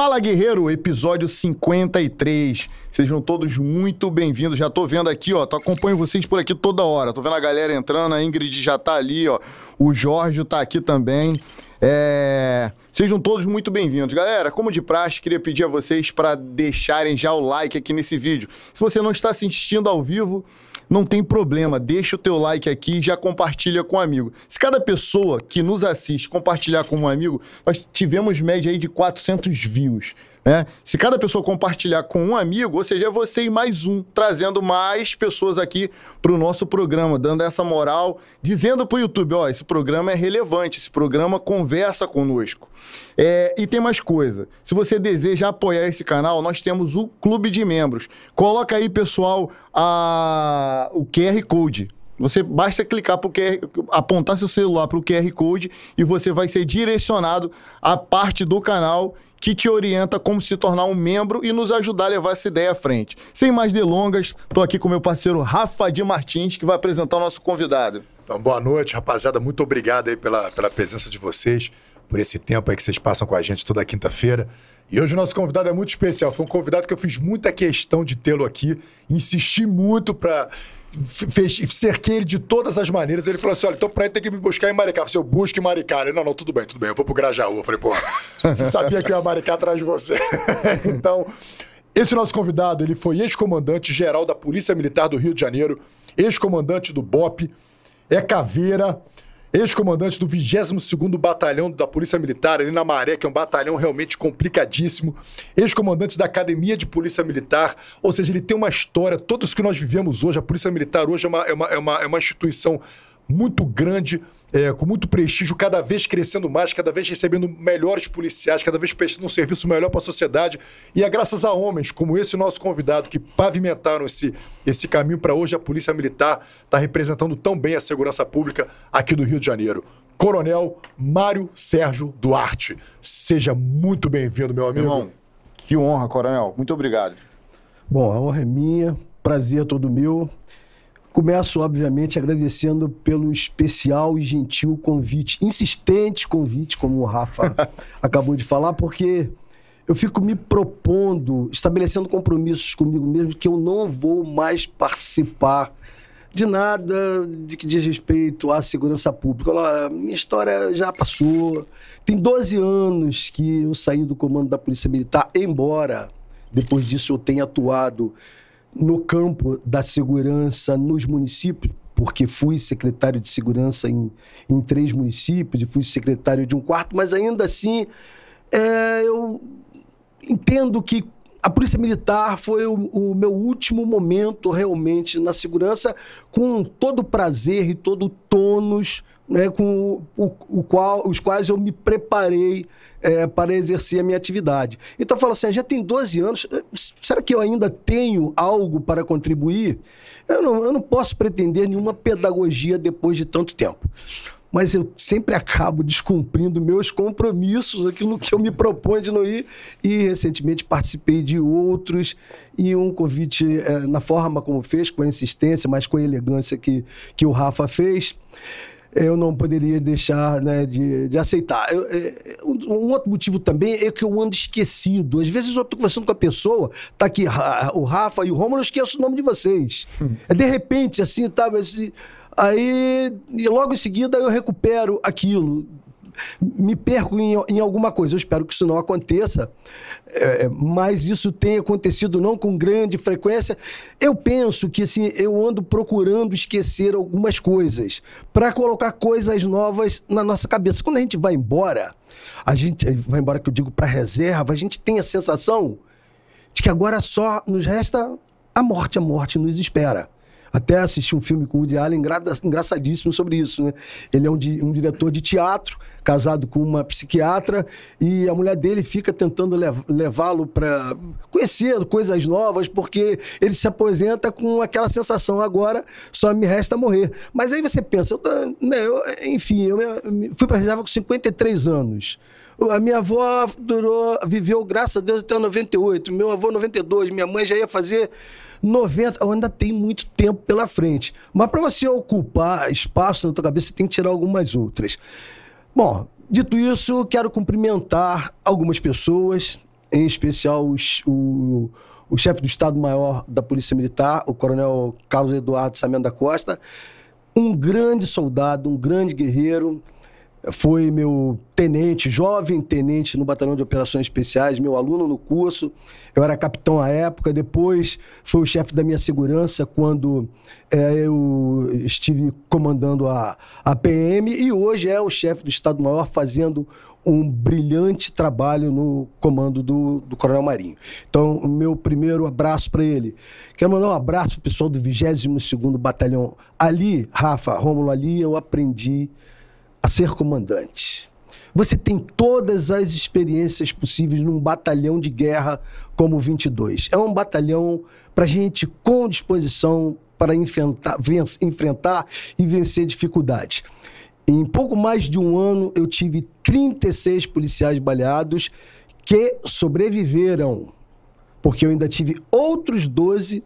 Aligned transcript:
Fala 0.00 0.18
Guerreiro, 0.18 0.70
episódio 0.70 1.28
53. 1.28 2.70
Sejam 2.90 3.20
todos 3.20 3.58
muito 3.58 4.10
bem-vindos. 4.10 4.58
Já 4.58 4.70
tô 4.70 4.86
vendo 4.86 5.10
aqui, 5.10 5.34
ó, 5.34 5.44
tô 5.44 5.56
acompanhando 5.56 5.98
vocês 5.98 6.24
por 6.24 6.38
aqui 6.38 6.54
toda 6.54 6.82
hora. 6.82 7.12
Tô 7.12 7.20
vendo 7.20 7.34
a 7.34 7.38
galera 7.38 7.74
entrando, 7.74 8.14
a 8.14 8.24
Ingrid 8.24 8.62
já 8.62 8.78
tá 8.78 8.94
ali, 8.94 9.28
ó. 9.28 9.38
O 9.78 9.92
Jorge 9.92 10.42
tá 10.42 10.58
aqui 10.58 10.80
também. 10.80 11.38
É... 11.82 12.72
Sejam 12.90 13.20
todos 13.20 13.44
muito 13.44 13.70
bem-vindos. 13.70 14.14
Galera, 14.14 14.50
como 14.50 14.72
de 14.72 14.80
praxe, 14.80 15.20
queria 15.20 15.38
pedir 15.38 15.64
a 15.64 15.68
vocês 15.68 16.10
para 16.10 16.34
deixarem 16.34 17.14
já 17.14 17.34
o 17.34 17.40
like 17.40 17.76
aqui 17.76 17.92
nesse 17.92 18.16
vídeo. 18.16 18.48
Se 18.72 18.80
você 18.80 19.02
não 19.02 19.10
está 19.10 19.28
assistindo 19.28 19.86
ao 19.86 20.02
vivo, 20.02 20.42
não 20.90 21.04
tem 21.04 21.22
problema, 21.22 21.78
deixa 21.78 22.16
o 22.16 22.18
teu 22.18 22.36
like 22.36 22.68
aqui 22.68 22.98
e 22.98 23.02
já 23.02 23.16
compartilha 23.16 23.84
com 23.84 23.96
um 23.96 24.00
amigo. 24.00 24.32
Se 24.48 24.58
cada 24.58 24.80
pessoa 24.80 25.38
que 25.40 25.62
nos 25.62 25.84
assiste 25.84 26.28
compartilhar 26.28 26.82
com 26.82 26.96
um 26.96 27.08
amigo, 27.08 27.40
nós 27.64 27.86
tivemos 27.92 28.40
média 28.40 28.72
aí 28.72 28.76
de 28.76 28.88
400 28.88 29.64
views. 29.64 30.14
Né? 30.44 30.66
Se 30.84 30.96
cada 30.96 31.18
pessoa 31.18 31.44
compartilhar 31.44 32.02
com 32.04 32.24
um 32.24 32.36
amigo, 32.36 32.78
ou 32.78 32.84
seja, 32.84 33.06
é 33.06 33.10
você 33.10 33.44
e 33.44 33.50
mais 33.50 33.84
um, 33.84 34.02
trazendo 34.02 34.62
mais 34.62 35.14
pessoas 35.14 35.58
aqui 35.58 35.90
para 36.22 36.32
o 36.32 36.38
nosso 36.38 36.66
programa, 36.66 37.18
dando 37.18 37.42
essa 37.42 37.62
moral, 37.62 38.18
dizendo 38.40 38.86
para 38.86 38.96
o 38.96 39.00
YouTube: 39.00 39.34
ó, 39.34 39.48
esse 39.48 39.64
programa 39.64 40.12
é 40.12 40.14
relevante, 40.14 40.78
esse 40.78 40.90
programa 40.90 41.38
conversa 41.38 42.06
conosco. 42.06 42.68
É, 43.16 43.54
e 43.58 43.66
tem 43.66 43.80
mais 43.80 44.00
coisa: 44.00 44.48
se 44.64 44.74
você 44.74 44.98
deseja 44.98 45.48
apoiar 45.48 45.86
esse 45.86 46.02
canal, 46.02 46.40
nós 46.40 46.60
temos 46.62 46.96
o 46.96 47.06
clube 47.06 47.50
de 47.50 47.64
membros. 47.64 48.08
Coloca 48.34 48.76
aí, 48.76 48.88
pessoal, 48.88 49.50
a... 49.74 50.90
o 50.92 51.04
QR 51.04 51.44
Code. 51.46 51.88
Você 52.18 52.42
basta 52.42 52.84
clicar 52.84 53.16
para 53.16 53.30
QR, 53.30 53.58
apontar 53.90 54.36
seu 54.36 54.46
celular 54.46 54.86
para 54.86 54.98
o 54.98 55.02
QR 55.02 55.32
Code 55.32 55.70
e 55.96 56.04
você 56.04 56.30
vai 56.30 56.48
ser 56.48 56.66
direcionado 56.66 57.50
à 57.80 57.96
parte 57.96 58.44
do 58.44 58.60
canal 58.60 59.14
que 59.40 59.54
te 59.54 59.68
orienta 59.68 60.20
como 60.20 60.40
se 60.40 60.56
tornar 60.56 60.84
um 60.84 60.94
membro 60.94 61.40
e 61.42 61.52
nos 61.52 61.72
ajudar 61.72 62.04
a 62.04 62.08
levar 62.08 62.32
essa 62.32 62.46
ideia 62.48 62.72
à 62.72 62.74
frente. 62.74 63.16
Sem 63.32 63.50
mais 63.50 63.72
delongas, 63.72 64.34
estou 64.48 64.62
aqui 64.62 64.78
com 64.78 64.88
meu 64.88 65.00
parceiro 65.00 65.40
Rafa 65.40 65.90
de 65.90 66.04
Martins, 66.04 66.58
que 66.58 66.66
vai 66.66 66.76
apresentar 66.76 67.16
o 67.16 67.20
nosso 67.20 67.40
convidado. 67.40 68.04
Então, 68.22 68.38
boa 68.38 68.60
noite, 68.60 68.94
rapaziada. 68.94 69.40
Muito 69.40 69.62
obrigado 69.62 70.08
aí 70.08 70.16
pela, 70.16 70.50
pela 70.50 70.70
presença 70.70 71.08
de 71.08 71.18
vocês, 71.18 71.72
por 72.08 72.20
esse 72.20 72.38
tempo 72.38 72.70
aí 72.70 72.76
que 72.76 72.82
vocês 72.82 72.98
passam 72.98 73.26
com 73.26 73.34
a 73.34 73.42
gente 73.42 73.64
toda 73.64 73.84
quinta-feira. 73.84 74.46
E 74.92 75.00
hoje 75.00 75.14
o 75.14 75.16
nosso 75.16 75.34
convidado 75.34 75.68
é 75.68 75.72
muito 75.72 75.88
especial. 75.88 76.32
Foi 76.32 76.44
um 76.44 76.48
convidado 76.48 76.86
que 76.86 76.92
eu 76.92 76.98
fiz 76.98 77.16
muita 77.16 77.50
questão 77.50 78.04
de 78.04 78.16
tê-lo 78.16 78.44
aqui, 78.44 78.78
insisti 79.08 79.64
muito 79.64 80.12
para 80.12 80.50
fez, 81.04 81.60
cerquei 81.68 82.16
ele 82.16 82.24
de 82.24 82.38
todas 82.38 82.78
as 82.78 82.90
maneiras. 82.90 83.26
Ele 83.26 83.38
falou 83.38 83.52
assim: 83.52 83.66
olha, 83.66 83.74
então 83.74 83.88
pra 83.88 84.04
ele 84.04 84.12
tem 84.12 84.22
que 84.22 84.30
me 84.30 84.38
buscar 84.38 84.70
em 84.70 84.72
Maricá. 84.72 85.02
Eu 85.02 85.06
falei, 85.06 85.26
eu 85.26 85.30
busco 85.30 85.58
em 85.58 85.62
Maricá. 85.62 86.02
Ele, 86.02 86.12
não, 86.12 86.24
não, 86.24 86.34
tudo 86.34 86.52
bem, 86.52 86.64
tudo 86.64 86.80
bem, 86.80 86.88
eu 86.88 86.94
vou 86.94 87.04
pro 87.04 87.14
Grajaú. 87.14 87.58
Eu 87.58 87.64
falei, 87.64 87.80
pô, 87.80 87.94
você 88.42 88.66
sabia 88.70 89.02
que 89.02 89.12
eu 89.12 89.16
ia 89.16 89.22
Maricá 89.22 89.54
atrás 89.54 89.78
de 89.78 89.84
você. 89.84 90.18
então, 90.84 91.26
esse 91.94 92.14
nosso 92.14 92.32
convidado, 92.32 92.84
ele 92.84 92.94
foi 92.94 93.20
ex-comandante 93.20 93.92
geral 93.92 94.24
da 94.24 94.34
Polícia 94.34 94.74
Militar 94.74 95.08
do 95.08 95.16
Rio 95.16 95.34
de 95.34 95.40
Janeiro, 95.40 95.80
ex-comandante 96.16 96.92
do 96.92 97.02
BOP, 97.02 97.50
é 98.08 98.20
caveira, 98.20 99.00
ex-comandante 99.52 100.18
do 100.18 100.26
22º 100.26 101.18
Batalhão 101.18 101.70
da 101.70 101.86
Polícia 101.86 102.18
Militar, 102.18 102.60
ali 102.60 102.70
na 102.70 102.84
Maré, 102.84 103.16
que 103.16 103.26
é 103.26 103.28
um 103.28 103.32
batalhão 103.32 103.76
realmente 103.76 104.16
complicadíssimo, 104.16 105.16
ex-comandante 105.56 106.16
da 106.16 106.24
Academia 106.24 106.76
de 106.76 106.86
Polícia 106.86 107.24
Militar, 107.24 107.74
ou 108.02 108.12
seja, 108.12 108.32
ele 108.32 108.40
tem 108.40 108.56
uma 108.56 108.68
história, 108.68 109.18
todos 109.18 109.54
que 109.54 109.62
nós 109.62 109.78
vivemos 109.78 110.22
hoje, 110.22 110.38
a 110.38 110.42
Polícia 110.42 110.70
Militar 110.70 111.08
hoje 111.08 111.26
é 111.26 111.28
uma, 111.28 111.42
é 111.42 111.52
uma, 111.52 111.66
é 111.66 111.78
uma, 111.78 112.02
é 112.02 112.06
uma 112.06 112.18
instituição 112.18 112.80
muito 113.28 113.64
grande, 113.64 114.20
é, 114.52 114.72
com 114.72 114.84
muito 114.84 115.08
prestígio, 115.08 115.54
cada 115.54 115.80
vez 115.80 116.06
crescendo 116.06 116.48
mais, 116.48 116.72
cada 116.72 116.90
vez 116.90 117.08
recebendo 117.08 117.48
melhores 117.48 118.08
policiais, 118.08 118.62
cada 118.62 118.78
vez 118.78 118.92
prestando 118.92 119.26
um 119.26 119.28
serviço 119.28 119.68
melhor 119.68 119.90
para 119.90 119.98
a 119.98 120.02
sociedade. 120.02 120.58
E 120.94 121.04
é 121.04 121.08
graças 121.08 121.44
a 121.44 121.52
homens 121.52 121.90
como 121.90 122.18
esse 122.18 122.36
nosso 122.36 122.60
convidado 122.60 123.08
que 123.08 123.18
pavimentaram 123.18 124.06
esse, 124.06 124.34
esse 124.66 124.88
caminho 124.88 125.18
para 125.18 125.34
hoje 125.34 125.54
a 125.54 125.58
Polícia 125.58 125.94
Militar 125.94 126.44
está 126.64 126.78
representando 126.78 127.36
tão 127.36 127.58
bem 127.58 127.74
a 127.74 127.80
segurança 127.80 128.24
pública 128.24 128.68
aqui 128.92 129.14
do 129.14 129.22
Rio 129.22 129.38
de 129.38 129.46
Janeiro. 129.46 129.84
Coronel 130.16 130.78
Mário 130.98 131.48
Sérgio 131.54 132.12
Duarte. 132.20 132.76
Seja 133.00 133.54
muito 133.54 134.10
bem-vindo, 134.10 134.52
meu 134.52 134.66
amigo. 134.66 134.86
Irmão, 134.86 135.10
que 135.56 135.76
honra, 135.76 136.08
Coronel. 136.08 136.52
Muito 136.56 136.74
obrigado. 136.74 137.14
Bom, 137.88 138.12
a 138.12 138.20
honra 138.20 138.42
é 138.42 138.44
minha, 138.44 138.96
prazer 139.22 139.62
é 139.62 139.64
todo 139.64 139.88
meu. 139.88 140.28
Começo, 141.12 141.60
obviamente, 141.60 142.18
agradecendo 142.18 142.88
pelo 142.88 143.32
especial 143.32 144.16
e 144.16 144.22
gentil 144.22 144.78
convite, 144.80 145.38
insistente 145.42 146.28
convite, 146.28 146.78
como 146.78 147.00
o 147.00 147.04
Rafa 147.04 147.54
acabou 148.00 148.36
de 148.36 148.44
falar, 148.44 148.74
porque 148.74 149.28
eu 149.88 149.94
fico 149.94 150.20
me 150.20 150.36
propondo, 150.36 151.48
estabelecendo 151.50 152.08
compromissos 152.08 152.76
comigo 152.76 153.04
mesmo, 153.04 153.34
que 153.34 153.48
eu 153.48 153.56
não 153.56 153.90
vou 153.90 154.22
mais 154.24 154.66
participar 154.66 155.74
de 156.32 156.46
nada 156.46 157.26
de 157.26 157.56
que 157.56 157.66
diz 157.66 157.84
respeito 157.84 158.52
à 158.52 158.62
segurança 158.62 159.12
pública. 159.12 159.50
Olha, 159.50 159.88
minha 159.88 160.14
história 160.14 160.72
já 160.74 160.92
passou. 160.92 161.66
Tem 162.04 162.16
12 162.16 162.56
anos 162.56 163.30
que 163.30 163.62
eu 163.62 163.74
saí 163.74 164.04
do 164.04 164.14
comando 164.14 164.48
da 164.48 164.56
Polícia 164.56 164.88
Militar, 164.88 165.28
embora 165.34 166.08
depois 166.52 166.84
disso 166.84 167.14
eu 167.14 167.18
tenha 167.18 167.44
atuado 167.44 168.14
no 168.74 169.00
campo 169.00 169.60
da 169.64 169.82
segurança 169.82 170.76
nos 170.76 171.04
municípios, 171.04 171.74
porque 171.94 172.26
fui 172.26 172.58
secretário 172.58 173.20
de 173.20 173.28
segurança 173.28 173.88
em, 173.88 174.10
em 174.48 174.60
três 174.60 174.92
municípios 174.92 175.62
e 175.62 175.66
fui 175.66 175.82
secretário 175.82 176.46
de 176.46 176.56
um 176.56 176.60
quarto, 176.60 176.96
mas 176.96 177.12
ainda 177.12 177.44
assim 177.44 177.86
é, 178.50 179.02
eu 179.04 179.40
entendo 180.22 180.82
que 180.82 181.04
a 181.42 181.48
Polícia 181.48 181.78
Militar 181.78 182.36
foi 182.36 182.66
o, 182.66 182.74
o, 182.74 183.14
meu 183.14 183.32
último 183.32 183.86
momento 183.86 184.50
realmente 184.50 185.18
na 185.18 185.32
segurança, 185.32 185.94
com 186.30 186.62
todo 186.62 187.00
o 187.00 187.04
prazer 187.04 187.68
e 187.68 187.74
todo 187.74 188.06
o 188.06 188.08
tônus 188.10 189.02
né, 189.30 189.48
com 189.48 190.02
o, 190.16 190.32
o, 190.48 190.62
qual, 190.64 191.08
os 191.08 191.20
quais 191.20 191.48
eu 191.48 191.56
me 191.56 191.70
preparei 191.70 192.66
é, 193.00 193.28
para 193.28 193.54
exercer 193.54 194.00
a 194.00 194.02
minha 194.02 194.16
atividade. 194.16 194.76
Então 194.98 195.16
eu 195.16 195.20
falo 195.20 195.32
assim, 195.32 195.46
ah, 195.46 195.52
já 195.52 195.62
tem 195.62 195.82
12 195.82 196.20
anos, 196.20 196.46
eh, 196.50 196.62
será 196.72 197.22
que 197.22 197.32
eu 197.32 197.40
ainda 197.40 197.70
tenho 197.70 198.32
algo 198.36 198.80
para 198.80 199.04
contribuir? 199.04 199.78
Eu 200.28 200.42
não, 200.42 200.64
eu 200.64 200.72
não 200.72 200.80
posso 200.80 201.16
pretender 201.16 201.68
nenhuma 201.68 201.94
pedagogia 201.94 202.76
depois 202.76 203.16
de 203.16 203.24
tanto 203.24 203.54
tempo 203.54 203.88
mas 204.52 204.74
eu 204.74 204.92
sempre 204.96 205.34
acabo 205.34 205.82
descumprindo 205.82 206.60
meus 206.60 206.90
compromissos, 206.90 207.86
aquilo 207.86 208.18
que 208.18 208.34
eu 208.34 208.38
me 208.38 208.50
proponho 208.50 209.00
de 209.00 209.12
não 209.12 209.24
ir. 209.24 209.46
E 209.82 209.96
recentemente 210.08 210.64
participei 210.64 211.22
de 211.22 211.38
outros 211.38 212.16
e 212.58 212.74
um 212.74 212.92
convite 212.92 213.60
é, 213.60 213.78
na 213.86 214.00
forma 214.00 214.42
como 214.42 214.60
fez, 214.62 214.90
com 214.90 215.02
a 215.02 215.06
insistência, 215.06 215.70
mas 215.70 215.86
com 215.86 215.96
a 215.96 216.02
elegância 216.02 216.56
que, 216.58 216.84
que 217.16 217.24
o 217.24 217.30
Rafa 217.30 217.68
fez 217.68 218.18
eu 218.94 219.16
não 219.16 219.34
poderia 219.34 219.80
deixar 219.80 220.40
né, 220.40 220.66
de, 220.66 221.08
de 221.08 221.18
aceitar. 221.18 221.72
Eu, 221.72 221.86
é, 221.88 222.36
um 222.44 222.90
outro 222.90 223.08
motivo 223.08 223.38
também 223.38 223.74
é 223.74 223.90
que 223.90 224.04
eu 224.04 224.20
ando 224.20 224.34
esquecido. 224.34 225.20
Às 225.20 225.28
vezes 225.28 225.54
eu 225.54 225.62
estou 225.62 225.78
conversando 225.78 226.06
com 226.06 226.12
a 226.12 226.16
pessoa, 226.16 226.70
tá 226.98 227.06
aqui 227.06 227.24
o 227.74 227.84
Rafa 227.84 228.24
e 228.24 228.30
o 228.30 228.34
Romulo, 228.34 228.58
eu 228.58 228.62
esqueço 228.62 228.98
o 228.98 229.00
nome 229.00 229.16
de 229.16 229.22
vocês. 229.22 229.86
Hum. 230.00 230.16
De 230.34 230.44
repente, 230.44 231.00
assim, 231.02 231.28
tá? 231.28 231.50
Mas, 231.50 231.76
aí, 232.36 233.12
e 233.28 233.48
logo 233.48 233.72
em 233.72 233.76
seguida 233.76 234.18
eu 234.18 234.28
recupero 234.28 234.98
aquilo 235.02 235.66
me 236.40 236.76
perco 236.76 237.18
em, 237.18 237.34
em 237.48 237.60
alguma 237.60 237.92
coisa. 237.92 238.14
Eu 238.14 238.18
espero 238.18 238.44
que 238.44 238.52
isso 238.52 238.66
não 238.66 238.78
aconteça, 238.78 239.50
é, 240.06 240.48
mas 240.48 241.06
isso 241.06 241.32
tem 241.32 241.58
acontecido 241.58 242.20
não 242.20 242.36
com 242.36 242.56
grande 242.56 242.98
frequência. 242.98 243.56
Eu 244.00 244.14
penso 244.14 244.68
que 244.68 244.82
assim, 244.82 245.12
eu 245.14 245.46
ando 245.46 245.62
procurando 245.62 246.34
esquecer 246.34 246.94
algumas 246.94 247.38
coisas 247.38 248.02
para 248.32 248.52
colocar 248.52 248.92
coisas 248.92 249.42
novas 249.44 250.02
na 250.08 250.24
nossa 250.24 250.46
cabeça. 250.46 250.82
Quando 250.82 250.96
a 250.96 251.00
gente 251.00 251.16
vai 251.16 251.34
embora, 251.34 251.94
a 252.44 252.54
gente 252.54 252.90
vai 252.90 253.20
embora 253.20 253.38
que 253.38 253.48
eu 253.48 253.52
digo 253.52 253.70
para 253.70 253.86
reserva, 253.86 254.52
a 254.52 254.56
gente 254.56 254.80
tem 254.80 254.98
a 254.98 255.02
sensação 255.02 255.78
de 256.52 256.62
que 256.62 256.68
agora 256.68 257.00
só 257.00 257.42
nos 257.46 257.66
resta 257.66 258.18
a 258.54 258.62
morte, 258.62 258.98
a 258.98 259.00
morte 259.00 259.38
nos 259.38 259.58
espera. 259.58 260.08
Até 260.52 260.78
assisti 260.78 261.14
um 261.14 261.20
filme 261.20 261.46
com 261.46 261.58
o 261.58 261.60
Woody 261.60 261.78
Allen 261.78 261.98
engra 261.98 262.20
engraçadíssimo 262.42 263.12
sobre 263.12 263.36
isso. 263.36 263.64
Né? 263.64 263.74
Ele 264.12 264.26
é 264.26 264.30
um, 264.30 264.36
di 264.36 264.62
um, 264.62 264.72
diretor 264.72 265.10
de 265.10 265.20
teatro, 265.20 265.78
casado 266.02 266.46
com 266.46 266.60
uma 266.60 266.82
psiquiatra, 266.82 267.66
e 268.00 268.28
a 268.28 268.34
mulher 268.34 268.56
dele 268.56 268.82
fica 268.82 269.12
tentando 269.12 269.54
lev 269.54 269.78
levá-lo 269.88 270.46
para 270.46 270.96
conhecer 271.30 271.84
coisas 271.84 272.26
novas, 272.26 272.66
porque 272.66 273.18
ele 273.40 273.54
se 273.54 273.68
aposenta 273.68 274.32
com 274.32 274.60
aquela 274.60 274.88
sensação, 274.88 275.40
agora 275.40 275.84
só 276.10 276.34
me 276.34 276.46
resta 276.46 276.76
morrer. 276.76 277.12
Mas 277.32 277.52
aí 277.52 277.62
você 277.62 277.80
pensa, 277.80 278.14
eu, 278.14 278.20
né, 278.60 278.86
eu, 278.86 279.02
enfim, 279.24 279.66
eu 279.66 279.78
fui 280.34 280.46
para 280.46 280.56
a 280.56 280.58
reserva 280.58 280.82
com 280.82 280.88
53 280.88 281.68
anos. 281.68 282.18
A 282.68 282.78
minha 282.78 282.98
avó 282.98 283.46
durou, 283.58 284.18
viveu, 284.26 284.62
graças 284.64 284.98
a 284.98 285.00
Deus, 285.00 285.20
até 285.20 285.38
98. 285.38 286.12
Meu 286.12 286.30
avô, 286.30 286.50
92. 286.50 287.08
Minha 287.08 287.26
mãe 287.26 287.44
já 287.46 287.56
ia 287.56 287.66
fazer 287.66 288.10
90, 288.62 289.24
ainda 289.24 289.48
tem 289.48 289.72
muito 289.72 290.06
tempo 290.06 290.40
pela 290.42 290.66
frente. 290.66 291.14
Mas 291.32 291.50
para 291.50 291.60
você 291.60 291.88
ocupar 291.88 292.70
espaço 292.70 293.26
na 293.26 293.32
tua 293.32 293.44
cabeça, 293.44 293.68
você 293.68 293.72
tem 293.72 293.86
que 293.86 293.94
tirar 293.94 294.10
algumas 294.10 294.54
outras. 294.54 294.96
Bom, 295.74 296.06
dito 296.30 296.58
isso, 296.58 297.04
quero 297.06 297.30
cumprimentar 297.30 298.34
algumas 298.44 298.78
pessoas 298.78 299.64
em 299.92 300.06
especial 300.06 300.68
os, 300.68 301.02
o, 301.06 301.70
o 302.08 302.16
chefe 302.16 302.40
do 302.40 302.46
Estado-Maior 302.46 303.24
da 303.26 303.42
Polícia 303.42 303.74
Militar, 303.74 304.22
o 304.26 304.34
coronel 304.34 304.94
Carlos 305.08 305.34
Eduardo 305.34 305.78
Samenda 305.78 306.10
da 306.10 306.10
Costa, 306.10 306.58
um 307.36 307.54
grande 307.54 308.06
soldado, 308.06 308.68
um 308.68 308.76
grande 308.76 309.14
guerreiro, 309.14 309.82
foi 310.50 310.90
meu 310.90 311.38
tenente, 311.54 312.08
jovem 312.08 312.60
tenente 312.60 313.18
no 313.18 313.24
Batalhão 313.24 313.54
de 313.54 313.62
Operações 313.62 314.06
Especiais, 314.06 314.58
meu 314.58 314.76
aluno 314.76 315.06
no 315.06 315.18
curso. 315.18 315.70
Eu 316.14 316.24
era 316.24 316.36
capitão 316.36 316.80
à 316.80 316.88
época, 316.88 317.32
depois 317.32 317.98
foi 318.24 318.40
o 318.40 318.46
chefe 318.46 318.74
da 318.74 318.82
minha 318.82 318.98
segurança 318.98 319.66
quando 319.66 320.28
é, 320.70 320.94
eu 320.94 321.70
estive 321.84 322.32
comandando 322.48 323.06
a, 323.06 323.36
a 323.64 323.76
PM 323.76 324.30
e 324.32 324.50
hoje 324.50 324.88
é 324.88 325.00
o 325.00 325.10
chefe 325.10 325.44
do 325.44 325.50
Estado-Maior 325.50 326.06
fazendo 326.06 326.66
um 327.04 327.28
brilhante 327.28 328.12
trabalho 328.12 328.70
no 328.70 329.08
comando 329.18 329.62
do, 329.62 330.00
do 330.00 330.16
Coronel 330.16 330.42
Marinho. 330.42 330.76
Então, 331.08 331.36
o 331.36 331.48
meu 331.48 331.74
primeiro 331.74 332.26
abraço 332.26 332.70
para 332.70 332.84
ele. 332.84 333.14
Quero 333.56 333.70
mandar 333.70 333.88
um 333.88 333.92
abraço 333.92 334.32
para 334.32 334.38
o 334.38 334.42
pessoal 334.42 334.68
do 334.68 334.78
22º 334.78 335.78
Batalhão. 335.78 336.36
Ali, 336.58 337.08
Rafa, 337.10 337.58
Rômulo, 337.58 337.90
ali 337.90 338.20
eu 338.20 338.36
aprendi 338.36 339.08
a 339.82 339.88
ser 339.88 340.10
comandante. 340.10 341.10
Você 341.54 341.76
tem 341.76 341.98
todas 341.98 342.70
as 342.70 342.90
experiências 342.94 343.72
possíveis 343.72 344.22
num 344.22 344.38
batalhão 344.38 345.00
de 345.00 345.10
guerra 345.10 345.60
como 345.96 346.16
o 346.16 346.20
22. 346.20 346.88
É 346.92 346.96
um 346.96 347.12
batalhão 347.12 347.82
para 348.14 348.26
gente 348.26 348.66
com 348.82 349.08
disposição 349.08 349.96
para 350.16 350.34
enfrentar, 350.34 350.96
enfrentar 351.40 352.06
e 352.38 352.46
vencer 352.46 352.86
dificuldades. 352.86 353.62
Em 354.28 354.44
pouco 354.44 354.76
mais 354.76 355.04
de 355.04 355.18
um 355.18 355.36
ano, 355.36 355.72
eu 355.74 355.86
tive 355.86 356.28
36 356.42 357.26
policiais 357.26 357.78
baleados 357.78 358.50
que 359.04 359.38
sobreviveram, 359.44 360.68
porque 361.42 361.66
eu 361.66 361.70
ainda 361.70 361.88
tive 361.88 362.22
outros 362.30 362.86
12 362.86 363.42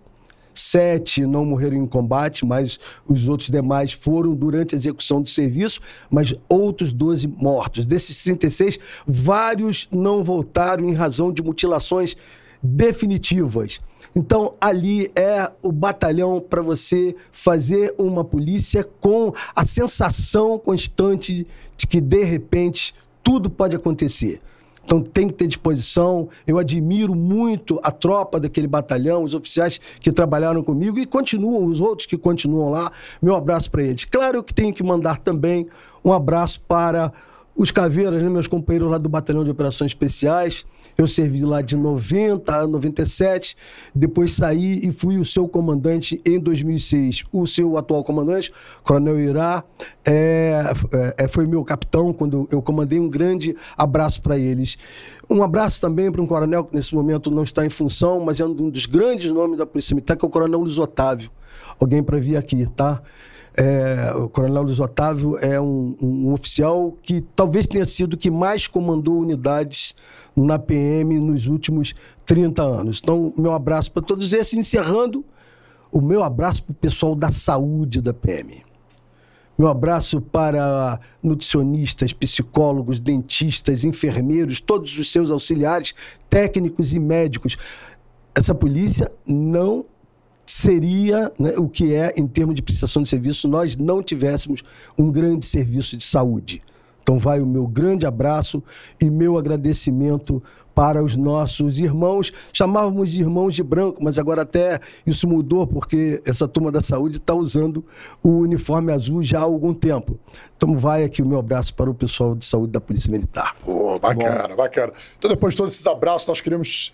Sete 0.54 1.26
não 1.26 1.44
morreram 1.44 1.76
em 1.76 1.86
combate, 1.86 2.46
mas 2.46 2.78
os 3.06 3.28
outros 3.28 3.50
demais 3.50 3.92
foram 3.92 4.34
durante 4.34 4.74
a 4.74 4.78
execução 4.78 5.20
do 5.20 5.28
serviço, 5.28 5.80
mas 6.08 6.34
outros 6.48 6.92
12 6.92 7.26
mortos. 7.26 7.86
Desses 7.86 8.22
36, 8.22 8.78
vários 9.06 9.88
não 9.90 10.22
voltaram 10.22 10.88
em 10.88 10.94
razão 10.94 11.32
de 11.32 11.42
mutilações 11.42 12.16
definitivas. 12.62 13.80
Então, 14.16 14.54
ali 14.60 15.10
é 15.16 15.50
o 15.60 15.72
batalhão 15.72 16.40
para 16.40 16.62
você 16.62 17.16
fazer 17.32 17.94
uma 17.98 18.24
polícia 18.24 18.84
com 19.00 19.32
a 19.54 19.64
sensação 19.64 20.58
constante 20.58 21.46
de 21.76 21.86
que, 21.86 22.00
de 22.00 22.22
repente, 22.22 22.94
tudo 23.22 23.50
pode 23.50 23.74
acontecer. 23.74 24.40
Então 24.84 25.00
tem 25.00 25.28
que 25.28 25.34
ter 25.34 25.46
disposição. 25.46 26.28
Eu 26.46 26.58
admiro 26.58 27.14
muito 27.14 27.81
a 27.82 27.90
tropa 27.90 28.38
daquele 28.38 28.66
batalhão, 28.66 29.25
os 29.25 29.34
oficiais 29.34 29.81
que 30.00 30.12
trabalharam 30.12 30.62
comigo 30.62 30.98
e 30.98 31.06
continuam, 31.06 31.64
os 31.64 31.81
outros 31.81 32.06
que 32.06 32.16
continuam 32.16 32.70
lá. 32.70 32.92
Meu 33.20 33.34
abraço 33.34 33.70
para 33.70 33.82
eles. 33.82 34.04
Claro 34.04 34.42
que 34.42 34.52
tenho 34.52 34.72
que 34.72 34.82
mandar 34.82 35.19
também 35.19 35.66
um 36.04 36.12
abraço 36.12 36.60
para 36.69 37.12
os 37.56 37.70
caveiras, 37.70 38.22
né, 38.22 38.28
meus 38.28 38.46
companheiros 38.46 38.90
lá 38.90 38.98
do 38.98 39.08
Batalhão 39.08 39.44
de 39.44 39.50
Operações 39.50 39.92
Especiais. 39.92 40.66
Eu 40.96 41.06
servi 41.06 41.44
lá 41.44 41.61
de 41.61 41.76
90 41.76 42.55
a 42.55 42.67
97, 42.67 43.56
depois 43.94 44.35
saí 44.35 44.81
e 44.87 44.93
fui 44.93 45.19
o 45.19 45.25
seu 45.25 45.49
comandante 45.49 46.20
em 46.25 46.38
2006. 46.38 47.25
O 47.32 47.46
seu 47.46 47.76
atual 47.76 48.05
comandante, 48.05 48.52
Coronel 48.82 49.19
Irá, 49.19 49.64
é, 50.05 50.62
é, 51.19 51.29
foi 51.29 51.46
meu 51.46 51.64
capitão 51.64 52.12
quando 52.12 52.49
eu 52.50 52.62
comandei. 52.62 53.00
Um 53.00 53.08
grande 53.08 53.56
abraço 53.76 54.23
para 54.23 54.38
eles. 54.38 54.76
Um 55.29 55.43
abraço 55.43 55.81
também 55.81 56.12
para 56.12 56.23
um 56.23 56.26
coronel 56.26 56.64
que 56.64 56.75
nesse 56.75 56.94
momento 56.94 57.31
não 57.31 57.43
está 57.43 57.64
em 57.64 57.70
função, 57.70 58.20
mas 58.20 58.41
é 58.41 58.44
um 58.44 58.55
dos 58.55 58.87
grandes 58.87 59.31
nomes 59.32 59.58
da 59.58 59.67
Polícia 59.67 59.94
Militar, 59.94 60.17
que 60.17 60.25
é 60.25 60.29
o 60.29 60.31
Coronel 60.31 60.61
Luiz 60.61 60.79
Otávio. 60.79 61.31
Alguém 61.81 62.02
para 62.02 62.19
vir 62.19 62.37
aqui, 62.37 62.67
tá? 62.76 63.02
É, 63.56 64.12
o 64.16 64.28
Coronel 64.28 64.64
Luiz 64.64 64.80
Otávio 64.80 65.38
é 65.38 65.60
um, 65.60 65.96
um, 66.02 66.32
oficial 66.32 66.96
que 67.02 67.20
talvez 67.20 67.68
tenha 67.68 67.84
sido 67.84 68.16
que 68.16 68.28
mais 68.28 68.66
comandou 68.66 69.20
unidades 69.20 69.94
na 70.34 70.58
PM 70.58 71.20
nos 71.20 71.46
últimos 71.46 71.94
30 72.26 72.62
anos. 72.62 73.00
Então, 73.00 73.32
meu 73.38 73.52
abraço 73.52 73.92
para 73.92 74.02
todos 74.02 74.32
esses. 74.32 74.54
Encerrando, 74.54 75.24
o 75.92 76.00
meu 76.00 76.24
abraço 76.24 76.64
para 76.64 76.72
o 76.72 76.74
pessoal 76.74 77.14
da 77.14 77.30
saúde 77.30 78.00
da 78.00 78.12
PM. 78.12 78.62
Meu 79.56 79.68
abraço 79.68 80.20
para 80.20 80.98
nutricionistas, 81.22 82.12
psicólogos, 82.12 82.98
dentistas, 82.98 83.84
enfermeiros, 83.84 84.60
todos 84.60 84.98
os 84.98 85.12
seus 85.12 85.30
auxiliares, 85.30 85.94
técnicos 86.28 86.92
e 86.92 86.98
médicos. 86.98 87.56
Essa 88.34 88.52
polícia 88.52 89.12
não 89.24 89.84
seria 90.46 91.32
né, 91.38 91.55
o 91.56 91.69
que 91.69 91.94
é 91.94 92.12
em 92.17 92.26
termos 92.26 92.55
de 92.55 92.62
prestação 92.62 93.02
de 93.02 93.08
serviço 93.08 93.43
se 93.43 93.49
nós 93.49 93.76
não 93.76 94.02
tivéssemos 94.02 94.62
um 94.99 95.11
grande 95.11 95.44
serviço 95.44 95.96
de 95.96 96.05
saúde. 96.05 96.62
Então 97.02 97.19
vai 97.19 97.41
o 97.41 97.46
meu 97.46 97.67
grande 97.67 98.06
abraço 98.06 98.62
e 99.00 99.11
meu 99.11 99.37
agradecimento 99.37 100.43
para 100.75 101.02
os 101.02 101.17
nossos 101.17 101.79
irmãos. 101.79 102.32
Chamávamos 102.52 103.12
de 103.12 103.20
irmãos 103.20 103.55
de 103.55 103.62
branco, 103.62 104.02
mas 104.02 104.19
agora 104.19 104.43
até 104.43 104.81
isso 105.06 105.29
mudou 105.29 105.67
porque 105.67 106.20
essa 106.26 106.49
turma 106.49 106.73
da 106.73 106.81
saúde 106.81 107.19
está 107.19 107.35
usando 107.35 107.85
o 108.23 108.38
uniforme 108.41 108.93
azul 108.93 109.23
já 109.23 109.38
há 109.38 109.43
algum 109.43 109.73
tempo. 109.73 110.19
Então 110.56 110.76
vai 110.76 111.05
aqui 111.05 111.23
o 111.23 111.26
meu 111.26 111.38
abraço 111.38 111.75
para 111.75 111.91
o 111.91 111.94
pessoal 111.94 112.35
de 112.35 112.44
saúde 112.44 112.73
da 112.73 112.81
Polícia 112.81 113.11
Militar. 113.11 113.55
Pô, 113.64 113.99
bacana, 113.99 114.49
Bom. 114.49 114.56
bacana. 114.56 114.93
Então 115.19 115.31
depois 115.31 115.55
de 115.55 115.58
todos 115.58 115.75
esses 115.75 115.87
abraços, 115.87 116.26
nós 116.26 116.41
queremos 116.41 116.93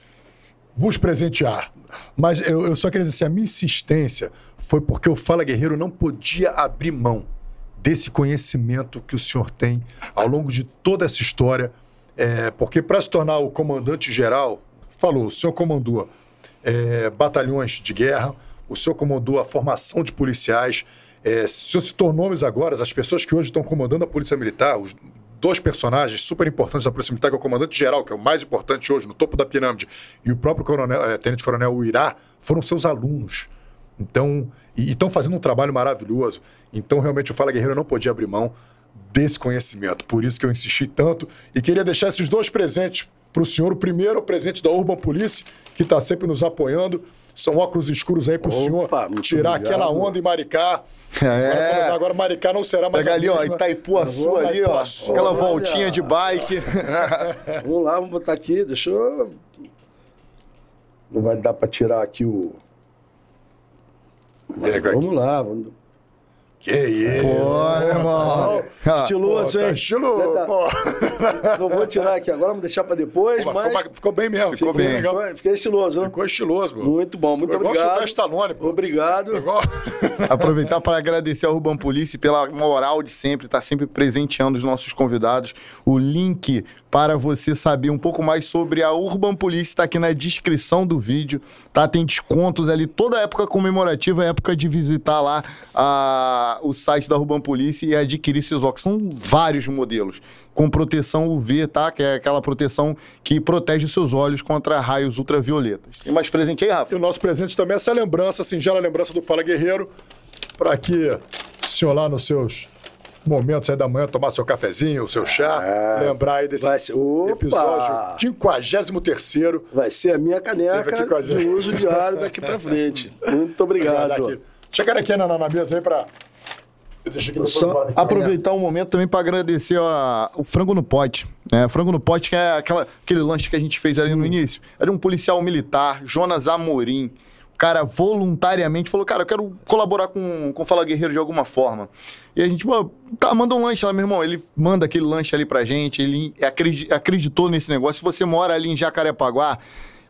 vos 0.76 0.96
presentear. 0.96 1.72
Mas 2.16 2.40
eu, 2.40 2.66
eu 2.66 2.76
só 2.76 2.88
queria 2.90 3.04
dizer 3.04 3.16
assim, 3.16 3.24
a 3.24 3.34
minha 3.34 3.44
insistência 3.44 4.30
foi 4.58 4.80
porque 4.80 5.08
o 5.08 5.16
Fala 5.16 5.44
Guerreiro 5.44 5.76
não 5.76 5.90
podia 5.90 6.50
abrir 6.50 6.90
mão 6.90 7.24
desse 7.82 8.10
conhecimento 8.10 9.00
que 9.00 9.14
o 9.14 9.18
senhor 9.18 9.50
tem 9.50 9.82
ao 10.14 10.26
longo 10.26 10.50
de 10.50 10.64
toda 10.64 11.04
essa 11.04 11.22
história. 11.22 11.72
É, 12.16 12.50
porque 12.50 12.82
para 12.82 13.00
se 13.00 13.08
tornar 13.08 13.38
o 13.38 13.50
comandante 13.50 14.12
geral, 14.12 14.62
falou, 14.98 15.26
o 15.26 15.30
senhor 15.30 15.52
comandou 15.52 16.08
é, 16.62 17.08
batalhões 17.08 17.72
de 17.82 17.92
guerra, 17.94 18.34
o 18.68 18.76
senhor 18.76 18.94
comandou 18.94 19.40
a 19.40 19.44
formação 19.44 20.04
de 20.04 20.12
policiais, 20.12 20.84
é, 21.24 21.44
o 21.44 21.48
senhor 21.48 21.82
citou 21.82 22.12
nomes 22.12 22.42
agora, 22.42 22.80
as 22.80 22.92
pessoas 22.92 23.24
que 23.24 23.34
hoje 23.34 23.48
estão 23.48 23.62
comandando 23.62 24.04
a 24.04 24.06
Polícia 24.06 24.36
Militar, 24.36 24.78
os 24.78 24.94
dois 25.40 25.58
personagens 25.58 26.22
super 26.22 26.46
importantes 26.46 26.84
da 26.84 26.90
Militar, 26.90 27.30
que 27.30 27.34
é 27.34 27.38
o 27.38 27.40
comandante 27.40 27.78
geral, 27.78 28.04
que 28.04 28.12
é 28.12 28.16
o 28.16 28.18
mais 28.18 28.42
importante 28.42 28.92
hoje, 28.92 29.08
no 29.08 29.14
topo 29.14 29.36
da 29.36 29.46
pirâmide, 29.46 29.88
e 30.24 30.30
o 30.30 30.36
próprio 30.36 30.64
coronel, 30.64 31.02
é, 31.02 31.16
tenente 31.16 31.42
coronel 31.42 31.74
Uirá, 31.74 32.16
foram 32.40 32.60
seus 32.60 32.84
alunos. 32.84 33.48
Então, 33.98 34.50
e 34.76 34.90
estão 34.90 35.10
fazendo 35.10 35.36
um 35.36 35.38
trabalho 35.38 35.72
maravilhoso. 35.72 36.40
Então, 36.72 37.00
realmente, 37.00 37.32
o 37.32 37.34
Fala 37.34 37.52
Guerreiro 37.52 37.74
não 37.74 37.84
podia 37.84 38.10
abrir 38.10 38.26
mão 38.26 38.52
desse 39.12 39.38
conhecimento. 39.38 40.04
Por 40.04 40.24
isso 40.24 40.38
que 40.38 40.46
eu 40.46 40.50
insisti 40.50 40.86
tanto 40.86 41.28
e 41.54 41.60
queria 41.60 41.84
deixar 41.84 42.08
esses 42.08 42.28
dois 42.28 42.48
presentes 42.48 43.08
para 43.32 43.42
o 43.42 43.46
senhor. 43.46 43.72
O 43.72 43.76
primeiro, 43.76 44.18
o 44.18 44.22
presente 44.22 44.62
da 44.62 44.70
Urban 44.70 44.96
Police, 44.96 45.44
que 45.74 45.82
está 45.82 46.00
sempre 46.00 46.26
nos 46.26 46.42
apoiando. 46.42 47.02
São 47.40 47.56
óculos 47.56 47.88
escuros 47.88 48.28
aí 48.28 48.36
para 48.36 48.50
o 48.50 48.52
senhor 48.52 48.88
tirar 49.22 49.52
obrigado. 49.52 49.66
aquela 49.66 49.90
onda 49.90 50.18
em 50.18 50.22
Maricá. 50.22 50.82
É. 51.22 51.26
Agora, 51.26 51.94
agora, 51.94 52.14
Maricá 52.14 52.52
não 52.52 52.62
será 52.62 52.90
mais. 52.90 53.06
Pega 53.06 53.16
ali, 53.16 53.28
ó, 53.30 53.42
Itaipu 53.42 53.98
Açu 53.98 54.36
ali, 54.36 54.62
ó. 54.62 54.82
Aquela 54.82 55.32
voltinha 55.32 55.90
de 55.90 56.02
bike. 56.02 56.60
vamos 57.64 57.84
lá, 57.84 57.94
vamos 57.94 58.10
botar 58.10 58.34
aqui. 58.34 58.62
Deixa 58.62 58.90
eu. 58.90 59.32
Não 61.10 61.22
vai 61.22 61.36
dar 61.36 61.54
para 61.54 61.66
tirar 61.66 62.02
aqui 62.02 62.26
o. 62.26 62.52
Vamos 64.48 65.14
lá, 65.14 65.42
vamos. 65.42 65.68
Que 66.60 66.72
isso? 66.72 67.22
Pô, 67.22 67.86
irmão. 67.88 68.62
Estiloso, 69.02 69.52
pô, 69.52 69.58
tá 69.58 69.66
hein? 69.66 69.74
Estiloso, 69.74 70.34
tá. 70.34 70.44
pô. 70.44 71.58
Não 71.58 71.68
vou 71.70 71.86
tirar 71.86 72.16
aqui 72.16 72.30
agora, 72.30 72.48
vamos 72.48 72.60
deixar 72.60 72.84
pra 72.84 72.94
depois, 72.94 73.42
pô, 73.42 73.54
mas... 73.54 73.78
Ficou, 73.78 73.94
ficou, 73.94 74.12
bem 74.12 74.28
mesmo, 74.28 74.54
ficou, 74.54 74.68
ficou 74.68 74.74
bem. 74.74 74.88
Legal. 74.88 75.36
Fiquei 75.36 75.52
estiloso, 75.52 76.00
né? 76.00 76.06
Ficou 76.08 76.22
estiloso, 76.22 76.74
pô. 76.74 76.82
Muito 76.82 77.16
bom, 77.16 77.34
muito 77.34 77.52
ficou 77.52 77.66
obrigado. 77.66 77.92
Igual 77.92 78.04
Stallone, 78.04 78.54
pô. 78.54 78.68
Obrigado. 78.68 79.34
Igual... 79.34 79.62
Aproveitar 80.28 80.82
para 80.82 80.98
agradecer 80.98 81.46
ao 81.46 81.54
Urban 81.54 81.78
Police 81.78 82.18
pela 82.18 82.46
moral 82.50 83.02
de 83.02 83.10
sempre, 83.10 83.46
estar 83.46 83.58
tá 83.58 83.62
sempre 83.62 83.86
presenteando 83.86 84.58
os 84.58 84.64
nossos 84.64 84.92
convidados. 84.92 85.54
O 85.82 85.98
link 85.98 86.62
para 86.90 87.16
você 87.16 87.54
saber 87.54 87.90
um 87.90 87.98
pouco 87.98 88.22
mais 88.22 88.46
sobre 88.46 88.82
a 88.82 88.92
Urban 88.92 89.34
Police 89.34 89.70
está 89.70 89.84
aqui 89.84 89.98
na 89.98 90.12
descrição 90.12 90.86
do 90.86 90.98
vídeo, 90.98 91.40
tá? 91.72 91.86
Tem 91.86 92.04
descontos 92.04 92.68
ali, 92.68 92.86
toda 92.86 93.20
época 93.20 93.46
comemorativa 93.46 94.24
é 94.24 94.28
época 94.28 94.56
de 94.56 94.66
visitar 94.66 95.20
lá 95.20 95.44
a, 95.74 96.58
o 96.62 96.72
site 96.72 97.08
da 97.08 97.16
Urban 97.16 97.40
Police 97.40 97.86
e 97.86 97.94
adquirir 97.94 98.40
esses 98.40 98.62
óculos. 98.62 98.82
São 98.82 99.10
vários 99.14 99.68
modelos, 99.68 100.20
com 100.52 100.68
proteção 100.68 101.28
UV, 101.28 101.66
tá? 101.68 101.92
Que 101.92 102.02
é 102.02 102.14
aquela 102.14 102.40
proteção 102.42 102.96
que 103.22 103.40
protege 103.40 103.86
seus 103.86 104.12
olhos 104.12 104.42
contra 104.42 104.80
raios 104.80 105.18
ultravioletas. 105.18 105.98
Tem 106.02 106.12
mais 106.12 106.28
presente 106.28 106.64
aí, 106.64 106.70
Rafa? 106.70 106.94
E 106.94 106.96
o 106.96 107.00
nosso 107.00 107.20
presente 107.20 107.56
também 107.56 107.74
é 107.74 107.76
essa 107.76 107.92
lembrança, 107.92 108.42
singela 108.42 108.80
lembrança 108.80 109.12
do 109.12 109.22
Fala 109.22 109.42
Guerreiro, 109.42 109.88
para 110.56 110.76
que 110.76 111.16
senhor 111.66 111.92
lá 111.92 112.08
nos 112.08 112.24
seus 112.24 112.68
momentos 113.26 113.68
aí 113.70 113.76
da 113.76 113.86
manhã, 113.88 114.06
tomar 114.06 114.30
seu 114.30 114.44
cafezinho, 114.44 115.04
o 115.04 115.08
seu 115.08 115.24
chá, 115.26 115.62
É. 115.64 116.00
lembrar 116.08 116.34
aí 116.36 116.48
desse 116.48 116.64
ser- 116.78 116.94
episódio 117.30 118.18
53 118.18 119.60
Vai 119.72 119.90
ser 119.90 120.14
a 120.14 120.18
minha 120.18 120.40
caneca 120.40 121.22
de 121.22 121.32
uso 121.46 121.72
diário 121.74 122.18
daqui 122.20 122.40
pra 122.40 122.58
frente. 122.58 123.12
Muito 123.26 123.62
obrigado. 123.62 124.40
Chega 124.72 124.98
aqui 124.98 125.16
na, 125.16 125.26
na 125.26 125.48
mesa 125.48 125.76
aí 125.76 125.80
pra. 125.82 126.06
Deixa 127.02 127.30
aqui 127.30 127.40
no 127.40 127.48
Só. 127.48 127.88
Aproveitar 127.96 128.52
o 128.52 128.58
momento 128.58 128.90
também 128.90 129.08
para 129.08 129.20
agradecer 129.20 129.78
a- 129.80 130.30
o 130.36 130.44
frango 130.44 130.74
no 130.74 130.82
pote. 130.82 131.26
É, 131.50 131.66
frango 131.68 131.90
no 131.90 131.98
pote 131.98 132.28
que 132.30 132.36
é 132.36 132.52
aquela, 132.58 132.86
aquele 133.02 133.20
lanche 133.20 133.48
que 133.48 133.56
a 133.56 133.60
gente 133.60 133.80
fez 133.80 133.98
ali 133.98 134.14
no 134.14 134.24
início. 134.24 134.60
Era 134.78 134.92
um 134.92 134.98
policial 134.98 135.40
militar, 135.42 136.02
Jonas 136.04 136.46
Amorim. 136.46 137.10
Cara 137.60 137.84
voluntariamente 137.84 138.88
falou, 138.88 139.04
cara, 139.04 139.20
eu 139.20 139.26
quero 139.26 139.54
colaborar 139.68 140.08
com, 140.08 140.50
com 140.50 140.64
Fala 140.64 140.82
Guerreiro 140.82 141.12
de 141.12 141.18
alguma 141.18 141.44
forma. 141.44 141.90
E 142.34 142.42
a 142.42 142.48
gente, 142.48 142.64
pô, 142.64 142.90
tá, 143.18 143.34
manda 143.34 143.54
um 143.54 143.62
lanche 143.62 143.84
lá, 143.84 143.92
meu 143.92 144.04
irmão. 144.04 144.24
Ele 144.24 144.42
manda 144.56 144.86
aquele 144.86 145.04
lanche 145.04 145.34
ali 145.34 145.44
pra 145.44 145.62
gente, 145.62 146.00
ele 146.00 146.32
acredi- 146.40 146.90
acreditou 146.90 147.50
nesse 147.50 147.68
negócio. 147.68 147.98
Se 147.98 148.02
você 148.02 148.24
mora 148.24 148.54
ali 148.54 148.70
em 148.70 148.76
Jacarepaguá, 148.78 149.58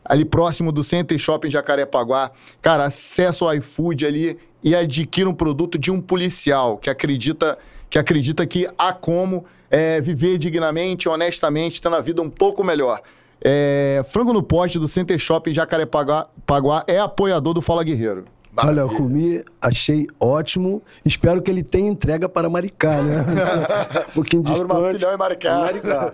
ali 0.05 0.23
próximo 0.23 0.71
do 0.71 0.81
Center 0.81 1.19
Shopping 1.19 1.51
Jacarepaguá. 1.51 2.31
Cara, 2.61 2.85
acessa 2.85 3.43
o 3.43 3.53
iFood 3.53 4.05
ali 4.05 4.37
e 4.63 4.73
adquira 4.73 5.29
um 5.29 5.33
produto 5.33 5.77
de 5.77 5.91
um 5.91 5.99
policial 5.99 6.77
que 6.77 6.89
acredita 6.89 7.57
que, 7.89 7.99
acredita 7.99 8.47
que 8.47 8.65
há 8.77 8.93
como 8.93 9.43
é, 9.69 9.99
viver 9.99 10.37
dignamente, 10.37 11.09
honestamente, 11.09 11.81
tendo 11.81 11.97
a 11.97 11.99
vida 11.99 12.21
um 12.21 12.29
pouco 12.29 12.63
melhor. 12.65 13.01
É, 13.43 14.03
Frango 14.05 14.33
no 14.33 14.43
Pote 14.43 14.77
do 14.77 14.87
Center 14.87 15.17
Shopping 15.17 15.51
Jacarepaguá 15.51 16.29
Paguá, 16.45 16.83
é 16.87 16.99
apoiador 16.99 17.53
do 17.53 17.61
Fala 17.61 17.83
Guerreiro. 17.83 18.25
Olha, 18.55 18.81
eu 18.81 18.89
comi, 18.89 19.43
achei 19.61 20.07
ótimo. 20.19 20.81
Espero 21.05 21.41
que 21.41 21.49
ele 21.49 21.63
tenha 21.63 21.89
entrega 21.89 22.27
para 22.27 22.49
Maricá, 22.49 23.01
né? 23.01 23.25
um 24.09 24.13
pouquinho 24.13 24.43
distante. 24.43 24.71
uma 24.71 24.91
filial 24.91 25.13
em 25.13 25.17
Maricá. 25.17 25.59
Maricá. 25.59 26.13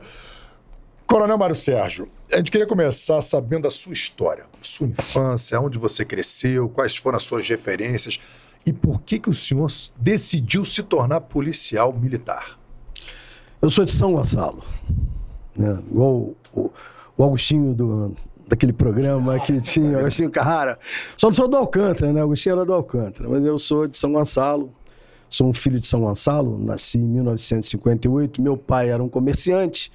Coronel 1.07 1.37
Mário 1.37 1.55
Sérgio, 1.55 2.09
a 2.31 2.35
gente 2.35 2.51
queria 2.51 2.67
começar 2.67 3.21
sabendo 3.21 3.65
a 3.65 3.71
sua 3.71 3.93
história, 3.93 4.45
sua 4.61 4.87
infância, 4.87 5.59
onde 5.59 5.79
você 5.79 6.03
cresceu, 6.03 6.67
quais 6.67 6.97
foram 6.97 7.15
as 7.15 7.23
suas 7.23 7.47
referências 7.47 8.19
e 8.65 8.73
por 8.73 9.01
que, 9.01 9.17
que 9.17 9.29
o 9.29 9.33
senhor 9.33 9.71
decidiu 9.95 10.65
se 10.65 10.83
tornar 10.83 11.21
policial 11.21 11.93
militar. 11.93 12.59
Eu 13.61 13.69
sou 13.69 13.85
de 13.85 13.91
São 13.91 14.11
Gonçalo. 14.11 14.61
Né? 15.55 15.79
Igual 15.89 16.35
o, 16.53 16.71
o 17.17 17.23
Augustinho 17.23 17.73
do, 17.73 18.13
daquele 18.47 18.73
programa 18.73 19.39
que 19.39 19.59
tinha, 19.59 19.97
Agostinho 19.97 20.29
Carrara. 20.29 20.77
Só 21.17 21.27
não 21.27 21.33
sou 21.33 21.47
do 21.47 21.57
Alcântara, 21.57 22.13
né? 22.13 22.21
Agostinho 22.21 22.53
era 22.53 22.65
do 22.65 22.73
Alcântara, 22.73 23.27
mas 23.27 23.43
eu 23.45 23.57
sou 23.57 23.87
de 23.87 23.97
São 23.97 24.13
Gonçalo. 24.13 24.71
Sou 25.29 25.49
um 25.49 25.53
filho 25.53 25.77
de 25.77 25.87
São 25.87 26.01
Gonçalo, 26.01 26.57
nasci 26.57 26.97
em 26.97 27.03
1958. 27.03 28.41
Meu 28.41 28.55
pai 28.55 28.89
era 28.89 29.03
um 29.03 29.09
comerciante 29.09 29.91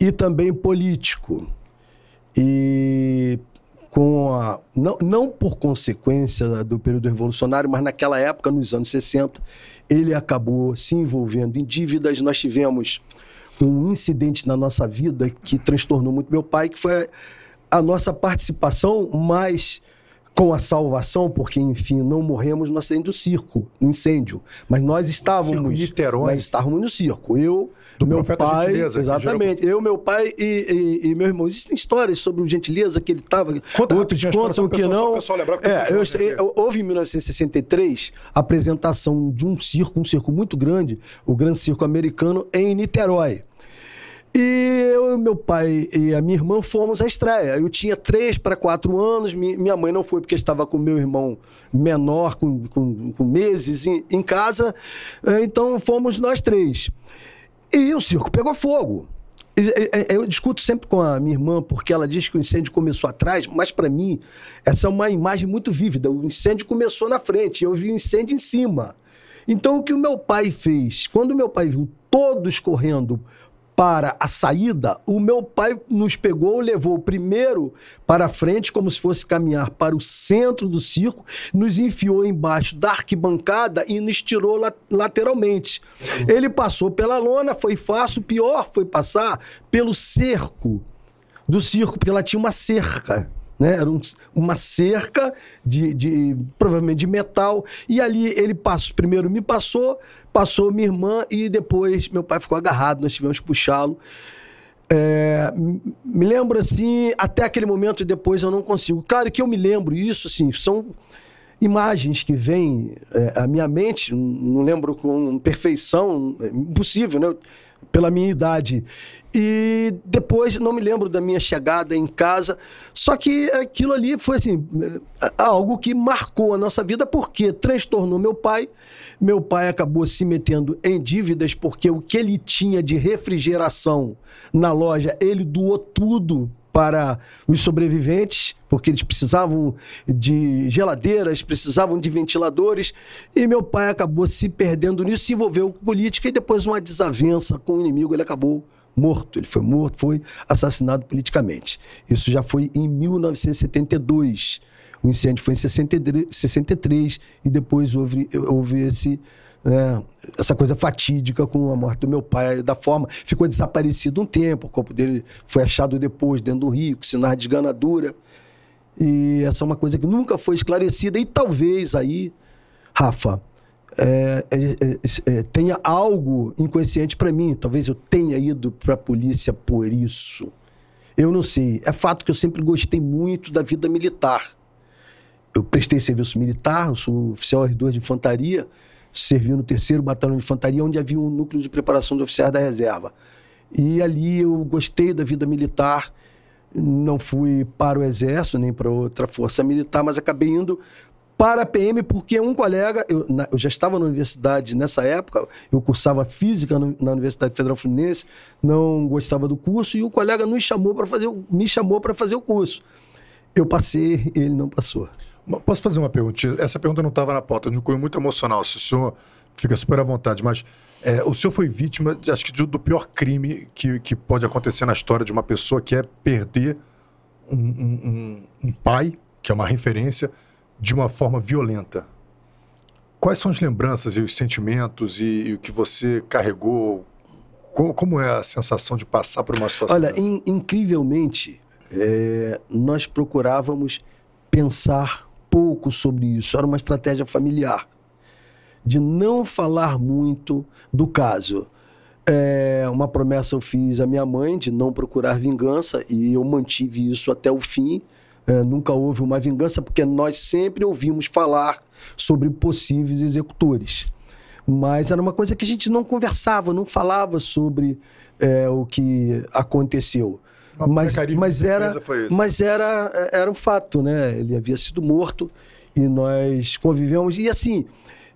e 0.00 0.10
também 0.10 0.52
político. 0.52 1.48
E 2.36 3.38
com 3.90 4.34
a, 4.34 4.60
não, 4.74 4.98
não 5.02 5.30
por 5.30 5.56
consequência 5.56 6.64
do 6.64 6.78
período 6.78 7.08
revolucionário, 7.08 7.70
mas 7.70 7.82
naquela 7.82 8.18
época, 8.18 8.50
nos 8.50 8.74
anos 8.74 8.88
60, 8.88 9.40
ele 9.88 10.12
acabou 10.12 10.74
se 10.74 10.94
envolvendo 10.94 11.56
em 11.56 11.64
dívidas. 11.64 12.20
Nós 12.20 12.38
tivemos 12.38 13.00
um 13.64 13.90
incidente 13.90 14.46
na 14.46 14.56
nossa 14.56 14.86
vida 14.86 15.30
que 15.30 15.58
transtornou 15.58 16.12
muito 16.12 16.30
meu 16.30 16.42
pai, 16.42 16.68
que 16.68 16.78
foi 16.78 17.08
a 17.70 17.82
nossa 17.82 18.12
participação 18.12 19.08
mais 19.10 19.80
com 20.36 20.52
a 20.52 20.58
salvação, 20.58 21.30
porque, 21.30 21.58
enfim, 21.58 22.02
não 22.02 22.20
morremos 22.20 22.68
no 22.70 22.76
acidente 22.78 23.04
do 23.06 23.12
circo, 23.12 23.66
no 23.80 23.88
incêndio. 23.88 24.42
Mas 24.68 24.82
nós 24.82 25.08
estávamos. 25.08 25.56
Circo. 25.78 25.94
Nós 26.32 26.42
estávamos 26.42 26.80
no 26.80 26.88
circo. 26.90 27.38
Eu, 27.38 27.72
Do 27.98 28.06
meu 28.06 28.18
pai. 28.22 28.66
Gentileza, 28.66 29.00
exatamente. 29.00 29.66
Eu, 29.66 29.80
meu 29.80 29.96
pai 29.96 30.34
e, 30.38 31.00
e- 31.02 31.08
e 31.08 31.14
meu 31.14 31.26
irmão. 31.28 31.46
Existem 31.46 31.74
histórias 31.74 32.18
sobre 32.18 32.42
o 32.42 32.46
Gentileza 32.46 33.00
que 33.00 33.12
ele 33.12 33.20
estava. 33.20 33.54
Outros 33.96 34.20
contam 34.36 34.68
que 34.68 34.82
não. 34.90 35.12
É, 35.66 35.90
eu, 35.90 36.02
eu- 36.38 36.52
houve 36.54 36.80
em 36.80 36.82
1963 36.82 38.12
a 38.34 38.40
apresentação 38.40 39.30
de 39.30 39.46
um 39.46 39.58
circo, 39.58 39.98
um 39.98 40.04
circo 40.04 40.30
muito 40.30 40.56
grande, 40.56 40.98
o 41.24 41.34
Grande 41.34 41.58
Circo 41.58 41.84
Americano, 41.84 42.46
em 42.52 42.74
Niterói. 42.74 43.42
E 44.38 44.90
eu, 44.92 45.16
meu 45.16 45.34
pai 45.34 45.88
e 45.96 46.14
a 46.14 46.20
minha 46.20 46.36
irmã 46.36 46.60
fomos 46.60 47.00
à 47.00 47.06
estreia. 47.06 47.56
Eu 47.56 47.70
tinha 47.70 47.96
três 47.96 48.36
para 48.36 48.54
quatro 48.54 49.00
anos, 49.00 49.32
mi- 49.32 49.56
minha 49.56 49.76
mãe 49.78 49.90
não 49.90 50.04
foi 50.04 50.20
porque 50.20 50.34
estava 50.34 50.66
com 50.66 50.76
meu 50.76 50.98
irmão 50.98 51.38
menor, 51.72 52.36
com, 52.36 52.64
com- 52.68 53.12
com 53.12 53.24
meses 53.24 53.86
em, 53.86 54.04
em 54.10 54.22
casa. 54.22 54.74
Então 55.42 55.80
fomos 55.80 56.18
nós 56.18 56.42
três. 56.42 56.90
E 57.72 57.94
o 57.94 58.00
circo 58.00 58.30
pegou 58.30 58.52
fogo. 58.52 59.08
Eu 60.10 60.26
discuto 60.26 60.60
sempre 60.60 60.86
com 60.86 61.00
a 61.00 61.18
minha 61.18 61.34
irmã, 61.34 61.62
porque 61.62 61.90
ela 61.90 62.06
diz 62.06 62.28
que 62.28 62.36
o 62.36 62.40
incêndio 62.40 62.70
começou 62.70 63.08
atrás, 63.08 63.46
mas 63.46 63.70
para 63.70 63.88
mim, 63.88 64.20
essa 64.66 64.86
é 64.86 64.90
uma 64.90 65.08
imagem 65.08 65.48
muito 65.48 65.72
vívida. 65.72 66.10
O 66.10 66.26
incêndio 66.26 66.66
começou 66.66 67.08
na 67.08 67.18
frente, 67.18 67.64
eu 67.64 67.72
vi 67.72 67.90
o 67.90 67.94
incêndio 67.94 68.34
em 68.34 68.38
cima. 68.38 68.94
Então, 69.48 69.78
o 69.78 69.82
que 69.82 69.94
o 69.94 69.98
meu 69.98 70.18
pai 70.18 70.50
fez? 70.50 71.06
Quando 71.06 71.34
meu 71.34 71.48
pai 71.48 71.68
viu 71.70 71.88
todos 72.10 72.60
correndo 72.60 73.18
para 73.76 74.16
a 74.18 74.26
saída, 74.26 74.98
o 75.04 75.20
meu 75.20 75.42
pai 75.42 75.78
nos 75.86 76.16
pegou, 76.16 76.60
levou 76.60 76.98
primeiro 76.98 77.74
para 78.06 78.26
frente, 78.26 78.72
como 78.72 78.90
se 78.90 78.98
fosse 78.98 79.26
caminhar 79.26 79.68
para 79.68 79.94
o 79.94 80.00
centro 80.00 80.66
do 80.66 80.80
circo, 80.80 81.22
nos 81.52 81.78
enfiou 81.78 82.24
embaixo 82.24 82.74
da 82.74 82.90
arquibancada 82.92 83.84
e 83.86 84.00
nos 84.00 84.22
tirou 84.22 84.56
la- 84.56 84.72
lateralmente. 84.90 85.82
Ele 86.26 86.48
passou 86.48 86.90
pela 86.90 87.18
lona, 87.18 87.54
foi 87.54 87.76
fácil, 87.76 88.22
pior 88.22 88.70
foi 88.72 88.86
passar 88.86 89.38
pelo 89.70 89.94
cerco 89.94 90.80
do 91.46 91.60
circo, 91.60 91.98
porque 91.98 92.10
ela 92.10 92.22
tinha 92.22 92.40
uma 92.40 92.50
cerca. 92.50 93.30
Né? 93.58 93.74
Era 93.74 93.90
um- 93.90 94.00
uma 94.34 94.54
cerca 94.54 95.32
de, 95.64 95.94
de- 95.94 96.36
provavelmente 96.58 96.98
de 96.98 97.06
metal. 97.06 97.64
E 97.88 98.00
ali 98.00 98.26
ele 98.38 98.54
passou, 98.54 98.94
primeiro 98.94 99.30
me 99.30 99.40
passou, 99.40 99.98
passou 100.32 100.70
minha 100.72 100.86
irmã 100.88 101.24
e 101.30 101.48
depois 101.48 102.08
meu 102.08 102.22
pai 102.22 102.38
ficou 102.40 102.58
agarrado, 102.58 103.00
nós 103.02 103.14
tivemos 103.14 103.40
que 103.40 103.46
puxá-lo. 103.46 103.98
É, 104.88 105.52
me 106.04 106.24
lembro 106.24 106.58
assim, 106.60 107.12
até 107.18 107.44
aquele 107.44 107.66
momento 107.66 108.02
e 108.02 108.04
depois 108.04 108.42
eu 108.42 108.50
não 108.50 108.62
consigo. 108.62 109.02
Claro 109.06 109.30
que 109.32 109.42
eu 109.42 109.46
me 109.46 109.56
lembro, 109.56 109.94
isso 109.94 110.28
assim, 110.28 110.52
são 110.52 110.86
imagens 111.60 112.22
que 112.22 112.34
vêm 112.34 112.94
é, 113.12 113.40
à 113.40 113.46
minha 113.46 113.66
mente, 113.66 114.14
não 114.14 114.62
lembro 114.62 114.94
com 114.94 115.38
perfeição, 115.38 116.36
é 116.40 116.46
impossível, 116.48 117.18
né? 117.18 117.34
Pela 117.92 118.10
minha 118.10 118.30
idade. 118.30 118.84
E 119.34 119.94
depois 120.04 120.58
não 120.58 120.72
me 120.72 120.80
lembro 120.80 121.08
da 121.08 121.20
minha 121.20 121.38
chegada 121.38 121.94
em 121.94 122.06
casa. 122.06 122.56
Só 122.92 123.16
que 123.16 123.50
aquilo 123.50 123.92
ali 123.92 124.18
foi 124.18 124.36
assim, 124.36 124.66
é, 125.22 125.32
algo 125.36 125.78
que 125.78 125.94
marcou 125.94 126.54
a 126.54 126.58
nossa 126.58 126.82
vida 126.82 127.04
porque 127.04 127.52
transtornou 127.52 128.18
meu 128.18 128.34
pai. 128.34 128.68
Meu 129.20 129.40
pai 129.40 129.68
acabou 129.68 130.06
se 130.06 130.24
metendo 130.24 130.78
em 130.82 131.00
dívidas 131.00 131.54
porque 131.54 131.90
o 131.90 132.00
que 132.00 132.16
ele 132.16 132.38
tinha 132.38 132.82
de 132.82 132.96
refrigeração 132.96 134.16
na 134.52 134.72
loja, 134.72 135.16
ele 135.20 135.44
doou 135.44 135.78
tudo 135.78 136.50
para 136.76 137.18
os 137.48 137.62
sobreviventes, 137.62 138.54
porque 138.68 138.90
eles 138.90 139.02
precisavam 139.02 139.74
de 140.06 140.68
geladeiras, 140.68 141.40
precisavam 141.42 141.98
de 141.98 142.10
ventiladores, 142.10 142.92
e 143.34 143.46
meu 143.46 143.62
pai 143.62 143.88
acabou 143.88 144.26
se 144.26 144.46
perdendo 144.46 145.02
nisso, 145.02 145.24
se 145.24 145.32
envolveu 145.32 145.72
com 145.72 145.82
política 145.82 146.28
e 146.28 146.32
depois 146.32 146.66
uma 146.66 146.78
desavença 146.78 147.58
com 147.58 147.78
o 147.78 147.80
inimigo, 147.80 148.14
ele 148.14 148.20
acabou 148.20 148.62
morto, 148.94 149.38
ele 149.38 149.46
foi 149.46 149.62
morto, 149.62 149.98
foi 149.98 150.20
assassinado 150.46 151.06
politicamente. 151.06 151.80
Isso 152.10 152.30
já 152.30 152.42
foi 152.42 152.70
em 152.74 152.86
1972. 152.86 154.60
O 155.02 155.08
incêndio 155.08 155.42
foi 155.42 155.52
em 155.52 155.56
63, 155.56 156.26
63 156.30 157.20
e 157.42 157.48
depois 157.48 157.94
houve, 157.94 158.28
houve 158.34 158.82
esse 158.82 159.18
né, 159.66 160.00
essa 160.38 160.54
coisa 160.54 160.76
fatídica 160.76 161.44
com 161.44 161.72
a 161.72 161.76
morte 161.76 162.00
do 162.00 162.08
meu 162.08 162.22
pai, 162.22 162.62
da 162.62 162.74
forma. 162.76 163.08
Ficou 163.10 163.48
desaparecido 163.48 164.22
um 164.22 164.26
tempo, 164.26 164.68
o 164.68 164.70
corpo 164.70 164.94
dele 164.94 165.24
foi 165.44 165.64
achado 165.64 165.98
depois, 165.98 166.40
dentro 166.40 166.60
do 166.60 166.68
rio, 166.68 166.96
com 166.96 167.02
sinais 167.02 167.36
de 167.36 167.44
esganadura. 167.48 168.14
E 168.98 169.42
essa 169.42 169.64
é 169.64 169.66
uma 169.66 169.74
coisa 169.74 169.98
que 169.98 170.06
nunca 170.06 170.38
foi 170.38 170.54
esclarecida. 170.54 171.18
E 171.18 171.26
talvez 171.26 171.96
aí, 171.96 172.32
Rafa, 172.94 173.42
é, 173.98 174.44
é, 174.50 174.56
é, 174.56 175.38
é, 175.38 175.42
tenha 175.42 175.80
algo 175.82 176.54
inconsciente 176.56 177.16
para 177.16 177.32
mim. 177.32 177.54
Talvez 177.54 177.88
eu 177.88 177.94
tenha 177.94 178.38
ido 178.38 178.70
para 178.70 178.94
a 178.94 178.96
polícia 178.96 179.52
por 179.52 179.92
isso. 179.92 180.52
Eu 181.16 181.32
não 181.32 181.42
sei. 181.42 181.82
É 181.84 181.92
fato 181.92 182.24
que 182.24 182.30
eu 182.30 182.34
sempre 182.34 182.62
gostei 182.62 183.00
muito 183.00 183.52
da 183.52 183.62
vida 183.62 183.88
militar. 183.88 184.48
Eu 185.52 185.64
prestei 185.64 185.98
serviço 185.98 186.38
militar, 186.38 186.88
eu 186.88 186.96
sou 186.96 187.32
oficial 187.32 187.66
R2 187.66 187.92
de 187.92 187.98
infantaria, 187.98 188.68
servi 189.20 189.50
no 189.52 189.62
terceiro 189.62 190.02
batalhão 190.02 190.36
de 190.36 190.42
infantaria, 190.42 190.84
onde 190.84 190.98
havia 190.98 191.18
um 191.18 191.30
núcleo 191.30 191.60
de 191.62 191.68
preparação 191.68 192.16
de 192.16 192.22
oficiais 192.22 192.52
da 192.52 192.58
reserva. 192.58 193.12
E 193.76 194.00
ali 194.02 194.40
eu 194.40 194.56
gostei 194.64 195.12
da 195.12 195.24
vida 195.24 195.44
militar, 195.46 196.12
não 196.74 197.18
fui 197.18 197.66
para 197.78 197.98
o 197.98 198.02
exército 198.02 198.58
nem 198.58 198.72
para 198.72 198.90
outra 198.90 199.26
força 199.26 199.62
militar, 199.62 200.02
mas 200.02 200.18
acabei 200.18 200.48
indo 200.50 200.78
para 201.36 201.62
a 201.62 201.66
PM, 201.66 202.02
porque 202.02 202.40
um 202.40 202.54
colega, 202.54 203.04
eu, 203.10 203.26
na- 203.28 203.46
eu 203.52 203.58
já 203.58 203.68
estava 203.68 203.98
na 203.98 204.06
universidade 204.06 204.74
nessa 204.74 205.02
época, 205.04 205.46
eu 205.70 205.80
cursava 205.82 206.24
física 206.24 206.78
no- 206.78 206.96
na 207.00 207.12
Universidade 207.12 207.54
Federal 207.54 207.76
Fluminense, 207.76 208.24
não 208.62 209.06
gostava 209.06 209.46
do 209.46 209.54
curso, 209.56 209.98
e 209.98 210.02
o 210.02 210.10
colega 210.10 210.46
nos 210.46 210.62
chamou 210.62 210.94
para 210.94 211.04
fazer, 211.04 211.28
me 211.50 211.68
chamou 211.68 212.00
para 212.00 212.14
fazer 212.14 212.36
o 212.36 212.40
curso. 212.40 212.82
Eu 213.54 213.66
passei, 213.66 214.32
ele 214.34 214.50
não 214.50 214.68
passou. 214.68 215.08
Posso 215.64 215.80
fazer 215.82 215.98
uma 216.00 216.08
pergunta? 216.10 216.56
Essa 216.58 216.78
pergunta 216.78 217.02
não 217.02 217.08
estava 217.10 217.32
na 217.32 217.40
pauta, 217.42 217.70
de 217.70 217.78
um 217.78 217.80
cunho 217.80 217.98
muito 217.98 218.18
emocional. 218.18 218.64
Se 218.64 218.76
o 218.76 218.80
senhor 218.80 219.14
fica 219.56 219.76
super 219.76 220.00
à 220.00 220.02
vontade, 220.02 220.42
mas 220.42 220.64
é, 221.02 221.22
o 221.22 221.32
senhor 221.32 221.52
foi 221.52 221.68
vítima, 221.68 222.14
de- 222.14 222.30
acho 222.30 222.44
que 222.44 222.52
de- 222.52 222.66
do 222.66 222.78
pior 222.78 223.06
crime 223.06 223.68
que, 223.74 224.00
que 224.00 224.16
pode 224.16 224.44
acontecer 224.44 224.84
na 224.86 224.92
história 224.92 225.24
de 225.24 225.30
uma 225.32 225.42
pessoa, 225.42 225.80
que 225.80 225.94
é 225.94 226.02
perder 226.24 226.76
um, 227.48 227.56
um- 227.56 228.00
um- 228.64 228.68
um 228.68 228.72
pai, 228.72 229.16
que 229.40 229.52
é 229.52 229.54
uma 229.54 229.66
referência, 229.66 230.30
de 230.80 230.92
uma 230.92 231.08
forma 231.08 231.38
violenta. 231.38 232.04
Quais 233.20 233.38
são 233.38 233.50
as 233.50 233.60
lembranças 233.60 234.16
e 234.16 234.20
os 234.20 234.36
sentimentos 234.36 235.20
e, 235.20 235.24
e 235.48 235.54
o 235.54 235.58
que 235.58 235.70
você 235.70 236.22
carregou? 236.28 237.04
Co- 237.72 237.94
Como, 237.94 238.20
é 238.20 238.38
a 238.38 238.42
sensação 238.42 238.96
de 238.96 239.06
passar 239.06 239.42
por 239.44 239.56
uma 239.56 239.68
situação 239.68 239.96
Olha, 239.96 240.12
in- 240.18 240.42
incrivelmente, 240.44 241.60
é, 241.90 242.60
nós 242.68 243.06
procurávamos 243.06 244.00
pensar 244.50 245.26
pouco 245.56 245.90
sobre 245.90 246.26
isso. 246.26 246.54
Era 246.58 246.66
uma 246.66 246.76
estratégia 246.76 247.24
familiar 247.24 247.88
de 248.84 249.00
não 249.00 249.42
falar 249.42 249.98
muito 249.98 250.66
do 250.92 251.06
caso. 251.06 251.66
É, 252.26 252.84
uma 252.92 253.08
promessa 253.08 253.54
eu 253.54 253.60
fiz 253.62 253.98
à 253.98 254.06
minha 254.06 254.26
mãe 254.26 254.58
de 254.58 254.70
não 254.70 254.92
procurar 254.92 255.38
vingança 255.38 256.04
e 256.10 256.34
eu 256.34 256.44
mantive 256.44 257.10
isso 257.10 257.32
até 257.32 257.50
o 257.50 257.58
fim. 257.58 258.02
É, 258.46 258.62
nunca 258.62 258.92
houve 258.92 259.22
uma 259.22 259.40
vingança 259.40 259.80
porque 259.80 260.04
nós 260.04 260.36
sempre 260.36 260.84
ouvimos 260.84 261.24
falar 261.24 261.82
sobre 262.18 262.50
possíveis 262.50 263.22
executores. 263.22 264.12
Mas 264.66 265.10
era 265.10 265.22
uma 265.22 265.32
coisa 265.32 265.56
que 265.56 265.64
a 265.64 265.68
gente 265.68 265.88
não 265.88 266.04
conversava, 266.04 266.74
não 266.74 266.84
falava 266.84 267.40
sobre 267.40 267.98
é, 268.38 268.68
o 268.68 268.84
que 268.84 269.42
aconteceu. 269.54 270.38
Uma 270.78 270.86
Mas, 270.86 271.16
mas 271.36 271.64
era, 271.64 271.94
mas 272.30 272.60
era, 272.60 273.10
era 273.32 273.50
um 273.50 273.54
fato, 273.54 274.02
né? 274.02 274.38
Ele 274.38 274.56
havia 274.56 274.76
sido 274.76 275.00
morto 275.00 275.50
e 275.94 276.00
nós 276.00 276.76
convivemos. 276.76 277.38
E 277.38 277.48
assim, 277.48 277.86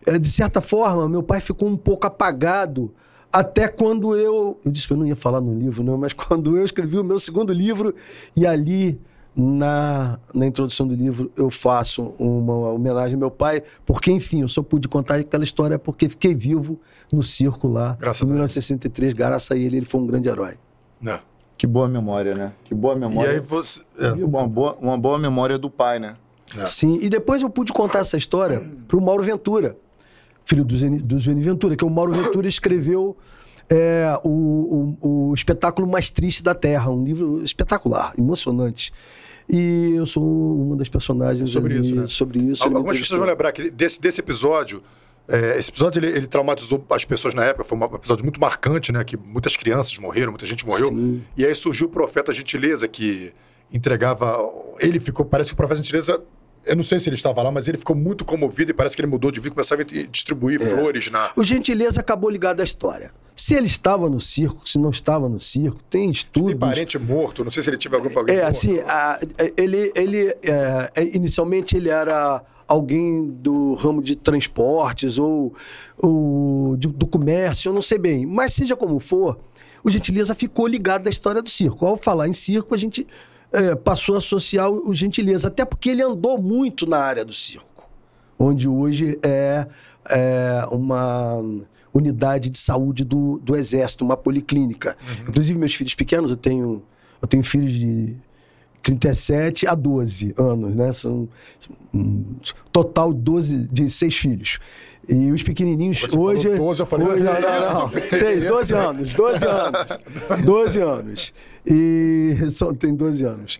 eh, 0.06 0.18
de 0.18 0.28
certa 0.30 0.60
forma, 0.60 1.08
meu 1.08 1.22
pai 1.22 1.40
ficou 1.40 1.68
um 1.68 1.76
pouco 1.76 2.06
apagado 2.06 2.92
até 3.30 3.68
quando 3.68 4.16
eu. 4.16 4.58
Eu 4.64 4.72
disse 4.72 4.86
que 4.86 4.92
eu 4.94 4.96
não 4.96 5.06
ia 5.06 5.16
falar 5.16 5.40
no 5.40 5.56
livro, 5.56 5.84
não, 5.84 5.98
mas 5.98 6.12
quando 6.14 6.56
eu 6.56 6.64
escrevi 6.64 6.98
o 6.98 7.04
meu 7.04 7.18
segundo 7.18 7.52
livro 7.52 7.94
e 8.34 8.46
ali. 8.46 8.98
Na, 9.32 10.18
na 10.34 10.44
introdução 10.44 10.88
do 10.88 10.94
livro, 10.94 11.30
eu 11.36 11.50
faço 11.50 12.12
uma 12.18 12.72
homenagem 12.72 13.14
ao 13.14 13.20
meu 13.20 13.30
pai, 13.30 13.62
porque, 13.86 14.10
enfim, 14.10 14.42
eu 14.42 14.48
só 14.48 14.60
pude 14.60 14.88
contar 14.88 15.20
aquela 15.20 15.44
história 15.44 15.78
porque 15.78 16.08
fiquei 16.08 16.34
vivo 16.34 16.80
no 17.12 17.22
circo 17.22 17.68
lá, 17.68 17.96
Graças 17.98 18.22
em 18.22 18.24
a 18.24 18.26
Deus. 18.26 18.34
1963, 18.34 19.12
graças 19.12 19.52
a 19.52 19.56
ele, 19.56 19.76
ele 19.76 19.86
foi 19.86 20.00
um 20.00 20.06
grande 20.06 20.28
herói. 20.28 20.56
Né? 21.00 21.20
Que 21.60 21.66
boa 21.66 21.86
memória, 21.86 22.34
né? 22.34 22.52
Que 22.64 22.74
boa 22.74 22.94
E 22.94 22.98
memória. 22.98 23.32
aí 23.32 23.40
você. 23.40 23.82
é. 23.98 24.16
E 24.16 24.24
uma, 24.24 24.48
boa, 24.48 24.78
uma 24.80 24.96
boa 24.96 25.18
memória 25.18 25.58
do 25.58 25.68
pai, 25.68 25.98
né? 25.98 26.16
É. 26.56 26.64
Sim, 26.64 26.98
e 27.02 27.08
depois 27.10 27.42
eu 27.42 27.50
pude 27.50 27.70
contar 27.70 27.98
essa 27.98 28.16
história 28.16 28.62
para 28.88 28.96
o 28.96 29.00
Mauro 29.02 29.22
Ventura, 29.22 29.76
filho 30.42 30.64
do 30.64 30.74
Zeni, 30.78 30.98
do 31.00 31.18
Zeni 31.18 31.42
Ventura, 31.42 31.76
que 31.76 31.84
o 31.84 31.90
Mauro 31.90 32.12
Ventura 32.14 32.48
escreveu 32.48 33.14
é, 33.68 34.18
o, 34.24 34.96
o, 35.02 35.28
o 35.28 35.34
espetáculo 35.34 35.86
mais 35.86 36.10
triste 36.10 36.42
da 36.42 36.54
Terra, 36.54 36.90
um 36.90 37.04
livro 37.04 37.42
espetacular, 37.42 38.14
emocionante. 38.16 38.90
E 39.46 39.92
eu 39.96 40.06
sou 40.06 40.24
uma 40.62 40.76
das 40.76 40.88
personagens 40.88 41.50
Sobre 41.50 41.74
ali, 41.74 41.82
isso, 41.86 41.94
né? 41.94 42.06
sobre 42.08 42.38
isso. 42.38 42.64
Algumas 42.64 42.98
pessoas 42.98 43.18
vão 43.18 43.28
lembrar 43.28 43.52
que 43.52 43.70
desse, 43.70 44.00
desse 44.00 44.20
episódio, 44.20 44.82
é, 45.30 45.56
esse 45.58 45.70
episódio 45.70 46.00
ele, 46.00 46.08
ele 46.08 46.26
traumatizou 46.26 46.84
as 46.90 47.04
pessoas 47.04 47.32
na 47.34 47.44
época, 47.44 47.64
foi 47.64 47.78
um 47.78 47.84
episódio 47.94 48.24
muito 48.24 48.40
marcante, 48.40 48.90
né? 48.92 49.04
Que 49.04 49.16
muitas 49.16 49.56
crianças 49.56 49.96
morreram, 49.98 50.32
muita 50.32 50.44
gente 50.46 50.66
morreu. 50.66 50.88
Sim. 50.88 51.22
E 51.36 51.46
aí 51.46 51.54
surgiu 51.54 51.86
o 51.86 51.90
Profeta 51.90 52.32
Gentileza, 52.32 52.86
que 52.88 53.32
entregava. 53.72 54.38
Ele 54.78 54.98
ficou, 55.00 55.24
parece 55.24 55.50
que 55.50 55.54
o 55.54 55.56
Profeta 55.56 55.76
Gentileza. 55.82 56.20
Eu 56.66 56.76
não 56.76 56.82
sei 56.82 56.98
se 56.98 57.08
ele 57.08 57.16
estava 57.16 57.42
lá, 57.42 57.50
mas 57.50 57.68
ele 57.68 57.78
ficou 57.78 57.96
muito 57.96 58.22
comovido 58.22 58.70
e 58.70 58.74
parece 58.74 58.94
que 58.94 59.00
ele 59.00 59.10
mudou 59.10 59.30
de 59.30 59.40
vida, 59.40 59.54
começava 59.54 59.80
a 59.80 59.84
distribuir 59.84 60.60
flores 60.60 61.10
na. 61.10 61.30
O 61.34 61.42
Gentileza 61.42 62.00
acabou 62.00 62.28
ligado 62.28 62.60
à 62.60 62.64
história. 62.64 63.12
Se 63.34 63.54
ele 63.54 63.66
estava 63.66 64.10
no 64.10 64.20
circo, 64.20 64.68
se 64.68 64.78
não 64.78 64.90
estava 64.90 65.26
no 65.26 65.40
circo, 65.40 65.78
tem 65.88 66.10
estudos. 66.10 66.50
Tem 66.50 66.58
parente 66.58 66.98
morto, 66.98 67.42
não 67.42 67.50
sei 67.50 67.62
se 67.62 67.70
ele 67.70 67.78
tive 67.78 67.96
algum 67.96 68.10
alguém 68.14 68.36
É, 68.36 68.40
morto. 68.42 68.50
assim, 68.50 68.78
a- 68.80 69.18
ele, 69.56 69.90
ele 69.96 70.26
é, 70.42 70.90
é, 70.96 71.02
inicialmente 71.16 71.78
ele 71.78 71.88
era 71.88 72.42
alguém 72.70 73.26
do 73.26 73.74
ramo 73.74 74.00
de 74.00 74.14
transportes 74.14 75.18
ou, 75.18 75.52
ou 75.98 76.76
de- 76.76 76.86
do 76.88 77.04
comércio, 77.06 77.68
eu 77.68 77.74
não 77.74 77.82
sei 77.82 77.98
bem. 77.98 78.24
Mas 78.24 78.54
seja 78.54 78.76
como 78.76 79.00
for, 79.00 79.38
o 79.82 79.90
Gentileza 79.90 80.34
ficou 80.34 80.68
ligado 80.68 81.08
à 81.08 81.10
história 81.10 81.42
do 81.42 81.50
circo. 81.50 81.84
Ao 81.84 81.96
falar 81.96 82.28
em 82.28 82.32
circo, 82.32 82.72
a 82.72 82.78
gente 82.78 83.06
é, 83.52 83.74
passou 83.74 84.14
a 84.14 84.18
associar 84.18 84.70
o 84.70 84.94
Gentileza, 84.94 85.48
até 85.48 85.64
porque 85.64 85.90
ele 85.90 86.02
andou 86.02 86.40
muito 86.40 86.86
na 86.88 86.98
área 86.98 87.24
do 87.24 87.32
circo, 87.32 87.90
onde 88.38 88.68
hoje 88.68 89.18
é, 89.22 89.66
é 90.08 90.62
uma 90.70 91.42
unidade 91.92 92.48
de 92.50 92.58
saúde 92.58 93.02
do, 93.04 93.40
do 93.42 93.56
Exército, 93.56 94.04
uma 94.04 94.16
policlínica. 94.16 94.96
Inclusive, 95.28 95.58
meus 95.58 95.74
filhos 95.74 95.96
pequenos, 95.96 96.30
eu 96.30 96.36
tenho, 96.36 96.82
eu 97.20 97.26
tenho 97.26 97.42
filhos 97.42 97.72
de 97.72 98.14
37 98.82 99.66
a 99.66 99.74
12 99.74 100.34
anos, 100.38 100.74
né? 100.74 100.92
São 100.92 101.28
um 101.92 102.24
total 102.72 103.12
12 103.12 103.64
de 103.70 103.90
seis 103.90 104.16
filhos. 104.16 104.58
E 105.08 105.32
os 105.32 105.42
pequenininhos 105.42 106.00
Você 106.00 106.16
hoje. 106.18 106.42
falou 106.50 106.66
12, 106.68 106.80
eu 106.82 106.86
falei, 106.86 107.06
hoje, 107.08 107.22
não, 107.22 107.34
"Que 107.34 107.40
não, 107.42 107.72
não. 107.90 107.98
isso?" 107.98 108.08
Seis, 108.18 108.44
12 108.44 108.74
anos, 108.74 109.12
12 109.12 109.46
anos. 109.46 109.88
12 110.44 110.80
anos. 110.80 111.34
E 111.66 112.36
são, 112.50 112.74
tem 112.74 112.94
12 112.94 113.24
anos. 113.24 113.58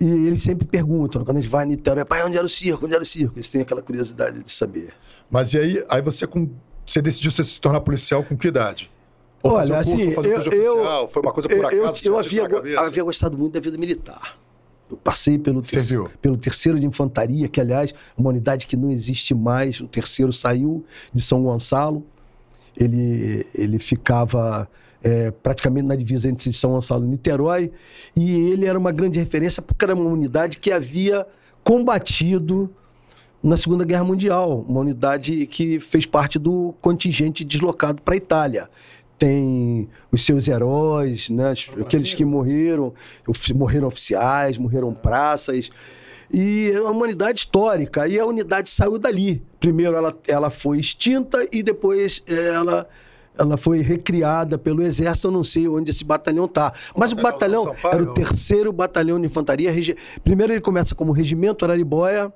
E 0.00 0.06
eles 0.06 0.42
sempre 0.42 0.66
perguntam, 0.66 1.24
quando 1.24 1.38
a 1.38 1.40
gente 1.40 1.50
vai 1.50 1.64
em 1.64 1.68
Niterói, 1.68 2.04
pai, 2.04 2.24
onde 2.24 2.36
era 2.36 2.46
o 2.46 2.48
circo? 2.48 2.86
Onde 2.86 2.94
era 2.94 3.02
o 3.02 3.06
circo? 3.06 3.36
Eles 3.36 3.48
têm 3.48 3.60
aquela 3.60 3.82
curiosidade 3.82 4.42
de 4.42 4.50
saber. 4.52 4.90
Mas 5.30 5.52
e 5.54 5.58
aí, 5.58 5.84
aí 5.88 6.00
você, 6.00 6.26
com, 6.26 6.48
você 6.86 7.02
decidiu 7.02 7.30
se 7.30 7.44
se 7.44 7.60
tornar 7.60 7.80
policial 7.80 8.22
com 8.24 8.36
que 8.36 8.48
idade? 8.48 8.90
Ou 9.42 9.52
Olha, 9.52 9.76
curso, 9.76 9.92
assim, 9.94 10.10
eu, 10.10 10.22
eu, 10.22 10.40
oficial? 10.40 11.08
Foi 11.08 11.22
uma 11.22 11.32
coisa 11.32 11.48
por 11.48 11.56
eu, 11.58 11.66
acaso? 11.66 12.08
eu, 12.08 12.12
eu 12.12 12.18
havia, 12.18 12.80
havia 12.80 13.04
gostado 13.04 13.36
muito 13.36 13.54
da 13.54 13.60
vida 13.60 13.76
militar. 13.76 14.38
Eu 14.90 14.96
passei 14.96 15.38
pelo, 15.38 15.60
ter- 15.60 15.82
Serviu. 15.82 16.10
pelo 16.22 16.36
terceiro 16.36 16.78
de 16.80 16.86
infantaria, 16.86 17.46
que, 17.48 17.60
aliás, 17.60 17.90
é 17.92 17.94
uma 18.20 18.30
unidade 18.30 18.66
que 18.66 18.76
não 18.76 18.90
existe 18.90 19.34
mais. 19.34 19.80
O 19.80 19.86
terceiro 19.86 20.32
saiu 20.32 20.84
de 21.12 21.22
São 21.22 21.42
Gonçalo. 21.42 22.04
Ele, 22.76 23.46
ele 23.54 23.78
ficava 23.78 24.68
é, 25.02 25.30
praticamente 25.30 25.86
na 25.86 25.96
divisa 25.96 26.28
entre 26.28 26.52
São 26.52 26.70
Gonçalo 26.72 27.04
e 27.04 27.08
Niterói. 27.08 27.70
E 28.16 28.30
ele 28.50 28.66
era 28.66 28.78
uma 28.78 28.92
grande 28.92 29.18
referência 29.18 29.60
porque 29.62 29.84
era 29.84 29.94
uma 29.94 30.08
unidade 30.08 30.58
que 30.58 30.72
havia 30.72 31.26
combatido 31.62 32.70
na 33.42 33.56
Segunda 33.56 33.84
Guerra 33.84 34.02
Mundial, 34.02 34.64
uma 34.68 34.80
unidade 34.80 35.46
que 35.46 35.78
fez 35.78 36.04
parte 36.06 36.38
do 36.38 36.74
contingente 36.80 37.44
deslocado 37.44 38.02
para 38.02 38.14
a 38.14 38.16
Itália. 38.16 38.68
Tem 39.18 39.88
os 40.12 40.24
seus 40.24 40.46
heróis, 40.46 41.28
né? 41.28 41.52
aqueles 41.80 42.14
que 42.14 42.24
morreram, 42.24 42.94
morreram 43.54 43.88
oficiais, 43.88 44.56
morreram 44.56 44.94
praças. 44.94 45.70
E 46.32 46.70
é 46.72 46.80
uma 46.80 47.04
unidade 47.04 47.40
histórica. 47.40 48.06
E 48.06 48.18
a 48.18 48.26
unidade 48.26 48.68
saiu 48.68 48.98
dali. 48.98 49.42
Primeiro 49.58 49.96
ela, 49.96 50.16
ela 50.26 50.50
foi 50.50 50.78
extinta 50.78 51.46
e 51.50 51.62
depois 51.62 52.22
eh, 52.26 52.48
ela, 52.54 52.88
ela 53.36 53.56
foi 53.56 53.80
recriada 53.80 54.58
pelo 54.58 54.82
Exército. 54.82 55.28
Eu 55.28 55.32
não 55.32 55.42
sei 55.42 55.66
onde 55.66 55.90
esse 55.90 56.04
batalhão 56.04 56.44
está. 56.44 56.72
Mas 56.94 57.12
o 57.12 57.16
Batalhão 57.16 57.74
era 57.84 58.02
o 58.02 58.12
terceiro 58.12 58.72
batalhão 58.72 59.18
de 59.18 59.26
infantaria. 59.26 59.72
Primeiro 60.22 60.52
ele 60.52 60.60
começa 60.60 60.94
como 60.94 61.12
Regimento 61.12 61.64
Araribóia. 61.64 62.32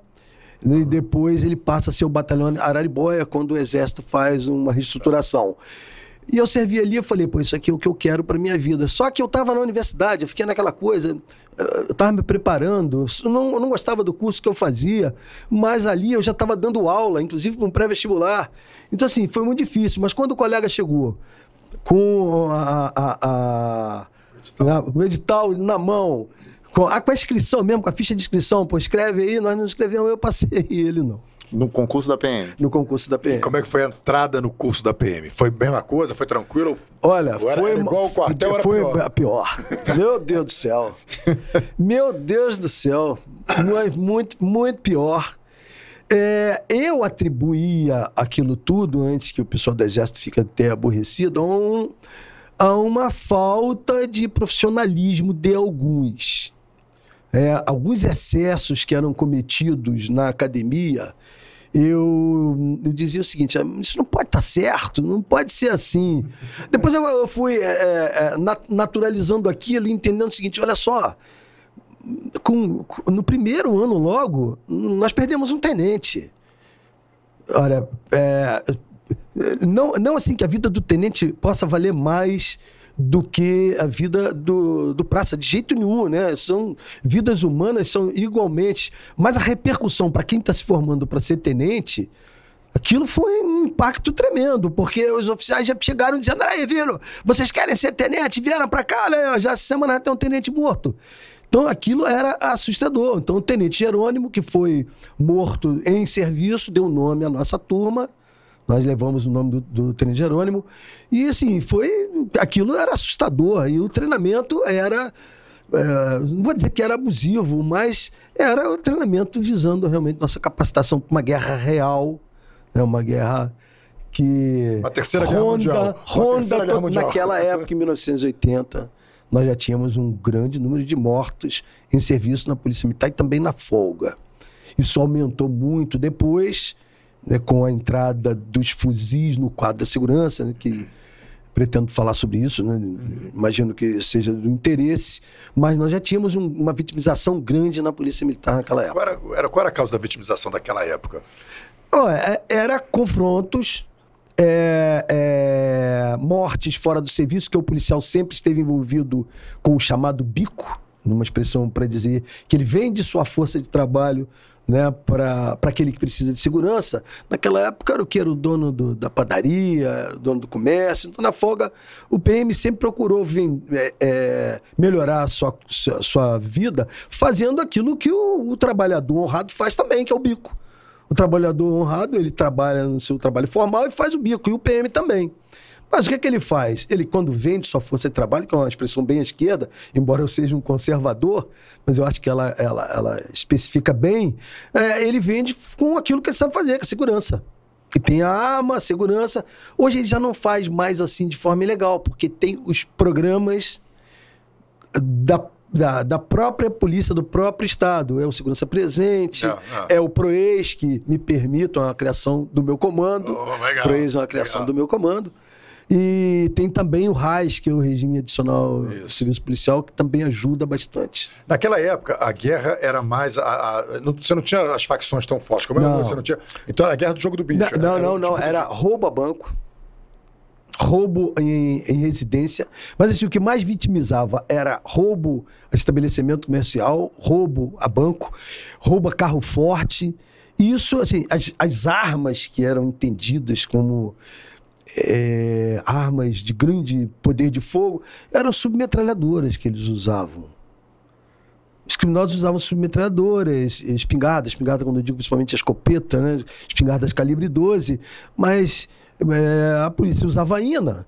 E 0.65 0.85
depois 0.85 1.43
ele 1.43 1.57
passa 1.57 1.89
a 1.89 1.93
ser 1.93 2.05
o 2.05 2.09
batalhão 2.09 2.55
Araribóia 2.57 3.25
quando 3.25 3.51
o 3.51 3.57
exército 3.57 4.01
faz 4.01 4.47
uma 4.47 4.71
reestruturação. 4.71 5.57
E 6.31 6.37
eu 6.37 6.47
servi 6.47 6.79
ali, 6.79 6.95
eu 6.95 7.03
falei, 7.03 7.27
pô, 7.27 7.39
isso 7.39 7.55
aqui 7.55 7.69
é 7.69 7.73
o 7.73 7.77
que 7.77 7.87
eu 7.87 7.93
quero 7.93 8.23
para 8.23 8.37
minha 8.39 8.57
vida. 8.57 8.87
Só 8.87 9.09
que 9.11 9.21
eu 9.21 9.25
estava 9.25 9.53
na 9.53 9.59
universidade, 9.61 10.23
eu 10.23 10.27
fiquei 10.27 10.45
naquela 10.45 10.71
coisa, 10.71 11.17
eu 11.57 11.91
estava 11.91 12.11
me 12.11 12.23
preparando, 12.23 13.05
eu 13.23 13.29
não, 13.29 13.53
eu 13.53 13.59
não 13.59 13.69
gostava 13.69 14.03
do 14.03 14.13
curso 14.13 14.41
que 14.41 14.47
eu 14.49 14.53
fazia, 14.53 15.13
mas 15.49 15.85
ali 15.85 16.13
eu 16.13 16.21
já 16.21 16.31
estava 16.31 16.55
dando 16.55 16.87
aula, 16.89 17.21
inclusive 17.21 17.57
para 17.57 17.65
um 17.67 17.71
pré-vestibular. 17.71 18.49
Então, 18.91 19.05
assim, 19.05 19.27
foi 19.27 19.43
muito 19.43 19.59
difícil. 19.59 20.01
Mas 20.01 20.13
quando 20.13 20.31
o 20.31 20.35
colega 20.35 20.67
chegou 20.69 21.17
com 21.83 22.47
a, 22.51 22.91
a- 22.95 23.17
a- 23.21 24.07
a- 24.59 24.83
o 24.93 25.03
edital 25.03 25.51
na 25.51 25.77
mão, 25.77 26.27
com 26.71 26.87
a, 26.87 26.99
com 27.01 27.11
a 27.11 27.13
inscrição 27.13 27.63
mesmo, 27.63 27.83
com 27.83 27.89
a 27.89 27.93
ficha 27.93 28.15
de 28.15 28.21
inscrição, 28.21 28.65
pô, 28.65 28.77
escreve 28.77 29.21
aí, 29.23 29.39
nós 29.39 29.57
não 29.57 29.65
escrevemos, 29.65 30.09
eu 30.09 30.17
passei 30.17 30.65
e 30.69 30.81
ele 30.87 31.01
não, 31.03 31.19
No 31.51 31.67
concurso 31.69 32.09
da 32.09 32.17
PM. 32.17 32.53
no 32.59 32.69
concurso 32.69 33.09
da 33.09 33.17
PM. 33.19 33.39
Como 33.39 33.57
é 33.57 33.61
que 33.61 33.67
foi 33.67 33.83
a 33.83 33.87
entrada 33.87 34.41
no 34.41 34.49
curso 34.49 34.83
da 34.83 34.93
PM? 34.93 35.29
Foi 35.29 35.49
a 35.49 35.51
mesma 35.51 35.81
coisa? 35.81 36.15
Foi 36.15 36.25
tranquilo? 36.25 36.77
Olha, 37.01 37.37
foi 37.39 37.51
era 37.51 37.79
igual 37.79 38.05
o 38.05 38.09
quartel, 38.09 38.53
era 38.55 38.63
foi 38.63 38.79
pior? 38.79 39.01
a 39.01 39.09
pior. 39.09 39.57
Meu 39.95 40.19
Deus 40.19 40.45
do 40.45 40.51
céu. 40.51 40.95
Meu 41.77 42.11
Deus 42.13 42.57
do 42.57 42.69
céu. 42.69 43.17
Mu- 43.63 44.01
Muito, 44.01 44.43
muito 44.43 44.79
pior. 44.81 45.35
É, 46.09 46.61
eu 46.69 47.03
atribuía 47.03 48.11
aquilo 48.15 48.55
tudo, 48.55 49.01
antes 49.03 49.31
que 49.31 49.41
o 49.41 49.45
pessoal 49.45 49.75
do 49.75 49.83
Exército 49.83 50.19
fique 50.19 50.39
até 50.39 50.69
aborrecido, 50.69 51.39
a, 51.39 51.43
um, 51.43 51.89
a 52.59 52.75
uma 52.77 53.09
falta 53.09 54.07
de 54.07 54.27
profissionalismo 54.27 55.33
de 55.33 55.55
alguns. 55.55 56.53
É, 57.33 57.63
alguns 57.65 58.03
excessos 58.05 58.85
que 58.85 58.93
eram 58.93 59.11
cometidos 59.11 60.07
na 60.07 60.29
academia, 60.29 61.15
eu, 61.73 62.79
eu, 62.85 62.93
dizia 62.93 63.21
o 63.21 63.23
seguinte: 63.23 63.57
ah, 63.57 63.65
isso 63.79 63.97
não 63.97 64.05
pode 64.05 64.27
estar 64.27 64.37
tá 64.37 64.41
certo, 64.41 65.01
não 65.01 65.19
pode 65.19 65.51
ser 65.51 65.71
assim. 65.71 66.23
Depois 66.69 66.93
eu, 66.93 67.03
eu 67.03 67.25
fui 67.25 67.55
é, 67.55 67.65
é, 67.65 68.33
naturalizando 68.69 69.49
aquilo, 69.49 69.87
entendendo 69.87 70.29
o 70.29 70.31
seguinte: 70.31 70.61
olha 70.61 70.75
só, 70.75 71.17
com, 72.43 72.85
no 73.07 73.23
primeiro 73.23 73.81
ano 73.81 73.97
logo, 73.97 74.59
nós 74.67 75.11
perdemos 75.11 75.51
um 75.51 75.59
tenente. 75.59 76.31
Olha, 77.49 77.89
é, 78.11 78.63
não, 79.65 79.93
não 79.93 80.15
assim 80.15 80.35
que 80.35 80.43
a 80.43 80.47
vida 80.47 80.69
do 80.69 80.79
tenente 80.79 81.33
possa 81.33 81.65
valer 81.65 81.93
mais 81.93 82.59
do 82.97 83.23
que 83.23 83.75
a 83.79 83.85
vida 83.85 84.33
do, 84.33 84.93
do 84.93 85.03
praça, 85.03 85.35
de 85.35 85.45
jeito 85.45 85.73
nenhum, 85.73 86.07
né? 86.07 86.35
São 86.35 86.75
vidas 87.03 87.43
humanas, 87.43 87.89
são 87.89 88.11
igualmente. 88.11 88.91
Mas 89.17 89.35
a 89.35 89.39
repercussão 89.39 90.11
para 90.11 90.23
quem 90.23 90.39
está 90.39 90.53
se 90.53 90.63
formando 90.63 91.07
para 91.07 91.19
ser 91.19 91.37
tenente, 91.37 92.09
aquilo 92.73 93.07
foi 93.07 93.41
um 93.41 93.65
impacto 93.65 94.11
tremendo, 94.11 94.69
porque 94.69 95.09
os 95.11 95.27
oficiais 95.27 95.67
já 95.67 95.75
chegaram 95.79 96.19
dizendo: 96.19 96.43
aí, 96.43 96.65
viram, 96.65 96.99
vocês 97.25 97.51
querem 97.51 97.75
ser 97.75 97.93
tenente? 97.93 98.39
Vieram 98.39 98.67
para 98.67 98.83
cá, 98.83 99.09
né? 99.09 99.39
já 99.39 99.55
semana 99.55 99.99
tem 99.99 100.13
um 100.13 100.17
tenente 100.17 100.51
morto. 100.51 100.95
Então 101.49 101.67
aquilo 101.67 102.05
era 102.07 102.37
assustador. 102.39 103.19
Então 103.19 103.35
o 103.35 103.41
tenente 103.41 103.77
Jerônimo, 103.77 104.29
que 104.29 104.41
foi 104.41 104.87
morto 105.19 105.81
em 105.85 106.05
serviço, 106.05 106.71
deu 106.71 106.89
nome 106.89 107.25
à 107.25 107.29
nossa 107.29 107.59
turma. 107.59 108.09
Nós 108.67 108.83
levamos 108.83 109.25
o 109.25 109.29
nome 109.29 109.51
do, 109.51 109.61
do 109.61 109.93
tenente 109.93 110.17
Jerônimo. 110.17 110.65
E 111.11 111.27
assim, 111.27 111.59
foi. 111.59 111.89
Aquilo 112.39 112.75
era 112.75 112.93
assustador. 112.93 113.67
E 113.67 113.79
o 113.79 113.89
treinamento 113.89 114.63
era. 114.65 115.13
É, 115.71 116.19
não 116.19 116.43
vou 116.43 116.53
dizer 116.53 116.69
que 116.69 116.81
era 116.81 116.93
abusivo, 116.93 117.63
mas 117.63 118.11
era 118.35 118.71
o 118.71 118.77
treinamento 118.77 119.41
visando 119.41 119.87
realmente 119.87 120.19
nossa 120.19 120.39
capacitação 120.39 120.99
para 120.99 121.11
uma 121.11 121.21
guerra 121.21 121.55
real, 121.55 122.19
né? 122.73 122.83
uma 122.83 123.01
guerra 123.01 123.53
que. 124.11 124.79
A 124.83 124.89
terceira 124.89 125.25
guerra 125.25 125.43
mundial. 125.43 125.99
Honda, 126.07 126.65
guerra 126.65 126.81
mundial. 126.81 127.05
naquela 127.05 127.39
época, 127.39 127.73
em 127.73 127.77
1980 127.77 129.03
nós 129.33 129.47
já 129.47 129.55
tínhamos 129.55 129.97
um 129.97 130.11
grande 130.11 130.59
número 130.59 130.85
de 130.85 130.95
mortos 130.95 131.63
em 131.91 131.99
serviço 131.99 132.47
na 132.47 132.55
Polícia 132.55 132.85
Militar 132.87 133.07
e 133.07 133.11
também 133.11 133.39
na 133.39 133.51
folga. 133.51 134.15
Isso 134.77 135.01
aumentou 135.01 135.49
muito 135.49 135.97
depois, 135.97 136.75
né, 137.25 137.39
com 137.39 137.65
a 137.65 137.71
entrada 137.71 138.35
dos 138.35 138.71
fuzis 138.71 139.37
no 139.37 139.49
quadro 139.49 139.79
da 139.79 139.85
segurança, 139.85 140.45
né, 140.45 140.55
que 140.57 140.87
pretendo 141.53 141.91
falar 141.91 142.13
sobre 142.13 142.39
isso, 142.39 142.63
né? 142.63 142.81
imagino 143.33 143.73
que 143.73 144.01
seja 144.01 144.33
do 144.33 144.49
interesse, 144.49 145.21
mas 145.55 145.77
nós 145.77 145.91
já 145.91 145.99
tínhamos 145.99 146.35
um, 146.35 146.47
uma 146.47 146.73
vitimização 146.73 147.39
grande 147.39 147.81
na 147.81 147.93
Polícia 147.93 148.25
Militar 148.25 148.55
naquela 148.57 148.83
época. 148.83 148.93
Qual 148.95 149.07
era, 149.07 149.39
era, 149.39 149.49
qual 149.49 149.61
era 149.61 149.69
a 149.69 149.71
causa 149.71 149.91
da 149.91 149.97
vitimização 149.99 150.51
daquela 150.51 150.83
época? 150.83 151.21
Oh, 151.91 152.07
era 152.49 152.79
confrontos 152.79 153.87
é, 154.35 155.05
é, 155.07 156.17
mortes 156.17 156.75
fora 156.75 156.99
do 156.99 157.09
serviço, 157.09 157.51
que 157.51 157.57
o 157.57 157.61
policial 157.61 158.01
sempre 158.01 158.33
esteve 158.35 158.61
envolvido 158.61 159.27
com 159.61 159.75
o 159.75 159.79
chamado 159.79 160.23
bico, 160.23 160.81
numa 161.05 161.23
expressão 161.23 161.69
para 161.69 161.85
dizer 161.85 162.23
que 162.47 162.55
ele 162.55 162.63
vende 162.63 163.03
sua 163.03 163.25
força 163.25 163.59
de 163.61 163.69
trabalho 163.69 164.27
né, 164.67 164.91
para 165.05 165.57
aquele 165.61 165.91
que 165.91 165.99
precisa 165.99 166.31
de 166.31 166.39
segurança. 166.39 167.03
Naquela 167.29 167.59
época 167.67 167.93
era 167.93 168.03
o 168.03 168.05
que 168.05 168.19
era 168.19 168.29
o 168.29 168.35
dono 168.35 168.71
do, 168.71 168.95
da 168.95 169.09
padaria, 169.09 170.11
o 170.13 170.19
dono 170.19 170.41
do 170.41 170.47
comércio. 170.47 171.09
Então, 171.09 171.21
na 171.21 171.31
folga, 171.31 171.71
o 172.09 172.17
PM 172.17 172.53
sempre 172.55 172.79
procurou 172.79 173.23
vim, 173.23 173.61
é, 173.71 173.93
é, 173.99 174.61
melhorar 174.77 175.23
a 175.23 175.27
sua, 175.27 175.55
sua, 175.67 176.01
sua, 176.01 176.37
vida 176.39 176.87
fazendo 177.09 177.61
aquilo 177.61 177.95
que 177.97 178.11
o, 178.11 178.49
o 178.49 178.57
trabalhador 178.57 179.17
honrado 179.17 179.51
faz 179.51 179.75
também, 179.75 180.05
que 180.05 180.13
é 180.13 180.15
o 180.15 180.19
bico. 180.19 180.55
O 181.09 181.13
trabalhador 181.13 181.71
honrado, 181.71 182.15
ele 182.15 182.31
trabalha 182.31 182.85
no 182.85 182.99
seu 182.99 183.17
trabalho 183.17 183.47
formal 183.47 183.85
e 183.85 183.91
faz 183.91 184.13
o 184.13 184.17
bico, 184.17 184.49
e 184.49 184.53
o 184.53 184.59
PM 184.59 184.89
também. 184.89 185.31
Mas 185.95 186.07
o 186.07 186.09
que, 186.09 186.15
é 186.15 186.17
que 186.17 186.27
ele 186.27 186.39
faz? 186.39 186.87
Ele, 186.89 187.05
quando 187.05 187.31
vende 187.31 187.67
sua 187.67 187.79
força 187.79 188.09
de 188.09 188.15
trabalho, 188.15 188.47
que 188.47 188.55
é 188.55 188.57
uma 188.57 188.67
expressão 188.67 189.05
bem 189.05 189.19
à 189.19 189.21
esquerda, 189.21 189.69
embora 189.93 190.23
eu 190.23 190.27
seja 190.27 190.55
um 190.55 190.59
conservador, 190.59 191.49
mas 191.85 191.99
eu 191.99 192.03
acho 192.03 192.19
que 192.19 192.27
ela, 192.27 192.49
ela, 192.57 192.91
ela 192.91 193.23
especifica 193.31 193.93
bem, 193.93 194.35
é, 194.73 195.03
ele 195.03 195.19
vende 195.19 195.55
com 195.77 195.95
aquilo 195.95 196.19
que 196.19 196.31
ele 196.31 196.35
sabe 196.35 196.51
fazer, 196.51 196.79
que 196.79 196.83
é 196.83 196.87
segurança. 196.87 197.43
E 197.95 197.99
tem 197.99 198.23
a 198.23 198.27
arma, 198.27 198.77
a 198.77 198.79
segurança. 198.79 199.45
Hoje 199.77 199.99
ele 199.99 200.07
já 200.07 200.19
não 200.19 200.33
faz 200.33 200.67
mais 200.67 200.99
assim 200.99 201.27
de 201.27 201.37
forma 201.37 201.63
ilegal, 201.63 201.99
porque 201.99 202.27
tem 202.27 202.59
os 202.65 202.83
programas 202.83 203.79
da 204.99 205.45
da, 205.73 206.03
da 206.03 206.19
própria 206.19 206.69
polícia 206.69 207.15
do 207.15 207.23
próprio 207.23 207.65
Estado. 207.65 208.21
É 208.21 208.27
o 208.27 208.31
Segurança 208.31 208.63
Presente, 208.63 209.43
não, 209.43 209.55
não. 209.55 209.85
é 209.89 209.99
o 209.99 210.07
PROES, 210.07 210.75
que 210.75 211.01
me 211.07 211.17
permitam 211.17 211.89
a 211.89 211.95
criação 211.95 212.47
do 212.53 212.61
meu 212.61 212.77
comando. 212.77 213.35
Oh, 213.35 213.63
legal, 213.63 213.83
PROES 213.83 214.13
é 214.13 214.19
uma 214.19 214.27
criação 214.27 214.61
legal. 214.61 214.67
do 214.67 214.73
meu 214.75 214.87
comando. 214.87 215.33
E 215.89 216.51
tem 216.55 216.69
também 216.69 217.09
o 217.09 217.11
RAIS, 217.11 217.59
que 217.59 217.69
é 217.69 217.73
o 217.73 217.79
Regime 217.79 218.19
Adicional 218.19 218.85
Isso. 218.87 219.09
Serviço 219.09 219.41
Policial, 219.41 219.83
que 219.83 219.91
também 219.91 220.23
ajuda 220.23 220.65
bastante. 220.65 221.29
Naquela 221.47 221.79
época, 221.79 222.17
a 222.19 222.31
guerra 222.31 222.77
era 222.81 223.01
mais. 223.01 223.37
A, 223.37 223.43
a, 223.43 223.99
não, 224.01 224.13
você 224.13 224.33
não 224.33 224.41
tinha 224.41 224.73
as 224.73 224.85
facções 224.85 225.25
tão 225.25 225.39
fortes 225.39 225.65
como 225.65 225.79
não. 225.79 226.03
você 226.03 226.15
não 226.15 226.23
tinha. 226.23 226.37
Então 226.67 226.85
era 226.85 226.93
a 226.93 226.95
guerra 226.95 227.13
do 227.13 227.19
jogo 227.19 227.35
do 227.35 227.43
bicho. 227.43 227.59
Não, 227.79 227.99
não, 227.99 228.17
não. 228.17 228.35
Tipo 228.35 228.43
era 228.43 228.63
roubo 228.63 229.07
a 229.07 229.11
banco 229.11 229.53
roubo 230.79 231.33
em, 231.39 231.83
em, 231.87 231.97
residência, 231.99 232.67
mas 232.97 233.11
assim, 233.11 233.25
o 233.25 233.29
que 233.29 233.39
mais 233.39 233.61
vitimizava 233.61 234.43
era 234.49 234.81
roubo 234.83 235.45
a 235.71 235.75
estabelecimento 235.75 236.47
comercial, 236.47 237.11
roubo 237.17 237.75
a 237.79 237.87
banco, 237.87 238.33
roubo 238.79 239.07
a 239.07 239.11
carro 239.11 239.39
forte. 239.39 240.15
Isso, 240.57 240.99
assim, 240.99 241.25
as, 241.29 241.53
as 241.57 241.87
armas 241.87 242.47
que 242.47 242.63
eram 242.63 242.85
entendidas 242.85 243.65
como 243.65 244.15
é, 244.97 245.81
armas 245.85 246.37
de 246.37 246.53
grande 246.53 247.09
poder 247.21 247.49
de 247.49 247.61
fogo 247.61 248.01
eram 248.31 248.51
submetralhadoras 248.51 249.57
que 249.57 249.67
eles 249.67 249.87
usavam. 249.87 250.45
Os 251.85 251.97
criminosos 251.97 252.37
usavam 252.37 252.59
submetralhadoras, 252.59 253.81
espingardas, 253.81 254.53
espingarda, 254.53 254.85
quando 254.85 254.97
eu 254.97 255.03
digo 255.03 255.17
principalmente 255.17 255.53
a 255.53 255.57
escopeta, 255.57 256.19
né? 256.21 256.43
espingardas 256.67 257.11
calibre 257.11 257.49
12, 257.49 257.99
mas 258.37 258.87
é, 259.19 259.83
a 259.85 259.91
polícia 259.91 260.25
usava 260.25 260.61
INA, 260.61 261.05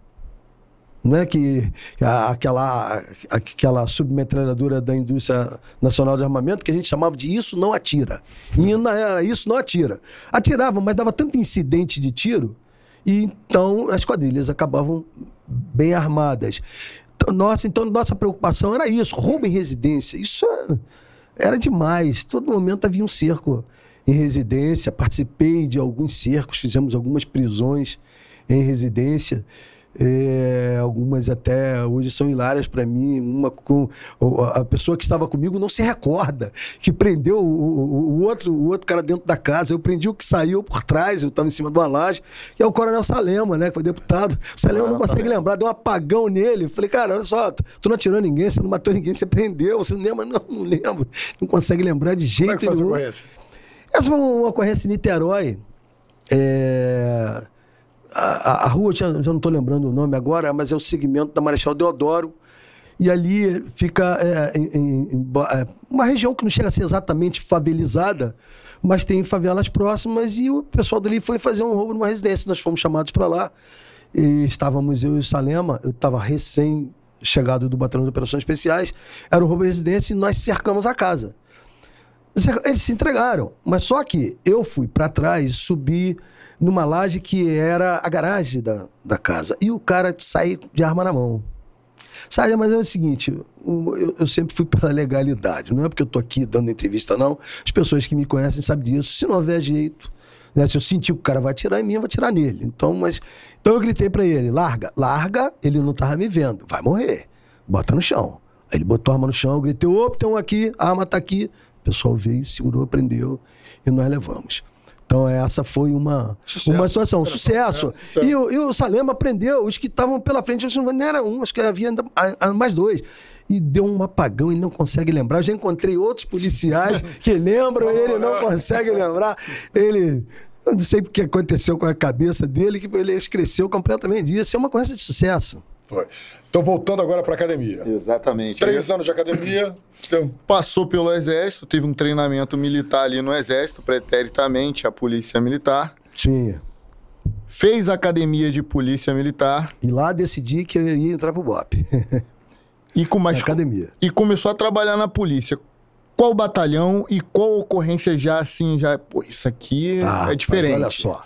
né, 1.02 1.26
que 1.26 1.72
a, 2.02 2.32
aquela, 2.32 3.04
aquela 3.30 3.88
submetralhadora 3.88 4.82
da 4.82 4.94
indústria 4.96 5.60
nacional 5.82 6.18
de 6.18 6.24
armamento 6.24 6.66
que 6.66 6.72
a 6.72 6.74
gente 6.74 6.88
chamava 6.88 7.16
de 7.16 7.34
isso 7.34 7.56
não 7.58 7.72
atira. 7.72 8.22
INA 8.58 8.92
era 8.92 9.24
isso 9.24 9.48
não 9.48 9.56
atira. 9.56 10.02
Atirava, 10.32 10.82
mas 10.82 10.96
dava 10.96 11.14
tanto 11.14 11.38
incidente 11.38 12.02
de 12.02 12.12
tiro 12.12 12.56
e 13.06 13.24
então 13.24 13.90
as 13.90 14.04
quadrilhas 14.04 14.50
acabavam 14.50 15.06
bem 15.48 15.94
armadas. 15.94 16.60
Então, 17.16 17.34
nossa, 17.34 17.68
então 17.68 17.86
nossa 17.86 18.16
preocupação 18.16 18.74
era 18.74 18.88
isso, 18.88 19.16
roubo 19.16 19.46
em 19.46 19.52
residência. 19.52 20.18
Isso 20.18 20.46
era 21.36 21.58
demais. 21.58 22.24
Todo 22.24 22.52
momento 22.52 22.86
havia 22.86 23.04
um 23.04 23.08
cerco 23.08 23.64
em 24.08 24.14
residência, 24.14 24.92
participei 24.92 25.66
de 25.66 25.80
alguns 25.80 26.16
cercos, 26.16 26.60
fizemos 26.60 26.94
algumas 26.94 27.26
prisões 27.26 28.00
em 28.48 28.62
residência. 28.62 29.46
É, 29.98 30.78
algumas 30.82 31.30
até 31.30 31.84
hoje 31.86 32.12
são 32.12 32.30
hilárias 32.30 32.68
para 32.68 32.86
mim. 32.86 33.20
Uma 33.20 33.50
com 33.50 33.90
a 34.54 34.66
pessoa 34.66 34.98
que 34.98 35.04
estava 35.04 35.28
comigo 35.28 35.58
não 35.58 35.70
se 35.70 35.82
recorda 35.82 36.52
que 36.80 36.92
prendeu 36.92 37.38
o, 37.38 37.42
o, 37.42 38.20
o, 38.20 38.24
outro, 38.24 38.54
o 38.54 38.68
outro 38.68 38.86
cara 38.86 39.02
dentro 39.02 39.26
da 39.26 39.38
casa. 39.38 39.74
Eu 39.74 39.80
prendi 39.80 40.10
o 40.10 40.14
que 40.14 40.26
saiu 40.26 40.62
por 40.62 40.84
trás, 40.84 41.24
eu 41.24 41.30
estava 41.30 41.48
em 41.48 41.52
cima 41.52 41.72
de 41.72 41.78
uma 41.78 41.88
laje, 41.88 42.22
que 42.56 42.62
é 42.62 42.66
o 42.66 42.72
Coronel 42.72 43.04
Salema, 43.04 43.58
né? 43.58 43.68
Que 43.68 43.76
foi 43.76 43.84
deputado. 43.84 44.38
O 44.56 44.60
Salema 44.60 44.88
não 44.88 44.98
consegue 44.98 45.22
Salema. 45.22 45.36
lembrar, 45.38 45.56
deu 45.56 45.68
um 45.68 45.72
apagão 45.72 46.28
nele. 46.28 46.66
Eu 46.66 46.70
falei, 46.70 46.90
cara, 46.90 47.14
olha 47.14 47.24
só, 47.24 47.52
tu 47.52 47.90
não 47.90 47.96
atirou 47.96 48.22
ninguém, 48.22 48.50
você 48.50 48.62
não 48.62 48.70
matou 48.70 48.94
ninguém, 48.94 49.14
você 49.14 49.26
prendeu. 49.26 49.78
Você 49.78 49.94
não 49.94 50.02
lembra? 50.02 50.26
Não, 50.26 50.42
não 50.50 50.64
lembro. 50.64 51.08
Não 51.40 51.48
consegue 51.48 51.84
lembrar 51.84 52.16
de 52.16 52.26
jeito 52.26 52.58
Como 52.60 52.72
é 52.72 52.76
que 52.76 52.84
nenhum. 52.84 52.96
Essa 52.96 54.10
foi 54.10 54.18
uma 54.18 54.50
ocorrência 54.50 54.88
em 54.88 54.92
Niterói. 54.92 55.58
É... 56.32 57.44
A, 58.16 58.66
a, 58.66 58.68
rua, 58.70 58.94
já, 58.94 59.08
já 59.22 59.30
não 59.30 59.38
estou 59.38 59.52
lembrando 59.52 59.90
o 59.90 59.92
nome 59.92 60.16
agora, 60.16 60.54
mas 60.54 60.72
é 60.72 60.76
o 60.76 60.80
segmento 60.80 61.34
da 61.34 61.42
Marechal 61.42 61.76
Deodoro. 61.76 62.34
E 62.98 63.12
ali 63.12 63.66
fica 63.76 64.18
é, 64.22 64.58
em, 64.58 64.70
em, 64.74 65.32
é, 65.52 65.68
uma 65.90 66.06
região 66.06 66.34
que 66.34 66.44
não 66.44 66.50
chega 66.50 66.70
a 66.70 66.72
ser 66.72 66.84
exatamente 66.84 67.42
favelizada, 67.42 68.34
mas 68.82 69.04
tem 69.04 69.22
favelas 69.24 69.68
próximas. 69.68 70.38
E 70.38 70.50
o 70.50 70.64
pessoal 70.64 71.02
dali 71.02 71.20
foi 71.20 71.38
fazer 71.38 71.64
um 71.64 71.74
roubo 71.74 71.94
numa 71.94 72.08
residência. 72.08 72.48
Nós 72.48 72.60
fomos 72.60 72.80
chamados 72.80 73.12
para 73.12 73.28
lá. 73.28 73.52
E 74.14 74.46
estávamos 74.46 75.04
eu 75.04 75.18
e 75.18 75.20
o 75.20 75.24
Salema. 75.24 75.82
Eu 75.84 75.90
estava 75.90 76.18
recém 76.18 76.94
chegado 77.22 77.68
do 77.68 77.76
Batalhão 77.76 78.06
de 78.06 78.10
Operações 78.12 78.42
Especiais. 78.42 78.94
Era 79.30 79.44
um 79.44 79.48
roubo 79.48 79.64
de 79.64 79.70
residência 79.70 80.14
e 80.14 80.16
nós 80.16 80.38
cercamos 80.38 80.86
a 80.86 80.96
casa 80.96 81.36
Eles 82.66 82.82
se 82.82 82.92
entregaram. 82.92 83.54
Mas 83.64 83.84
só 83.84 84.04
que 84.04 84.38
eu 84.44 84.64
fui 84.64 84.88
para 84.88 85.08
trás 85.08 85.56
subi 85.56 86.18
numa 86.60 86.86
laje 86.86 87.20
que 87.20 87.50
era 87.50 88.02
a 88.04 88.10
garagem 88.10 88.62
da, 88.62 88.86
da 89.04 89.18
casa. 89.18 89.58
E 89.62 89.72
o 89.72 89.80
cara 89.80 90.16
saiu 90.20 90.60
de 90.74 90.84
arma 90.84 91.04
na 91.04 91.14
mão. 91.14 91.44
Sabe, 92.30 92.56
mas 92.56 92.72
é 92.72 92.78
o 92.78 92.84
seguinte, 92.84 93.32
eu, 93.66 94.16
eu, 94.20 94.28
sempre 94.28 94.56
fui 94.56 94.66
pela 94.66 94.92
legalidade. 94.92 95.74
Não 95.74 95.86
é 95.86 95.90
porque 95.90 96.04
eu 96.04 96.08
tô 96.08 96.20
aqui 96.20 96.46
dando 96.46 96.72
entrevista, 96.72 97.18
não. 97.18 97.38
As 97.64 97.72
pessoas 97.72 98.08
que 98.08 98.16
me 98.16 98.26
conhecem 98.26 98.62
sabem 98.62 98.96
disso. 98.96 99.14
Se 99.14 99.28
não 99.28 99.36
houver 99.36 99.62
jeito, 99.62 100.10
né? 100.54 100.68
se 100.68 100.78
eu 100.78 100.82
sentir 100.82 101.14
que 101.14 101.20
o 101.20 101.22
cara 101.22 101.40
vai 101.40 101.52
atirar 101.52 101.80
em 101.80 101.84
mim, 101.84 101.94
eu 101.94 102.02
vou 102.02 102.06
atirar 102.06 102.32
nele. 102.32 102.64
Então, 102.64 102.94
mas, 102.94 103.22
então 103.62 103.74
eu 103.74 103.80
gritei 103.80 104.10
para 104.10 104.26
ele, 104.26 104.50
larga, 104.50 104.92
larga, 104.96 105.54
ele 105.62 105.80
não 105.80 105.94
tava 105.94 106.16
me 106.16 106.28
vendo, 106.28 106.66
vai 106.68 106.82
morrer. 106.82 107.28
Bota 107.68 107.94
no 107.94 108.02
chão. 108.02 108.40
Aí 108.72 108.78
ele 108.78 108.86
botou 108.86 109.12
a 109.12 109.16
arma 109.16 109.28
no 109.28 109.34
chão, 109.34 109.54
eu 109.56 109.62
gritei, 109.62 109.90
opa, 109.90 110.18
tem 110.18 110.30
um 110.30 110.38
aqui, 110.38 110.72
a 110.78 110.90
arma 110.90 111.06
tá 111.06 111.18
aqui. 111.18 111.52
O 111.86 111.92
pessoal 111.92 112.16
veio, 112.16 112.44
segurou, 112.44 112.88
prendeu 112.88 113.40
e 113.86 113.92
nós 113.92 114.10
levamos. 114.10 114.64
Então 115.06 115.30
essa 115.30 115.64
foi 115.64 115.92
uma, 115.92 116.36
uma 116.68 116.88
situação, 116.88 117.22
um 117.22 117.26
sucesso. 117.26 117.94
É, 118.18 118.26
e, 118.26 118.36
o, 118.36 118.52
e 118.52 118.58
o 118.58 118.74
Salema 118.74 119.14
prendeu 119.14 119.64
os 119.64 119.78
que 119.78 119.86
estavam 119.86 120.20
pela 120.20 120.42
frente, 120.42 120.66
não 120.78 121.02
era 121.02 121.24
um, 121.24 121.44
acho 121.44 121.54
que 121.54 121.62
havia 121.62 121.90
ainda, 121.90 122.04
mais 122.56 122.74
dois. 122.74 123.02
E 123.48 123.60
deu 123.60 123.86
um 123.86 124.02
apagão, 124.02 124.52
ele 124.52 124.60
não 124.60 124.72
consegue 124.72 125.12
lembrar. 125.12 125.38
Eu 125.38 125.44
já 125.44 125.54
encontrei 125.54 125.96
outros 125.96 126.26
policiais 126.26 127.02
que 127.22 127.34
lembram, 127.34 127.92
ele 127.92 128.18
não 128.18 128.40
consegue 128.40 128.90
lembrar. 128.90 129.38
Ele. 129.74 130.26
Eu 130.66 130.72
não 130.72 130.80
sei 130.80 131.00
o 131.02 131.04
que 131.04 131.22
aconteceu 131.22 131.78
com 131.78 131.86
a 131.86 131.94
cabeça 131.94 132.48
dele, 132.48 132.80
que 132.80 132.88
ele 132.98 133.16
cresceu 133.30 133.70
completamente 133.70 134.24
disso. 134.24 134.56
É 134.56 134.60
uma 134.60 134.70
coisa 134.70 134.96
de 134.96 135.02
sucesso. 135.02 135.62
Foi. 135.88 136.08
Então, 136.50 136.64
voltando 136.64 137.02
agora 137.02 137.22
para 137.22 137.36
academia. 137.36 137.84
Exatamente. 137.88 138.60
Três 138.60 138.90
anos 138.90 139.06
de 139.06 139.12
academia. 139.12 139.76
Então... 140.06 140.32
Passou 140.48 140.88
pelo 140.88 141.12
Exército, 141.12 141.66
teve 141.66 141.86
um 141.86 141.94
treinamento 141.94 142.58
militar 142.58 143.04
ali 143.04 143.22
no 143.22 143.34
Exército, 143.34 143.82
preteritamente, 143.82 144.86
a 144.88 144.92
Polícia 144.92 145.40
Militar. 145.40 145.96
Tinha. 146.14 146.62
Fez 147.48 147.88
academia 147.88 148.52
de 148.52 148.62
Polícia 148.62 149.14
Militar. 149.14 149.74
E 149.82 149.88
lá 149.88 150.12
decidi 150.12 150.66
que 150.66 150.78
eu 150.78 150.88
ia 150.88 151.14
entrar 151.14 151.32
pro 151.32 151.44
BOP. 151.44 151.74
e 152.96 153.06
com 153.06 153.20
mais 153.20 153.40
academia. 153.40 153.90
E 154.02 154.10
começou 154.10 154.52
a 154.52 154.54
trabalhar 154.56 154.98
na 154.98 155.08
polícia. 155.08 155.58
Qual 156.16 156.34
batalhão 156.34 157.06
e 157.10 157.20
qual 157.20 157.60
ocorrência 157.60 158.18
já 158.18 158.40
assim, 158.40 158.80
já, 158.80 158.98
pô, 158.98 159.22
isso 159.22 159.48
aqui 159.48 160.00
ah, 160.04 160.28
é 160.32 160.36
diferente. 160.36 160.76
Olha 160.76 160.90
só. 160.90 161.24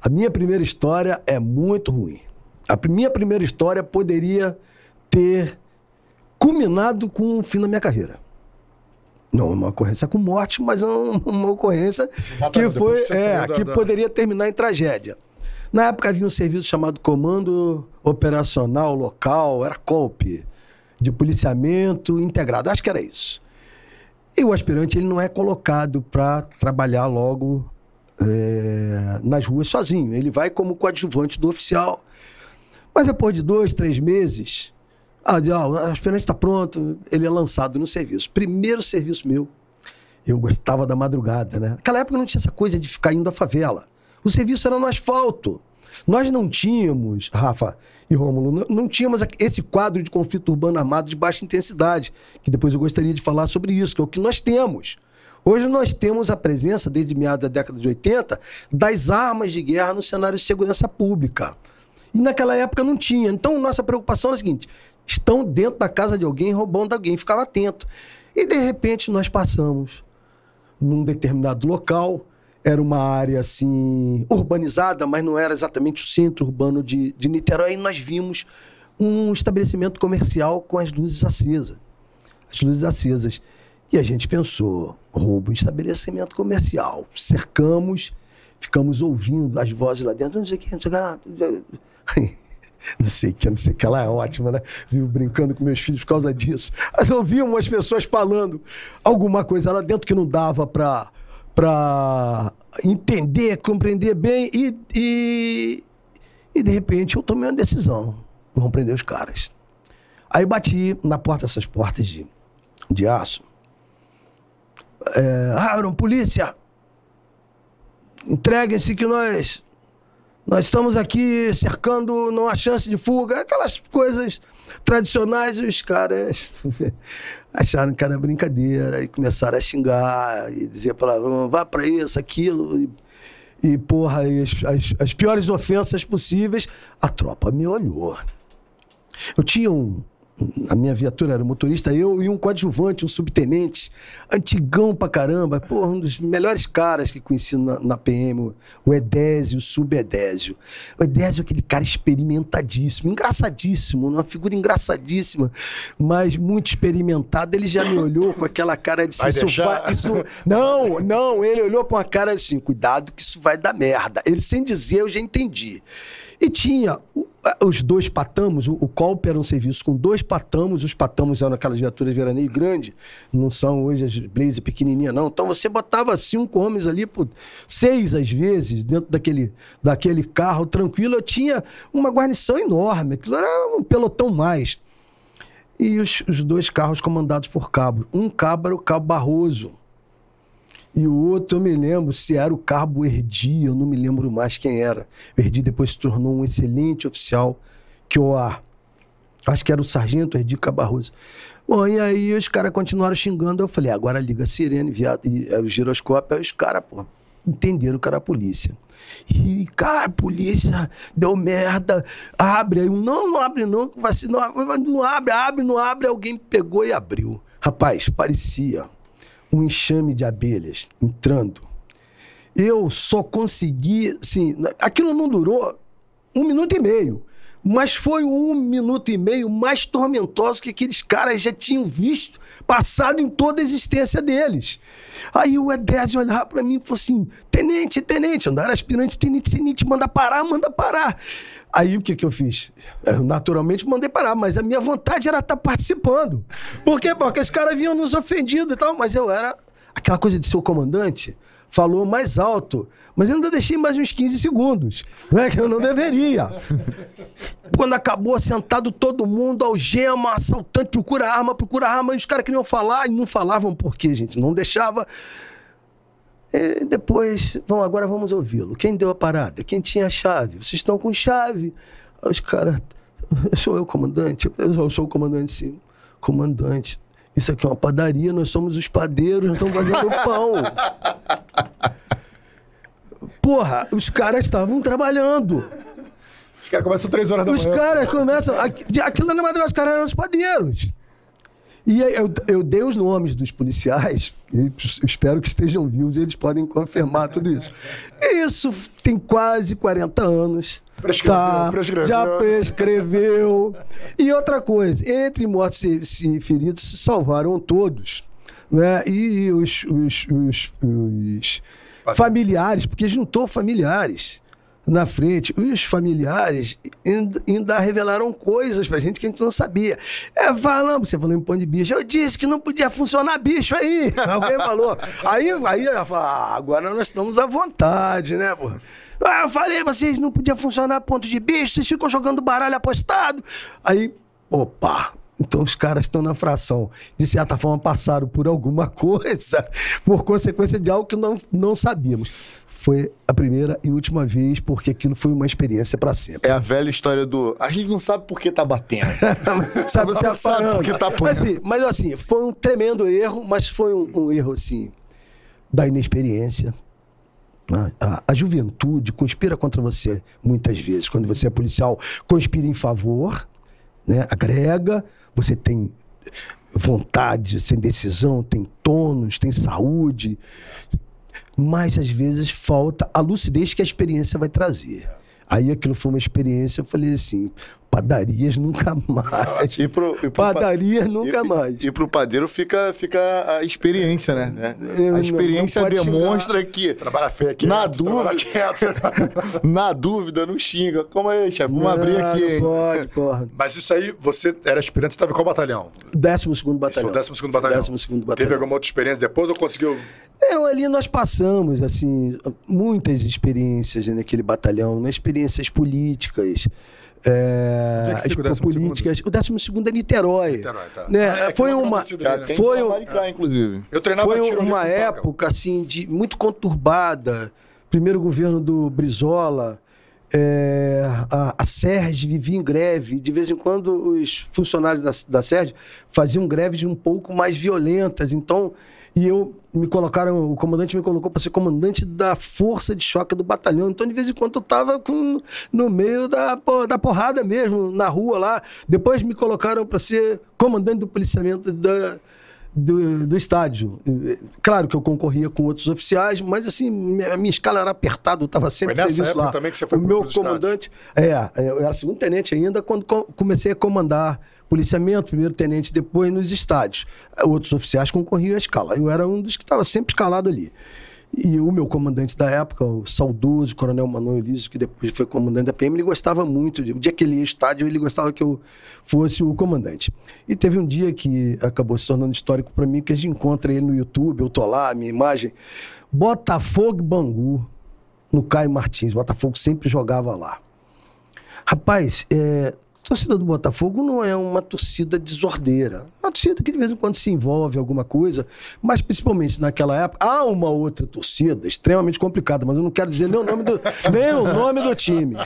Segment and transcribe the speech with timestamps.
[0.00, 2.20] A minha primeira história é muito ruim.
[2.72, 4.56] A minha primeira história poderia
[5.10, 5.58] ter
[6.38, 8.18] culminado com o fim da minha carreira.
[9.30, 12.08] Não uma ocorrência com morte, mas uma ocorrência
[12.50, 15.18] que foi é, que poderia terminar em tragédia.
[15.70, 20.42] Na época havia um serviço chamado Comando Operacional Local, era COLP,
[20.98, 23.42] de policiamento integrado, acho que era isso.
[24.34, 27.70] E o aspirante ele não é colocado para trabalhar logo
[28.18, 30.14] é, nas ruas sozinho.
[30.14, 32.02] Ele vai como coadjuvante do oficial
[32.94, 34.72] mas depois de dois, três meses,
[35.24, 38.30] ah, o aspirante está pronto, ele é lançado no serviço.
[38.30, 39.48] Primeiro serviço meu,
[40.26, 41.68] eu gostava da madrugada, né?
[41.70, 43.86] Naquela época não tinha essa coisa de ficar indo à favela.
[44.24, 45.60] O serviço era no asfalto.
[46.06, 47.76] Nós não tínhamos, Rafa
[48.08, 52.50] e Rômulo, não, não tínhamos esse quadro de conflito urbano armado de baixa intensidade, que
[52.50, 54.96] depois eu gostaria de falar sobre isso, que é o que nós temos.
[55.44, 58.38] Hoje nós temos a presença, desde meados da década de 80,
[58.70, 61.56] das armas de guerra no cenário de segurança pública.
[62.14, 63.30] E naquela época não tinha.
[63.30, 64.68] Então, nossa preocupação é a seguinte:
[65.06, 67.86] estão dentro da casa de alguém roubando alguém, ficava atento.
[68.34, 70.02] E de repente nós passamos
[70.80, 72.26] num determinado local,
[72.64, 77.74] era uma área assim urbanizada, mas não era exatamente o centro urbano de, de Niterói,
[77.74, 78.44] e nós vimos
[78.98, 81.76] um estabelecimento comercial com as luzes acesas.
[82.50, 83.42] As luzes acesas.
[83.92, 87.06] E a gente pensou, roubo em estabelecimento comercial.
[87.14, 88.12] Cercamos,
[88.58, 91.62] ficamos ouvindo as vozes lá dentro, não sei o que, não sei o que.
[92.98, 94.60] não sei que, não sei que, ela é ótima, né?
[94.90, 96.72] Vivo brincando com meus filhos por causa disso.
[96.96, 98.60] Mas eu vi umas pessoas falando
[99.04, 101.10] alguma coisa lá dentro que não dava para
[101.54, 105.84] para entender, compreender bem e, e,
[106.54, 108.14] e de repente eu tomei uma decisão.
[108.54, 109.52] Vamos prender os caras.
[110.30, 112.26] Aí bati na porta dessas portas de,
[112.90, 113.42] de aço.
[115.14, 116.54] É, abram, polícia!
[118.26, 119.64] Entreguem-se que nós
[120.46, 124.40] nós estamos aqui cercando, não há chance de fuga, aquelas coisas
[124.84, 126.52] tradicionais, e os caras
[127.54, 132.80] acharam que era brincadeira e começaram a xingar e dizer palavrão, vá para isso, aquilo.
[132.80, 132.90] E,
[133.62, 136.66] e porra, e as, as, as piores ofensas possíveis.
[137.00, 138.18] A tropa me olhou.
[139.36, 140.02] Eu tinha um,
[140.68, 143.90] a minha viatura era motorista, eu e um coadjuvante, um subtenente,
[144.30, 148.52] antigão pra caramba, porra, um dos melhores caras que conheci na, na PM,
[148.84, 150.56] o Edésio, o subedésio.
[150.98, 155.50] O Edésio é aquele cara experimentadíssimo, engraçadíssimo, uma figura engraçadíssima,
[155.98, 157.56] mas muito experimentado.
[157.56, 160.12] Ele já me olhou com aquela cara de assim, isso vai, isso...
[160.46, 164.22] Não, não, ele olhou com uma cara assim, cuidado que isso vai dar merda.
[164.26, 165.82] Ele sem dizer, eu já entendi.
[166.42, 166.98] E tinha
[167.64, 168.90] os dois patamos, o, o
[169.24, 172.92] era um serviço com dois patamos, os patamos eram aquelas viaturas veraneio grande,
[173.32, 175.28] não são hoje as Blaze pequenininha não.
[175.28, 177.28] Então você botava cinco homens ali, por
[177.68, 181.14] seis às vezes, dentro daquele, daquele carro tranquilo.
[181.14, 184.82] Eu tinha uma guarnição enorme, aquilo era um pelotão mais.
[185.78, 188.04] E os, os dois carros comandados por cabo.
[188.12, 189.74] Um cabo era o Cabo Barroso,
[190.94, 194.30] e o outro, eu me lembro se era o Cabo Erdi, eu não me lembro
[194.30, 195.08] mais quem era.
[195.36, 197.58] O Erdi depois se tornou um excelente oficial
[198.08, 198.36] que o
[199.46, 201.12] Acho que era o sargento Erdi Cabarroso.
[201.66, 203.62] Bom, e aí os caras continuaram xingando.
[203.62, 206.36] Eu falei, agora liga a sirene, viado, e, é, o giroscópio.
[206.36, 207.04] Aí os caras, pô,
[207.46, 208.76] entenderam que era a polícia.
[209.28, 212.04] E, cara, polícia deu merda,
[212.38, 212.80] abre.
[212.82, 216.06] Aí não, não abre não, não, não abre, abre, não abre.
[216.06, 217.40] Alguém pegou e abriu.
[217.60, 218.84] Rapaz, parecia
[219.52, 221.60] um enxame de abelhas entrando.
[222.56, 225.78] Eu só consegui, assim, aquilo não durou
[226.36, 227.22] um minuto e meio.
[227.64, 233.20] Mas foi um minuto e meio mais tormentoso que aqueles caras já tinham visto, passado
[233.20, 234.78] em toda a existência deles.
[235.32, 239.86] Aí o Edésio olhava para mim e falou assim: Tenente, tenente, era aspirante, tenente, tenente,
[239.86, 241.18] manda parar, manda parar.
[241.72, 242.70] Aí o que, que eu fiz?
[243.04, 246.44] Eu, naturalmente mandei parar, mas a minha vontade era estar tá participando.
[246.84, 247.14] Por quê?
[247.14, 249.56] Porque os caras vinham nos ofendido e tal, mas eu era
[249.94, 251.36] aquela coisa de ser o comandante
[251.72, 255.80] falou mais alto, mas eu ainda deixei mais uns 15 segundos, né, que eu não
[255.80, 256.50] deveria.
[257.74, 262.62] Quando acabou, sentado todo mundo, algema, assaltante, procura arma, procura arma, e os caras queriam
[262.62, 265.06] falar e não falavam por quê, gente, não deixava.
[266.52, 268.76] E depois, vamos, agora vamos ouvi-lo.
[268.76, 269.64] Quem deu a parada?
[269.64, 270.56] Quem tinha a chave?
[270.56, 271.72] Vocês estão com chave?
[272.20, 272.82] Os caras,
[273.56, 274.52] sou eu, comandante?
[274.58, 275.80] Eu sou o comandante, sim.
[276.20, 277.00] Comandante,
[277.36, 280.62] isso aqui é uma padaria, nós somos os padeiros, nós estamos fazendo pão.
[283.40, 285.64] Porra, os caras estavam trabalhando.
[286.62, 287.74] Os caras começam três horas da os manhã.
[287.74, 288.54] Os caras começam.
[288.60, 290.92] Aquilo na madrugada, os caras eram os padeiros.
[291.86, 294.32] E eu, eu dei os nomes dos policiais,
[295.04, 297.72] espero que estejam vivos, eles podem confirmar tudo isso.
[298.20, 300.82] Isso tem quase 40 anos.
[301.00, 302.06] Prescreveu, tá, prescreveu.
[302.06, 303.74] Já prescreveu.
[304.16, 305.82] E outra coisa, entre mortos
[306.22, 308.28] e feridos, se salvaram todos.
[308.70, 309.02] Né?
[309.08, 311.62] E os, os, os, os
[312.14, 314.41] familiares, porque juntou familiares
[314.86, 315.54] na frente.
[315.56, 316.78] Os familiares
[317.46, 319.98] ainda revelaram coisas pra gente que a gente não sabia.
[320.34, 321.94] É, falamos, você falou em pão de bicho.
[321.94, 324.12] Eu disse que não podia funcionar bicho aí.
[324.28, 324.96] Alguém falou.
[325.24, 328.70] Aí, aí ela fala, ah, agora nós estamos à vontade, né, pô?
[329.24, 333.42] Ah, eu falei, vocês não podia funcionar ponto de bicho, vocês ficam jogando baralho apostado.
[333.84, 334.12] Aí,
[334.50, 335.12] opa,
[335.42, 336.90] então os caras estão na fração.
[337.18, 339.68] De certa forma, passaram por alguma coisa,
[340.04, 342.30] por consequência de algo que não, não sabíamos.
[342.66, 346.50] Foi a primeira e última vez, porque aquilo foi uma experiência para sempre.
[346.50, 347.56] É a velha história do.
[347.60, 349.06] A gente não sabe por que tá batendo.
[349.88, 351.22] sabe, Você sabe por que tá apanhando.
[351.22, 354.90] Mas, assim, mas assim, foi um tremendo erro, mas foi um, um erro assim
[355.72, 356.74] da inexperiência.
[357.70, 361.08] A, a, a, juventude conspira contra você muitas vezes.
[361.08, 363.46] Quando você é policial, conspira em favor,
[364.06, 364.26] né?
[364.30, 365.90] agrega, você tem
[366.74, 370.38] vontade, tem decisão, tem tônus, tem saúde,
[371.56, 375.08] mas às vezes falta a lucidez que a experiência vai trazer.
[375.48, 377.50] Aí aquilo foi uma experiência, eu falei assim,
[377.92, 379.78] padarias nunca mais.
[379.78, 381.84] E pro, e pro padarias nunca e, mais.
[381.84, 384.74] E, pro padeiro fica, fica a experiência, né?
[385.14, 386.72] a experiência não, não demonstra xingar.
[386.72, 386.94] que.
[386.94, 387.66] Trabalha feio aqui.
[387.66, 388.30] Na dúvida.
[389.62, 391.04] na dúvida, não xinga.
[391.04, 391.70] Como é, chefe?
[391.70, 392.60] Vamos não, abrir aqui, hein?
[392.60, 393.48] Pode, porra.
[393.58, 395.90] Mas isso aí, você era aspirante, você estava em qual batalhão?
[396.14, 396.46] 12
[396.78, 397.12] batalhão.
[397.12, 397.78] Décimo segundo batalhão.
[397.78, 398.48] Décimo segundo batalhão.
[398.48, 399.98] Teve alguma outra experiência depois ou conseguiu?
[400.40, 405.10] Não, ali nós passamos, assim, muitas experiências naquele batalhão, né?
[405.10, 406.68] experiências políticas.
[407.24, 409.20] É, é que as políticas.
[409.24, 410.56] O 12 segundo é Niterói.
[410.56, 411.08] Niterói tá.
[411.08, 411.30] né?
[411.30, 411.98] Ah, é, foi uma.
[411.98, 412.54] Né?
[412.56, 413.82] Foi, inclusive.
[413.90, 417.52] Eu treinava foi uma época assim, de, muito conturbada.
[417.88, 419.80] Primeiro governo do Brizola.
[420.34, 423.20] É, a, a Sérgio vivia em greve.
[423.20, 425.74] De vez em quando, os funcionários da, da Sérgio
[426.10, 428.32] faziam greves um pouco mais violentas.
[428.32, 428.72] Então,
[429.14, 433.34] e eu me colocaram, o comandante me colocou para ser comandante da força de choque
[433.34, 433.90] do batalhão.
[433.90, 435.02] Então, de vez em quando, eu estava
[435.72, 438.62] no meio da, da porrada mesmo, na rua lá.
[438.88, 442.18] Depois me colocaram para ser comandante do policiamento da,
[442.74, 444.00] do, do estádio.
[444.62, 448.46] Claro que eu concorria com outros oficiais, mas assim, minha, minha escala era apertada, eu
[448.46, 449.52] estava sempre foi nessa época lá.
[449.52, 453.72] também que você foi O meu comandante, é, eu era segundo tenente ainda quando comecei
[453.72, 457.04] a comandar policiamento, primeiro tenente, depois nos estádios.
[457.44, 458.94] Outros oficiais concorriam à escala.
[458.96, 460.72] Eu era um dos que estava sempre escalado ali.
[461.34, 465.66] E o meu comandante da época, o saudoso Coronel Manuel Elísio, que depois foi comandante
[465.66, 466.82] da PM, ele gostava muito.
[466.82, 468.60] O dia que ele ia ao estádio, ele gostava que eu
[469.02, 470.12] fosse o comandante.
[470.46, 473.72] E teve um dia que acabou se tornando histórico para mim, que a gente encontra
[473.72, 475.54] ele no YouTube, eu tô lá, minha imagem.
[476.12, 477.66] Botafogo Bangu,
[478.30, 479.14] no Caio Martins.
[479.14, 480.58] Botafogo sempre jogava lá.
[481.64, 482.74] Rapaz, é,
[483.04, 486.06] a torcida do Botafogo não é uma torcida desordeira.
[486.22, 488.46] É uma torcida que de vez em quando se envolve em alguma coisa,
[488.80, 490.24] mas principalmente naquela época.
[490.24, 493.80] Há uma outra torcida extremamente complicada, mas eu não quero dizer nem o nome do,
[494.12, 495.36] nem o nome do time.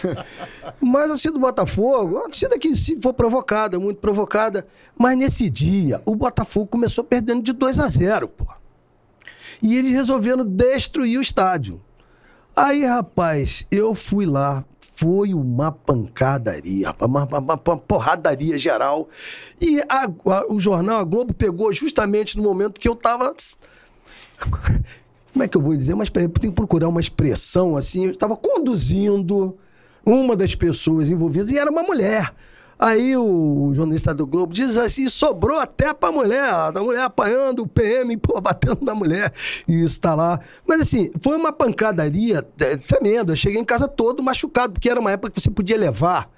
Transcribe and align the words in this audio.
Mas 0.81 1.05
a 1.05 1.09
torcida 1.09 1.33
do 1.33 1.41
Botafogo 1.41 2.17
é 2.17 2.21
uma 2.21 2.29
torcida 2.29 2.59
que, 2.59 2.75
se 2.77 3.01
for 3.01 3.15
provocada, 3.15 3.79
muito 3.81 3.99
provocada. 3.99 4.67
Mas 4.97 5.17
nesse 5.17 5.49
dia, 5.49 6.03
o 6.05 6.15
Botafogo 6.15 6.67
começou 6.67 7.03
perdendo 7.03 7.43
de 7.43 7.55
2 7.55 7.81
a 7.81 7.89
0, 7.89 8.29
pô. 8.29 8.47
E 9.63 9.77
eles 9.77 9.93
resolveram 9.93 10.45
destruir 10.45 11.19
o 11.19 11.23
estádio. 11.23 11.81
Aí, 12.55 12.85
rapaz, 12.85 13.67
eu 13.71 13.95
fui 13.95 14.27
lá 14.27 14.63
foi 14.97 15.35
uma 15.35 15.71
pancadaria, 15.71 16.95
uma, 17.01 17.25
uma, 17.25 17.39
uma 17.39 17.59
porradaria 17.59 18.59
geral. 18.59 19.09
E 19.61 19.79
a, 19.89 20.05
a, 20.05 20.51
o 20.51 20.59
jornal, 20.59 21.01
a 21.01 21.05
Globo, 21.05 21.35
pegou 21.35 21.71
justamente 21.71 22.39
no 22.39 22.43
momento 22.43 22.81
que 22.81 22.89
eu 22.89 22.95
estava 22.95 23.33
Como 25.33 25.45
é 25.45 25.49
que 25.49 25.55
eu 25.55 25.61
vou 25.61 25.77
dizer? 25.77 25.95
Mas 25.95 26.09
tem 26.09 26.29
que 26.31 26.51
procurar 26.51 26.89
uma 26.89 27.01
expressão 27.01 27.77
assim. 27.77 28.07
Eu 28.07 28.13
estava 28.13 28.35
conduzindo 28.39 29.55
uma 30.03 30.35
das 30.35 30.55
pessoas 30.55 31.11
envolvidas 31.11 31.51
e 31.51 31.59
era 31.59 31.71
uma 31.71 31.83
mulher. 31.83 32.33
Aí 32.79 33.17
o 33.17 33.73
jornalista 33.75 34.13
do 34.13 34.27
Globo 34.27 34.53
diz 34.53 34.77
assim: 34.77 35.09
sobrou 35.09 35.59
até 35.59 35.95
pra 35.95 36.13
mulher, 36.13 36.53
a 36.53 36.73
mulher 36.73 37.03
apanhando 37.03 37.63
o 37.63 37.67
PM, 37.67 38.17
pô, 38.19 38.39
batendo 38.41 38.85
na 38.85 38.95
mulher. 38.95 39.33
E 39.67 39.83
isso 39.83 40.01
tá 40.01 40.15
lá. 40.15 40.41
Mas 40.67 40.81
assim, 40.83 41.11
foi 41.21 41.37
uma 41.37 41.53
pancadaria 41.53 42.47
é, 42.61 42.77
tremenda. 42.77 43.33
Eu 43.33 43.37
cheguei 43.37 43.61
em 43.61 43.65
casa 43.65 43.89
todo 43.89 44.23
machucado, 44.23 44.75
porque 44.75 44.91
era 44.91 45.01
uma 45.01 45.11
época 45.11 45.33
que 45.33 45.41
você 45.41 45.51
podia 45.51 45.77
levar. 45.77 46.31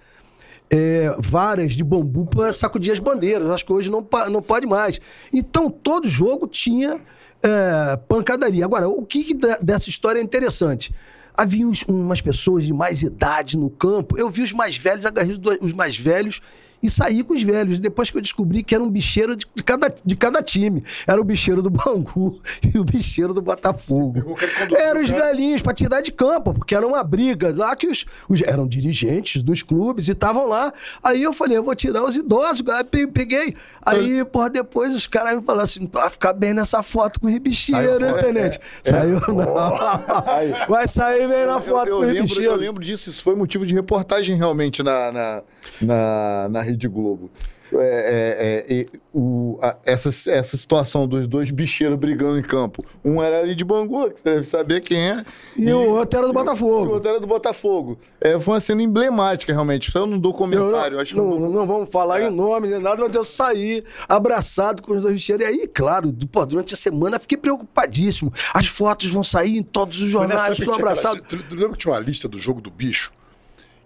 É, 0.70 1.16
varas 1.18 1.72
de 1.72 1.82
bambu 1.82 2.26
para 2.26 2.52
sacudir 2.52 2.92
as 2.92 2.98
bandeiras. 2.98 3.48
Acho 3.48 3.64
que 3.64 3.72
hoje 3.72 3.90
não, 3.90 4.06
não 4.30 4.42
pode 4.42 4.66
mais. 4.66 5.00
Então, 5.32 5.70
todo 5.70 6.06
jogo 6.06 6.46
tinha 6.46 7.00
é, 7.42 7.96
pancadaria. 8.06 8.64
Agora, 8.64 8.88
o 8.88 9.02
que, 9.04 9.24
que 9.24 9.34
dessa 9.62 9.88
história 9.88 10.20
é 10.20 10.22
interessante? 10.22 10.92
Havia 11.38 11.68
uns, 11.68 11.84
umas 11.86 12.20
pessoas 12.20 12.66
de 12.66 12.72
mais 12.72 13.02
idade 13.02 13.56
no 13.56 13.70
campo. 13.70 14.18
Eu 14.18 14.28
vi 14.28 14.42
os 14.42 14.52
mais 14.52 14.76
velhos, 14.76 15.06
agarrei 15.06 15.38
os 15.60 15.72
mais 15.72 15.96
velhos 15.96 16.42
e 16.82 16.88
saí 16.88 17.22
com 17.22 17.34
os 17.34 17.42
velhos. 17.42 17.80
Depois 17.80 18.10
que 18.10 18.16
eu 18.16 18.22
descobri 18.22 18.62
que 18.62 18.74
era 18.74 18.82
um 18.82 18.90
bicheiro 18.90 19.36
de, 19.36 19.46
de, 19.54 19.62
cada, 19.62 19.92
de 20.04 20.16
cada 20.16 20.42
time. 20.42 20.82
Era 21.06 21.20
o 21.20 21.24
bicheiro 21.24 21.62
do 21.62 21.70
Bangu 21.70 22.40
e 22.74 22.78
o 22.78 22.84
bicheiro 22.84 23.34
do 23.34 23.42
Botafogo. 23.42 24.36
Eram 24.76 25.00
os 25.00 25.10
velhinhos 25.10 25.62
para 25.62 25.72
tirar 25.72 26.00
de 26.00 26.12
campo, 26.12 26.54
porque 26.54 26.74
era 26.74 26.86
uma 26.86 27.02
briga 27.02 27.54
lá 27.56 27.74
que 27.74 27.86
os, 27.86 28.04
os 28.28 28.42
eram 28.42 28.66
dirigentes 28.66 29.42
dos 29.42 29.62
clubes 29.62 30.08
e 30.08 30.12
estavam 30.12 30.46
lá. 30.46 30.72
Aí 31.02 31.22
eu 31.22 31.32
falei, 31.32 31.56
eu 31.56 31.62
vou 31.62 31.74
tirar 31.74 32.04
os 32.04 32.16
idosos. 32.16 32.64
Aí 32.68 33.06
peguei. 33.06 33.54
Aí, 33.82 34.24
porra, 34.24 34.50
depois 34.50 34.94
os 34.94 35.06
caras 35.06 35.38
me 35.38 35.42
falaram 35.42 35.64
assim: 35.64 35.88
vai 35.90 36.10
ficar 36.10 36.32
bem 36.32 36.52
nessa 36.52 36.82
foto 36.82 37.20
com 37.20 37.26
o 37.26 37.30
Ribicheiro, 37.30 38.06
hein, 38.06 38.14
Tenente? 38.20 38.58
É, 38.84 38.90
Saiu, 38.90 39.18
é. 39.18 39.32
não. 39.32 40.66
Vai 40.68 40.86
sair 40.86 41.28
bem 41.28 41.46
na 41.46 41.60
foto 41.60 41.88
eu, 41.88 41.94
eu 41.94 42.00
com 42.00 42.06
o 42.06 42.10
Ribicheiro. 42.10 42.52
Eu 42.52 42.56
lembro 42.56 42.84
disso, 42.84 43.10
isso 43.10 43.22
foi 43.22 43.34
motivo 43.34 43.64
de 43.66 43.74
reportagem 43.74 44.36
realmente 44.36 44.82
na, 44.82 45.12
na, 45.12 45.42
na, 45.80 46.48
na 46.50 46.62
Rede 46.62 46.88
Globo. 46.88 47.30
É, 47.72 48.64
é, 48.68 48.80
é, 48.80 48.86
o, 49.12 49.58
a, 49.60 49.76
essa, 49.84 50.08
essa 50.30 50.56
situação 50.56 51.06
dos 51.06 51.26
dois 51.26 51.50
bicheiros 51.50 51.98
brigando 51.98 52.38
em 52.38 52.42
campo. 52.42 52.84
Um 53.04 53.22
era 53.22 53.40
ali 53.40 53.54
de 53.54 53.64
Bangu, 53.64 54.10
que 54.10 54.20
você 54.20 54.34
deve 54.34 54.46
saber 54.46 54.80
quem 54.80 55.10
é. 55.10 55.24
E, 55.56 55.64
e 55.64 55.72
o 55.72 55.90
outro 55.90 56.18
era 56.18 56.26
do 56.26 56.32
Botafogo. 56.32 56.84
E 56.84 56.88
o 56.88 56.92
outro 56.92 57.10
era 57.10 57.20
do 57.20 57.26
Botafogo. 57.26 57.98
É, 58.20 58.38
foi 58.40 58.54
uma 58.54 58.60
cena 58.60 58.82
emblemática, 58.82 59.52
realmente. 59.52 59.88
Isso 59.88 59.98
eu 59.98 60.06
não 60.06 60.18
dou 60.18 60.32
comentário. 60.32 60.96
Não, 60.96 61.02
acho 61.02 61.16
não, 61.16 61.28
não, 61.28 61.40
não, 61.40 61.50
não, 61.50 61.66
vamos 61.66 61.90
falar 61.90 62.22
em 62.22 62.26
é. 62.26 62.30
nome 62.30 62.68
nem 62.68 62.80
nada, 62.80 63.04
mas 63.04 63.14
eu 63.14 63.24
saí 63.24 63.84
abraçado 64.08 64.82
com 64.82 64.94
os 64.94 65.02
dois 65.02 65.14
bicheiros. 65.14 65.46
E 65.46 65.50
aí, 65.50 65.66
claro, 65.66 66.14
pô, 66.32 66.46
durante 66.46 66.74
a 66.74 66.76
semana 66.76 67.18
fiquei 67.18 67.36
preocupadíssimo. 67.36 68.32
As 68.54 68.66
fotos 68.66 69.10
vão 69.10 69.22
sair 69.22 69.58
em 69.58 69.62
todos 69.62 70.00
os 70.00 70.08
jornais, 70.08 70.58
estou 70.58 70.74
abraçado. 70.74 71.20
Tu, 71.22 71.36
tu 71.36 71.54
lembra 71.54 71.72
que 71.72 71.78
tinha 71.78 71.92
uma 71.92 72.00
lista 72.00 72.26
do 72.28 72.38
jogo 72.38 72.60
do 72.60 72.70
bicho? 72.70 73.12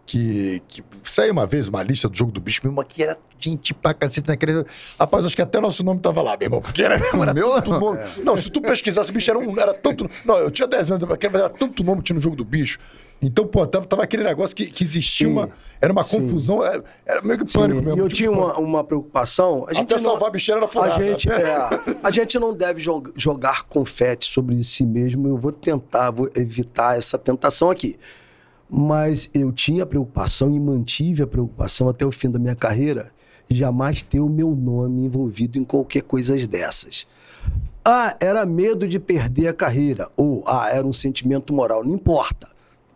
Que, 0.05 0.63
que 0.69 0.85
saiu 1.05 1.33
uma 1.33 1.47
vez 1.47 1.69
uma 1.69 1.83
lista 1.83 2.09
do 2.09 2.17
jogo 2.17 2.33
do 2.33 2.41
bicho, 2.41 2.61
mesmo 2.65 2.81
aqui 2.81 3.03
era 3.03 3.17
gente 3.39 3.75
pra 3.75 3.93
cacete 3.93 4.29
naquele. 4.29 4.65
Rapaz, 4.99 5.27
acho 5.27 5.35
que 5.35 5.43
até 5.43 5.61
nosso 5.61 5.85
nome 5.85 6.01
tava 6.01 6.23
lá, 6.23 6.37
meu 6.37 6.47
irmão. 6.47 6.63
Porque 6.63 6.83
era 6.83 6.99
mesmo, 6.99 7.23
era 7.23 7.35
meu 7.35 7.51
tanto 7.55 7.71
nome. 7.73 7.99
É. 7.99 8.23
Não, 8.23 8.37
se 8.37 8.51
tu 8.51 8.61
pesquisasse, 8.61 9.11
bicho 9.11 9.31
era 9.31 9.39
um. 9.39 9.59
Era 9.59 9.75
tanto. 9.75 10.09
Não, 10.25 10.37
eu 10.37 10.51
tinha 10.51 10.69
10 10.69 10.93
anos, 10.93 11.09
mas 11.09 11.19
era 11.23 11.49
tanto 11.49 11.83
nome 11.83 11.99
que 11.99 12.05
tinha 12.05 12.15
no 12.15 12.21
jogo 12.21 12.37
do 12.37 12.45
bicho. 12.45 12.79
Então, 13.21 13.47
pô, 13.47 13.65
tava, 13.67 13.85
tava 13.85 14.03
aquele 14.03 14.25
negócio 14.25 14.55
que, 14.55 14.67
que 14.67 14.83
existia 14.83 15.27
Sim. 15.27 15.33
uma. 15.33 15.51
Era 15.81 15.93
uma 15.93 16.03
Sim. 16.03 16.21
confusão, 16.21 16.65
era, 16.65 16.83
era, 17.07 17.23
meio 17.23 17.45
que 17.45 17.53
pânico 17.53 17.81
Sim. 17.81 17.87
mesmo. 17.87 17.97
E 17.97 18.01
eu 18.01 18.09
tipo, 18.09 18.17
tinha 18.17 18.31
uma, 18.31 18.59
uma 18.59 18.85
preocupação. 18.85 19.65
A 19.69 19.75
gente 19.75 19.85
até 19.85 19.95
não, 19.95 20.11
salvar 20.11 20.29
a 20.29 20.33
bicheira 20.33 20.61
era 20.61 20.69
furada. 20.69 20.97
A 20.97 21.03
gente, 21.03 21.31
é, 21.31 21.69
a 22.03 22.11
gente 22.11 22.39
não 22.39 22.53
deve 22.53 22.83
jogar 23.17 23.63
confete 23.65 24.27
sobre 24.27 24.63
si 24.65 24.85
mesmo. 24.85 25.29
Eu 25.29 25.37
vou 25.37 25.53
tentar, 25.53 26.11
vou 26.11 26.31
evitar 26.35 26.99
essa 26.99 27.17
tentação 27.17 27.71
aqui 27.71 27.97
mas 28.75 29.29
eu 29.35 29.53
tinha 29.53 29.85
preocupação 29.85 30.55
e 30.55 30.59
mantive 30.59 31.23
a 31.23 31.27
preocupação 31.27 31.91
até 31.91 32.07
o 32.07 32.11
fim 32.11 32.31
da 32.31 32.39
minha 32.39 32.57
carreira 32.57 33.13
jamais 33.51 34.01
ter 34.01 34.19
o 34.19 34.31
meu 34.31 34.57
nome 34.57 35.05
envolvido 35.05 35.59
em 35.59 35.65
qualquer 35.65 36.01
coisa 36.01 36.35
dessas. 36.47 37.07
Ah, 37.85 38.17
era 38.19 38.47
medo 38.47 38.89
de 38.89 38.99
perder 38.99 39.49
a 39.49 39.53
carreira, 39.53 40.09
ou 40.17 40.43
ah, 40.47 40.71
era 40.73 40.87
um 40.87 40.93
sentimento 40.93 41.53
moral, 41.53 41.85
não 41.85 41.95
importa. 41.95 42.49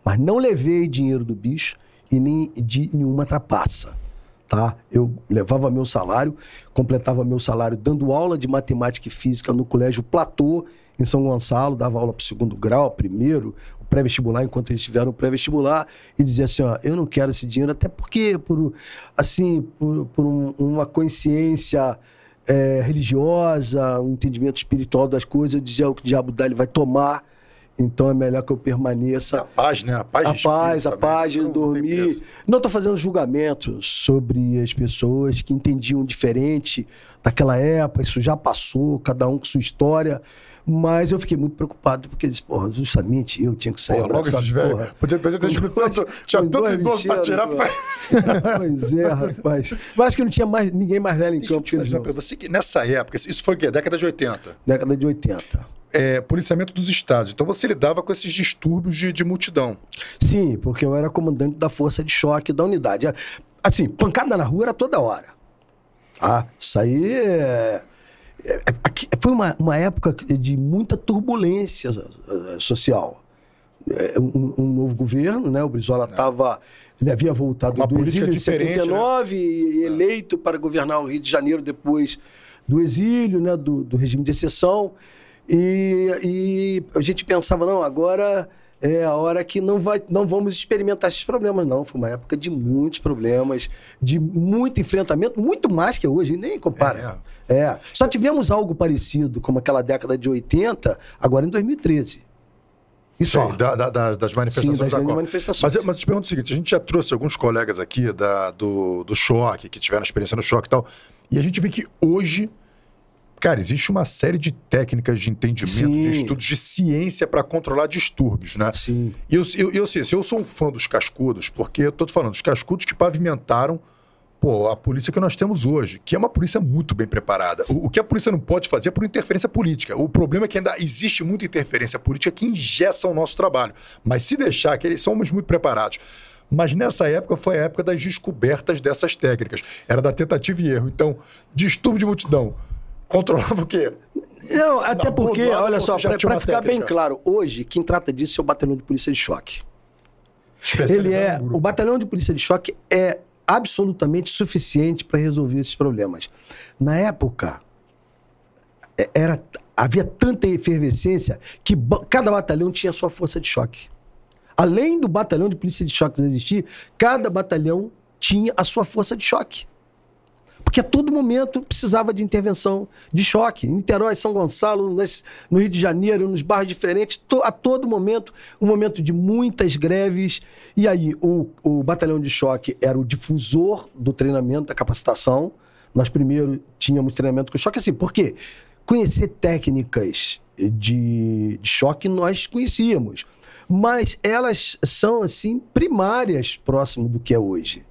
Mas 0.03 0.17
não 0.17 0.39
levei 0.39 0.87
dinheiro 0.87 1.23
do 1.23 1.35
bicho 1.35 1.77
e 2.09 2.19
nem 2.19 2.51
de 2.55 2.89
nenhuma 2.91 3.23
trapaça. 3.23 3.95
Tá? 4.47 4.75
Eu 4.91 5.13
levava 5.29 5.69
meu 5.69 5.85
salário, 5.85 6.35
completava 6.73 7.23
meu 7.23 7.37
salário 7.37 7.77
dando 7.77 8.13
aula 8.13 8.35
de 8.35 8.47
matemática 8.47 9.09
e 9.09 9.11
física 9.11 9.53
no 9.53 9.63
colégio 9.63 10.01
Platô, 10.01 10.65
em 10.97 11.05
São 11.05 11.21
Gonçalo, 11.21 11.75
dava 11.75 11.99
aula 11.99 12.13
para 12.13 12.23
o 12.23 12.25
segundo 12.25 12.55
grau, 12.55 12.89
primeiro, 12.89 13.53
pré-vestibular, 13.89 14.43
enquanto 14.43 14.71
eles 14.71 14.81
estiveram 14.81 15.11
pré-vestibular, 15.11 15.87
e 16.17 16.23
dizia 16.23 16.45
assim, 16.45 16.63
ó, 16.63 16.77
eu 16.83 16.95
não 16.95 17.05
quero 17.05 17.31
esse 17.31 17.45
dinheiro, 17.45 17.71
até 17.71 17.87
porque, 17.87 18.37
por, 18.37 18.73
assim, 19.15 19.61
por, 19.77 20.05
por 20.07 20.25
um, 20.25 20.53
uma 20.57 20.85
consciência 20.85 21.97
é, 22.47 22.81
religiosa, 22.81 23.99
um 23.99 24.13
entendimento 24.13 24.57
espiritual 24.57 25.07
das 25.07 25.25
coisas, 25.25 25.55
eu 25.55 25.61
dizia 25.61 25.89
o 25.89 25.95
que 25.95 26.01
o 26.01 26.05
diabo 26.05 26.31
dá, 26.31 26.45
ele 26.45 26.55
vai 26.55 26.67
tomar, 26.67 27.23
então 27.77 28.09
é 28.09 28.13
melhor 28.13 28.41
que 28.41 28.51
eu 28.51 28.57
permaneça. 28.57 29.41
A 29.41 29.43
paz, 29.43 29.83
né? 29.83 29.93
A 29.93 30.03
paz, 30.03 30.25
a 30.25 30.33
paz, 30.33 30.87
a 30.87 30.97
paz 30.97 31.33
de 31.33 31.43
dormir. 31.43 32.23
Não 32.47 32.57
estou 32.57 32.71
fazendo 32.71 32.97
julgamento 32.97 33.81
sobre 33.83 34.59
as 34.59 34.73
pessoas 34.73 35.41
que 35.41 35.53
entendiam 35.53 36.03
diferente 36.03 36.87
daquela 37.21 37.57
época, 37.57 38.01
isso 38.01 38.19
já 38.19 38.35
passou, 38.35 38.99
cada 38.99 39.27
um 39.27 39.37
com 39.37 39.45
sua 39.45 39.59
história. 39.59 40.21
Mas 40.69 41.13
eu 41.13 41.19
fiquei 41.19 41.37
muito 41.37 41.55
preocupado, 41.55 42.09
porque 42.09 42.25
eles, 42.25 42.41
porra, 42.41 42.69
justamente 42.69 43.41
eu 43.41 43.55
tinha 43.55 43.73
que 43.73 43.79
sair 43.79 44.01
porra, 44.01 44.15
logo 44.15 44.27
esses 44.27 44.49
velhos. 44.49 44.91
Podia, 44.99 45.17
podia 45.17 45.39
ter 45.39 45.47
escrito 45.47 45.73
tanto. 45.73 46.05
Tinha 46.25 46.45
tanto 46.45 46.73
idoso 46.73 47.07
pra 47.07 47.17
tirar. 47.19 47.47
Pra... 47.47 47.69
pois 48.57 48.93
é, 48.93 49.07
rapaz. 49.07 49.73
Mas 49.95 50.07
acho 50.07 50.17
que 50.17 50.23
não 50.25 50.29
tinha 50.29 50.45
mais, 50.45 50.69
ninguém 50.73 50.99
mais 50.99 51.17
velho 51.17 51.37
em 51.37 51.39
Deixa 51.39 51.53
campo. 51.53 51.69
Eu 51.73 51.83
te 51.83 51.89
fazer, 51.89 52.11
você 52.11 52.35
que 52.35 52.49
nessa 52.49 52.85
época, 52.85 53.15
isso 53.15 53.41
foi 53.41 53.55
o 53.55 53.57
quê? 53.57 53.71
Década 53.71 53.97
de 53.97 54.05
80? 54.05 54.57
Década 54.65 54.97
de 54.97 55.07
80. 55.07 55.65
É, 55.93 56.19
policiamento 56.19 56.73
dos 56.73 56.89
estados. 56.89 57.31
Então 57.31 57.47
você 57.47 57.65
lidava 57.65 58.03
com 58.03 58.11
esses 58.11 58.33
distúrbios 58.33 58.97
de, 58.97 59.13
de 59.13 59.23
multidão. 59.23 59.77
Sim, 60.19 60.57
porque 60.57 60.83
eu 60.83 60.93
era 60.93 61.09
comandante 61.09 61.55
da 61.55 61.69
força 61.69 62.03
de 62.03 62.11
choque 62.11 62.51
da 62.51 62.65
unidade. 62.65 63.07
Assim, 63.63 63.87
pancada 63.87 64.35
na 64.35 64.43
rua 64.43 64.65
era 64.65 64.73
toda 64.73 64.99
hora. 64.99 65.27
Ah, 66.19 66.45
isso 66.59 66.77
aí 66.77 67.13
é, 67.13 67.81
foi 69.19 69.31
uma, 69.31 69.55
uma 69.61 69.77
época 69.77 70.13
de 70.13 70.55
muita 70.55 70.95
turbulência 70.95 71.89
eh, 71.89 72.57
social. 72.59 73.23
É, 73.89 74.19
um, 74.19 74.53
um 74.57 74.73
novo 74.73 74.95
governo, 74.95 75.49
né? 75.49 75.63
O 75.63 75.69
Brizola 75.69 76.05
estava. 76.05 76.59
Ele 77.01 77.11
havia 77.11 77.31
voltado 77.31 77.85
do 77.85 78.01
exílio 78.01 78.33
em 78.33 78.39
79 78.39 79.35
né? 79.35 79.41
e 79.41 79.83
eleito 79.83 80.37
para 80.37 80.57
governar 80.57 80.99
o 80.99 81.05
Rio 81.05 81.19
de 81.19 81.29
Janeiro 81.29 81.61
depois 81.61 82.19
do 82.67 82.81
exílio, 82.81 83.39
né? 83.39 83.55
do, 83.55 83.83
do 83.83 83.95
regime 83.95 84.23
de 84.23 84.31
exceção. 84.31 84.91
E, 85.47 86.11
e 86.23 86.83
a 86.95 87.01
gente 87.01 87.23
pensava, 87.23 87.65
não, 87.65 87.81
agora 87.81 88.49
é 88.81 89.03
a 89.03 89.13
hora 89.13 89.43
que 89.43 89.59
não, 89.59 89.79
vai, 89.79 90.01
não 90.09 90.27
vamos 90.27 90.53
experimentar 90.53 91.07
esses 91.07 91.23
problemas, 91.23 91.65
não. 91.65 91.83
Foi 91.83 91.99
uma 91.99 92.09
época 92.09 92.37
de 92.37 92.49
muitos 92.49 92.99
problemas, 92.99 93.69
de 94.01 94.19
muito 94.19 94.79
enfrentamento, 94.79 95.39
muito 95.39 95.71
mais 95.71 95.97
que 95.97 96.07
hoje, 96.07 96.37
nem 96.37 96.59
compara. 96.59 97.19
É. 97.49 97.55
é. 97.55 97.79
Só 97.93 98.07
tivemos 98.07 98.51
algo 98.51 98.75
parecido, 98.75 99.41
como 99.41 99.59
aquela 99.59 99.81
década 99.81 100.17
de 100.17 100.29
80, 100.29 100.97
agora 101.19 101.45
em 101.45 101.49
2013. 101.49 102.25
Isso 103.19 103.39
Sim, 103.39 103.57
da, 103.57 103.75
da, 103.75 104.15
das 104.15 104.33
manifestações 104.33 104.77
Sim, 104.77 104.83
das 104.83 104.91
da 104.91 105.01
manifestações. 105.01 105.75
Mas, 105.75 105.83
mas 105.83 105.97
eu 105.97 106.01
te 106.01 106.05
pergunto 106.05 106.25
o 106.25 106.27
seguinte: 106.27 106.53
a 106.53 106.55
gente 106.55 106.69
já 106.69 106.79
trouxe 106.79 107.13
alguns 107.13 107.35
colegas 107.35 107.79
aqui 107.79 108.13
da, 108.13 108.51
do, 108.51 109.03
do 109.03 109.15
choque, 109.15 109.67
que 109.69 109.79
tiveram 109.79 110.03
experiência 110.03 110.35
no 110.35 110.43
choque 110.43 110.67
e 110.67 110.69
tal, 110.69 110.85
e 111.31 111.39
a 111.39 111.41
gente 111.41 111.59
vê 111.59 111.67
que 111.67 111.83
hoje 111.99 112.47
Cara, 113.39 113.59
existe 113.59 113.91
uma 113.91 114.03
série 114.03 114.37
de 114.37 114.51
técnicas 114.51 115.19
de 115.19 115.29
entendimento, 115.29 115.71
Sim. 115.71 116.01
de 116.01 116.17
estudos, 116.17 116.45
de 116.45 116.57
ciência 116.57 117.27
para 117.27 117.43
controlar 117.43 117.87
distúrbios, 117.87 118.55
né? 118.55 118.71
Sim. 118.73 119.13
E 119.29 119.35
eu, 119.35 119.43
eu, 119.55 119.71
eu, 119.71 119.83
assim, 119.83 119.99
eu 120.11 120.23
sou 120.23 120.39
um 120.39 120.43
fã 120.43 120.71
dos 120.71 120.87
cascudos, 120.87 121.49
porque 121.49 121.83
eu 121.83 121.91
tô 121.91 122.05
te 122.05 122.13
falando, 122.13 122.33
os 122.33 122.41
cascudos 122.41 122.85
que 122.85 122.95
pavimentaram 122.95 123.79
pô, 124.39 124.67
a 124.67 124.75
polícia 124.75 125.11
que 125.11 125.19
nós 125.19 125.35
temos 125.35 125.65
hoje, 125.65 126.01
que 126.03 126.15
é 126.15 126.17
uma 126.17 126.29
polícia 126.29 126.59
muito 126.59 126.93
bem 126.95 127.07
preparada. 127.07 127.63
O, 127.69 127.87
o, 127.87 127.89
que 127.89 127.99
a 127.99 128.03
polícia 128.03 128.31
não 128.31 128.39
pode 128.39 128.69
fazer 128.69 128.89
é 128.89 128.91
por 128.91 129.03
interferência 129.03 129.49
política. 129.49 129.95
O 129.97 130.07
problema 130.07 130.45
é 130.45 130.47
que 130.47 130.57
ainda 130.57 130.75
existe 130.79 131.23
muita 131.23 131.45
interferência 131.45 131.97
política 131.99 132.31
que 132.31 132.45
ingessa 132.45 133.07
o 133.07 133.13
nosso 133.13 133.35
trabalho. 133.35 133.73
Mas 134.03 134.23
se 134.23 134.37
deixar, 134.37 134.77
que 134.77 134.87
eles 134.87 135.01
somos 135.01 135.31
muito 135.31 135.45
preparados. 135.45 135.99
Mas 136.49 136.73
nessa 136.73 137.09
época 137.09 137.35
foi 137.35 137.57
a 137.59 137.63
época 137.63 137.83
das 137.83 138.01
descobertas 138.01 138.79
dessas 138.79 139.15
técnicas. 139.15 139.83
Era 139.87 140.01
da 140.01 140.13
tentativa 140.13 140.61
e 140.61 140.69
erro. 140.69 140.87
Então, 140.87 141.17
distúrbio 141.53 141.99
de 141.99 142.05
multidão 142.05 142.55
controlava 143.07 143.63
o 143.63 143.65
quê? 143.65 143.93
Não, 144.49 144.79
até 144.79 145.11
porque, 145.11 145.47
olha 145.49 145.79
só, 145.79 145.97
para 145.97 146.39
ficar 146.39 146.61
bem 146.61 146.81
claro, 146.81 147.19
hoje 147.25 147.63
quem 147.63 147.83
trata 147.83 148.13
disso 148.13 148.39
é 148.39 148.41
o 148.41 148.45
batalhão 148.45 148.75
de 148.75 148.83
polícia 148.83 149.11
de 149.11 149.17
choque. 149.17 149.61
Ele 150.89 151.13
é, 151.13 151.39
o 151.41 151.59
batalhão 151.59 151.97
de 151.97 152.05
polícia 152.05 152.33
de 152.33 152.41
choque 152.41 152.75
é 152.89 153.19
absolutamente 153.45 154.29
suficiente 154.29 155.05
para 155.05 155.19
resolver 155.19 155.59
esses 155.59 155.75
problemas. 155.75 156.29
Na 156.79 156.97
época, 156.97 157.61
é, 158.97 159.09
era 159.13 159.41
havia 159.75 160.03
tanta 160.03 160.47
efervescência 160.47 161.39
que 161.63 161.75
cada 162.09 162.31
batalhão 162.31 162.71
tinha 162.71 162.91
sua 162.91 163.11
força 163.11 163.39
de 163.39 163.47
choque. 163.47 163.89
Além 164.57 164.99
do 164.99 165.07
batalhão 165.07 165.47
de 165.47 165.55
polícia 165.55 165.85
de 165.85 165.93
choque 165.93 166.19
não 166.19 166.27
existir, 166.27 166.65
cada 166.97 167.29
batalhão 167.29 167.91
tinha 168.19 168.51
a 168.57 168.63
sua 168.63 168.83
força 168.83 169.15
de 169.15 169.23
choque. 169.23 169.67
Porque 170.67 170.81
a 170.81 170.83
todo 170.83 171.13
momento 171.13 171.61
precisava 171.61 172.13
de 172.13 172.21
intervenção 172.21 172.89
de 173.13 173.23
choque. 173.23 173.65
Em 173.65 173.71
Niterói, 173.71 174.17
São 174.17 174.33
Gonçalo, 174.33 174.93
no 175.49 175.59
Rio 175.59 175.69
de 175.69 175.79
Janeiro, 175.79 176.27
nos 176.27 176.41
bairros 176.41 176.67
diferentes, 176.67 177.23
a 177.41 177.53
todo 177.53 177.87
momento, 177.87 178.33
um 178.59 178.67
momento 178.67 179.01
de 179.01 179.13
muitas 179.13 179.77
greves. 179.77 180.41
E 180.75 180.85
aí, 180.85 181.15
o, 181.21 181.47
o 181.63 181.81
batalhão 181.81 182.19
de 182.19 182.29
choque 182.29 182.75
era 182.81 182.99
o 182.99 183.05
difusor 183.05 183.87
do 183.95 184.11
treinamento, 184.11 184.67
da 184.67 184.75
capacitação. 184.75 185.53
Nós 185.95 186.09
primeiro 186.09 186.61
tínhamos 186.77 187.13
treinamento 187.13 187.49
com 187.49 187.57
choque, 187.57 187.79
assim, 187.79 187.93
por 187.93 188.11
quê? 188.11 188.35
Conhecer 188.85 189.29
técnicas 189.29 190.41
de, 190.57 191.57
de 191.61 191.69
choque 191.69 192.09
nós 192.09 192.45
conhecíamos, 192.45 193.25
mas 193.69 194.19
elas 194.21 194.77
são, 194.83 195.23
assim, 195.23 195.59
primárias 195.73 196.57
próximo 196.57 197.07
do 197.07 197.21
que 197.21 197.33
é 197.33 197.39
hoje. 197.39 197.86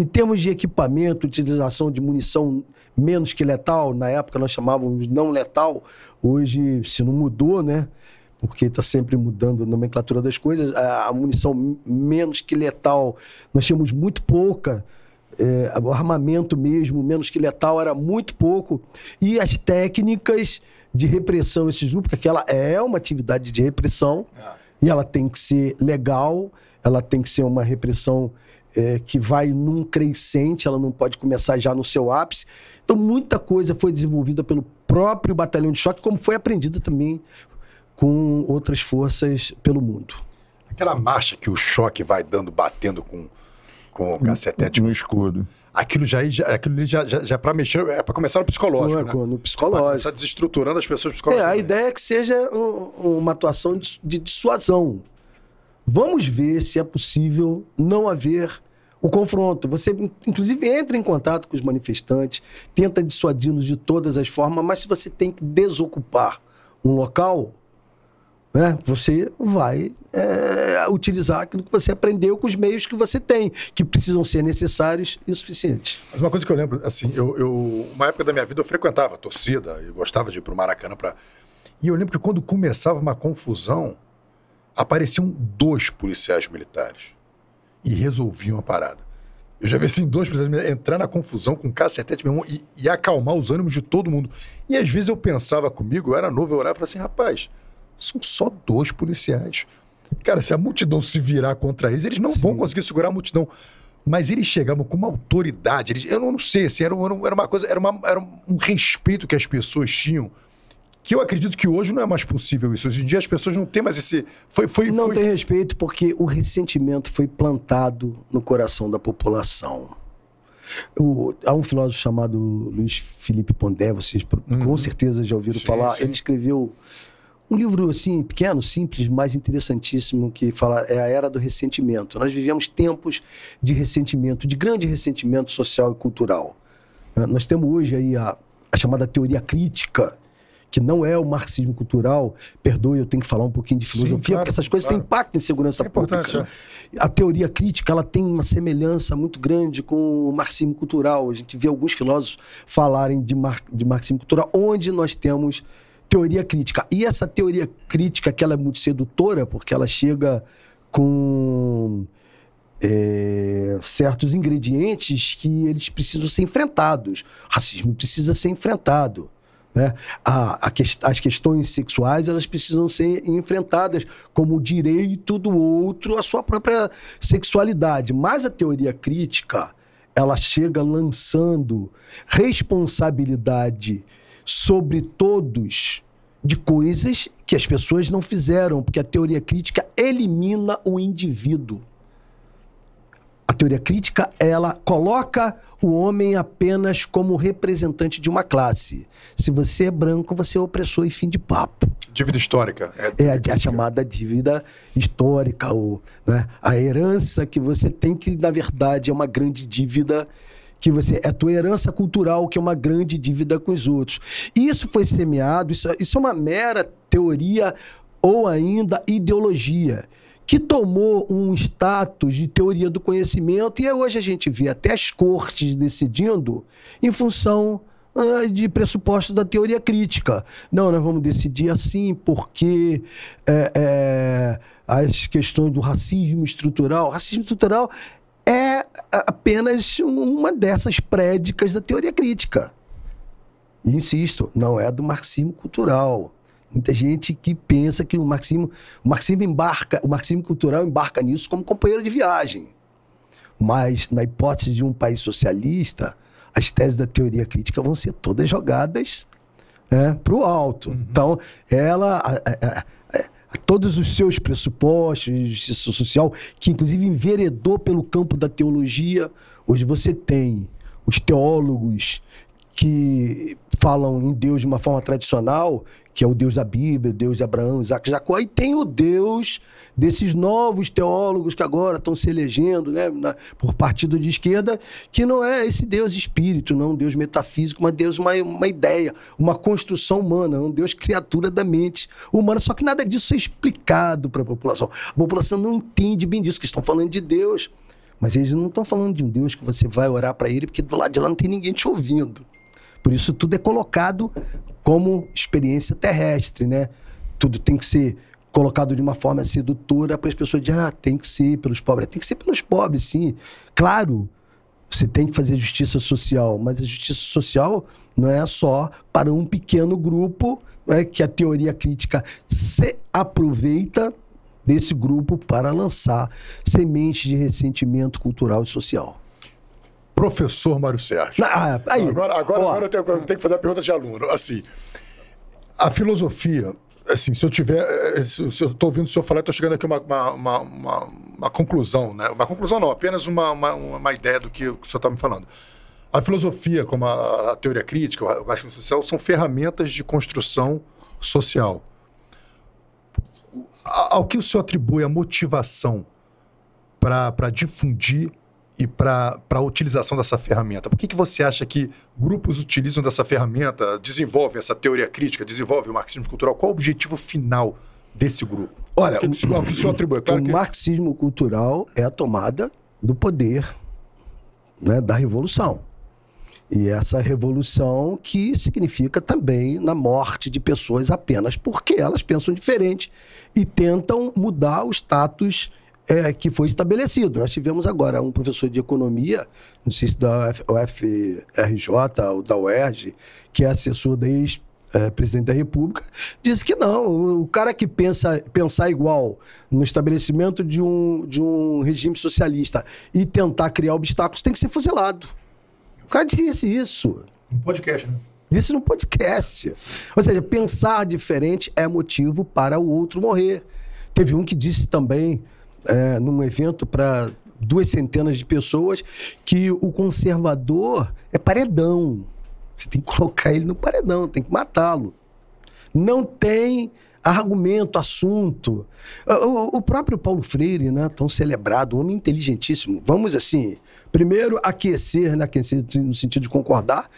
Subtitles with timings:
[0.00, 2.64] Em termos de equipamento, utilização de munição
[2.96, 5.84] menos que letal, na época nós chamávamos não letal,
[6.22, 7.86] hoje se não mudou, né?
[8.38, 10.74] Porque está sempre mudando a nomenclatura das coisas.
[10.74, 13.14] A, munição menos que letal,
[13.52, 14.82] nós tínhamos muito pouca.
[15.38, 18.80] É, o armamento mesmo, menos que letal, era muito pouco.
[19.20, 20.62] E as técnicas
[20.94, 24.24] de repressão, esses grupos, porque ela é uma atividade de repressão,
[24.80, 26.50] e ela tem que ser legal,
[26.82, 28.32] ela tem que ser uma repressão
[28.76, 32.46] é, que vai num crescente, ela não pode começar já no seu ápice.
[32.84, 37.20] Então, muita coisa foi desenvolvida pelo próprio batalhão de choque, como foi aprendida também
[37.96, 40.14] com outras forças pelo mundo.
[40.70, 43.28] Aquela marcha que o choque vai dando, batendo com,
[43.92, 45.46] com o cacetete, No escudo.
[45.74, 48.46] aquilo já, já, aquilo ali já, já, já é pra mexer, é pra começar no
[48.46, 49.26] psicológico, né?
[49.26, 49.86] no psicológico.
[49.88, 51.56] começar desestruturando as pessoas É, psicologicamente.
[51.60, 55.00] a ideia é que seja um- uma atuação de, de dissuasão.
[55.92, 58.60] Vamos ver se é possível não haver
[59.02, 59.66] o confronto.
[59.68, 62.42] Você, in- inclusive, entra em contato com os manifestantes,
[62.74, 66.40] tenta dissuadi-los de todas as formas, mas se você tem que desocupar
[66.84, 67.52] um local,
[68.54, 73.50] né, você vai é, utilizar aquilo que você aprendeu com os meios que você tem,
[73.74, 76.02] que precisam ser necessários e suficientes.
[76.12, 78.64] Mas uma coisa que eu lembro, assim, eu, eu- uma época da minha vida eu
[78.64, 81.14] frequentava a torcida e gostava de ir pro Maracanã pra...
[81.82, 83.96] E eu lembro que quando começava uma confusão,
[84.76, 87.12] apareciam dois policiais militares
[87.84, 88.98] e resolviam a parada.
[89.60, 92.62] Eu já vi assim, dois policiais militares entrar na confusão com cacetete, meu irmão, e,
[92.82, 94.30] e acalmar os ânimos de todo mundo.
[94.68, 97.50] E às vezes eu pensava comigo, eu era novo, eu olhava e falava assim, rapaz,
[97.98, 99.66] são só dois policiais.
[100.24, 103.46] Cara, se a multidão se virar contra eles, eles não vão conseguir segurar a multidão.
[104.04, 105.92] Mas eles chegavam com uma autoridade.
[105.92, 109.36] Eles, eu não sei, assim, era, era uma coisa, era, uma- era um respeito que
[109.36, 110.30] as pessoas tinham.
[111.02, 112.86] Que eu acredito que hoje não é mais possível isso.
[112.88, 114.24] Hoje em dia as pessoas não têm mais esse.
[114.48, 119.96] Foi, foi, Não foi- tem respeito porque o ressentimento foi plantado no coração da população.
[121.44, 125.96] Há um filósofo chamado Luiz Felipe Pondé, vocês pro- com certeza já ouviram Sim, falar.
[125.96, 126.04] sim.
[126.04, 126.72] Ele escreveu
[127.50, 132.18] um livro assim, pequeno, simples, mas interessantíssimo, que fala é a era do ressentimento.
[132.20, 133.20] Nós vivemos tempos
[133.60, 136.56] de ressentimento, de grande ressentimento social e cultural.
[137.28, 138.36] Nós temos hoje aí a,
[138.70, 140.16] a chamada teoria crítica,
[140.70, 142.34] que não é o marxismo cultural.
[142.62, 144.98] Perdoe, eu tenho que falar um pouquinho de Sim, filosofia, claro, porque essas coisas têm
[144.98, 145.06] claro.
[145.06, 146.48] impacto em segurança É pública.
[146.98, 151.30] A teoria crítica ela tem uma semelhança muito grande com o marxismo cultural.
[151.30, 155.64] A gente vê alguns filósofos falarem de, mar, de marxismo cultural, onde nós temos
[156.08, 156.86] teoria crítica.
[156.90, 160.44] E essa teoria crítica, que ela é muito sedutora, porque ela chega
[160.90, 162.04] com
[162.80, 167.20] é, certos ingredientes que eles precisam ser enfrentados.
[167.48, 169.30] O racismo precisa ser enfrentado.
[169.74, 169.94] Né?
[170.24, 174.04] A- a ques- as questões sexuais elas precisam ser enfrentadas
[174.34, 176.90] como o direito do outro à sua própria
[177.20, 178.12] sexualidade.
[178.12, 179.70] Mas a teoria crítica
[180.14, 181.90] ela chega lançando
[182.26, 184.04] responsabilidade
[184.44, 186.02] sobre todos
[186.42, 191.80] de coisas que as pessoas não fizeram, porque a teoria crítica elimina o indivíduo.
[193.50, 199.08] A teoria crítica, ela coloca o homem apenas como representante de uma classe.
[199.36, 201.90] Se você é branco, você é opressor e fim de papo.
[202.12, 202.92] Dívida histórica.
[203.18, 204.62] É a, a chamada dívida
[204.94, 210.28] histórica, ou, né, a herança que você tem, que na verdade é uma grande dívida
[210.78, 214.20] que você é a tua herança cultural, que é uma grande dívida com os outros.
[214.54, 217.74] Isso foi semeado, isso, isso é uma mera teoria
[218.22, 220.04] ou ainda ideologia,
[220.50, 225.12] que tomou um status de teoria do conhecimento, e hoje a gente vê até as
[225.12, 226.64] cortes decidindo
[227.00, 227.82] em função
[228.12, 230.44] ah, de pressupostos da teoria crítica.
[230.72, 233.00] Não, nós vamos decidir assim porque
[233.48, 237.10] é, é, as questões do racismo estrutural.
[237.10, 237.88] Racismo estrutural
[238.44, 242.72] é apenas uma dessas prédicas da teoria crítica.
[243.84, 246.34] E insisto, não é do marxismo cultural.
[246.72, 248.70] Muita gente que pensa que o marxismo,
[249.04, 252.68] o marxismo embarca, o marxismo cultural embarca nisso como companheiro de viagem.
[253.58, 256.16] Mas na hipótese de um país socialista,
[256.54, 259.26] as teses da teoria crítica vão ser todas jogadas
[259.90, 260.90] né, para o alto.
[261.10, 262.18] Então, ela.
[262.18, 262.84] a- a-
[263.52, 269.28] a todos os seus pressupostos de justiça social, que inclusive enveredou pelo campo da teologia.
[269.66, 270.68] Hoje você tem
[271.04, 272.22] os teólogos
[272.72, 275.84] que falam em Deus de uma forma tradicional,
[276.20, 278.84] que é o Deus da Bíblia, o Deus de Abraão, Isaac Jacó, e tem o
[278.84, 279.58] Deus
[279.96, 284.78] desses novos teólogos que agora estão se elegendo né, na- por partido de esquerda,
[285.10, 289.14] que não é esse Deus espírito, não um Deus metafísico, mas Deus uma, uma ideia,
[289.38, 292.60] uma construção humana, um Deus criatura da mente humana.
[292.60, 294.90] Só que nada disso é explicado para a população.
[295.08, 297.70] A população não entende bem disso, que estão falando de Deus.
[298.20, 300.82] Mas eles não estão falando de um Deus que você vai orar para ele, porque
[300.82, 302.44] do lado de lá não tem ninguém te ouvindo.
[303.02, 304.30] Por isso tudo é colocado
[304.82, 306.88] como experiência terrestre, né?
[307.38, 308.16] Tudo tem que ser
[308.52, 312.08] colocado de uma forma sedutora para as pessoas dizerem, ah, tem que ser pelos pobres.
[312.08, 313.34] Tem que ser pelos pobres, sim.
[313.74, 314.28] Claro,
[314.90, 317.86] você tem que fazer justiça social, mas a justiça social
[318.16, 324.12] não é só para um pequeno grupo né, que a teoria crítica se aproveita
[324.66, 326.28] desse grupo para lançar
[326.64, 329.19] sementes de ressentimento cultural e social.
[330.20, 331.42] Professor Mário Sérgio.
[331.44, 334.28] Ah, aí, agora agora, agora eu, tenho, eu tenho que fazer a pergunta de aluno.
[334.30, 334.60] Assim,
[335.78, 336.74] a filosofia,
[337.08, 337.80] assim, se eu tiver.
[338.18, 340.58] eh, Se, eu estou ouvindo o senhor falar, estou chegando aqui a uma, uma, uma,
[340.60, 341.04] uma,
[341.38, 342.28] uma conclusão, né?
[342.28, 345.46] Uma conclusão não, apenas uma, uma, uma ideia do que o senhor está me falando.
[346.12, 350.82] A filosofia, como a, a teoria crítica, o raciocínio social, são ferramentas de construção
[351.18, 351.82] social.
[353.84, 356.04] Ao que o senhor atribui a motivação
[357.00, 358.30] para difundir
[358.80, 360.88] e para a utilização dessa ferramenta?
[360.88, 365.90] Por que, que você acha que grupos utilizam dessa ferramenta, desenvolvem essa teoria crítica, desenvolvem
[365.90, 366.54] o marxismo cultural?
[366.54, 367.76] Qual o objetivo final
[368.14, 368.74] desse grupo?
[368.96, 370.18] Olha, o que, o que o senhor atribui?
[370.18, 372.72] É Claro o que marxismo cultural é a tomada
[373.02, 373.68] do poder
[374.80, 375.80] né, da revolução.
[376.70, 383.12] E essa revolução que significa também na morte de pessoas apenas porque elas pensam diferente
[383.54, 385.70] e tentam mudar o status
[386.10, 387.38] é, que foi estabelecido.
[387.38, 389.46] Nós tivemos agora um professor de economia,
[389.84, 391.94] não sei se da UFRJ
[392.32, 393.14] ou da UERJ,
[393.52, 394.60] que é assessor da ex
[394.92, 396.02] é, presidente da República,
[396.42, 397.42] disse que não.
[397.42, 399.38] O, cara que pensa pensar igual
[399.70, 402.84] no estabelecimento de um, de um regime socialista
[403.14, 405.28] e tentar criar obstáculos tem que ser fuzilado.
[406.04, 407.24] O cara disse isso.
[407.52, 408.14] um podcast, né?
[408.50, 409.72] Disse no podcast.
[410.16, 413.62] Ou seja, pensar diferente é motivo para o outro morrer.
[414.12, 415.40] Teve um que disse também,
[415.86, 419.02] é, num evento para duas centenas de pessoas,
[419.44, 422.24] que o conservador é paredão.
[422.76, 425.14] Você tem que colocar ele no paredão, tem que matá-lo.
[425.92, 426.90] Não tem
[427.22, 428.86] argumento, assunto.
[429.26, 433.02] O, o próprio Paulo Freire, né, tão celebrado, um homem inteligentíssimo.
[433.04, 433.76] Vamos assim,
[434.10, 437.10] primeiro aquecer, né, aquecer no sentido de concordar,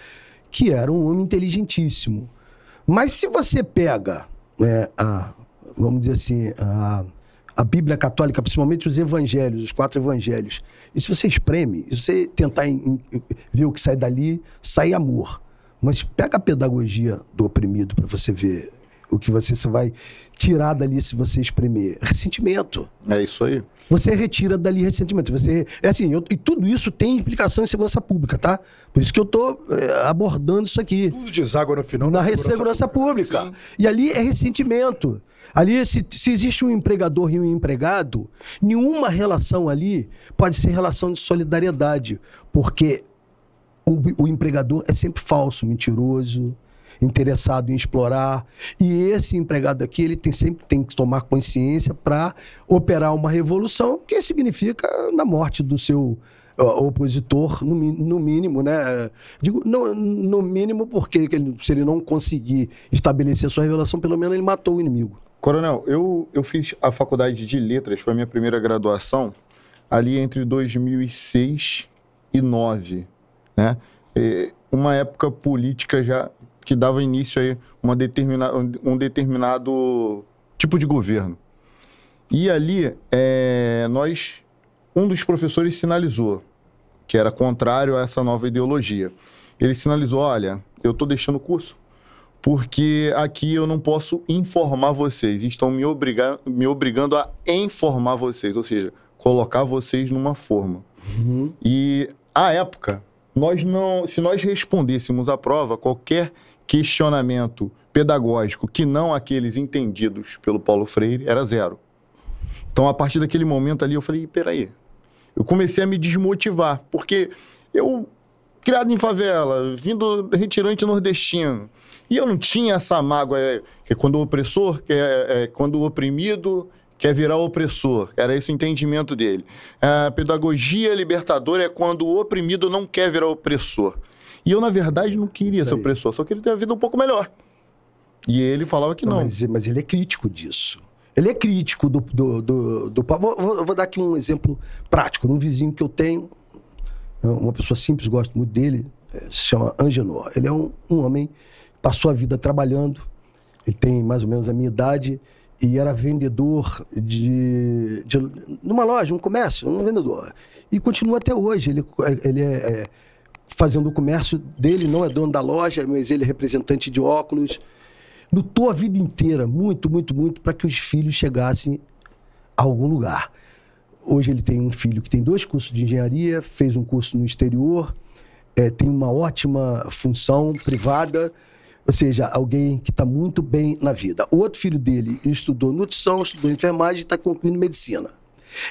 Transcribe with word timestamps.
que 0.50 0.72
era 0.72 0.90
um 0.90 1.06
homem 1.06 1.22
inteligentíssimo. 1.22 2.28
Mas 2.84 3.12
se 3.12 3.28
você 3.28 3.62
pega, 3.62 4.26
né, 4.58 4.88
a, 4.98 5.32
vamos 5.78 6.00
dizer 6.00 6.12
assim, 6.12 6.52
a, 6.58 7.04
a 7.56 7.64
Bíblia 7.64 7.96
católica, 7.96 8.40
principalmente 8.42 8.88
os 8.88 8.98
evangelhos, 8.98 9.62
os 9.62 9.72
quatro 9.72 10.00
evangelhos, 10.00 10.62
e 10.94 11.00
se 11.00 11.08
você 11.14 11.26
espreme, 11.26 11.86
e 11.90 11.96
você 11.96 12.26
tentar 12.26 12.66
em- 12.66 13.00
em- 13.12 13.22
ver 13.52 13.64
o 13.66 13.72
que 13.72 13.80
sai 13.80 13.96
dali, 13.96 14.42
sai 14.62 14.92
amor. 14.92 15.40
Mas 15.80 16.02
pega 16.02 16.36
a 16.36 16.40
pedagogia 16.40 17.20
do 17.34 17.44
oprimido 17.44 17.94
para 17.94 18.06
você 18.06 18.30
ver 18.32 18.70
o 19.12 19.18
que 19.18 19.30
você, 19.30 19.54
vai 19.68 19.92
tirar 20.36 20.72
dali 20.74 21.00
se 21.00 21.14
você 21.14 21.40
espremer. 21.40 21.98
Ressentimento. 22.00 22.88
É 23.08 23.22
isso 23.22 23.44
aí. 23.44 23.62
Você 23.90 24.14
retira 24.14 24.56
dali 24.56 24.82
ressentimento. 24.82 25.30
Você, 25.30 25.66
é 25.82 25.88
assim, 25.88 26.12
eu- 26.12 26.24
e 26.30 26.36
tudo 26.36 26.66
isso 26.66 26.90
tem 26.90 27.18
implicação 27.18 27.62
em 27.62 27.66
segurança 27.66 28.00
pública, 28.00 28.38
tá? 28.38 28.58
Por 28.92 29.02
isso 29.02 29.12
que 29.12 29.20
eu 29.20 29.24
tô 29.26 29.58
é, 29.70 30.02
abordando 30.08 30.64
isso 30.64 30.80
aqui 30.80 31.10
Tudo 31.10 31.30
deságua 31.30 31.76
no 31.76 31.84
final 31.84 32.10
na 32.10 32.24
segurança 32.36 32.88
pública. 32.88 33.52
E 33.78 33.86
ali 33.86 34.10
é 34.10 34.20
ressentimento. 34.22 35.20
Ali, 35.54 35.84
se, 35.84 36.04
se 36.10 36.32
existe 36.32 36.64
um 36.64 36.70
empregador 36.70 37.30
e 37.30 37.38
um 37.38 37.44
empregado, 37.44 38.30
nenhuma 38.62 39.10
relação 39.10 39.68
ali 39.68 40.08
pode 40.36 40.56
ser 40.56 40.70
relação 40.70 41.12
de 41.12 41.20
solidariedade, 41.20 42.18
porque 42.50 43.04
o, 43.84 44.22
o 44.24 44.28
empregador 44.28 44.82
é 44.88 44.94
sempre 44.94 45.22
falso, 45.22 45.66
mentiroso, 45.66 46.56
interessado 47.04 47.70
em 47.70 47.74
explorar. 47.74 48.46
E 48.80 49.10
esse 49.10 49.36
empregado 49.36 49.82
aqui, 49.82 50.02
ele 50.02 50.16
tem, 50.16 50.32
sempre 50.32 50.64
tem 50.66 50.82
que 50.82 50.94
tomar 50.94 51.22
consciência 51.22 51.92
para 51.94 52.34
operar 52.66 53.14
uma 53.14 53.30
revolução, 53.30 54.00
que 54.06 54.20
significa 54.22 54.88
na 55.12 55.24
morte 55.24 55.62
do 55.62 55.76
seu 55.78 56.16
opositor, 56.56 57.64
no, 57.64 57.74
no 57.74 58.20
mínimo, 58.20 58.62
né? 58.62 59.10
Digo, 59.40 59.62
no, 59.64 59.94
no 59.94 60.42
mínimo 60.42 60.86
porque 60.86 61.26
que 61.26 61.36
ele- 61.36 61.56
se 61.60 61.72
ele 61.72 61.84
não 61.84 61.98
conseguir 61.98 62.68
estabelecer 62.90 63.46
a 63.46 63.50
sua 63.50 63.64
revelação, 63.64 63.98
pelo 63.98 64.16
menos 64.16 64.34
ele 64.34 64.42
matou 64.42 64.76
o 64.76 64.80
inimigo. 64.80 65.20
Coronel, 65.40 65.82
eu, 65.86 66.28
eu 66.32 66.44
fiz 66.44 66.74
a 66.80 66.92
faculdade 66.92 67.46
de 67.46 67.58
letras, 67.58 68.00
foi 68.00 68.12
a 68.12 68.14
minha 68.14 68.26
primeira 68.26 68.60
graduação, 68.60 69.32
ali 69.90 70.18
entre 70.18 70.44
2006 70.44 71.88
e 72.32 72.40
2009, 72.40 73.06
né? 73.56 73.76
Uma 74.70 74.94
época 74.94 75.30
política 75.30 76.02
já 76.02 76.30
que 76.64 76.74
dava 76.74 77.02
início 77.02 77.40
aí 77.40 77.56
uma 77.82 77.94
determina, 77.96 78.52
um 78.54 78.96
determinado 78.96 80.24
tipo 80.56 80.78
de 80.78 80.86
governo. 80.86 81.36
E 82.30 82.48
ali, 82.48 82.94
é, 83.10 83.86
nós, 83.90 84.34
um 84.96 85.06
dos 85.06 85.22
professores 85.22 85.76
sinalizou 85.76 86.42
que 87.06 87.18
era 87.18 87.30
contrário 87.30 87.96
a 87.96 88.00
essa 88.00 88.24
nova 88.24 88.48
ideologia. 88.48 89.12
Ele 89.60 89.74
sinalizou, 89.74 90.20
olha, 90.20 90.62
eu 90.82 90.92
estou 90.92 91.06
deixando 91.06 91.36
o 91.36 91.40
curso 91.40 91.76
porque 92.40 93.12
aqui 93.14 93.54
eu 93.54 93.66
não 93.66 93.78
posso 93.78 94.22
informar 94.28 94.90
vocês. 94.92 95.44
Estão 95.44 95.70
me, 95.70 95.84
obriga 95.84 96.40
me 96.44 96.66
obrigando 96.66 97.16
a 97.16 97.30
informar 97.46 98.16
vocês, 98.16 98.56
ou 98.56 98.64
seja, 98.64 98.92
colocar 99.16 99.62
vocês 99.62 100.10
numa 100.10 100.34
forma. 100.34 100.82
E 101.64 102.08
à 102.34 102.52
época, 102.52 103.02
nós 103.34 103.62
não, 103.62 104.06
se 104.06 104.20
nós 104.20 104.42
respondêssemos 104.42 105.28
à 105.28 105.38
prova 105.38 105.76
qualquer 105.76 106.32
questionamento 106.72 107.70
pedagógico 107.92 108.66
que 108.66 108.86
não 108.86 109.12
aqueles 109.12 109.58
entendidos 109.58 110.38
pelo 110.40 110.58
Paulo 110.58 110.86
Freire, 110.86 111.28
era 111.28 111.44
zero. 111.44 111.78
Então, 112.72 112.88
a 112.88 112.94
partir 112.94 113.20
daquele 113.20 113.44
momento 113.44 113.84
ali, 113.84 113.92
eu 113.92 114.00
falei, 114.00 114.26
peraí, 114.26 114.70
eu 115.36 115.44
comecei 115.44 115.84
a 115.84 115.86
me 115.86 115.98
desmotivar, 115.98 116.82
porque 116.90 117.28
eu 117.74 118.08
criado 118.62 118.90
em 118.90 118.96
favela, 118.96 119.76
vindo 119.76 120.30
retirante 120.32 120.86
nordestino. 120.86 121.68
E 122.08 122.16
eu 122.16 122.26
não 122.26 122.38
tinha 122.38 122.76
essa 122.76 123.02
mágoa, 123.02 123.38
é, 123.38 123.60
que 123.84 123.92
é 123.92 123.94
quando 123.94 124.14
o 124.14 124.22
opressor, 124.22 124.80
que 124.82 124.94
é, 124.94 125.42
é, 125.42 125.46
quando 125.48 125.74
o 125.74 125.84
oprimido 125.84 126.70
quer 126.96 127.12
virar 127.12 127.36
opressor. 127.36 128.08
Era 128.16 128.34
esse 128.34 128.50
o 128.50 128.54
entendimento 128.54 129.14
dele. 129.14 129.44
A 129.78 130.10
pedagogia 130.10 130.94
libertadora 130.94 131.64
é 131.64 131.68
quando 131.68 132.06
o 132.06 132.18
oprimido 132.18 132.70
não 132.70 132.86
quer 132.86 133.10
virar 133.10 133.26
opressor. 133.26 133.94
E 134.44 134.50
eu, 134.50 134.60
na 134.60 134.70
verdade, 134.70 135.16
não 135.16 135.26
queria 135.26 135.64
ser 135.64 135.74
opressor, 135.74 136.12
só 136.12 136.24
queria 136.24 136.42
ter 136.42 136.50
a 136.50 136.56
vida 136.56 136.72
um 136.72 136.78
pouco 136.78 136.98
melhor. 136.98 137.30
E 138.26 138.40
ele 138.40 138.64
falava 138.64 138.94
que 138.94 139.06
não. 139.06 139.16
Mas, 139.16 139.42
mas, 139.44 139.66
ele 139.66 139.80
é 139.80 139.82
crítico 139.82 140.28
disso. 140.28 140.80
Ele 141.14 141.28
é 141.28 141.34
crítico 141.34 141.88
do. 141.88 142.00
do, 142.00 142.42
do, 142.42 142.90
do... 142.90 143.02
Vou, 143.02 143.36
vou, 143.36 143.64
vou, 143.64 143.74
dar 143.74 143.84
aqui 143.84 144.00
um 144.00 144.16
exemplo 144.16 144.58
prático. 144.88 145.30
Um 145.30 145.38
vizinho 145.38 145.72
que 145.72 145.82
eu 145.82 145.88
tenho, 145.88 146.30
uma 147.22 147.52
pessoa 147.52 147.76
simples, 147.76 148.08
gosto 148.08 148.36
muito 148.36 148.50
dele, 148.50 148.86
é, 149.14 149.20
se 149.30 149.38
chama 149.38 149.74
Angenor. 149.78 150.30
Ele 150.34 150.48
é 150.48 150.52
um, 150.52 150.70
um 150.88 151.04
homem, 151.04 151.28
passou 151.80 152.10
a 152.10 152.14
vida 152.14 152.38
trabalhando, 152.38 153.02
ele 153.66 153.76
tem 153.76 154.02
mais 154.02 154.24
ou 154.24 154.28
menos 154.28 154.48
a 154.48 154.52
minha 154.52 154.68
idade 154.68 155.20
e 155.60 155.78
era 155.78 155.92
vendedor 155.92 156.84
de, 156.92 158.02
de 158.04 158.18
numa 158.62 158.84
loja, 158.84 159.14
um 159.14 159.18
comércio, 159.18 159.68
um 159.68 159.84
vendedor. 159.84 160.32
E 160.70 160.80
continua 160.80 161.18
até 161.18 161.32
hoje. 161.32 161.70
Ele, 161.70 161.84
ele 162.24 162.42
é, 162.42 162.54
é, 162.54 162.84
fazendo 163.56 163.88
o 163.88 163.92
comércio 163.92 164.38
dele, 164.58 164.86
não 164.86 165.04
é 165.04 165.08
dono 165.08 165.32
da 165.32 165.40
loja, 165.40 165.86
mas 165.86 166.10
ele 166.10 166.24
é 166.24 166.26
representante 166.26 166.90
de 166.90 167.00
óculos. 167.00 167.60
Lutou 168.32 168.70
a 168.70 168.72
vida 168.72 168.98
inteira, 168.98 169.46
muito, 169.46 169.90
muito, 169.90 170.14
muito, 170.14 170.40
para 170.40 170.52
que 170.52 170.66
os 170.66 170.78
filhos 170.78 171.14
chegassem 171.14 171.80
a 172.56 172.62
algum 172.62 172.86
lugar. 172.86 173.30
Hoje 174.04 174.30
ele 174.30 174.42
tem 174.42 174.60
um 174.60 174.70
filho 174.70 175.00
que 175.00 175.10
tem 175.10 175.22
dois 175.22 175.44
cursos 175.44 175.70
de 175.70 175.84
engenharia, 175.84 176.42
fez 176.42 176.76
um 176.76 176.84
curso 176.84 177.16
no 177.16 177.24
exterior, 177.24 177.94
é, 178.56 178.70
tem 178.70 178.88
uma 178.88 179.10
ótima 179.10 179.86
função 179.90 180.52
privada 180.64 181.32
ou 181.86 181.92
seja, 181.92 182.26
alguém 182.26 182.78
que 182.78 182.90
está 182.90 183.04
muito 183.04 183.42
bem 183.42 183.76
na 183.82 183.92
vida. 183.92 184.26
O 184.30 184.38
outro 184.38 184.60
filho 184.60 184.78
dele 184.78 185.20
estudou 185.24 185.72
nutrição, 185.72 186.22
estudou 186.22 186.50
enfermagem 186.50 187.00
e 187.00 187.02
está 187.02 187.18
concluindo 187.18 187.58
medicina. 187.58 188.08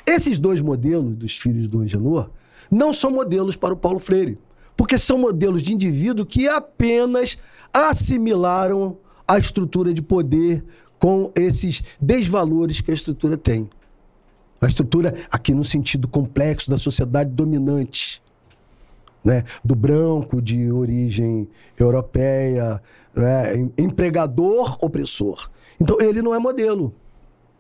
Esses 0.06 0.38
dois 0.38 0.62
modelos 0.62 1.16
dos 1.16 1.38
filhos 1.38 1.68
do 1.68 1.80
Angenor 1.80 2.30
não 2.70 2.94
são 2.94 3.12
modelos 3.12 3.56
para 3.56 3.74
o 3.74 3.78
Paulo 3.78 4.00
Freire, 4.00 4.38
porque 4.76 4.98
são 4.98 5.18
modelos 5.18 5.62
de 5.62 5.74
indivíduo 5.74 6.26
que 6.26 6.48
apenas 6.48 7.38
assimilaram 7.74 8.98
a 9.28 9.38
estrutura 9.38 9.94
de 9.94 10.02
poder 10.02 10.64
com 11.00 11.32
esses 11.36 11.84
desvalores 12.00 12.82
que 12.82 12.92
a 12.92 12.94
estrutura 12.94 13.38
tem. 13.38 13.70
A 14.60 14.68
estrutura, 14.68 15.16
aqui 15.32 15.54
no 15.54 15.64
sentido 15.64 16.08
complexo 16.08 16.70
da 16.70 16.78
sociedade 16.78 17.32
dominante, 17.32 18.22
né? 19.24 19.44
do 19.64 19.74
branco 19.74 20.42
de 20.42 20.72
origem 20.72 21.48
europeia, 21.80 22.82
né? 23.16 23.56
empregador 23.78 24.78
opressor. 24.80 25.50
Então 25.80 26.00
ele 26.00 26.22
não 26.22 26.36
é 26.36 26.40
modelo. 26.40 26.94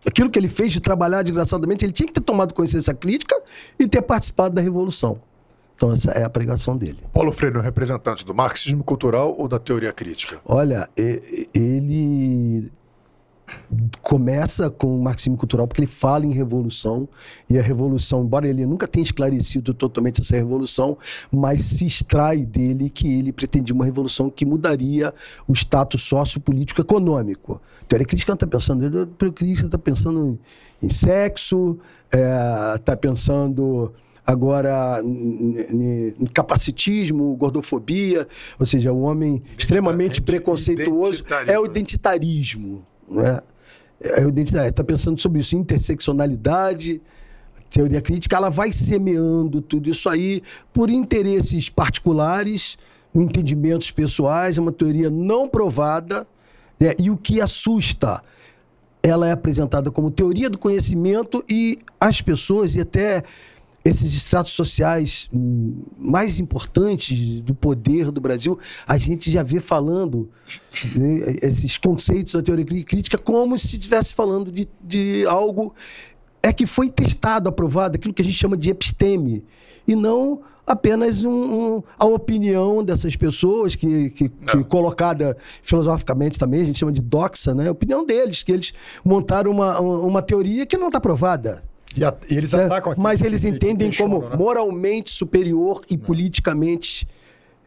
Aquilo 0.05 0.29
que 0.29 0.37
ele 0.37 0.47
fez 0.47 0.73
de 0.73 0.79
trabalhar 0.79 1.23
desgraçadamente, 1.23 1.85
ele 1.85 1.93
tinha 1.93 2.07
que 2.07 2.13
ter 2.13 2.21
tomado 2.21 2.53
consciência 2.53 2.93
crítica 2.93 3.35
e 3.79 3.87
ter 3.87 4.01
participado 4.01 4.55
da 4.55 4.61
revolução. 4.61 5.19
Então, 5.81 5.93
essa 5.93 6.11
é 6.11 6.23
a 6.23 6.29
pregação 6.29 6.77
dele. 6.77 6.99
Paulo 7.11 7.31
Freire 7.31 7.57
é 7.57 7.59
um 7.59 7.63
representante 7.63 8.23
do 8.23 8.35
marxismo 8.35 8.83
cultural 8.83 9.35
ou 9.35 9.47
da 9.47 9.57
teoria 9.57 9.91
crítica? 9.91 10.39
Olha, 10.45 10.87
ele 10.95 12.71
começa 13.99 14.69
com 14.69 14.95
o 14.95 15.01
marxismo 15.01 15.35
cultural 15.35 15.67
porque 15.67 15.81
ele 15.81 15.87
fala 15.87 16.23
em 16.23 16.31
revolução 16.31 17.09
e 17.49 17.57
a 17.57 17.63
revolução, 17.63 18.23
embora 18.23 18.47
ele 18.47 18.63
nunca 18.63 18.87
tenha 18.87 19.01
esclarecido 19.01 19.73
totalmente 19.73 20.21
essa 20.21 20.35
revolução, 20.35 20.95
mas 21.31 21.65
se 21.65 21.87
extrai 21.87 22.45
dele 22.45 22.87
que 22.87 23.11
ele 23.11 23.33
pretendia 23.33 23.73
uma 23.73 23.83
revolução 23.83 24.29
que 24.29 24.45
mudaria 24.45 25.11
o 25.47 25.53
status 25.53 26.03
sociopolítico 26.03 26.79
econômico. 26.79 27.59
A 27.81 27.85
teoria 27.85 28.05
crítica 28.05 28.31
não 28.31 28.35
está 28.35 28.45
pensando, 28.45 28.85
a 28.85 28.89
teoria 29.17 29.33
crítica 29.33 29.65
está 29.65 29.79
pensando 29.79 30.37
em 30.79 30.89
sexo, 30.89 31.79
está 32.11 32.93
é, 32.93 32.95
pensando 32.95 33.91
agora 34.25 35.01
capacitismo, 36.33 37.35
gordofobia, 37.35 38.27
ou 38.59 38.65
seja, 38.65 38.91
o 38.91 39.01
homem 39.01 39.41
extremamente 39.57 40.21
preconceituoso 40.21 41.23
é 41.47 41.59
o 41.59 41.65
identitarismo. 41.65 42.85
Né? 43.09 43.41
É 43.99 44.23
a 44.23 44.27
identidade. 44.27 44.69
Está 44.69 44.83
pensando 44.83 45.19
sobre 45.19 45.39
isso, 45.39 45.55
interseccionalidade, 45.55 47.01
teoria 47.69 48.01
crítica, 48.01 48.35
ela 48.35 48.49
vai 48.49 48.71
semeando 48.71 49.61
tudo 49.61 49.89
isso 49.89 50.09
aí 50.09 50.43
por 50.73 50.89
interesses 50.89 51.69
particulares, 51.69 52.77
entendimentos 53.15 53.91
pessoais, 53.91 54.57
é 54.57 54.61
uma 54.61 54.71
teoria 54.71 55.09
não 55.09 55.47
provada, 55.47 56.27
né? 56.79 56.93
e 56.99 57.09
o 57.09 57.17
que 57.17 57.41
assusta, 57.41 58.21
ela 59.01 59.27
é 59.27 59.31
apresentada 59.31 59.89
como 59.89 60.11
teoria 60.11 60.49
do 60.49 60.57
conhecimento 60.57 61.43
e 61.49 61.79
as 61.99 62.21
pessoas, 62.21 62.75
e 62.75 62.81
até 62.81 63.23
esses 63.83 64.13
estratos 64.13 64.53
sociais 64.53 65.29
hum, 65.33 65.83
mais 65.97 66.39
importantes 66.39 67.41
do 67.41 67.55
poder 67.55 68.11
do 68.11 68.21
Brasil, 68.21 68.59
a 68.87 68.97
gente 68.97 69.31
já 69.31 69.43
vê 69.43 69.59
falando 69.59 70.29
né, 70.95 71.35
esses 71.41 71.77
conceitos 71.77 72.33
da 72.33 72.43
teoria 72.43 72.65
crítica 72.65 73.17
como 73.17 73.57
se 73.57 73.67
estivesse 73.67 74.13
falando 74.13 74.51
de, 74.51 74.67
de 74.83 75.25
algo 75.27 75.73
é 76.43 76.51
que 76.51 76.65
foi 76.65 76.89
testado, 76.89 77.47
aprovado, 77.47 77.95
aquilo 77.95 78.13
que 78.13 78.21
a 78.21 78.25
gente 78.25 78.37
chama 78.37 78.57
de 78.57 78.69
episteme, 78.69 79.43
e 79.87 79.95
não 79.95 80.41
apenas 80.65 81.23
um, 81.23 81.31
um, 81.31 81.83
a 81.97 82.05
opinião 82.05 82.83
dessas 82.83 83.15
pessoas, 83.15 83.75
que, 83.75 84.09
que, 84.11 84.29
que, 84.29 84.63
colocada 84.63 85.35
filosoficamente 85.61 86.39
também, 86.39 86.61
a 86.61 86.65
gente 86.65 86.79
chama 86.79 86.91
de 86.91 87.01
doxa, 87.01 87.53
né? 87.53 87.67
a 87.67 87.71
opinião 87.71 88.05
deles, 88.05 88.41
que 88.43 88.51
eles 88.51 88.73
montaram 89.03 89.51
uma, 89.51 89.79
uma 89.79 90.21
teoria 90.21 90.65
que 90.65 90.77
não 90.77 90.87
está 90.87 90.99
provada. 90.99 91.63
E, 91.95 92.03
a, 92.03 92.13
e 92.29 92.35
eles 92.35 92.53
é, 92.53 92.65
atacam 92.65 92.91
aqui. 92.93 93.01
Mas 93.01 93.21
eles 93.21 93.45
entendem 93.45 93.91
como 93.91 94.21
né? 94.21 94.35
moralmente 94.35 95.11
superior 95.11 95.81
e 95.89 95.97
não. 95.97 96.05
politicamente 96.05 97.07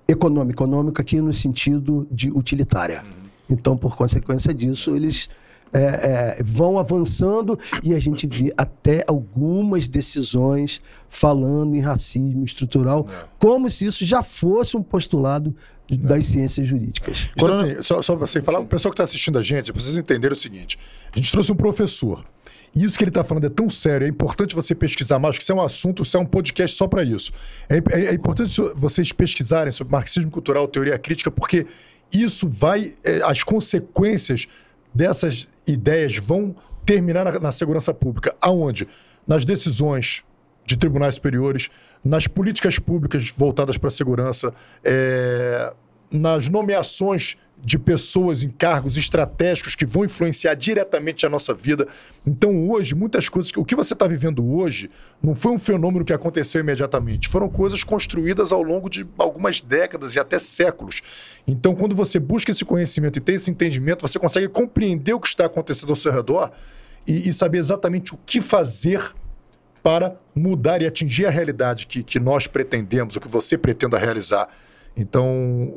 econômico. 0.08 0.62
Econômico 0.62 1.00
aqui 1.00 1.20
no 1.20 1.32
sentido 1.32 2.06
de 2.10 2.30
utilitária. 2.30 3.02
Uhum. 3.02 3.24
Então, 3.50 3.76
por 3.76 3.96
consequência 3.96 4.54
disso, 4.54 4.94
eles 4.94 5.28
é, 5.72 6.36
é, 6.38 6.42
vão 6.42 6.78
avançando 6.78 7.58
e 7.82 7.94
a 7.94 8.00
gente 8.00 8.26
vê 8.26 8.54
até 8.56 9.04
algumas 9.08 9.88
decisões 9.88 10.80
falando 11.08 11.74
em 11.74 11.80
racismo 11.80 12.44
estrutural, 12.44 13.08
é. 13.10 13.26
como 13.38 13.68
se 13.68 13.86
isso 13.86 14.04
já 14.04 14.22
fosse 14.22 14.76
um 14.76 14.82
postulado 14.82 15.54
das 15.90 16.28
ciências 16.28 16.66
jurídicas. 16.66 17.30
Isso, 17.36 17.46
assim, 17.46 17.82
só, 17.82 18.00
só 18.00 18.16
para 18.16 18.26
você 18.26 18.40
falar, 18.40 18.60
o 18.60 18.66
pessoal 18.66 18.92
que 18.92 18.94
está 18.94 19.04
assistindo 19.04 19.38
a 19.38 19.42
gente, 19.42 19.72
vocês 19.72 19.98
entenderem 19.98 20.36
o 20.36 20.40
seguinte: 20.40 20.78
a 21.12 21.16
gente 21.16 21.30
trouxe 21.30 21.52
um 21.52 21.56
professor 21.56 22.24
isso 22.74 22.98
que 22.98 23.04
ele 23.04 23.10
está 23.10 23.22
falando 23.22 23.44
é 23.44 23.48
tão 23.48 23.70
sério, 23.70 24.04
é 24.04 24.08
importante 24.08 24.54
você 24.54 24.74
pesquisar 24.74 25.18
mais, 25.18 25.36
porque 25.36 25.44
isso 25.44 25.52
é 25.52 25.54
um 25.54 25.62
assunto, 25.62 26.02
isso 26.02 26.16
é 26.16 26.20
um 26.20 26.26
podcast 26.26 26.76
só 26.76 26.88
para 26.88 27.04
isso. 27.04 27.32
É, 27.68 27.76
é, 27.76 28.06
é, 28.06 28.14
importante 28.14 28.60
vocês 28.74 29.12
pesquisarem 29.12 29.72
sobre 29.72 29.92
marxismo 29.92 30.30
cultural, 30.30 30.66
teoria 30.66 30.98
crítica, 30.98 31.30
porque 31.30 31.66
isso 32.12 32.48
vai. 32.48 32.94
É, 33.04 33.20
as 33.22 33.42
consequências 33.42 34.48
dessas 34.92 35.48
ideias 35.66 36.16
vão 36.16 36.54
terminar 36.84 37.24
na, 37.24 37.38
na 37.38 37.52
segurança 37.52 37.94
pública. 37.94 38.34
Aonde? 38.40 38.88
Nas 39.26 39.44
decisões 39.44 40.24
de 40.66 40.76
tribunais 40.76 41.14
superiores, 41.14 41.70
nas 42.04 42.26
políticas 42.26 42.78
públicas 42.78 43.30
voltadas 43.36 43.78
para 43.78 43.88
a 43.88 43.92
segurança, 43.92 44.52
é, 44.82 45.72
nas 46.10 46.48
nomeações 46.48 47.36
de 47.62 47.78
pessoas 47.78 48.42
em 48.42 48.50
cargos 48.50 48.96
estratégicos 48.96 49.74
que 49.74 49.86
vão 49.86 50.04
influenciar 50.04 50.54
diretamente 50.54 51.24
a 51.24 51.28
nossa 51.28 51.54
vida. 51.54 51.88
Então, 52.26 52.68
hoje, 52.70 52.94
muitas 52.94 53.28
coisas. 53.28 53.50
O 53.56 53.64
que 53.64 53.74
você 53.74 53.94
está 53.94 54.06
vivendo 54.06 54.44
hoje 54.44 54.90
não 55.22 55.34
foi 55.34 55.52
um 55.52 55.58
fenômeno 55.58 56.04
que 56.04 56.12
aconteceu 56.12 56.60
imediatamente. 56.60 57.28
Foram 57.28 57.48
coisas 57.48 57.82
construídas 57.82 58.52
ao 58.52 58.62
longo 58.62 58.90
de 58.90 59.06
algumas 59.16 59.60
décadas 59.60 60.14
e 60.14 60.20
até 60.20 60.38
séculos. 60.38 61.02
Então, 61.46 61.74
quando 61.74 61.94
você 61.94 62.18
busca 62.18 62.50
esse 62.50 62.64
conhecimento 62.64 63.18
e 63.18 63.20
tem 63.20 63.36
esse 63.36 63.50
entendimento, 63.50 64.02
você 64.02 64.18
consegue 64.18 64.48
compreender 64.48 65.14
o 65.14 65.20
que 65.20 65.28
está 65.28 65.46
acontecendo 65.46 65.90
ao 65.90 65.96
seu 65.96 66.12
redor 66.12 66.50
e, 67.06 67.28
e 67.28 67.32
saber 67.32 67.58
exatamente 67.58 68.14
o 68.14 68.18
que 68.26 68.40
fazer 68.40 69.14
para 69.82 70.16
mudar 70.34 70.80
e 70.80 70.86
atingir 70.86 71.26
a 71.26 71.30
realidade 71.30 71.86
que, 71.86 72.02
que 72.02 72.18
nós 72.18 72.46
pretendemos, 72.46 73.16
o 73.16 73.20
que 73.20 73.28
você 73.28 73.58
pretenda 73.58 73.98
realizar. 73.98 74.48
Então, 74.96 75.28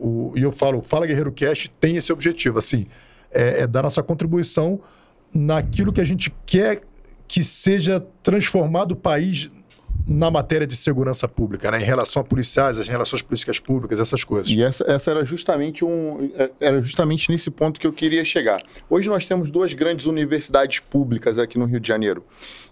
o, 0.01 0.33
e 0.35 0.41
eu 0.41 0.51
falo, 0.51 0.81
Fala 0.81 1.07
Guerreiro 1.07 1.31
Cast 1.31 1.69
tem 1.79 1.97
esse 1.97 2.11
objetivo, 2.13 2.59
assim, 2.59 2.85
é, 3.31 3.61
é 3.61 3.67
dar 3.67 3.83
nossa 3.83 4.03
contribuição 4.03 4.79
naquilo 5.33 5.91
que 5.91 6.01
a 6.01 6.05
gente 6.05 6.33
quer 6.45 6.81
que 7.27 7.43
seja 7.43 8.05
transformado 8.23 8.91
o 8.91 8.95
país 8.95 9.51
na 10.07 10.31
matéria 10.31 10.65
de 10.65 10.75
segurança 10.75 11.27
pública, 11.27 11.69
né? 11.69 11.81
Em 11.81 11.83
relação 11.83 12.21
a 12.21 12.25
policiais, 12.25 12.79
as 12.79 12.87
relações 12.87 13.21
políticas 13.21 13.59
públicas, 13.59 13.99
essas 13.99 14.23
coisas. 14.23 14.49
E 14.51 14.63
essa, 14.63 14.83
essa 14.87 15.11
era 15.11 15.25
justamente 15.25 15.83
um 15.83 16.31
é, 16.35 16.49
era 16.59 16.81
justamente 16.81 17.29
nesse 17.29 17.51
ponto 17.51 17.79
que 17.79 17.85
eu 17.85 17.91
queria 17.91 18.23
chegar. 18.23 18.61
Hoje 18.89 19.09
nós 19.09 19.25
temos 19.25 19.51
duas 19.51 19.73
grandes 19.73 20.05
universidades 20.05 20.79
públicas 20.79 21.37
aqui 21.37 21.59
no 21.59 21.65
Rio 21.65 21.79
de 21.79 21.87
Janeiro. 21.87 22.23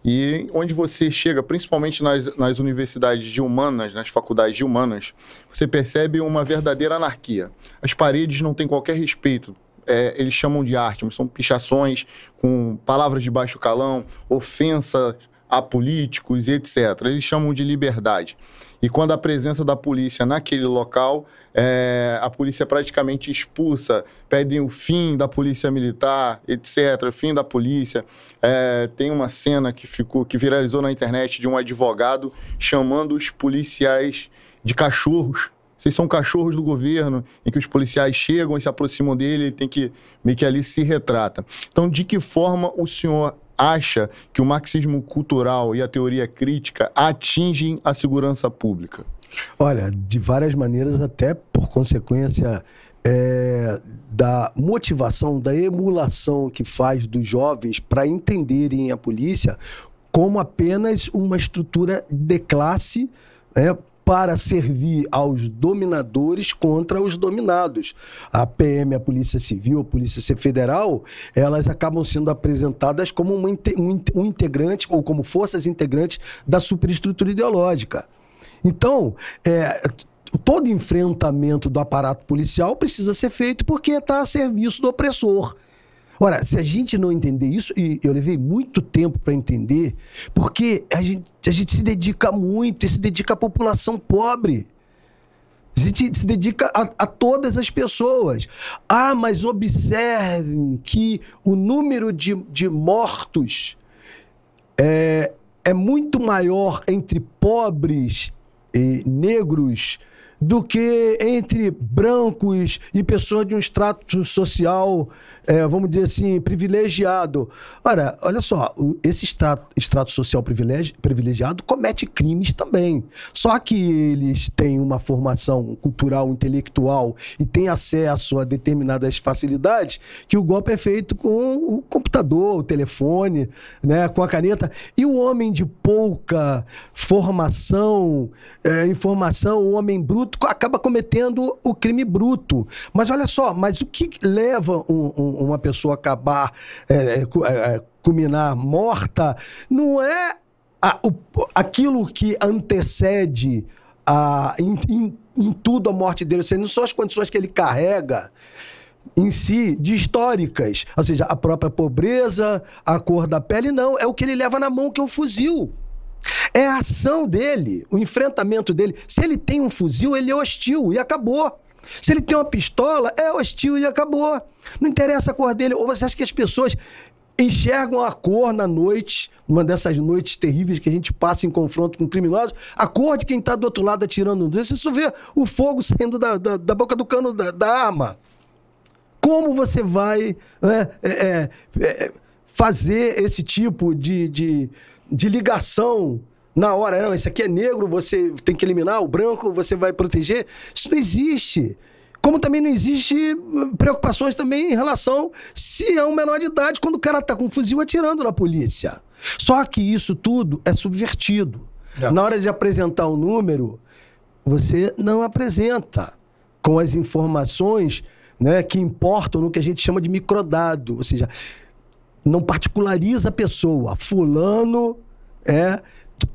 E 0.04 0.48
onde 0.54 0.74
você 0.74 1.12
chega, 1.12 1.44
principalmente 1.44 2.02
nas, 2.02 2.36
nas 2.38 2.60
universidades 2.60 3.26
de 3.26 3.42
humanas, 3.42 3.94
nas 3.94 4.08
faculdades 4.08 4.56
de 4.56 4.64
humanas, 4.64 5.14
você 5.52 5.68
percebe 5.68 6.22
uma 6.22 6.44
verdadeira 6.44 6.96
anarquia. 6.96 7.52
As 7.82 7.94
paredes 7.94 8.40
não 8.42 8.54
têm 8.54 8.68
qualquer 8.68 8.96
respeito 8.96 9.56
é, 9.88 10.16
eles 10.18 10.34
chamam 10.34 10.64
de 10.64 10.76
arte, 10.76 11.06
mas 11.06 11.14
são 11.14 11.28
pichações 11.28 12.08
com 12.38 12.76
palavras 12.86 13.24
de 13.24 13.30
baixo 13.30 13.60
calão, 13.60 14.04
ofensas 14.28 15.30
a 15.50 15.62
políticos 15.62 16.48
e 16.48 16.54
etc. 16.54 16.78
Eles 17.06 17.24
chamam 17.24 17.54
de 17.54 17.64
liberdade. 17.64 18.38
E 18.82 18.90
quando 18.90 19.12
a 19.12 19.18
presença 19.18 19.64
da 19.64 19.76
polícia 19.76 20.26
naquele 20.26 20.66
local, 20.66 21.26
é, 21.54 22.20
a 22.22 22.30
polícia 22.30 22.66
praticamente 22.66 23.32
expulsa, 23.32 24.04
pedem 24.28 24.60
o 24.60 24.70
fim 24.70 25.18
da 25.18 25.28
polícia 25.28 25.72
militar, 25.72 26.42
etc., 26.48 27.12
fim 27.12 27.34
da 27.34 27.44
polícia. 27.44 28.06
É, 28.42 28.90
tem 28.96 29.12
uma 29.12 29.30
cena 29.30 29.72
que 29.72 29.88
ficou, 29.88 30.26
que 30.26 30.38
viralizou 30.38 30.82
na 30.82 30.92
internet 30.92 31.40
de 31.40 31.48
um 31.48 31.58
advogado 31.58 32.32
chamando 32.60 33.16
os 33.16 33.30
policiais 33.30 34.30
de 34.64 34.74
cachorros. 34.74 35.50
Vocês 35.78 35.94
são 35.94 36.08
cachorros 36.08 36.56
do 36.56 36.64
governo, 36.64 37.24
em 37.46 37.52
que 37.52 37.60
os 37.60 37.68
policiais 37.68 38.16
chegam 38.16 38.58
e 38.58 38.62
se 38.62 38.68
aproximam 38.68 39.16
dele, 39.16 39.46
ele 39.46 39.52
tem 39.52 39.68
que 39.68 39.92
meio 40.24 40.36
que 40.36 40.46
ali 40.46 40.64
se 40.64 40.82
retrata. 40.84 41.46
Então, 41.72 41.90
de 41.90 42.04
que 42.04 42.20
forma 42.20 42.72
o 42.76 42.88
senhor 42.88 43.36
acha 43.58 44.10
que 44.34 44.42
o 44.42 44.46
marxismo 44.46 45.02
cultural 45.02 45.76
e 45.76 45.82
a 45.82 45.88
teoria 45.88 46.28
crítica 46.28 46.92
atingem 46.96 47.80
a 47.84 47.94
segurança 47.94 48.50
pública? 48.50 49.06
Olha, 49.58 49.92
de 49.92 50.20
várias 50.20 50.54
maneiras, 50.54 51.00
até 51.02 51.34
por 51.34 51.70
consequência 51.70 52.64
é, 53.04 53.80
da 54.12 54.52
motivação, 54.56 55.40
da 55.40 55.56
emulação 55.56 56.50
que 56.50 56.64
faz 56.64 57.06
dos 57.06 57.28
jovens 57.28 57.80
para 57.80 58.08
entenderem 58.08 58.92
a 58.92 58.98
polícia 58.98 59.58
como 60.12 60.40
apenas 60.40 61.10
uma 61.14 61.36
estrutura 61.36 62.06
de 62.10 62.40
classe. 62.40 63.10
É, 63.54 63.76
para 64.06 64.38
servir 64.38 65.08
aos 65.12 65.50
dominadores 65.50 66.54
contra 66.54 67.02
os 67.02 67.18
dominados. 67.18 67.96
A 68.32 68.46
PM, 68.46 68.94
a 68.94 69.00
Polícia 69.00 69.40
Civil, 69.40 69.80
a 69.80 69.84
Polícia 69.84 70.38
Federal, 70.38 71.04
elas 71.36 71.68
acabam 71.68 72.04
sendo 72.06 72.30
apresentadas 72.30 73.10
como 73.10 73.36
um, 73.36 73.58
um 74.16 74.26
integrante 74.26 74.86
ou 74.92 75.02
como 75.02 75.24
forças 75.24 75.66
integrantes 75.66 76.20
da 76.48 76.60
superestrutura 76.60 77.32
ideológica. 77.32 78.08
Então, 78.64 79.16
é, 79.44 79.82
todo 80.44 80.70
enfrentamento 80.70 81.70
do 81.70 81.80
aparato 81.80 82.26
policial 82.26 82.76
precisa 82.76 83.14
ser 83.14 83.32
feito 83.32 83.66
porque 83.66 83.94
está 83.94 84.22
a 84.22 84.26
serviço 84.26 84.82
do 84.82 84.90
opressor. 84.90 85.56
Ora, 86.20 86.44
se 86.44 86.58
a 86.58 86.64
gente 86.64 86.98
não 86.98 87.12
entender 87.12 87.48
isso, 87.48 87.74
e 87.76 88.00
eu 88.04 88.14
levei 88.14 88.38
muito 88.38 88.82
tempo 88.82 89.20
para 89.20 89.34
entender, 89.34 89.96
porque 90.34 90.84
a 90.94 91.02
gente, 91.02 91.26
a 91.46 91.52
gente 91.52 91.76
se 91.76 91.84
dedica 91.84 92.32
muito, 92.32 92.86
e 92.86 92.90
se 92.90 93.00
dedica 93.00 93.34
à 93.34 93.38
população 93.38 93.98
pobre. 93.98 94.68
A 95.78 95.82
gente 95.82 96.18
se 96.18 96.26
dedica 96.26 96.72
a, 96.74 96.90
a, 97.00 97.06
todas 97.06 97.58
as 97.58 97.70
pessoas. 97.70 98.48
Ah, 98.88 99.14
mas 99.14 99.44
observem 99.44 100.80
que 100.82 101.20
o 101.44 101.56
número 101.56 102.14
de, 102.14 102.34
de 102.50 102.70
mortos 102.70 103.78
é, 104.78 105.34
é 105.66 105.74
muito 105.74 106.20
maior 106.20 106.82
entre 106.88 107.20
pobres 107.20 108.32
e 108.74 109.04
negros 109.06 110.00
do 110.46 110.62
que 110.62 111.18
entre 111.20 111.72
brancos 111.72 112.80
e 112.94 113.04
pessoas 113.04 113.48
de 113.48 113.56
um 113.56 113.60
extrato 113.60 114.24
social, 114.24 115.10
é, 115.48 115.66
vamos 115.66 115.90
dizer 115.90 116.04
assim, 116.04 116.40
privilegiado. 116.40 117.50
Ora, 117.84 118.16
olha 118.22 118.42
só, 118.42 118.76
esse 119.02 119.26
extrato, 119.26 119.66
extrato 119.76 120.12
social 120.12 120.44
privilegi, 120.44 120.94
privilegiado 121.02 121.64
comete 121.64 122.06
crimes 122.06 122.52
também. 122.52 123.04
Só 123.34 123.58
que 123.58 123.76
eles 123.76 124.48
têm 124.56 124.80
uma 124.80 125.00
formação 125.00 125.76
cultural, 125.82 126.30
intelectual 126.30 127.16
e 127.40 127.46
têm 127.46 127.68
acesso 127.68 128.38
a 128.38 128.44
determinadas 128.44 129.18
facilidades 129.18 130.00
que 130.28 130.38
o 130.38 130.44
golpe 130.44 130.72
é 130.72 130.78
feito 130.78 131.16
com 131.16 131.56
o 131.78 131.82
computador, 131.90 132.60
o 132.60 132.64
telefone, 132.64 133.50
né, 133.82 134.08
com 134.10 134.22
a 134.22 134.28
caneta. 134.28 134.72
E 134.96 135.08
o 135.08 135.16
homem 135.16 135.52
de 135.52 135.66
pouca 135.66 136.64
formação, 136.94 138.30
é, 138.64 138.86
informação, 138.86 139.60
o 139.60 139.72
homem 139.72 140.00
bruto, 140.00 140.35
acaba 140.44 140.80
cometendo 140.80 141.58
o 141.64 141.74
crime 141.74 142.04
bruto. 142.04 142.68
Mas 142.94 143.10
olha 143.10 143.28
só, 143.28 143.54
mas 143.54 143.82
o 143.82 143.86
que 143.86 144.10
leva 144.24 144.84
um, 144.90 145.12
um, 145.18 145.30
uma 145.46 145.58
pessoa 145.58 145.94
a 145.94 145.96
acabar, 145.96 146.52
é, 146.88 146.96
é, 146.96 147.22
é, 147.22 147.82
culminar 148.02 148.56
morta, 148.56 149.36
não 149.70 150.02
é 150.02 150.38
a, 150.82 151.00
o, 151.04 151.12
aquilo 151.54 152.06
que 152.06 152.38
antecede 152.42 153.66
a, 154.06 154.56
em, 154.60 154.76
em, 154.90 155.18
em 155.38 155.52
tudo 155.52 155.90
a 155.90 155.94
morte 155.94 156.24
dele, 156.24 156.42
ou 156.42 156.44
seja, 156.44 156.60
não 156.60 156.68
são 156.68 156.84
as 156.84 156.94
condições 156.94 157.30
que 157.30 157.38
ele 157.38 157.48
carrega 157.48 158.32
em 159.16 159.32
si 159.32 159.76
de 159.76 159.96
históricas, 159.96 160.86
ou 160.96 161.04
seja, 161.04 161.26
a 161.26 161.36
própria 161.36 161.70
pobreza, 161.70 162.62
a 162.86 163.00
cor 163.00 163.28
da 163.28 163.40
pele, 163.40 163.72
não, 163.72 163.98
é 163.98 164.06
o 164.06 164.14
que 164.14 164.24
ele 164.24 164.36
leva 164.36 164.60
na 164.60 164.70
mão 164.70 164.92
que 164.92 165.00
é 165.00 165.04
o 165.04 165.08
fuzil. 165.08 165.72
É 166.54 166.68
a 166.68 166.78
ação 166.78 167.28
dele, 167.28 167.86
o 167.90 167.98
enfrentamento 167.98 168.74
dele. 168.74 168.96
Se 169.08 169.24
ele 169.24 169.38
tem 169.38 169.62
um 169.62 169.70
fuzil, 169.70 170.16
ele 170.16 170.32
é 170.32 170.36
hostil 170.36 170.94
e 170.94 171.00
acabou. 171.00 171.60
Se 172.02 172.12
ele 172.12 172.22
tem 172.22 172.36
uma 172.36 172.46
pistola, 172.46 173.12
é 173.18 173.32
hostil 173.32 173.78
e 173.78 173.86
acabou. 173.86 174.42
Não 174.80 174.90
interessa 174.90 175.32
a 175.32 175.34
cor 175.34 175.54
dele. 175.54 175.76
Ou 175.76 175.86
você 175.86 176.06
acha 176.06 176.16
que 176.16 176.24
as 176.24 176.32
pessoas 176.32 176.76
enxergam 177.40 178.02
a 178.02 178.12
cor 178.14 178.54
na 178.54 178.66
noite, 178.66 179.30
uma 179.48 179.64
dessas 179.64 179.98
noites 179.98 180.38
terríveis 180.38 180.80
que 180.80 180.90
a 180.90 180.92
gente 180.92 181.12
passa 181.12 181.46
em 181.46 181.50
confronto 181.50 181.98
com 181.98 182.08
criminosos, 182.08 182.54
a 182.76 182.88
cor 182.88 183.18
de 183.18 183.26
quem 183.26 183.40
está 183.40 183.56
do 183.56 183.66
outro 183.66 183.84
lado 183.84 184.04
atirando. 184.04 184.50
Você 184.50 184.76
só 184.76 184.92
vê 184.92 185.12
o 185.36 185.46
fogo 185.46 185.82
saindo 185.84 186.18
da, 186.18 186.38
da, 186.38 186.58
da 186.58 186.74
boca 186.76 186.96
do 186.96 187.06
cano 187.06 187.34
da, 187.34 187.52
da 187.52 187.86
arma. 187.86 188.18
Como 189.20 189.54
você 189.54 189.84
vai 189.84 190.36
né, 190.62 190.90
é, 191.02 191.10
é, 191.10 191.50
é, 191.82 192.12
fazer 192.46 193.22
esse 193.22 193.44
tipo 193.44 193.94
de, 193.94 194.30
de 194.30 194.70
de 195.12 195.30
ligação 195.30 196.22
na 196.56 196.74
hora. 196.74 197.02
Não, 197.02 197.14
esse 197.14 197.28
aqui 197.28 197.44
é 197.44 197.48
negro, 197.48 197.88
você 197.88 198.32
tem 198.44 198.56
que 198.56 198.66
eliminar, 198.66 199.02
o 199.02 199.08
branco 199.08 199.52
você 199.52 199.76
vai 199.76 199.92
proteger. 199.92 200.46
Isso 200.74 200.90
não 200.90 200.98
existe. 200.98 201.78
Como 202.22 202.40
também 202.40 202.60
não 202.60 202.70
existe 202.70 203.36
hum, 203.36 203.76
preocupações 203.76 204.34
também 204.34 204.72
em 204.72 204.76
relação 204.76 205.32
se 205.54 205.96
é 205.96 206.04
um 206.04 206.16
menor 206.16 206.40
de 206.40 206.48
idade 206.48 206.80
quando 206.80 206.96
o 206.96 207.00
cara 207.00 207.22
tá 207.22 207.36
com 207.36 207.46
um 207.46 207.50
fuzil 207.50 207.80
atirando 207.80 208.24
na 208.24 208.32
polícia. 208.32 209.00
Só 209.38 209.64
que 209.64 209.82
isso 209.82 210.16
tudo 210.16 210.60
é 210.66 210.74
subvertido. 210.74 211.68
É. 212.02 212.10
Na 212.10 212.24
hora 212.24 212.40
de 212.40 212.50
apresentar 212.50 213.06
o 213.06 213.14
um 213.14 213.18
número, 213.18 213.80
você 214.44 214.94
não 214.98 215.22
apresenta 215.22 216.14
com 216.62 216.80
as 216.80 216.96
informações 216.96 218.04
né, 218.40 218.64
que 218.64 218.80
importam 218.80 219.42
no 219.42 219.52
que 219.52 219.60
a 219.60 219.62
gente 219.62 219.82
chama 219.82 220.02
de 220.02 220.10
microdado. 220.10 220.98
Ou 220.98 221.04
seja, 221.04 221.30
não 222.26 222.42
particulariza 222.42 223.30
a 223.30 223.32
pessoa. 223.32 223.96
Fulano 223.96 224.98
é 225.46 225.80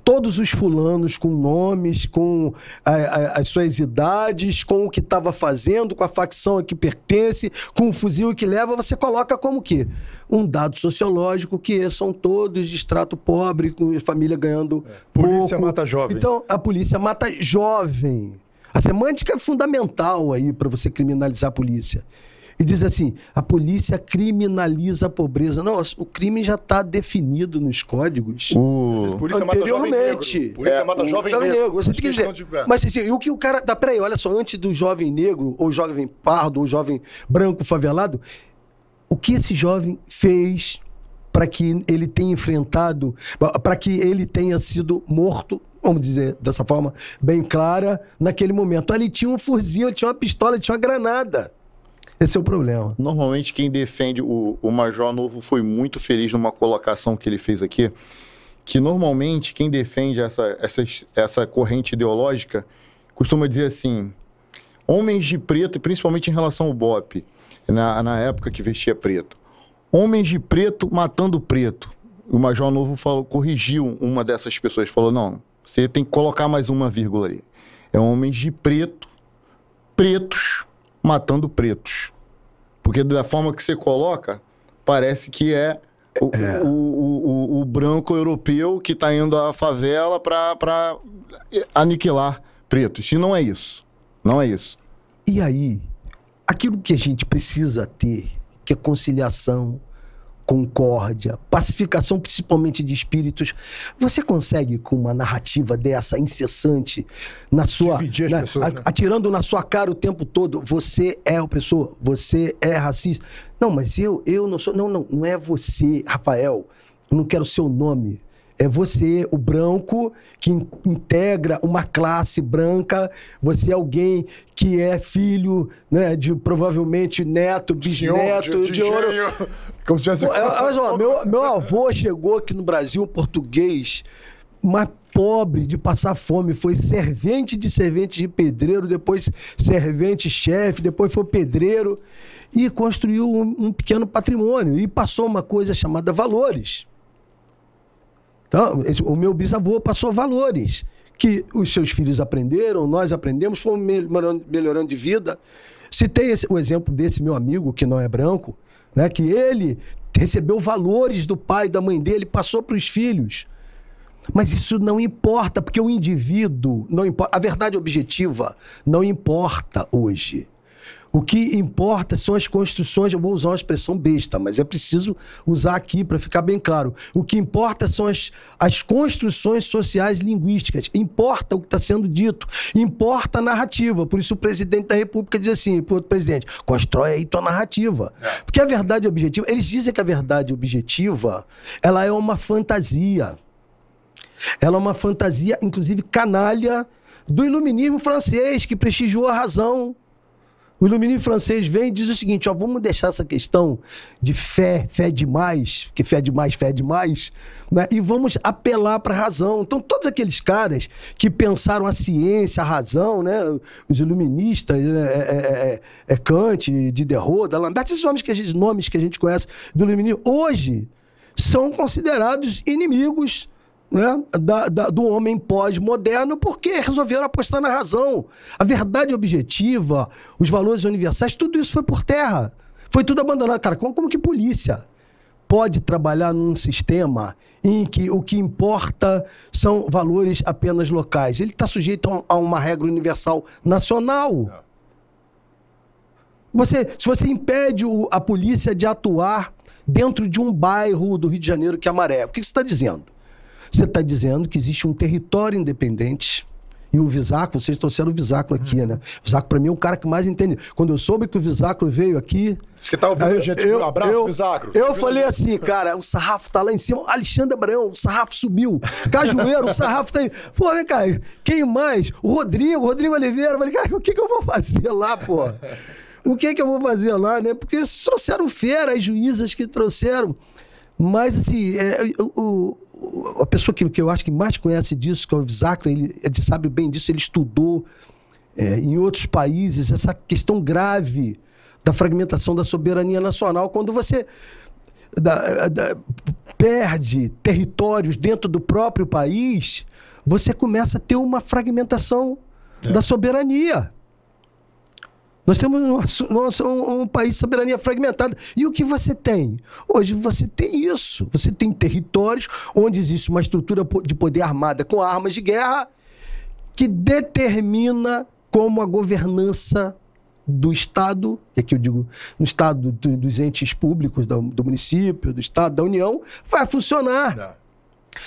todos 0.04 0.38
os 0.38 0.50
fulanos 0.50 1.16
com 1.16 1.30
nomes, 1.30 2.06
com 2.06 2.52
a, 2.84 2.92
a, 2.92 3.26
as 3.38 3.48
suas 3.48 3.78
idades, 3.78 4.62
com 4.62 4.86
o 4.86 4.90
que 4.90 5.00
estava 5.00 5.32
fazendo, 5.32 5.94
com 5.94 6.04
a 6.04 6.08
facção 6.08 6.58
a 6.58 6.62
que 6.62 6.74
pertence, 6.74 7.50
com 7.74 7.88
o 7.88 7.92
fuzil 7.92 8.34
que 8.34 8.44
leva, 8.46 8.76
você 8.76 8.94
coloca 8.94 9.36
como 9.38 9.62
que 9.62 9.88
um 10.28 10.46
dado 10.46 10.78
sociológico 10.78 11.58
que 11.58 11.90
são 11.90 12.12
todos 12.12 12.68
de 12.68 12.76
extrato 12.76 13.16
pobre, 13.16 13.70
com 13.70 13.98
família 14.00 14.36
ganhando 14.36 14.84
é. 14.86 14.92
Polícia 15.12 15.58
mata 15.58 15.86
jovem. 15.86 16.16
Então, 16.16 16.44
a 16.48 16.58
polícia 16.58 16.98
mata 16.98 17.32
jovem. 17.32 18.34
A 18.72 18.80
semântica 18.80 19.34
é 19.34 19.38
fundamental 19.38 20.32
aí 20.32 20.52
para 20.52 20.68
você 20.68 20.88
criminalizar 20.90 21.48
a 21.48 21.52
polícia 21.52 22.04
e 22.60 22.64
diz 22.64 22.84
assim: 22.84 23.14
a 23.34 23.40
polícia 23.40 23.98
criminaliza 23.98 25.06
a 25.06 25.10
pobreza. 25.10 25.62
Não, 25.62 25.80
o 25.96 26.04
crime 26.04 26.44
já 26.44 26.56
está 26.56 26.82
definido 26.82 27.58
nos 27.58 27.82
códigos. 27.82 28.50
Uh. 28.54 29.16
Polícia 29.18 29.42
anteriormente. 29.42 30.40
Mata 30.40 30.54
polícia 30.54 30.80
é, 30.80 30.84
mata 30.84 31.06
jovem 31.06 31.32
negro. 31.32 31.48
negro. 31.48 31.72
Você 31.72 31.92
tem 31.92 32.02
que 32.02 32.10
dizer. 32.10 32.30
De... 32.32 32.46
Mas 32.68 32.84
assim, 32.84 33.00
e 33.00 33.10
o 33.10 33.18
que 33.18 33.30
o 33.30 33.38
cara. 33.38 33.60
Dá, 33.60 33.74
peraí, 33.74 33.98
olha 33.98 34.18
só, 34.18 34.38
antes 34.38 34.58
do 34.58 34.74
jovem 34.74 35.10
negro, 35.10 35.54
ou 35.56 35.72
jovem 35.72 36.06
pardo, 36.06 36.60
ou 36.60 36.66
jovem 36.66 37.00
branco 37.26 37.64
favelado, 37.64 38.20
o 39.08 39.16
que 39.16 39.32
esse 39.32 39.54
jovem 39.54 39.98
fez 40.06 40.80
para 41.32 41.46
que 41.46 41.82
ele 41.88 42.06
tenha 42.06 42.32
enfrentado, 42.32 43.14
para 43.62 43.74
que 43.74 44.00
ele 44.00 44.26
tenha 44.26 44.58
sido 44.58 45.02
morto 45.06 45.62
vamos 45.82 46.02
dizer 46.02 46.36
dessa 46.42 46.62
forma 46.62 46.92
bem 47.22 47.42
clara, 47.42 48.02
naquele 48.18 48.52
momento. 48.52 48.92
Ali 48.92 49.08
tinha 49.08 49.30
um 49.30 49.38
fuzil, 49.38 49.88
ele 49.88 49.94
tinha 49.94 50.08
uma 50.08 50.14
pistola, 50.14 50.56
ele 50.56 50.60
tinha 50.60 50.74
uma 50.74 50.80
granada. 50.80 51.50
Esse 52.22 52.36
é 52.36 52.40
o 52.40 52.44
problema. 52.44 52.94
Normalmente, 52.98 53.50
quem 53.50 53.70
defende 53.70 54.20
o, 54.20 54.58
o 54.60 54.70
Major 54.70 55.10
Novo 55.10 55.40
foi 55.40 55.62
muito 55.62 55.98
feliz 55.98 56.30
numa 56.30 56.52
colocação 56.52 57.16
que 57.16 57.26
ele 57.26 57.38
fez 57.38 57.62
aqui. 57.62 57.90
que 58.62 58.78
normalmente 58.78 59.54
quem 59.54 59.70
defende 59.70 60.20
essa, 60.20 60.54
essa, 60.60 60.84
essa 61.16 61.46
corrente 61.46 61.94
ideológica 61.94 62.66
costuma 63.14 63.46
dizer 63.46 63.64
assim: 63.64 64.12
homens 64.86 65.24
de 65.24 65.38
preto, 65.38 65.80
principalmente 65.80 66.30
em 66.30 66.34
relação 66.34 66.66
ao 66.66 66.74
BOP, 66.74 67.24
na, 67.66 68.02
na 68.02 68.18
época 68.18 68.50
que 68.50 68.62
vestia 68.62 68.94
preto, 68.94 69.34
homens 69.90 70.28
de 70.28 70.38
preto 70.38 70.94
matando 70.94 71.40
preto. 71.40 71.90
O 72.28 72.38
Major 72.38 72.70
Novo 72.70 72.96
falou, 72.96 73.24
corrigiu 73.24 73.96
uma 73.98 74.22
dessas 74.22 74.58
pessoas, 74.58 74.90
falou: 74.90 75.10
não, 75.10 75.40
você 75.64 75.88
tem 75.88 76.04
que 76.04 76.10
colocar 76.10 76.48
mais 76.48 76.68
uma 76.68 76.90
vírgula 76.90 77.28
aí. 77.28 77.40
É 77.94 77.98
homens 77.98 78.36
de 78.36 78.50
preto, 78.50 79.08
pretos 79.96 80.66
matando 81.02 81.48
pretos. 81.48 82.12
Porque 82.82 83.04
da 83.04 83.24
forma 83.24 83.52
que 83.54 83.62
você 83.62 83.76
coloca, 83.76 84.40
parece 84.84 85.30
que 85.30 85.54
é 85.54 85.80
o, 86.20 86.30
é. 86.34 86.60
o, 86.62 86.66
o, 86.66 87.60
o 87.60 87.64
branco 87.64 88.14
europeu 88.14 88.80
que 88.80 88.92
está 88.92 89.14
indo 89.14 89.36
à 89.36 89.52
favela 89.52 90.18
para 90.18 90.96
aniquilar 91.74 92.42
pretos. 92.68 93.10
E 93.12 93.18
não 93.18 93.34
é 93.34 93.42
isso. 93.42 93.84
Não 94.24 94.40
é 94.40 94.46
isso. 94.46 94.78
E 95.26 95.40
aí, 95.40 95.80
aquilo 96.46 96.78
que 96.78 96.92
a 96.92 96.98
gente 96.98 97.24
precisa 97.24 97.86
ter, 97.86 98.30
que 98.64 98.72
é 98.72 98.76
conciliação, 98.76 99.80
concórdia, 100.50 101.38
pacificação, 101.48 102.18
principalmente 102.18 102.82
de 102.82 102.92
espíritos. 102.92 103.54
Você 103.96 104.20
consegue, 104.20 104.78
com 104.78 104.96
uma 104.96 105.14
narrativa 105.14 105.76
dessa 105.76 106.18
incessante, 106.18 107.06
na 107.52 107.66
sua. 107.66 107.98
Dividir 107.98 108.34
as 108.34 108.40
pessoas, 108.40 108.74
né? 108.74 108.82
Atirando 108.84 109.30
na 109.30 109.44
sua 109.44 109.62
cara 109.62 109.92
o 109.92 109.94
tempo 109.94 110.24
todo, 110.24 110.60
você 110.60 111.16
é 111.24 111.40
opressor, 111.40 111.94
você 112.02 112.56
é 112.60 112.74
racista. 112.74 113.24
Não, 113.60 113.70
mas 113.70 113.96
eu, 113.96 114.24
eu 114.26 114.48
não 114.48 114.58
sou. 114.58 114.74
Não, 114.74 114.88
não, 114.88 115.06
não 115.08 115.24
é 115.24 115.38
você, 115.38 116.02
Rafael. 116.04 116.66
Eu 117.08 117.16
não 117.16 117.24
quero 117.24 117.44
seu 117.44 117.68
nome 117.68 118.20
é 118.60 118.68
você, 118.68 119.26
o 119.30 119.38
branco, 119.38 120.12
que 120.38 120.50
integra 120.84 121.58
uma 121.62 121.82
classe 121.82 122.42
branca, 122.42 123.10
você 123.40 123.70
é 123.70 123.74
alguém 123.74 124.26
que 124.54 124.78
é 124.78 124.98
filho 124.98 125.70
né, 125.90 126.14
de 126.14 126.34
provavelmente 126.34 127.24
neto, 127.24 127.74
bisneto, 127.74 128.60
de, 128.60 128.66
de, 128.66 128.72
de 128.72 128.82
ouro. 128.82 129.06
Como 129.86 129.98
se 129.98 130.04
tivesse... 130.04 130.26
Olha 130.26 130.72
só, 130.74 130.94
meu, 130.94 131.24
meu 131.24 131.42
avô 131.42 131.90
chegou 131.90 132.36
aqui 132.36 132.52
no 132.52 132.62
Brasil, 132.62 133.06
português, 133.06 134.04
mais 134.62 134.90
pobre 135.10 135.66
de 135.66 135.78
passar 135.78 136.14
fome, 136.14 136.52
foi 136.52 136.74
servente 136.74 137.56
de 137.56 137.70
servente 137.70 138.18
de 138.18 138.28
pedreiro, 138.28 138.86
depois 138.86 139.30
servente-chefe, 139.56 140.82
depois 140.82 141.14
foi 141.14 141.24
pedreiro 141.24 141.98
e 142.52 142.68
construiu 142.68 143.26
um, 143.26 143.56
um 143.58 143.72
pequeno 143.72 144.06
patrimônio 144.06 144.78
e 144.78 144.86
passou 144.86 145.24
uma 145.24 145.42
coisa 145.42 145.72
chamada 145.72 146.12
valores. 146.12 146.89
Então, 148.50 148.82
esse, 148.84 149.00
o 149.00 149.14
meu 149.14 149.32
bisavô 149.32 149.80
passou 149.80 150.12
valores 150.12 150.84
que 151.16 151.44
os 151.54 151.72
seus 151.72 151.90
filhos 151.90 152.18
aprenderam, 152.18 152.84
nós 152.84 153.12
aprendemos, 153.12 153.60
fomos 153.60 153.80
melhorando, 153.80 154.44
melhorando 154.50 154.88
de 154.88 154.96
vida. 154.96 155.38
Citei 155.88 156.32
esse, 156.32 156.46
o 156.50 156.58
exemplo 156.58 156.92
desse 156.92 157.22
meu 157.22 157.36
amigo, 157.36 157.72
que 157.72 157.86
não 157.86 158.00
é 158.00 158.08
branco, 158.08 158.56
né, 158.92 159.08
que 159.08 159.22
ele 159.22 159.78
recebeu 160.18 160.58
valores 160.58 161.26
do 161.26 161.36
pai 161.36 161.66
e 161.66 161.70
da 161.70 161.80
mãe 161.80 162.00
dele, 162.00 162.26
passou 162.26 162.60
para 162.60 162.76
os 162.76 162.88
filhos. 162.88 163.46
Mas 164.34 164.52
isso 164.52 164.80
não 164.80 164.98
importa, 164.98 165.62
porque 165.62 165.80
o 165.80 165.88
indivíduo 165.88 166.86
não 166.90 167.06
importa. 167.06 167.36
A 167.36 167.40
verdade 167.40 167.76
objetiva 167.76 168.56
não 168.84 169.04
importa 169.04 169.86
hoje. 169.92 170.48
O 171.12 171.20
que 171.22 171.56
importa 171.56 172.16
são 172.16 172.34
as 172.34 172.46
construções, 172.46 173.12
eu 173.12 173.18
vou 173.18 173.32
usar 173.32 173.50
uma 173.50 173.56
expressão 173.56 173.98
besta, 173.98 174.38
mas 174.38 174.58
é 174.58 174.64
preciso 174.64 175.16
usar 175.44 175.74
aqui 175.74 176.04
para 176.04 176.18
ficar 176.18 176.40
bem 176.42 176.58
claro. 176.58 176.94
O 177.12 177.24
que 177.24 177.36
importa 177.36 177.88
são 177.88 178.06
as, 178.06 178.30
as 178.58 178.82
construções 178.82 179.64
sociais 179.64 180.20
linguísticas. 180.20 180.88
Importa 180.94 181.56
o 181.56 181.60
que 181.60 181.66
está 181.66 181.78
sendo 181.78 182.06
dito. 182.06 182.46
Importa 182.74 183.40
a 183.40 183.42
narrativa. 183.42 184.06
Por 184.06 184.20
isso 184.20 184.34
o 184.34 184.36
presidente 184.36 184.86
da 184.86 184.94
República 184.94 185.38
diz 185.38 185.48
assim, 185.48 185.82
para 185.82 185.96
o 185.96 186.02
presidente, 186.02 186.46
constrói 186.64 187.14
aí 187.14 187.24
tua 187.24 187.40
narrativa. 187.40 188.12
É. 188.22 188.42
Porque 188.44 188.60
a 188.60 188.64
verdade 188.64 189.08
objetiva, 189.08 189.46
eles 189.48 189.64
dizem 189.64 189.92
que 189.92 190.00
a 190.00 190.04
verdade 190.04 190.54
objetiva, 190.54 191.44
ela 191.82 192.04
é 192.04 192.12
uma 192.12 192.36
fantasia. 192.36 193.36
Ela 194.60 194.76
é 194.76 194.78
uma 194.78 194.94
fantasia, 194.94 195.58
inclusive 195.60 196.02
canalha, 196.02 196.86
do 197.28 197.44
iluminismo 197.44 197.98
francês, 197.98 198.64
que 198.64 198.76
prestigiou 198.76 199.28
a 199.28 199.34
razão. 199.34 199.94
O 200.80 200.86
iluminismo 200.86 201.20
francês 201.20 201.66
vem 201.66 201.88
e 201.88 201.90
diz 201.90 202.08
o 202.08 202.14
seguinte: 202.16 202.48
ó, 202.48 202.54
vamos 202.54 202.80
deixar 202.80 203.08
essa 203.08 203.24
questão 203.24 203.78
de 204.20 204.32
fé, 204.32 204.86
fé 204.88 205.10
demais, 205.10 205.84
porque 205.84 206.02
fé 206.02 206.22
demais, 206.22 206.54
fé 206.54 206.72
demais, 206.72 207.30
né? 207.70 207.86
e 207.90 208.00
vamos 208.00 208.38
apelar 208.42 208.98
para 209.00 209.14
a 209.14 209.18
razão. 209.18 209.60
Então, 209.60 209.78
todos 209.78 210.06
aqueles 210.06 210.40
caras 210.40 210.88
que 211.18 211.28
pensaram 211.28 211.86
a 211.86 211.92
ciência, 211.92 212.62
a 212.62 212.66
razão, 212.66 213.22
né? 213.22 213.40
os 213.90 214.00
iluministas, 214.00 214.78
é, 214.78 214.80
é, 214.80 215.80
é, 216.08 216.14
é 216.14 216.16
Kant, 216.16 216.70
Diderot, 216.90 217.48
D'Alembert, 217.48 217.86
esses 217.86 218.02
nomes 218.02 218.22
que, 218.22 218.30
a 218.30 218.34
gente, 218.34 218.56
nomes 218.56 218.88
que 218.88 218.96
a 218.96 219.00
gente 219.00 219.20
conhece 219.20 219.46
do 219.74 219.84
iluminismo, 219.84 220.20
hoje 220.24 220.88
são 221.36 221.70
considerados 221.72 222.62
inimigos 222.66 223.50
né, 223.90 224.22
da, 224.38 224.68
da, 224.68 224.88
do 224.88 225.04
homem 225.04 225.36
pós-moderno 225.36 226.36
porque 226.36 226.80
resolveram 226.80 227.24
apostar 227.24 227.60
na 227.60 227.68
razão. 227.68 228.26
A 228.58 228.64
verdade 228.64 229.14
objetiva, 229.14 230.08
os 230.38 230.48
valores 230.48 230.84
universais, 230.84 231.34
tudo 231.34 231.58
isso 231.58 231.72
foi 231.72 231.82
por 231.82 232.04
terra. 232.04 232.52
Foi 232.90 233.02
tudo 233.02 233.20
abandonado. 233.20 233.60
Cara, 233.60 233.76
como, 233.76 233.92
como 233.92 234.08
que 234.08 234.18
polícia 234.18 234.84
pode 235.48 235.80
trabalhar 235.80 236.32
num 236.32 236.54
sistema 236.54 237.36
em 237.62 237.84
que 237.84 238.08
o 238.08 238.22
que 238.22 238.38
importa 238.38 239.26
são 239.52 239.86
valores 239.90 240.42
apenas 240.46 240.90
locais? 240.90 241.40
Ele 241.40 241.50
está 241.50 241.66
sujeito 241.66 242.24
a, 242.28 242.36
uma 242.36 242.60
regra 242.60 242.86
universal 242.86 243.44
nacional. 243.64 244.64
Você, 246.52 246.88
se 246.98 247.06
você 247.06 247.26
impede 247.26 247.84
a 248.10 248.20
polícia 248.20 248.74
de 248.74 248.86
atuar 248.86 249.52
dentro 249.86 250.28
de 250.28 250.40
um 250.40 250.52
bairro 250.52 251.16
do 251.18 251.28
Rio 251.28 251.38
de 251.38 251.46
Janeiro 251.46 251.78
que 251.78 251.88
é 251.88 251.92
Maré, 251.92 252.24
o 252.24 252.28
que 252.28 252.42
você 252.42 252.48
está 252.48 252.62
dizendo? 252.62 253.04
Você 253.70 253.84
está 253.84 254.02
dizendo 254.02 254.48
que 254.48 254.58
existe 254.58 254.86
um 254.86 254.92
território 254.92 255.58
independente. 255.58 256.46
E 256.92 256.98
o 256.98 257.06
Visaco, 257.06 257.60
vocês 257.60 257.78
trouxeram 257.78 258.10
o 258.10 258.14
Visaco 258.14 258.52
aqui, 258.52 258.84
né? 258.84 258.94
O 258.94 259.24
Visaco, 259.24 259.48
para 259.48 259.60
mim, 259.60 259.68
é 259.68 259.70
o 259.70 259.76
cara 259.76 259.96
que 259.96 260.08
mais 260.08 260.26
entende. 260.26 260.58
Quando 260.74 260.92
eu 260.92 260.98
soube 260.98 261.28
que 261.28 261.38
o 261.38 261.40
Visaco 261.40 261.86
veio 261.86 262.18
aqui. 262.18 262.58
Você 262.76 262.90
que 262.90 262.96
tá 262.96 263.08
ouvindo 263.08 263.26
a 263.26 263.40
gente, 263.40 263.62
eu, 263.62 263.78
um 263.78 263.84
abraço, 263.84 264.12
eu, 264.12 264.26
Visaco. 264.26 264.70
Eu 264.74 264.92
falei 264.94 265.22
assim, 265.22 265.56
cara, 265.56 265.96
o 265.96 266.02
sarrafo 266.02 266.50
tá 266.50 266.62
lá 266.62 266.72
em 266.72 266.78
cima. 266.78 267.04
Alexandre 267.06 267.54
Abraão, 267.54 267.90
o 267.90 267.94
sarrafo 267.94 268.34
subiu. 268.34 268.80
Cajueiro, 269.08 269.68
o 269.68 269.74
sarrafo 269.74 270.12
tá 270.12 270.18
aí. 270.18 270.32
Pô, 270.56 270.74
vem 270.74 270.84
cá, 270.84 271.02
quem 271.44 271.64
mais? 271.64 272.10
O 272.20 272.34
Rodrigo, 272.34 272.80
Rodrigo 272.80 273.14
Oliveira. 273.14 273.52
Eu 273.52 273.58
falei, 273.58 273.72
cara, 273.72 273.96
o 273.96 274.00
que, 274.00 274.12
que 274.12 274.20
eu 274.20 274.28
vou 274.28 274.42
fazer 274.42 274.90
lá, 274.90 275.16
pô? 275.16 275.48
O 276.24 276.36
que, 276.36 276.54
que 276.54 276.60
eu 276.60 276.66
vou 276.66 276.80
fazer 276.80 277.14
lá, 277.14 277.40
né? 277.40 277.54
Porque 277.54 277.80
trouxeram 278.04 278.48
feira, 278.48 278.94
as 278.94 279.04
juízas 279.04 279.54
que 279.54 279.66
trouxeram. 279.66 280.34
Mas, 280.98 281.38
assim, 281.38 281.76
é, 281.78 282.12
o, 282.18 282.76
a 283.40 283.46
pessoa 283.46 283.74
que, 283.74 283.88
que 283.88 284.00
eu 284.00 284.10
acho 284.10 284.24
que 284.24 284.30
mais 284.30 284.56
conhece 284.56 284.94
disso, 284.94 285.26
que 285.26 285.34
é 285.34 285.38
o 285.38 285.48
Zacra, 285.48 285.90
ele, 285.90 286.16
ele 286.22 286.42
sabe 286.42 286.68
bem 286.68 286.90
disso, 286.90 287.10
ele 287.10 287.18
estudou 287.18 287.84
é, 288.56 288.78
em 288.78 288.98
outros 288.98 289.26
países 289.26 289.90
essa 289.90 290.12
questão 290.12 290.60
grave 290.60 291.38
da 291.82 291.92
fragmentação 291.92 292.54
da 292.54 292.64
soberania 292.64 293.20
nacional, 293.20 293.70
quando 293.70 293.92
você 293.92 294.26
da, 295.16 295.68
da, 295.68 295.96
perde 296.58 297.30
territórios 297.42 298.16
dentro 298.16 298.48
do 298.48 298.60
próprio 298.60 299.06
país, 299.06 299.86
você 300.26 300.52
começa 300.52 300.98
a 300.98 301.00
ter 301.00 301.16
uma 301.16 301.40
fragmentação 301.40 302.38
é. 302.84 302.92
da 302.92 303.00
soberania. 303.00 303.92
Nós 305.50 305.58
temos 305.58 305.80
um, 305.80 306.64
um, 306.64 307.00
um, 307.00 307.06
país 307.08 307.34
de 307.34 307.40
soberania 307.40 307.76
fragmentada. 307.76 308.36
E 308.56 308.64
o 308.68 308.70
que 308.70 308.84
você 308.84 309.16
tem? 309.16 309.56
Hoje 309.88 310.14
você 310.14 310.46
tem 310.46 310.86
isso. 310.86 311.26
Você 311.32 311.50
tem 311.50 311.72
territórios 311.72 312.46
onde 312.72 313.00
existe 313.00 313.30
uma 313.30 313.40
estrutura 313.40 313.84
de 314.04 314.14
poder 314.14 314.42
armada 314.42 314.84
com 314.84 315.02
armas 315.02 315.34
de 315.34 315.40
guerra 315.40 315.88
que 316.76 316.86
determina 316.86 318.24
como 318.48 318.80
a 318.80 318.86
governança 318.86 319.96
do 320.46 320.72
Estado, 320.72 321.36
e 321.56 321.60
aqui 321.60 321.74
eu 321.74 321.80
digo 321.80 322.06
no 322.38 322.44
Estado 322.44 322.92
do, 322.92 323.16
dos 323.16 323.40
entes 323.40 323.72
públicos, 323.72 324.28
do, 324.28 324.40
do, 324.40 324.62
município, 324.62 325.32
do 325.32 325.40
Estado, 325.40 325.74
da 325.74 325.82
União, 325.82 326.22
vai 326.46 326.64
funcionar. 326.64 327.34
Não. 327.36 327.52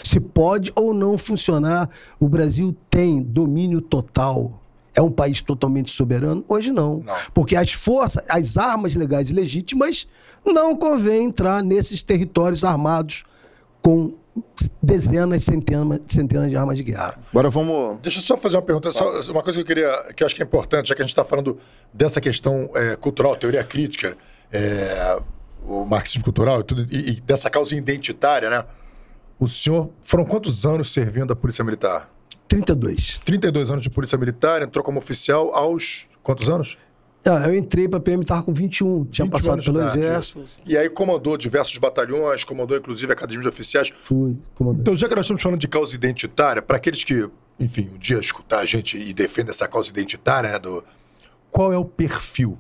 Se 0.03 0.19
pode 0.19 0.74
ou 0.76 0.93
não 0.93 1.17
funcionar, 1.17 1.89
o 2.19 2.28
Brasil 2.28 2.76
tem 2.89 3.24
domínio 3.24 3.80
total 3.80 4.59
é 4.95 5.01
um 5.01 5.11
país 5.11 5.41
totalmente 5.41 5.91
soberano? 5.91 6.43
Hoje 6.47 6.71
não. 6.71 7.03
não. 7.05 7.15
Porque 7.33 7.55
as 7.55 7.73
forças, 7.73 8.23
as 8.29 8.57
armas 8.57 8.95
legais 8.95 9.31
e 9.31 9.33
legítimas, 9.33 10.07
não 10.45 10.75
convém 10.75 11.25
entrar 11.25 11.63
nesses 11.63 12.03
territórios 12.03 12.63
armados 12.63 13.23
com 13.81 14.13
dezenas, 14.81 15.43
centenas, 15.43 15.99
centenas 16.07 16.49
de 16.49 16.57
armas 16.57 16.77
de 16.77 16.83
guerra. 16.83 17.19
Agora 17.29 17.49
vamos. 17.49 17.99
Deixa 18.01 18.19
eu 18.19 18.23
só 18.23 18.37
fazer 18.37 18.57
uma 18.57 18.63
pergunta. 18.63 18.91
Só 18.91 19.21
uma 19.31 19.43
coisa 19.43 19.57
que 19.57 19.61
eu 19.61 19.65
queria, 19.65 20.13
que 20.15 20.23
eu 20.23 20.25
acho 20.25 20.35
que 20.35 20.41
é 20.41 20.45
importante, 20.45 20.89
já 20.89 20.95
que 20.95 21.01
a 21.01 21.05
gente 21.05 21.11
está 21.11 21.23
falando 21.23 21.57
dessa 21.93 22.19
questão 22.19 22.69
é, 22.73 22.95
cultural, 22.95 23.35
teoria 23.35 23.63
crítica, 23.63 24.17
é, 24.51 25.19
o 25.65 25.85
marxismo 25.85 26.23
cultural 26.23 26.59
e, 26.59 26.63
tudo, 26.63 26.87
e, 26.91 27.11
e 27.11 27.21
dessa 27.21 27.49
causa 27.49 27.75
identitária, 27.75 28.49
né? 28.49 28.63
O 29.39 29.47
senhor, 29.47 29.89
foram 30.01 30.25
quantos 30.25 30.65
anos 30.65 30.91
servindo 30.91 31.33
a 31.33 31.35
Polícia 31.35 31.63
Militar? 31.63 32.09
32. 32.53 33.19
32 33.25 33.71
anos 33.71 33.81
de 33.81 33.89
Polícia 33.89 34.17
Militar, 34.17 34.61
entrou 34.61 34.83
como 34.83 34.99
oficial 34.99 35.53
aos 35.55 36.07
quantos 36.21 36.49
anos? 36.49 36.77
Ah, 37.25 37.47
eu 37.47 37.55
entrei 37.55 37.87
para 37.87 37.99
a 37.99 38.01
PM, 38.01 38.21
estava 38.21 38.43
com 38.43 38.53
21, 38.53 39.05
tinha 39.05 39.25
21 39.25 39.29
passado 39.29 39.63
pelo 39.63 39.79
idade, 39.79 39.97
Exército. 39.99 40.45
E 40.65 40.77
aí 40.77 40.89
comandou 40.89 41.37
diversos 41.37 41.77
batalhões, 41.77 42.43
comandou 42.43 42.77
inclusive 42.77 43.11
a 43.11 43.15
Academia 43.15 43.41
de 43.43 43.47
Oficiais. 43.47 43.93
Fui 43.95 44.35
comandante. 44.53 44.81
Então, 44.81 44.95
já 44.95 45.07
que 45.07 45.15
nós 45.15 45.25
estamos 45.25 45.41
falando 45.41 45.59
de 45.59 45.67
causa 45.67 45.95
identitária, 45.95 46.61
para 46.61 46.75
aqueles 46.77 47.03
que, 47.05 47.29
enfim, 47.57 47.89
um 47.95 47.97
dia 47.97 48.17
escutar 48.19 48.59
a 48.59 48.65
gente 48.65 48.97
e 48.97 49.13
defende 49.13 49.49
essa 49.51 49.67
causa 49.69 49.89
identitária, 49.89 50.51
né, 50.51 50.59
do... 50.59 50.83
qual 51.49 51.71
é 51.71 51.77
o 51.77 51.85
perfil 51.85 52.57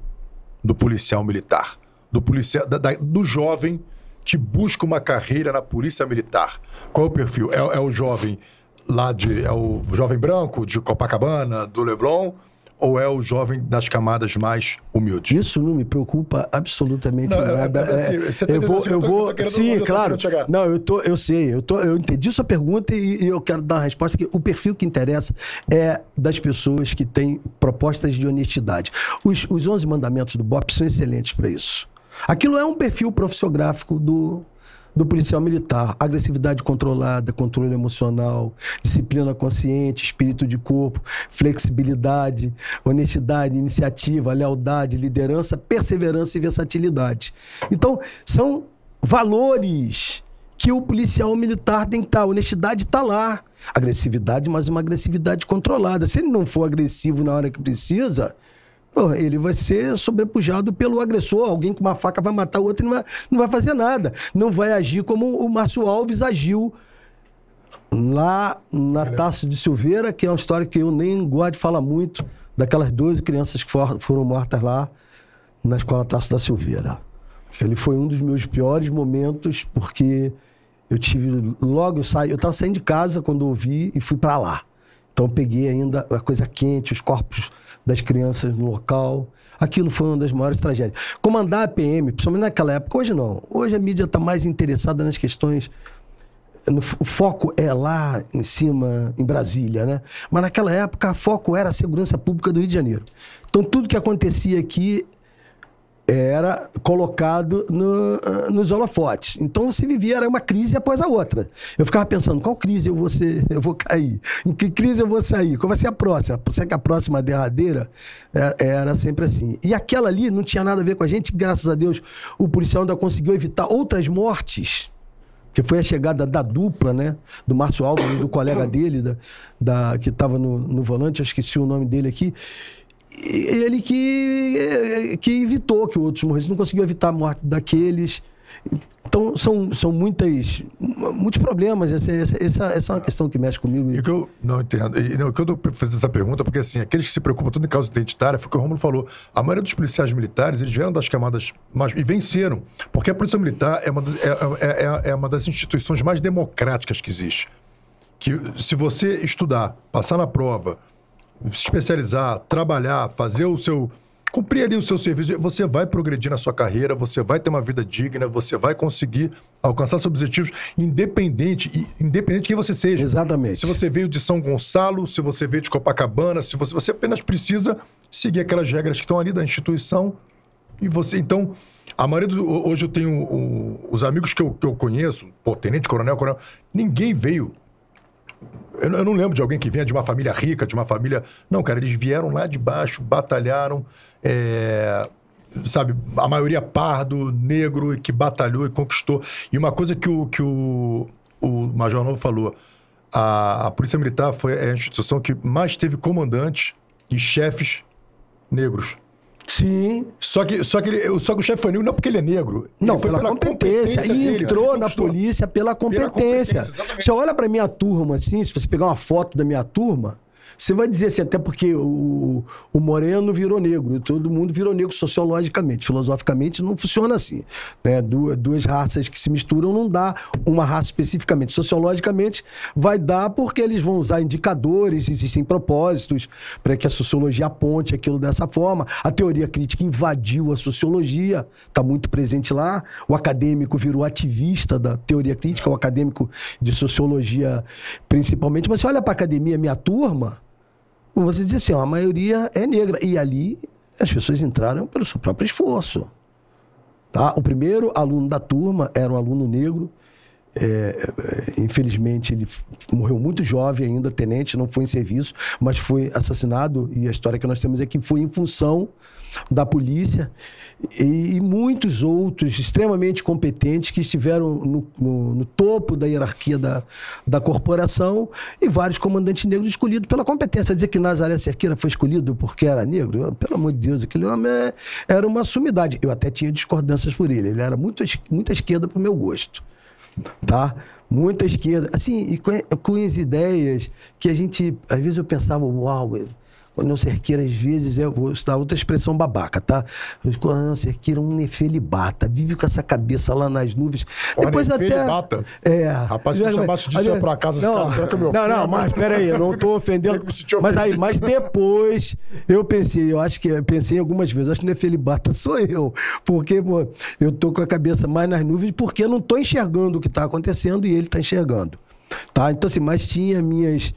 do 0.63 0.73
policial 0.73 1.25
militar? 1.25 1.77
Do, 2.09 2.21
policial, 2.21 2.65
da- 2.65 2.77
da- 2.77 2.95
do 2.95 3.23
jovem 3.23 3.81
que 4.23 4.37
busca 4.37 4.85
uma 4.85 5.01
carreira 5.01 5.51
na 5.51 5.61
Polícia 5.61 6.05
Militar. 6.05 6.61
Qual 6.93 7.07
é 7.07 7.09
o 7.09 7.11
perfil? 7.11 7.51
É, 7.51 7.57
é 7.57 7.79
o 7.81 7.91
jovem 7.91 8.39
lá 8.87 9.11
de. 9.11 9.43
É 9.43 9.51
o 9.51 9.81
jovem 9.93 10.17
branco 10.17 10.65
de 10.65 10.79
Copacabana, 10.79 11.65
do 11.67 11.83
Leblon? 11.83 12.33
Ou 12.79 12.99
é 12.99 13.07
o 13.07 13.21
jovem 13.21 13.63
das 13.63 13.87
camadas 13.87 14.35
mais 14.35 14.75
humildes? 14.93 15.45
Isso 15.47 15.61
não 15.61 15.73
me 15.73 15.85
preocupa 15.85 16.49
absolutamente 16.51 17.33
Não, 17.33 17.41
é- 17.41 17.53
nada. 17.61 17.79
é 17.79 17.83
assim, 17.95 18.15
É, 18.15 18.19
você 18.33 18.45
tá 18.45 18.53
eu 18.53 18.59
vou, 18.61 18.77
assim, 18.79 18.89
eu 18.89 18.95
eu 18.95 18.99
tô- 18.99 19.07
vou, 19.07 19.27
eu 19.29 19.35
tô 19.35 19.43
eu 19.43 19.49
sim, 19.49 19.79
tô 19.79 19.85
claro. 19.85 20.19
chegar. 20.19 20.49
Não, 20.49 20.65
eu 20.65 20.77
tô, 20.79 20.99
eu 20.99 21.15
sei, 21.15 21.53
eu 21.53 21.61
tô, 21.61 21.79
eu 21.79 21.95
entendi 21.95 22.29
sua 22.29 22.43
pergunta 22.43 22.93
e, 22.93 23.23
e 23.23 23.27
eu 23.27 23.39
quero 23.39 23.61
dar 23.61 23.75
uma 23.75 23.81
resposta 23.83 24.17
que 24.17 24.27
o 24.33 24.39
perfil 24.39 24.75
que 24.75 24.85
interessa 24.85 25.33
é 25.71 26.01
das 26.17 26.41
pessoas 26.41 26.93
que 26.93 27.05
têm 27.05 27.39
propostas 27.57 28.15
de 28.15 28.27
honestidade. 28.27 28.91
Os, 29.23 29.47
os 29.49 29.65
11 29.65 29.87
mandamentos 29.87 30.35
do 30.35 30.43
BOP 30.43 30.73
são 30.73 30.85
excelentes 30.85 31.31
para 31.31 31.47
isso. 31.47 31.87
Aquilo 32.27 32.57
é 32.57 32.65
um 32.65 32.73
perfil 32.73 33.13
profissiográfico 33.13 33.97
do 33.97 34.41
do 34.95 35.05
policial 35.05 35.41
militar, 35.41 35.95
agressividade 35.99 36.61
controlada, 36.63 37.33
controle 37.33 37.73
emocional, 37.73 38.53
disciplina 38.81 39.33
consciente, 39.33 40.05
espírito 40.05 40.45
de 40.45 40.57
corpo, 40.57 41.01
flexibilidade, 41.29 42.53
honestidade, 42.83 43.57
iniciativa, 43.57 44.33
lealdade, 44.33 44.97
liderança, 44.97 45.57
perseverança 45.57 46.37
e 46.37 46.41
versatilidade. 46.41 47.33
Então, 47.71 47.99
são 48.25 48.65
valores 49.01 50.23
que 50.57 50.71
o 50.71 50.81
policial 50.81 51.35
militar 51.35 51.85
tem 51.85 52.01
que 52.01 52.07
estar. 52.07 52.21
A 52.21 52.25
honestidade 52.25 52.83
está 52.83 53.01
lá. 53.01 53.43
Agressividade, 53.75 54.49
mas 54.49 54.69
uma 54.69 54.79
agressividade 54.79 55.45
controlada. 55.45 56.07
Se 56.07 56.19
ele 56.19 56.29
não 56.29 56.45
for 56.45 56.65
agressivo 56.65 57.23
na 57.23 57.33
hora 57.33 57.49
que 57.49 57.61
precisa, 57.61 58.35
pô, 58.93 59.13
ele 59.13 59.37
vai 59.37 59.53
ser 59.53 59.97
sobrepujado 59.97 60.71
pelo 60.71 60.99
agressor. 60.99 61.49
Alguém 61.49 61.73
com 61.73 61.81
uma 61.81 61.95
faca 61.95 62.21
vai 62.21 62.33
matar 62.33 62.59
o 62.59 62.63
outro 62.65 62.85
e 62.85 62.89
não 62.89 62.95
vai, 62.95 63.03
não 63.31 63.39
vai 63.39 63.47
fazer 63.47 63.73
nada. 63.73 64.13
Não 64.33 64.51
vai 64.51 64.71
agir 64.73 65.03
como 65.03 65.37
o 65.37 65.49
Márcio 65.49 65.87
Alves 65.87 66.21
agiu 66.21 66.73
lá 67.91 68.57
na 68.71 69.05
Taça 69.05 69.47
de 69.47 69.57
Silveira, 69.57 70.13
que 70.13 70.25
é 70.25 70.29
uma 70.29 70.35
história 70.35 70.65
que 70.65 70.79
eu 70.79 70.91
nem 70.91 71.27
gosto 71.27 71.53
de 71.53 71.59
falar 71.59 71.81
muito, 71.81 72.23
daquelas 72.55 72.91
12 72.91 73.21
crianças 73.21 73.63
que 73.63 73.71
for- 73.71 73.99
foram 73.99 74.23
mortas 74.23 74.61
lá 74.61 74.89
na 75.63 75.77
Escola 75.77 76.05
Taça 76.05 76.29
da 76.31 76.39
Silveira. 76.39 76.99
Ele 77.61 77.75
foi 77.75 77.95
um 77.95 78.07
dos 78.07 78.19
meus 78.19 78.45
piores 78.45 78.89
momentos, 78.89 79.63
porque 79.73 80.31
eu 80.89 80.97
tive. 80.97 81.55
Logo 81.61 81.99
eu 81.99 82.03
saí, 82.03 82.29
eu 82.31 82.35
estava 82.35 82.51
saindo 82.53 82.73
de 82.75 82.79
casa 82.81 83.21
quando 83.21 83.45
ouvi 83.47 83.91
e 83.95 83.99
fui 84.01 84.17
para 84.17 84.37
lá. 84.37 84.61
Então 85.13 85.29
peguei 85.29 85.69
ainda 85.69 86.05
a 86.11 86.19
coisa 86.19 86.45
quente, 86.47 86.93
os 86.93 86.99
corpos 87.01 87.51
das 87.85 88.01
crianças 88.01 88.57
no 88.57 88.69
local. 88.71 89.27
Aquilo 89.59 89.89
foi 89.89 90.07
uma 90.07 90.17
das 90.17 90.31
maiores 90.31 90.59
tragédias. 90.59 90.99
Comandar 91.21 91.63
a 91.63 91.67
PM, 91.67 92.11
principalmente 92.11 92.41
naquela 92.41 92.73
época, 92.73 92.97
hoje 92.97 93.13
não. 93.13 93.41
Hoje 93.49 93.75
a 93.75 93.79
mídia 93.79 94.03
está 94.03 94.19
mais 94.19 94.45
interessada 94.45 95.03
nas 95.03 95.17
questões 95.17 95.69
no- 96.67 96.81
o 96.99 97.03
foco 97.05 97.53
é 97.57 97.73
lá 97.73 98.23
em 98.33 98.41
cima, 98.43 99.13
em 99.17 99.25
Brasília, 99.25 99.85
né? 99.85 100.01
Mas 100.31 100.43
naquela 100.43 100.71
época, 100.71 101.11
o 101.11 101.13
foco 101.13 101.55
era 101.57 101.69
a 101.69 101.73
segurança 101.73 102.17
pública 102.17 102.53
do 102.53 102.59
Rio 102.59 102.67
de 102.67 102.73
Janeiro. 102.73 103.03
Então, 103.49 103.63
tudo 103.63 103.87
que 103.87 103.97
acontecia 103.97 104.59
aqui 104.59 105.05
era 106.07 106.69
colocado 106.81 107.65
no, 107.69 108.19
ah, 108.25 108.49
nos 108.51 108.71
holofotes. 108.71 109.37
Então, 109.39 109.71
se 109.71 109.85
vivia, 109.85 110.17
era 110.17 110.27
uma 110.27 110.39
crise 110.41 110.75
após 110.75 111.01
a 111.01 111.07
outra. 111.07 111.49
Eu 111.77 111.85
ficava 111.85 112.05
pensando, 112.05 112.41
qual 112.41 112.55
crise 112.55 112.89
eu 112.89 112.95
vou, 112.95 113.07
ser, 113.09 113.45
eu 113.49 113.61
vou 113.61 113.73
cair? 113.73 114.19
Em 114.45 114.51
que 114.51 114.69
crise 114.69 115.01
eu 115.01 115.07
vou 115.07 115.21
sair? 115.21 115.57
Qual 115.57 115.69
vai 115.69 115.77
ser 115.77 115.87
a 115.87 115.91
próxima? 115.93 116.39
Será 116.51 116.67
que 116.67 116.73
a 116.73 116.77
próxima 116.79 117.21
derradeira 117.21 117.89
era, 118.33 118.55
era 118.59 118.95
sempre 118.95 119.25
assim? 119.25 119.57
E 119.63 119.73
aquela 119.73 120.09
ali 120.09 120.29
não 120.29 120.43
tinha 120.43 120.63
nada 120.63 120.81
a 120.81 120.83
ver 120.83 120.95
com 120.95 121.03
a 121.03 121.07
gente. 121.07 121.31
Graças 121.33 121.69
a 121.69 121.75
Deus, 121.75 122.01
o 122.37 122.47
policial 122.49 122.83
ainda 122.83 122.95
conseguiu 122.95 123.33
evitar 123.33 123.67
outras 123.71 124.07
mortes 124.07 124.91
que 125.53 125.61
foi 125.61 125.77
a 125.77 125.83
chegada 125.83 126.25
da 126.25 126.41
dupla, 126.41 126.93
né? 126.95 127.15
Do 127.45 127.53
Márcio 127.53 127.85
Alves 127.85 128.11
e 128.13 128.15
do 128.15 128.27
colega 128.27 128.65
dele, 128.65 129.03
da, 129.03 129.15
da- 129.61 129.97
que 129.99 130.09
estava 130.09 130.39
no, 130.39 130.57
no 130.57 130.81
volante, 130.81 131.19
eu 131.21 131.23
esqueci 131.23 131.59
o 131.59 131.65
nome 131.67 131.85
dele 131.85 132.07
aqui. 132.09 132.33
Ele 133.21 133.81
que, 133.81 135.17
que 135.21 135.41
evitou 135.41 135.87
que 135.87 135.97
outros 135.99 136.23
morressem, 136.23 136.49
não 136.49 136.57
conseguiu 136.57 136.83
evitar 136.83 137.09
a 137.09 137.11
morte 137.11 137.39
daqueles. 137.43 138.21
Então, 139.05 139.35
são, 139.35 139.71
são 139.73 139.91
muitas, 139.91 140.63
muitos 140.79 141.41
problemas. 141.41 141.91
Essa, 141.91 142.11
essa, 142.11 142.65
essa, 142.67 142.93
é 142.93 142.95
uma 142.95 143.01
questão 143.01 143.29
que 143.29 143.37
mexe 143.37 143.59
comigo. 143.59 143.91
E 143.93 144.01
que 144.01 144.09
eu 144.09 144.29
não 144.43 144.61
entendo, 144.61 144.99
e, 144.99 145.17
não, 145.17 145.31
que 145.31 145.41
eu 145.41 145.45
tô 145.45 145.59
fazendo 145.73 145.97
essa 145.97 146.09
pergunta, 146.09 146.43
porque 146.43 146.59
assim, 146.59 146.79
aqueles 146.79 147.07
que 147.07 147.13
se 147.13 147.19
preocupam 147.19 147.51
tudo 147.51 147.65
em 147.65 147.69
causa 147.69 147.89
identitária, 147.89 148.39
foi 148.39 148.47
o 148.47 148.49
que 148.49 148.57
o 148.57 148.59
Romulo 148.61 148.79
falou. 148.79 149.07
A 149.35 149.41
maioria 149.41 149.61
dos 149.61 149.73
policiais 149.73 150.11
militares, 150.13 150.61
eles 150.61 150.73
vieram 150.73 150.91
das 150.91 151.09
camadas 151.09 151.51
mais. 151.73 151.93
e 151.95 152.03
venceram. 152.03 152.63
Porque 152.91 153.11
a 153.11 153.15
Polícia 153.15 153.37
Militar 153.37 153.81
é 153.83 153.91
uma, 153.91 154.03
é, 154.21 154.27
é, 154.65 154.85
é- 154.85 155.09
é 155.11 155.15
uma 155.15 155.27
das 155.29 155.47
instituições 155.47 156.01
mais 156.01 156.19
democráticas 156.19 157.01
que 157.01 157.09
existe. 157.09 157.49
Que 158.17 158.31
se 158.57 158.73
você 158.75 159.15
estudar, 159.17 159.75
passar 159.91 160.17
na 160.17 160.25
prova, 160.25 160.77
se 161.51 161.63
especializar, 161.63 162.39
trabalhar, 162.47 163.09
fazer 163.09 163.45
o 163.45 163.57
seu. 163.57 163.89
cumprir 164.31 164.63
ali 164.63 164.75
o 164.75 164.81
seu 164.81 164.97
serviço, 164.97 165.37
você 165.39 165.63
vai 165.67 165.85
progredir 165.85 166.31
na 166.31 166.37
sua 166.37 166.51
carreira, 166.51 166.95
você 166.95 167.21
vai 167.21 167.39
ter 167.39 167.51
uma 167.51 167.61
vida 167.61 167.85
digna, 167.85 168.27
você 168.27 168.57
vai 168.57 168.73
conseguir 168.73 169.29
alcançar 169.61 169.99
seus 169.99 170.07
objetivos, 170.07 170.49
independente, 170.75 171.85
independente 171.99 172.41
de 172.43 172.47
quem 172.47 172.55
você 172.55 172.73
seja. 172.73 173.03
Exatamente. 173.03 173.59
Se 173.59 173.65
você 173.67 173.89
veio 173.89 174.07
de 174.07 174.19
São 174.19 174.41
Gonçalo, 174.41 175.05
se 175.05 175.21
você 175.21 175.45
veio 175.45 175.61
de 175.61 175.69
Copacabana, 175.69 176.41
se 176.41 176.55
você, 176.57 176.73
você 176.73 176.89
apenas 176.89 177.21
precisa 177.21 177.77
seguir 178.11 178.39
aquelas 178.39 178.71
regras 178.71 178.97
que 178.97 179.03
estão 179.03 179.19
ali 179.19 179.31
da 179.31 179.43
instituição. 179.43 180.15
E 180.81 180.87
você, 180.89 181.17
então, 181.19 181.53
a 181.95 182.07
maioria 182.07 182.27
do, 182.35 182.67
hoje 182.67 182.85
eu 182.85 182.89
tenho 182.89 183.11
o- 183.11 183.87
os 183.91 184.03
amigos 184.03 184.33
que 184.33 184.41
eu, 184.41 184.51
que 184.51 184.65
eu 184.65 184.75
conheço, 184.75 185.27
pô, 185.43 185.55
tenente, 185.55 185.87
coronel, 185.87 186.17
coronel, 186.17 186.39
ninguém 186.73 187.13
veio. 187.13 187.53
Eu, 188.79 188.89
não- 188.89 188.99
eu 188.99 189.05
não 189.05 189.13
lembro 189.13 189.33
de 189.33 189.41
alguém 189.41 189.57
que 189.59 189.69
venha 189.69 189.85
de 189.85 189.93
uma 189.93 190.03
família 190.03 190.31
rica, 190.33 190.65
de 190.65 190.73
uma 190.75 190.85
família. 190.85 191.23
Não, 191.49 191.61
cara, 191.63 191.79
eles 191.79 191.91
vieram 191.97 192.29
lá 192.29 192.47
de 192.47 192.57
baixo, 192.57 193.01
batalharam, 193.01 193.85
é, 194.23 195.07
sabe, 195.65 195.95
a 196.17 196.27
maioria 196.27 196.61
pardo, 196.61 197.31
negro, 197.31 197.97
que 197.99 198.11
batalhou 198.11 198.65
e 198.65 198.69
conquistou. 198.69 199.21
E 199.51 199.57
uma 199.57 199.71
coisa 199.71 199.95
que 199.95 200.09
o, 200.09 200.25
que 200.27 200.41
o, 200.41 201.07
o 201.39 201.67
Major 201.67 202.03
Novo 202.03 202.17
falou: 202.17 202.55
a, 203.11 203.67
a 203.67 203.71
Polícia 203.71 203.97
Militar 203.99 204.33
foi 204.33 204.59
a 204.59 204.73
instituição 204.73 205.19
que 205.19 205.35
mais 205.43 205.77
teve 205.77 205.95
comandantes 205.97 206.73
e 207.09 207.19
chefes 207.19 207.83
negros. 208.51 208.97
Sim. 209.47 210.05
Só 210.19 210.45
que, 210.45 210.63
só 210.63 210.81
que, 210.81 210.89
ele, 210.89 211.19
só 211.19 211.33
que 211.33 211.41
o 211.41 211.43
chefe 211.43 211.61
foi 211.61 211.71
negro 211.71 211.85
não 211.85 211.93
porque 211.93 212.09
ele 212.09 212.17
é 212.17 212.21
negro. 212.21 212.69
Não, 212.79 212.97
foi 212.97 213.11
pela, 213.11 213.29
competência. 213.29 214.05
E 214.05 214.07
dele, 214.07 214.43
entrou 214.43 214.77
na 214.77 214.89
polícia 214.89 215.47
pela 215.47 215.75
competência. 215.75 216.09
competência, 216.09 216.59
exatamente. 216.59 217.03
você 217.03 217.11
olha 217.11 217.33
pra 217.33 217.47
minha 217.47 217.67
turma 217.67 218.15
assim, 218.15 218.43
se 218.43 218.53
você 218.53 218.67
pegar 218.67 218.85
uma 218.85 218.95
foto 218.95 219.37
da 219.37 219.43
minha 219.43 219.63
turma, 219.63 220.17
você 220.57 220.73
vai 220.73 220.87
dizer 220.87 221.07
assim, 221.07 221.21
até 221.21 221.37
porque 221.37 221.73
o, 221.73 222.43
o 222.71 222.79
moreno 222.79 223.33
virou 223.33 223.59
negro, 223.59 223.99
todo 223.99 224.29
mundo 224.29 224.53
virou 224.53 224.73
negro 224.73 224.93
sociologicamente, 224.93 225.85
filosoficamente 225.85 226.61
não 226.61 226.75
funciona 226.77 227.15
assim. 227.15 227.43
Né? 227.83 228.01
Du- 228.01 228.35
Duas 228.35 228.65
raças 228.65 229.07
que 229.07 229.19
se 229.19 229.29
misturam 229.29 229.71
não 229.73 229.89
dá 229.89 230.15
uma 230.45 230.65
raça 230.65 230.87
especificamente. 230.87 231.53
Sociologicamente 231.53 232.43
vai 232.75 232.97
dar 232.97 233.29
porque 233.29 233.61
eles 233.61 233.81
vão 233.81 233.97
usar 233.97 234.21
indicadores, 234.21 235.09
existem 235.09 235.43
propósitos 235.43 236.27
para 236.63 236.75
que 236.77 236.85
a 236.87 236.89
sociologia 236.89 237.45
aponte 237.45 237.95
aquilo 237.95 238.19
dessa 238.19 238.47
forma. 238.47 238.85
A 239.03 239.11
teoria 239.11 239.47
crítica 239.47 239.83
invadiu 239.83 240.51
a 240.51 240.57
sociologia, 240.57 241.47
está 241.67 241.81
muito 241.83 242.09
presente 242.09 242.53
lá. 242.53 242.83
O 243.07 243.15
acadêmico 243.15 243.77
virou 243.77 244.03
ativista 244.03 244.77
da 244.77 244.97
teoria 244.97 245.35
crítica, 245.35 245.69
o 245.69 245.73
acadêmico 245.73 246.29
de 246.61 246.71
sociologia 246.73 247.63
principalmente. 248.07 248.69
Mas 248.69 248.81
você 248.81 248.87
olha 248.87 249.01
para 249.01 249.11
a 249.11 249.15
academia, 249.15 249.57
minha 249.57 249.75
turma, 249.75 250.37
você 251.21 251.45
diz 251.45 251.55
assim, 251.55 251.73
ó, 251.73 251.81
a 251.81 251.85
maioria 251.85 252.49
é 252.55 252.65
negra. 252.65 252.97
E 253.03 253.17
ali 253.17 253.59
as 253.99 254.11
pessoas 254.11 254.41
entraram 254.41 254.87
pelo 254.87 255.05
seu 255.05 255.19
próprio 255.19 255.45
esforço. 255.45 256.09
Tá? 257.11 257.33
O 257.37 257.41
primeiro 257.41 257.91
aluno 257.95 258.27
da 258.27 258.39
turma 258.39 258.89
era 258.95 259.13
um 259.13 259.15
aluno 259.15 259.47
negro 259.47 259.91
é, 260.55 260.95
infelizmente, 261.57 262.33
ele 262.33 262.47
morreu 262.91 263.17
muito 263.19 263.43
jovem 263.43 263.87
ainda, 263.95 264.11
tenente, 264.11 264.55
não 264.57 264.67
foi 264.67 264.83
em 264.83 264.87
serviço, 264.87 265.33
mas 265.59 265.77
foi 265.77 266.11
assassinado. 266.13 266.89
E 266.95 267.07
a 267.07 267.11
história 267.11 267.39
que 267.39 267.47
nós 267.47 267.59
temos 267.59 267.81
é 267.81 267.85
que 267.85 267.99
foi 267.99 268.19
em 268.21 268.27
função 268.29 268.87
da 269.49 269.65
polícia 269.65 270.29
e, 270.99 271.35
e 271.37 271.41
muitos 271.41 272.03
outros 272.03 272.59
extremamente 272.59 273.23
competentes 273.23 273.89
que 273.89 273.99
estiveram 274.01 274.53
no, 274.53 274.87
no- 274.99 275.33
no 275.35 275.45
topo 275.45 275.95
da 275.97 276.05
hierarquia 276.05 276.55
da, 276.59 276.83
da 277.25 277.41
corporação 277.41 278.29
e 278.61 278.69
vários 278.69 278.99
comandantes 278.99 279.45
negros 279.45 279.69
escolhidos 279.69 280.07
pela 280.07 280.23
competência. 280.23 280.75
Dizer 280.75 280.87
que 280.87 280.99
Nazaré 280.99 281.35
Cerqueira 281.39 281.75
foi 281.75 281.87
escolhido 281.87 282.35
porque 282.35 282.67
era 282.67 282.85
negro, 282.85 283.33
pelo 283.33 283.55
amor 283.55 283.71
de 283.73 283.79
Deus, 283.79 284.03
aquele 284.03 284.25
homem 284.25 284.51
é- 284.51 284.73
era 285.07 285.25
uma 285.25 285.43
sumidade. 285.43 285.97
Eu 286.03 286.11
até 286.11 286.29
tinha 286.29 286.51
discordâncias 286.51 287.15
por 287.15 287.31
ele, 287.31 287.49
ele 287.49 287.61
era 287.61 287.75
muito, 287.75 288.03
muito 288.29 288.51
à 288.51 288.53
esquerda 288.53 288.87
para 288.87 288.99
o 288.99 289.01
meu 289.01 289.15
gosto 289.15 289.63
tá? 290.45 290.75
Muita 291.09 291.45
esquerda. 291.45 291.89
Assim, 291.93 292.35
com, 292.37 292.77
com 292.77 292.95
as 292.95 293.17
ideias 293.17 293.91
que 294.19 294.29
a 294.29 294.33
gente. 294.33 294.77
Às 294.89 294.99
vezes 294.99 295.17
eu 295.17 295.23
pensava, 295.23 295.65
uau, 295.65 296.13
eu- 296.75 296.83
Coronel 296.83 296.97
Cerqueira, 296.97 297.43
às 297.43 297.51
vezes, 297.51 297.97
eu 297.97 298.11
vou 298.11 298.25
usar 298.31 298.55
outra 298.55 298.75
expressão 298.75 299.15
babaca, 299.15 299.61
tá? 299.61 299.85
O 300.23 300.37
Coronel 300.39 300.75
Cerqueira 300.75 301.19
é 301.19 301.23
um 301.23 301.33
nefelibata, 301.35 302.27
vive 302.27 302.55
com 302.55 302.65
essa 302.65 302.81
cabeça 302.83 303.33
lá 303.33 303.49
nas 303.49 303.75
nuvens. 303.75 304.05
Porra, 304.35 304.47
Depois 304.47 304.69
até. 304.69 304.83
nefelibata? 304.83 305.45
É. 305.63 305.87
Rapaz, 305.91 306.37
se 306.37 306.43
eu 306.43 306.51
chamasse 306.53 306.89
disso, 306.89 307.09
eu 307.09 307.19
pra 307.19 307.37
casa, 307.37 307.61
não, 307.61 307.75
cara, 307.89 307.95
troca 307.95 308.17
meu 308.17 308.33
Não, 308.33 308.47
não, 308.47 308.67
mas 308.67 308.91
peraí, 308.93 309.29
eu 309.29 309.39
não 309.39 309.57
tô 309.57 309.75
ofendendo. 309.75 310.25
Eu 310.51 310.61
mas 310.61 310.75
aí, 310.77 310.97
mas 310.97 311.19
depois 311.19 312.15
eu 312.47 312.63
pensei, 312.63 313.11
eu 313.11 313.19
acho 313.19 313.39
que 313.39 313.47
eu 313.49 313.63
pensei 313.63 313.99
algumas 313.99 314.31
vezes, 314.31 314.49
acho 314.51 314.59
que 314.61 314.65
nefelibata 314.65 315.31
sou 315.33 315.59
eu. 315.59 315.93
Porque, 316.25 316.61
pô, 316.61 316.87
eu 317.19 317.31
tô 317.31 317.51
com 317.51 317.61
a 317.61 317.67
cabeça 317.67 318.07
mais 318.07 318.27
nas 318.29 318.43
nuvens 318.43 318.71
porque 318.75 319.03
eu 319.03 319.09
não 319.09 319.19
tô 319.19 319.37
enxergando 319.37 319.97
o 319.97 320.01
que 320.01 320.09
tá 320.09 320.23
acontecendo 320.23 320.85
e 320.87 320.93
ele 320.93 321.07
tá 321.07 321.19
enxergando. 321.19 321.77
Tá? 322.33 322.51
Então, 322.51 322.67
assim, 322.67 322.79
mas 322.79 323.07
tinha 323.07 323.41
minhas 323.41 323.93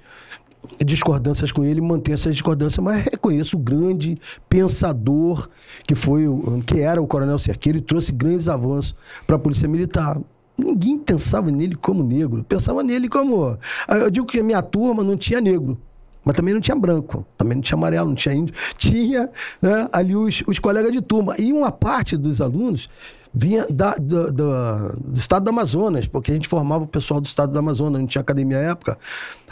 discordâncias 0.85 1.51
com 1.53 1.65
ele, 1.65 1.81
mantenho 1.81 2.15
essas 2.15 2.35
discordâncias, 2.35 2.83
mas 2.85 3.05
reconheço 3.05 3.57
o 3.57 3.61
grande 3.61 4.19
pensador 4.49 5.49
que 5.87 5.95
foi, 5.95 6.25
que 6.67 6.81
era 6.81 7.01
o 7.01 7.07
Coronel 7.07 7.39
Cerqueira 7.39 7.79
e 7.79 7.81
trouxe 7.83 8.13
grandes 8.13 8.49
avanços 8.49 8.95
para 9.27 9.37
a 9.37 9.39
Polícia 9.39 9.69
Militar. 9.69 10.19
Ninguém 10.59 10.99
pensava 10.99 11.51
nele 11.51 11.75
como 11.75 12.03
negro, 12.03 12.43
pensava 12.49 12.83
nele 12.83 13.09
como. 13.09 13.59
Ah, 13.87 13.97
Eu 13.99 14.11
digo 14.11 14.27
que 14.27 14.41
a 14.41 14.43
minha 14.43 14.63
turma 14.63 15.03
não 15.05 15.17
tinha 15.17 15.41
negro. 15.41 15.79
Mas 16.25 16.35
também 16.35 16.53
não 16.53 16.61
tinha 16.61 16.75
branco, 16.77 17.25
também 17.39 17.55
não 17.55 17.63
tinha 17.63 17.77
amarelo, 17.79 18.09
não 18.09 18.17
tinha 18.17 18.35
índio. 18.35 18.53
Tinha 18.77 19.31
né, 19.63 19.89
ali 19.93 20.17
os, 20.17 20.43
os 20.49 20.59
colegas 20.59 20.91
de 20.91 21.01
turma. 21.01 21.37
E 21.39 21.53
uma 21.53 21.71
parte 21.71 22.17
dos 22.17 22.41
alunos 22.41 22.89
vinha 23.33 23.65
da- 23.71 23.95
do, 23.95 24.33
do- 24.33 24.97
do 25.05 25.21
estado 25.21 25.45
do 25.45 25.51
Amazonas, 25.51 26.09
porque 26.09 26.33
a 26.33 26.35
gente 26.35 26.49
formava 26.49 26.83
o 26.83 26.87
pessoal 26.89 27.21
do 27.21 27.27
estado 27.27 27.53
do 27.53 27.59
Amazonas, 27.61 28.01
não 28.01 28.09
tinha 28.09 28.23
academia 28.23 28.59
à 28.59 28.63
época. 28.63 28.99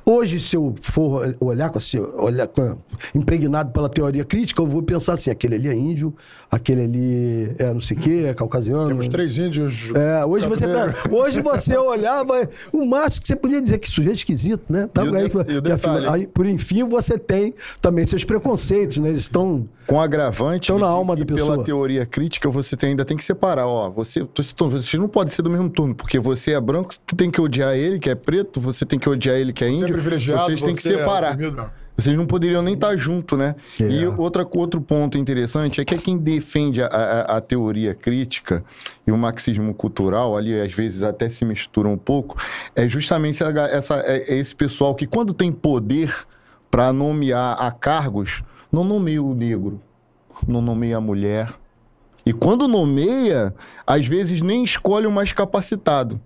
Hoje, 0.07 0.39
se 0.39 0.55
eu 0.57 0.75
for 0.83 1.35
olhar, 1.41 1.71
com, 1.71 1.79
assim, 1.79 1.99
olhar 1.99 2.47
com, 2.47 2.77
impregnado 3.15 3.71
pela 3.73 3.89
teoria 3.89 4.25
crítica, 4.25 4.61
eu 4.61 4.67
vou 4.67 4.83
pensar 4.83 5.15
assim: 5.15 5.31
aquele 5.31 5.55
ali 5.55 5.69
é 5.69 5.75
índio, 5.75 6.15
aquele 6.51 6.83
ali 6.83 7.55
é 7.59 7.73
não 7.73 7.81
sei 7.81 7.97
o 7.97 8.01
quê, 8.01 8.25
é 8.29 8.35
caucasiano. 8.35 8.89
Temos 8.89 9.09
três 9.09 9.39
índios. 9.39 9.91
É, 9.95 10.25
hoje 10.25 10.47
você, 10.47 10.67
Capoeira. 10.67 10.95
hoje 11.11 11.41
você 11.41 11.77
olhava, 11.79 12.49
o 12.73 12.85
máximo 12.85 13.23
que 13.23 13.29
você 13.29 13.37
podia 13.37 13.63
dizer 13.63 13.79
que 13.79 13.89
sujeito 13.89 14.17
esquisito, 14.17 14.63
né? 14.69 14.89
Tá, 14.93 15.03
aí, 15.03 15.09
de- 15.09 16.09
aí, 16.09 16.27
por 16.27 16.45
enfim, 16.47 16.85
você 16.85 17.19
tem 17.19 17.55
também 17.81 18.05
seus 18.07 18.25
preconceitos, 18.25 18.99
né? 18.99 19.09
Eles 19.09 19.21
estão. 19.23 19.67
Com 19.87 20.01
agravante. 20.01 20.65
Estão 20.65 20.79
na 20.79 20.87
e- 20.87 20.91
alma 20.91 21.15
da 21.15 21.23
e 21.23 21.25
Pela 21.25 21.39
pessoa. 21.41 21.65
teoria 21.65 22.07
crítica, 22.07 22.49
você 22.51 22.77
tem- 22.77 22.91
ainda 22.91 23.05
tem 23.05 23.17
que 23.17 23.25
separar. 23.25 23.67
Ó, 23.67 23.91
você, 23.91 24.27
você 24.59 24.97
não 24.99 25.09
pode 25.09 25.33
ser 25.33 25.43
do 25.43 25.51
mesmo 25.51 25.69
turno, 25.69 25.95
porque 25.95 26.19
você 26.19 26.53
é 26.53 26.61
branco, 26.61 26.95
você 26.95 27.17
tem 27.17 27.31
que 27.31 27.41
odiar 27.41 27.75
ele, 27.75 27.99
que 27.99 28.09
é 28.11 28.15
preto, 28.15 28.61
você 28.61 28.85
tem 28.87 28.99
que 28.99 29.09
odiar 29.09 29.37
ele, 29.37 29.53
que 29.53 29.63
é 29.65 29.69
Você 29.69 29.75
é 29.75 29.79
índio. 29.79 29.94
Privilegiado, 29.99 30.43
Vocês 30.45 30.61
têm 30.63 30.75
que 30.75 30.83
você 30.83 30.95
é 30.95 30.99
separar. 30.99 31.37
não. 31.37 31.71
Vocês 31.97 32.17
não 32.17 32.27
poderiam 32.27 32.61
nem 32.61 32.75
estar 32.75 32.97
junto, 32.97 33.37
né? 33.37 33.55
É. 33.81 33.85
E 33.85 34.05
outra, 34.07 34.45
outro 34.51 34.81
ponto 34.81 35.17
interessante 35.17 35.81
é 35.81 35.85
que 35.85 35.97
quem 35.97 36.19
defende 36.19 36.83
a, 36.83 36.87
a- 36.87 37.37
a 37.37 37.41
teoria 37.41 37.95
crítica 37.95 38.65
e 39.07 39.13
o 39.13 39.17
marxismo 39.17 39.73
cultural, 39.73 40.37
ali 40.37 40.61
às 40.61 40.73
vezes 40.73 41.05
até 41.05 41.29
se 41.29 41.45
misturam 41.45 41.93
um 41.93 41.97
pouco, 41.97 42.37
é 42.75 42.89
justamente 42.89 43.41
essa, 43.45 43.61
essa- 43.69 43.97
é- 44.07 44.25
é 44.35 44.37
esse 44.37 44.57
pessoal 44.57 44.93
que 44.97 45.07
quando 45.07 45.33
tem 45.33 45.53
poder 45.53 46.13
para 46.69 46.93
nomear 46.93 47.63
a 47.63 47.71
cargos, 47.71 48.43
não 48.73 48.83
nomeia 48.83 49.23
o 49.23 49.33
negro, 49.33 49.81
não 50.49 50.61
nomeia 50.61 50.97
a 50.97 51.01
mulher. 51.01 51.55
E 52.27 52.33
quando 52.33 52.67
nomeia, 52.67 53.55
às 53.87 54.05
vezes 54.05 54.41
nem 54.43 54.65
escolhe 54.65 55.07
o 55.07 55.13
mais 55.13 55.33
capacitado. 55.33 56.21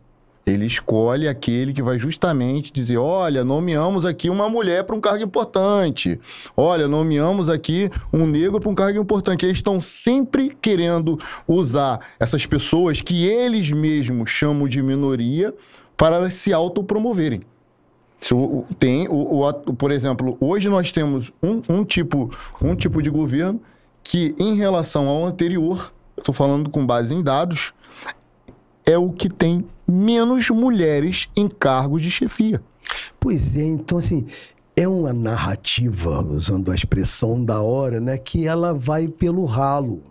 Ele 0.49 0.67
escolhe 0.67 1.29
aquele 1.29 1.73
que 1.73 1.83
vai 1.83 1.99
justamente 1.99 2.73
dizer: 2.73 2.97
olha, 2.97 3.45
nomeamos 3.45 4.05
aqui 4.05 4.31
uma 4.31 4.49
mulher 4.49 4.85
para 4.85 4.97
um 4.97 5.01
cargo 5.01 5.23
importante. 5.23 6.19
Olha, 6.57 6.89
nomeamos 6.89 7.49
aqui 7.49 7.91
um 8.13 8.27
negro 8.27 8.59
para 8.59 8.71
um 8.71 8.75
cargo 8.75 8.99
importante. 9.01 9.45
Eles 9.45 9.59
estão 9.59 9.81
sempre 9.81 10.57
querendo 10.61 11.19
usar 11.47 12.01
essas 12.19 12.47
pessoas 12.47 13.01
que 13.03 13.27
eles 13.27 13.71
mesmos 13.71 14.31
chamam 14.31 14.67
de 14.67 14.81
minoria 14.81 15.55
para 15.97 16.31
se 16.31 16.53
autopromoverem. 16.53 17.43
Se 18.21 18.35
o- 18.35 18.65
tem, 18.81 19.07
o, 19.09 19.43
o 19.45 19.75
por 19.75 19.91
exemplo, 19.93 20.37
hoje 20.41 20.69
nós 20.69 20.91
temos 20.91 21.33
um, 21.43 21.61
um 21.69 21.85
tipo, 21.85 22.31
um 22.61 22.75
tipo 22.75 23.01
de 23.03 23.11
governo 23.11 23.61
que, 24.03 24.35
em 24.39 24.57
relação 24.57 25.07
ao 25.09 25.27
anterior, 25.27 25.93
estou 26.17 26.35
falando 26.35 26.71
com 26.71 26.85
base 26.87 27.15
em 27.15 27.23
dados, 27.23 27.73
é 28.87 28.97
o 28.97 29.11
que 29.11 29.29
tem 29.29 29.65
menos 29.89 30.51
mulheres 30.51 31.29
em 31.37 31.49
cargos 31.49 32.03
de 32.03 32.11
chefia. 32.11 32.63
Pois 33.19 33.57
é, 33.57 33.65
então 33.65 33.99
assim. 33.99 34.27
É 34.77 34.87
uma 34.87 35.13
narrativa, 35.13 36.21
usando 36.23 36.71
a 36.71 36.75
expressão 36.77 37.45
da 37.45 37.61
hora, 37.61 37.99
né? 37.99 38.17
Que 38.17 38.47
ela 38.47 38.73
vai 38.73 39.09
pelo 39.09 39.45
ralo. 39.45 40.05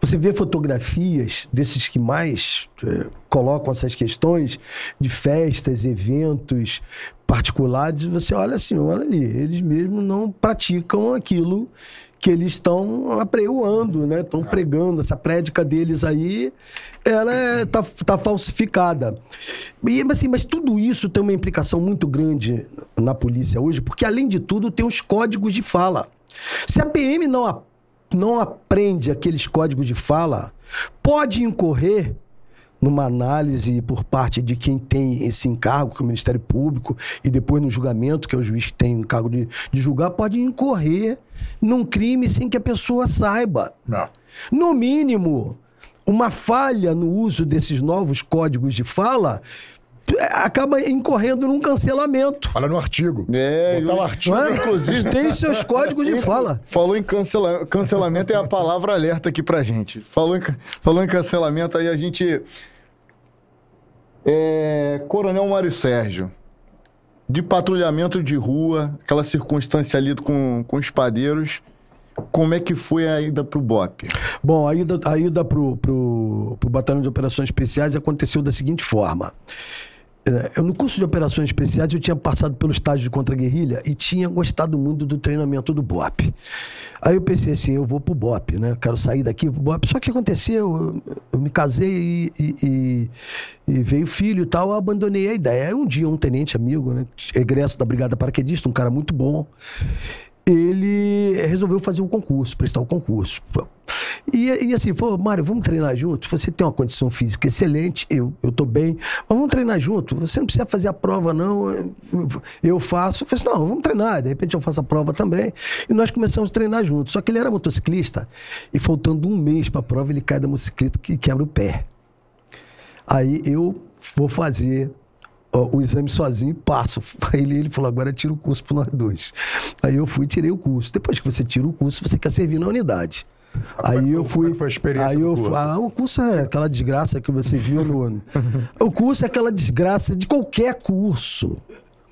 Você 0.00 0.16
vê 0.16 0.32
fotografias 0.32 1.48
desses 1.52 1.88
que 1.88 1.98
mais 1.98 2.68
eh, 2.84 3.06
colocam 3.28 3.72
essas 3.72 3.94
questões 3.94 4.58
de 5.00 5.08
festas, 5.08 5.84
eventos 5.84 6.80
particulares, 7.26 8.04
você 8.04 8.34
olha 8.34 8.56
assim, 8.56 8.78
olha 8.78 9.02
ali, 9.02 9.24
eles 9.24 9.60
mesmos 9.60 10.02
não 10.04 10.30
praticam 10.30 11.14
aquilo 11.14 11.68
que 12.24 12.30
eles 12.30 12.52
estão 12.52 13.20
apregoando, 13.20 14.06
né? 14.06 14.20
Estão 14.20 14.42
pregando, 14.42 15.02
essa 15.02 15.14
prédica 15.14 15.62
deles 15.62 16.04
aí, 16.04 16.54
ela 17.04 17.60
está 17.60 17.82
tá 17.82 18.16
falsificada. 18.16 19.18
E, 19.86 20.02
mas, 20.02 20.16
assim, 20.16 20.28
mas 20.28 20.42
tudo 20.42 20.78
isso 20.78 21.10
tem 21.10 21.22
uma 21.22 21.34
implicação 21.34 21.82
muito 21.82 22.06
grande 22.06 22.66
na 22.98 23.14
polícia 23.14 23.60
hoje, 23.60 23.82
porque 23.82 24.06
além 24.06 24.26
de 24.26 24.40
tudo 24.40 24.70
tem 24.70 24.86
os 24.86 25.02
códigos 25.02 25.52
de 25.52 25.60
fala. 25.60 26.08
Se 26.66 26.80
a 26.80 26.86
PM 26.86 27.26
não 27.26 27.62
não 28.14 28.40
aprende 28.40 29.10
aqueles 29.10 29.46
códigos 29.46 29.86
de 29.86 29.94
fala, 29.94 30.50
pode 31.02 31.42
incorrer 31.42 32.16
numa 32.84 33.04
análise 33.04 33.80
por 33.80 34.04
parte 34.04 34.42
de 34.42 34.54
quem 34.56 34.78
tem 34.78 35.24
esse 35.26 35.48
encargo, 35.48 35.94
que 35.94 36.02
é 36.02 36.04
o 36.04 36.06
Ministério 36.06 36.38
Público, 36.38 36.94
e 37.22 37.30
depois 37.30 37.62
no 37.62 37.70
julgamento, 37.70 38.28
que 38.28 38.34
é 38.36 38.38
o 38.38 38.42
juiz 38.42 38.66
que 38.66 38.74
tem 38.74 38.94
o 38.94 39.00
encargo 39.00 39.30
de, 39.30 39.48
de 39.72 39.80
julgar, 39.80 40.10
pode 40.10 40.38
incorrer 40.38 41.18
num 41.60 41.84
crime 41.84 42.28
sem 42.28 42.48
que 42.48 42.56
a 42.56 42.60
pessoa 42.60 43.06
saiba. 43.06 43.72
Não. 43.88 44.08
No 44.52 44.74
mínimo, 44.74 45.56
uma 46.06 46.28
falha 46.30 46.94
no 46.94 47.10
uso 47.10 47.46
desses 47.46 47.80
novos 47.80 48.20
códigos 48.20 48.74
de 48.74 48.84
fala 48.84 49.40
eh, 50.18 50.28
acaba 50.32 50.78
incorrendo 50.80 51.48
num 51.48 51.58
cancelamento. 51.58 52.50
Fala 52.50 52.68
no 52.68 52.76
artigo. 52.76 53.26
É, 53.32 53.80
Botar 53.80 53.94
o 53.94 54.02
artigo. 54.02 54.36
Não 54.36 54.44
é? 54.44 54.56
Inclusive- 54.56 55.10
tem 55.10 55.32
seus 55.32 55.64
códigos 55.64 56.04
de 56.04 56.20
fala. 56.22 56.60
Falou 56.66 56.94
em 56.96 57.02
cancela... 57.02 57.64
cancelamento, 57.64 58.30
é 58.32 58.36
a 58.36 58.44
palavra 58.46 58.92
alerta 58.92 59.30
aqui 59.30 59.42
pra 59.42 59.62
gente. 59.62 60.00
Falou 60.00 60.36
em, 60.36 60.42
Falou 60.82 61.02
em 61.02 61.06
cancelamento, 61.06 61.78
aí 61.78 61.88
a 61.88 61.96
gente. 61.96 62.42
É... 64.24 65.02
Coronel 65.08 65.46
Mário 65.48 65.72
Sérgio. 65.72 66.30
De 67.28 67.42
patrulhamento 67.42 68.22
de 68.22 68.36
rua, 68.36 68.98
aquela 69.02 69.24
circunstância 69.24 69.96
ali 69.98 70.14
com, 70.14 70.64
com 70.66 70.76
os 70.76 70.90
padeiros. 70.90 71.62
Como 72.30 72.54
é 72.54 72.60
que 72.60 72.74
foi 72.74 73.08
a 73.08 73.20
ida 73.20 73.42
pro 73.42 73.60
BOP? 73.60 74.06
Bom, 74.42 74.68
a 74.68 74.74
ida, 74.74 75.00
a 75.04 75.18
ida 75.18 75.44
pro, 75.44 75.76
pro 75.76 76.58
Batalhão 76.68 77.02
de 77.02 77.08
Operações 77.08 77.48
Especiais 77.48 77.96
aconteceu 77.96 78.40
da 78.40 78.52
seguinte 78.52 78.84
forma. 78.84 79.32
Eu, 80.56 80.64
no 80.64 80.74
curso 80.74 80.96
de 80.96 81.04
operações 81.04 81.48
especiais, 81.50 81.92
eu 81.92 82.00
tinha 82.00 82.16
passado 82.16 82.54
pelo 82.56 82.72
estágio 82.72 83.04
de 83.04 83.10
contra-guerrilha 83.10 83.82
e 83.84 83.94
tinha 83.94 84.26
gostado 84.26 84.78
muito 84.78 85.04
do 85.04 85.18
treinamento 85.18 85.74
do 85.74 85.82
BOP. 85.82 86.32
Aí 87.02 87.14
eu 87.16 87.20
pensei 87.20 87.52
assim, 87.52 87.72
eu 87.72 87.84
vou 87.84 88.00
pro 88.00 88.14
BOP, 88.14 88.58
né? 88.58 88.74
Quero 88.80 88.96
sair 88.96 89.22
daqui 89.22 89.50
pro 89.50 89.60
BOP. 89.60 89.86
Só 89.86 90.00
que 90.00 90.10
aconteceu, 90.10 91.02
eu, 91.04 91.16
eu 91.32 91.38
me 91.38 91.50
casei 91.50 92.32
e- 92.38 92.54
e- 92.62 93.10
e 93.68 93.82
veio 93.82 94.06
filho 94.06 94.44
e 94.44 94.46
tal, 94.46 94.70
eu 94.70 94.76
abandonei 94.76 95.28
a 95.28 95.34
ideia. 95.34 95.68
Aí 95.68 95.74
um 95.74 95.86
dia 95.86 96.08
um 96.08 96.16
tenente 96.16 96.56
amigo, 96.56 96.94
né? 96.94 97.06
Egresso 97.34 97.78
da 97.78 97.84
Brigada 97.84 98.16
Paraquedista, 98.16 98.66
um 98.66 98.72
cara 98.72 98.88
muito 98.90 99.12
bom, 99.12 99.46
ele 100.46 101.36
resolveu 101.46 101.78
fazer 101.78 102.02
um 102.02 102.08
concurso, 102.08 102.56
prestar 102.56 102.80
o 102.80 102.86
concurso. 102.86 103.42
E, 104.32 104.46
e 104.46 104.74
assim, 104.74 104.94
falou, 104.94 105.18
Mário, 105.18 105.44
vamos 105.44 105.62
treinar 105.62 105.96
junto? 105.96 106.28
Você 106.28 106.50
tem 106.50 106.66
uma 106.66 106.72
condição 106.72 107.10
física 107.10 107.46
excelente, 107.46 108.06
eu, 108.08 108.32
eu 108.42 108.50
tô 108.50 108.64
bem, 108.64 108.96
mas 109.28 109.38
vamos 109.38 109.48
treinar 109.48 109.78
junto. 109.78 110.16
Você 110.16 110.40
não 110.40 110.46
precisa 110.46 110.66
fazer 110.66 110.88
a 110.88 110.92
prova, 110.92 111.32
não. 111.32 111.92
Eu 112.62 112.80
faço. 112.80 113.24
Eu 113.24 113.28
falei 113.28 113.42
assim, 113.42 113.58
não, 113.58 113.66
vamos 113.66 113.82
treinar. 113.82 114.22
De 114.22 114.28
repente 114.28 114.54
eu 114.54 114.60
faço 114.60 114.80
a 114.80 114.82
prova 114.82 115.12
também. 115.12 115.52
E 115.88 115.92
nós 115.92 116.10
começamos 116.10 116.50
a 116.50 116.52
treinar 116.52 116.84
juntos. 116.84 117.12
Só 117.12 117.20
que 117.20 117.30
ele 117.30 117.38
era 117.38 117.50
motociclista 117.50 118.28
e 118.72 118.78
faltando 118.78 119.28
um 119.28 119.36
mês 119.36 119.68
para 119.68 119.80
a 119.80 119.84
prova, 119.84 120.12
ele 120.12 120.20
cai 120.20 120.40
da 120.40 120.48
motocicleta 120.48 120.98
e 121.12 121.16
quebra 121.16 121.42
o 121.42 121.46
pé. 121.46 121.84
Aí 123.06 123.42
eu 123.44 123.74
vou 124.16 124.28
fazer 124.28 124.90
o 125.54 125.80
exame 125.80 126.08
sozinho 126.08 126.50
e 126.50 126.54
passo. 126.54 127.00
Aí 127.32 127.40
ele, 127.40 127.58
ele 127.58 127.70
falou, 127.70 127.88
agora 127.88 128.12
tira 128.12 128.32
o 128.32 128.36
curso 128.36 128.64
para 128.64 128.76
nós 128.76 128.88
dois. 128.92 129.32
Aí 129.82 129.96
eu 129.96 130.06
fui 130.06 130.24
e 130.24 130.28
tirei 130.28 130.50
o 130.50 130.56
curso. 130.56 130.92
Depois 130.92 131.18
que 131.18 131.30
você 131.30 131.44
tira 131.44 131.66
o 131.66 131.72
curso, 131.72 132.06
você 132.06 132.18
quer 132.18 132.30
servir 132.30 132.58
na 132.58 132.66
unidade. 132.66 133.26
Ah, 133.78 133.92
aí 133.92 134.10
eu 134.10 134.24
fui. 134.24 134.52
foi 134.52 134.66
a 134.66 134.68
experiência 134.68 135.10
aí 135.10 135.20
eu, 135.20 135.34
curso? 135.34 135.54
Ah, 135.54 135.78
o 135.78 135.88
curso 135.88 136.20
é 136.22 136.40
aquela 136.40 136.68
desgraça 136.68 137.20
que 137.20 137.30
você 137.30 137.56
viu 137.56 137.84
no. 137.84 138.20
o 138.80 138.90
curso 138.90 139.24
é 139.24 139.28
aquela 139.28 139.52
desgraça 139.52 140.16
de 140.16 140.26
qualquer 140.26 140.74
curso. 140.74 141.56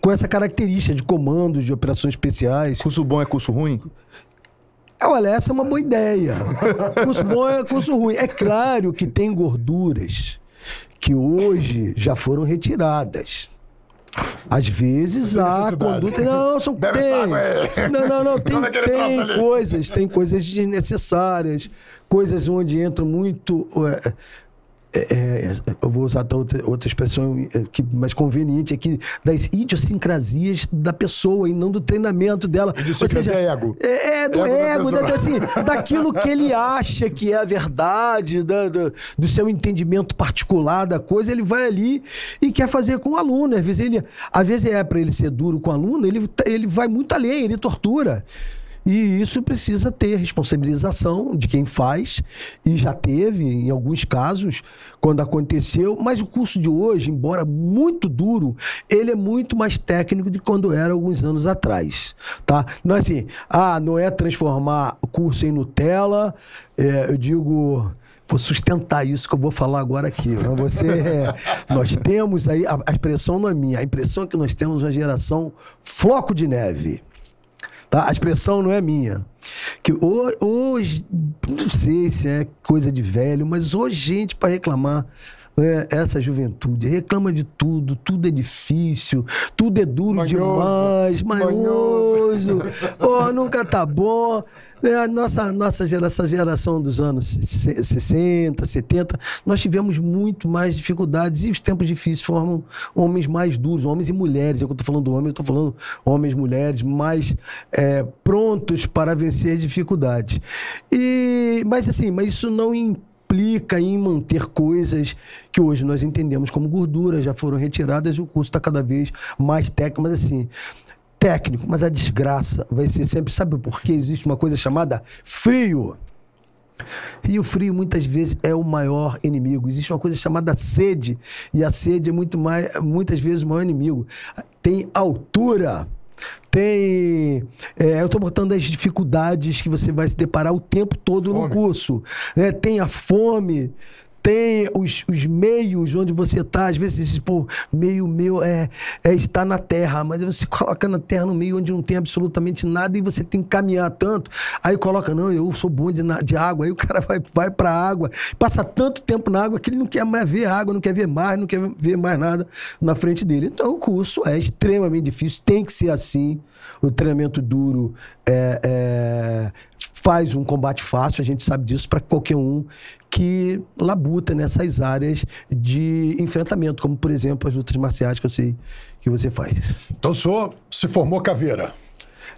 Com 0.01 0.10
essa 0.10 0.28
característica 0.28 0.94
de 0.94 1.02
comandos, 1.02 1.64
de 1.64 1.73
operações 1.73 2.14
especiais. 2.14 2.81
Curso 2.81 3.05
bom 3.05 3.20
é 3.23 3.24
curso 3.24 3.51
ruim? 3.51 3.81
Olha, 5.02 5.31
essa 5.31 5.51
é 5.51 5.52
uma 5.52 5.64
boa 5.64 5.81
ideia. 5.81 6.36
curso 7.05 7.24
bom 7.24 7.48
é 7.48 7.64
curso 7.64 7.97
ruim. 7.97 8.14
É 8.14 8.27
claro 8.27 8.93
que 8.93 9.06
tem 9.06 9.35
gorduras 9.35 10.40
que 11.03 11.16
hoje 11.16 11.93
já 11.97 12.15
foram 12.15 12.45
retiradas. 12.45 13.51
Às 14.49 14.69
vezes 14.69 15.37
há 15.37 15.77
conduta. 15.77 16.23
Não, 16.23 16.61
são 16.61 16.74
Bebe 16.74 16.99
tem. 17.01 17.27
Não, 17.91 18.07
não, 18.09 18.24
não. 18.24 18.39
Tem, 18.39 18.62
tem 18.70 19.39
coisas, 19.39 19.89
tem 19.89 20.07
coisas 20.07 20.47
desnecessárias, 20.47 21.69
coisas 22.09 22.47
onde 22.47 22.79
entra 22.79 23.05
muito. 23.05 23.66
É, 23.89 24.12
é, 24.94 25.52
eu 25.81 25.89
vou 25.89 26.05
usar 26.05 26.27
outra, 26.35 26.69
outra 26.69 26.86
expressão 26.86 27.47
é, 27.55 27.62
que, 27.70 27.82
mais 27.82 28.12
conveniente 28.12 28.74
aqui, 28.74 29.01
das 29.24 29.48
idiosincrasias 29.52 30.69
da 30.70 30.93
pessoa 30.93 31.48
e 31.48 31.55
não 31.55 31.70
do 31.70 31.81
treinamento 31.81 32.47
dela. 32.47 32.74
Ou 33.01 33.09
seja, 33.09 33.32
é 33.32 33.47
ego. 33.47 33.77
É, 33.81 34.24
é 34.24 34.28
do 34.28 34.44
ego, 34.44 34.89
ego 34.89 34.90
da, 34.90 35.14
assim, 35.14 35.39
daquilo 35.64 36.12
que 36.12 36.28
ele 36.28 36.52
acha 36.52 37.09
que 37.09 37.32
é 37.32 37.36
a 37.36 37.44
verdade, 37.44 38.43
da, 38.43 38.69
do, 38.69 38.93
do, 39.19 39.28
seu 39.28 39.48
entendimento 39.48 40.14
particular 40.14 40.85
da 40.85 40.98
coisa, 40.98 41.32
ele 41.32 41.43
vai 41.43 41.66
ali 41.66 42.02
e 42.40 42.52
quer 42.52 42.69
fazer 42.69 42.98
com 42.98 43.10
o 43.10 43.16
aluno. 43.16 43.56
Às 43.56 43.64
vezes, 43.64 43.86
ele, 43.86 44.05
às 44.31 44.47
vezes 44.47 44.70
é 44.70 44.85
para 44.85 45.01
ele 45.01 45.12
ser 45.12 45.31
duro 45.31 45.59
com 45.59 45.70
o 45.70 45.73
aluno, 45.73 46.06
ele, 46.06 46.28
ele 46.44 46.66
vai 46.66 46.86
muito 46.86 47.12
além, 47.14 47.44
ele 47.44 47.56
tortura. 47.56 48.24
E 48.85 49.21
isso 49.21 49.43
precisa 49.43 49.93
ter 49.93 50.17
responsabilização 50.17 51.37
de 51.37 51.47
quem 51.47 51.65
faz, 51.65 52.23
e 52.65 52.77
já 52.77 52.93
teve 52.93 53.45
em 53.45 53.71
alguns 53.71 54.05
casos, 54.05 54.63
quando 55.01 55.21
aconteceu. 55.21 55.97
Mas 56.01 56.21
o 56.21 56.27
curso 56.27 56.59
de 56.59 56.69
hoje, 56.69 57.11
embora 57.11 57.45
muito 57.45 58.09
duro, 58.09 58.57
ele 58.89 59.11
é 59.11 59.15
muito 59.15 59.57
mais 59.57 59.79
técnico 59.79 60.31
que 60.31 60.39
quando 60.39 60.73
era 60.73 60.93
alguns 60.93 61.23
anos 61.23 61.47
atrás. 61.47 62.15
Tá? 62.45 62.67
Não 62.83 62.97
é 62.97 62.99
assim, 62.99 63.27
ah, 63.49 63.79
não 63.79 63.99
é 63.99 64.11
transformar 64.11 64.97
o 65.01 65.07
curso 65.07 65.47
em 65.47 65.53
Nutella, 65.53 66.35
é, 66.77 67.07
eu 67.09 67.17
digo 67.17 67.93
vou 68.29 68.39
sustentar 68.39 69.07
isso 69.07 69.29
que 69.29 69.35
eu 69.35 69.39
vou 69.39 69.51
falar 69.51 69.81
agora 69.81 70.09
aqui. 70.09 70.35
Você, 70.57 70.87
nós 71.69 71.95
temos 71.97 72.49
aí, 72.49 72.67
a, 72.67 72.79
a 72.87 72.93
expressão 72.93 73.39
não 73.39 73.49
é 73.49 73.55
minha, 73.55 73.79
a 73.79 73.83
impressão 73.83 74.25
é 74.25 74.27
que 74.27 74.37
nós 74.37 74.55
temos 74.55 74.83
uma 74.83 74.91
geração 74.91 75.53
floco 75.83 76.35
de 76.35 76.49
neve. 76.49 77.03
Tá? 77.93 78.09
A 78.09 78.10
expressão 78.10 78.62
não 78.62 78.73
é 78.73 78.81
minha. 78.81 79.23
Que 79.82 79.93
hoje, 80.40 81.05
não 81.47 81.69
sei 81.69 82.10
se 82.10 82.27
é 82.27 82.47
coisa 82.62 82.90
de 82.90 83.02
velho, 83.02 83.44
mas 83.44 83.74
hoje 83.74 83.97
gente 83.97 84.35
para 84.35 84.48
reclamar 84.48 85.05
é, 85.59 85.87
essa 85.91 86.20
juventude 86.20 86.89
reclama 86.89 87.33
de 87.33 87.45
tudo, 87.45 87.95
tudo 87.95 88.27
é 88.27 88.31
difícil, 88.31 89.24
tudo 89.55 89.81
é 89.81 89.85
duro 89.85 90.16
manhoso, 90.16 90.33
demais, 90.33 91.23
manhoso, 91.23 92.59
oh, 92.99 93.33
nunca 93.33 93.65
tá 93.65 93.85
bom. 93.85 94.43
É, 94.83 94.97
a 94.97 95.07
nossa, 95.07 95.53
nossa 95.53 95.87
geração, 95.87 96.27
geração 96.27 96.81
dos 96.81 97.01
anos 97.01 97.27
60, 97.27 98.65
70, 98.65 99.19
nós 99.47 99.61
tivemos 99.61 99.99
muito 99.99 100.49
mais 100.49 100.74
dificuldades 100.74 101.45
e 101.45 101.51
os 101.51 101.61
tempos 101.61 101.87
difíceis 101.87 102.23
formam 102.23 102.65
homens 102.95 103.27
mais 103.27 103.59
duros, 103.59 103.85
homens 103.85 104.09
e 104.09 104.12
mulheres. 104.12 104.62
Eu 104.62 104.69
estou 104.69 104.85
falando 104.85 105.12
homens, 105.12 105.27
eu 105.27 105.31
estou 105.31 105.45
falando 105.45 105.77
homens 106.05 106.33
e 106.33 106.37
mulheres 106.37 106.83
mais 106.83 107.35
é, 107.70 108.05
prontos 108.24 108.87
para 108.87 109.15
vencer 109.15 109.57
dificuldades. 109.59 110.41
E, 110.91 111.62
mas 111.66 111.89
assim, 111.89 112.11
mas 112.11 112.29
isso 112.29 112.51
não 112.51 112.74
impede 112.74 113.11
implica 113.33 113.81
em 113.81 113.97
manter 113.97 114.45
coisas 114.47 115.17
que 115.51 115.61
hoje 115.61 115.85
nós 115.85 116.03
entendemos 116.03 116.51
como 116.51 116.69
gordura, 116.69 117.23
já 117.23 117.33
foram 117.33 117.57
retiradas 117.57 118.17
e 118.17 118.21
o 118.21 118.27
custo 118.27 118.51
está 118.51 118.61
cada 118.61 118.83
vez 118.83 119.11
mais 119.39 119.71
técnico, 119.71 120.03
mas 120.03 120.13
assim, 120.13 120.49
técnico, 121.19 121.65
mas 121.67 121.83
a 121.83 121.89
desgraça 121.89 122.67
vai 122.71 122.87
ser 122.87 123.07
sempre, 123.07 123.33
sabe 123.33 123.57
por 123.57 123.81
quê? 123.81 123.95
Existe 123.95 124.27
uma 124.27 124.37
coisa 124.37 124.55
chamada 124.55 125.03
frio. 125.25 125.97
E 127.27 127.39
o 127.39 127.43
frio 127.43 127.73
muitas 127.73 128.05
vezes 128.05 128.37
é 128.43 128.55
o 128.55 128.63
maior 128.63 129.19
inimigo. 129.23 129.69
Existe 129.69 129.93
uma 129.93 129.99
coisa 129.99 130.17
chamada 130.17 130.55
sede, 130.55 131.19
e 131.55 131.65
a 131.65 131.71
sede 131.71 132.11
é 132.11 132.13
muito 132.13 132.37
mais, 132.37 132.79
muitas 132.81 133.19
vezes 133.19 133.45
o 133.45 133.49
maior 133.49 133.63
inimigo. 133.63 134.07
Tem 134.61 134.91
altura 134.93 135.89
tem. 136.51 137.44
É, 137.77 138.01
eu 138.01 138.07
estou 138.07 138.20
botando 138.20 138.53
as 138.53 138.62
dificuldades 138.62 139.62
que 139.62 139.69
você 139.69 139.90
vai 139.90 140.07
se 140.07 140.16
deparar 140.16 140.53
o 140.53 140.61
tempo 140.61 140.97
todo 140.97 141.32
fome. 141.32 141.43
no 141.43 141.49
curso. 141.49 142.03
É, 142.36 142.53
tem 142.53 142.81
a 142.81 142.89
fome, 142.89 143.73
tem 144.23 144.69
os, 144.74 145.05
os 145.11 145.27
meios 145.27 145.94
onde 145.94 146.12
você 146.12 146.40
está, 146.40 146.66
às 146.66 146.77
vezes, 146.77 147.15
tipo, 147.15 147.49
meio 147.73 148.07
meu 148.07 148.43
é, 148.43 148.70
é 149.03 149.12
estar 149.12 149.44
na 149.44 149.59
terra, 149.59 150.05
mas 150.05 150.23
você 150.23 150.47
coloca 150.47 150.86
na 150.86 150.99
terra 150.99 151.27
no 151.27 151.35
meio 151.35 151.59
onde 151.59 151.73
não 151.73 151.82
tem 151.82 151.97
absolutamente 151.97 152.65
nada 152.65 152.97
e 152.97 153.01
você 153.01 153.24
tem 153.24 153.43
que 153.43 153.49
caminhar 153.49 153.90
tanto. 153.90 154.31
Aí 154.62 154.78
coloca, 154.78 155.15
não, 155.15 155.32
eu 155.32 155.53
sou 155.53 155.69
bom 155.69 155.90
de, 155.90 156.03
de 156.24 156.36
água, 156.36 156.66
aí 156.66 156.73
o 156.73 156.77
cara 156.77 157.01
vai, 157.03 157.20
vai 157.35 157.51
para 157.51 157.70
a 157.70 157.89
água, 157.89 158.11
passa 158.39 158.62
tanto 158.62 159.03
tempo 159.03 159.28
na 159.31 159.43
água 159.43 159.59
que 159.59 159.70
ele 159.70 159.77
não 159.77 159.86
quer 159.86 160.05
mais 160.05 160.28
ver 160.28 160.47
água, 160.47 160.73
não 160.73 160.81
quer 160.81 160.94
ver 160.94 161.09
mais, 161.09 161.39
não 161.39 161.47
quer 161.47 161.61
ver 161.77 161.97
mais 161.97 162.19
nada 162.19 162.47
na 162.81 162.94
frente 162.94 163.24
dele. 163.24 163.47
Então 163.47 163.74
o 163.74 163.78
curso 163.78 164.23
é 164.24 164.39
extremamente 164.39 165.05
difícil, 165.05 165.43
tem 165.44 165.65
que 165.65 165.73
ser 165.73 165.90
assim. 165.90 166.40
O 166.81 166.90
treinamento 166.90 167.43
duro 167.43 167.94
é, 168.24 168.61
é 168.62 169.53
faz 169.95 170.35
um 170.35 170.45
combate 170.45 170.83
fácil, 170.83 171.23
a 171.23 171.25
gente 171.25 171.43
sabe 171.43 171.65
disso, 171.65 171.89
para 171.89 172.01
qualquer 172.01 172.37
um 172.37 172.65
que 173.11 173.61
labuta 173.81 174.35
nessas 174.35 174.81
áreas 174.81 175.25
de 175.51 176.17
enfrentamento, 176.19 176.83
como 176.83 176.97
por 176.97 177.11
exemplo 177.11 177.49
as 177.49 177.55
lutas 177.55 177.77
marciais 177.77 178.19
que 178.19 178.27
eu 178.27 178.31
sei 178.31 178.55
que 179.01 179.11
você 179.11 179.31
faz. 179.31 179.53
Então 179.91 180.13
o 180.13 180.15
senhor 180.15 180.55
se 180.71 180.89
formou 180.89 181.21
caveira. 181.21 181.75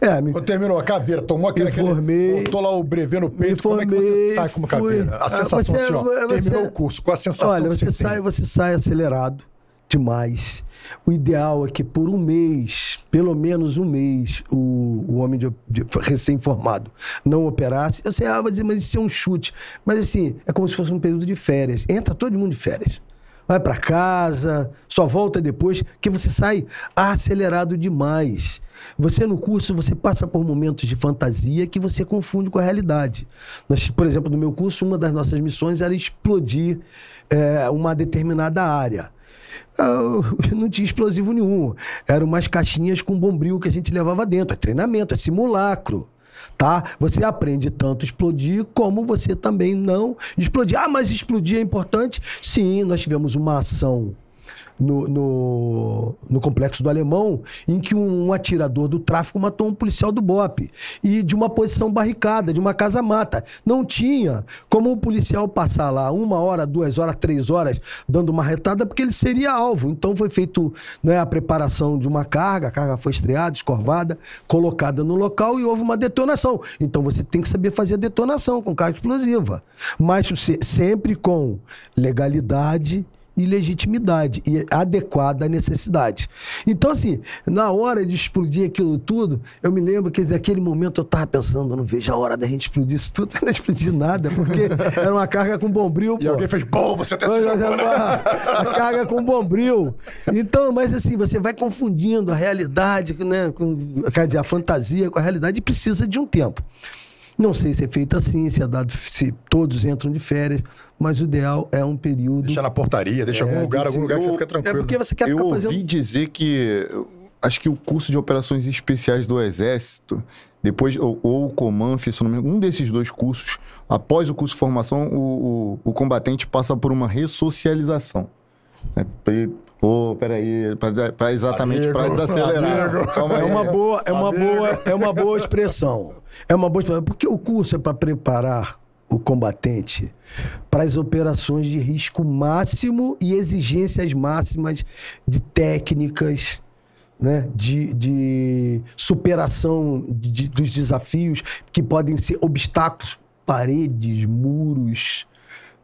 É, 0.00 0.20
me... 0.20 0.32
Quando 0.32 0.44
terminou 0.44 0.78
a 0.78 0.82
caveira, 0.82 1.22
tomou 1.22 1.48
aquele... 1.48 1.66
Me 1.66 1.72
formei... 1.72 2.30
Aquele, 2.30 2.44
botou 2.44 2.60
lá 2.60 2.70
o 2.70 2.82
brevê 2.82 3.20
no 3.20 3.30
peito, 3.30 3.62
formei, 3.62 3.86
como 3.86 4.00
é 4.00 4.04
que 4.04 4.10
você 4.10 4.34
sai 4.34 4.48
como 4.48 4.66
caveira? 4.66 5.16
A 5.16 5.30
sensação, 5.30 5.62
você, 5.62 5.76
assim, 5.76 5.94
ó, 5.94 6.02
você, 6.02 6.50
terminou 6.50 6.68
o 6.68 6.72
curso, 6.72 7.02
qual 7.02 7.14
a 7.14 7.16
sensação 7.16 7.50
Olha, 7.50 7.68
você, 7.68 7.86
você 7.86 8.02
sai, 8.02 8.20
você 8.20 8.44
sai 8.44 8.74
acelerado, 8.74 9.44
demais. 9.88 10.64
O 11.06 11.12
ideal 11.12 11.66
é 11.66 11.68
que 11.70 11.84
por 11.84 12.08
um 12.08 12.18
mês, 12.18 13.04
pelo 13.10 13.34
menos 13.34 13.78
um 13.78 13.84
mês, 13.84 14.42
o, 14.50 15.04
o 15.08 15.16
homem 15.16 15.38
de, 15.38 15.52
de, 15.68 15.84
recém-formado 16.00 16.90
não 17.24 17.46
operasse. 17.46 18.02
Eu 18.04 18.12
sei, 18.12 18.26
ah, 18.26 18.42
mas, 18.42 18.58
mas 18.60 18.78
isso 18.78 18.98
é 18.98 19.00
um 19.00 19.08
chute. 19.08 19.52
Mas 19.84 19.98
assim, 19.98 20.36
é 20.46 20.52
como 20.52 20.68
se 20.68 20.74
fosse 20.74 20.92
um 20.92 20.98
período 20.98 21.24
de 21.24 21.36
férias. 21.36 21.84
Entra 21.88 22.14
todo 22.14 22.38
mundo 22.38 22.50
de 22.50 22.58
férias. 22.58 23.00
Vai 23.46 23.60
para 23.60 23.76
casa, 23.76 24.70
só 24.88 25.06
volta 25.06 25.38
depois, 25.38 25.82
que 26.00 26.08
você 26.08 26.30
sai 26.30 26.64
acelerado 26.96 27.76
demais. 27.76 28.60
Você 28.98 29.26
no 29.26 29.36
curso, 29.36 29.74
você 29.74 29.94
passa 29.94 30.26
por 30.26 30.42
momentos 30.42 30.88
de 30.88 30.96
fantasia 30.96 31.66
que 31.66 31.78
você 31.78 32.06
confunde 32.06 32.48
com 32.48 32.58
a 32.58 32.62
realidade. 32.62 33.28
Nós, 33.68 33.90
por 33.90 34.06
exemplo, 34.06 34.30
no 34.30 34.38
meu 34.38 34.50
curso, 34.50 34.86
uma 34.86 34.96
das 34.96 35.12
nossas 35.12 35.38
missões 35.40 35.82
era 35.82 35.94
explodir 35.94 36.80
é, 37.28 37.68
uma 37.68 37.94
determinada 37.94 38.62
área. 38.62 39.12
não 40.54 40.68
tinha 40.68 40.84
explosivo 40.84 41.32
nenhum. 41.32 41.74
Eram 42.06 42.26
umas 42.26 42.46
caixinhas 42.46 43.02
com 43.02 43.18
bombril 43.18 43.58
que 43.58 43.68
a 43.68 43.72
gente 43.72 43.92
levava 43.92 44.24
dentro. 44.24 44.54
É 44.54 44.56
treinamento, 44.56 45.14
é 45.14 45.16
simulacro. 45.16 46.08
Tá? 46.56 46.84
Você 47.00 47.24
aprende 47.24 47.70
tanto 47.70 48.04
explodir 48.04 48.64
como 48.72 49.04
você 49.04 49.34
também 49.34 49.74
não 49.74 50.16
explodir. 50.38 50.78
Ah, 50.78 50.88
mas 50.88 51.10
explodir 51.10 51.58
é 51.58 51.60
importante? 51.60 52.20
Sim, 52.40 52.84
nós 52.84 53.00
tivemos 53.00 53.34
uma 53.34 53.58
ação 53.58 54.14
no, 54.78 55.08
no, 55.08 56.14
no 56.28 56.40
complexo 56.40 56.82
do 56.82 56.88
Alemão, 56.88 57.42
em 57.66 57.78
que 57.78 57.94
um, 57.94 58.32
atirador 58.32 58.88
do 58.88 58.98
tráfico 58.98 59.38
matou 59.38 59.68
um 59.68 59.74
policial 59.74 60.10
do 60.10 60.20
BOP. 60.20 60.70
E 61.02 61.22
de 61.22 61.34
uma 61.34 61.48
posição 61.48 61.92
barricada, 61.92 62.52
de 62.52 62.60
uma 62.60 62.74
casa-mata. 62.74 63.44
Não 63.64 63.84
tinha 63.84 64.44
como 64.68 64.90
o 64.90 64.96
policial 64.96 65.46
passar 65.46 65.90
lá 65.90 66.10
uma 66.10 66.38
hora, 66.38 66.66
duas 66.66 66.98
horas, 66.98 67.16
três 67.16 67.50
horas, 67.50 67.80
dando 68.08 68.30
uma 68.30 68.42
retada, 68.42 68.84
porque 68.84 69.02
ele 69.02 69.12
seria 69.12 69.52
alvo. 69.52 69.90
Então 69.90 70.16
foi 70.16 70.30
feito 70.30 70.72
né, 71.02 71.18
a 71.18 71.26
preparação 71.26 71.98
de 71.98 72.08
uma 72.08 72.24
carga, 72.24 72.68
a 72.68 72.70
carga 72.70 72.96
foi 72.96 73.12
estreada, 73.12 73.56
escorvada, 73.56 74.18
colocada 74.46 75.04
no 75.04 75.14
local 75.14 75.58
e 75.58 75.64
houve 75.64 75.82
uma 75.82 75.96
detonação. 75.96 76.60
Então 76.80 77.02
você 77.02 77.22
tem 77.22 77.40
que 77.40 77.48
saber 77.48 77.70
fazer 77.70 77.96
detonação 77.96 78.60
com 78.60 78.74
carga 78.74 78.96
explosiva. 78.96 79.62
Mas 79.98 80.28
sempre 80.62 81.14
com 81.14 81.58
legalidade 81.96 83.04
e 83.36 83.44
legitimidade 83.44 84.42
e 84.46 84.64
adequada 84.70 85.46
à 85.46 85.48
necessidade. 85.48 86.28
Então, 86.66 86.90
assim, 86.90 87.20
na 87.46 87.70
hora 87.70 88.04
de 88.06 88.14
explodir 88.14 88.66
aquilo 88.66 88.98
tudo, 88.98 89.40
eu 89.62 89.72
me 89.72 89.80
lembro 89.80 90.10
que 90.10 90.22
naquele 90.24 90.60
momento 90.60 91.00
eu 91.00 91.04
estava 91.04 91.26
pensando, 91.26 91.76
não 91.76 91.84
vejo 91.84 92.12
a 92.12 92.16
hora 92.16 92.36
da 92.36 92.46
gente 92.46 92.62
explodir 92.62 92.96
isso 92.96 93.12
tudo, 93.12 93.34
não 93.42 93.50
explodir 93.50 93.92
nada, 93.92 94.30
porque 94.30 94.68
era 94.98 95.12
uma 95.12 95.26
carga 95.26 95.58
com 95.58 95.70
bombril. 95.70 96.16
E 96.20 96.24
pô. 96.24 96.30
alguém 96.30 96.48
fez, 96.48 96.62
bom, 96.62 96.96
você 96.96 97.14
até 97.14 97.26
se 97.26 97.42
jogou, 97.42 97.76
né? 97.76 97.84
A 97.84 98.64
carga 98.74 99.06
com 99.06 99.22
bombril. 99.22 99.94
Então, 100.32 100.72
mas 100.72 100.94
assim, 100.94 101.16
você 101.16 101.38
vai 101.38 101.54
confundindo 101.54 102.30
a 102.32 102.34
realidade, 102.34 103.14
né, 103.24 103.50
com, 103.50 103.76
quer 104.12 104.26
dizer, 104.26 104.38
a 104.38 104.44
fantasia 104.44 105.10
com 105.10 105.18
a 105.18 105.22
realidade 105.22 105.58
e 105.58 105.62
precisa 105.62 106.06
de 106.06 106.18
um 106.18 106.26
tempo. 106.26 106.62
Não 107.36 107.52
sei 107.52 107.72
se 107.72 107.84
é 107.84 107.88
feito 107.88 108.16
assim, 108.16 108.48
se 108.48 108.62
é 108.62 108.66
dado, 108.66 108.92
se 108.92 109.32
todos 109.50 109.84
entram 109.84 110.10
de 110.10 110.20
férias, 110.20 110.62
mas 110.98 111.20
o 111.20 111.24
ideal 111.24 111.68
é 111.72 111.84
um 111.84 111.96
período. 111.96 112.42
Deixa 112.42 112.62
na 112.62 112.70
portaria, 112.70 113.24
deixa 113.24 113.44
em 113.44 113.48
é, 113.48 113.50
algum 113.50 113.62
lugar, 113.62 113.86
algum 113.86 114.00
lugar 114.00 114.18
que 114.18 114.24
você 114.24 114.32
fica 114.32 114.46
tranquilo. 114.46 114.76
É 114.76 114.80
porque 114.80 114.98
você 114.98 115.14
quer 115.14 115.28
eu 115.28 115.36
ficar 115.36 115.50
fazendo. 115.50 115.72
Eu 115.72 115.78
ouvi 115.78 115.82
dizer 115.82 116.28
que 116.28 116.88
acho 117.42 117.60
que 117.60 117.68
o 117.68 117.76
curso 117.76 118.10
de 118.10 118.16
operações 118.16 118.66
especiais 118.66 119.26
do 119.26 119.40
Exército, 119.40 120.22
depois, 120.62 120.96
ou, 120.96 121.18
ou 121.22 121.46
o 121.46 121.50
Comanf, 121.50 122.06
se 122.06 122.22
não 122.22 122.30
me 122.30 122.38
engano, 122.38 122.56
um 122.56 122.58
desses 122.58 122.90
dois 122.90 123.10
cursos, 123.10 123.58
após 123.88 124.30
o 124.30 124.34
curso 124.34 124.54
de 124.54 124.58
formação, 124.58 125.08
o, 125.08 125.78
o, 125.84 125.90
o 125.90 125.92
combatente 125.92 126.46
passa 126.46 126.76
por 126.76 126.90
uma 126.90 127.06
ressocialização. 127.06 128.28
É, 128.96 129.04
Pô, 129.84 130.16
peraí, 130.18 130.74
para 131.18 131.32
exatamente 131.34 131.92
para 131.92 132.08
desacelerar. 132.08 132.90
É 133.38 133.44
uma 133.44 133.64
boa, 133.64 134.02
é 134.06 134.12
uma 134.12 134.32
boa, 134.32 134.68
é 134.86 134.94
uma 134.94 135.12
boa 135.12 135.36
expressão. 135.36 136.14
É 136.48 136.54
uma 136.54 136.70
boa 136.70 136.80
expressão, 136.80 137.02
porque 137.02 137.28
o 137.28 137.36
curso 137.36 137.76
é 137.76 137.78
para 137.78 137.92
preparar 137.92 138.80
o 139.10 139.18
combatente 139.18 140.10
para 140.70 140.84
as 140.84 140.96
operações 140.96 141.66
de 141.66 141.78
risco 141.78 142.24
máximo 142.24 143.16
e 143.20 143.34
exigências 143.34 144.14
máximas 144.14 144.86
de 145.28 145.38
técnicas, 145.38 146.62
né, 147.20 147.46
de, 147.54 147.92
de 147.92 148.80
superação 148.96 150.04
de, 150.08 150.48
dos 150.48 150.70
desafios 150.72 151.42
que 151.70 151.82
podem 151.82 152.16
ser 152.16 152.38
obstáculos, 152.40 153.18
paredes, 153.44 154.24
muros, 154.24 155.26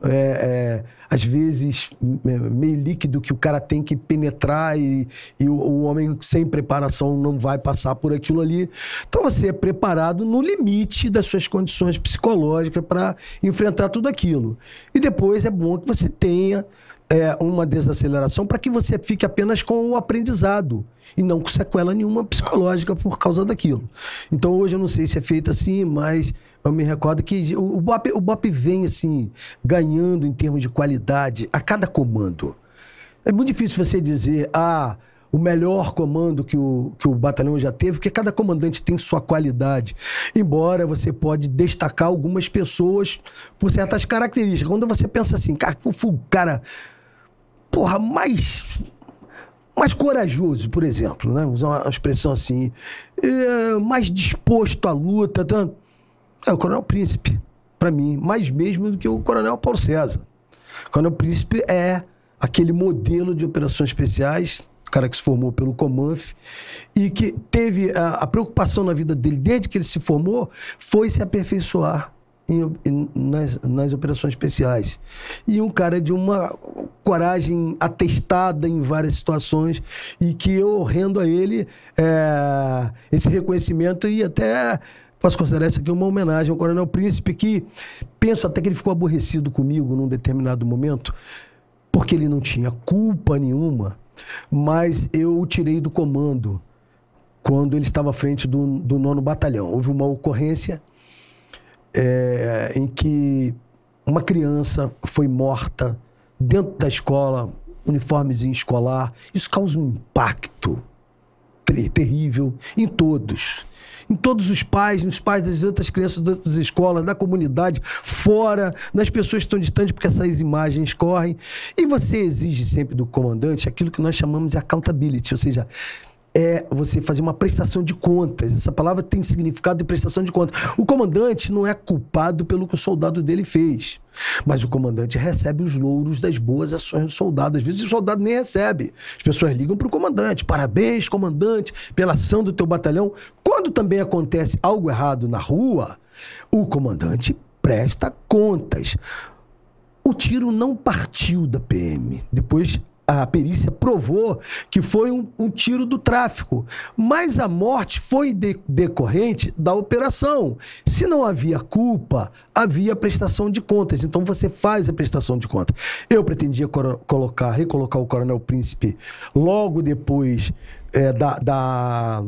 é, 0.02 0.10
é, 0.10 0.84
às 1.10 1.22
vezes 1.24 1.90
é, 2.26 2.38
meio 2.38 2.76
líquido 2.76 3.20
que 3.20 3.32
o 3.32 3.36
cara 3.36 3.60
tem 3.60 3.82
que 3.82 3.94
penetrar 3.94 4.78
e, 4.78 5.06
e 5.38 5.48
o, 5.48 5.52
o, 5.52 5.82
homem 5.82 6.16
sem 6.20 6.46
preparação 6.46 7.16
não 7.16 7.38
vai 7.38 7.58
passar 7.58 7.94
por 7.94 8.12
aquilo 8.12 8.40
ali. 8.40 8.70
Então 9.08 9.22
você 9.22 9.48
é 9.48 9.52
preparado 9.52 10.24
no 10.24 10.40
limite 10.40 11.10
das 11.10 11.26
suas 11.26 11.46
condições 11.46 11.98
psicológicas 11.98 12.84
para 12.84 13.16
enfrentar 13.42 13.88
tudo 13.88 14.08
aquilo. 14.08 14.56
E 14.94 15.00
depois 15.00 15.44
é 15.44 15.50
bom 15.50 15.78
que 15.78 15.86
você 15.86 16.08
tenha 16.08 16.64
é, 17.10 17.36
uma 17.40 17.66
desaceleração 17.66 18.46
para 18.46 18.58
que 18.58 18.70
você 18.70 18.96
fique 18.96 19.26
apenas 19.26 19.64
com 19.64 19.90
o 19.90 19.96
aprendizado 19.96 20.86
e 21.16 21.24
não 21.24 21.40
com 21.40 21.48
sequela 21.48 21.92
nenhuma 21.92 22.24
psicológica 22.24 22.94
por 22.94 23.18
causa 23.18 23.44
daquilo. 23.44 23.82
Então 24.30 24.52
hoje 24.52 24.76
eu 24.76 24.78
não 24.78 24.86
sei 24.86 25.06
se 25.06 25.18
é 25.18 25.20
feito 25.20 25.50
assim, 25.50 25.84
mas 25.84 26.32
eu 26.62 26.70
me 26.70 26.84
recordo 26.84 27.20
que 27.20 27.56
o, 27.56 27.78
o, 27.78 27.80
BOP, 27.80 28.12
o 28.12 28.50
vem 28.52 28.84
assim, 28.84 29.28
ganhando 29.64 30.24
em 30.24 30.32
termos 30.32 30.62
de 30.62 30.68
qualidade 30.68 31.48
a 31.52 31.60
cada 31.60 31.88
comando. 31.88 32.56
É 33.24 33.32
muito 33.32 33.48
difícil 33.48 33.84
você 33.84 34.00
dizer, 34.00 34.48
ah, 34.52 34.96
o 35.32 35.38
melhor 35.38 35.92
comando 35.94 36.44
que 36.44 36.56
o, 36.56 36.92
que 36.96 37.08
o 37.08 37.14
batalhão 37.14 37.58
já 37.58 37.72
teve, 37.72 37.92
porque 37.92 38.10
cada 38.10 38.30
comandante 38.30 38.82
tem 38.82 38.96
sua 38.96 39.20
qualidade. 39.20 39.96
Embora 40.34 40.86
você 40.86 41.12
pode 41.12 41.48
destacar 41.48 42.08
algumas 42.08 42.48
pessoas 42.48 43.18
por 43.58 43.70
certas 43.70 44.04
características. 44.04 44.68
Quando 44.68 44.86
você 44.86 45.06
pensa 45.06 45.36
assim, 45.36 45.54
cara, 45.54 45.76
o 45.84 46.18
cara 46.30 46.62
porra, 47.70 47.98
mais 47.98 48.80
mais 49.76 49.94
corajoso, 49.94 50.68
por 50.68 50.82
exemplo, 50.82 51.32
né? 51.32 51.46
Usar 51.46 51.68
uma 51.68 51.88
expressão 51.88 52.32
assim, 52.32 52.70
é, 53.22 53.74
mais 53.74 54.10
disposto 54.10 54.86
à 54.86 54.92
luta, 54.92 55.42
tá? 55.42 55.66
é 56.46 56.52
o 56.52 56.58
Coronel 56.58 56.82
Príncipe, 56.82 57.40
para 57.78 57.90
mim, 57.90 58.16
mais 58.16 58.50
mesmo 58.50 58.90
do 58.90 58.98
que 58.98 59.08
o 59.08 59.20
Coronel 59.20 59.56
Paulo 59.56 59.78
César. 59.78 60.20
O 60.86 60.90
Coronel 60.90 61.12
Príncipe 61.12 61.62
é 61.68 62.02
aquele 62.38 62.72
modelo 62.72 63.34
de 63.34 63.44
operações 63.44 63.88
especiais, 63.88 64.68
cara 64.90 65.08
que 65.08 65.16
se 65.16 65.22
formou 65.22 65.52
pelo 65.52 65.72
Comanf 65.72 66.32
e 66.94 67.08
que 67.08 67.32
teve 67.50 67.92
a, 67.96 68.14
a 68.14 68.26
preocupação 68.26 68.82
na 68.82 68.92
vida 68.92 69.14
dele 69.14 69.36
desde 69.36 69.68
que 69.68 69.78
ele 69.78 69.84
se 69.84 70.00
formou 70.00 70.50
foi 70.78 71.08
se 71.08 71.22
aperfeiçoar 71.22 72.12
em, 72.50 73.08
nas, 73.14 73.58
nas 73.60 73.92
operações 73.92 74.32
especiais. 74.32 74.98
E 75.46 75.60
um 75.60 75.70
cara 75.70 76.00
de 76.00 76.12
uma 76.12 76.48
coragem 77.04 77.76
atestada 77.78 78.68
em 78.68 78.80
várias 78.80 79.14
situações 79.14 79.80
e 80.20 80.34
que 80.34 80.50
eu 80.50 80.82
rendo 80.82 81.20
a 81.20 81.26
ele 81.26 81.66
é, 81.96 82.90
esse 83.12 83.28
reconhecimento 83.28 84.08
e 84.08 84.22
até 84.24 84.80
posso 85.20 85.38
considerar 85.38 85.68
isso 85.68 85.80
aqui 85.80 85.90
uma 85.90 86.06
homenagem 86.06 86.50
ao 86.50 86.56
Coronel 86.56 86.86
Príncipe, 86.86 87.34
que 87.34 87.64
penso 88.18 88.46
até 88.46 88.60
que 88.60 88.68
ele 88.68 88.74
ficou 88.74 88.90
aborrecido 88.90 89.50
comigo 89.50 89.94
num 89.94 90.08
determinado 90.08 90.64
momento, 90.66 91.14
porque 91.92 92.14
ele 92.14 92.28
não 92.28 92.40
tinha 92.40 92.70
culpa 92.70 93.38
nenhuma, 93.38 93.98
mas 94.50 95.08
eu 95.12 95.38
o 95.38 95.46
tirei 95.46 95.80
do 95.80 95.90
comando 95.90 96.60
quando 97.42 97.76
ele 97.76 97.84
estava 97.84 98.10
à 98.10 98.12
frente 98.12 98.46
do, 98.46 98.78
do 98.78 98.98
nono 98.98 99.20
batalhão. 99.20 99.70
Houve 99.70 99.90
uma 99.90 100.06
ocorrência 100.06 100.80
é, 101.94 102.72
em 102.76 102.86
que 102.86 103.54
uma 104.06 104.20
criança 104.20 104.92
foi 105.04 105.28
morta 105.28 105.98
dentro 106.38 106.74
da 106.78 106.88
escola, 106.88 107.52
uniformezinho 107.86 108.52
escolar. 108.52 109.12
Isso 109.34 109.48
causa 109.48 109.78
um 109.78 109.88
impacto 109.88 110.82
terrível 111.92 112.54
em 112.76 112.88
todos. 112.88 113.64
Em 114.08 114.16
todos 114.16 114.50
os 114.50 114.64
pais, 114.64 115.04
nos 115.04 115.20
pais 115.20 115.44
das 115.44 115.62
outras 115.62 115.88
crianças 115.88 116.18
das 116.18 116.36
outras 116.38 116.56
escolas, 116.56 117.04
na 117.04 117.14
comunidade, 117.14 117.80
fora, 117.84 118.72
nas 118.92 119.08
pessoas 119.08 119.44
que 119.44 119.46
estão 119.46 119.58
distantes, 119.60 119.92
porque 119.92 120.08
essas 120.08 120.40
imagens 120.40 120.92
correm. 120.92 121.36
E 121.76 121.86
você 121.86 122.18
exige 122.18 122.64
sempre 122.64 122.96
do 122.96 123.06
comandante 123.06 123.68
aquilo 123.68 123.88
que 123.88 124.02
nós 124.02 124.16
chamamos 124.16 124.50
de 124.50 124.58
accountability, 124.58 125.32
ou 125.32 125.38
seja, 125.38 125.64
é 126.34 126.64
você 126.70 127.00
fazer 127.00 127.20
uma 127.20 127.34
prestação 127.34 127.82
de 127.82 127.94
contas. 127.94 128.52
Essa 128.52 128.70
palavra 128.70 129.02
tem 129.02 129.22
significado 129.22 129.78
de 129.78 129.84
prestação 129.84 130.22
de 130.22 130.30
contas. 130.30 130.58
O 130.76 130.86
comandante 130.86 131.50
não 131.50 131.66
é 131.66 131.74
culpado 131.74 132.44
pelo 132.44 132.68
que 132.68 132.74
o 132.74 132.78
soldado 132.78 133.22
dele 133.22 133.44
fez. 133.44 134.00
Mas 134.44 134.62
o 134.62 134.68
comandante 134.68 135.18
recebe 135.18 135.62
os 135.62 135.74
louros 135.74 136.20
das 136.20 136.38
boas 136.38 136.72
ações 136.72 137.04
do 137.04 137.10
soldado. 137.10 137.58
Às 137.58 137.64
vezes 137.64 137.82
o 137.82 137.88
soldado 137.88 138.22
nem 138.22 138.34
recebe. 138.34 138.92
As 139.16 139.22
pessoas 139.22 139.56
ligam 139.56 139.76
para 139.76 139.88
o 139.88 139.90
comandante. 139.90 140.44
Parabéns, 140.44 141.08
comandante, 141.08 141.72
pela 141.94 142.12
ação 142.12 142.44
do 142.44 142.52
teu 142.52 142.66
batalhão. 142.66 143.12
Quando 143.42 143.70
também 143.70 144.00
acontece 144.00 144.56
algo 144.62 144.90
errado 144.90 145.28
na 145.28 145.38
rua, 145.38 145.98
o 146.50 146.66
comandante 146.66 147.36
presta 147.60 148.12
contas. 148.28 148.96
O 150.04 150.14
tiro 150.14 150.50
não 150.50 150.74
partiu 150.74 151.46
da 151.46 151.60
PM. 151.60 152.22
Depois 152.32 152.80
a 153.10 153.26
perícia 153.26 153.70
provou 153.70 154.40
que 154.70 154.80
foi 154.80 155.10
um, 155.10 155.26
um 155.38 155.50
tiro 155.50 155.84
do 155.84 155.98
tráfico, 155.98 156.64
mas 156.96 157.40
a 157.40 157.48
morte 157.48 157.98
foi 157.98 158.32
de, 158.32 158.58
decorrente 158.68 159.52
da 159.56 159.74
operação. 159.74 160.56
Se 160.86 161.06
não 161.06 161.24
havia 161.24 161.58
culpa, 161.58 162.30
havia 162.54 162.94
prestação 162.94 163.50
de 163.50 163.60
contas. 163.60 164.04
Então 164.04 164.24
você 164.24 164.48
faz 164.48 164.88
a 164.88 164.92
prestação 164.92 165.36
de 165.36 165.48
contas. 165.48 165.76
Eu 166.08 166.22
pretendia 166.22 166.68
colocar, 166.68 167.50
recolocar 167.50 168.00
o 168.00 168.06
Coronel 168.06 168.38
Príncipe 168.38 168.96
logo 169.34 169.82
depois 169.82 170.52
é, 170.92 171.12
da, 171.12 171.38
da 171.38 172.22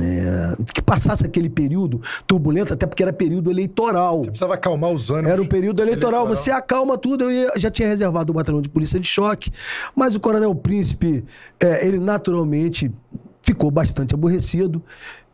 é, 0.00 0.56
que 0.74 0.82
passasse 0.82 1.24
aquele 1.24 1.48
período 1.48 2.00
turbulento, 2.26 2.74
até 2.74 2.86
porque 2.86 3.02
era 3.02 3.12
período 3.12 3.50
eleitoral. 3.50 4.18
Você 4.18 4.30
precisava 4.30 4.54
acalmar 4.54 4.90
os 4.90 5.10
ânimos. 5.10 5.30
Era 5.30 5.40
um 5.40 5.46
período 5.46 5.82
eleitoral. 5.82 6.26
eleitoral. 6.26 6.36
Você 6.36 6.50
acalma 6.50 6.98
tudo. 6.98 7.24
Eu 7.24 7.30
ia, 7.30 7.52
já 7.56 7.70
tinha 7.70 7.88
reservado 7.88 8.30
o 8.30 8.34
batalhão 8.34 8.60
de 8.60 8.68
polícia 8.68 9.00
de 9.00 9.06
choque, 9.06 9.50
mas 9.96 10.14
o 10.14 10.20
Coronel 10.20 10.54
Príncipe, 10.54 11.24
é, 11.60 11.86
ele 11.86 11.98
naturalmente 11.98 12.90
ficou 13.42 13.70
bastante 13.70 14.14
aborrecido. 14.14 14.82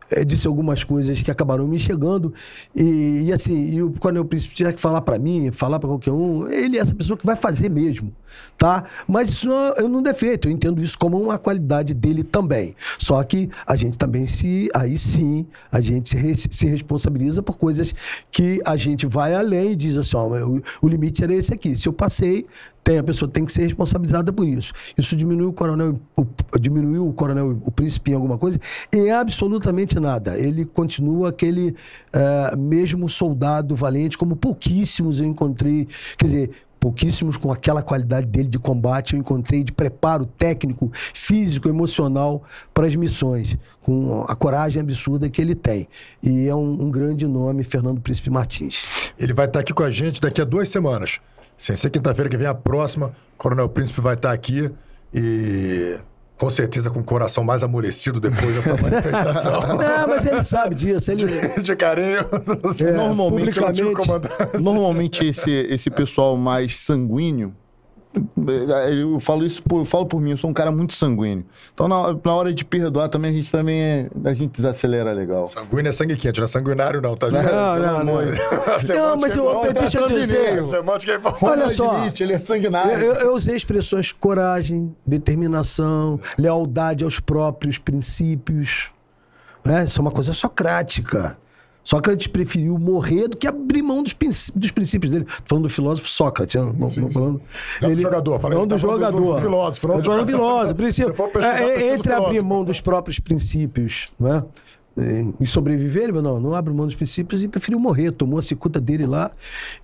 Eh, 0.09 0.23
disse 0.23 0.47
algumas 0.47 0.83
coisas 0.83 1.21
que 1.21 1.31
acabaram 1.31 1.67
me 1.67 1.79
chegando. 1.79 2.33
E, 2.75 3.23
e 3.25 3.33
assim, 3.33 3.71
e 3.71 3.81
o 3.81 3.91
Coronel 3.91 4.25
Príncipe 4.25 4.53
tiver 4.53 4.73
que 4.73 4.79
falar 4.79 5.01
para 5.01 5.17
mim, 5.17 5.51
falar 5.51 5.79
para 5.79 5.89
qualquer 5.89 6.11
um, 6.11 6.47
ele 6.47 6.77
é 6.77 6.81
essa 6.81 6.95
pessoa 6.95 7.17
que 7.17 7.25
vai 7.25 7.35
fazer 7.35 7.69
mesmo, 7.69 8.13
tá? 8.57 8.83
Mas 9.07 9.29
isso 9.29 9.47
não, 9.47 9.73
eu 9.73 9.89
não 9.89 10.01
defeito, 10.01 10.47
eu 10.47 10.51
entendo 10.51 10.81
isso 10.81 10.97
como 10.97 11.21
uma 11.21 11.37
qualidade 11.37 11.93
dele 11.93 12.23
também. 12.23 12.75
Só 12.97 13.23
que 13.23 13.49
a 13.65 13.75
gente 13.75 13.97
também 13.97 14.25
se, 14.25 14.69
aí 14.73 14.97
sim, 14.97 15.45
a 15.71 15.81
gente 15.81 16.09
se, 16.09 16.47
se 16.49 16.67
responsabiliza 16.67 17.41
por 17.41 17.57
coisas 17.57 17.93
que 18.31 18.61
a 18.65 18.75
gente 18.75 19.05
vai 19.05 19.33
além 19.33 19.71
e 19.71 19.75
diz 19.75 19.97
assim, 19.97 20.17
ó, 20.17 20.27
o, 20.27 20.61
o 20.81 20.87
limite 20.87 21.23
era 21.23 21.33
esse 21.33 21.53
aqui. 21.53 21.75
Se 21.75 21.87
eu 21.87 21.93
passei, 21.93 22.45
tem, 22.85 22.99
a 22.99 23.03
pessoa 23.03 23.29
tem 23.29 23.43
que 23.43 23.51
ser 23.51 23.63
responsabilizada 23.63 24.31
por 24.31 24.47
isso. 24.47 24.71
Isso 24.95 25.15
diminuiu 25.15 25.49
o 25.49 25.53
coronel, 25.53 25.99
o, 26.15 26.59
diminuiu 26.59 27.07
o 27.07 27.13
coronel, 27.13 27.59
o 27.63 27.71
príncipe 27.71 28.11
em 28.11 28.13
alguma 28.13 28.37
coisa? 28.37 28.59
Em 28.93 29.09
absolutamente 29.09 29.99
nada. 29.99 30.37
Ele 30.37 30.63
continua 30.65 31.29
aquele 31.29 31.75
eh, 32.13 32.55
mesmo 32.55 33.09
soldado 33.09 33.75
valente, 33.75 34.15
como 34.15 34.35
pouquíssimos 34.35 35.19
eu 35.19 35.25
encontrei. 35.25 35.87
Quer 36.15 36.25
dizer, 36.25 36.51
pouquíssimos 36.79 37.37
com 37.37 37.51
aquela 37.51 37.81
qualidade 37.81 38.27
dele 38.27 38.49
de 38.49 38.59
combate 38.59 39.15
eu 39.15 39.19
encontrei 39.19 39.63
de 39.63 39.71
preparo 39.71 40.27
técnico, 40.37 40.91
físico, 40.93 41.67
emocional 41.67 42.43
para 42.71 42.85
as 42.85 42.95
missões, 42.95 43.57
com 43.81 44.23
a 44.27 44.35
coragem 44.35 44.79
absurda 44.79 45.27
que 45.27 45.41
ele 45.41 45.55
tem. 45.55 45.87
E 46.21 46.47
é 46.47 46.53
um, 46.53 46.83
um 46.83 46.91
grande 46.91 47.25
nome, 47.25 47.63
Fernando 47.63 47.99
Príncipe 47.99 48.29
Martins. 48.29 49.11
Ele 49.17 49.33
vai 49.33 49.47
estar 49.47 49.61
aqui 49.61 49.73
com 49.73 49.81
a 49.81 49.89
gente 49.89 50.21
daqui 50.21 50.39
a 50.39 50.45
duas 50.45 50.69
semanas. 50.69 51.19
Sem 51.57 51.75
ser 51.75 51.89
quinta-feira 51.89 52.29
que 52.29 52.37
vem 52.37 52.47
a 52.47 52.53
próxima, 52.53 53.07
o 53.07 53.37
Coronel 53.37 53.69
Príncipe 53.69 54.01
vai 54.01 54.15
estar 54.15 54.31
aqui 54.31 54.69
e 55.13 55.97
com 56.37 56.49
certeza 56.49 56.89
com 56.89 56.99
o 56.99 57.03
coração 57.03 57.43
mais 57.43 57.63
amolecido 57.63 58.19
depois 58.19 58.55
dessa 58.55 58.75
manifestação. 58.81 59.61
Ah, 59.81 60.05
mas 60.07 60.25
ele 60.25 60.43
sabe 60.43 60.75
disso. 60.75 61.11
Ele, 61.11 61.25
De 61.61 61.75
carinho. 61.75 62.19
É, 62.81 62.91
Normalmente. 62.91 63.57
Normalmente 64.59 65.25
esse, 65.25 65.51
esse 65.51 65.89
pessoal 65.89 66.35
mais 66.35 66.75
sanguíneo, 66.77 67.53
eu 68.91 69.19
falo 69.19 69.45
isso 69.45 69.61
por, 69.63 69.79
eu 69.79 69.85
falo 69.85 70.05
por 70.05 70.21
mim, 70.21 70.31
eu 70.31 70.37
sou 70.37 70.49
um 70.49 70.53
cara 70.53 70.71
muito 70.71 70.93
sanguíneo. 70.93 71.45
Então 71.73 71.87
na, 71.87 72.15
na 72.23 72.33
hora 72.35 72.53
de 72.53 72.63
perdoar 72.65 73.09
também 73.09 73.31
a 73.31 73.33
gente 73.33 73.51
também 73.51 73.81
é, 73.81 74.09
a 74.25 74.33
gente 74.33 74.51
desacelera 74.51 75.11
legal. 75.11 75.47
Sanguíneo 75.47 75.89
é 75.89 75.91
sangue 75.91 76.15
quente, 76.15 76.37
não 76.39 76.45
é 76.45 76.47
sanguinário 76.47 77.01
não, 77.01 77.15
tá? 77.15 77.29
Não, 77.29 77.41
não, 77.43 78.03
não. 78.03 78.15
Não, 78.95 79.17
mas 79.17 79.35
eu- 79.35 79.65
é 79.65 79.73
deixa 79.73 79.99
eu 79.99 80.07
dizer. 80.07 80.65
Semântica 80.65 81.13
é. 81.13 81.19
Olha 81.41 81.69
só. 81.69 81.91
Admite, 81.97 82.23
ele 82.23 82.33
é 82.33 82.39
sanguinário. 82.39 82.91
Eu, 82.93 83.13
eu- 83.13 83.21
eu 83.21 83.33
usei 83.35 83.55
expressões 83.55 84.11
coragem, 84.11 84.95
determinação, 85.05 86.19
lealdade 86.37 87.03
aos 87.03 87.19
próprios 87.19 87.77
princípios. 87.77 88.89
Né? 89.63 89.83
Isso 89.85 89.99
é 89.99 90.01
uma 90.01 90.11
coisa 90.11 90.33
socrática. 90.33 91.37
Sócrates 91.85 92.25
preferiu 92.27 92.77
morrer 92.79 93.27
do 93.29 93.37
que 93.37 93.47
abrir 93.47 93.81
mão 93.83 94.01
dos, 94.03 94.11
princ- 94.11 94.51
dos 94.55 94.71
princípios 94.71 95.11
dele. 95.11 95.23
Tô 95.23 95.31
falando 95.49 95.63
do 95.63 95.69
filósofo 95.69 96.09
Sócrates, 96.09 96.55
né? 96.55 96.61
não, 96.77 96.89
não 96.89 97.09
falando. 97.11 97.41
Não 97.81 97.93
do 97.95 98.01
jogador, 98.01 98.39
falei- 98.41 98.57
não 98.57 98.65
do 98.67 98.75
tá 98.75 98.79
falando 98.79 98.97
do- 98.99 99.05
do 99.05 99.11
jogador. 99.17 99.41
filósofo, 99.41 99.87
não 99.87 99.97
do 99.97 100.03
falando 100.03 100.25
do 100.25 100.31
jogador. 100.31 100.47
filósofo. 100.49 100.75
princípio. 100.75 101.13
Pesquisar, 101.13 101.61
É, 101.61 101.63
é, 101.83 101.93
entre 101.93 102.09
do 102.09 102.13
abrir 102.15 102.23
filósofo. 102.25 102.43
mão 102.45 102.63
dos 102.65 102.81
próprios 102.81 103.19
princípios, 103.19 104.09
não 104.19 104.33
é? 104.35 104.43
E- 105.41 105.45
sobreviver, 105.45 106.03
ele 106.03 106.13
falou, 106.13 106.33
não, 106.33 106.39
não 106.39 106.55
abre 106.55 106.73
mão 106.73 106.85
dos 106.87 106.95
princípios 106.95 107.43
e 107.43 107.47
preferiu 107.47 107.79
morrer. 107.79 108.11
Tomou 108.11 108.39
a 108.39 108.41
cicuta 108.41 108.79
dele 108.81 109.05
lá 109.05 109.29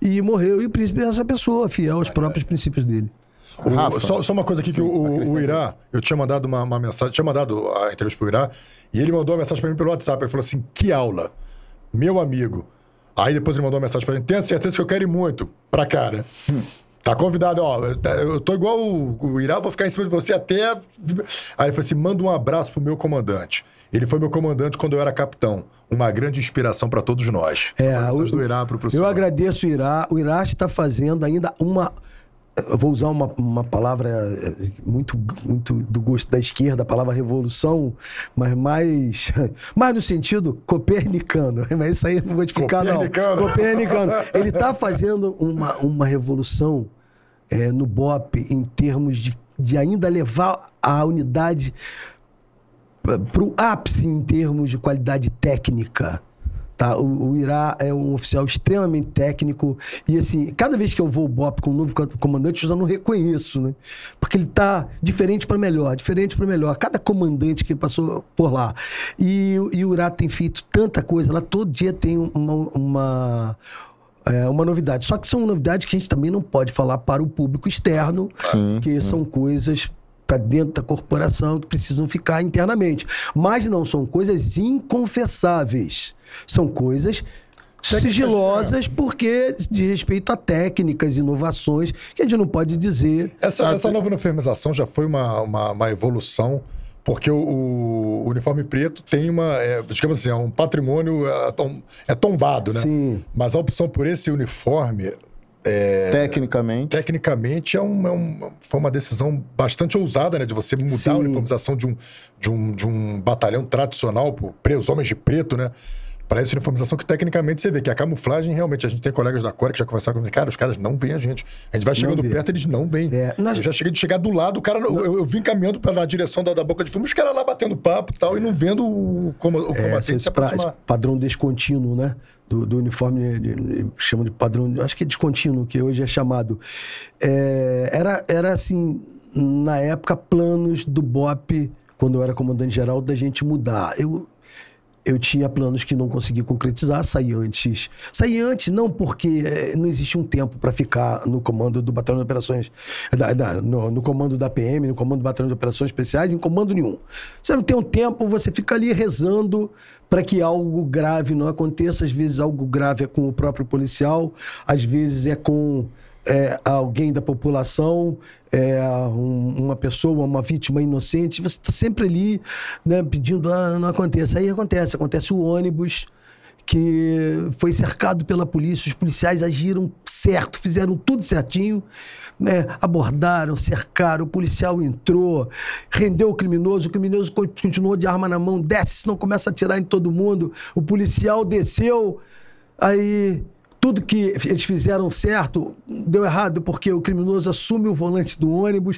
e 0.00 0.20
morreu. 0.22 0.60
E 0.60 0.66
o 0.66 0.70
príncipe 0.70 1.00
é 1.02 1.04
essa 1.04 1.24
pessoa, 1.24 1.68
fiel 1.68 1.98
aos 1.98 2.10
próprios 2.10 2.42
princípios 2.44 2.84
dele. 2.84 3.10
O- 3.64 3.68
Rafa. 3.68 4.00
só, 4.00 4.22
só 4.22 4.32
uma 4.32 4.42
coisa 4.42 4.62
aqui 4.62 4.72
que 4.72 4.80
o, 4.80 4.86
o, 4.86 5.32
o 5.34 5.38
Irá, 5.40 5.74
eu 5.92 6.00
tinha 6.00 6.16
mandado 6.16 6.46
uma, 6.46 6.62
uma 6.62 6.80
mensagem, 6.80 7.12
tinha 7.12 7.24
mandado 7.24 7.68
a 7.76 7.92
entrevista 7.92 8.18
pro 8.18 8.26
Irá, 8.28 8.50
e 8.92 8.98
ele 9.00 9.12
mandou 9.12 9.34
uma 9.34 9.40
mensagem 9.40 9.60
pra 9.60 9.68
mim 9.70 9.76
pelo 9.76 9.90
WhatsApp. 9.90 10.22
Ele 10.24 10.30
falou 10.30 10.42
assim: 10.42 10.64
que 10.72 10.90
aula, 10.90 11.30
meu 11.92 12.18
amigo. 12.20 12.64
Aí 13.16 13.34
depois 13.34 13.56
ele 13.56 13.64
mandou 13.64 13.78
uma 13.78 13.84
mensagem 13.86 14.06
pra 14.06 14.14
mim: 14.14 14.22
tenha 14.22 14.40
certeza 14.42 14.74
que 14.74 14.80
eu 14.80 14.86
quero 14.86 15.04
ir 15.04 15.06
muito 15.06 15.48
pra 15.70 15.84
cá, 15.86 16.10
né? 16.10 16.24
Tá 17.02 17.14
convidado, 17.16 17.62
ó. 17.62 17.80
eu- 17.84 17.98
Eu 18.32 18.40
tô 18.40 18.54
igual 18.54 18.78
o, 18.80 19.18
o 19.20 19.40
Irá, 19.40 19.58
vou 19.58 19.70
ficar 19.70 19.86
em 19.86 19.90
cima 19.90 20.04
de 20.04 20.10
você 20.10 20.32
até. 20.32 20.70
Aí 20.72 20.78
ele 21.66 21.72
falou 21.72 21.80
assim: 21.80 21.94
manda 21.94 22.22
um 22.22 22.30
abraço 22.30 22.72
pro 22.72 22.80
meu 22.80 22.96
comandante. 22.96 23.64
Ele 23.92 24.06
foi 24.06 24.18
meu 24.18 24.30
comandante 24.30 24.78
quando 24.78 24.94
eu 24.94 25.00
era 25.02 25.12
capitão. 25.12 25.64
Uma 25.90 26.10
grande 26.10 26.40
inspiração 26.40 26.88
pra 26.88 27.02
todos 27.02 27.28
nós. 27.28 27.74
É, 27.78 27.98
o- 28.10 28.24
do 28.24 28.42
Irá 28.42 28.64
pro 28.64 28.76
Eu 28.76 28.80
professor. 28.80 29.04
agradeço 29.04 29.66
o 29.66 29.68
Irá. 29.68 30.06
O 30.10 30.18
Irá 30.18 30.42
está 30.42 30.66
fazendo 30.68 31.24
ainda 31.24 31.52
uma. 31.60 31.92
Eu 32.54 32.76
vou 32.76 32.90
usar 32.90 33.08
uma, 33.08 33.32
uma 33.38 33.64
palavra 33.64 34.10
eh, 34.10 34.70
muito, 34.84 35.18
muito 35.46 35.72
do 35.72 36.00
gosto 36.02 36.30
da 36.30 36.38
esquerda, 36.38 36.82
a 36.82 36.86
palavra 36.86 37.14
revolução, 37.14 37.94
mas 38.36 38.54
mais, 38.54 39.32
mais 39.74 39.94
no 39.94 40.02
sentido 40.02 40.60
copernicano. 40.66 41.66
Mas 41.76 41.96
isso 41.96 42.06
aí 42.06 42.18
eu 42.18 42.22
não 42.24 42.36
vou 42.36 42.44
te 42.44 42.52
ficar, 42.52 42.84
não. 42.84 43.08
Copernicano. 43.38 44.12
Ele 44.34 44.50
está 44.50 44.74
fazendo 44.74 45.34
uma, 45.38 45.76
uma 45.76 46.04
revolução 46.04 46.86
eh, 47.50 47.72
no 47.72 47.86
BOP 47.86 48.36
em 48.50 48.64
termos 48.64 49.16
de, 49.16 49.38
de 49.58 49.78
ainda 49.78 50.08
levar 50.08 50.66
a 50.82 51.04
unidade 51.06 51.72
para 53.02 53.42
o 53.42 53.54
ápice 53.56 54.06
em 54.06 54.20
termos 54.20 54.70
de 54.70 54.78
qualidade 54.78 55.30
técnica. 55.30 56.22
Tá? 56.82 56.96
O, 56.96 57.30
o 57.30 57.36
Irá 57.36 57.76
é 57.78 57.94
um 57.94 58.12
oficial 58.12 58.44
extremamente 58.44 59.06
técnico 59.12 59.78
e 60.08 60.16
assim, 60.18 60.46
cada 60.52 60.76
vez 60.76 60.92
que 60.92 61.00
eu 61.00 61.06
vou 61.06 61.22
ao 61.22 61.28
BOP 61.28 61.60
com 61.60 61.70
um 61.70 61.74
novo 61.74 61.94
co- 61.94 62.08
comandante, 62.18 62.64
eu 62.64 62.68
já 62.70 62.74
não 62.74 62.84
reconheço, 62.84 63.60
né? 63.60 63.72
Porque 64.18 64.36
ele 64.36 64.46
tá 64.46 64.88
diferente 65.00 65.46
para 65.46 65.56
melhor, 65.56 65.94
diferente 65.94 66.36
para 66.36 66.44
melhor. 66.44 66.76
Cada 66.76 66.98
comandante 66.98 67.64
que 67.64 67.72
passou 67.72 68.24
por 68.34 68.52
lá. 68.52 68.74
E, 69.16 69.56
o- 69.60 69.70
e 69.72 69.84
o 69.84 69.94
Irá 69.94 70.10
tem 70.10 70.28
feito 70.28 70.64
tanta 70.72 71.02
coisa 71.02 71.32
lá, 71.32 71.40
todo 71.40 71.70
dia 71.70 71.92
tem 71.92 72.18
uma, 72.18 72.52
uma 72.74 73.56
é 74.24 74.48
uma 74.48 74.64
novidade. 74.64 75.04
Só 75.04 75.16
que 75.18 75.28
são 75.28 75.46
novidades 75.46 75.86
que 75.86 75.94
a 75.94 75.98
gente 76.00 76.08
também 76.08 76.32
não 76.32 76.42
pode 76.42 76.72
falar 76.72 76.98
para 76.98 77.22
o 77.22 77.28
público 77.28 77.68
externo, 77.68 78.28
que 78.80 79.00
são 79.00 79.24
coisas 79.24 79.88
para 80.26 80.36
dentro 80.36 80.72
da 80.74 80.82
corporação 80.82 81.58
que 81.60 81.66
precisam 81.66 82.08
ficar 82.08 82.42
internamente. 82.42 83.06
Mas 83.34 83.66
não 83.66 83.84
são 83.84 84.06
coisas 84.06 84.56
inconfessáveis. 84.56 86.14
São 86.46 86.66
coisas 86.68 87.22
sigilosas 87.82 88.86
porque 88.86 89.56
de 89.70 89.86
respeito 89.88 90.30
a 90.32 90.36
técnicas, 90.36 91.16
inovações, 91.16 91.92
que 92.14 92.22
a 92.22 92.24
gente 92.24 92.36
não 92.36 92.46
pode 92.46 92.76
dizer. 92.76 93.32
Essa, 93.40 93.66
essa 93.72 93.90
nova 93.90 94.06
uniformização 94.06 94.72
já 94.72 94.86
foi 94.86 95.04
uma, 95.04 95.40
uma, 95.40 95.70
uma 95.72 95.90
evolução, 95.90 96.62
porque 97.04 97.30
o, 97.30 97.36
o 97.36 98.28
uniforme 98.28 98.62
preto 98.62 99.02
tem 99.02 99.28
uma, 99.28 99.56
é, 99.56 99.82
digamos 99.82 100.18
assim, 100.20 100.30
é 100.30 100.34
um 100.34 100.50
patrimônio 100.50 101.26
é, 101.28 101.50
tom- 101.52 101.82
é 102.06 102.14
tombado, 102.14 102.72
né? 102.72 102.80
Sim. 102.80 103.24
Mas 103.34 103.54
a 103.54 103.58
opção 103.58 103.88
por 103.88 104.06
esse 104.06 104.30
uniforme, 104.30 105.12
Tecnicamente. 106.10 106.88
tecnicamente, 106.88 107.76
é 107.76 107.80
um, 107.82 108.06
é 108.06 108.10
um- 108.10 108.50
foi 108.60 108.80
uma 108.80 108.90
decisão 108.90 109.42
bastante 109.56 109.96
ousada, 109.96 110.38
né? 110.38 110.44
De 110.46 110.54
você 110.54 110.74
mudar 110.76 110.96
Sim. 110.96 111.10
a 111.10 111.16
uniformização 111.16 111.76
de 111.76 111.86
um, 111.86 111.96
de 112.40 112.50
um, 112.50 112.72
de 112.72 112.86
um 112.86 113.20
batalhão 113.20 113.64
tradicional, 113.64 114.36
os 114.76 114.88
homens 114.88 115.08
de 115.08 115.14
preto, 115.14 115.56
né? 115.56 115.70
Para 116.28 116.40
essa 116.40 116.54
uniformização 116.54 116.96
que 116.96 117.04
tecnicamente 117.04 117.60
você 117.60 117.70
vê 117.70 117.82
que 117.82 117.90
a 117.90 117.94
camuflagem 117.94 118.54
realmente, 118.54 118.86
a 118.86 118.88
gente 118.88 119.02
tem 119.02 119.12
colegas 119.12 119.42
da 119.42 119.52
Core 119.52 119.72
que 119.74 119.78
já 119.80 119.84
conversaram 119.84 120.18
comigo, 120.18 120.32
cara, 120.34 120.48
os 120.48 120.56
caras 120.56 120.78
não 120.78 120.96
veem 120.96 121.12
a 121.12 121.18
gente. 121.18 121.44
A 121.70 121.76
gente 121.76 121.84
vai 121.84 121.94
chegando 121.94 122.22
perto, 122.22 122.48
eles 122.50 122.64
não 122.64 122.86
veem. 122.88 123.10
É, 123.12 123.34
nós- 123.36 123.58
Eu 123.58 123.64
já 123.64 123.72
cheguei 123.72 123.92
de 123.92 123.98
chegar 123.98 124.16
do 124.18 124.30
lado, 124.30 124.56
o 124.58 124.62
cara, 124.62 124.78
eu, 124.78 125.18
eu 125.18 125.26
vim 125.26 125.42
caminhando 125.42 125.78
pra, 125.78 125.92
na 125.92 126.06
direção 126.06 126.42
da, 126.42 126.54
da 126.54 126.64
boca 126.64 126.82
de 126.84 126.90
fumo, 126.90 127.04
os 127.04 127.12
caras 127.12 127.34
lá 127.34 127.44
batendo 127.44 127.76
papo 127.76 128.12
e 128.14 128.18
tal, 128.18 128.36
e 128.38 128.40
não 128.40 128.52
vendo 128.52 128.82
o, 128.86 129.34
como, 129.38 129.58
o 129.58 129.72
É, 129.72 129.74
combatente 129.74 130.14
esse, 130.16 130.24
se 130.24 130.30
pra- 130.30 130.54
esse 130.54 130.66
padrão 130.86 131.18
descontínuo, 131.18 131.94
né? 131.94 132.16
Do, 132.48 132.64
do 132.66 132.78
uniforme, 132.78 133.38
de- 133.38 133.54
de- 133.54 133.86
chama 133.98 134.24
de 134.24 134.30
padrão, 134.30 134.72
acho 134.82 134.96
que 134.96 135.04
é 135.04 135.06
descontínuo, 135.06 135.66
que 135.66 135.82
hoje 135.82 136.02
é 136.02 136.06
chamado. 136.06 136.58
É, 137.20 137.90
era, 137.92 138.24
era 138.28 138.52
assim, 138.52 139.00
na 139.34 139.78
época, 139.78 140.16
planos 140.16 140.84
do 140.84 141.02
BOP, 141.02 141.70
quando 141.96 142.18
eu 142.18 142.22
era 142.22 142.34
comandante-geral, 142.34 143.00
da 143.00 143.14
gente 143.14 143.44
mudar. 143.44 143.94
Eu, 143.98 144.26
eu 145.04 145.18
tinha 145.18 145.48
planos 145.48 145.82
que 145.82 145.96
não 145.96 146.08
consegui 146.08 146.42
concretizar, 146.42 147.02
saí 147.02 147.32
antes. 147.32 147.90
Saí 148.12 148.40
antes 148.40 148.68
não 148.72 148.88
porque 148.88 149.42
eh, 149.44 149.74
não 149.76 149.86
existia 149.86 150.20
um 150.20 150.24
tempo 150.24 150.56
para 150.58 150.70
ficar 150.70 151.26
no 151.26 151.40
comando 151.40 151.82
do 151.82 151.90
Batalhão 151.90 152.20
de 152.20 152.24
Operações, 152.24 152.70
da- 153.16 153.32
da- 153.32 153.60
no, 153.60 153.90
no 153.90 154.00
comando 154.00 154.36
da 154.38 154.48
PM, 154.48 154.86
no 154.86 154.94
comando 154.94 155.18
do 155.20 155.24
Batalhão 155.24 155.48
de 155.48 155.54
Operações 155.54 155.88
Especiais, 155.88 156.32
em 156.32 156.38
comando 156.38 156.72
nenhum. 156.72 156.98
Você 157.42 157.54
não 157.56 157.62
tem 157.62 157.76
um 157.76 157.82
tempo, 157.82 158.28
você 158.28 158.52
fica 158.52 158.74
ali 158.76 158.92
rezando 158.92 159.70
para 160.08 160.22
que 160.22 160.40
algo 160.40 160.84
grave 160.84 161.34
não 161.34 161.48
aconteça. 161.48 162.04
Às 162.04 162.12
vezes 162.12 162.38
algo 162.38 162.64
grave 162.64 163.04
é 163.04 163.06
com 163.08 163.26
o 163.28 163.32
próprio 163.32 163.64
policial, 163.66 164.32
às 164.66 164.84
vezes 164.84 165.26
é 165.26 165.34
com 165.34 165.86
é, 166.24 166.58
alguém 166.64 167.12
da 167.12 167.20
população, 167.20 168.16
é, 168.50 168.80
um- 169.08 169.54
uma 169.64 169.76
pessoa, 169.76 170.24
uma 170.24 170.42
vítima 170.42 170.82
inocente, 170.82 171.42
você 171.42 171.56
está 171.56 171.72
sempre 171.72 172.04
ali 172.06 172.40
né, 172.84 173.02
pedindo, 173.02 173.52
ah, 173.52 173.78
não 173.78 173.88
aconteça. 173.88 174.38
Aí 174.38 174.48
acontece, 174.48 174.94
acontece 174.96 175.32
o 175.32 175.40
ônibus 175.40 176.06
que 176.64 177.48
foi 177.58 177.72
cercado 177.72 178.24
pela 178.24 178.46
polícia. 178.46 178.88
Os 178.88 178.94
policiais 178.94 179.42
agiram 179.42 179.90
certo, 180.04 180.60
fizeram 180.60 180.96
tudo 180.96 181.22
certinho, 181.22 181.82
né? 182.38 182.66
abordaram, 182.80 183.56
cercaram. 183.56 184.24
O 184.24 184.28
policial 184.28 184.80
entrou, 184.80 185.48
rendeu 185.90 186.30
o 186.30 186.34
criminoso. 186.34 186.88
O 186.88 186.92
criminoso 186.92 187.32
continuou 187.32 187.96
de 187.96 188.06
arma 188.06 188.28
na 188.28 188.38
mão, 188.38 188.60
desce, 188.60 189.02
senão 189.02 189.16
começa 189.16 189.50
a 189.50 189.52
atirar 189.52 189.78
em 189.78 189.84
todo 189.84 190.10
mundo. 190.12 190.52
O 190.74 190.80
policial 190.80 191.44
desceu, 191.44 192.20
aí 192.78 193.42
tudo 193.82 194.00
que 194.00 194.32
eles 194.44 194.62
fizeram 194.62 195.10
certo 195.10 195.74
deu 196.06 196.24
errado, 196.24 196.62
porque 196.62 196.92
o 196.92 197.00
criminoso 197.00 197.50
assume 197.50 197.88
o 197.88 197.94
volante 197.94 198.38
do 198.38 198.48
ônibus, 198.48 198.96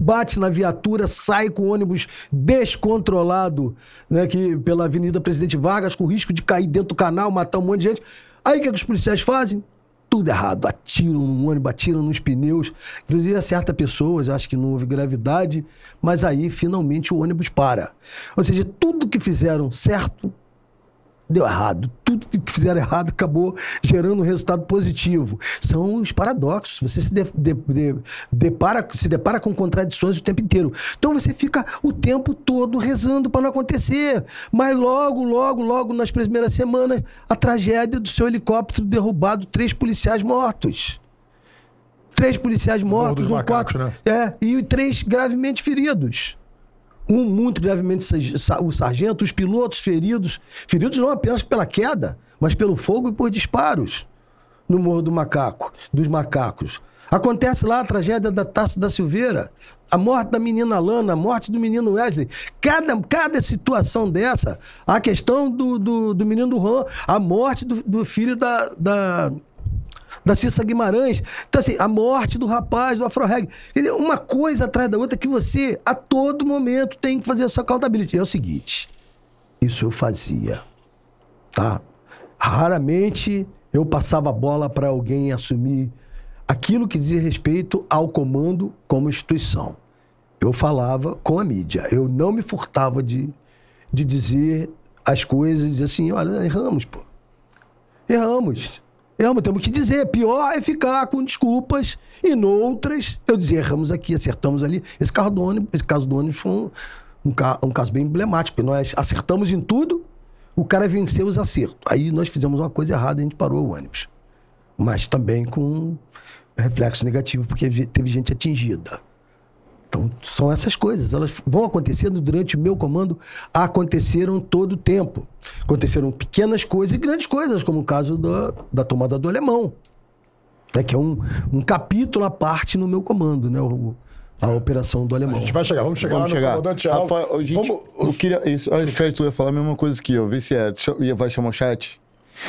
bate 0.00 0.40
na 0.40 0.48
viatura, 0.48 1.06
sai 1.06 1.50
com 1.50 1.64
o 1.64 1.74
ônibus 1.74 2.06
descontrolado, 2.32 3.76
né, 4.08 4.26
que 4.26 4.56
pela 4.56 4.86
Avenida 4.86 5.20
Presidente 5.20 5.54
Vargas, 5.54 5.94
com 5.94 6.06
risco 6.06 6.32
de 6.32 6.42
cair 6.42 6.66
dentro 6.66 6.88
do 6.88 6.94
canal, 6.94 7.30
matar 7.30 7.58
um 7.58 7.62
monte 7.62 7.82
de 7.82 7.88
gente. 7.88 8.02
Aí 8.42 8.58
o 8.58 8.62
que, 8.62 8.68
é 8.68 8.70
que 8.70 8.76
os 8.76 8.84
policiais 8.84 9.20
fazem? 9.20 9.62
Tudo 10.08 10.30
errado. 10.30 10.66
Atiram 10.66 11.20
no 11.20 11.50
ônibus, 11.50 11.70
atiram 11.70 12.02
nos 12.02 12.18
pneus. 12.18 12.72
Inclusive, 13.04 13.36
acerta 13.36 13.74
pessoas, 13.74 14.30
acho 14.30 14.48
que 14.48 14.56
não 14.56 14.72
houve 14.72 14.86
gravidade, 14.86 15.62
mas 16.00 16.24
aí 16.24 16.48
finalmente 16.48 17.12
o 17.12 17.18
ônibus 17.18 17.50
para. 17.50 17.92
Ou 18.34 18.42
seja, 18.42 18.64
tudo 18.64 19.06
que 19.06 19.20
fizeram 19.20 19.70
certo 19.70 20.32
deu 21.30 21.44
errado. 21.44 21.90
Tudo 22.04 22.26
que 22.26 22.52
fizeram 22.52 22.80
errado 22.80 23.10
acabou 23.10 23.56
gerando 23.82 24.20
um 24.20 24.24
resultado 24.24 24.62
positivo. 24.64 25.38
São 25.60 25.94
os 25.94 26.10
paradoxos. 26.12 26.80
Você 26.80 27.00
se, 27.00 27.14
de, 27.14 27.24
de, 27.34 27.54
de, 27.54 27.96
depara, 28.32 28.86
se 28.90 29.08
depara 29.08 29.38
com 29.38 29.54
contradições 29.54 30.18
o 30.18 30.22
tempo 30.22 30.42
inteiro. 30.42 30.72
Então 30.98 31.14
você 31.14 31.32
fica 31.32 31.64
o 31.82 31.92
tempo 31.92 32.34
todo 32.34 32.78
rezando 32.78 33.30
para 33.30 33.40
não 33.40 33.50
acontecer. 33.50 34.24
Mas 34.50 34.76
logo, 34.76 35.22
logo, 35.22 35.62
logo, 35.62 35.94
nas 35.94 36.10
primeiras 36.10 36.52
semanas, 36.52 37.02
a 37.28 37.36
tragédia 37.36 38.00
do 38.00 38.08
seu 38.08 38.26
helicóptero 38.26 38.84
derrubado, 38.84 39.46
três 39.46 39.72
policiais 39.72 40.22
mortos. 40.22 41.00
Três 42.14 42.36
policiais 42.36 42.82
mortos, 42.82 43.30
um 43.30 43.34
macacos, 43.34 43.72
quatro. 43.72 43.78
Né? 43.78 43.92
É, 44.04 44.44
e 44.44 44.62
três 44.62 45.02
gravemente 45.02 45.62
feridos 45.62 46.36
um 47.10 47.24
muito 47.24 47.60
gravemente 47.60 48.06
o 48.62 48.72
sargento, 48.72 49.24
os 49.24 49.32
pilotos 49.32 49.78
feridos, 49.78 50.40
feridos 50.68 50.98
não 50.98 51.10
apenas 51.10 51.42
pela 51.42 51.66
queda, 51.66 52.16
mas 52.38 52.54
pelo 52.54 52.76
fogo 52.76 53.08
e 53.08 53.12
por 53.12 53.30
disparos 53.30 54.06
no 54.68 54.78
Morro 54.78 55.02
do 55.02 55.10
Macaco, 55.10 55.72
dos 55.92 56.06
Macacos. 56.06 56.80
Acontece 57.10 57.66
lá 57.66 57.80
a 57.80 57.84
tragédia 57.84 58.30
da 58.30 58.44
Taça 58.44 58.78
da 58.78 58.88
Silveira, 58.88 59.50
a 59.90 59.98
morte 59.98 60.30
da 60.30 60.38
menina 60.38 60.78
Lana, 60.78 61.14
a 61.14 61.16
morte 61.16 61.50
do 61.50 61.58
menino 61.58 61.94
Wesley. 61.94 62.28
Cada, 62.60 62.96
cada 63.02 63.40
situação 63.40 64.08
dessa, 64.08 64.56
a 64.86 65.00
questão 65.00 65.50
do, 65.50 65.76
do, 65.76 66.14
do 66.14 66.24
menino 66.24 66.56
Juan, 66.56 66.84
a 67.08 67.18
morte 67.18 67.64
do, 67.64 67.82
do 67.82 68.04
filho 68.04 68.36
da, 68.36 68.70
da, 68.78 69.32
da 70.24 70.34
Cissa 70.34 70.64
Guimarães. 70.64 71.22
Então, 71.48 71.60
assim, 71.60 71.76
a 71.78 71.88
morte 71.88 72.38
do 72.38 72.46
rapaz 72.46 72.98
do 72.98 73.04
Afroreg. 73.04 73.48
Uma 73.96 74.18
coisa 74.18 74.66
atrás 74.66 74.88
da 74.88 74.98
outra 74.98 75.16
que 75.16 75.28
você, 75.28 75.80
a 75.84 75.94
todo 75.94 76.44
momento, 76.46 76.96
tem 76.98 77.18
que 77.18 77.26
fazer 77.26 77.44
a 77.44 77.48
sua 77.48 77.62
accountability. 77.62 78.18
É 78.18 78.22
o 78.22 78.26
seguinte, 78.26 78.88
isso 79.60 79.84
eu 79.84 79.90
fazia, 79.90 80.60
tá? 81.52 81.80
Raramente 82.38 83.46
eu 83.72 83.84
passava 83.84 84.30
a 84.30 84.32
bola 84.32 84.68
para 84.68 84.88
alguém 84.88 85.32
assumir 85.32 85.92
aquilo 86.48 86.88
que 86.88 86.98
dizia 86.98 87.20
respeito 87.20 87.86
ao 87.88 88.08
comando 88.08 88.74
como 88.88 89.08
instituição. 89.08 89.76
Eu 90.40 90.52
falava 90.52 91.14
com 91.22 91.38
a 91.38 91.44
mídia. 91.44 91.86
Eu 91.92 92.08
não 92.08 92.32
me 92.32 92.42
furtava 92.42 93.02
de, 93.02 93.28
de 93.92 94.04
dizer 94.04 94.70
as 95.04 95.22
coisas 95.22 95.68
dizer 95.68 95.84
assim, 95.84 96.10
olha, 96.12 96.44
erramos, 96.44 96.84
pô. 96.84 97.00
Erramos. 98.08 98.82
Erramos, 99.20 99.42
temos 99.42 99.62
que 99.62 99.70
dizer. 99.70 100.06
Pior 100.06 100.50
é 100.50 100.62
ficar 100.62 101.06
com 101.06 101.22
desculpas 101.22 101.98
e 102.24 102.34
noutras 102.34 103.20
eu 103.26 103.36
dizer, 103.36 103.56
erramos 103.56 103.90
aqui, 103.90 104.14
acertamos 104.14 104.64
ali. 104.64 104.82
Esse, 104.98 105.12
carro 105.12 105.28
do 105.28 105.42
ônibus, 105.42 105.68
esse 105.74 105.84
caso 105.84 106.06
do 106.06 106.16
ônibus 106.16 106.38
foi 106.38 106.50
um, 106.50 106.70
um, 107.26 107.34
um 107.64 107.70
caso 107.70 107.92
bem 107.92 108.04
emblemático, 108.04 108.56
porque 108.56 108.66
nós 108.66 108.94
acertamos 108.96 109.52
em 109.52 109.60
tudo, 109.60 110.06
o 110.56 110.64
cara 110.64 110.88
venceu 110.88 111.26
os 111.26 111.38
acertos. 111.38 111.76
Aí 111.86 112.10
nós 112.10 112.28
fizemos 112.28 112.58
uma 112.58 112.70
coisa 112.70 112.94
errada 112.94 113.20
e 113.20 113.22
a 113.22 113.24
gente 113.24 113.36
parou 113.36 113.66
o 113.66 113.74
ônibus. 113.74 114.08
Mas 114.78 115.06
também 115.06 115.44
com 115.44 115.98
reflexo 116.56 117.04
negativo, 117.04 117.46
porque 117.46 117.68
teve 117.68 118.08
gente 118.08 118.32
atingida. 118.32 119.02
Então, 119.90 120.08
são 120.22 120.52
essas 120.52 120.76
coisas. 120.76 121.12
Elas 121.12 121.42
vão 121.44 121.64
acontecendo 121.64 122.20
durante 122.20 122.54
o 122.54 122.58
meu 122.60 122.76
comando, 122.76 123.18
aconteceram 123.52 124.38
todo 124.38 124.74
o 124.74 124.76
tempo. 124.76 125.26
Aconteceram 125.62 126.12
pequenas 126.12 126.62
coisas 126.62 126.94
e 126.94 126.98
grandes 126.98 127.26
coisas, 127.26 127.64
como 127.64 127.80
o 127.80 127.84
caso 127.84 128.16
da, 128.16 128.54
da 128.72 128.84
tomada 128.84 129.18
do 129.18 129.28
alemão. 129.28 129.72
Né, 130.72 130.84
que 130.84 130.94
é 130.94 130.98
um, 130.98 131.18
um 131.52 131.60
capítulo 131.60 132.24
à 132.24 132.30
parte 132.30 132.78
no 132.78 132.86
meu 132.86 133.02
comando, 133.02 133.50
né? 133.50 133.60
O, 133.60 133.96
a 134.40 134.48
operação 134.52 135.04
do 135.04 135.16
alemão. 135.16 135.36
A 135.36 135.40
gente 135.40 135.52
vai 135.52 135.64
chegar, 135.64 135.82
vamos 135.82 135.98
chegar 135.98 136.14
vamos 136.14 136.30
lá 136.30 136.34
no 136.34 136.40
chegar. 136.40 136.50
comandante 136.52 136.88
Rafael, 136.88 137.44
gente, 137.44 137.68
vamos, 137.68 137.82
eu 137.98 138.12
queria, 138.12 138.48
isso, 138.48 138.72
acho 138.72 138.92
que 138.92 139.12
tu 139.12 139.24
ia 139.24 139.32
falar 139.32 139.50
a 139.50 139.52
mesma 139.52 139.74
coisa 139.74 140.00
que 140.00 140.14
eu, 140.14 140.28
ver 140.28 140.40
se 140.40 140.54
é, 140.54 140.72
vai 141.16 141.28
chamar 141.28 141.48
o 141.48 141.52
chat. 141.52 142.00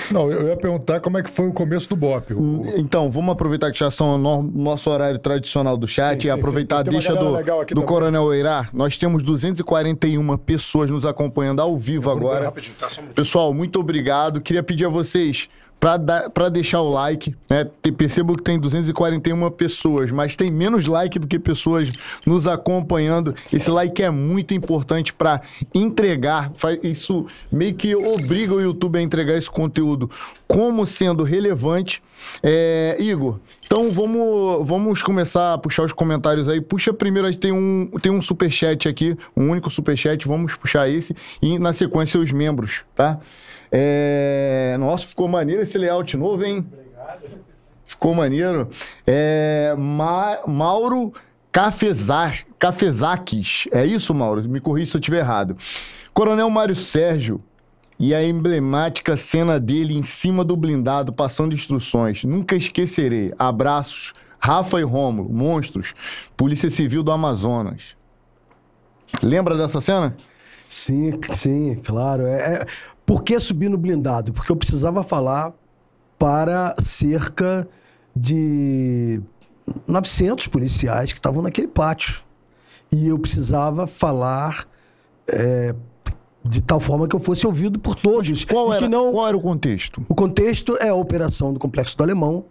Não, 0.10 0.32
eu 0.32 0.48
ia 0.48 0.56
perguntar 0.56 1.00
como 1.00 1.18
é 1.18 1.24
que 1.24 1.30
foi 1.30 1.48
o 1.48 1.54
começo 1.54 1.90
do 1.90 1.96
BOP. 1.96 2.34
O... 2.34 2.64
Então, 2.78 3.12
vamos 3.12 3.32
aproveitar 3.32 3.72
que 3.72 3.80
já 3.80 3.92
são 3.92 4.18
no 4.18 4.42
nosso 4.42 4.90
horário 4.90 5.20
tradicional 5.20 5.78
do 5.78 5.88
chat 5.88 6.22
sim, 6.22 6.28
e 6.28 6.32
aproveitar 6.32 6.84
sim. 6.84 6.90
a 6.90 6.92
deixa 6.92 7.16
do, 7.16 7.38
do 7.76 7.84
Coronel 7.84 8.34
Eirá. 8.34 8.70
Nós 8.74 8.98
temos 8.98 9.24
241 9.24 10.38
pessoas 10.38 10.90
nos 10.90 11.06
acompanhando 11.06 11.62
ao 11.62 11.78
vivo 11.78 12.10
agora. 12.10 12.52
Tá, 12.80 12.88
Pessoal, 13.14 13.54
muito 13.54 13.80
obrigado. 13.80 14.42
Queria 14.42 14.64
pedir 14.64 14.86
a 14.86 14.90
vocês 14.90 15.50
para 15.82 16.48
deixar 16.48 16.82
o 16.82 16.90
like. 16.92 17.36
Né? 17.50 17.68
Percebo 17.98 18.38
que 18.38 18.44
tem 18.44 18.60
241 18.60 19.50
pessoas, 19.50 20.12
mas 20.12 20.36
tem 20.36 20.52
menos 20.52 20.86
like 20.86 21.18
do 21.18 21.28
que 21.28 21.40
pessoas 21.40 21.90
nos 22.24 22.46
acompanhando. 22.46 23.34
Esse 23.52 23.72
like 23.72 24.04
é 24.04 24.12
muito 24.12 24.54
importante 24.54 25.12
para 25.12 25.42
entregar. 25.74 26.52
Isso 26.84 27.26
meio 27.52 27.74
que 27.74 27.96
obriga 27.96 28.54
o 28.54 28.62
YouTube 28.62 29.00
a 29.00 29.02
entregar 29.02 29.36
esse 29.36 29.50
conteúdo 29.50 30.10
como 30.48 30.86
sendo 30.86 31.24
relevante. 31.24 32.04
É, 32.44 32.96
Igor, 33.00 33.40
então 33.66 33.90
vamos, 33.90 34.68
vamos 34.68 35.02
começar 35.02 35.54
a 35.56 35.58
puxar 35.58 35.84
os 35.84 35.94
comentários 35.94 36.48
aí. 36.48 36.62
Puxa 36.62 36.94
primeiro, 36.94 37.34
tem 37.36 37.52
um, 37.52 37.90
tem 38.00 38.12
um 38.12 38.22
superchat 38.22 38.88
aqui, 38.88 39.18
um 39.36 39.50
único 39.50 39.72
superchat, 39.72 40.28
vamos 40.28 40.54
puxar 40.54 40.88
esse. 40.88 41.16
E 41.42 41.58
na 41.58 41.74
sequência 41.74 42.20
os 42.20 42.32
membros, 42.32 42.84
tá? 42.94 43.20
É... 43.72 44.76
Nossa, 44.80 45.08
ficou 45.08 45.28
maneiro 45.28 45.62
esse 45.62 45.78
layout 45.78 46.18
novo, 46.18 46.44
hein? 46.44 46.68
Obrigado. 46.72 47.42
Ficou 47.86 48.14
maneiro. 48.14 48.70
É... 49.08 49.74
Ma... 49.78 50.40
Mauro 50.48 51.14
Cafezak... 51.52 52.46
Cafezakis. 52.60 53.68
É 53.72 53.86
isso, 53.86 54.14
Mauro? 54.14 54.48
Me 54.48 54.60
corrija 54.60 54.92
se 54.92 54.98
eu 54.98 55.00
estiver 55.00 55.20
errado. 55.20 55.56
Coronel 56.14 56.50
Mário 56.50 56.76
Sérgio 56.76 57.42
e 57.98 58.16
a 58.16 58.24
emblemática 58.24 59.16
cena 59.16 59.60
dele 59.60 59.96
em 59.96 60.04
cima 60.04 60.44
do 60.44 60.58
blindado 60.58 61.14
passando 61.14 61.54
instruções. 61.54 62.24
Nunca 62.24 62.56
esquecerei. 62.56 63.34
Abraços. 63.38 64.14
Rafa 64.44 64.80
e 64.80 64.84
Rômulo, 64.84 65.30
monstros. 65.32 65.94
Polícia 66.36 66.72
Civil 66.72 67.04
do 67.04 67.12
Amazonas. 67.12 67.96
Lembra 69.22 69.56
dessa 69.56 69.80
cena? 69.80 70.16
Sim, 70.68 71.20
sim, 71.30 71.76
claro. 71.76 72.26
É, 72.26 72.36
é, 72.54 72.66
por 73.12 73.24
que 73.24 73.38
subir 73.42 73.70
no 73.70 73.78
blindado? 73.78 74.32
Porque 74.32 74.50
eu 74.50 74.56
precisava 74.56 75.04
falar 75.04 75.52
para 76.18 76.74
cerca 76.82 77.68
de 78.16 79.20
900 79.86 80.48
policiais 80.48 81.12
que 81.12 81.20
estavam 81.20 81.44
naquele 81.44 81.68
pátio. 81.68 82.22
E 82.90 83.10
eu 83.10 83.20
precisava 83.20 83.86
falar 83.86 84.66
é, 85.28 85.76
de 86.42 86.62
tal 86.62 86.80
forma 86.80 87.06
que 87.06 87.14
eu 87.14 87.20
fosse 87.20 87.46
ouvido 87.46 87.78
por 87.80 87.96
todos. 87.96 88.46
Qual 88.46 88.72
era, 88.72 88.88
não... 88.88 89.12
qual 89.12 89.28
era 89.28 89.36
o 89.36 89.42
contexto? 89.42 90.02
O 90.08 90.16
contexto 90.16 90.78
é 90.78 90.88
a 90.88 90.96
operação 90.96 91.52
do 91.52 91.60
Complexo 91.60 91.98
do 91.98 92.04
Alemão, 92.04 92.46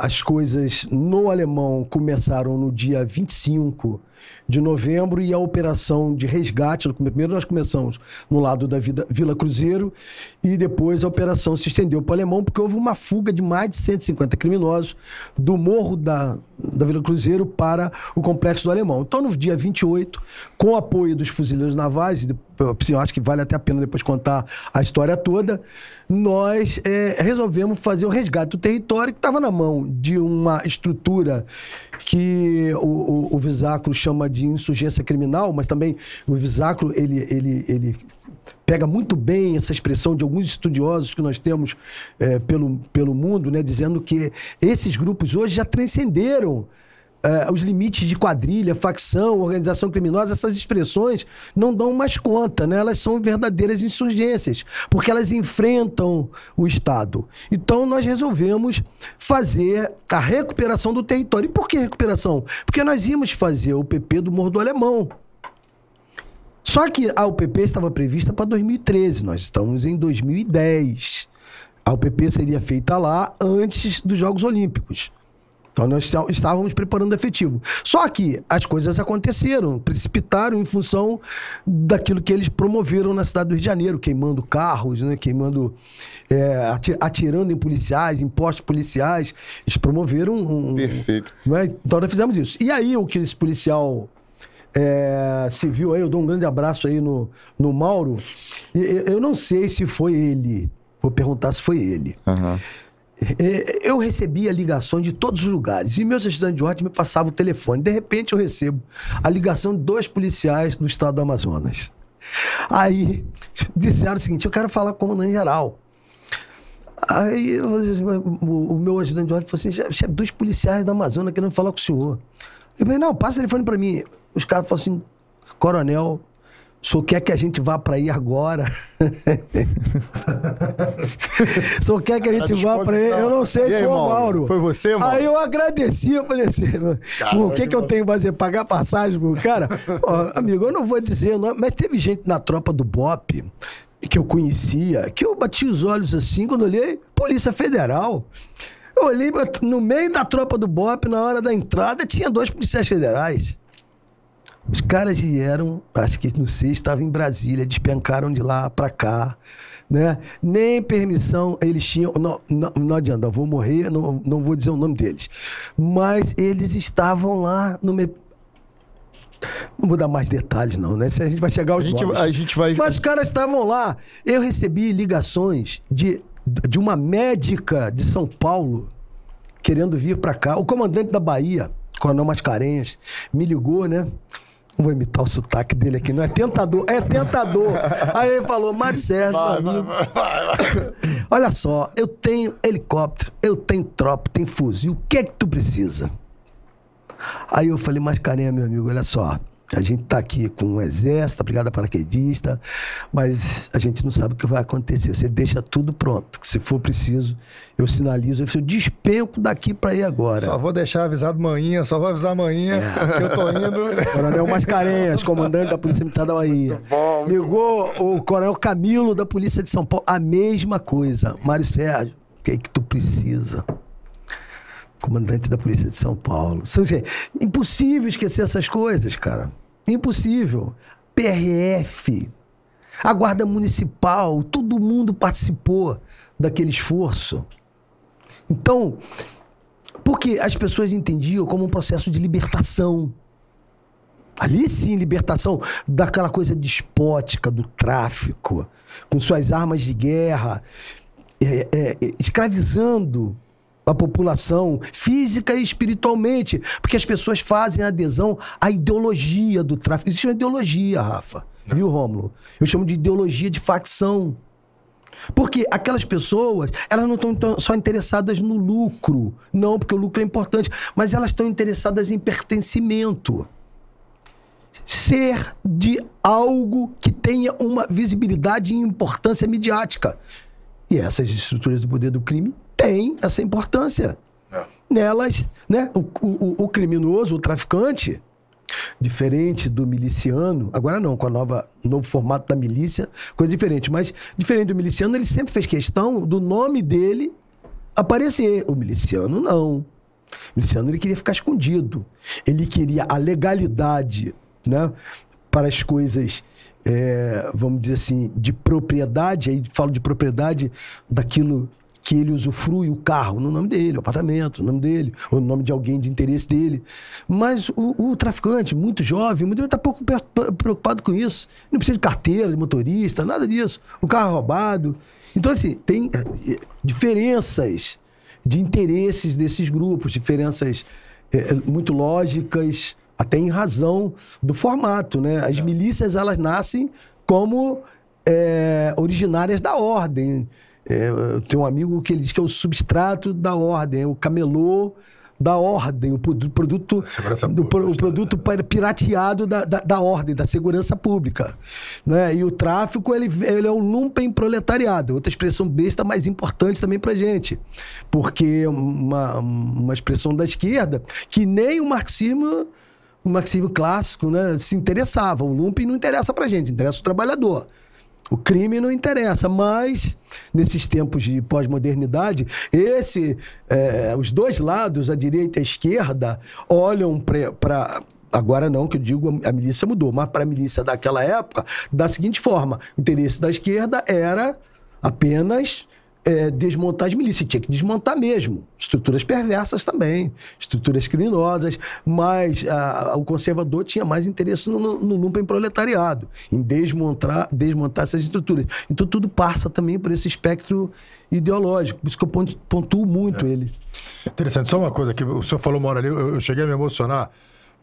as 0.00 0.22
coisas 0.22 0.86
no 0.90 1.30
alemão 1.30 1.86
começaram 1.88 2.56
no 2.56 2.72
dia 2.72 3.04
25 3.04 4.00
de 4.48 4.60
novembro 4.60 5.20
e 5.20 5.32
a 5.32 5.38
operação 5.38 6.14
de 6.14 6.26
resgate, 6.26 6.92
primeiro 6.92 7.34
nós 7.34 7.44
começamos 7.44 7.98
no 8.30 8.40
lado 8.40 8.68
da 8.68 8.78
Vila 8.78 9.34
Cruzeiro 9.34 9.92
e 10.42 10.56
depois 10.56 11.04
a 11.04 11.08
operação 11.08 11.56
se 11.56 11.68
estendeu 11.68 12.02
para 12.02 12.12
o 12.12 12.14
alemão 12.14 12.44
porque 12.44 12.60
houve 12.60 12.76
uma 12.76 12.94
fuga 12.94 13.32
de 13.32 13.42
mais 13.42 13.70
de 13.70 13.76
150 13.76 14.36
criminosos 14.36 14.96
do 15.36 15.56
morro 15.56 15.96
da, 15.96 16.36
da 16.58 16.84
Vila 16.84 17.02
Cruzeiro 17.02 17.46
para 17.46 17.90
o 18.14 18.20
complexo 18.20 18.64
do 18.64 18.70
alemão. 18.70 19.02
Então 19.02 19.22
no 19.22 19.36
dia 19.36 19.56
28, 19.56 20.22
com 20.56 20.68
o 20.68 20.76
apoio 20.76 21.16
dos 21.16 21.28
fuzileiros 21.28 21.74
navais, 21.74 22.24
e 22.24 22.28
eu 22.92 23.00
acho 23.00 23.12
que 23.12 23.20
vale 23.20 23.42
até 23.42 23.56
a 23.56 23.58
pena 23.58 23.80
depois 23.80 24.02
contar 24.02 24.44
a 24.72 24.80
história 24.80 25.16
toda, 25.16 25.60
nós 26.08 26.80
é, 26.84 27.16
resolvemos 27.20 27.78
fazer 27.78 28.06
o 28.06 28.08
resgate 28.08 28.56
do 28.56 28.58
território 28.58 29.12
que 29.12 29.18
estava 29.18 29.40
na 29.40 29.50
mão 29.50 29.86
de 29.88 30.18
uma 30.18 30.60
estrutura 30.64 31.44
que 31.98 32.72
o, 32.74 32.86
o, 32.86 33.36
o 33.36 33.38
Visáculo 33.38 33.94
chama 34.04 34.28
de 34.28 34.46
insurgência 34.46 35.02
criminal, 35.02 35.52
mas 35.52 35.66
também 35.66 35.96
o 36.26 36.34
Visáculo, 36.34 36.92
ele, 36.96 37.26
ele, 37.30 37.64
ele 37.68 37.96
pega 38.66 38.86
muito 38.86 39.16
bem 39.16 39.56
essa 39.56 39.72
expressão 39.72 40.14
de 40.14 40.22
alguns 40.22 40.46
estudiosos 40.46 41.14
que 41.14 41.22
nós 41.22 41.38
temos 41.38 41.76
é, 42.18 42.38
pelo, 42.38 42.80
pelo 42.92 43.14
mundo, 43.14 43.50
né, 43.50 43.62
dizendo 43.62 44.00
que 44.00 44.32
esses 44.60 44.96
grupos 44.96 45.34
hoje 45.34 45.54
já 45.54 45.64
transcenderam 45.64 46.66
é, 47.24 47.50
os 47.50 47.62
limites 47.62 48.06
de 48.06 48.14
quadrilha, 48.14 48.74
facção, 48.74 49.40
organização 49.40 49.90
criminosa, 49.90 50.34
essas 50.34 50.54
expressões 50.56 51.26
não 51.56 51.72
dão 51.72 51.90
mais 51.94 52.18
conta, 52.18 52.66
né? 52.66 52.76
Elas 52.76 52.98
são 52.98 53.18
verdadeiras 53.18 53.82
insurgências, 53.82 54.62
porque 54.90 55.10
elas 55.10 55.32
enfrentam 55.32 56.28
o 56.54 56.66
Estado. 56.66 57.26
Então 57.50 57.86
nós 57.86 58.04
resolvemos 58.04 58.82
fazer 59.18 59.90
a 60.12 60.18
recuperação 60.18 60.92
do 60.92 61.02
território. 61.02 61.48
E 61.48 61.52
por 61.52 61.66
que 61.66 61.78
recuperação? 61.78 62.44
Porque 62.66 62.84
nós 62.84 63.08
íamos 63.08 63.30
fazer 63.30 63.72
o 63.72 63.82
PP 63.82 64.20
do 64.20 64.30
Morro 64.30 64.50
do 64.50 64.60
Alemão. 64.60 65.08
Só 66.62 66.86
que 66.90 67.10
a 67.16 67.26
UPP 67.26 67.62
estava 67.62 67.90
prevista 67.90 68.32
para 68.34 68.44
2013, 68.44 69.24
nós 69.24 69.40
estamos 69.40 69.86
em 69.86 69.96
2010. 69.96 71.28
A 71.84 71.92
UPP 71.92 72.30
seria 72.30 72.60
feita 72.60 72.98
lá 72.98 73.32
antes 73.40 74.02
dos 74.02 74.18
Jogos 74.18 74.44
Olímpicos. 74.44 75.10
Então 75.74 75.88
nós 75.88 76.08
estávamos 76.30 76.72
preparando 76.72 77.10
o 77.10 77.14
efetivo. 77.16 77.60
Só 77.82 78.08
que 78.08 78.40
as 78.48 78.64
coisas 78.64 79.00
aconteceram, 79.00 79.76
precipitaram 79.80 80.60
em 80.60 80.64
função 80.64 81.20
daquilo 81.66 82.22
que 82.22 82.32
eles 82.32 82.48
promoveram 82.48 83.12
na 83.12 83.24
cidade 83.24 83.48
do 83.48 83.52
Rio 83.54 83.58
de 83.58 83.64
Janeiro, 83.64 83.98
queimando 83.98 84.40
carros, 84.40 85.02
né? 85.02 85.16
queimando, 85.16 85.74
é, 86.30 86.72
atirando 87.00 87.52
em 87.52 87.56
policiais, 87.56 88.22
em 88.22 88.28
postos 88.28 88.60
policiais. 88.60 89.34
Eles 89.66 89.76
promoveram 89.76 90.36
um. 90.36 90.76
Perfeito. 90.76 91.34
Né? 91.44 91.72
Então 91.84 92.00
nós 92.00 92.08
fizemos 92.08 92.36
isso. 92.36 92.56
E 92.60 92.70
aí 92.70 92.96
o 92.96 93.04
que 93.04 93.18
esse 93.18 93.34
policial 93.34 94.08
é, 94.72 95.48
civil 95.50 95.92
aí, 95.92 96.02
eu 96.02 96.08
dou 96.08 96.22
um 96.22 96.26
grande 96.26 96.46
abraço 96.46 96.86
aí 96.86 97.00
no, 97.00 97.28
no 97.58 97.72
Mauro. 97.72 98.16
Eu 98.72 99.20
não 99.20 99.34
sei 99.34 99.68
se 99.68 99.86
foi 99.86 100.14
ele. 100.14 100.70
Vou 101.00 101.10
perguntar 101.10 101.50
se 101.50 101.60
foi 101.60 101.82
ele. 101.82 102.16
Uhum. 102.24 102.58
Eu 103.82 103.98
recebia 103.98 104.52
ligações 104.52 105.04
de 105.04 105.12
todos 105.12 105.42
os 105.42 105.48
lugares 105.48 105.96
e 105.98 106.04
meus 106.04 106.24
estudantes 106.24 106.56
de 106.56 106.64
ordem 106.64 106.84
me 106.84 106.90
passavam 106.90 107.30
o 107.30 107.32
telefone. 107.32 107.82
De 107.82 107.90
repente 107.90 108.32
eu 108.32 108.38
recebo 108.38 108.82
a 109.22 109.30
ligação 109.30 109.74
de 109.74 109.82
dois 109.82 110.08
policiais 110.08 110.76
do 110.76 110.86
estado 110.86 111.14
do 111.14 111.22
Amazonas. 111.22 111.92
Aí 112.68 113.24
disseram 113.74 114.16
o 114.16 114.20
seguinte: 114.20 114.44
eu 114.44 114.50
quero 114.50 114.68
falar 114.68 114.92
com 114.92 115.06
o 115.06 115.08
comandante 115.08 115.32
geral. 115.32 115.78
Aí 117.08 117.60
o, 117.60 118.78
meu 118.78 118.98
ajudante 118.98 119.26
de 119.28 119.32
ordem 119.32 119.48
falou 119.48 119.88
assim: 119.88 120.06
dois 120.08 120.30
policiais 120.30 120.84
da 120.84 120.92
Amazonas 120.92 121.32
querendo 121.32 121.52
falar 121.52 121.70
com 121.70 121.78
o 121.78 121.80
senhor. 121.80 122.18
Eu 122.78 122.86
falei, 122.86 122.98
não, 122.98 123.14
passa 123.14 123.34
o 123.34 123.36
telefone 123.36 123.64
pra 123.64 123.78
mim. 123.78 124.02
Os 124.34 124.44
caras 124.44 124.68
falaram 124.68 124.82
assim, 124.82 125.02
coronel, 125.58 126.20
o 126.84 126.86
senhor 126.86 127.02
quer 127.04 127.20
que 127.20 127.32
a 127.32 127.36
gente 127.36 127.62
vá 127.62 127.78
para 127.78 127.96
aí 127.96 128.10
agora? 128.10 128.70
senhor 131.82 132.02
quer 132.02 132.20
que 132.20 132.28
a 132.28 132.32
gente 132.34 132.52
a 132.52 132.56
vá 132.56 132.84
para 132.84 132.94
aí? 132.94 133.08
Eu 133.08 133.30
não 133.30 133.42
sei, 133.42 133.70
foi 133.70 133.86
o 133.86 133.90
Mauro. 133.90 134.46
Foi 134.46 134.58
você, 134.58 134.94
Mauro? 134.94 135.16
Aí 135.16 135.24
eu 135.24 135.38
agradeci, 135.38 136.12
eu 136.12 136.26
falei 136.26 136.44
assim, 136.44 136.66
o 137.38 137.50
que 137.52 137.66
que 137.66 137.74
eu 137.74 137.80
tenho 137.80 138.04
que 138.04 138.12
fazer? 138.12 138.32
Pagar 138.32 138.66
passagem 138.66 139.18
pro 139.18 139.34
cara? 139.36 139.66
amigo, 140.34 140.66
eu 140.66 140.72
não 140.72 140.84
vou 140.84 141.00
dizer, 141.00 141.38
não, 141.38 141.54
mas 141.56 141.72
teve 141.74 141.96
gente 141.96 142.20
na 142.26 142.38
tropa 142.38 142.70
do 142.70 142.84
BOP 142.84 143.42
que 144.02 144.18
eu 144.18 144.24
conhecia, 144.24 145.08
que 145.08 145.24
eu 145.24 145.34
bati 145.34 145.64
os 145.64 145.86
olhos 145.86 146.14
assim 146.14 146.46
quando 146.46 146.64
olhei, 146.64 147.00
Polícia 147.14 147.50
Federal. 147.50 148.26
Eu 148.94 149.06
olhei 149.06 149.32
no 149.62 149.80
meio 149.80 150.12
da 150.12 150.22
tropa 150.22 150.58
do 150.58 150.68
BOP, 150.68 151.08
na 151.08 151.22
hora 151.22 151.40
da 151.40 151.54
entrada, 151.54 152.04
tinha 152.04 152.28
dois 152.28 152.50
policiais 152.50 152.86
federais. 152.86 153.58
Os 154.70 154.80
caras 154.80 155.20
vieram, 155.20 155.82
acho 155.94 156.18
que 156.18 156.38
não 156.38 156.46
sei, 156.46 156.70
estava 156.70 157.02
em 157.02 157.08
Brasília, 157.08 157.66
despencaram 157.66 158.32
de 158.32 158.42
lá 158.42 158.70
para 158.70 158.88
cá, 158.88 159.36
né? 159.88 160.18
Nem 160.42 160.82
permissão 160.82 161.58
eles 161.62 161.84
tinham. 161.84 162.12
Não, 162.18 162.38
não, 162.48 162.72
não 162.78 162.96
adianta, 162.96 163.26
eu 163.26 163.30
vou 163.30 163.46
morrer, 163.46 163.90
não, 163.90 164.22
não 164.24 164.42
vou 164.42 164.56
dizer 164.56 164.70
o 164.70 164.76
nome 164.76 164.94
deles. 164.94 165.28
Mas 165.76 166.34
eles 166.38 166.74
estavam 166.74 167.40
lá 167.40 167.78
no 167.82 167.92
meio. 167.92 168.14
Não 169.78 169.86
vou 169.86 169.98
dar 169.98 170.08
mais 170.08 170.28
detalhes, 170.28 170.78
não, 170.78 170.96
né? 170.96 171.10
Se 171.10 171.22
a 171.22 171.28
gente 171.28 171.40
vai 171.40 171.50
chegar 171.50 171.74
aos 171.74 171.84
a 171.84 171.88
gente, 171.88 172.02
a 172.02 172.30
gente 172.30 172.56
vai. 172.56 172.74
Mas 172.74 172.94
os 172.94 173.00
caras 173.00 173.26
estavam 173.26 173.66
lá. 173.66 173.98
Eu 174.24 174.40
recebi 174.40 174.92
ligações 174.92 175.82
de 175.90 176.22
de 176.46 176.78
uma 176.78 176.94
médica 176.94 177.90
de 177.90 178.02
São 178.02 178.26
Paulo 178.26 178.90
querendo 179.62 179.96
vir 179.96 180.18
para 180.18 180.34
cá. 180.34 180.56
O 180.56 180.64
comandante 180.64 181.10
da 181.10 181.18
Bahia, 181.18 181.70
Coronel 181.98 182.24
Mascarenhas, 182.24 182.98
me 183.32 183.46
ligou, 183.46 183.88
né? 183.88 184.06
Não 184.76 184.84
vou 184.84 184.92
imitar 184.92 185.22
o 185.22 185.26
sotaque 185.28 185.74
dele 185.74 185.98
aqui, 185.98 186.12
não 186.12 186.22
é 186.22 186.28
tentador, 186.28 186.84
é 186.88 187.00
tentador. 187.00 187.72
Aí 188.12 188.28
ele 188.36 188.46
falou, 188.46 188.72
Mário 188.72 188.98
Sérgio, 188.98 189.32
vai, 189.32 189.62
vai, 189.62 189.82
vai, 189.82 190.92
olha 191.30 191.50
só, 191.52 191.92
eu 191.96 192.08
tenho 192.08 192.54
helicóptero, 192.62 193.32
eu 193.40 193.56
tenho 193.56 193.84
tropa, 193.84 194.30
tenho 194.32 194.46
fuzil, 194.46 194.92
o 194.92 194.98
que 195.08 195.18
é 195.18 195.22
que 195.22 195.32
tu 195.38 195.46
precisa? 195.46 196.10
Aí 197.50 197.68
eu 197.68 197.78
falei, 197.78 198.00
Mascarenhas, 198.00 198.52
meu 198.52 198.64
amigo, 198.64 198.88
olha 198.88 199.04
só, 199.04 199.38
a 199.74 199.80
gente 199.80 200.02
está 200.02 200.18
aqui 200.18 200.48
com 200.48 200.66
um 200.66 200.80
exército, 200.80 201.42
a 201.42 201.44
brigada 201.44 201.70
paraquedista, 201.70 202.60
mas 203.12 203.68
a 203.72 203.78
gente 203.78 204.04
não 204.04 204.10
sabe 204.10 204.34
o 204.34 204.36
que 204.36 204.46
vai 204.46 204.62
acontecer. 204.62 205.14
Você 205.14 205.28
deixa 205.28 205.60
tudo 205.62 205.92
pronto. 205.92 206.38
Se 206.42 206.58
for 206.58 206.78
preciso, 206.78 207.36
eu 207.76 207.86
sinalizo, 207.86 208.44
eu 208.44 208.60
despenco 208.60 209.40
daqui 209.40 209.74
para 209.74 209.94
ir 209.94 210.04
agora. 210.04 210.46
Só 210.46 210.58
vou 210.58 210.72
deixar 210.72 211.04
avisado 211.04 211.40
manhã, 211.40 211.84
só 211.84 211.98
vou 211.98 212.08
avisar 212.08 212.32
amanhã 212.32 212.76
é. 212.76 213.18
que 213.18 213.22
eu 213.24 213.34
tô 213.34 213.50
indo. 213.50 214.12
Coronel 214.12 214.46
Mascarenhas, 214.46 215.22
comandante 215.22 215.70
da 215.70 215.78
Polícia 215.78 216.04
Militar 216.04 216.26
da 216.26 216.34
Bahia. 216.34 216.80
Bom, 216.88 217.26
Ligou 217.26 217.92
o 217.98 218.22
Coronel 218.22 218.54
Camilo 218.54 219.14
da 219.14 219.26
Polícia 219.26 219.62
de 219.62 219.70
São 219.70 219.84
Paulo, 219.84 220.04
a 220.06 220.18
mesma 220.18 220.78
coisa. 220.78 221.36
Mário 221.44 221.64
Sérgio, 221.64 222.14
o 222.38 222.42
que 222.42 222.52
é 222.52 222.56
que 222.56 222.68
tu 222.68 222.80
precisa? 222.80 223.64
comandante 225.04 225.50
da 225.50 225.58
Polícia 225.58 225.90
de 225.90 225.96
São 225.96 226.16
Paulo. 226.16 226.64
São, 226.64 226.82
assim, 226.82 227.02
impossível 227.38 228.08
esquecer 228.08 228.40
essas 228.40 228.70
coisas, 228.70 229.14
cara. 229.16 229.52
Impossível. 229.86 230.74
PRF, 231.14 232.30
a 233.02 233.12
Guarda 233.12 233.46
Municipal, 233.46 234.42
todo 234.42 234.80
mundo 234.80 235.14
participou 235.14 236.00
daquele 236.38 236.70
esforço. 236.70 237.46
Então, 238.50 238.98
porque 240.02 240.38
as 240.40 240.56
pessoas 240.56 240.92
entendiam 240.92 241.46
como 241.46 241.64
um 241.64 241.68
processo 241.68 242.10
de 242.10 242.18
libertação. 242.18 243.12
Ali 244.38 244.68
sim, 244.68 244.96
libertação 244.96 245.60
daquela 245.86 246.28
coisa 246.28 246.56
despótica 246.56 247.50
do 247.50 247.62
tráfico, 247.62 248.68
com 249.08 249.20
suas 249.20 249.52
armas 249.52 249.82
de 249.82 249.94
guerra, 249.94 250.60
é, 251.40 251.68
é, 251.72 251.96
escravizando 252.18 253.36
a 253.86 253.94
população, 253.94 254.80
física 254.92 255.54
e 255.54 255.62
espiritualmente, 255.62 256.60
porque 256.80 256.96
as 256.96 257.04
pessoas 257.04 257.40
fazem 257.40 257.84
adesão 257.84 258.38
à 258.60 258.70
ideologia 258.70 259.62
do 259.62 259.76
tráfico. 259.76 260.08
Existe 260.08 260.26
uma 260.26 260.32
ideologia, 260.32 261.02
Rafa, 261.02 261.46
Não. 261.66 261.76
viu, 261.76 261.88
Rômulo? 261.88 262.32
Eu 262.60 262.66
chamo 262.66 262.84
de 262.84 262.94
ideologia 262.94 263.50
de 263.50 263.60
facção. 263.60 264.36
Porque 265.34 265.64
aquelas 265.70 266.04
pessoas, 266.04 266.70
elas 266.90 267.06
não 267.06 267.14
estão 267.14 267.58
só 267.58 267.74
interessadas 267.74 268.40
no 268.40 268.56
lucro, 268.56 269.32
não, 269.52 269.78
porque 269.78 269.94
o 269.94 269.98
lucro 269.98 270.20
é 270.20 270.24
importante, 270.24 270.68
mas 270.94 271.14
elas 271.14 271.30
estão 271.30 271.46
interessadas 271.46 272.10
em 272.10 272.18
pertencimento. 272.18 273.46
Ser 274.84 275.54
de 275.64 276.04
algo 276.22 276.92
que 277.00 277.12
tenha 277.12 277.52
uma 277.60 277.86
visibilidade 277.88 278.74
e 278.74 278.76
importância 278.76 279.46
midiática. 279.46 280.18
E 280.90 280.98
essas 280.98 281.30
estruturas 281.30 281.80
do 281.80 281.88
poder 281.88 282.10
do 282.10 282.20
crime 282.20 282.52
têm 282.76 283.16
essa 283.22 283.42
importância. 283.42 284.16
É. 284.50 284.64
Nelas, 284.88 285.50
né? 285.68 285.90
O, 285.94 286.00
o, 286.20 286.64
o, 286.64 286.68
criminoso, 286.68 287.36
o 287.36 287.38
traficante, 287.38 288.20
diferente 289.00 289.68
do 289.68 289.86
miliciano, 289.86 290.70
agora 290.72 290.98
não, 291.00 291.16
com 291.16 291.26
a 291.26 291.30
nova 291.30 291.68
novo 291.84 292.06
formato 292.06 292.48
da 292.48 292.56
milícia, 292.56 293.08
coisa 293.36 293.50
diferente, 293.50 293.90
mas 293.90 294.12
diferente 294.36 294.68
do 294.68 294.74
miliciano, 294.74 295.16
ele 295.16 295.26
sempre 295.26 295.52
fez 295.52 295.66
questão 295.66 296.20
do 296.26 296.40
nome 296.40 296.82
dele 296.82 297.32
aparecer. 297.94 298.64
O 298.66 298.74
miliciano 298.74 299.40
não. 299.40 299.76
O 299.76 299.86
miliciano 300.56 300.90
ele 300.90 300.98
queria 300.98 301.16
ficar 301.16 301.32
escondido. 301.32 302.04
Ele 302.46 302.66
queria 302.66 303.06
a 303.08 303.16
legalidade, 303.16 304.34
né? 304.66 304.92
Para 305.50 305.68
as 305.68 305.82
coisas 305.82 306.42
é, 306.84 307.50
vamos 307.54 307.80
dizer 307.80 307.94
assim, 307.94 308.30
de 308.36 308.52
propriedade, 308.52 309.50
aí 309.50 309.62
falo 309.72 309.90
de 309.90 310.00
propriedade 310.00 310.70
daquilo 311.08 311.68
que 312.04 312.14
ele 312.14 312.32
usufrui, 312.32 312.90
o 312.90 312.96
carro, 312.96 313.40
no 313.40 313.50
nome 313.50 313.66
dele, 313.66 313.96
o 313.96 314.00
apartamento, 314.00 314.62
no 314.62 314.66
nome 314.66 314.80
dele, 314.80 315.14
ou 315.30 315.40
no 315.40 315.46
nome 315.46 315.62
de 315.62 315.72
alguém 315.72 315.98
de 315.98 316.10
interesse 316.10 316.46
dele. 316.46 316.82
Mas 317.26 317.70
o, 317.70 318.10
o 318.10 318.14
traficante, 318.14 318.74
muito 318.74 319.02
jovem, 319.02 319.46
muito 319.46 319.64
está 319.64 319.78
pouco 319.78 320.04
preocupado 320.04 321.02
com 321.02 321.14
isso. 321.14 321.48
Não 321.72 321.78
precisa 321.78 321.96
de 321.96 322.00
carteira, 322.00 322.50
de 322.50 322.56
motorista, 322.56 323.24
nada 323.24 323.48
disso. 323.48 323.80
O 324.02 324.06
carro 324.06 324.28
é 324.28 324.32
roubado. 324.34 324.94
Então, 325.34 325.50
assim, 325.50 325.74
tem 325.74 326.10
é, 326.12 326.58
diferenças 326.84 327.98
de 328.44 328.60
interesses 328.60 329.34
desses 329.34 329.70
grupos, 329.70 330.12
diferenças 330.12 330.84
é, 331.32 331.54
muito 331.66 331.94
lógicas, 331.94 332.96
até 333.18 333.38
em 333.38 333.48
razão 333.48 334.12
do 334.42 334.52
formato, 334.52 335.22
né? 335.22 335.38
As 335.38 335.58
milícias, 335.58 336.16
elas 336.16 336.36
nascem 336.36 336.90
como 337.24 337.80
é, 338.26 338.92
originárias 338.98 339.60
da 339.60 339.74
ordem. 339.74 340.46
É, 340.88 341.08
eu 341.08 341.40
tenho 341.40 341.62
um 341.62 341.66
amigo 341.66 342.00
que 342.02 342.12
ele 342.12 342.20
diz 342.22 342.32
que 342.32 342.40
é 342.40 342.42
o 342.42 342.48
substrato 342.48 343.32
da 343.32 343.54
ordem, 343.54 344.02
é 344.02 344.06
o 344.06 344.14
camelô 344.14 344.94
da 345.40 345.56
ordem, 345.56 346.12
o 346.12 346.18
produ- 346.18 346.48
produto, 346.48 347.02
Segurança 347.06 347.48
do, 347.48 347.64
pública, 347.64 347.92
o 347.92 347.96
produto 347.96 348.38
pa- 348.38 348.62
pirateado 348.62 349.46
da, 349.46 349.64
da, 349.64 349.80
da 349.80 350.00
ordem, 350.00 350.34
da 350.34 350.46
segurança 350.46 350.94
pública. 350.94 351.56
Né? 352.06 352.36
E 352.36 352.44
o 352.44 352.50
tráfico, 352.52 353.12
ele, 353.14 353.28
ele 353.44 353.66
é 353.66 353.70
o 353.70 353.78
lumpen 353.78 354.30
proletariado, 354.30 355.14
outra 355.14 355.28
expressão 355.28 355.68
besta, 355.68 356.04
mas 356.04 356.26
importante 356.28 356.80
também 356.80 357.00
pra 357.00 357.14
gente. 357.14 357.58
Porque 358.10 358.62
é 358.64 358.68
uma, 358.68 359.38
uma 359.40 359.92
expressão 359.92 360.34
da 360.34 360.44
esquerda 360.44 361.02
que 361.28 361.44
nem 361.44 361.80
o 361.80 361.86
marxismo, 361.86 362.68
o 363.24 363.28
marxismo 363.28 363.68
clássico, 363.70 364.30
né, 364.30 364.56
se 364.56 364.76
interessava. 364.76 365.44
O 365.44 365.52
lumpen 365.52 365.84
não 365.86 365.96
interessa 365.96 366.32
pra 366.32 366.46
gente, 366.46 366.70
interessa 366.70 367.00
o 367.00 367.02
trabalhador. 367.02 367.66
O 368.30 368.36
crime 368.36 368.80
não 368.80 368.90
interessa, 368.90 369.48
mas 369.48 370.16
nesses 370.52 370.86
tempos 370.86 371.22
de 371.22 371.42
pós-modernidade, 371.42 372.46
esse, 372.72 373.36
é, 373.68 374.14
os 374.16 374.32
dois 374.32 374.58
lados, 374.58 375.10
a 375.10 375.14
direita 375.14 375.58
e 375.58 375.60
a 375.60 375.62
esquerda, 375.62 376.40
olham 376.68 377.20
para 377.20 378.00
Agora 378.34 378.68
não, 378.68 378.88
que 378.88 378.96
eu 378.96 379.00
digo, 379.00 379.40
a 379.44 379.52
milícia 379.52 379.86
mudou, 379.86 380.10
mas 380.10 380.28
para 380.28 380.42
a 380.42 380.46
milícia 380.46 380.82
daquela 380.82 381.22
época, 381.22 381.64
da 381.92 382.08
seguinte 382.08 382.40
forma: 382.40 382.80
o 382.98 383.00
interesse 383.00 383.40
da 383.40 383.48
esquerda 383.48 384.02
era 384.08 384.58
apenas 385.00 385.86
é, 386.24 386.50
desmontar 386.50 387.08
as 387.08 387.14
milícias. 387.14 387.48
Tinha 387.48 387.60
que 387.60 387.70
desmontar 387.70 388.18
mesmo. 388.18 388.64
Estruturas 388.78 389.24
perversas 389.24 389.84
também, 389.84 390.32
estruturas 390.58 391.06
criminosas, 391.06 391.78
mas 392.04 392.64
ah, 392.68 393.14
o 393.16 393.24
conservador 393.24 393.84
tinha 393.84 394.04
mais 394.04 394.26
interesse 394.26 394.68
no, 394.68 394.78
no, 394.78 394.98
no 395.00 395.16
lumpen 395.16 395.44
proletariado, 395.44 396.28
em 396.50 396.60
desmontar, 396.60 397.48
desmontar 397.52 398.04
essas 398.04 398.22
estruturas. 398.22 398.66
Então 398.90 399.06
tudo 399.06 399.28
passa 399.28 399.68
também 399.68 399.98
por 399.98 400.12
esse 400.12 400.28
espectro 400.28 400.90
ideológico. 401.30 402.00
Por 402.00 402.08
isso 402.08 402.18
que 402.18 402.24
eu 402.24 402.28
pontu- 402.28 402.58
pontuo 402.68 403.06
muito 403.06 403.46
ele. 403.46 403.72
Interessante. 404.26 404.70
Só 404.70 404.78
uma 404.78 404.90
coisa 404.90 405.12
que 405.12 405.24
o 405.24 405.42
senhor 405.42 405.58
falou 405.58 405.78
uma 405.80 405.88
hora 405.88 405.98
ali, 406.00 406.08
eu, 406.08 406.34
eu 406.34 406.40
cheguei 406.40 406.64
a 406.64 406.66
me 406.66 406.72
emocionar 406.72 407.30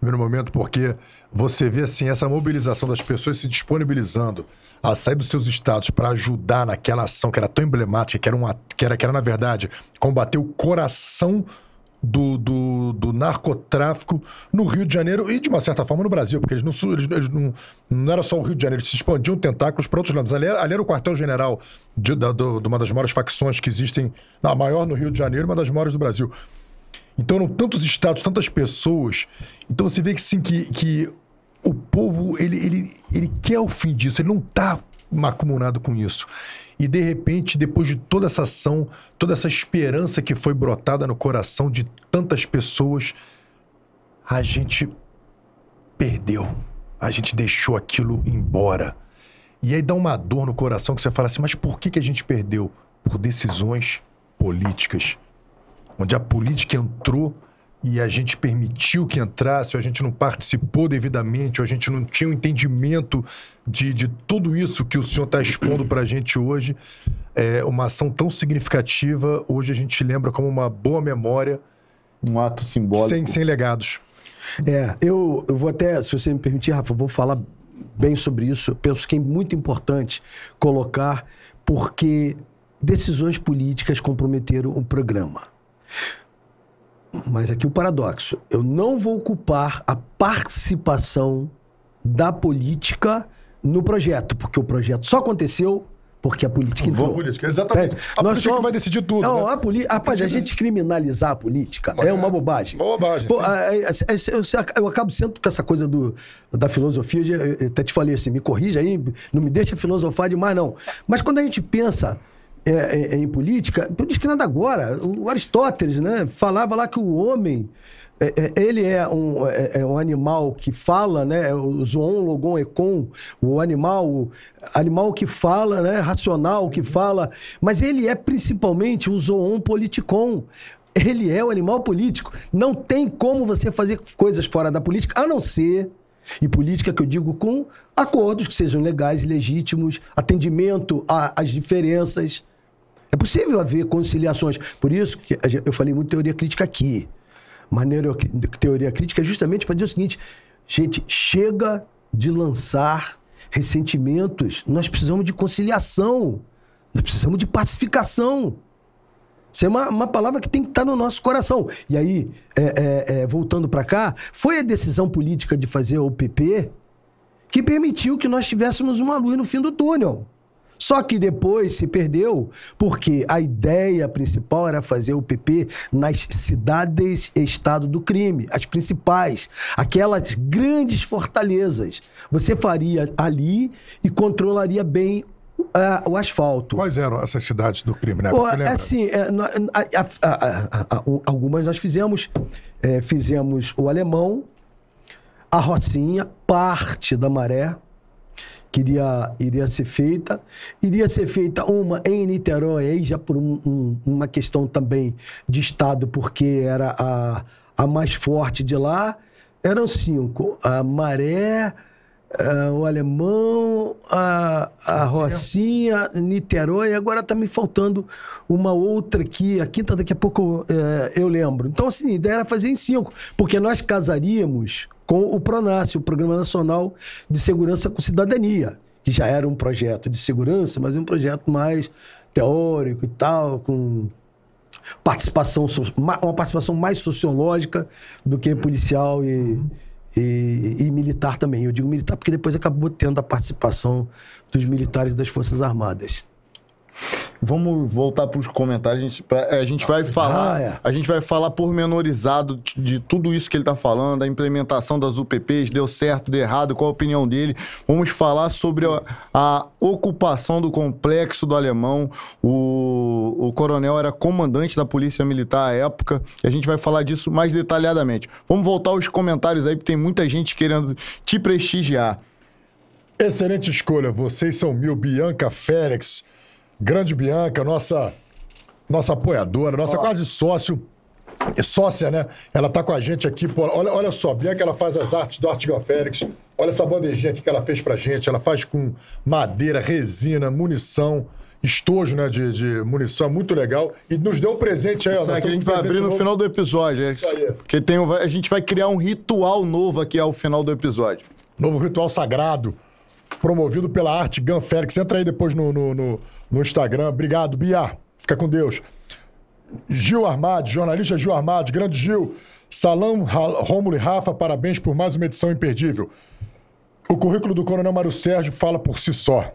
primeiro 0.02 0.18
momento, 0.18 0.52
porque 0.52 0.96
você 1.32 1.70
vê 1.70 1.82
assim 1.84 2.10
essa 2.10 2.28
mobilização 2.28 2.90
das 2.90 3.02
pessoas 3.02 3.38
se 3.38 3.48
disponibilizando 3.48 4.46
a 4.82 4.96
sair 4.96 5.16
dos 5.16 5.30
seus 5.30 5.46
estados 5.48 5.92
para 5.92 6.10
ajudar 6.10 6.66
naquela 6.66 7.04
ação 7.04 7.30
que 7.30 7.38
era 7.40 7.48
tão 7.48 7.64
emblemática, 7.64 8.18
que 8.20 8.28
era, 8.28 8.36
uma, 8.36 8.60
que 8.76 8.84
era, 8.84 8.98
que 8.98 9.06
era 9.06 9.14
na 9.14 9.22
verdade, 9.22 9.70
combater 10.00 10.40
o 10.40 10.44
coração 10.44 11.46
do, 12.04 12.36
do, 12.36 12.94
do 12.94 13.14
narcotráfico 13.14 14.24
no 14.52 14.64
Rio 14.64 14.88
de 14.88 14.94
Janeiro 14.96 15.32
e, 15.32 15.40
de 15.40 15.50
uma 15.50 15.62
certa 15.62 15.86
forma, 15.86 16.04
no 16.04 16.10
Brasil, 16.10 16.42
porque 16.42 16.56
eles 16.56 16.64
não, 16.64 16.92
eles, 16.94 17.08
eles 17.12 17.30
não, 17.30 17.54
não 17.88 18.12
era 18.12 18.24
só 18.24 18.40
o 18.40 18.42
Rio 18.42 18.56
de 18.56 18.64
Janeiro, 18.64 18.82
eles 18.82 18.90
se 18.90 18.96
expandiam 18.96 19.38
tentáculos 19.38 19.86
para 19.86 20.00
outros 20.00 20.16
lados. 20.16 20.34
Ali, 20.34 20.48
ali 20.48 20.74
era 20.74 20.82
o 20.82 20.86
quartel-general 20.86 21.60
de, 21.96 22.16
do- 22.16 22.60
de 22.60 22.68
uma 22.68 22.80
das 22.80 22.92
maiores 22.92 23.12
facções 23.12 23.60
que 23.60 23.70
existem, 23.70 24.12
a 24.42 24.56
maior 24.56 24.88
no 24.88 24.96
Rio 24.96 25.12
de 25.12 25.20
Janeiro, 25.20 25.46
uma 25.46 25.56
das 25.56 25.70
maiores 25.70 25.94
do 25.94 26.00
Brasil. 26.00 26.32
Então 27.18 27.38
eram 27.38 27.48
tantos 27.48 27.84
estados, 27.84 28.24
tantas 28.24 28.50
pessoas. 28.50 29.28
Então 29.70 29.88
você 29.88 30.02
vê 30.02 30.14
que 30.14 30.22
sim, 30.22 30.42
que, 30.42 30.66
que 30.72 31.14
o 31.64 31.74
povo, 31.74 32.42
ele, 32.42 32.58
ele, 32.58 32.92
ele 33.14 33.32
quer 33.42 33.60
o 33.60 33.68
fim 33.68 33.96
disso, 33.96 34.22
ele 34.22 34.30
não 34.30 34.40
está 34.40 34.80
macumunado 35.12 35.80
com 35.80 35.96
isso. 35.96 36.26
E 36.80 36.88
de 36.88 37.02
repente, 37.02 37.58
depois 37.58 37.88
de 37.88 37.96
toda 37.96 38.26
essa 38.26 38.44
ação, 38.44 38.88
toda 39.20 39.34
essa 39.34 39.48
esperança 39.48 40.22
que 40.22 40.34
foi 40.34 40.54
brotada 40.54 41.06
no 41.06 41.16
coração 41.16 41.70
de 41.70 41.84
tantas 42.10 42.46
pessoas, 42.46 43.14
a 44.28 44.42
gente 44.42 44.90
perdeu. 45.98 46.48
A 47.00 47.12
gente 47.12 47.36
deixou 47.36 47.76
aquilo 47.76 48.24
embora. 48.26 48.96
E 49.62 49.76
aí 49.76 49.82
dá 49.82 49.94
uma 49.94 50.18
dor 50.18 50.48
no 50.48 50.54
coração 50.54 50.96
que 50.96 51.02
você 51.02 51.12
fala 51.12 51.28
assim, 51.28 51.42
mas 51.42 51.54
por 51.54 51.80
que, 51.80 51.92
que 51.92 52.00
a 52.00 52.02
gente 52.02 52.24
perdeu? 52.24 52.72
Por 53.04 53.18
decisões 53.18 54.02
políticas 54.38 55.18
onde 55.98 56.16
a 56.16 56.20
política 56.20 56.78
entrou 56.78 57.36
e 57.84 58.00
a 58.00 58.08
gente 58.08 58.38
permitiu 58.38 59.08
que 59.08 59.20
entrasse, 59.20 59.76
ou 59.76 59.80
a 59.80 59.82
gente 59.82 60.04
não 60.04 60.12
participou 60.12 60.88
devidamente, 60.88 61.62
ou 61.62 61.66
a 61.66 61.68
gente 61.68 61.90
não 61.90 62.06
tinha 62.06 62.30
o 62.30 62.34
entendimento 62.34 63.26
de, 63.66 63.92
de 63.92 64.08
tudo 64.08 64.56
isso 64.56 64.86
que 64.86 64.98
o 64.98 65.04
senhor 65.04 65.26
está 65.26 65.42
expondo 65.42 65.84
para 65.86 66.02
a 66.02 66.06
gente 66.06 66.38
hoje. 66.38 66.76
É 67.34 67.64
uma 67.64 67.86
ação 67.86 68.12
tão 68.12 68.30
significativa, 68.30 69.44
hoje 69.48 69.72
a 69.72 69.76
gente 69.76 70.04
lembra 70.04 70.32
como 70.32 70.48
uma 70.48 70.70
boa 70.70 71.02
memória, 71.02 71.60
Um 72.22 72.40
ato 72.40 72.64
simbólico. 72.64 73.10
sem, 73.10 73.26
sem 73.26 73.44
legados. 73.44 74.00
É, 74.66 74.96
eu, 75.02 75.44
eu 75.48 75.56
vou 75.56 75.70
até, 75.70 76.02
se 76.04 76.12
você 76.12 76.32
me 76.32 76.40
permitir, 76.40 76.72
Rafa, 76.72 76.94
eu 76.94 76.98
vou 76.98 77.08
falar 77.08 77.40
bem 77.98 78.16
sobre 78.16 78.46
isso. 78.46 78.72
Eu 78.72 78.76
penso 78.76 79.08
que 79.08 79.16
é 79.16 79.20
muito 79.20 79.56
importante 79.56 80.22
colocar, 80.60 81.26
porque 81.66 82.38
decisões 82.80 83.40
políticas 83.40 84.00
comprometeram 84.00 84.70
o 84.72 84.84
programa. 84.84 85.51
Mas 87.30 87.52
aqui 87.52 87.68
o 87.68 87.72
paradoxo: 87.72 88.38
eu 88.50 88.64
não 88.64 88.98
vou 89.00 89.20
culpar 89.20 89.84
a 89.86 89.96
participação 89.96 91.50
da 92.04 92.32
política 92.32 93.28
no 93.62 93.84
projeto, 93.84 94.36
porque 94.36 94.60
o 94.60 94.64
projeto 94.64 95.06
só 95.06 95.18
aconteceu 95.18 95.86
porque 96.22 96.46
a 96.46 96.50
política 96.50 96.88
entrou. 96.88 97.08
Vamos 97.08 97.22
política, 97.24 97.48
exatamente. 97.48 97.96
A 98.16 98.22
Nós 98.22 98.34
política 98.34 98.42
somos- 98.42 98.58
que 98.58 98.64
vai 98.64 98.72
decidir 98.72 99.02
tudo, 99.02 99.22
Não, 99.24 99.48
né? 99.48 99.54
a 99.54 99.58
poli... 99.58 99.86
Rapaz, 99.88 100.22
a 100.22 100.28
gente 100.28 100.56
criminalizar 100.56 101.32
a 101.32 101.36
política 101.36 101.96
é 101.98 102.14
uma 102.14 102.30
bobagem. 102.30 102.80
Uma 102.80 102.92
bobagem, 102.96 103.28
Pô, 103.28 103.40
a- 103.40 103.48
a- 103.48 103.70
a- 103.70 104.80
eu, 104.80 104.88
acabo 104.88 105.10
sempre 105.12 105.42
com 105.42 105.50
essa 105.50 105.64
coisa 105.64 105.88
do, 105.88 106.14
da 106.52 106.70
filosofia. 106.70 107.24
Eu 107.60 107.68
até 107.68 107.84
te 107.84 107.92
falei 107.92 108.14
assim, 108.14 108.30
me 108.30 108.40
corrija 108.40 108.80
aí, 108.80 109.00
não 109.34 109.42
me 109.42 109.50
deixa 109.50 109.76
filosofar 109.76 110.30
demais, 110.30 110.56
não. 110.56 110.76
Mas 111.08 111.24
quando 111.24 111.40
a 111.40 111.42
gente 111.44 111.60
pensa 111.60 112.20
é, 112.66 113.16
é, 113.16 113.18
em 113.18 113.28
política, 113.28 113.90
por 113.96 114.10
isso 114.10 114.20
que 114.20 114.28
nada 114.28 114.44
agora. 114.44 115.00
O 115.04 115.30
Aristóteles, 115.30 116.00
né, 116.00 116.26
falava 116.26 116.76
lá 116.76 116.88
que 116.88 117.00
o 117.00 117.16
homem. 117.16 117.70
é, 118.20 118.28
é, 118.38 118.62
ele 118.62 118.84
é 118.86 119.08
um, 119.08 119.48
é, 119.48 119.80
é 119.80 119.86
um 119.86 119.98
animal 119.98 120.54
que 120.54 120.72
fala, 120.72 121.26
né? 121.26 121.54
O 121.56 121.84
zoon, 121.84 122.24
logon, 122.24 122.60
econ, 122.60 123.08
o 123.42 123.60
animal, 123.60 124.08
o 124.08 124.32
animal 124.76 125.12
que 125.12 125.26
fala, 125.26 125.82
né? 125.82 126.00
Racional, 126.00 126.70
que 126.70 126.84
fala. 126.84 127.32
Mas 127.60 127.82
ele 127.82 128.08
é 128.08 128.14
principalmente 128.14 129.10
o 129.10 129.18
zoon 129.18 129.60
politicon. 129.60 130.44
Ele 130.94 131.32
é 131.32 131.44
o 131.44 131.50
animal 131.50 131.80
político. 131.80 132.32
Não 132.54 132.76
tem 132.76 133.10
como 133.10 133.46
você 133.46 133.72
fazer 133.72 134.00
coisas 134.16 134.46
fora 134.46 134.70
da 134.70 134.80
política, 134.80 135.20
a 135.20 135.26
não 135.26 135.42
ser. 135.42 135.90
E 136.40 136.48
política 136.48 136.94
que 136.94 137.02
eu 137.02 137.06
digo 137.06 137.34
com 137.34 137.66
acordos 137.96 138.48
que 138.48 138.54
sejam 138.54 138.82
legais 138.82 139.24
e 139.24 139.26
legítimos, 139.26 140.00
atendimento 140.16 141.04
às 141.08 141.50
diferenças. 141.50 142.44
É 143.12 143.18
possível 143.18 143.60
haver 143.60 143.86
conciliações. 143.86 144.58
Por 144.80 144.92
isso 144.92 145.18
que 145.18 145.38
eu 145.66 145.74
falei 145.74 145.94
muito 145.94 146.10
teoria 146.10 146.34
crítica 146.34 146.64
aqui. 146.64 147.10
Mas 147.70 147.88
teoria 148.60 148.92
crítica 148.92 149.22
é 149.22 149.24
justamente 149.24 149.66
para 149.66 149.76
dizer 149.76 149.86
o 149.86 149.90
seguinte: 149.90 150.20
gente, 150.66 151.04
chega 151.08 151.86
de 152.14 152.32
lançar 152.32 153.18
ressentimentos. 153.50 154.64
Nós 154.66 154.88
precisamos 154.88 155.26
de 155.26 155.34
conciliação. 155.34 156.42
Nós 156.94 157.04
precisamos 157.04 157.38
de 157.38 157.46
pacificação. 157.46 158.56
Isso 159.54 159.66
é 159.66 159.68
uma, 159.68 159.90
uma 159.90 160.08
palavra 160.08 160.40
que 160.40 160.48
tem 160.48 160.64
que 160.64 160.70
estar 160.70 160.86
no 160.86 160.96
nosso 160.96 161.22
coração. 161.22 161.68
E 161.90 161.98
aí, 161.98 162.30
é, 162.56 162.64
é, 162.64 163.22
é, 163.22 163.28
voltando 163.28 163.68
para 163.68 163.84
cá, 163.84 164.16
foi 164.32 164.60
a 164.60 164.62
decisão 164.62 165.10
política 165.10 165.58
de 165.58 165.68
fazer 165.68 166.00
o 166.00 166.10
PP 166.10 166.72
que 167.50 167.62
permitiu 167.62 168.18
que 168.18 168.30
nós 168.30 168.48
tivéssemos 168.48 169.02
uma 169.02 169.18
luz 169.18 169.38
no 169.38 169.44
fim 169.44 169.60
do 169.60 169.72
túnel. 169.72 170.26
Só 170.82 171.04
que 171.04 171.20
depois 171.20 171.76
se 171.78 171.86
perdeu, 171.86 172.50
porque 172.76 173.24
a 173.30 173.40
ideia 173.40 174.10
principal 174.10 174.68
era 174.68 174.82
fazer 174.82 175.14
o 175.14 175.22
PP 175.22 175.68
nas 175.94 176.26
cidades-estado 176.32 177.86
do 177.88 178.02
crime, 178.02 178.48
as 178.52 178.66
principais, 178.66 179.48
aquelas 179.78 180.34
grandes 180.34 181.04
fortalezas. 181.04 182.02
Você 182.32 182.56
faria 182.56 183.14
ali 183.16 183.70
e 184.04 184.10
controlaria 184.10 184.84
bem 184.84 185.24
ah, 185.72 186.02
o 186.10 186.18
asfalto. 186.18 186.76
Quais 186.78 186.98
eram 186.98 187.22
essas 187.22 187.44
cidades 187.44 187.84
do 187.84 187.94
crime, 187.94 188.24
né? 188.24 188.30
É 188.30 188.34
lembra? 188.34 188.72
assim, 188.72 189.06
é, 189.06 189.28
a- 189.30 190.28
a- 190.28 190.88
a- 190.98 191.04
algumas 191.28 191.64
nós 191.64 191.78
fizemos. 191.78 192.28
É, 192.82 193.04
fizemos 193.04 193.72
o 193.78 193.88
alemão, 193.88 194.46
a 195.52 195.60
Rocinha, 195.60 196.28
parte 196.48 197.16
da 197.16 197.30
maré, 197.30 197.76
que 198.72 198.80
iria, 198.82 199.32
iria 199.40 199.68
ser 199.68 199.86
feita. 199.86 200.40
Iria 200.82 201.08
ser 201.10 201.28
feita 201.28 201.66
uma 201.66 202.02
em 202.06 202.26
Niterói, 202.26 202.88
aí 202.90 203.04
já 203.04 203.18
por 203.18 203.36
um- 203.38 203.60
um- 203.66 203.98
uma 204.06 204.28
questão 204.28 204.66
também 204.68 205.14
de 205.48 205.60
Estado, 205.60 206.08
porque 206.08 206.62
era 206.64 206.96
a, 206.98 207.44
a 207.78 207.86
mais 207.88 208.14
forte 208.14 208.64
de 208.64 208.76
lá. 208.78 209.18
Eram 209.64 209.86
cinco. 209.88 210.58
A 210.64 210.82
maré. 210.84 211.74
o 212.74 212.86
alemão, 212.86 213.94
a, 214.10 214.72
a 214.88 215.04
Rocinha, 215.04 216.10
Niterói, 216.16 216.94
agora 216.94 217.20
está 217.20 217.36
me 217.36 217.46
faltando 217.46 218.08
uma 218.48 218.72
outra 218.72 219.22
aqui, 219.22 219.60
a 219.60 219.68
quinta 219.68 219.98
daqui 219.98 220.14
a 220.14 220.16
pouco 220.16 220.66
eh, 220.70 221.12
eu 221.18 221.28
lembro. 221.28 221.68
Então, 221.68 221.88
assim, 221.88 222.12
a 222.12 222.14
ideia 222.14 222.34
era 222.36 222.46
fazer 222.46 222.70
em 222.70 222.76
cinco, 222.78 223.12
porque 223.36 223.60
nós 223.60 223.82
casaríamos 223.82 224.88
com 225.12 225.24
o 225.24 225.42
PRONASSE, 225.42 225.98
o 225.98 226.02
Programa 226.02 226.38
Nacional 226.38 226.96
de 227.30 227.38
Segurança 227.38 227.90
com 227.90 228.02
Cidadania, 228.02 228.80
que 229.04 229.12
já 229.12 229.28
era 229.28 229.46
um 229.46 229.54
projeto 229.54 230.10
de 230.10 230.18
segurança, 230.18 230.80
mas 230.80 230.96
um 230.96 231.04
projeto 231.04 231.52
mais 231.52 231.92
teórico 232.34 233.04
e 233.04 233.10
tal, 233.10 233.60
com 233.60 234.08
participação, 235.04 235.68
uma 235.98 236.18
participação 236.34 236.74
mais 236.74 237.00
sociológica 237.00 237.90
do 238.26 238.40
que 238.40 238.56
policial 238.56 239.22
e, 239.22 239.62
e, 240.16 240.78
e, 240.80 240.92
militar 240.92 241.38
também. 241.38 241.66
Eu 241.66 241.74
digo 241.74 241.90
militar 241.90 242.16
porque 242.16 242.32
depois 242.32 242.56
acabou 242.56 242.90
tendo 242.90 243.20
a 243.20 243.24
participação 243.24 244.08
dos 244.50 244.64
militares 244.64 245.14
das 245.14 245.28
Forças 245.28 245.62
Armadas. 245.62 246.26
Vamos 247.42 247.92
voltar 247.92 248.28
para 248.28 248.40
os 248.40 248.46
comentários. 248.46 249.04
A 249.04 249.08
gente, 249.08 249.24
pra, 249.24 249.46
a 249.48 249.66
gente 249.66 249.88
vai 249.88 250.04
falar, 250.04 250.56
ah, 250.56 250.62
é. 250.62 250.80
a 250.84 250.92
gente 250.92 251.08
vai 251.08 251.22
falar 251.22 251.50
pormenorizado 251.50 252.58
de, 252.58 252.80
de 252.80 253.00
tudo 253.00 253.34
isso 253.34 253.50
que 253.50 253.58
ele 253.58 253.64
está 253.64 253.76
falando, 253.76 254.22
a 254.22 254.28
implementação 254.28 255.00
das 255.00 255.18
UPPs, 255.18 255.72
deu 255.72 255.88
certo, 255.88 256.30
deu 256.30 256.42
errado, 256.42 256.76
qual 256.76 256.90
a 256.90 256.92
opinião 256.92 257.28
dele. 257.28 257.56
Vamos 257.88 258.10
falar 258.10 258.50
sobre 258.50 258.86
a, 258.86 259.02
a 259.34 259.68
ocupação 259.80 260.62
do 260.62 260.70
complexo 260.70 261.48
do 261.48 261.56
Alemão. 261.56 262.12
O, 262.44 263.48
o 263.48 263.54
coronel 263.54 263.98
era 263.98 264.12
comandante 264.12 264.76
da 264.76 264.86
Polícia 264.86 265.26
Militar 265.26 265.70
à 265.70 265.74
época, 265.74 266.22
e 266.44 266.48
a 266.48 266.52
gente 266.52 266.68
vai 266.68 266.78
falar 266.78 267.02
disso 267.02 267.32
mais 267.32 267.52
detalhadamente. 267.52 268.30
Vamos 268.48 268.64
voltar 268.64 268.92
aos 268.92 269.08
comentários 269.08 269.66
aí, 269.66 269.76
porque 269.76 269.92
tem 269.92 270.02
muita 270.02 270.30
gente 270.30 270.56
querendo 270.56 270.96
te 271.26 271.40
prestigiar. 271.40 272.20
Excelente 273.18 273.70
escolha, 273.70 274.12
vocês 274.12 274.56
são 274.56 274.74
mil. 274.74 274.96
Bianca 274.96 275.50
Félix. 275.50 276.24
Grande 276.82 277.14
Bianca, 277.14 277.64
nossa, 277.64 278.12
nossa 278.90 279.14
apoiadora, 279.14 279.78
nossa 279.78 280.00
quase 280.00 280.26
sócio. 280.26 280.82
Sócia, 281.64 282.10
né? 282.12 282.26
Ela 282.54 282.70
tá 282.70 282.84
com 282.84 282.92
a 282.92 283.00
gente 283.00 283.28
aqui. 283.28 283.48
Pô, 283.48 283.64
olha, 283.64 283.92
olha 283.94 284.12
só, 284.12 284.34
Bianca 284.34 284.64
ela 284.64 284.74
faz 284.74 284.98
as 284.98 285.14
artes 285.14 285.40
do 285.40 285.50
Artigan 285.50 285.80
Félix. 285.80 286.24
Olha 286.58 286.70
essa 286.70 286.86
bandejinha 286.86 287.32
aqui 287.32 287.42
que 287.42 287.50
ela 287.50 287.62
fez 287.64 287.82
pra 287.82 287.96
gente. 287.96 288.30
Ela 288.30 288.40
faz 288.40 288.64
com 288.64 288.94
madeira, 289.26 289.80
resina, 289.80 290.52
munição, 290.52 291.28
estojo, 291.64 292.16
né? 292.16 292.30
De, 292.30 292.52
de 292.52 292.84
munição, 292.84 293.30
muito 293.30 293.56
legal. 293.56 293.94
E 294.10 294.18
nos 294.18 294.40
deu 294.40 294.54
um 294.54 294.58
presente 294.58 295.08
aí, 295.10 295.18
ó. 295.18 295.22
Isso 295.22 295.42
que 295.42 295.48
a 295.48 295.52
gente 295.52 295.66
vai 295.66 295.76
abrir 295.76 296.00
no 296.00 296.18
final 296.18 296.36
do 296.36 296.46
episódio. 296.46 297.06
É, 297.06 297.14
porque 297.52 297.80
tem 297.80 298.00
um, 298.00 298.12
a 298.12 298.28
gente 298.28 298.50
vai 298.50 298.62
criar 298.62 298.88
um 298.88 298.98
ritual 298.98 299.66
novo 299.66 300.02
aqui 300.02 300.20
ao 300.20 300.34
final 300.34 300.64
do 300.64 300.72
episódio. 300.72 301.26
Novo 301.58 301.78
ritual 301.78 302.10
sagrado 302.10 302.74
promovido 303.42 303.90
pela 303.90 304.18
Arte 304.18 304.40
Gun 304.40 304.62
Félix. 304.62 304.96
Entra 304.96 305.18
aí 305.18 305.24
depois 305.24 305.54
no, 305.54 305.74
no, 305.74 305.94
no, 305.94 306.20
no 306.50 306.62
Instagram. 306.62 307.10
Obrigado, 307.10 307.58
Bia. 307.58 307.98
Fica 308.16 308.38
com 308.38 308.48
Deus. 308.48 308.82
Gil 309.90 310.26
Armado, 310.26 310.70
jornalista 310.70 311.18
Gil 311.18 311.34
Armado, 311.34 311.72
grande 311.72 311.98
Gil. 311.98 312.36
Salão, 312.70 313.26
Rômulo 313.26 313.96
e 313.96 314.00
Rafa, 314.00 314.34
parabéns 314.34 314.80
por 314.80 314.96
mais 314.96 315.16
uma 315.16 315.26
edição 315.26 315.52
imperdível. 315.52 316.10
O 317.10 317.18
currículo 317.18 317.54
do 317.54 317.66
Coronel 317.66 317.92
Mário 317.92 318.12
Sérgio 318.12 318.52
fala 318.52 318.80
por 318.80 318.98
si 318.98 319.14
só. 319.14 319.54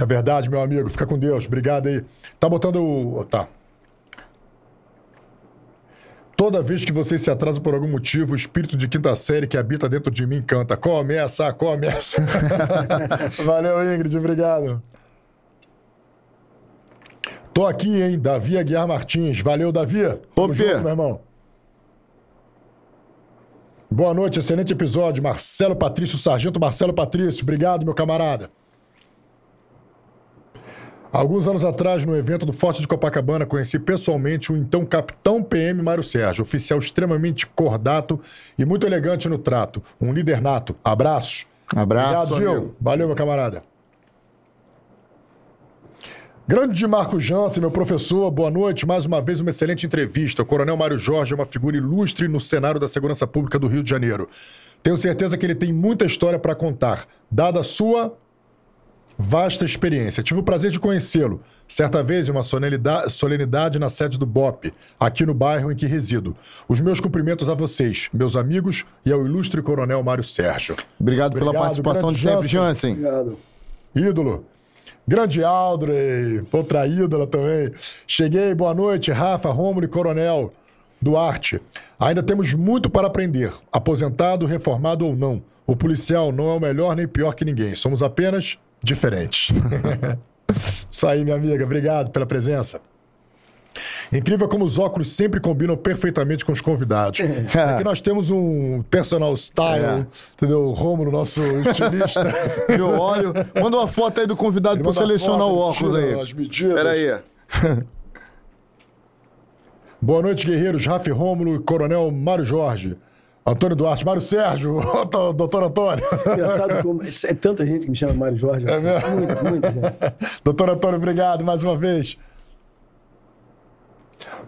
É 0.00 0.06
verdade, 0.06 0.48
meu 0.48 0.60
amigo. 0.60 0.88
Fica 0.88 1.04
com 1.04 1.18
Deus. 1.18 1.44
Obrigado 1.46 1.88
aí. 1.88 2.02
Tá 2.40 2.48
botando 2.48 2.76
o. 2.76 3.24
Tá. 3.24 3.46
Toda 6.42 6.60
vez 6.60 6.84
que 6.84 6.90
você 6.90 7.16
se 7.16 7.30
atrasa 7.30 7.60
por 7.60 7.72
algum 7.72 7.86
motivo, 7.86 8.32
o 8.32 8.36
espírito 8.36 8.76
de 8.76 8.88
quinta 8.88 9.14
série 9.14 9.46
que 9.46 9.56
habita 9.56 9.88
dentro 9.88 10.10
de 10.10 10.26
mim 10.26 10.42
canta. 10.42 10.76
Começa, 10.76 11.52
começa. 11.52 12.20
Valeu, 13.46 13.94
Ingrid, 13.94 14.18
obrigado. 14.18 14.82
Tô 17.54 17.64
aqui, 17.64 18.02
hein? 18.02 18.18
Davi 18.18 18.58
Aguiar 18.58 18.88
Martins. 18.88 19.40
Valeu, 19.40 19.70
Davi. 19.70 20.04
Ô, 20.34 20.52
junto, 20.52 20.80
meu 20.80 20.88
irmão. 20.88 21.20
Boa 23.88 24.12
noite, 24.12 24.40
excelente 24.40 24.72
episódio. 24.72 25.22
Marcelo 25.22 25.76
Patrício, 25.76 26.18
Sargento 26.18 26.58
Marcelo 26.58 26.92
Patrício. 26.92 27.44
Obrigado, 27.44 27.84
meu 27.84 27.94
camarada. 27.94 28.50
Alguns 31.12 31.46
anos 31.46 31.62
atrás, 31.62 32.06
no 32.06 32.16
evento 32.16 32.46
do 32.46 32.54
Forte 32.54 32.80
de 32.80 32.88
Copacabana, 32.88 33.44
conheci 33.44 33.78
pessoalmente 33.78 34.50
o 34.50 34.56
então 34.56 34.86
capitão 34.86 35.42
PM 35.42 35.82
Mário 35.82 36.02
Sérgio, 36.02 36.42
oficial 36.42 36.78
extremamente 36.78 37.46
cordato 37.46 38.18
e 38.58 38.64
muito 38.64 38.86
elegante 38.86 39.28
no 39.28 39.36
trato. 39.36 39.82
Um 40.00 40.10
líder 40.10 40.40
nato. 40.40 40.74
Abraços. 40.82 41.46
Abraço. 41.76 42.32
Obrigado, 42.34 42.36
Gil. 42.36 42.74
Valeu, 42.80 43.06
meu 43.08 43.14
camarada. 43.14 43.62
Grande 46.48 46.86
Marco 46.86 47.20
Jansen, 47.20 47.60
meu 47.60 47.70
professor, 47.70 48.30
boa 48.30 48.50
noite. 48.50 48.86
Mais 48.86 49.04
uma 49.04 49.20
vez, 49.20 49.40
uma 49.40 49.50
excelente 49.50 49.84
entrevista. 49.84 50.42
O 50.42 50.46
Coronel 50.46 50.76
Mário 50.78 50.96
Jorge 50.96 51.34
é 51.34 51.36
uma 51.36 51.46
figura 51.46 51.76
ilustre 51.76 52.26
no 52.26 52.40
cenário 52.40 52.80
da 52.80 52.88
segurança 52.88 53.26
pública 53.26 53.58
do 53.58 53.66
Rio 53.66 53.82
de 53.82 53.90
Janeiro. 53.90 54.26
Tenho 54.82 54.96
certeza 54.96 55.36
que 55.36 55.44
ele 55.44 55.54
tem 55.54 55.72
muita 55.72 56.06
história 56.06 56.38
para 56.38 56.54
contar, 56.54 57.06
dada 57.30 57.60
a 57.60 57.62
sua 57.62 58.16
vasta 59.18 59.64
experiência. 59.64 60.22
Tive 60.22 60.40
o 60.40 60.42
prazer 60.42 60.70
de 60.70 60.78
conhecê-lo, 60.78 61.40
certa 61.68 62.02
vez 62.02 62.28
em 62.28 62.32
uma 62.32 62.42
solenidade, 62.42 63.12
solenidade 63.12 63.78
na 63.78 63.88
sede 63.88 64.18
do 64.18 64.26
BOP, 64.26 64.72
aqui 64.98 65.24
no 65.24 65.34
bairro 65.34 65.70
em 65.70 65.76
que 65.76 65.86
resido. 65.86 66.36
Os 66.68 66.80
meus 66.80 67.00
cumprimentos 67.00 67.48
a 67.48 67.54
vocês, 67.54 68.08
meus 68.12 68.36
amigos, 68.36 68.84
e 69.04 69.12
ao 69.12 69.24
ilustre 69.24 69.62
coronel 69.62 70.02
Mário 70.02 70.24
Sérgio. 70.24 70.76
Obrigado, 70.98 71.32
Obrigado 71.32 71.52
pela 71.52 71.52
participação 71.52 72.12
de 72.12 72.20
sempre, 72.20 72.48
Jansen. 72.48 72.92
Obrigado. 72.92 73.38
Ídolo. 73.94 74.44
Grande 75.06 75.42
Aldrey, 75.42 76.42
outra 76.52 76.86
ídola 76.86 77.26
também. 77.26 77.72
Cheguei, 78.06 78.54
boa 78.54 78.72
noite, 78.72 79.10
Rafa, 79.10 79.50
Rômulo 79.50 79.84
e 79.84 79.88
Coronel 79.88 80.52
Duarte. 81.00 81.60
Ainda 81.98 82.22
temos 82.22 82.54
muito 82.54 82.88
para 82.88 83.08
aprender, 83.08 83.52
aposentado, 83.72 84.46
reformado 84.46 85.04
ou 85.04 85.16
não. 85.16 85.42
O 85.66 85.74
policial 85.74 86.30
não 86.30 86.50
é 86.50 86.54
o 86.54 86.60
melhor 86.60 86.94
nem 86.94 87.08
pior 87.08 87.34
que 87.34 87.44
ninguém. 87.44 87.74
Somos 87.74 88.02
apenas 88.02 88.58
diferente. 88.82 89.52
Isso 90.90 91.06
aí, 91.06 91.24
minha 91.24 91.36
amiga. 91.36 91.64
Obrigado 91.64 92.10
pela 92.10 92.26
presença. 92.26 92.80
Incrível 94.12 94.46
como 94.48 94.64
os 94.64 94.78
óculos 94.78 95.12
sempre 95.12 95.40
combinam 95.40 95.76
perfeitamente 95.76 96.44
com 96.44 96.52
os 96.52 96.60
convidados. 96.60 97.20
Aqui 97.56 97.84
nós 97.84 98.00
temos 98.00 98.30
um 98.30 98.82
personal 98.82 99.34
style, 99.36 99.84
é. 99.84 100.06
entendeu? 100.34 100.60
O 100.60 100.72
Romulo, 100.72 101.10
nosso 101.10 101.42
estilista. 101.42 102.32
Eu 102.68 102.98
olho. 102.98 103.32
Manda 103.54 103.78
uma 103.78 103.88
foto 103.88 104.20
aí 104.20 104.26
do 104.26 104.36
convidado 104.36 104.82
para 104.82 104.92
selecionar 104.92 105.46
o 105.46 105.56
óculos 105.58 105.96
aí. 105.96 106.20
As 106.20 106.32
medidas. 106.32 106.74
Pera 106.74 106.90
aí. 106.90 107.18
Boa 110.00 110.20
noite, 110.20 110.46
guerreiros. 110.46 110.84
Rafa 110.84 111.12
Rômulo 111.12 111.56
e 111.56 111.58
Coronel 111.60 112.10
Mário 112.10 112.44
Jorge. 112.44 112.96
Antônio 113.44 113.76
Duarte, 113.76 114.04
Mário 114.06 114.20
Sérgio, 114.20 114.80
doutor 115.34 115.64
Antônio. 115.64 116.04
Engraçado 116.32 116.82
como 116.82 117.02
é 117.02 117.34
tanta 117.34 117.66
gente 117.66 117.84
que 117.84 117.90
me 117.90 117.96
chama 117.96 118.14
Mário 118.14 118.36
Jorge. 118.38 118.66
É 118.68 118.78
mesmo? 118.78 119.10
Muito, 119.10 119.44
muito. 119.44 119.66
doutor 120.44 120.70
Antônio, 120.70 120.96
obrigado 120.96 121.44
mais 121.44 121.62
uma 121.62 121.76
vez. 121.76 122.16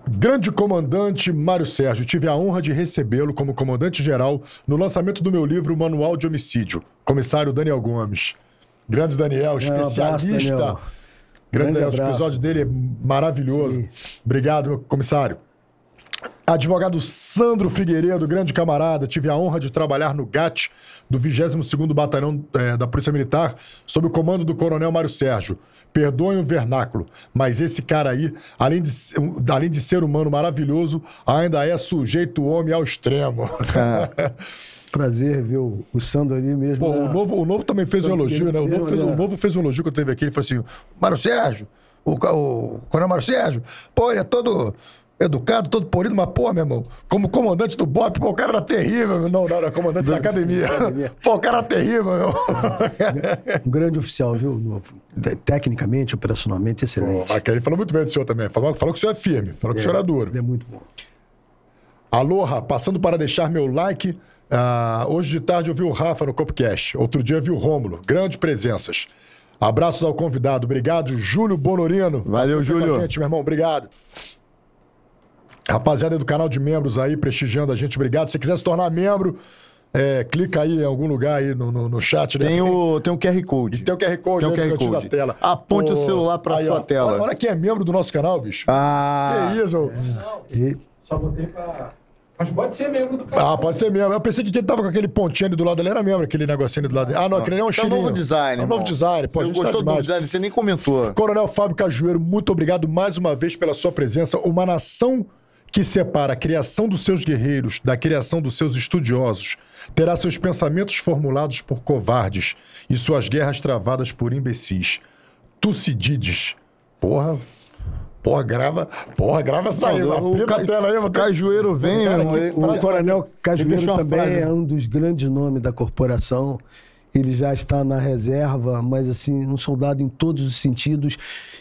Grande 0.09 0.53
comandante 0.53 1.33
Mário 1.33 1.67
Sérgio, 1.67 2.05
tive 2.05 2.29
a 2.29 2.37
honra 2.37 2.63
de 2.63 2.73
recebê-lo 2.73 3.35
como 3.35 3.53
comandante-geral 3.55 4.41
no 4.67 4.77
lançamento 4.77 5.23
do 5.23 5.33
meu 5.33 5.45
livro 5.45 5.77
Manual 5.77 6.17
de 6.17 6.27
Homicídio, 6.27 6.83
comissário 7.05 7.53
Daniel 7.53 7.81
Gomes. 7.81 8.35
Grande 8.89 9.17
Daniel, 9.17 9.59
especialista. 9.59 10.03
Um 10.03 10.07
abraço, 10.07 10.27
Daniel. 10.29 10.57
Grande, 10.57 10.79
Grande 11.51 11.73
Daniel, 11.73 11.89
abraço. 11.89 12.03
o 12.03 12.11
episódio 12.11 12.39
dele 12.39 12.63
é 12.63 12.67
maravilhoso. 13.03 13.77
Sim. 13.77 14.21
Obrigado, 14.25 14.85
comissário. 14.87 15.39
Advogado 16.47 17.01
Sandro 17.01 17.71
Figueiredo, 17.71 18.29
grande 18.29 18.53
camarada, 18.53 19.07
tive 19.07 19.31
a 19.31 19.37
honra 19.37 19.59
de 19.59 19.73
trabalhar 19.73 20.15
no 20.15 20.27
GAT 20.27 20.69
do 21.09 21.19
22º 21.19 21.95
Batalhão 21.95 22.45
é, 22.53 22.77
da 22.77 22.87
Polícia 22.87 23.11
Militar, 23.11 23.55
sob 23.87 24.09
o 24.09 24.11
comando 24.11 24.45
do 24.45 24.55
Coronel 24.55 24.93
Mário 24.93 25.09
Sérgio. 25.09 25.59
Perdoem 25.91 26.39
o 26.39 26.45
vernáculo, 26.45 27.07
mas 27.33 27.63
esse 27.63 27.81
cara 27.81 28.11
aí, 28.11 28.35
além 28.59 28.83
de, 28.83 28.91
além 29.51 29.71
de 29.71 29.81
ser 29.81 30.05
humano 30.05 30.31
maravilhoso, 30.31 31.03
ainda 31.27 31.67
é 31.67 31.79
sujeito 31.79 32.45
homem 32.45 32.75
ao 32.75 32.85
extremo. 32.85 33.49
É. 33.75 34.33
Prazer 34.93 35.43
ver 35.43 35.57
o, 35.57 35.85
o 35.93 36.01
Sandro 36.01 36.37
ali 36.37 36.55
mesmo. 36.55 36.79
Pô, 36.79 36.91
o, 36.91 37.13
novo, 37.13 37.41
o 37.41 37.45
Novo 37.45 37.65
também 37.65 37.87
fez 37.87 38.05
um 38.05 38.13
elogio, 38.13 38.53
né? 38.53 38.61
O 38.61 38.69
novo, 38.69 38.87
fez, 38.87 39.01
o 39.01 39.17
novo 39.17 39.37
fez 39.37 39.57
um 39.57 39.61
elogio 39.61 39.83
que 39.83 39.89
eu 39.89 39.93
teve 39.93 40.13
aqui. 40.13 40.25
Ele 40.25 40.31
falou 40.31 40.45
assim: 40.45 40.63
Mário 41.01 41.17
Sérgio, 41.17 41.67
o, 42.05 42.13
o 42.13 42.81
Coronel 42.89 43.09
Mário 43.09 43.25
Sérgio, 43.25 43.63
pô, 43.93 44.13
ele 44.13 44.21
é 44.21 44.25
todo 44.25 44.75
educado, 45.19 45.69
todo 45.69 45.87
polido, 45.87 46.15
mas, 46.15 46.29
pô, 46.35 46.53
meu 46.53 46.65
irmão, 46.65 46.85
como 47.09 47.29
comandante 47.29 47.77
do 47.77 47.87
BOP, 47.87 48.19
pô, 48.19 48.31
o 48.31 48.35
cara 48.35 48.53
era 48.55 48.63
terrível, 48.63 49.21
meu. 49.21 49.29
Não, 49.29 49.47
não, 49.47 49.57
era 49.57 49.71
comandante 49.71 50.11
da 50.11 50.17
academia. 50.17 50.67
pô, 51.23 51.35
o 51.35 51.39
cara 51.39 51.59
era 51.59 51.67
terrível, 51.67 52.05
meu. 52.05 52.35
um 53.65 53.71
grande 53.71 53.99
oficial, 53.99 54.35
viu? 54.35 54.83
Tecnicamente, 55.45 56.15
operacionalmente, 56.15 56.85
excelente. 56.85 57.29
Pô, 57.29 57.51
ele 57.51 57.61
falou 57.61 57.77
muito 57.77 57.95
bem 57.95 58.05
do 58.05 58.11
senhor 58.11 58.25
também. 58.25 58.49
Falou, 58.49 58.75
falou 58.75 58.93
que 58.93 58.99
o 58.99 59.01
senhor 59.01 59.13
é 59.13 59.15
firme, 59.15 59.53
falou 59.55 59.75
que 59.75 59.81
o 59.81 59.83
senhor 59.83 59.97
é 59.97 60.03
duro. 60.03 60.31
Ele 60.31 60.39
é 60.39 60.43
muito 60.43 60.67
bom. 60.67 60.81
Aloha, 62.11 62.63
passando 62.63 63.01
para 63.01 63.17
deixar 63.17 63.51
meu 63.51 63.67
like. 63.67 64.17
Uh, 64.51 65.11
hoje 65.11 65.31
de 65.31 65.41
tarde 65.41 65.71
eu 65.71 65.75
vi 65.75 65.83
o 65.83 65.91
Rafa 65.91 66.27
no 66.27 66.35
Copcast. 66.35 66.97
Outro 66.97 67.23
dia 67.23 67.37
eu 67.37 67.43
vi 67.43 67.51
o 67.51 67.57
Rômulo. 67.57 68.01
Grandes 68.07 68.37
presenças. 68.37 69.09
Abraços 69.61 70.05
ao 70.05 70.15
convidado. 70.15 70.65
Obrigado, 70.65 71.19
Júlio 71.19 71.57
Bonorino. 71.57 72.23
Valeu, 72.25 72.63
Júlio. 72.63 73.01
Gente, 73.01 73.19
meu 73.19 73.27
irmão. 73.27 73.41
Obrigado. 73.41 73.89
Rapaziada 75.69 76.19
do 76.19 76.25
canal 76.25 76.49
de 76.49 76.61
membros 76.61 76.99
aí, 76.99 77.17
prestigiando 77.17 77.73
a 77.73 77.77
gente, 77.77 77.97
obrigado. 77.97 78.31
Se 78.31 78.39
quiser 78.39 78.57
se 78.59 78.63
tornar 78.65 78.91
membro, 78.91 79.39
é, 79.93 80.23
clica 80.25 80.61
aí 80.63 80.81
em 80.81 80.85
algum 80.85 81.07
lugar 81.07 81.37
aí 81.41 81.55
no, 81.55 81.73
no, 81.73 81.89
no 81.89 82.01
chat. 82.01 82.39
Né? 82.39 82.47
Tem 82.49 82.61
o, 82.61 83.01
tem 83.01 83.13
o 83.13 83.17
QR 83.19 83.43
Code. 83.45 83.83
Tem 83.83 83.95
o 83.95 83.97
QR 83.99 84.17
Code, 84.19 84.47
Tem 84.53 84.67
o 84.67 84.71
QR 84.71 84.77
Code. 84.79 84.91
da 85.05 85.09
tela. 85.09 85.37
Aponte 85.41 85.93
o 85.93 85.97
Ô, 85.99 86.05
celular 86.05 86.39
pra 86.39 86.57
aí, 86.57 86.67
sua 86.67 86.77
ó, 86.77 86.81
tela. 86.81 87.13
Olha, 87.13 87.23
olha 87.23 87.35
quem 87.35 87.49
é 87.49 87.55
membro 87.55 87.83
do 87.85 87.93
nosso 87.93 88.13
canal, 88.13 88.41
bicho. 88.41 88.67
Ah, 88.69 89.53
Que 89.55 89.63
isso? 89.63 89.91
E- 90.51 90.77
Só 91.03 91.17
botei 91.17 91.47
pra. 91.47 91.91
Mas 92.37 92.51
pode 92.51 92.75
ser 92.75 92.89
membro 92.89 93.17
do 93.17 93.25
canal. 93.25 93.53
Ah, 93.53 93.57
pode 93.57 93.79
ser 93.79 93.91
mesmo. 93.93 94.13
Eu 94.13 94.21
pensei 94.21 94.43
que 94.45 94.51
quem 94.51 94.63
tava 94.63 94.83
com 94.83 94.89
aquele 94.89 95.07
pontinho 95.07 95.47
ali 95.47 95.55
do 95.57 95.63
lado 95.63 95.77
dele 95.77 95.91
era 95.91 96.03
membro, 96.03 96.25
aquele 96.25 96.47
negocinho 96.47 96.85
ali 96.85 96.93
do 96.93 96.97
lado 96.97 97.07
dele. 97.07 97.21
Ah, 97.21 97.29
não, 97.29 97.39
aquele 97.39 97.55
ali 97.55 97.63
é 97.63 97.65
um 97.65 97.71
Esse 97.71 97.81
é 97.81 97.85
um 97.85 97.89
novo 97.89 98.11
design. 98.11 98.61
É 98.63 98.65
um 98.65 98.69
novo 98.69 98.83
design. 98.85 99.29
Pô, 99.29 99.41
Você 99.41 99.47
tá 99.47 99.55
gostou 99.55 99.81
do 99.81 99.87
novo 99.87 100.03
demais. 100.03 100.03
design? 100.03 100.27
Você 100.27 100.39
nem 100.41 100.51
comentou. 100.51 101.15
Coronel 101.15 101.47
Fábio 101.47 101.77
Cajueiro, 101.77 102.19
muito 102.19 102.51
obrigado 102.51 102.89
mais 102.89 103.17
uma 103.17 103.37
vez 103.37 103.55
pela 103.55 103.73
sua 103.73 103.93
presença. 103.93 104.37
Uma 104.41 104.67
nação 104.67 105.25
que 105.75 105.83
separa 105.83 106.35
a 106.35 106.37
criação 106.37 106.87
dos 106.87 107.03
seus 107.05 107.25
guerreiros 107.25 107.81
da 107.83 107.97
criação 107.97 108.41
dos 108.41 108.57
seus 108.57 108.77
estudiosos 108.77 109.57
terá 109.93 110.15
seus 110.15 110.39
pensamentos 110.39 110.95
formulados 110.99 111.61
por 111.63 111.83
covardes 111.83 112.55
e 112.89 112.97
suas 112.97 113.29
guerras 113.29 113.59
travadas 113.59 114.13
por 114.13 114.33
imbecis. 114.33 115.01
Tucidides. 115.61 116.55
Porra. 117.01 117.37
Porra, 118.23 118.43
grava. 118.45 118.89
Porra, 119.17 119.43
grava 119.43 119.71
essa 119.71 119.89
aí. 119.89 119.99
Não, 119.99 120.29
Aplica 120.29 120.47
Ca- 120.47 120.65
tela 120.65 120.89
aí. 120.93 120.99
vou- 120.99 121.11
Cajueiro 121.11 121.75
vem, 121.75 122.05
Cara, 122.05 122.23
Ele- 122.23 122.51
O 122.51 122.61
frase- 122.63 122.81
Coronel 122.81 123.21
Deixa 123.23 123.37
Cajueiro 123.43 123.97
também 123.97 124.19
frase. 124.21 124.39
é 124.39 124.47
um 124.49 124.65
dos 124.65 124.87
grandes 124.87 125.29
nomes 125.29 125.61
da 125.61 125.73
corporação. 125.73 126.57
Ele 127.13 127.35
já 127.35 127.53
está 127.53 127.83
na 127.83 127.99
reserva, 127.99 128.81
mas 128.81 129.09
assim, 129.09 129.45
um 129.45 129.57
soldado 129.57 130.03
em 130.05 130.09
todos 130.09 130.47
os 130.47 130.57
sentidos. 130.57 131.17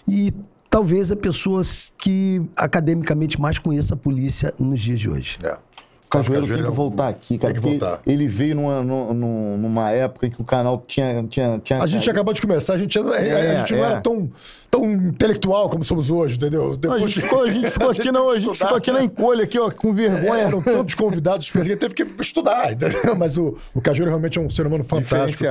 E 0.08 0.32
talvez 0.74 1.12
a 1.12 1.16
pessoa 1.16 1.62
que 2.00 2.42
academicamente 2.56 3.40
mais 3.40 3.60
conheça 3.60 3.94
a 3.94 3.98
polícia 3.98 4.52
nos 4.60 4.82
dias 4.82 5.00
de 5.00 5.08
hoje. 5.08 5.38
É. 5.44 5.56
O 6.14 6.18
Cajueiro 6.18 6.42
Cajueiro 6.44 6.48
tem 6.48 6.60
é 6.62 6.66
que 6.66 6.72
um- 6.72 6.76
voltar 6.76 7.08
aqui, 7.08 7.38
cara. 7.40 7.54
Tem 7.54 7.62
que 7.62 7.68
voltar. 7.70 8.02
Ele 8.06 8.28
veio 8.28 8.56
numa, 8.56 8.84
nu- 8.84 9.14
nu- 9.14 9.58
numa 9.58 9.90
época 9.92 10.28
em 10.28 10.30
que 10.30 10.40
o 10.40 10.46
canal 10.46 10.84
tinha. 10.88 11.24
tinha, 11.28 11.60
tinha 11.64 11.82
A 11.82 11.88
gente 11.88 12.08
acabou 12.10 12.34
de 12.34 12.42
começar, 12.42 12.74
a 12.74 12.78
gente, 12.78 13.00
a- 13.00 13.02
a 13.02 13.16
É, 13.22 13.58
gente 13.60 13.74
não 13.76 13.84
é. 13.84 13.88
era 13.92 14.02
tão, 14.02 14.30
tão 14.70 14.92
intelectual 14.92 15.70
como 15.70 15.84
somos 15.84 16.10
hoje, 16.12 16.36
entendeu? 16.36 16.66
Não, 16.66 16.74
a, 16.74 16.76
Depois 16.76 17.02
gente 17.02 17.22
ficou, 17.22 17.44
a 17.44 17.50
gente 17.50 17.72
ficou 17.72 17.90
aqui, 17.92 18.12
não, 18.12 18.30
a 18.30 18.40
gente 18.40 18.58
ficou 18.58 18.78
aqui 18.78 18.92
na 18.92 19.04
encolha, 19.04 19.44
aqui, 19.44 19.58
ó, 19.58 19.72
com 19.72 19.94
vergonha. 19.94 20.44
Eram 20.44 20.62
tantos 20.62 20.94
convidados 20.96 21.50
que 21.50 21.76
teve 21.76 21.96
que 21.96 22.06
estudar, 22.22 22.72
entendeu? 22.74 23.16
Mas 23.18 23.38
o, 23.38 23.58
o 23.74 23.82
Cajueiro 23.82 24.10
realmente 24.12 24.38
é 24.38 24.42
um 24.42 24.50
ser 24.50 24.68
humano 24.68 24.84
fantástico. 24.84 25.44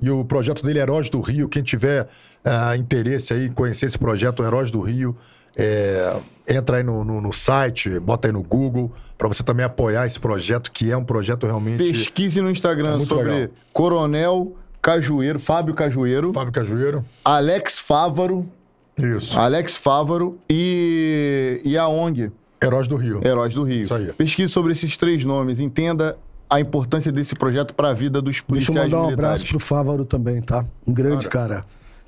E 0.00 0.10
o 0.10 0.24
projeto 0.24 0.64
dele, 0.64 0.78
Heróis 0.78 1.10
do 1.10 1.20
Rio, 1.20 1.48
quem 1.48 1.62
tiver 1.62 2.08
ah, 2.44 2.76
interesse 2.76 3.32
aí 3.34 3.46
em 3.46 3.52
conhecer 3.52 3.86
esse 3.86 3.98
projeto, 3.98 4.42
Heróis 4.42 4.70
do 4.70 4.80
Rio, 4.80 5.16
é, 5.58 6.16
entra 6.46 6.76
aí 6.76 6.82
no, 6.84 7.04
no- 7.04 7.20
no 7.20 7.32
site, 7.32 7.98
bota 7.98 8.28
aí 8.28 8.32
no 8.32 8.42
Google, 8.42 8.92
para 9.18 9.26
você 9.28 9.42
também 9.42 9.66
apoiar 9.66 10.06
esse 10.06 10.18
projeto, 10.20 10.70
que 10.70 10.90
é 10.90 10.96
um 10.96 11.04
projeto 11.04 11.44
realmente. 11.46 11.78
Pesquise 11.78 12.40
no 12.40 12.50
Instagram 12.50 12.96
É 12.96 13.04
sobre 13.04 13.24
legal. 13.30 13.48
Coronel 13.72 14.56
Cajueiro, 14.80 15.38
Fábio 15.40 15.74
Cajueiro, 15.74 16.32
Fábio 16.32 16.52
Cajueiro. 16.52 17.04
Alex 17.24 17.78
Fávaro, 17.80 18.46
Isso. 18.96 19.38
Alex 19.38 19.76
Fávaro 19.76 20.38
e, 20.48 21.60
e 21.64 21.76
a 21.76 21.88
ONG, 21.88 22.30
Heróis 22.62 22.86
do 22.88 22.96
Rio. 22.96 23.20
Heróis 23.24 23.52
do 23.54 23.62
Rio. 23.64 23.82
Isso 23.82 23.94
aí. 23.94 24.12
Pesquise 24.12 24.48
sobre 24.52 24.72
esses 24.72 24.96
três 24.96 25.24
nomes, 25.24 25.58
entenda 25.60 26.16
a 26.50 26.60
importância 26.60 27.12
desse 27.12 27.34
projeto 27.34 27.74
para 27.74 27.90
a 27.90 27.92
vida 27.92 28.22
dos 28.22 28.36
Deixa 28.36 28.42
eu 28.42 28.46
policiais 28.46 28.84
mandar 28.90 28.98
um 29.02 29.06
militares. 29.06 29.28
abraço 29.42 29.46
pro 29.48 29.58
Fávaro 29.60 30.04
também, 30.04 30.40
tá? 30.40 30.64
Um 30.86 30.92
grande 30.92 31.28
cara. 31.28 31.64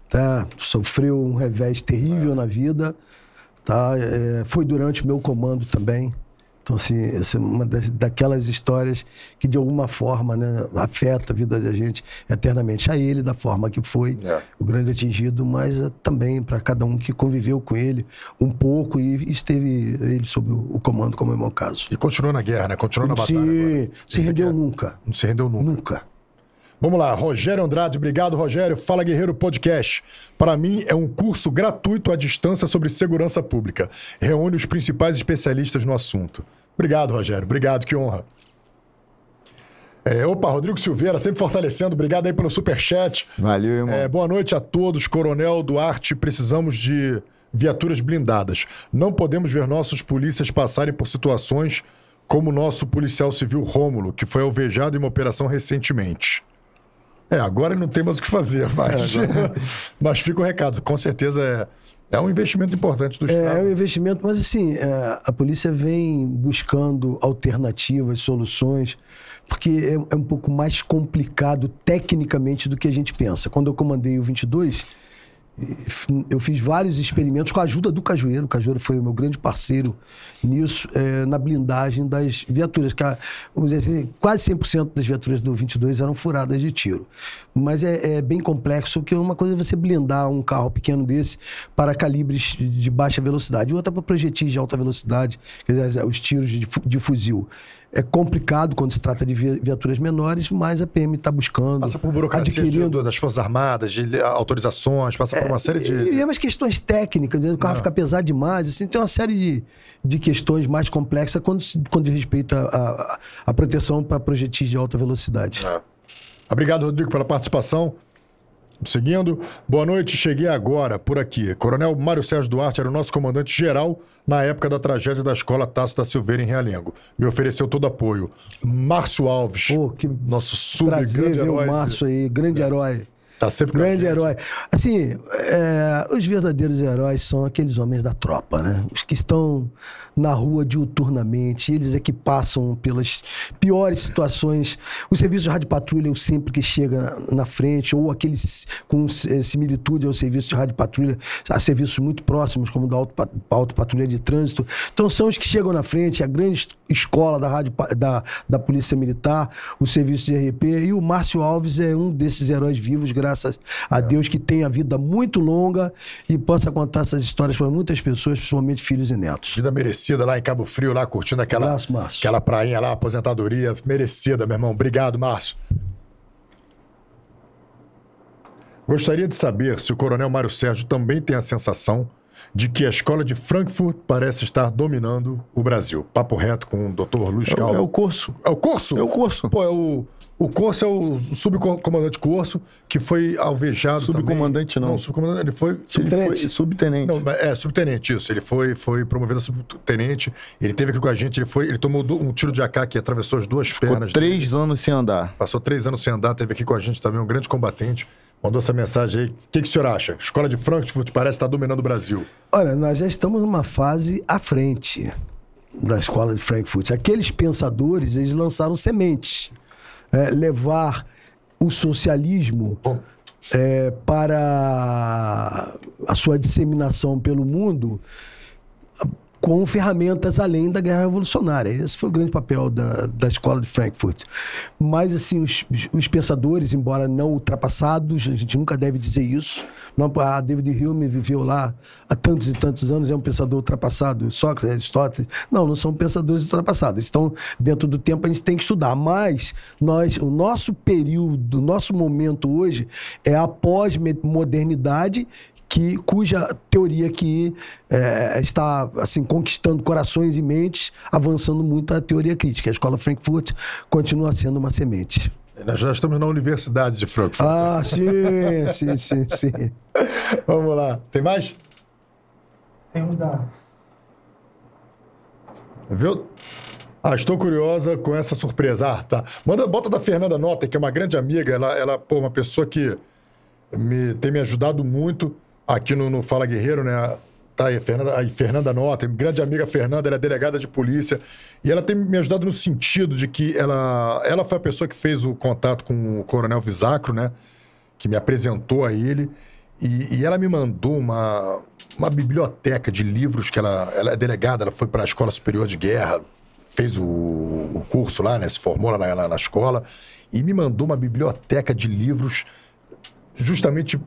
Tá? 0.09 0.47
Sofreu 0.57 1.21
um 1.21 1.35
revés 1.35 1.83
terrível 1.83 2.35
na 2.35 2.47
vida. 2.47 2.95
Tá? 3.71 3.93
É, 3.97 4.43
foi 4.45 4.65
durante 4.65 5.05
o 5.05 5.07
meu 5.07 5.21
comando 5.21 5.65
também. 5.67 6.13
Então, 6.63 6.77
assim, 6.77 7.01
essa 7.17 7.37
é 7.39 7.41
uma 7.41 7.65
das, 7.65 7.89
daquelas 7.89 8.47
histórias 8.47 9.05
que, 9.39 9.49
de 9.49 9.57
alguma 9.57 9.89
forma, 9.89 10.37
né, 10.37 10.67
afeta 10.77 11.33
a 11.33 11.37
vida 11.37 11.59
da 11.59 11.73
gente 11.73 12.05
eternamente. 12.29 12.91
A 12.91 12.97
ele, 12.97 13.23
da 13.23 13.33
forma 13.33 13.71
que 13.71 13.81
foi, 13.83 14.19
É. 14.23 14.41
o 14.59 14.65
grande 14.65 14.91
atingido, 14.91 15.45
mas 15.45 15.81
eh, 15.81 15.91
também 16.03 16.43
para 16.43 16.61
cada 16.61 16.85
um 16.85 16.99
que 16.99 17.13
conviveu 17.13 17.61
com 17.61 17.77
ele 17.77 18.05
um 18.41 18.51
pouco 18.51 19.01
e 19.01 19.31
esteve 19.31 19.97
ele 20.01 20.25
sob 20.25 20.53
o, 20.53 20.67
o 20.77 20.81
comando, 20.81 21.17
como 21.17 21.33
é 21.33 21.35
o 21.35 21.39
meu 21.39 21.51
caso. 21.51 21.87
E 21.91 21.97
continuou 21.97 22.33
na 22.33 22.43
guerra, 22.43 22.69
né? 22.69 22.77
Continuou 22.77 23.09
na 23.09 23.17
se, 23.17 23.33
batalha. 23.35 23.51
agora. 23.53 23.91
se 24.07 24.19
Esse 24.19 24.21
rendeu 24.27 24.49
é- 24.49 24.53
nunca. 24.53 25.01
Não 25.07 25.13
se 25.15 25.27
rendeu 25.27 25.49
nunca. 25.49 25.65
Nunca. 25.71 26.03
Vamos 26.81 26.99
lá, 26.99 27.13
Rogério 27.13 27.63
Andrade, 27.63 27.99
obrigado, 27.99 28.37
Rogério. 28.37 28.75
Fala 28.75 29.05
Guerreiro 29.05 29.35
Podcast. 29.35 30.03
Para 30.39 30.57
mim, 30.57 30.83
é 30.89 30.95
um 30.95 31.07
curso 31.07 31.51
gratuito 31.51 32.11
à 32.11 32.17
distância 32.17 32.67
sobre 32.67 32.89
segurança 32.89 33.43
pública. 33.43 33.91
Reúne 34.19 34.57
os 34.57 34.65
principais 34.65 35.15
especialistas 35.15 35.85
no 35.85 35.93
assunto. 35.93 36.43
Obrigado, 36.75 37.13
Rogério. 37.13 37.45
Obrigado, 37.45 37.85
que 37.85 37.95
honra. 37.95 38.25
É, 40.03 40.25
opa, 40.25 40.51
Rodrigo 40.51 40.81
Silveira, 40.81 41.19
sempre 41.19 41.39
fortalecendo. 41.39 41.93
Obrigado 41.93 42.25
aí 42.25 42.33
pelo 42.33 42.49
superchat. 42.49 43.27
Valeu, 43.37 43.71
irmão. 43.71 43.95
É, 43.95 44.09
boa 44.09 44.27
noite 44.27 44.55
a 44.55 44.61
todos. 44.61 45.07
Coronel 45.07 45.63
Duarte, 45.63 46.15
precisamos 46.15 46.79
de 46.79 47.23
viaturas 47.53 48.01
blindadas. 48.01 48.65
Não 48.91 49.13
podemos 49.13 49.53
ver 49.53 49.69
nossos 49.69 50.01
polícias 50.01 50.51
passarem 50.51 50.95
por 50.95 51.07
situações 51.07 51.83
como 52.27 52.49
o 52.49 52.53
nosso 52.53 52.87
policial 52.87 53.31
civil 53.31 53.63
Rômulo, 53.65 54.15
que 54.15 54.25
foi 54.25 54.41
alvejado 54.41 54.97
em 54.97 54.99
uma 54.99 55.09
operação 55.09 55.47
recentemente. 55.47 56.43
É, 57.31 57.39
agora 57.39 57.75
não 57.77 57.87
tem 57.89 58.03
mais 58.03 58.19
o 58.19 58.23
que 58.23 58.29
fazer, 58.31 58.69
mas, 58.75 59.15
mas 60.01 60.21
fica 60.21 60.41
o 60.41 60.45
recado. 60.45 60.83
Com 60.83 60.97
certeza 60.99 61.41
é, 62.11 62.17
é 62.17 62.21
um 62.21 62.29
investimento 62.29 62.75
importante 62.75 63.19
do 63.21 63.31
É, 63.31 63.35
Estado. 63.35 63.57
é 63.59 63.63
um 63.63 63.71
investimento, 63.71 64.21
mas 64.27 64.39
assim, 64.41 64.75
é, 64.75 65.21
a 65.25 65.33
polícia 65.33 65.71
vem 65.71 66.27
buscando 66.27 67.19
alternativas, 67.23 68.21
soluções, 68.21 68.97
porque 69.49 69.71
é, 69.71 70.15
é 70.15 70.17
um 70.17 70.23
pouco 70.25 70.51
mais 70.51 70.83
complicado 70.83 71.69
tecnicamente 71.85 72.69
do 72.69 72.77
que 72.77 72.89
a 72.89 72.93
gente 72.93 73.15
pensa. 73.15 73.49
Quando 73.49 73.69
eu 73.69 73.75
comandei 73.75 74.19
o 74.19 74.23
22, 74.23 74.81
e- 74.81 75.01
eu 76.31 76.41
fiz 76.41 76.59
vários 76.59 76.99
experimentos 76.99 77.53
com 77.53 77.61
a 77.61 77.65
ajuda 77.65 77.91
do 77.93 78.01
Cajueiro. 78.01 78.45
O 78.45 78.49
Cajueiro 78.49 78.81
foi 78.81 78.99
o 78.99 79.03
meu 79.03 79.13
grande 79.13 79.37
parceiro 79.39 79.97
nisso, 80.43 80.89
é, 80.95 81.25
na 81.27 81.39
blindagem 81.39 82.07
das 82.07 82.45
viaturas. 82.49 82.93
Que, 82.93 83.03
a- 83.05 83.19
vamos 83.55 83.71
dizer 83.71 83.91
assim, 83.91 84.09
quase 84.19 84.45
100% 84.45 84.91
das 84.95 85.07
viaturas 85.07 85.41
do 85.41 85.55
22 85.55 86.01
eram 86.01 86.15
furadas 86.15 86.61
de 86.61 86.71
tiro. 86.73 87.07
Mas 87.55 87.85
é, 87.85 88.17
é 88.17 88.23
bem 88.23 88.41
complexo, 88.41 89.01
porque 89.01 89.15
uma 89.15 89.35
coisa 89.37 89.55
é 89.55 89.57
você 89.57 89.77
blindar 89.77 90.29
um 90.31 90.43
carro 90.43 90.71
pequeno 90.71 91.05
desse 91.05 91.37
para 91.77 91.95
calibres 91.95 92.57
de 92.59 92.91
baixa 92.91 93.21
velocidade, 93.21 93.75
outra 93.75 93.93
para 93.93 94.03
projetis 94.03 94.53
de 94.53 94.59
alta 94.59 94.77
velocidade, 94.77 95.39
quer 95.65 95.73
dizer, 95.73 96.05
os 96.07 96.19
tiros 96.21 96.49
de, 96.51 96.67
de 96.87 97.01
fuzil. 97.01 97.49
É 97.93 98.03
complicado 98.03 98.77
quando 98.77 98.93
se 98.93 99.01
trata 99.01 99.27
de 99.27 99.35
vi- 99.35 99.59
viaturas 99.59 99.99
menores, 99.99 100.49
mas 100.49 100.81
a 100.81 100.87
PM 100.87 101.17
está 101.17 101.31
buscando, 101.33 101.81
Passa 101.81 101.99
por 101.99 102.13
burocracia 102.13 102.63
adquirindo 102.63 103.03
das 103.03 103.17
Forças 103.17 103.39
Armadas, 103.41 103.93
de 103.93 104.21
autorizações, 104.23 105.17
passa 105.17 105.41
por 105.41 105.49
uma 105.49 105.59
série 105.59 105.81
de. 105.81 105.93
e 105.93 106.21
é 106.21 106.25
umas 106.25 106.39
questões 106.39 106.79
técnicas, 106.79 107.43
né? 107.43 107.51
o 107.51 107.59
carro 107.59 107.75
fica 107.75 107.91
pesado 107.91 108.23
demais, 108.23 108.69
assim, 108.69 108.87
tem 108.87 109.01
uma 109.01 109.09
série 109.09 109.37
de, 109.37 109.65
de 110.05 110.19
questões 110.21 110.69
mais 110.69 110.89
complexas 110.89 111.43
quando, 111.43 111.63
se- 111.63 111.83
quando 111.91 112.05
diz 112.05 112.15
respeito 112.15 112.55
à- 112.55 113.19
à 113.47 113.53
proteção 113.53 114.05
para 114.05 114.21
projetis 114.21 114.69
de 114.69 114.77
alta 114.77 114.97
velocidade. 114.97 115.67
É. 115.67 115.81
Obrigado, 116.49 116.85
Rodrigo, 116.87 117.11
pela 117.11 117.25
participação. 117.25 117.95
Seguindo, 118.85 119.41
boa 119.69 119.85
noite, 119.85 120.17
cheguei 120.17 120.49
agora 120.49 120.99
por 120.99 121.19
aqui. 121.19 121.55
Coronel 121.55 121.95
Mário 121.95 122.23
Sérgio 122.23 122.51
Duarte 122.51 122.81
era 122.81 122.89
o 122.89 122.93
nosso 122.93 123.13
comandante 123.13 123.55
geral 123.57 124.01
na 124.27 124.43
época 124.43 124.69
da 124.71 124.79
tragédia 124.79 125.23
da 125.23 125.33
escola 125.33 125.67
Tasso 125.67 125.97
da 125.97 126.05
Silveira 126.05 126.43
em 126.43 126.47
Realengo. 126.47 126.95
Me 127.19 127.27
ofereceu 127.27 127.69
todo 127.69 127.87
apoio. 127.87 128.31
Márcio 128.65 129.29
Alves, 129.29 129.69
Pô, 129.69 129.91
que 129.91 130.09
nosso 130.09 130.57
sub 130.57 130.89
prazer 130.91 131.23
grande 131.23 131.39
ver 131.39 131.45
herói. 131.45 131.67
o 131.69 131.71
Márcio 131.71 132.07
aí, 132.07 132.29
grande 132.29 132.63
herói. 132.63 133.07
Tá 133.39 133.49
sempre 133.49 133.79
Grande 133.79 134.05
herói. 134.05 134.37
Assim, 134.71 135.17
é, 135.35 136.07
os 136.15 136.27
verdadeiros 136.27 136.83
heróis 136.83 137.23
são 137.23 137.47
aqueles 137.47 137.79
homens 137.79 138.03
da 138.03 138.13
tropa, 138.13 138.63
né? 138.63 138.85
Os 138.93 139.03
que 139.03 139.15
estão 139.15 139.71
na 140.21 140.35
rua 140.35 140.65
diuturnamente, 140.65 141.73
eles 141.73 141.95
é 141.95 142.01
que 142.01 142.13
passam 142.13 142.77
pelas 142.77 143.23
piores 143.59 144.01
situações. 144.01 144.79
O 145.11 145.17
serviço 145.17 145.45
de 145.45 145.51
rádio 145.51 145.67
patrulha 145.67 146.09
é 146.09 146.11
o 146.11 146.17
sempre 146.17 146.53
que 146.53 146.61
chega 146.61 147.17
na, 147.33 147.47
frente, 147.47 147.97
ou 147.97 148.11
aqueles 148.11 148.67
com 148.87 149.07
eh, 149.07 149.43
similitude 149.43 150.07
ao 150.07 150.13
serviço 150.13 150.51
de 150.51 150.55
rádio 150.55 150.75
patrulha, 150.75 151.17
a 151.49 151.59
serviços 151.59 151.99
muito 151.99 152.23
próximos, 152.23 152.69
como 152.69 152.87
o 152.87 152.89
da 152.89 152.97
auto, 153.51 153.75
patrulha 153.75 154.07
de 154.07 154.19
trânsito. 154.19 154.67
Então 154.93 155.09
são 155.09 155.27
os 155.27 155.39
que 155.39 155.49
chegam 155.49 155.73
na 155.73 155.83
frente, 155.83 156.23
a 156.23 156.27
grande 156.27 156.69
escola 156.89 157.39
da, 157.39 157.49
rádio, 157.49 157.73
da, 157.97 158.23
da 158.49 158.59
Polícia 158.59 158.97
Militar, 158.97 159.49
o 159.79 159.87
serviço 159.87 160.27
de 160.27 160.37
RP, 160.37 160.65
e 160.65 160.93
o 160.93 161.01
Márcio 161.01 161.41
Alves 161.41 161.81
é 161.81 161.97
um 161.97 162.13
desses 162.13 162.51
heróis 162.51 162.79
vivos, 162.79 163.11
graças 163.11 163.59
a 163.89 164.01
Deus, 164.01 164.29
que 164.29 164.39
tem 164.39 164.65
a 164.65 164.69
vida 164.69 164.99
muito 164.99 165.41
longa 165.41 165.93
e 166.29 166.37
possa 166.37 166.71
contar 166.71 167.01
essas 167.01 167.23
histórias 167.23 167.57
para 167.57 167.71
muitas 167.71 168.01
pessoas, 168.01 168.39
principalmente 168.39 168.83
filhos 168.83 169.11
e 169.11 169.17
netos. 169.17 169.55
Vida 169.55 169.71
merecida 169.71 170.10
lá 170.17 170.39
em 170.39 170.43
Cabo 170.43 170.65
Frio, 170.65 170.93
lá 170.93 171.07
curtindo 171.07 171.43
aquela, 171.43 171.67
Abraço, 171.67 172.19
aquela 172.19 172.41
prainha 172.41 172.81
lá, 172.81 172.93
aposentadoria. 172.93 173.75
Merecida, 173.85 174.47
meu 174.47 174.55
irmão. 174.55 174.71
Obrigado, 174.71 175.19
Márcio. 175.19 175.57
Gostaria 178.87 179.29
de 179.29 179.35
saber 179.35 179.79
se 179.79 179.93
o 179.93 179.97
Coronel 179.97 180.29
Mário 180.29 180.51
Sérgio 180.51 180.85
também 180.87 181.23
tem 181.23 181.37
a 181.37 181.41
sensação 181.41 182.11
de 182.55 182.69
que 182.69 182.85
a 182.85 182.89
escola 182.91 183.25
de 183.25 183.35
Frankfurt 183.35 183.97
parece 184.07 184.45
estar 184.45 184.71
dominando 184.71 185.43
o 185.55 185.63
Brasil. 185.63 186.05
Papo 186.13 186.35
reto 186.37 186.67
com 186.67 186.89
o 186.91 186.93
Dr. 186.93 187.19
Luiz 187.31 187.49
É, 187.49 187.55
Calvo. 187.55 187.75
é 187.77 187.81
o 187.81 187.89
curso. 187.89 188.35
É 188.45 188.51
o 188.51 188.57
Corso? 188.57 188.99
É 188.99 189.03
o 189.03 189.09
Corso. 189.09 189.49
Pô, 189.49 189.63
é 189.63 189.69
o, 189.69 190.05
o 190.39 190.49
Corso 190.49 190.85
é 190.85 190.89
o 190.89 191.19
subcomandante 191.35 192.19
Corso, 192.19 192.61
que 192.89 192.99
foi 192.99 193.37
alvejado 193.39 194.05
Subcomandante 194.05 194.75
também. 194.75 194.87
não. 194.89 194.95
Não, 194.95 194.99
subcomandante, 194.99 195.43
ele 195.43 195.53
foi... 195.53 195.79
Ele 195.99 196.27
foi 196.27 196.37
subtenente. 196.49 197.07
Não, 197.07 197.23
é, 197.31 197.55
subtenente, 197.55 198.15
isso. 198.15 198.33
Ele 198.33 198.41
foi, 198.41 198.75
foi 198.75 199.05
promovido 199.05 199.39
a 199.39 199.41
subtenente. 199.41 200.33
Ele 200.61 200.75
teve 200.75 200.91
aqui 200.91 201.01
com 201.01 201.09
a 201.09 201.15
gente, 201.15 201.39
ele 201.39 201.47
foi, 201.47 201.69
ele 201.69 201.79
tomou 201.79 202.03
um 202.21 202.33
tiro 202.33 202.51
de 202.53 202.61
AK 202.63 202.87
que 202.89 202.99
atravessou 202.99 203.39
as 203.39 203.47
duas 203.47 203.69
Ficou 203.71 203.91
pernas. 203.91 204.13
dele. 204.13 204.27
três 204.39 204.53
anos 204.53 204.81
sem 204.81 204.93
andar. 204.93 205.35
Passou 205.39 205.61
três 205.61 205.87
anos 205.87 206.03
sem 206.03 206.13
andar, 206.13 206.35
teve 206.35 206.53
aqui 206.53 206.65
com 206.65 206.75
a 206.75 206.81
gente 206.81 207.01
também 207.01 207.21
um 207.21 207.27
grande 207.27 207.49
combatente. 207.49 208.09
Mandou 208.43 208.59
essa 208.59 208.73
mensagem 208.73 209.23
aí. 209.23 209.29
O 209.29 209.35
que, 209.53 209.63
que 209.63 209.69
o 209.69 209.71
senhor 209.71 209.87
acha? 209.87 210.17
Escola 210.19 210.49
de 210.49 210.57
Frankfurt 210.57 211.11
parece 211.13 211.37
estar 211.37 211.47
dominando 211.47 211.81
o 211.81 211.83
Brasil. 211.83 212.25
Olha, 212.51 212.75
nós 212.75 212.99
já 212.99 213.07
estamos 213.07 213.41
numa 213.43 213.63
fase 213.63 214.25
à 214.27 214.39
frente 214.39 215.13
da 215.75 215.99
escola 215.99 216.35
de 216.35 216.41
Frankfurt. 216.41 216.91
Aqueles 216.91 217.31
pensadores, 217.31 218.17
eles 218.17 218.33
lançaram 218.33 218.75
sementes. 218.75 219.51
É, 220.13 220.31
levar 220.31 221.05
o 221.61 221.71
socialismo 221.71 222.77
é, 223.53 223.93
para 224.05 225.73
a 226.09 226.15
sua 226.15 226.39
disseminação 226.39 227.19
pelo 227.19 227.45
mundo 227.45 228.01
com 229.41 229.65
ferramentas 229.65 230.39
além 230.39 230.71
da 230.71 230.81
guerra 230.81 231.01
revolucionária. 231.01 231.71
Esse 231.71 231.97
foi 231.97 232.11
o 232.11 232.13
grande 232.13 232.31
papel 232.31 232.69
da, 232.69 233.07
da 233.07 233.27
escola 233.27 233.61
de 233.61 233.67
Frankfurt. 233.67 234.25
Mas, 234.79 235.15
assim, 235.15 235.41
os, 235.41 235.65
os 235.93 236.07
pensadores, 236.07 236.75
embora 236.75 237.09
não 237.09 237.33
ultrapassados, 237.33 238.29
a 238.29 238.37
gente 238.37 238.59
nunca 238.59 238.77
deve 238.77 238.99
dizer 238.99 239.23
isso. 239.23 239.65
Não, 239.97 240.13
ah, 240.19 240.41
David 240.41 240.85
Hume 240.85 241.09
viveu 241.09 241.43
lá 241.43 241.75
há 242.09 242.15
tantos 242.15 242.49
e 242.49 242.53
tantos 242.53 242.93
anos, 242.93 243.11
é 243.11 243.17
um 243.17 243.21
pensador 243.21 243.57
ultrapassado, 243.57 244.31
Sócrates, 244.31 244.71
Aristóteles. 244.71 245.29
Não, 245.51 245.67
não 245.67 245.77
são 245.77 245.93
pensadores 245.93 246.43
ultrapassados. 246.45 247.03
Estão 247.03 247.33
dentro 247.59 247.89
do 247.89 247.99
tempo, 247.99 248.27
a 248.27 248.29
gente 248.29 248.43
tem 248.43 248.57
que 248.57 248.63
estudar. 248.63 248.95
Mas 248.95 249.55
nós, 249.81 250.19
o 250.19 250.31
nosso 250.31 250.75
período, 250.75 251.59
o 251.59 251.61
nosso 251.63 251.95
momento 251.95 252.51
hoje 252.51 252.87
é 253.25 253.35
a 253.35 253.49
pós-modernidade 253.49 255.27
que, 255.71 255.97
cuja 255.99 256.53
teoria 256.69 257.09
que 257.09 257.55
é, 257.89 258.41
está 258.41 258.91
assim 258.97 259.23
conquistando 259.23 259.85
corações 259.85 260.37
e 260.37 260.43
mentes, 260.43 260.93
avançando 261.13 261.63
muito 261.63 261.95
a 261.95 262.01
teoria 262.01 262.35
crítica. 262.35 262.69
A 262.69 262.73
escola 262.73 262.99
Frankfurt 262.99 263.53
continua 263.89 264.33
sendo 264.33 264.59
uma 264.59 264.71
semente. 264.71 265.33
Nós 265.65 265.79
já 265.79 265.93
estamos 265.93 266.19
na 266.19 266.27
Universidade 266.27 266.99
de 266.99 267.07
Frankfurt. 267.07 267.49
Ah, 267.49 267.81
sim, 267.85 268.03
sim, 268.73 268.97
sim, 268.97 269.27
sim. 269.29 269.71
Vamos 270.45 270.75
lá. 270.75 270.99
Tem 271.11 271.23
mais? 271.23 271.57
Tem 272.93 273.03
um 273.03 273.15
da. 273.15 273.45
Viu? 275.89 276.27
Ah, 277.03 277.15
estou 277.15 277.39
curiosa 277.39 277.97
com 277.97 278.15
essa 278.17 278.35
surpresa. 278.35 278.91
Ah, 278.91 279.03
tá. 279.05 279.25
Manda, 279.45 279.67
bota 279.67 279.89
da 279.89 280.01
Fernanda 280.01 280.37
Nota, 280.37 280.67
que 280.67 280.77
é 280.77 280.79
uma 280.79 280.91
grande 280.91 281.17
amiga. 281.17 281.55
Ela, 281.55 281.79
ela 281.79 281.99
pô, 281.99 282.19
uma 282.19 282.31
pessoa 282.31 282.67
que 282.67 282.99
me, 283.73 284.15
tem 284.15 284.33
me 284.33 284.41
ajudado 284.41 284.83
muito 284.83 285.37
aqui 285.75 285.95
no, 285.95 286.11
no 286.11 286.23
Fala 286.23 286.47
Guerreiro, 286.47 286.83
né? 286.85 287.17
Tá 287.55 287.67
aí, 287.67 287.79
Fernanda, 287.79 288.17
aí, 288.17 288.31
Fernanda 288.31 288.73
Nota, 288.73 289.07
grande 289.07 289.43
amiga 289.43 289.67
Fernanda, 289.67 290.09
ela 290.09 290.17
é 290.17 290.19
delegada 290.19 290.59
de 290.59 290.67
polícia. 290.67 291.21
E 291.63 291.71
ela 291.71 291.83
tem 291.83 291.95
me 291.95 292.17
ajudado 292.17 292.47
no 292.47 292.53
sentido 292.53 293.15
de 293.15 293.29
que 293.29 293.57
ela, 293.57 294.23
ela 294.25 294.45
foi 294.45 294.57
a 294.57 294.61
pessoa 294.61 294.89
que 294.89 294.97
fez 294.97 295.25
o 295.25 295.35
contato 295.35 295.85
com 295.85 296.21
o 296.21 296.25
Coronel 296.25 296.61
Visacro, 296.61 297.13
né? 297.13 297.31
Que 297.99 298.09
me 298.09 298.17
apresentou 298.17 298.85
a 298.85 298.93
ele. 298.93 299.31
E, 299.81 300.19
e 300.19 300.25
ela 300.25 300.39
me 300.39 300.49
mandou 300.49 300.97
uma, 300.97 301.61
uma 301.99 302.11
biblioteca 302.11 302.91
de 302.91 303.03
livros 303.03 303.51
que 303.51 303.59
ela, 303.59 303.93
ela 303.95 304.13
é 304.13 304.17
delegada, 304.17 304.65
ela 304.65 304.73
foi 304.73 304.89
para 304.89 305.03
a 305.03 305.05
Escola 305.05 305.31
Superior 305.31 305.67
de 305.67 305.77
Guerra, 305.77 306.21
fez 306.71 306.97
o, 306.97 307.05
o 307.05 307.87
curso 307.89 308.23
lá, 308.23 308.39
né? 308.39 308.49
Se 308.49 308.59
formou 308.59 308.91
lá 308.91 308.99
na, 308.99 309.15
na, 309.15 309.29
na 309.29 309.37
escola. 309.37 309.85
E 310.33 310.43
me 310.43 310.55
mandou 310.55 310.87
uma 310.87 310.97
biblioteca 310.97 311.75
de 311.75 311.89
livros 311.89 312.45
justamente 313.37 314.01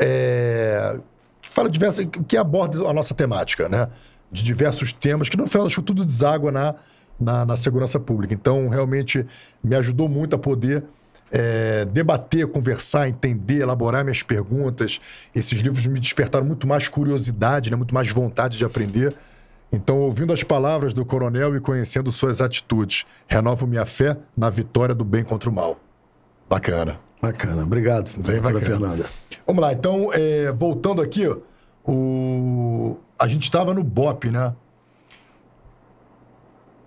é, 0.00 0.98
que 1.42 1.50
fala 1.50 1.68
diversas, 1.68 2.06
que 2.26 2.36
aborda 2.36 2.86
a 2.88 2.92
nossa 2.92 3.14
temática, 3.14 3.68
né? 3.68 3.88
De 4.30 4.42
diversos 4.42 4.92
temas 4.92 5.28
que 5.28 5.36
no 5.36 5.46
final 5.46 5.66
contas 5.66 5.84
tudo 5.84 6.04
deságua 6.04 6.50
na, 6.50 6.74
na, 7.18 7.44
na 7.44 7.56
segurança 7.56 7.98
pública. 7.98 8.34
Então, 8.34 8.68
realmente 8.68 9.26
me 9.62 9.74
ajudou 9.76 10.08
muito 10.08 10.34
a 10.36 10.38
poder 10.38 10.84
é, 11.30 11.84
debater, 11.86 12.46
conversar, 12.46 13.08
entender, 13.08 13.60
elaborar 13.60 14.04
minhas 14.04 14.22
perguntas. 14.22 15.00
Esses 15.34 15.60
livros 15.60 15.86
me 15.86 15.98
despertaram 15.98 16.44
muito 16.44 16.66
mais 16.66 16.88
curiosidade, 16.88 17.70
né? 17.70 17.76
muito 17.76 17.94
mais 17.94 18.10
vontade 18.10 18.58
de 18.58 18.64
aprender. 18.64 19.14
Então, 19.72 19.98
ouvindo 19.98 20.32
as 20.32 20.42
palavras 20.42 20.94
do 20.94 21.04
coronel 21.04 21.56
e 21.56 21.60
conhecendo 21.60 22.12
suas 22.12 22.40
atitudes, 22.40 23.04
renovo 23.26 23.66
minha 23.66 23.84
fé 23.84 24.16
na 24.36 24.48
vitória 24.48 24.94
do 24.94 25.04
bem 25.04 25.24
contra 25.24 25.50
o 25.50 25.52
mal. 25.52 25.78
Bacana. 26.48 27.05
Bacana, 27.20 27.62
obrigado, 27.62 28.10
Bem 28.14 28.40
doutora 28.40 28.42
bacana. 28.42 28.60
Fernanda. 28.60 29.06
Vamos 29.46 29.62
lá, 29.62 29.72
então, 29.72 30.10
é, 30.12 30.52
voltando 30.52 31.00
aqui, 31.02 31.26
ó, 31.26 31.38
o... 31.90 32.96
a 33.18 33.26
gente 33.26 33.44
estava 33.44 33.72
no 33.72 33.82
BOP, 33.82 34.30
né? 34.30 34.52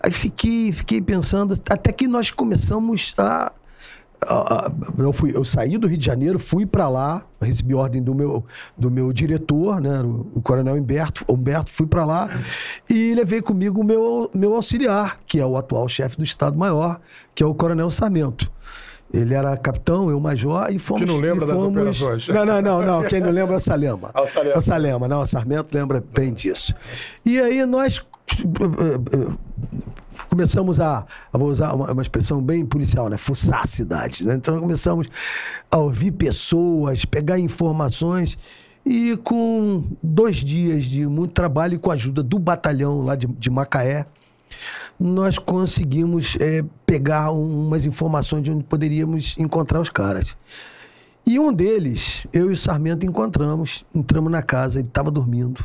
Aí 0.00 0.12
fiquei, 0.12 0.70
fiquei 0.70 1.02
pensando, 1.02 1.54
até 1.68 1.90
que 1.92 2.06
nós 2.06 2.30
começamos 2.30 3.12
a 3.18 3.52
eu, 4.98 5.12
fui, 5.12 5.36
eu 5.36 5.44
saí 5.44 5.76
do 5.78 5.86
Rio 5.86 5.98
de 5.98 6.06
Janeiro, 6.06 6.38
fui 6.38 6.64
para 6.64 6.88
lá, 6.88 7.22
recebi 7.40 7.74
ordem 7.74 8.02
do 8.02 8.14
meu, 8.14 8.44
do 8.76 8.90
meu 8.90 9.12
diretor, 9.12 9.80
né, 9.80 10.00
o, 10.02 10.26
o 10.34 10.40
coronel 10.40 10.76
Humberto, 10.76 11.24
Humberto 11.28 11.70
fui 11.70 11.86
para 11.86 12.04
lá 12.04 12.30
e 12.88 13.14
levei 13.14 13.42
comigo 13.42 13.80
o 13.80 13.84
meu, 13.84 14.30
meu 14.34 14.54
auxiliar, 14.54 15.18
que 15.26 15.40
é 15.40 15.46
o 15.46 15.56
atual 15.56 15.88
chefe 15.88 16.16
do 16.16 16.24
Estado-Maior, 16.24 17.00
que 17.34 17.42
é 17.42 17.46
o 17.46 17.54
coronel 17.54 17.90
Sarmento. 17.90 18.50
Ele 19.12 19.34
era 19.34 19.54
capitão, 19.58 20.08
eu 20.08 20.18
major, 20.18 20.72
e 20.72 20.78
fomos... 20.78 21.02
Que 21.02 21.06
não 21.06 21.20
lembra 21.20 21.46
fomos... 21.46 21.74
das 21.74 22.00
operações. 22.00 22.28
Não, 22.28 22.46
não, 22.46 22.62
não, 22.62 22.82
não, 22.82 23.02
quem 23.02 23.20
não 23.20 23.30
lembra 23.30 23.54
é 23.54 23.56
o 23.56 23.60
Salema. 23.60 24.10
Ah, 24.14 24.22
o 24.22 24.26
Salema. 24.26 24.58
O 24.58 24.62
Salema, 24.62 25.08
não, 25.08 25.20
o 25.20 25.26
Sarmento 25.26 25.76
lembra 25.76 26.02
bem 26.14 26.32
disso. 26.32 26.74
E 27.22 27.38
aí 27.38 27.66
nós 27.66 28.02
começamos 30.28 30.80
a, 30.80 31.04
vou 31.32 31.48
usar 31.48 31.72
uma, 31.74 31.92
uma, 31.92 32.02
expressão 32.02 32.40
bem 32.42 32.64
policial, 32.64 33.08
né? 33.08 33.16
Fuçar 33.16 33.62
a 33.62 33.66
cidade, 33.66 34.26
né? 34.26 34.34
Então 34.34 34.58
começamos 34.58 35.08
a 35.70 35.78
ouvir 35.78 36.12
pessoas, 36.12 37.04
pegar 37.04 37.38
informações 37.38 38.36
e 38.84 39.16
com 39.18 39.84
dois 40.02 40.36
dias 40.36 40.84
de 40.84 41.06
muito 41.06 41.32
trabalho 41.32 41.74
e 41.74 41.78
com 41.78 41.90
a 41.90 41.94
ajuda 41.94 42.22
do 42.22 42.38
batalhão 42.38 43.02
lá 43.02 43.14
de, 43.14 43.26
de 43.26 43.50
Macaé, 43.50 44.06
nós 44.98 45.38
conseguimos 45.38 46.36
é, 46.40 46.64
pegar 46.84 47.30
umas 47.30 47.86
informações 47.86 48.42
de 48.42 48.50
onde 48.50 48.64
poderíamos 48.64 49.36
encontrar 49.38 49.80
os 49.80 49.88
caras. 49.88 50.36
E 51.24 51.38
um 51.38 51.52
deles, 51.52 52.26
eu 52.32 52.50
e 52.50 52.52
o 52.52 52.56
Sarmento 52.56 53.06
encontramos, 53.06 53.86
entramos 53.94 54.30
na 54.30 54.42
casa, 54.42 54.80
ele 54.80 54.88
estava 54.88 55.10
dormindo. 55.10 55.64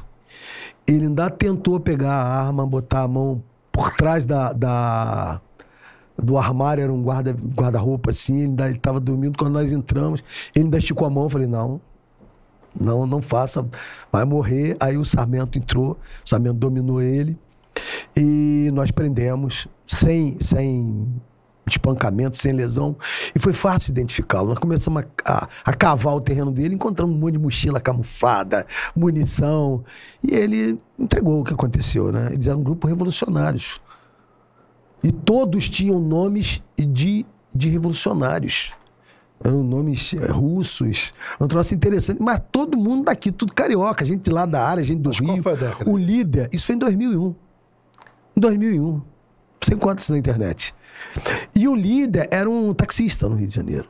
Ele 0.85 1.05
ainda 1.05 1.29
tentou 1.29 1.79
pegar 1.79 2.13
a 2.13 2.45
arma, 2.45 2.65
botar 2.65 3.01
a 3.01 3.07
mão 3.07 3.41
por 3.77 3.91
trás 3.91 4.25
da, 4.25 4.51
da 4.53 5.39
do 6.17 6.35
armário, 6.35 6.81
era 6.81 6.91
um 6.91 7.03
guarda-roupa 7.03 7.53
guarda 7.53 8.09
assim, 8.09 8.37
ele 8.37 8.45
ainda 8.45 8.71
estava 8.71 8.99
dormindo 8.99 9.37
quando 9.37 9.53
nós 9.53 9.71
entramos. 9.71 10.23
Ele 10.55 10.65
ainda 10.65 10.79
esticou 10.79 11.05
a 11.05 11.11
mão, 11.11 11.25
eu 11.25 11.29
falei, 11.29 11.45
não, 11.45 11.79
não, 12.79 13.05
não 13.05 13.21
faça, 13.21 13.63
vai 14.11 14.25
morrer. 14.25 14.75
Aí 14.79 14.97
o 14.97 15.05
Sarmento 15.05 15.59
entrou, 15.59 15.91
o 15.91 16.27
Sarmento 16.27 16.55
dominou 16.55 16.99
ele 17.03 17.37
e 18.15 18.71
nós 18.73 18.89
prendemos 18.89 19.67
sem, 19.85 20.39
sem 20.39 21.07
espancamento, 21.67 22.37
sem 22.37 22.53
lesão. 22.53 22.95
E 23.35 23.39
foi 23.39 23.53
fácil 23.53 23.91
identificá-lo. 23.91 24.49
Nós 24.49 24.59
começamos 24.59 25.03
a, 25.25 25.33
a, 25.33 25.49
a, 25.65 25.73
cavar 25.73 26.15
o 26.15 26.21
terreno 26.21 26.51
dele, 26.51 26.75
encontramos 26.75 27.15
um 27.15 27.19
monte 27.19 27.33
de 27.33 27.39
mochila 27.39 27.79
camuflada, 27.79 28.65
munição. 28.95 29.83
E 30.23 30.33
ele 30.33 30.79
entregou 30.97 31.41
o 31.41 31.43
que 31.43 31.53
aconteceu, 31.53 32.11
né? 32.11 32.29
Eles 32.31 32.47
eram 32.47 32.59
um 32.59 32.63
grupo 32.63 32.87
revolucionários. 32.87 33.81
E 35.03 35.11
todos 35.11 35.69
tinham 35.69 35.99
nomes 35.99 36.61
de, 36.77 37.25
de 37.53 37.69
revolucionários. 37.69 38.73
Eram 39.43 39.63
nomes 39.63 40.15
é, 40.15 40.31
russos, 40.31 41.13
um 41.39 41.47
troço 41.47 41.75
interessante. 41.75 42.21
Mas 42.21 42.41
todo 42.51 42.75
mundo 42.75 43.05
daqui, 43.05 43.31
tudo 43.31 43.53
carioca, 43.53 44.03
gente 44.03 44.29
lá 44.31 44.45
da 44.45 44.67
área, 44.67 44.83
gente 44.83 44.99
do 44.99 45.09
Mas 45.09 45.19
Rio. 45.19 45.43
O 45.85 45.97
líder, 45.97 46.49
isso 46.51 46.65
foi 46.65 46.75
em 46.75 46.79
2001. 46.79 47.35
Em 48.35 48.39
2001. 48.39 49.01
Sem 49.67 49.77
quantos 49.77 50.09
na 50.09 50.17
internet. 50.17 50.73
E 51.53 51.67
o 51.67 51.75
líder 51.75 52.29
era 52.31 52.49
um 52.49 52.73
taxista 52.73 53.27
no 53.27 53.35
Rio 53.35 53.49
de 53.49 53.55
Janeiro. 53.55 53.89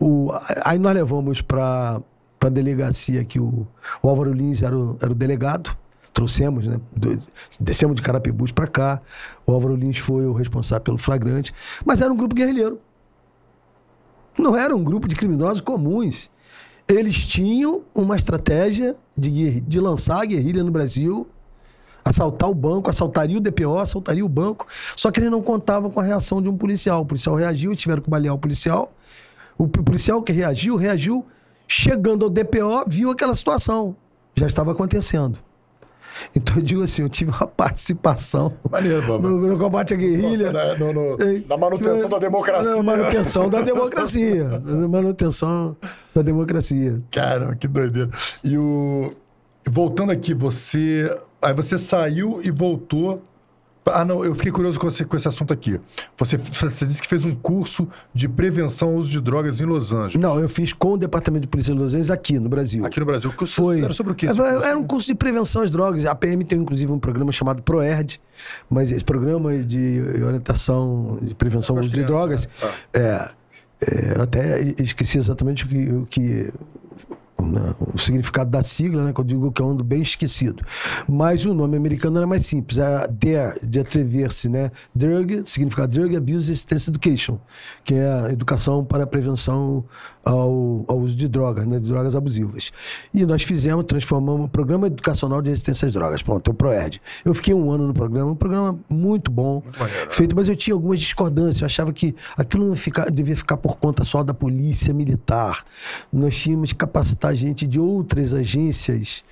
O, 0.00 0.32
aí 0.64 0.80
nós 0.80 0.92
levamos 0.92 1.40
para 1.40 2.02
a 2.40 2.48
delegacia 2.48 3.24
que 3.24 3.38
o, 3.38 3.68
o 4.02 4.08
Álvaro 4.08 4.32
Lins 4.32 4.62
era 4.62 4.76
o, 4.76 4.96
era 5.00 5.12
o 5.12 5.14
delegado. 5.14 5.76
Trouxemos, 6.12 6.66
né? 6.66 6.80
Descemos 7.60 7.94
de 7.94 8.02
Carapebus 8.02 8.50
para 8.50 8.66
cá. 8.66 9.00
O 9.46 9.52
Álvaro 9.52 9.76
Lins 9.76 9.98
foi 9.98 10.26
o 10.26 10.32
responsável 10.32 10.82
pelo 10.82 10.98
flagrante. 10.98 11.54
Mas 11.86 12.00
era 12.00 12.12
um 12.12 12.16
grupo 12.16 12.34
guerrilheiro. 12.34 12.80
Não 14.36 14.56
era 14.56 14.74
um 14.74 14.82
grupo 14.82 15.06
de 15.06 15.14
criminosos 15.14 15.60
comuns. 15.60 16.28
Eles 16.88 17.24
tinham 17.24 17.82
uma 17.94 18.16
estratégia 18.16 18.96
de, 19.16 19.60
de 19.60 19.78
lançar 19.78 20.20
a 20.20 20.24
guerrilha 20.24 20.64
no 20.64 20.72
Brasil 20.72 21.28
assaltar 22.10 22.50
o 22.50 22.54
banco, 22.54 22.90
assaltaria 22.90 23.38
o 23.38 23.40
DPO, 23.40 23.78
assaltaria 23.78 24.24
o 24.24 24.28
banco. 24.28 24.66
Só 24.96 25.10
que 25.10 25.20
ele 25.20 25.30
não 25.30 25.42
contava 25.42 25.88
com 25.88 26.00
a 26.00 26.02
reação 26.02 26.42
de 26.42 26.48
um 26.48 26.56
policial. 26.56 27.02
O 27.02 27.06
policial 27.06 27.34
reagiu, 27.34 27.74
tiveram 27.74 28.02
que 28.02 28.10
balear 28.10 28.34
o 28.34 28.38
policial. 28.38 28.92
O 29.56 29.68
policial 29.68 30.22
que 30.22 30.32
reagiu, 30.32 30.76
reagiu, 30.76 31.26
chegando 31.66 32.24
ao 32.24 32.30
DPO, 32.30 32.84
viu 32.86 33.10
aquela 33.10 33.34
situação. 33.34 33.96
Já 34.34 34.46
estava 34.46 34.72
acontecendo. 34.72 35.38
Então 36.34 36.56
eu 36.56 36.62
digo 36.62 36.82
assim, 36.82 37.02
eu 37.02 37.08
tive 37.08 37.30
uma 37.30 37.46
participação 37.46 38.52
Maneiro, 38.68 39.18
no, 39.20 39.48
no, 39.48 39.58
combate 39.58 39.94
à 39.94 39.96
guerrilha. 39.96 40.52
Nossa, 40.52 40.72
né? 40.72 40.76
no, 40.76 40.92
no, 40.92 41.16
na 41.48 41.56
manutenção 41.56 42.08
da 42.08 42.18
democracia. 42.18 42.76
Na 42.76 42.82
manutenção 42.82 43.48
da 43.48 43.60
democracia. 43.62 44.48
na 44.48 44.88
manutenção 44.88 45.76
da 46.14 46.20
democracia. 46.20 47.00
Cara, 47.12 47.54
que 47.54 47.68
doideira. 47.68 48.10
E 48.42 48.58
o. 48.58 49.12
Voltando 49.70 50.10
aqui, 50.10 50.34
você 50.34 51.16
Aí 51.42 51.54
você 51.54 51.78
saiu 51.78 52.40
e 52.42 52.50
voltou. 52.50 53.22
Ah, 53.86 54.04
não, 54.04 54.22
eu 54.22 54.34
fiquei 54.34 54.52
curioso 54.52 54.78
com 54.78 54.86
esse, 54.86 55.04
com 55.04 55.16
esse 55.16 55.26
assunto 55.26 55.52
aqui. 55.54 55.80
Você, 56.16 56.36
você 56.36 56.84
disse 56.84 57.00
que 57.00 57.08
fez 57.08 57.24
um 57.24 57.34
curso 57.34 57.88
de 58.14 58.28
prevenção 58.28 58.90
ao 58.90 58.94
uso 58.94 59.08
de 59.08 59.20
drogas 59.20 59.60
em 59.60 59.64
Los 59.64 59.92
Angeles. 59.92 60.16
Não, 60.16 60.38
eu 60.38 60.48
fiz 60.48 60.72
com 60.72 60.92
o 60.92 60.98
Departamento 60.98 61.42
de 61.42 61.48
Polícia 61.48 61.72
de 61.72 61.80
Los 61.80 61.92
Angeles 61.92 62.10
aqui 62.10 62.38
no 62.38 62.48
Brasil. 62.48 62.84
Aqui 62.84 63.00
no 63.00 63.06
Brasil. 63.06 63.30
O 63.30 63.32
curso 63.32 63.54
Foi. 63.54 63.82
era 63.82 63.94
sobre 63.94 64.12
o 64.12 64.14
quê? 64.14 64.26
Era, 64.26 64.66
era 64.66 64.78
um 64.78 64.86
curso 64.86 65.06
de 65.06 65.14
prevenção 65.14 65.62
às 65.62 65.70
drogas. 65.70 66.04
A 66.04 66.14
PM 66.14 66.44
tem 66.44 66.58
inclusive 66.58 66.92
um 66.92 66.98
programa 66.98 67.32
chamado 67.32 67.62
ProERD, 67.62 68.20
mas 68.68 68.92
esse 68.92 69.04
programa 69.04 69.56
de 69.56 70.02
orientação 70.24 71.18
de 71.22 71.34
prevenção 71.34 71.76
ao 71.76 71.82
uso 71.82 71.90
de 71.90 72.04
drogas. 72.04 72.46
Ah. 72.62 72.70
É, 72.92 73.30
é, 73.80 74.14
eu 74.16 74.22
até 74.22 74.60
esqueci 74.78 75.18
exatamente 75.18 75.64
o 75.64 75.68
que, 75.68 75.88
o 75.88 76.06
que 76.06 76.52
né, 77.50 77.74
o 77.80 77.98
significado 77.98 78.50
da 78.50 78.62
sigla, 78.62 79.04
né, 79.04 79.12
que 79.12 79.20
eu 79.20 79.24
digo 79.24 79.52
que 79.52 79.60
é 79.60 79.64
um 79.64 79.76
bem 79.76 80.02
esquecido. 80.02 80.64
Mas 81.08 81.44
o 81.44 81.54
nome 81.54 81.76
americano 81.76 82.18
era 82.18 82.26
mais 82.26 82.46
simples, 82.46 82.78
era 82.78 83.06
DARE, 83.06 83.58
de 83.62 83.80
atrever-se, 83.80 84.48
né? 84.48 84.70
Drug, 84.94 85.42
significa 85.44 85.86
Drug 85.86 86.16
Abuse 86.16 86.52
Education, 86.88 87.38
que 87.84 87.94
é 87.94 88.12
a 88.12 88.32
educação 88.32 88.84
para 88.84 89.04
a 89.04 89.06
prevenção 89.06 89.84
ao, 90.24 90.84
ao 90.86 90.98
uso 90.98 91.16
de 91.16 91.28
drogas, 91.28 91.66
né, 91.66 91.78
de 91.78 91.88
drogas 91.88 92.14
abusivas. 92.14 92.72
E 93.12 93.24
nós 93.24 93.42
fizemos, 93.42 93.84
transformamos 93.84 94.46
o 94.46 94.48
Programa 94.48 94.86
Educacional 94.86 95.40
de 95.40 95.50
Resistência 95.50 95.86
às 95.86 95.92
Drogas, 95.92 96.22
pronto, 96.22 96.50
é 96.50 96.52
o 96.52 96.54
PROERD. 96.54 97.00
Eu 97.24 97.34
fiquei 97.34 97.54
um 97.54 97.70
ano 97.70 97.86
no 97.86 97.94
programa, 97.94 98.30
um 98.32 98.36
programa 98.36 98.78
muito 98.88 99.30
bom, 99.30 99.62
maneiro, 99.78 100.10
feito, 100.10 100.36
mas 100.36 100.48
eu 100.48 100.56
tinha 100.56 100.74
algumas 100.74 101.00
discordâncias, 101.00 101.60
eu 101.60 101.66
achava 101.66 101.92
que 101.92 102.14
aquilo 102.36 102.66
não 102.66 102.74
fica, 102.74 103.10
devia 103.10 103.36
ficar 103.36 103.56
por 103.56 103.78
conta 103.78 104.04
só 104.04 104.22
da 104.22 104.34
polícia 104.34 104.92
militar. 104.92 105.64
Nós 106.12 106.36
tínhamos 106.36 106.72
que 106.72 106.78
capacitar 106.78 107.34
gente 107.34 107.66
de 107.66 107.80
outras 107.80 108.34
agências 108.34 109.24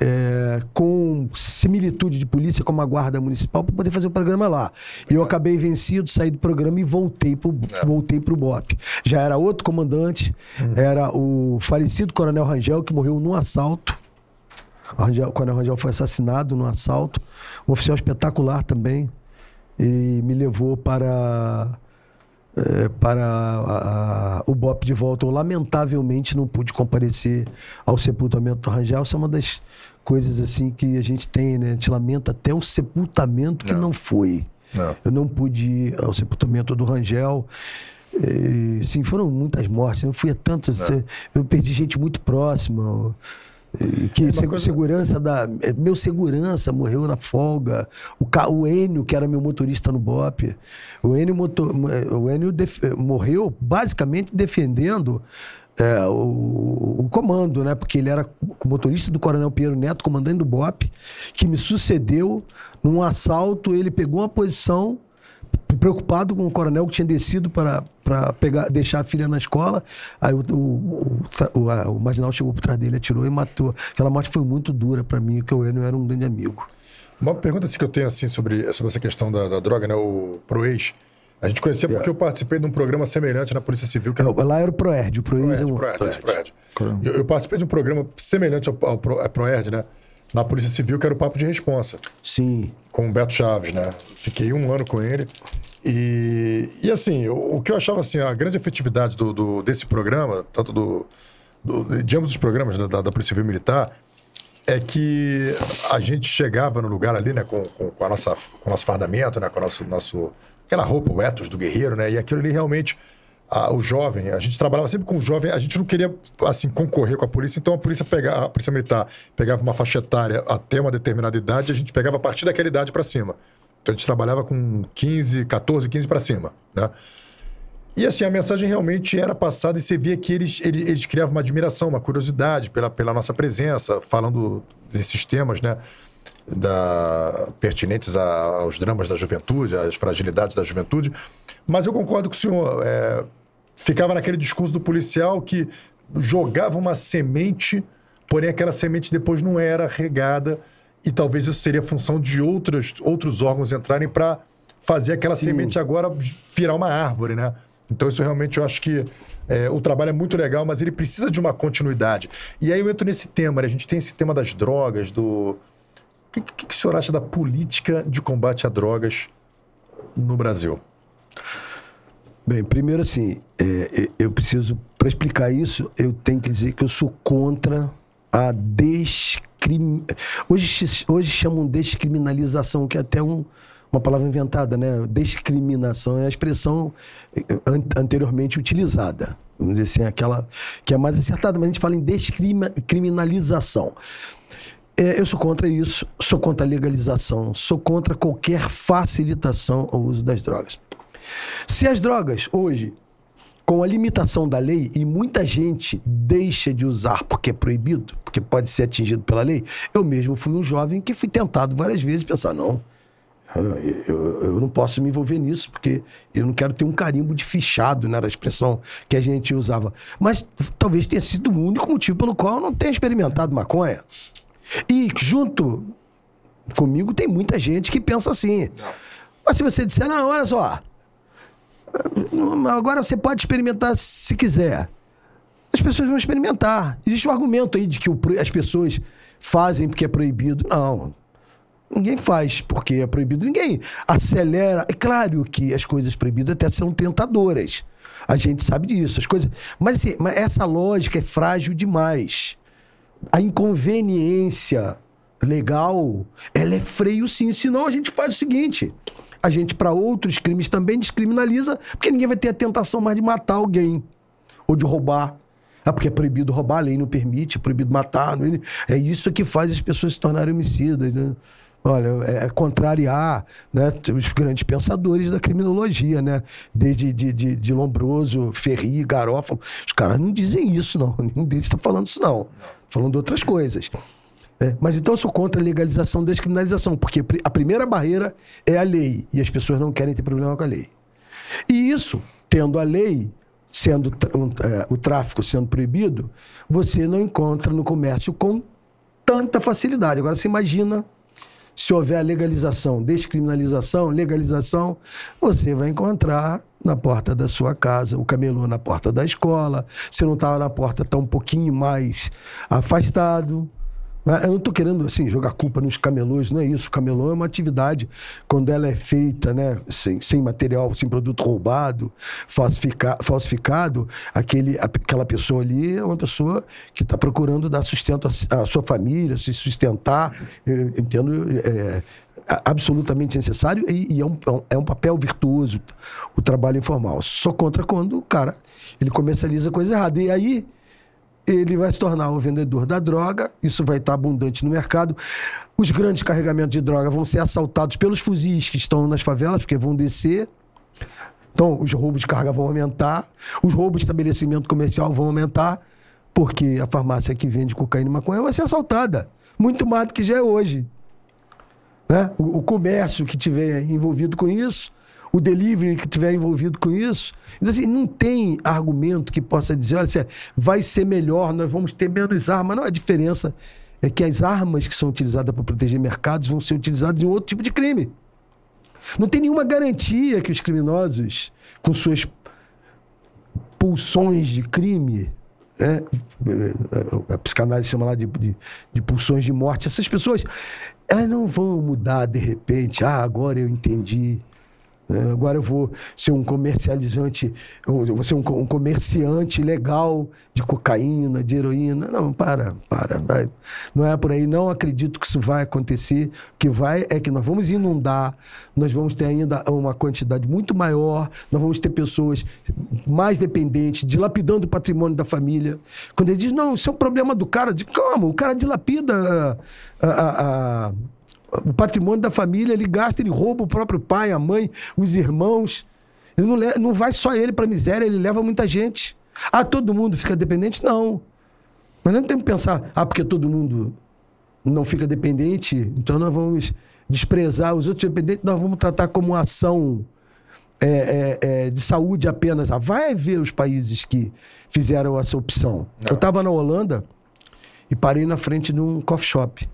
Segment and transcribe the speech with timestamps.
[0.00, 4.70] é, com similitude de polícia, como a Guarda Municipal, para poder fazer o programa lá.
[5.08, 7.86] E eu acabei vencido, saí do programa e voltei para É.
[7.86, 8.78] voltei o BOP.
[9.04, 10.29] Já era outro comandante,
[10.76, 13.96] Era o falecido Coronel Rangel, que morreu num assalto.
[14.98, 17.20] O, Coronel Rangel foi assassinado num assalto.
[17.68, 19.08] Um oficial espetacular também.
[19.78, 21.68] E me levou para
[22.56, 25.24] eh, para a- a- o BOP de volta.
[25.24, 27.46] Eu, lamentavelmente, não pude comparecer
[27.86, 29.02] ao sepultamento do Rangel.
[29.04, 29.62] Isso é uma das
[30.02, 31.68] coisas assim que a gente tem, né?
[31.68, 33.80] A gente lamenta até o sepultamento que Não.
[33.80, 34.44] não, foi.
[34.74, 34.96] Não.
[35.04, 37.46] Eu não pude ir ao sepultamento do Rangel.
[38.14, 40.02] E, sim, foram muitas mortes.
[40.02, 40.78] Eu fui a tantas.
[41.34, 43.14] Eu perdi gente muito próxima.
[44.14, 45.48] Que se- coisa- segurança da.
[45.62, 47.88] eh, Meu segurança morreu na folga.
[48.18, 50.56] O, ca- o Enio, que era meu motorista no BOP.
[51.04, 51.72] O Enio, motor,
[52.12, 55.22] o Enio def- morreu basicamente defendendo.
[55.78, 57.74] eh, o, o comando, né?
[57.76, 60.90] Porque ele era o motorista do Coronel Pinheiro Neto, comandante do BOP,
[61.32, 62.42] que me sucedeu
[62.82, 63.72] num assalto.
[63.74, 64.98] Ele pegou uma posição
[65.78, 69.82] preocupado com o coronel que tinha descido para, para pegar, deixar a filha na escola.
[70.20, 71.22] Aí o, o,
[71.54, 73.74] o, a- o marginal chegou por trás dele, atirou e matou.
[73.92, 76.68] Aquela morte foi muito dura para mim, porque o Enio era um grande amigo.
[77.20, 79.94] Uma pergunta assim, que eu tenho assim, sobre, sobre essa questão da, da droga, né?
[79.94, 80.94] O Proex.
[81.42, 84.30] A gente conhecia porque eu participei de um programa semelhante na Polícia Civil, que era
[84.44, 86.54] Lá era o Proerd, o Proerd é Proerd, um- Proerd, isso, Proerd.
[87.02, 89.84] Eu, eu participei de um programa semelhante ao, ao Pro- à Proerd, né?
[90.32, 92.70] Na Polícia Civil, que era o Papo de Responsa, Sim.
[92.92, 93.90] com o Beto Chaves, né?
[94.16, 95.26] Fiquei um ano com ele.
[95.84, 99.86] E, e assim, o, o que eu achava assim, a grande efetividade do, do- desse
[99.86, 101.06] programa, tanto do,
[101.64, 103.90] do- de ambos os programas né, da, da Polícia Civil Militar,
[104.66, 105.54] é que
[105.90, 108.84] a gente chegava no lugar ali, né, com, com, com a nossa, com o nosso
[108.86, 110.32] fardamento, né, com o nosso, nosso,
[110.66, 112.96] aquela roupa, o ethos do guerreiro, né, e aquilo ali realmente,
[113.50, 116.14] a- o jovem, a gente trabalhava sempre com o jovem, a gente não queria,
[116.46, 119.98] assim, concorrer com a polícia, então a polícia, pegava, a polícia militar pegava uma faixa
[119.98, 123.34] etária até uma determinada idade, a gente pegava a partir daquela idade para cima.
[123.82, 126.90] Então a gente trabalhava com 15, 14, 15 para cima, né?
[127.96, 131.32] E assim, a mensagem realmente era passada e você via que eles, eles, eles criavam
[131.32, 134.62] uma admiração, uma curiosidade pela, pela nossa presença, falando
[134.92, 135.76] desses temas, né?
[136.46, 138.22] Da, pertinentes a-
[138.62, 141.12] aos dramas da juventude, às fragilidades da juventude.
[141.66, 142.82] Mas eu concordo com o senhor.
[142.84, 143.24] é,
[143.80, 145.66] ficava naquele discurso do policial que
[146.16, 147.82] jogava uma semente,
[148.28, 150.58] porém aquela semente depois não era regada
[151.04, 154.38] e talvez isso seria função de outros, outros órgãos entrarem para
[154.80, 156.14] fazer aquela semente agora
[156.54, 157.54] virar uma árvore, né?
[157.90, 159.04] Então isso realmente eu acho que
[159.48, 162.28] é, o trabalho é muito legal, mas ele precisa de uma continuidade.
[162.60, 163.66] E aí eu entro nesse tema, né?
[163.66, 165.58] a gente tem esse tema das drogas, do...
[166.28, 169.28] O que, que, que o senhor acha da política de combate a drogas
[170.16, 170.78] no Brasil?
[172.46, 173.64] Bem, primeiro assim, é,
[174.02, 177.90] é, eu preciso, para explicar isso, eu tenho que dizer que eu sou contra
[178.32, 180.04] a descrim...
[180.48, 183.44] Hoje, hoje chamam descriminalização, que é até um,
[183.92, 185.06] uma palavra inventada, né?
[185.08, 186.92] Descriminação é a expressão
[187.36, 189.36] eh, an- anteriormente utilizada.
[189.58, 190.48] Vamos dizer assim, aquela
[190.84, 193.92] que é mais acertada, mas a gente fala em descriminalização.
[194.96, 200.22] É, eu sou contra isso, sou contra a legalização, sou contra qualquer facilitação ao uso
[200.24, 200.80] das drogas.
[201.66, 202.92] Se as drogas hoje,
[203.64, 208.40] com a limitação da lei, e muita gente deixa de usar porque é proibido, porque
[208.40, 209.62] pode ser atingido pela lei,
[209.94, 212.82] eu mesmo fui um jovem que fui tentado várias vezes pensar, não,
[213.54, 213.64] eu,
[214.08, 216.02] eu- eu não posso me envolver nisso, porque
[216.34, 218.16] eu não quero ter um carimbo de fichado, né?
[218.16, 219.92] Era a expressão que a gente usava.
[220.20, 220.48] Mas
[220.78, 224.04] talvez tenha sido o único motivo pelo qual eu não tenha experimentado maconha.
[224.88, 225.82] E junto
[226.76, 228.68] comigo tem muita gente que pensa assim.
[229.44, 230.80] Mas se você disser, não, olha só,
[232.68, 234.88] agora você pode experimentar se quiser.
[235.72, 236.98] As pessoas vão experimentar.
[237.06, 238.10] Existe um argumento aí de que
[238.40, 239.00] as pessoas
[239.38, 240.66] fazem porque é proibido.
[240.68, 241.14] Não.
[241.88, 243.44] Ninguém faz porque é proibido.
[243.44, 244.84] Ninguém acelera.
[244.88, 247.84] É claro que as coisas proibidas até são tentadoras.
[248.26, 249.18] A gente sabe disso.
[249.18, 249.50] As coisas.
[249.78, 252.56] Mas, assim, mas essa lógica é frágil demais.
[253.30, 254.96] A inconveniência
[255.42, 257.52] legal, ela é freio sim.
[257.52, 258.92] Senão a gente faz o seguinte:
[259.42, 263.22] a gente, para outros crimes, também descriminaliza, porque ninguém vai ter a tentação mais de
[263.22, 264.02] matar alguém
[264.66, 265.36] ou de roubar.
[265.84, 268.36] Ah, porque é proibido roubar, a lei não permite, é proibido matar.
[268.36, 268.60] não é-
[268.94, 271.14] É isso que faz as pessoas se tornarem homicidas.
[271.14, 271.32] Né?
[271.82, 276.42] Olha, é, é contrariar né, os grandes pensadores da criminologia, né?
[276.74, 279.58] Desde de, de, de Lombroso, Ferri, Garófalo.
[279.86, 281.14] Os caras não dizem isso, não.
[281.18, 282.48] Nenhum deles está falando isso, não.
[282.90, 283.90] Falando de outras coisas.
[284.62, 288.34] É, mas então eu sou contra a legalização, descriminalização, porque a primeira barreira
[288.66, 290.88] é a lei, e as pessoas não querem ter problema com a lei.
[291.66, 293.30] E isso, tendo a lei,
[293.72, 294.10] sendo
[294.62, 296.30] é, o tráfico sendo proibido,
[296.68, 298.62] você não encontra no comércio com
[299.24, 300.20] tanta facilidade.
[300.20, 301.04] Agora você imagina
[301.74, 304.98] se houver a legalização, descriminalização, legalização,
[305.40, 310.22] você vai encontrar na porta da sua casa, o camelô na porta da escola, se
[310.24, 312.30] não estava na porta, está um pouquinho mais
[312.68, 313.66] afastado.
[314.42, 316.88] Eu não estou querendo assim, jogar culpa nos camelôs, não é isso.
[316.88, 318.08] O camelô é uma atividade,
[318.46, 322.12] quando ela é feita né, sem, sem material, sem produto roubado,
[322.46, 328.64] falsifica, falsificado, aquele, aquela pessoa ali é uma pessoa que está procurando dar sustento à,
[328.66, 330.34] sua família, se sustentar.
[330.66, 331.46] Eu entendo.
[331.64, 332.02] é,
[332.64, 335.80] absolutamente necessário e, e é, é um- é um papel virtuoso
[336.36, 337.22] o trabalho informal.
[337.22, 338.56] Só contra quando o cara
[339.00, 340.20] ele comercializa coisa errada.
[340.20, 340.66] E aí
[341.46, 345.16] ele vai se tornar o vendedor da droga, isso vai estar abundante no mercado.
[345.76, 349.76] Os grandes carregamentos de droga vão ser assaltados pelos fuzis que estão nas favelas, porque
[349.76, 350.48] vão descer.
[351.52, 353.28] Então, os roubos de carga vão aumentar,
[353.62, 355.80] os roubos de estabelecimento comercial vão aumentar,
[356.32, 359.28] porque a farmácia que vende cocaína e maconha vai ser assaltada.
[359.58, 360.86] Muito mais do que já é hoje.
[362.08, 362.30] Né?
[362.38, 364.92] O, o comércio que tiver envolvido com isso,
[365.32, 367.32] o delivery que tiver envolvido com isso.
[367.56, 370.24] Então, assim, não tem argumento que possa dizer, olha, assim,
[370.56, 372.76] vai ser melhor, nós vamos ter menos armas.
[372.76, 373.54] Não, a diferença
[374.02, 377.46] é que as armas que são utilizadas para proteger mercados vão ser utilizadas em outro
[377.46, 378.10] tipo de crime.
[379.18, 381.52] Não tem nenhuma garantia que os criminosos,
[381.82, 382.26] com suas
[383.78, 385.30] pulsões de crime,
[385.78, 386.02] né?
[387.28, 388.54] a psicanálise chama lá de, de,
[388.92, 390.44] de pulsões de morte, essas pessoas,
[391.08, 394.38] elas não vão mudar de repente, ah, agora eu entendi.
[395.10, 395.32] Né?
[395.32, 397.52] Agora eu vou ser um comercializante,
[397.86, 402.06] eu vou ser um, um comerciante legal de cocaína, de heroína.
[402.06, 403.48] Não, para, para, vai.
[403.94, 404.46] Não é por aí.
[404.46, 406.26] Não acredito que isso vai acontecer.
[406.54, 408.34] O que vai é que nós vamos inundar,
[408.76, 412.44] nós vamos ter ainda uma quantidade muito maior, nós vamos ter pessoas
[413.06, 415.78] mais dependentes, dilapidando o patrimônio da família.
[416.14, 418.28] Quando ele diz, não, isso é um problema do cara, de como?
[418.28, 419.58] O cara dilapida
[420.00, 420.92] a- a- a-
[421.52, 425.84] o patrimônio da família, ele gasta, ele rouba o próprio pai, a mãe, os irmãos.
[426.36, 429.16] Ele não, não vai só ele para miséria, ele leva muita gente.
[429.52, 430.84] Ah, todo mundo fica dependente?
[430.84, 431.20] Não.
[432.04, 433.92] Mas não tem que pensar, ah, porque todo mundo
[434.64, 436.72] não fica dependente, então nós vamos
[437.08, 440.04] desprezar os outros dependentes, nós vamos tratar como uma ação
[440.80, 442.70] é, é, é, de saúde apenas.
[442.70, 444.32] Ah, vai ver os países que
[444.68, 445.86] fizeram essa opção.
[446.08, 447.04] Eu estava na Holanda
[447.90, 449.68] e parei na frente de um coffee shop,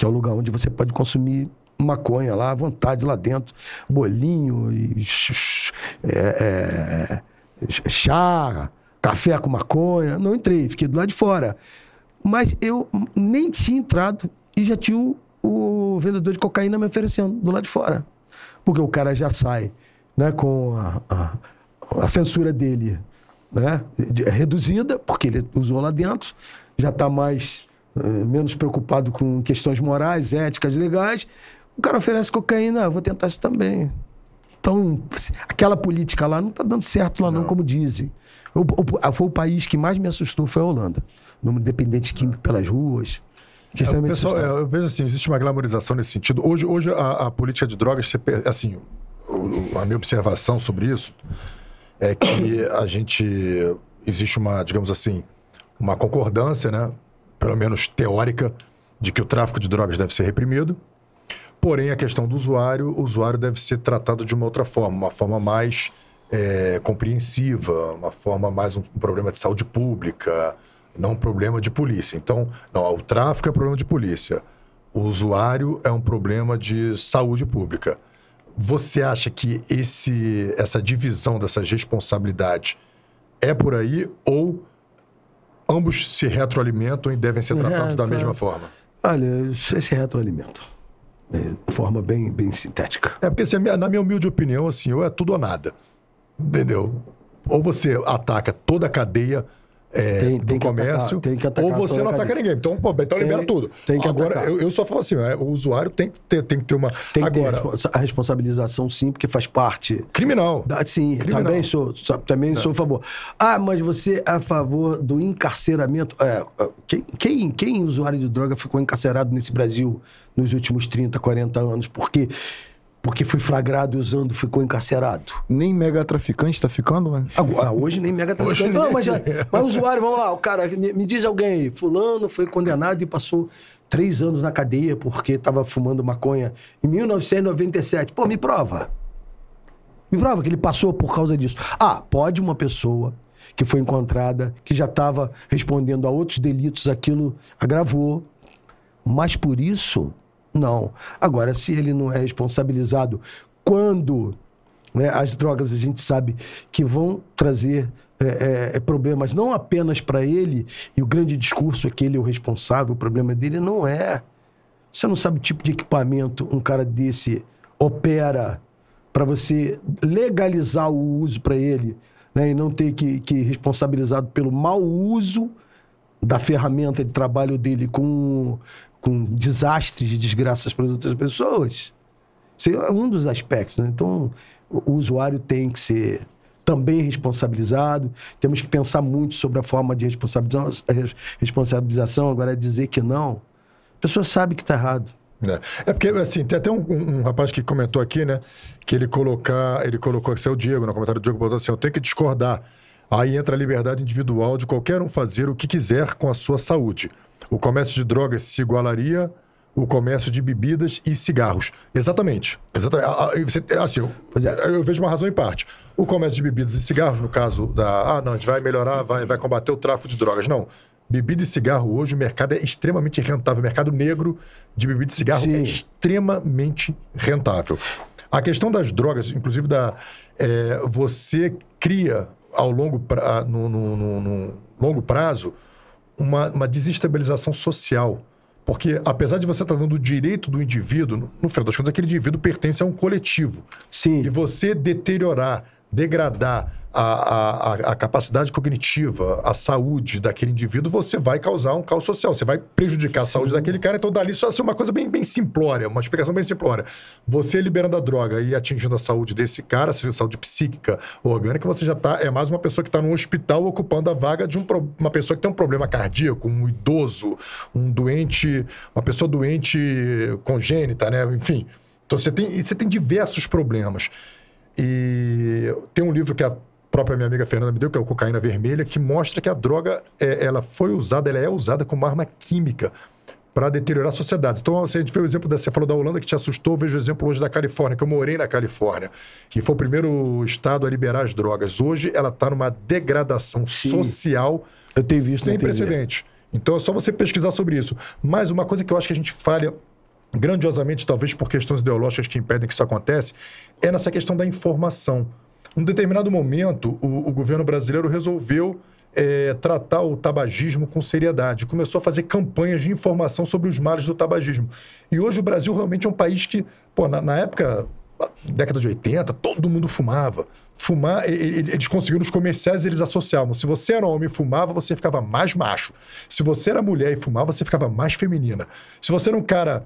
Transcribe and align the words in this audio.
que 0.00 0.04
é 0.06 0.08
o 0.08 0.10
lugar 0.10 0.32
onde 0.32 0.50
você 0.50 0.70
pode 0.70 0.94
consumir 0.94 1.46
maconha 1.78 2.34
lá 2.34 2.52
à 2.52 2.54
vontade, 2.54 3.04
lá 3.04 3.14
dentro. 3.14 3.54
Bolinho 3.88 4.72
e 4.72 5.06
é, 6.02 7.22
é, 7.68 7.90
chá, 7.90 8.70
café 9.02 9.36
com 9.38 9.50
maconha. 9.50 10.18
Não 10.18 10.34
entrei, 10.34 10.70
fiquei 10.70 10.88
do 10.88 10.96
lado 10.96 11.08
de 11.08 11.14
fora. 11.14 11.54
Mas 12.24 12.56
eu 12.62 12.88
nem 13.14 13.50
tinha 13.50 13.78
entrado 13.78 14.30
e 14.56 14.64
já 14.64 14.74
tinha 14.74 14.96
o, 14.96 15.16
o 15.42 15.98
vendedor 16.00 16.32
de 16.32 16.38
cocaína 16.38 16.78
me 16.78 16.86
oferecendo 16.86 17.34
do 17.34 17.50
lado 17.50 17.64
de 17.64 17.68
fora. 17.68 18.04
Porque 18.64 18.80
o 18.80 18.88
cara 18.88 19.14
já 19.14 19.28
sai 19.28 19.70
né, 20.16 20.32
com 20.32 20.76
a, 20.78 21.02
a- 21.10 21.32
a 22.04 22.08
censura 22.08 22.54
dele 22.54 22.98
né, 23.52 23.82
reduzida, 24.32 24.98
porque 24.98 25.26
ele 25.28 25.46
usou 25.54 25.78
lá 25.78 25.90
dentro, 25.90 26.34
já 26.78 26.88
está 26.88 27.10
mais 27.10 27.68
menos 27.94 28.54
preocupado 28.54 29.10
com 29.10 29.42
questões 29.42 29.80
morais, 29.80 30.32
éticas, 30.32 30.76
legais. 30.76 31.26
O 31.76 31.82
cara 31.82 31.98
oferece 31.98 32.30
cocaína, 32.30 32.86
ah, 32.86 32.88
vou 32.88 33.00
tentar 33.02 33.26
isso 33.26 33.40
também. 33.40 33.90
Então, 34.60 35.00
aquela 35.48 35.76
política 35.76 36.26
lá 36.26 36.40
não 36.40 36.50
está 36.50 36.62
dando 36.62 36.82
certo 36.82 37.22
lá 37.22 37.30
não, 37.30 37.44
como 37.44 37.64
dizem. 37.64 38.12
O, 38.54 38.60
o- 38.60 39.12
foi 39.12 39.26
o 39.26 39.30
país 39.30 39.66
que 39.66 39.76
mais 39.78 39.96
me 39.96 40.06
assustou, 40.06 40.46
foi 40.46 40.60
a 40.62 40.64
Holanda. 40.66 41.02
Número 41.42 41.64
de 41.64 41.64
dependentes 41.64 42.12
químicos 42.12 42.40
pelas 42.42 42.68
ruas. 42.68 43.22
É, 43.84 43.84
o 43.98 44.02
pessoal, 44.02 44.34
é, 44.58 44.60
eu 44.60 44.66
vejo 44.66 44.84
assim, 44.86 45.04
existe 45.04 45.28
uma 45.28 45.38
glamorização 45.38 45.96
nesse 45.96 46.10
sentido. 46.10 46.46
Hoje, 46.46 46.66
hoje 46.66 46.90
a, 46.90 47.26
a 47.26 47.30
política 47.30 47.66
de 47.66 47.76
drogas, 47.76 48.12
assim, 48.44 48.76
o- 49.28 49.34
o- 49.74 49.78
a 49.78 49.84
minha 49.86 49.96
observação 49.96 50.58
sobre 50.58 50.86
isso 50.86 51.14
é 51.98 52.14
que 52.14 52.64
a 52.66 52.84
gente 52.86 53.24
existe 54.06 54.38
uma, 54.38 54.62
digamos 54.64 54.90
assim, 54.90 55.22
uma 55.78 55.96
concordância, 55.96 56.70
né, 56.70 56.90
pelo 57.40 57.56
menos 57.56 57.88
teórica, 57.88 58.52
de 59.00 59.10
que 59.10 59.22
o 59.22 59.24
tráfico 59.24 59.58
de 59.58 59.68
drogas 59.68 59.96
deve 59.96 60.14
ser 60.14 60.24
reprimido. 60.24 60.76
Porém, 61.60 61.90
a 61.90 61.96
questão 61.96 62.28
do 62.28 62.36
usuário, 62.36 62.90
o 62.90 63.02
usuário 63.02 63.38
deve 63.38 63.60
ser 63.60 63.78
tratado 63.78 64.24
de 64.24 64.34
uma 64.34 64.44
outra 64.44 64.64
forma, 64.64 64.96
uma 64.96 65.10
forma 65.10 65.40
mais 65.40 65.90
é, 66.30 66.78
compreensiva, 66.82 67.94
uma 67.94 68.12
forma 68.12 68.50
mais 68.50 68.76
um 68.76 68.82
problema 68.82 69.32
de 69.32 69.38
saúde 69.38 69.64
pública, 69.64 70.54
não 70.96 71.12
um 71.12 71.16
problema 71.16 71.60
de 71.60 71.70
polícia. 71.70 72.16
Então, 72.16 72.48
não, 72.72 72.94
o 72.94 73.02
tráfico 73.02 73.48
é 73.48 73.52
problema 73.52 73.76
de 73.76 73.84
polícia. 73.84 74.42
O 74.92 75.00
usuário 75.00 75.80
é 75.82 75.90
um 75.90 76.00
problema 76.00 76.58
de 76.58 76.96
saúde 76.98 77.46
pública. 77.46 77.98
Você 78.56 79.02
acha 79.02 79.30
que 79.30 79.62
esse, 79.70 80.54
essa 80.58 80.82
divisão 80.82 81.38
dessas 81.38 81.70
responsabilidades 81.70 82.76
é 83.40 83.54
por 83.54 83.74
aí 83.74 84.10
ou 84.24 84.62
ambos 85.70 86.12
se 86.16 86.26
retroalimentam 86.26 87.12
e 87.12 87.16
devem 87.16 87.42
ser 87.42 87.54
É, 87.56 87.60
tratados 87.60 87.94
da 87.94 88.04
claro. 88.04 88.10
mesma 88.10 88.34
forma? 88.34 88.64
Olha, 89.02 89.50
esse 89.50 89.94
retroalimento. 89.94 90.60
É, 91.32 91.38
de 91.38 91.74
forma 91.74 92.02
bem, 92.02 92.30
bem 92.30 92.50
sintética. 92.50 93.12
É 93.22 93.30
porque, 93.30 93.44
na 93.58 93.88
minha 93.88 94.00
humilde 94.00 94.26
opinião, 94.26 94.66
assim, 94.66 94.92
ou 94.92 95.04
é 95.04 95.08
tudo 95.08 95.32
ou 95.32 95.38
nada. 95.38 95.72
Entendeu? 96.38 97.00
Ou 97.48 97.62
você 97.62 98.00
ataca 98.04 98.52
toda 98.52 98.86
a 98.86 98.90
cadeia 98.90 99.46
é, 99.92 100.20
Tem- 100.20 100.38
do 100.38 100.46
tem 100.46 100.58
que 100.58 100.66
comércio, 100.66 100.94
atacar- 101.18 101.20
tem 101.20 101.36
que 101.36 101.46
atacar 101.46 101.70
ou 101.72 101.76
você 101.88 102.02
não 102.02 102.10
ataca 102.10 102.34
ninguém. 102.34 102.52
Então, 102.52 102.76
pô, 102.76 102.90
então 102.90 103.06
Tem- 103.18 103.22
libera 103.22 103.44
tudo. 103.44 103.70
Agora, 104.04 104.44
eu, 104.44 104.60
eu 104.60 104.70
só 104.70 104.84
falo 104.86 105.00
assim, 105.00 105.16
é, 105.16 105.34
o 105.34 105.46
usuário 105.46 105.90
tem 105.90 106.10
que 106.10 106.20
ter, 106.20 106.42
tem 106.42 106.58
que 106.60 106.64
ter 106.64 106.74
uma... 106.74 106.92
Tem 107.12 107.24
Agora, 107.24 107.62
a 107.92 107.98
responsabilização, 107.98 108.88
sim, 108.88 109.10
porque 109.10 109.26
faz 109.26 109.46
parte. 109.46 110.04
criminal. 110.12 110.62
Da- 110.66 110.84
Sim, 110.84 111.16
Criminal. 111.16 111.42
também 111.44 111.62
sou, 111.62 111.92
também 112.26 112.54
sou 112.54 112.70
a 112.72 112.74
favor. 112.74 113.02
Ah, 113.38 113.58
mas 113.58 113.80
você 113.80 114.22
é 114.26 114.30
a 114.30 114.40
favor 114.40 114.98
do 115.02 115.20
encarceramento? 115.20 116.16
É, 116.20 116.44
é, 116.62 116.68
quem, 116.86 117.04
quem, 117.18 117.50
quem 117.50 117.84
usuário 117.84 118.18
de 118.18 118.28
droga 118.28 118.54
ficou 118.56 118.80
encarcerado 118.80 119.34
nesse 119.34 119.52
Brasil 119.52 120.00
nos 120.36 120.52
últimos 120.52 120.86
30, 120.86 121.18
40 121.18 121.60
anos? 121.60 121.86
Porque, 121.88 122.28
porque 123.02 123.24
foi 123.24 123.40
flagrado 123.40 123.98
usando, 123.98 124.34
ficou 124.34 124.62
encarcerado. 124.62 125.32
Nem 125.48 125.72
mega 125.72 126.04
traficante 126.04 126.60
tá 126.60 126.68
ficando, 126.68 127.10
né? 127.10 127.24
Agora, 127.36 127.72
hoje 127.72 127.98
nem 128.00 128.12
mega 128.12 128.34
traficante. 128.34 128.70
Não, 128.70 128.92
mas, 128.92 129.04
já- 129.06 129.20
mas 129.50 129.64
usuário, 129.66 130.02
vamos 130.02 130.18
lá, 130.18 130.30
o 130.32 130.36
cara, 130.36 130.68
me, 130.68 130.92
me 130.92 131.06
diz 131.06 131.24
alguém 131.24 131.48
aí, 131.48 131.70
fulano 131.70 132.28
foi 132.28 132.46
condenado 132.46 133.00
e 133.02 133.06
passou 133.06 133.48
três 133.88 134.20
anos 134.20 134.42
na 134.42 134.52
cadeia 134.52 134.96
porque 134.96 135.32
estava 135.32 135.64
fumando 135.64 136.04
maconha 136.04 136.52
em 136.84 136.88
1997. 136.88 138.12
Pô, 138.12 138.26
me 138.26 138.36
prova. 138.36 138.90
Me 140.12 140.18
prova 140.18 140.42
que 140.42 140.48
ele 140.48 140.56
passou 140.56 140.92
por 140.92 141.14
causa 141.14 141.36
disso. 141.36 141.56
Ah, 141.78 142.02
pode 142.10 142.40
uma 142.40 142.54
pessoa 142.54 143.14
que 143.56 143.64
foi 143.64 143.80
encontrada, 143.80 144.54
que 144.64 144.74
já 144.74 144.84
estava 144.84 145.30
respondendo 145.48 146.06
a 146.06 146.10
outros 146.10 146.38
delitos, 146.38 146.86
aquilo 146.88 147.34
agravou. 147.58 148.22
Mas 149.04 149.36
por 149.36 149.58
isso, 149.58 150.12
não. 150.52 150.92
Agora, 151.20 151.54
se 151.54 151.72
ele 151.72 151.92
não 151.92 152.12
é 152.12 152.18
responsabilizado 152.18 153.20
quando 153.64 154.34
né, 154.92 155.08
as 155.08 155.36
drogas 155.36 155.72
a 155.72 155.76
gente 155.76 156.00
sabe 156.00 156.34
que 156.70 156.84
vão 156.84 157.20
trazer 157.36 157.88
é, 158.18 158.72
é, 158.74 158.80
problemas 158.80 159.32
não 159.32 159.52
apenas 159.52 160.00
para 160.00 160.24
ele, 160.24 160.66
e 160.96 161.02
o 161.02 161.06
grande 161.06 161.36
discurso 161.36 161.86
é 161.86 161.90
que 161.90 162.04
ele 162.04 162.16
é 162.16 162.20
o 162.20 162.22
responsável, 162.22 162.94
o 162.94 162.96
problema 162.96 163.34
dele 163.34 163.58
não 163.58 163.86
é. 163.86 164.22
Você 164.92 165.06
não 165.06 165.16
sabe 165.16 165.38
o 165.38 165.40
tipo 165.40 165.62
de 165.62 165.72
equipamento 165.72 166.48
um 166.50 166.60
cara 166.60 166.84
desse 166.84 167.44
opera 167.78 168.60
para 169.12 169.24
você 169.24 169.78
legalizar 170.02 170.90
o 170.90 171.20
uso 171.20 171.40
para 171.40 171.56
ele 171.56 171.96
né, 172.34 172.50
e 172.50 172.54
não 172.54 172.70
ter 172.70 172.92
que, 172.92 173.20
que 173.20 173.42
responsabilizado 173.42 174.28
pelo 174.28 174.52
mau 174.52 174.82
uso 174.82 175.50
da 176.22 176.38
ferramenta 176.38 177.04
de 177.04 177.10
trabalho 177.12 177.56
dele 177.56 177.88
com, 177.88 178.58
com 179.00 179.24
desastres 179.24 180.12
e 180.12 180.18
desgraças 180.18 180.72
para 180.72 180.84
outras 180.84 181.14
pessoas. 181.14 181.92
Isso 182.56 182.70
é 182.70 182.90
um 182.90 183.08
dos 183.08 183.26
aspectos. 183.26 183.78
Né? 183.78 183.88
Então, 183.88 184.30
o 184.68 184.92
usuário 184.92 185.38
tem 185.38 185.70
que 185.70 185.80
ser 185.80 186.20
também 186.64 187.02
responsabilizado. 187.02 188.12
Temos 188.38 188.60
que 188.60 188.68
pensar 188.68 189.02
muito 189.02 189.34
sobre 189.34 189.58
a 189.58 189.62
forma 189.62 189.96
de 189.96 190.06
responsabilização. 191.40 192.30
Agora, 192.30 192.56
dizer 192.56 192.86
que 192.86 193.00
não, 193.00 193.40
a 193.98 194.00
pessoa 194.00 194.22
sabe 194.22 194.54
que 194.54 194.62
está 194.62 194.74
errado. 194.74 195.10
É. 195.42 195.90
é. 195.90 195.92
porque, 195.92 196.08
assim, 196.08 196.44
tem 196.44 196.58
até 196.58 196.70
um, 196.70 196.84
um, 196.88 197.18
um, 197.18 197.22
rapaz 197.22 197.50
que 197.50 197.62
comentou 197.62 198.00
aqui, 198.00 198.24
né? 198.24 198.40
Que 198.84 198.94
ele 198.94 199.08
colocar, 199.08 199.86
ele 199.86 199.98
colocou, 199.98 200.34
que 200.34 200.46
é 200.46 200.50
o 200.50 200.56
Diego, 200.56 200.86
no 200.86 200.92
comentário 200.92 201.20
do 201.20 201.24
Diego, 201.24 201.38
botou 201.38 201.56
assim: 201.56 201.72
eu 201.72 201.76
tenho 201.76 201.92
que 201.92 202.00
discordar. 202.00 202.62
Aí 203.10 203.36
entra 203.36 203.56
a 203.56 203.58
liberdade 203.58 204.02
individual 204.02 204.56
de 204.56 204.66
qualquer 204.66 205.02
um 205.02 205.08
fazer 205.08 205.48
o 205.48 205.54
que 205.54 205.66
quiser 205.66 206.14
com 206.14 206.28
a 206.28 206.34
sua 206.34 206.58
saúde. 206.58 207.10
O 207.50 207.58
comércio 207.58 207.94
de 207.94 208.04
drogas 208.04 208.42
se 208.42 208.62
igualaria 208.62 209.30
o 209.74 209.86
comércio 209.86 210.30
de 210.30 210.40
bebidas 210.42 211.00
e 211.06 211.14
cigarros. 211.14 211.72
Exatamente. 211.94 212.58
Exatamente. 212.74 213.06
Assim, 213.78 214.00
eu, 214.00 214.10
é. 214.36 214.68
eu, 214.68 214.84
vejo 214.84 215.02
uma 215.02 215.10
razão 215.10 215.28
em 215.28 215.32
parte. 215.32 215.66
O 215.96 216.04
comércio 216.04 216.36
de 216.36 216.42
bebidas 216.42 216.74
e 216.74 216.82
cigarros, 216.82 217.20
no 217.20 217.28
caso 217.28 217.66
da. 217.66 218.16
Ah, 218.16 218.22
não, 218.22 218.32
a 218.32 218.36
gente 218.36 218.46
vai 218.46 218.60
melhorar, 218.60 219.02
vai, 219.02 219.24
vai 219.24 219.38
combater 219.38 219.72
o 219.72 219.76
tráfico 219.76 220.08
de 220.08 220.16
drogas. 220.16 220.46
Não. 220.48 220.66
Bebida 221.08 221.42
e 221.42 221.46
cigarro 221.46 221.96
hoje, 221.96 222.14
o 222.14 222.18
mercado 222.18 222.52
é 222.52 222.58
extremamente 222.58 223.20
rentável. 223.20 223.60
O 223.60 223.62
mercado 223.62 223.90
negro 223.90 224.38
de 224.76 224.86
bebida 224.86 225.10
e 225.10 225.14
cigarro 225.14 225.42
Sim. 225.42 225.54
é 225.54 225.62
extremamente 225.62 226.96
rentável. 227.14 227.76
A 228.30 228.40
questão 228.40 228.70
das 228.70 228.92
drogas, 228.92 229.30
inclusive 229.30 229.66
da. 229.66 229.94
É, 230.38 230.80
você 230.86 231.52
cria 231.80 232.28
ao 232.52 232.70
longo, 232.70 233.00
pra, 233.00 233.44
no, 233.44 233.68
no, 233.68 233.96
no, 233.96 234.20
no 234.20 234.54
longo 234.80 235.02
prazo 235.02 235.52
uma, 236.20 236.50
uma 236.50 236.68
desestabilização 236.68 237.52
social 237.52 238.22
porque, 238.64 239.00
apesar 239.04 239.38
de 239.38 239.46
você 239.48 239.64
estar 239.64 239.74
dando 239.74 239.94
o 239.94 239.98
direito 239.98 240.50
do 240.50 240.62
indivíduo, 240.62 241.16
no, 241.16 241.30
no 241.42 241.48
final 241.48 241.64
das 241.64 241.76
contas, 241.76 241.90
aquele 241.90 242.06
indivíduo 242.06 242.40
pertence 242.40 242.82
a 242.82 242.86
um 242.86 242.92
coletivo. 242.92 243.64
Sim. 243.90 244.22
E 244.22 244.28
você 244.28 244.74
deteriorar, 244.74 245.64
degradar 245.92 246.72
a, 246.92 247.02
a, 247.02 247.74
a, 247.92 247.94
capacidade 247.94 248.50
cognitiva, 248.50 249.40
a 249.44 249.54
saúde 249.54 250.18
daquele 250.18 250.50
indivíduo, 250.50 250.90
você 250.90 251.18
vai 251.18 251.38
causar 251.38 251.74
um 251.74 251.82
caos 251.82 252.04
social. 252.04 252.34
Você 252.34 252.44
vai 252.44 252.58
prejudicar 252.58 253.22
a 253.22 253.24
Sim. 253.24 253.32
saúde 253.32 253.52
daquele 253.52 253.78
cara. 253.78 253.96
Então, 253.96 254.10
dali, 254.10 254.34
só 254.34 254.48
assim, 254.48 254.60
uma 254.60 254.74
coisa 254.74 254.90
bem, 254.90 255.08
bem 255.08 255.22
simplória, 255.22 255.86
uma 255.86 256.00
explicação 256.00 256.34
bem 256.34 256.42
simplória. 256.42 256.84
Você 257.26 257.60
liberando 257.60 257.96
a 257.96 258.00
droga 258.00 258.40
e 258.40 258.54
atingindo 258.54 258.94
a 258.94 258.98
saúde 258.98 259.34
desse 259.34 259.62
cara, 259.62 259.92
seja 259.92 260.12
saúde 260.12 260.36
psíquica 260.36 260.98
ou 261.22 261.32
orgânica, 261.32 261.66
você 261.66 261.84
já 261.84 261.94
tá, 261.94 262.18
é 262.20 262.30
mais 262.30 262.50
uma 262.50 262.58
pessoa 262.58 262.82
que 262.82 262.88
está 262.88 263.00
no 263.00 263.12
hospital 263.12 263.64
ocupando 263.64 264.10
a 264.10 264.14
vaga 264.14 264.48
de 264.48 264.58
um, 264.58 264.66
uma 264.98 265.10
pessoa 265.10 265.36
que 265.36 265.42
tem 265.42 265.50
um 265.50 265.54
problema 265.54 265.86
cardíaco, 265.86 266.48
um 266.48 266.68
idoso, 266.68 267.38
um 267.72 267.88
doente, 267.90 268.66
uma 268.94 269.02
pessoa 269.02 269.28
doente 269.28 269.78
congênita, 270.42 271.08
né? 271.08 271.24
Enfim. 271.36 271.66
Então, 272.04 272.18
você 272.18 272.32
tem, 272.32 272.60
você 272.60 272.74
tem 272.74 272.88
diversos 272.88 273.46
problemas. 273.46 274.10
E 274.82 275.74
tem 275.92 276.02
um 276.02 276.10
livro 276.10 276.34
que 276.34 276.42
a 276.42 276.56
própria 276.90 277.14
minha 277.14 277.26
amiga 277.26 277.44
Fernanda 277.44 277.70
me 277.70 277.78
deu, 277.78 277.90
que 277.90 277.98
é 277.98 278.00
o 278.00 278.04
Cocaína 278.04 278.40
Vermelha, 278.40 278.82
que 278.82 278.98
mostra 278.98 279.40
que 279.40 279.48
a 279.48 279.54
droga 279.54 280.02
é, 280.18 280.44
ela 280.44 280.62
foi 280.62 280.92
usada, 280.92 281.28
ela 281.28 281.38
é 281.38 281.48
usada 281.48 281.84
como 281.84 282.06
arma 282.06 282.24
química 282.24 282.90
para 283.52 283.68
deteriorar 283.68 284.12
sociedades. 284.12 284.62
Então, 284.62 284.86
se 284.86 284.96
a 284.96 285.00
gente 285.00 285.12
vê 285.12 285.20
o 285.20 285.24
exemplo 285.24 285.48
da, 285.48 285.58
você 285.58 285.70
falou 285.70 285.86
da 285.86 285.94
Holanda 285.94 286.18
que 286.18 286.26
te 286.26 286.34
assustou, 286.34 286.78
vejo 286.78 286.94
o 286.94 286.98
exemplo 286.98 287.28
hoje 287.28 287.40
da 287.40 287.48
Califórnia, 287.48 287.96
que 287.96 288.02
eu 288.02 288.08
morei 288.08 288.38
na 288.38 288.48
Califórnia, 288.48 289.10
que 289.50 289.60
foi 289.60 289.74
o 289.74 289.76
primeiro 289.76 290.42
estado 290.44 290.86
a 290.86 290.90
liberar 290.90 291.22
as 291.22 291.34
drogas. 291.34 291.78
Hoje 291.78 292.10
ela 292.14 292.30
está 292.30 292.48
numa 292.48 292.70
degradação 292.70 293.66
Sim. 293.66 293.90
social 293.90 294.64
eu 294.96 295.02
tenho 295.02 295.22
visto 295.22 295.44
sem 295.44 295.58
precedente. 295.58 296.24
Então 296.52 296.76
é 296.76 296.78
só 296.78 296.92
você 296.92 297.12
pesquisar 297.12 297.50
sobre 297.50 297.76
isso. 297.76 297.96
Mas 298.22 298.50
uma 298.50 298.64
coisa 298.64 298.84
que 298.84 298.92
eu 298.92 298.96
acho 298.96 299.06
que 299.06 299.12
a 299.12 299.16
gente 299.16 299.32
falha 299.32 299.72
grandiosamente, 300.32 301.06
talvez 301.06 301.34
por 301.34 301.48
questões 301.48 301.80
ideológicas 301.80 302.26
que 302.26 302.38
impedem 302.38 302.66
que 302.66 302.72
isso 302.72 302.82
aconteça, 302.82 303.34
é 303.82 303.90
nessa 303.90 304.10
questão 304.10 304.36
da 304.36 304.46
informação. 304.46 305.26
Num 305.74 305.84
determinado 305.84 306.30
momento, 306.30 306.98
o, 307.00 307.28
o 307.28 307.32
governo 307.32 307.64
brasileiro 307.64 308.08
resolveu 308.08 308.80
é, 309.14 309.54
tratar 309.54 310.02
o 310.02 310.16
tabagismo 310.16 310.86
com 310.86 311.00
seriedade. 311.00 311.66
Começou 311.66 311.98
a 311.98 312.02
fazer 312.02 312.24
campanhas 312.24 312.82
de 312.82 312.90
informação 312.90 313.44
sobre 313.44 313.68
os 313.68 313.78
males 313.78 314.06
do 314.06 314.14
tabagismo. 314.14 314.68
E 315.10 315.18
hoje 315.18 315.40
o 315.40 315.42
Brasil 315.42 315.74
realmente 315.74 316.06
é 316.06 316.10
um 316.10 316.12
país 316.12 316.46
que, 316.46 316.64
pô, 316.94 317.08
na, 317.08 317.20
na 317.20 317.38
época, 317.38 317.86
década 318.44 318.80
de 318.80 318.88
80, 318.88 319.32
todo 319.34 319.68
mundo 319.68 319.88
fumava. 319.88 320.46
Fumar, 320.74 321.28
eles 321.28 321.88
conseguiram 321.88 322.22
os 322.22 322.30
comerciais, 322.30 322.86
eles 322.86 323.00
associavam. 323.00 323.52
Se 323.52 323.66
você 323.66 323.94
era 323.94 324.06
homem 324.06 324.26
e 324.26 324.32
fumava, 324.32 324.72
você 324.72 324.96
ficava 324.96 325.20
mais 325.20 325.54
macho. 325.54 325.92
Se 326.28 326.42
você 326.42 326.70
era 326.70 326.80
mulher 326.80 327.12
e 327.12 327.16
fumava, 327.16 327.52
você 327.52 327.64
ficava 327.64 327.88
mais 327.88 328.14
feminina. 328.14 328.66
Se 329.00 329.12
você 329.12 329.28
era 329.28 329.36
um 329.36 329.42
cara 329.42 329.84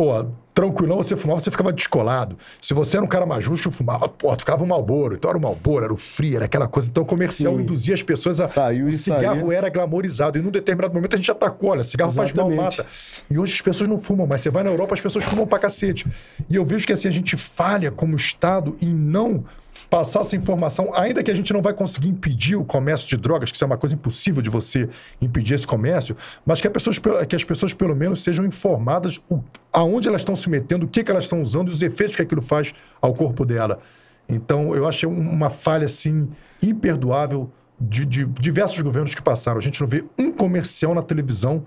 pô, 0.00 0.24
tranquilão, 0.54 0.96
você 0.96 1.14
fumava, 1.14 1.40
você 1.40 1.50
ficava 1.50 1.70
descolado. 1.70 2.38
Se 2.58 2.72
você 2.72 2.96
era 2.96 3.04
um 3.04 3.08
cara 3.08 3.26
mais 3.26 3.44
justo, 3.44 3.70
fumava, 3.70 4.08
pô, 4.08 4.34
tu 4.34 4.40
ficava 4.40 4.64
um 4.64 4.66
malboro. 4.66 5.16
Então 5.16 5.28
era 5.28 5.36
o 5.36 5.42
malboro, 5.42 5.84
era 5.84 5.92
o 5.92 5.96
free, 5.98 6.36
era 6.36 6.46
aquela 6.46 6.66
coisa. 6.66 6.88
Então 6.88 7.02
o 7.02 7.06
comercial 7.06 7.54
Sim. 7.54 7.60
induzia 7.60 7.92
as 7.92 8.02
pessoas 8.02 8.40
a. 8.40 8.48
Saiu 8.48 8.86
o 8.86 8.92
cigarro 8.92 9.52
era 9.52 9.68
glamorizado. 9.68 10.38
E 10.38 10.42
num 10.42 10.50
determinado 10.50 10.94
momento 10.94 11.14
a 11.14 11.16
gente 11.18 11.30
atacou, 11.30 11.70
olha, 11.72 11.84
cigarro 11.84 12.12
Exatamente. 12.12 12.34
faz 12.34 12.48
mal, 12.48 12.64
mata. 12.64 12.86
E 13.30 13.38
hoje 13.38 13.52
as 13.52 13.60
pessoas 13.60 13.90
não 13.90 13.98
fumam, 14.00 14.26
mas 14.26 14.40
você 14.40 14.48
vai 14.50 14.64
na 14.64 14.70
Europa, 14.70 14.94
as 14.94 15.02
pessoas 15.02 15.22
fumam 15.26 15.46
pra 15.46 15.58
cacete. 15.58 16.06
E 16.48 16.56
eu 16.56 16.64
vejo 16.64 16.86
que 16.86 16.94
assim, 16.94 17.08
a 17.08 17.12
gente 17.12 17.36
falha 17.36 17.90
como 17.90 18.16
Estado 18.16 18.74
em 18.80 18.88
não 18.88 19.44
passar 19.90 20.20
essa 20.20 20.36
informação, 20.36 20.92
ainda 20.94 21.20
que 21.20 21.30
a 21.32 21.34
gente 21.34 21.52
não 21.52 21.60
vai 21.60 21.74
conseguir 21.74 22.08
impedir 22.08 22.54
o 22.54 22.64
comércio 22.64 23.08
de 23.08 23.16
drogas, 23.16 23.50
que 23.50 23.56
isso 23.56 23.64
é 23.64 23.66
uma 23.66 23.76
coisa 23.76 23.96
impossível 23.96 24.40
de 24.40 24.48
você 24.48 24.88
impedir 25.20 25.54
esse 25.54 25.66
comércio, 25.66 26.16
mas 26.46 26.60
que, 26.60 26.70
pessoas, 26.70 26.98
que 27.28 27.34
as 27.34 27.42
pessoas 27.42 27.74
pelo 27.74 27.94
menos 27.96 28.22
sejam 28.22 28.46
informadas 28.46 29.20
o, 29.28 29.42
aonde 29.72 30.06
elas 30.08 30.20
estão 30.20 30.36
se 30.36 30.48
metendo, 30.48 30.86
o 30.86 30.88
que, 30.88 31.02
que 31.02 31.10
elas 31.10 31.24
estão 31.24 31.42
usando 31.42 31.68
e 31.68 31.72
os 31.72 31.82
efeitos 31.82 32.14
que 32.14 32.22
aquilo 32.22 32.40
faz 32.40 32.72
ao 33.00 33.12
corpo 33.12 33.44
dela. 33.44 33.80
Então, 34.28 34.72
eu 34.76 34.86
achei 34.86 35.08
uma 35.08 35.50
falha, 35.50 35.86
assim, 35.86 36.28
imperdoável 36.62 37.50
de, 37.80 38.06
de 38.06 38.24
diversos 38.26 38.80
governos 38.80 39.12
que 39.12 39.20
passaram. 39.20 39.58
A 39.58 39.62
gente 39.62 39.80
não 39.80 39.88
vê 39.88 40.04
um 40.16 40.30
comercial 40.30 40.94
na 40.94 41.02
televisão 41.02 41.64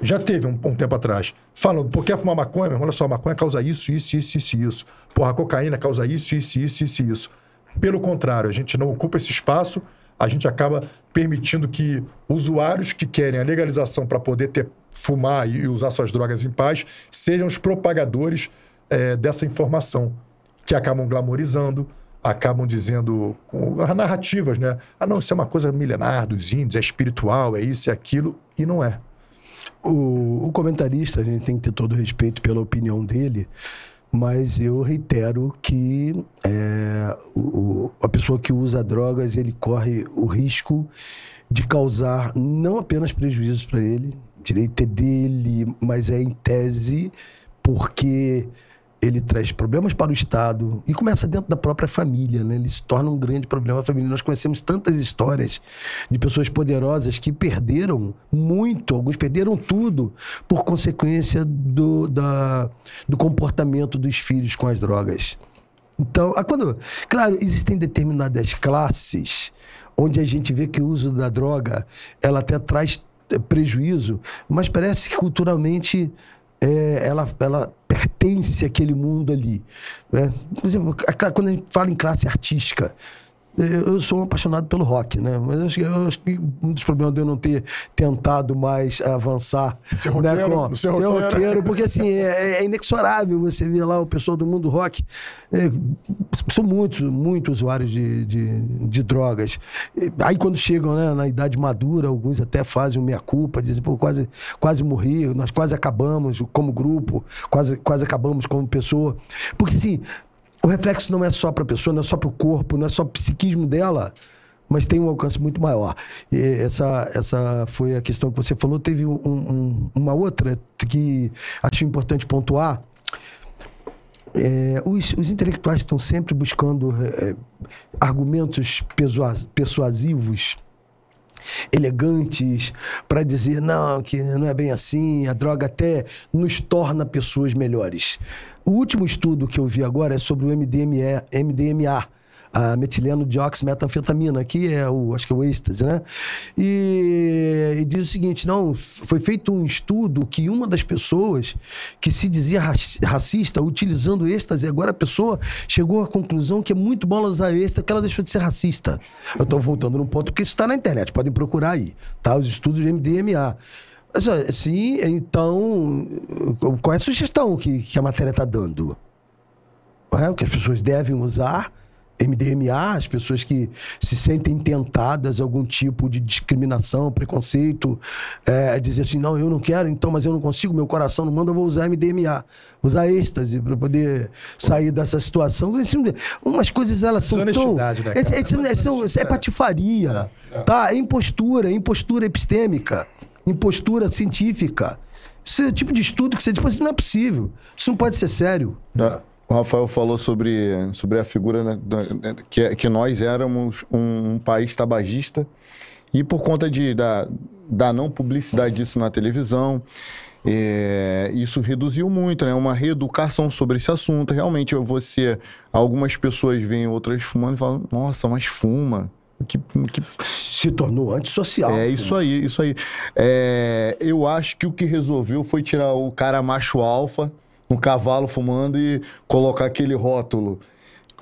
já 0.00 0.18
teve 0.18 0.46
um, 0.46 0.58
um, 0.64 0.74
tempo 0.74 0.94
atrás, 0.94 1.34
falando, 1.54 1.88
por 1.88 2.04
que 2.04 2.16
fumar 2.16 2.36
maconha? 2.36 2.70
Meu, 2.70 2.80
olha 2.80 2.92
só, 2.92 3.08
maconha 3.08 3.34
causa 3.34 3.62
isso, 3.62 3.90
isso, 3.92 4.16
isso, 4.16 4.36
isso, 4.36 4.56
isso. 4.56 4.86
Porra, 5.14 5.32
cocaína 5.32 5.78
causa 5.78 6.06
isso, 6.06 6.34
isso, 6.34 6.58
isso, 6.60 6.84
isso, 6.84 7.02
isso. 7.02 7.30
Pelo 7.80 8.00
contrário, 8.00 8.48
a 8.48 8.52
gente 8.52 8.76
não 8.76 8.90
ocupa 8.90 9.16
esse 9.16 9.30
espaço, 9.30 9.82
a 10.18 10.28
gente 10.28 10.46
acaba 10.48 10.82
permitindo 11.12 11.68
que 11.68 12.02
usuários 12.28 12.92
que 12.92 13.06
querem 13.06 13.40
a 13.40 13.42
legalização 13.42 14.06
para 14.06 14.18
poder 14.18 14.48
ter 14.48 14.68
fumar 14.96 15.48
e 15.48 15.68
usar 15.68 15.90
suas 15.90 16.10
drogas 16.10 16.42
em 16.42 16.50
paz 16.50 17.08
sejam 17.10 17.46
os 17.46 17.58
propagadores 17.58 18.50
é, 18.88 19.14
dessa 19.14 19.44
informação, 19.44 20.12
que 20.64 20.74
acabam 20.74 21.06
glamorizando, 21.06 21.86
acabam 22.22 22.66
dizendo 22.66 23.36
narrativas, 23.94 24.58
né? 24.58 24.76
Ah, 24.98 25.06
não, 25.06 25.18
isso 25.18 25.32
é 25.32 25.34
uma 25.34 25.46
coisa 25.46 25.70
milenar 25.70 26.26
dos 26.26 26.52
índios, 26.52 26.76
é 26.76 26.80
espiritual, 26.80 27.56
é 27.56 27.60
isso, 27.60 27.90
é 27.90 27.92
aquilo, 27.92 28.38
e 28.58 28.64
não 28.64 28.82
é. 28.82 28.98
O, 29.86 30.48
o 30.48 30.52
comentarista, 30.52 31.20
a 31.20 31.24
gente 31.24 31.44
tem 31.44 31.56
que 31.56 31.62
ter 31.62 31.72
todo 31.72 31.94
respeito 31.94 32.42
pela 32.42 32.60
opinião 32.60 33.04
dele, 33.04 33.48
mas 34.10 34.58
eu 34.58 34.82
reitero 34.82 35.54
que 35.62 36.24
é, 36.44 37.16
o, 37.34 37.90
a 38.00 38.08
pessoa 38.08 38.38
que 38.38 38.52
usa 38.52 38.82
drogas 38.82 39.36
ele 39.36 39.52
corre 39.52 40.04
o 40.16 40.26
risco 40.26 40.88
de 41.50 41.66
causar 41.66 42.32
não 42.34 42.78
apenas 42.78 43.12
prejuízos 43.12 43.64
para 43.64 43.80
ele, 43.80 44.14
direito 44.42 44.82
é 44.82 44.86
dele, 44.86 45.76
mas 45.80 46.10
é 46.10 46.20
em 46.20 46.30
tese 46.30 47.12
porque 47.62 48.46
ele 49.00 49.20
traz 49.20 49.52
problemas 49.52 49.92
para 49.92 50.10
o 50.10 50.12
Estado 50.12 50.82
e 50.86 50.94
começa 50.94 51.26
dentro 51.26 51.48
da 51.48 51.56
própria 51.56 51.86
família, 51.86 52.42
né? 52.42 52.54
Ele 52.54 52.68
se 52.68 52.82
torna 52.82 53.10
um 53.10 53.16
grande 53.16 53.46
problema 53.46 53.82
família. 53.82 54.08
Nós 54.08 54.22
conhecemos 54.22 54.62
tantas 54.62 54.96
histórias 54.96 55.60
de 56.10 56.18
pessoas 56.18 56.48
poderosas 56.48 57.18
que 57.18 57.30
perderam 57.30 58.14
muito, 58.32 58.94
alguns 58.94 59.16
perderam 59.16 59.56
tudo 59.56 60.12
por 60.48 60.64
consequência 60.64 61.44
do, 61.44 62.08
da, 62.08 62.70
do 63.08 63.16
comportamento 63.16 63.98
dos 63.98 64.18
filhos 64.18 64.56
com 64.56 64.66
as 64.66 64.80
drogas. 64.80 65.38
Então, 65.98 66.34
quando, 66.46 66.76
claro, 67.08 67.38
existem 67.40 67.76
determinadas 67.76 68.54
classes 68.54 69.52
onde 69.96 70.20
a 70.20 70.24
gente 70.24 70.52
vê 70.52 70.66
que 70.66 70.80
o 70.80 70.86
uso 70.86 71.10
da 71.10 71.28
droga 71.28 71.86
ela 72.20 72.40
até 72.40 72.58
traz 72.58 73.02
eh, 73.30 73.38
prejuízo, 73.38 74.20
mas 74.48 74.68
parece 74.68 75.08
que 75.08 75.16
culturalmente 75.16 76.12
é, 76.60 77.06
ela, 77.06 77.28
ela 77.40 77.72
pertence 77.86 78.64
àquele 78.64 78.94
mundo 78.94 79.32
ali. 79.32 79.62
Né? 80.10 80.32
Por 80.54 80.66
exemplo, 80.66 80.96
quando 81.34 81.48
a 81.48 81.50
gente 81.50 81.64
fala 81.70 81.90
em 81.90 81.94
classe 81.94 82.26
artística, 82.26 82.94
eu 83.58 83.98
sou 84.00 84.20
um 84.20 84.22
apaixonado 84.24 84.66
pelo 84.66 84.84
rock, 84.84 85.20
né? 85.20 85.38
Mas 85.38 85.58
eu 85.60 85.66
acho, 85.66 85.74
que- 85.80 85.84
eu 85.86 86.06
acho 86.06 86.18
que 86.20 86.40
um 86.62 86.72
dos 86.72 86.84
problemas 86.84 87.14
de 87.14 87.20
eu 87.20 87.24
não 87.24 87.36
ter 87.36 87.64
tentado 87.94 88.54
mais 88.54 89.00
avançar 89.00 89.78
Ser 89.96 90.10
né, 90.10 90.14
roqueiro, 90.30 90.50
com- 90.68 90.76
ser 90.76 90.88
roqueiro. 90.90 91.12
roqueiro, 91.20 91.62
porque 91.62 91.82
assim, 91.84 92.08
é, 92.10 92.58
é 92.60 92.64
inexorável 92.64 93.38
você 93.40 93.68
ver 93.68 93.84
lá 93.84 94.00
o 94.00 94.06
pessoal 94.06 94.36
do 94.36 94.44
mundo 94.46 94.68
rock. 94.68 95.02
é, 95.52 95.70
são 96.50 96.64
muitos, 96.64 97.00
muitos 97.02 97.58
usuários 97.58 97.90
de, 97.90 98.24
de, 98.26 98.60
de 98.60 99.02
drogas. 99.02 99.58
Aí 100.24 100.36
quando 100.36 100.56
chegam 100.56 100.94
né, 100.94 101.14
na 101.14 101.26
idade 101.28 101.58
madura, 101.58 102.08
alguns 102.08 102.40
até 102.40 102.62
fazem 102.64 103.02
meia-culpa, 103.02 103.62
dizem, 103.62 103.82
pô, 103.82 103.96
quase, 103.96 104.28
quase 104.60 104.82
morri, 104.82 105.26
nós 105.34 105.50
quase 105.50 105.74
acabamos 105.74 106.42
como 106.52 106.72
grupo, 106.72 107.24
quase, 107.50 107.76
quase 107.76 108.04
acabamos 108.04 108.44
como 108.46 108.66
pessoa. 108.66 109.16
Porque 109.56 109.74
assim, 109.76 110.00
o 110.66 110.68
reflexo 110.68 111.12
não 111.12 111.24
é 111.24 111.30
só 111.30 111.52
para 111.52 111.62
a 111.62 111.66
pessoa, 111.66 111.94
não 111.94 112.00
é 112.00 112.02
só 112.02 112.16
para 112.16 112.28
o 112.28 112.32
corpo, 112.32 112.76
não 112.76 112.86
é 112.86 112.88
só 112.88 113.04
o 113.04 113.06
psiquismo 113.06 113.68
dela, 113.68 114.12
mas 114.68 114.84
tem 114.84 114.98
um 114.98 115.08
alcance 115.08 115.40
muito 115.40 115.62
maior. 115.62 115.94
E 116.32 116.36
essa, 116.40 117.08
essa 117.14 117.64
foi 117.68 117.94
a 117.94 118.00
questão 118.02 118.32
que 118.32 118.36
você 118.36 118.56
falou. 118.56 118.80
Teve 118.80 119.06
um- 119.06 119.14
um- 119.24 119.90
uma 119.94 120.12
outra 120.12 120.58
que 120.76 121.30
acho 121.62 121.84
importante 121.84 122.26
pontuar. 122.26 122.82
É, 124.34 124.82
os, 124.84 125.14
os 125.16 125.30
intelectuais 125.30 125.78
estão 125.78 126.00
sempre 126.00 126.34
buscando 126.34 126.92
é, 127.00 127.36
argumentos 128.00 128.82
persuas- 128.96 129.48
persuasivos 129.54 130.56
elegantes 131.72 132.72
para 133.08 133.22
dizer 133.22 133.60
não, 133.60 134.02
que 134.02 134.22
não 134.22 134.46
é 134.46 134.54
bem 134.54 134.70
assim, 134.70 135.26
a 135.26 135.32
droga 135.32 135.66
até 135.66 136.04
nos 136.32 136.60
torna 136.60 137.06
pessoas 137.06 137.54
melhores. 137.54 138.18
O 138.64 138.72
último 138.72 139.04
estudo 139.04 139.46
que 139.46 139.60
eu 139.60 139.66
vi 139.66 139.84
agora 139.84 140.14
é 140.14 140.18
sobre 140.18 140.46
o 140.46 140.56
MDMA, 140.56 141.24
MDMA 141.32 142.08
a 142.52 142.76
metileno 142.76 143.24
dioximetanfetamina, 143.24 144.44
que 144.44 144.72
é 144.72 144.88
o, 144.88 145.14
acho 145.14 145.26
que 145.26 145.32
é 145.32 145.36
o 145.36 145.44
êxtase, 145.44 145.84
né? 145.84 146.00
E, 146.56 147.76
e 147.80 147.84
diz 147.84 148.08
o 148.08 148.10
seguinte, 148.10 148.46
não, 148.46 148.74
foi 148.74 149.18
feito 149.18 149.52
um 149.52 149.64
estudo 149.64 150.26
que 150.26 150.48
uma 150.48 150.66
das 150.66 150.82
pessoas 150.82 151.56
que 152.00 152.10
se 152.10 152.28
dizia 152.28 152.60
raci- 152.60 152.98
racista, 153.04 153.62
utilizando 153.62 154.26
êxtase, 154.28 154.66
agora 154.66 154.90
a 154.90 154.94
pessoa 154.94 155.38
chegou 155.68 156.02
à 156.02 156.06
conclusão 156.06 156.62
que 156.62 156.72
é 156.72 156.76
muito 156.76 157.06
bom 157.06 157.20
usar 157.22 157.52
êxtase, 157.54 157.84
que 157.84 157.92
ela 157.92 158.00
deixou 158.00 158.22
de 158.24 158.30
ser 158.30 158.38
racista. 158.40 158.98
Eu 159.38 159.42
estou 159.42 159.60
voltando 159.60 159.98
num 159.98 160.06
ponto, 160.06 160.26
porque 160.32 160.42
isso 160.42 160.52
está 160.52 160.66
na 160.66 160.74
internet, 160.74 161.12
podem 161.12 161.32
procurar 161.32 161.70
aí, 161.72 161.94
tá? 162.22 162.36
Os 162.36 162.46
estudos 162.46 162.80
de 162.82 162.92
MDMA. 162.92 163.56
Mas, 164.14 164.26
ó, 164.28 164.32
Sim, 164.50 164.98
então, 165.02 166.06
qual 166.80 166.94
é 166.94 166.96
a 166.96 167.00
sugestão 167.00 167.54
que, 167.56 167.80
que 167.80 167.98
a 167.98 168.02
matéria 168.02 168.30
está 168.30 168.44
dando? 168.46 168.96
É? 170.18 170.30
O 170.30 170.34
que 170.34 170.44
as 170.44 170.50
pessoas 170.50 170.80
devem 170.80 171.14
usar 171.14 171.70
MDMA, 172.20 172.94
as 172.94 173.06
pessoas 173.06 173.44
que 173.44 173.68
se 174.00 174.16
sentem 174.16 174.58
tentadas 174.58 175.40
a 175.40 175.44
algum 175.44 175.64
tipo 175.64 176.08
de 176.08 176.18
discriminação, 176.20 177.10
preconceito, 177.12 177.98
é, 178.44 178.78
dizer 178.80 179.02
assim, 179.02 179.18
não, 179.18 179.38
eu 179.38 179.50
não 179.50 179.58
quero, 179.58 179.88
então, 179.88 180.10
mas 180.10 180.24
eu 180.24 180.32
não 180.32 180.40
consigo, 180.40 180.72
meu 180.72 180.86
coração 180.86 181.24
não 181.24 181.32
manda, 181.32 181.50
eu 181.50 181.54
vou 181.54 181.64
usar 181.64 181.88
MDMA, 181.88 182.44
usar 182.82 183.08
êxtase 183.08 183.60
para 183.60 183.76
poder 183.76 184.30
sair 184.58 184.90
dessa 184.90 185.18
situação. 185.20 185.74
Assim, 185.76 185.96
Umas 186.44 186.70
coisas 186.70 187.02
elas 187.02 187.24
são 187.24 187.38
tão... 187.52 187.74
Né? 187.74 187.76
É, 188.14 188.20
é, 188.38 188.42
é, 188.72 188.74
são- 188.74 189.04
é 189.04 189.24
patifaria, 189.24 190.30
tá? 190.64 190.92
É 190.92 190.96
impostura, 190.96 191.68
é 191.70 191.72
impostura 191.72 192.24
epistêmica, 192.26 193.06
impostura 193.46 194.08
científica. 194.08 194.98
Esse 195.44 195.62
é 195.62 195.66
o 195.68 195.72
tipo 195.72 195.92
de 195.92 196.00
estudo 196.00 196.36
que 196.36 196.42
você 196.42 196.52
diz, 196.52 196.60
"Pô, 196.62 196.68
isso 196.68 196.82
não 196.82 196.90
é 196.90 196.92
possível, 196.92 197.52
isso 197.76 197.88
não 197.90 197.96
pode 197.96 198.16
ser 198.16 198.26
sério. 198.28 198.76
Né? 198.94 199.18
O 199.48 199.54
Rafael 199.54 199.86
falou 199.86 200.18
sobre, 200.18 200.70
sobre 200.92 201.18
a 201.20 201.24
figura 201.24 201.62
né, 201.62 201.78
da- 201.82 202.34
que, 202.50 202.74
que 202.76 202.88
nós 202.88 203.22
éramos 203.22 203.84
um, 203.92 204.34
um 204.34 204.38
país 204.38 204.74
tabagista 204.74 205.46
e 206.12 206.24
por 206.24 206.42
conta 206.42 206.68
de, 206.68 206.94
da, 206.94 207.28
da 207.68 207.92
não 207.92 208.10
publicidade 208.10 208.74
disso 208.76 208.98
na 208.98 209.08
televisão, 209.10 209.80
é, 210.44 211.30
isso 211.34 211.60
reduziu 211.60 212.08
muito, 212.08 212.44
né? 212.44 212.54
Uma 212.54 212.72
reeducação 212.72 213.50
sobre 213.50 213.76
esse 213.76 213.90
assunto. 213.90 214.32
Realmente, 214.32 214.74
você, 214.76 215.38
algumas 215.72 216.16
pessoas 216.16 216.62
veem 216.62 216.86
outras 216.86 217.22
fumando 217.22 217.54
e 217.54 217.58
falam, 217.58 217.84
nossa, 217.90 218.28
mas 218.28 218.44
fuma. 218.46 219.10
Que, 219.46 219.58
que 219.92 220.02
Se 220.24 220.70
tornou 220.70 221.12
antissocial. 221.12 221.70
é 221.72 221.88
isso 221.88 222.14
aí, 222.14 222.44
isso 222.44 222.62
aí. 222.62 222.74
É, 223.14 223.96
eu 224.00 224.26
acho 224.26 224.56
que 224.56 224.66
o 224.66 224.72
que 224.72 224.84
resolveu 224.86 225.44
foi 225.44 225.62
tirar 225.62 225.92
o 225.92 226.10
cara 226.10 226.40
macho 226.42 226.78
alfa, 226.78 227.30
um 227.68 227.76
cavalo 227.76 228.26
fumando 228.28 228.78
e 228.78 229.00
colocar 229.26 229.66
aquele 229.66 229.94
rótulo. 229.94 230.60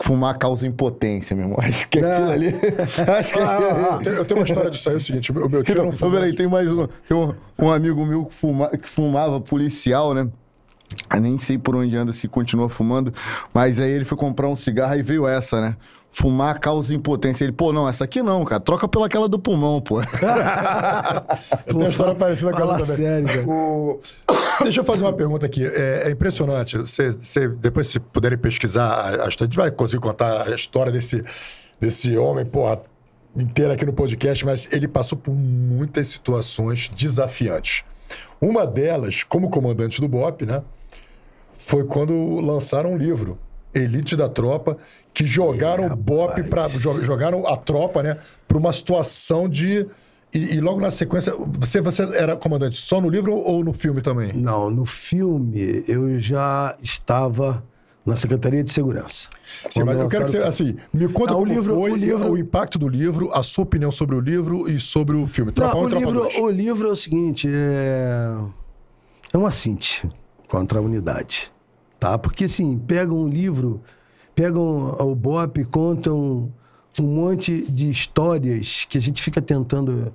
Fumar 0.00 0.36
causa 0.38 0.66
impotência, 0.66 1.36
meu 1.36 1.44
irmão. 1.44 1.58
Acho 1.62 1.88
que 1.88 1.98
aquilo 2.00 2.30
ali. 2.30 2.48
Acho 3.16 3.32
que 3.34 3.38
Ah, 3.38 3.58
eu 3.60 3.98
tenho- 4.04 4.16
eu 4.16 4.24
tenho 4.24 4.40
uma 4.40 4.44
história 4.44 4.70
disso 4.70 4.88
aí, 4.88 4.94
é 4.96 4.98
o 4.98 5.00
seguinte, 5.00 5.30
o 5.30 5.48
meu, 5.48 5.62
tio 5.62 5.88
Então, 5.88 6.10
peraí, 6.10 6.34
tem 6.34 6.48
mais 6.48 6.68
um. 6.68 6.86
Tem 7.08 7.16
um, 7.16 7.32
um 7.62 7.70
amigo 7.70 8.04
meu 8.04 8.24
que, 8.26 8.34
fuma- 8.34 8.70
que 8.70 8.88
fumava 8.88 9.40
policial, 9.40 10.12
né? 10.12 10.28
Eu 11.12 11.20
nem 11.20 11.38
sei 11.38 11.58
por 11.58 11.76
onde 11.76 11.96
anda, 11.96 12.12
se 12.12 12.26
continua 12.28 12.68
fumando. 12.68 13.14
Mas 13.52 13.78
aí 13.78 13.90
ele 13.90 14.04
foi 14.04 14.18
comprar 14.18 14.48
um 14.48 14.56
cigarro 14.56 14.96
e 14.96 15.02
veio 15.02 15.26
essa, 15.28 15.60
né? 15.60 15.76
Fumar 16.16 16.60
causa 16.60 16.94
impotência. 16.94 17.42
Ele, 17.44 17.50
pô, 17.52 17.72
não, 17.72 17.88
essa 17.88 18.04
aqui 18.04 18.22
não, 18.22 18.44
cara. 18.44 18.60
Troca 18.60 18.86
pela 18.86 19.06
aquela 19.06 19.28
do 19.28 19.36
pulmão, 19.36 19.80
pô. 19.80 20.00
Tenho 21.66 21.78
uma 21.80 21.88
história 21.88 22.14
parecida 22.14 22.52
com 22.52 22.60
ela 22.60 22.78
também. 22.78 22.96
sério, 22.96 23.26
cara. 23.26 23.46
O- 23.48 24.00
Deixa 24.62 24.80
eu 24.80 24.84
fazer 24.84 25.02
uma 25.02 25.12
pergunta 25.12 25.44
aqui. 25.44 25.64
É, 25.66 26.04
é 26.06 26.10
impressionante. 26.12 26.78
Você, 26.78 27.10
você- 27.10 27.48
depois, 27.48 27.88
se 27.88 27.98
puderem 27.98 28.38
pesquisar, 28.38 28.86
a, 28.86 29.24
a, 29.24 29.28
história- 29.28 29.34
a 29.40 29.44
gente 29.46 29.56
vai 29.56 29.70
conseguir 29.72 30.00
contar 30.02 30.46
a 30.48 30.54
história 30.54 30.92
desse, 30.92 31.24
desse 31.80 32.16
homem, 32.16 32.44
porra, 32.44 32.80
inteira 33.36 33.74
aqui 33.74 33.84
no 33.84 33.92
podcast, 33.92 34.44
mas 34.46 34.68
ele 34.72 34.86
passou 34.86 35.18
por 35.18 35.32
muitas 35.34 36.06
situações 36.06 36.88
desafiantes. 36.94 37.82
Uma 38.40 38.64
delas, 38.64 39.24
como 39.24 39.50
comandante 39.50 40.00
do 40.00 40.06
BOP, 40.06 40.46
né? 40.46 40.62
Foi 41.58 41.82
quando 41.84 42.38
lançaram 42.40 42.92
um 42.92 42.96
livro. 42.96 43.36
Elite 43.74 44.16
da 44.16 44.28
Tropa, 44.28 44.76
que 45.12 45.26
jogaram 45.26 45.86
o 45.86 45.96
BOP 45.96 46.42
para 46.44 46.68
jogaram 46.68 47.46
a 47.46 47.56
tropa, 47.56 48.02
né, 48.02 48.18
para 48.46 48.56
uma 48.58 48.72
situação 48.72 49.48
de 49.48 49.86
e, 50.34 50.56
e 50.56 50.60
logo 50.60 50.80
na 50.80 50.90
sequência, 50.90 51.32
você 51.38 51.80
você 51.80 52.02
era 52.16 52.36
comandante 52.36 52.76
só 52.76 53.00
no 53.00 53.08
livro 53.08 53.34
ou 53.36 53.62
no 53.64 53.72
filme 53.72 54.00
também? 54.02 54.32
Não, 54.32 54.68
no 54.70 54.84
filme 54.84 55.84
eu 55.86 56.18
já 56.18 56.76
estava 56.82 57.62
na 58.04 58.16
Secretaria 58.16 58.62
de 58.62 58.70
Segurança. 58.70 59.30
Sim, 59.70 59.82
mas 59.84 59.98
eu 59.98 60.08
quero 60.08 60.24
que 60.26 60.32
você, 60.32 60.38
assim, 60.38 60.76
me 60.92 61.08
conta 61.08 61.32
Não, 61.32 61.40
o 61.40 61.44
livro- 61.44 61.74
foi 61.76 61.90
o 61.92 61.96
livro- 61.96 62.32
o 62.32 62.36
impacto 62.38 62.78
do 62.78 62.86
livro, 62.88 63.30
a 63.32 63.42
sua 63.42 63.62
opinião 63.64 63.90
sobre 63.90 64.14
o 64.14 64.20
livro 64.20 64.68
e 64.68 64.78
sobre 64.78 65.16
o 65.16 65.26
filme. 65.26 65.52
Tropa 65.52 65.74
Não, 65.74 65.82
1 65.84 65.84
o, 65.84 65.88
livro, 65.98 66.20
2. 66.20 66.34
o 66.38 66.50
livro 66.50 66.88
é 66.88 66.90
o 66.92 66.96
seguinte, 66.96 67.48
é, 67.50 68.34
é 69.32 69.38
um 69.38 69.46
assinte 69.46 70.06
contra 70.48 70.78
a 70.80 70.82
unidade, 70.82 71.50
tá? 71.98 72.18
Porque 72.18 72.44
assim, 72.44 72.78
pegam 72.78 73.18
um 73.18 73.28
livro, 73.28 73.82
pegam 74.34 74.96
o 74.98 75.14
BOP, 75.14 75.64
contam 75.64 76.52
um 77.00 77.06
monte 77.06 77.62
de 77.62 77.90
histórias 77.90 78.84
que 78.88 78.98
a 78.98 79.00
gente 79.00 79.22
fica 79.22 79.42
tentando 79.42 80.12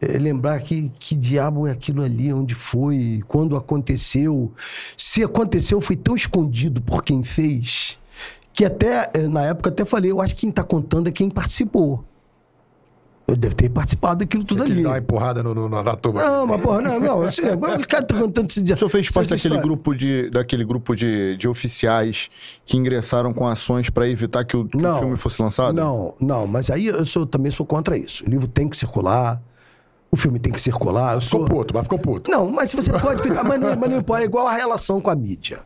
é, 0.00 0.18
lembrar 0.18 0.60
que, 0.60 0.90
que 0.98 1.14
diabo 1.14 1.66
é 1.66 1.70
aquilo 1.70 2.02
ali, 2.02 2.32
onde 2.32 2.54
foi, 2.54 3.22
quando 3.26 3.56
aconteceu. 3.56 4.52
Se 4.96 5.22
aconteceu, 5.22 5.80
foi 5.80 5.96
tão 5.96 6.14
escondido 6.14 6.80
por 6.82 7.02
quem 7.02 7.22
fez, 7.22 7.98
que 8.52 8.64
até, 8.64 9.10
eh, 9.14 9.28
na 9.28 9.42
época, 9.42 9.70
até 9.70 9.84
falei, 9.84 10.10
eu 10.10 10.20
acho 10.20 10.34
que 10.34 10.42
quem 10.42 10.50
está 10.50 10.62
contando 10.62 11.08
é 11.08 11.12
quem 11.12 11.30
participou. 11.30 12.04
Eu 13.28 13.34
devo 13.34 13.56
ter 13.56 13.68
participado 13.68 14.20
daquilo 14.20 14.44
tudo 14.44 14.62
ali. 14.62 14.82
dar 14.82 14.90
uma 14.90 14.98
empurrada 14.98 15.42
no, 15.42 15.52
no- 15.52 15.68
na 15.68 15.96
turma. 15.96 16.22
Não, 16.22 16.46
mas 16.46 16.60
porra, 16.60 16.80
não, 16.80 17.00
não. 17.00 17.22
Assim, 17.22 17.42
o 17.42 17.58
cara 17.88 18.04
tá 18.04 18.14
contando 18.16 18.48
esse 18.48 18.62
dia. 18.62 18.76
O 18.76 18.78
senhor 18.78 18.88
fez 18.88 19.10
parte 19.10 19.30
daquele 19.30 19.54
história. 19.54 19.62
grupo, 19.62 19.94
de, 19.96 20.30
daquele 20.30 20.64
grupo 20.64 20.94
de, 20.94 21.36
de 21.36 21.48
oficiais 21.48 22.30
que 22.64 22.76
ingressaram 22.76 23.34
com 23.34 23.44
ações 23.48 23.90
para 23.90 24.08
evitar 24.08 24.44
que 24.44 24.56
o, 24.56 24.64
que 24.64 24.76
o 24.76 24.80
Não. 24.80 25.00
filme 25.00 25.16
fosse 25.16 25.42
lançado? 25.42 25.74
Não, 25.74 26.14
não, 26.20 26.46
mas 26.46 26.70
aí 26.70 26.86
eu 26.86 27.04
sou- 27.04 27.26
também 27.26 27.50
sou 27.50 27.66
contra 27.66 27.98
isso. 27.98 28.24
O 28.24 28.30
livro 28.30 28.46
tem 28.46 28.68
que 28.68 28.76
circular, 28.76 29.42
o 30.08 30.16
filme 30.16 30.38
tem 30.38 30.52
que 30.52 30.60
circular. 30.60 31.16
Eu 31.16 31.20
Ficou 31.20 31.40
sou... 31.40 31.48
puto, 31.48 31.74
mas 31.74 31.82
ficou 31.82 31.98
puto. 31.98 32.30
Não, 32.30 32.48
mas 32.48 32.72
você 32.72 32.92
pode 32.92 33.22
ficar. 33.22 33.42
Mas 33.42 33.60
não, 33.60 33.74
mas 33.76 33.90
não 33.90 34.02
pode. 34.04 34.22
É 34.22 34.24
igual 34.26 34.46
a 34.46 34.52
relação 34.54 35.00
com 35.00 35.10
a 35.10 35.16
mídia. 35.16 35.62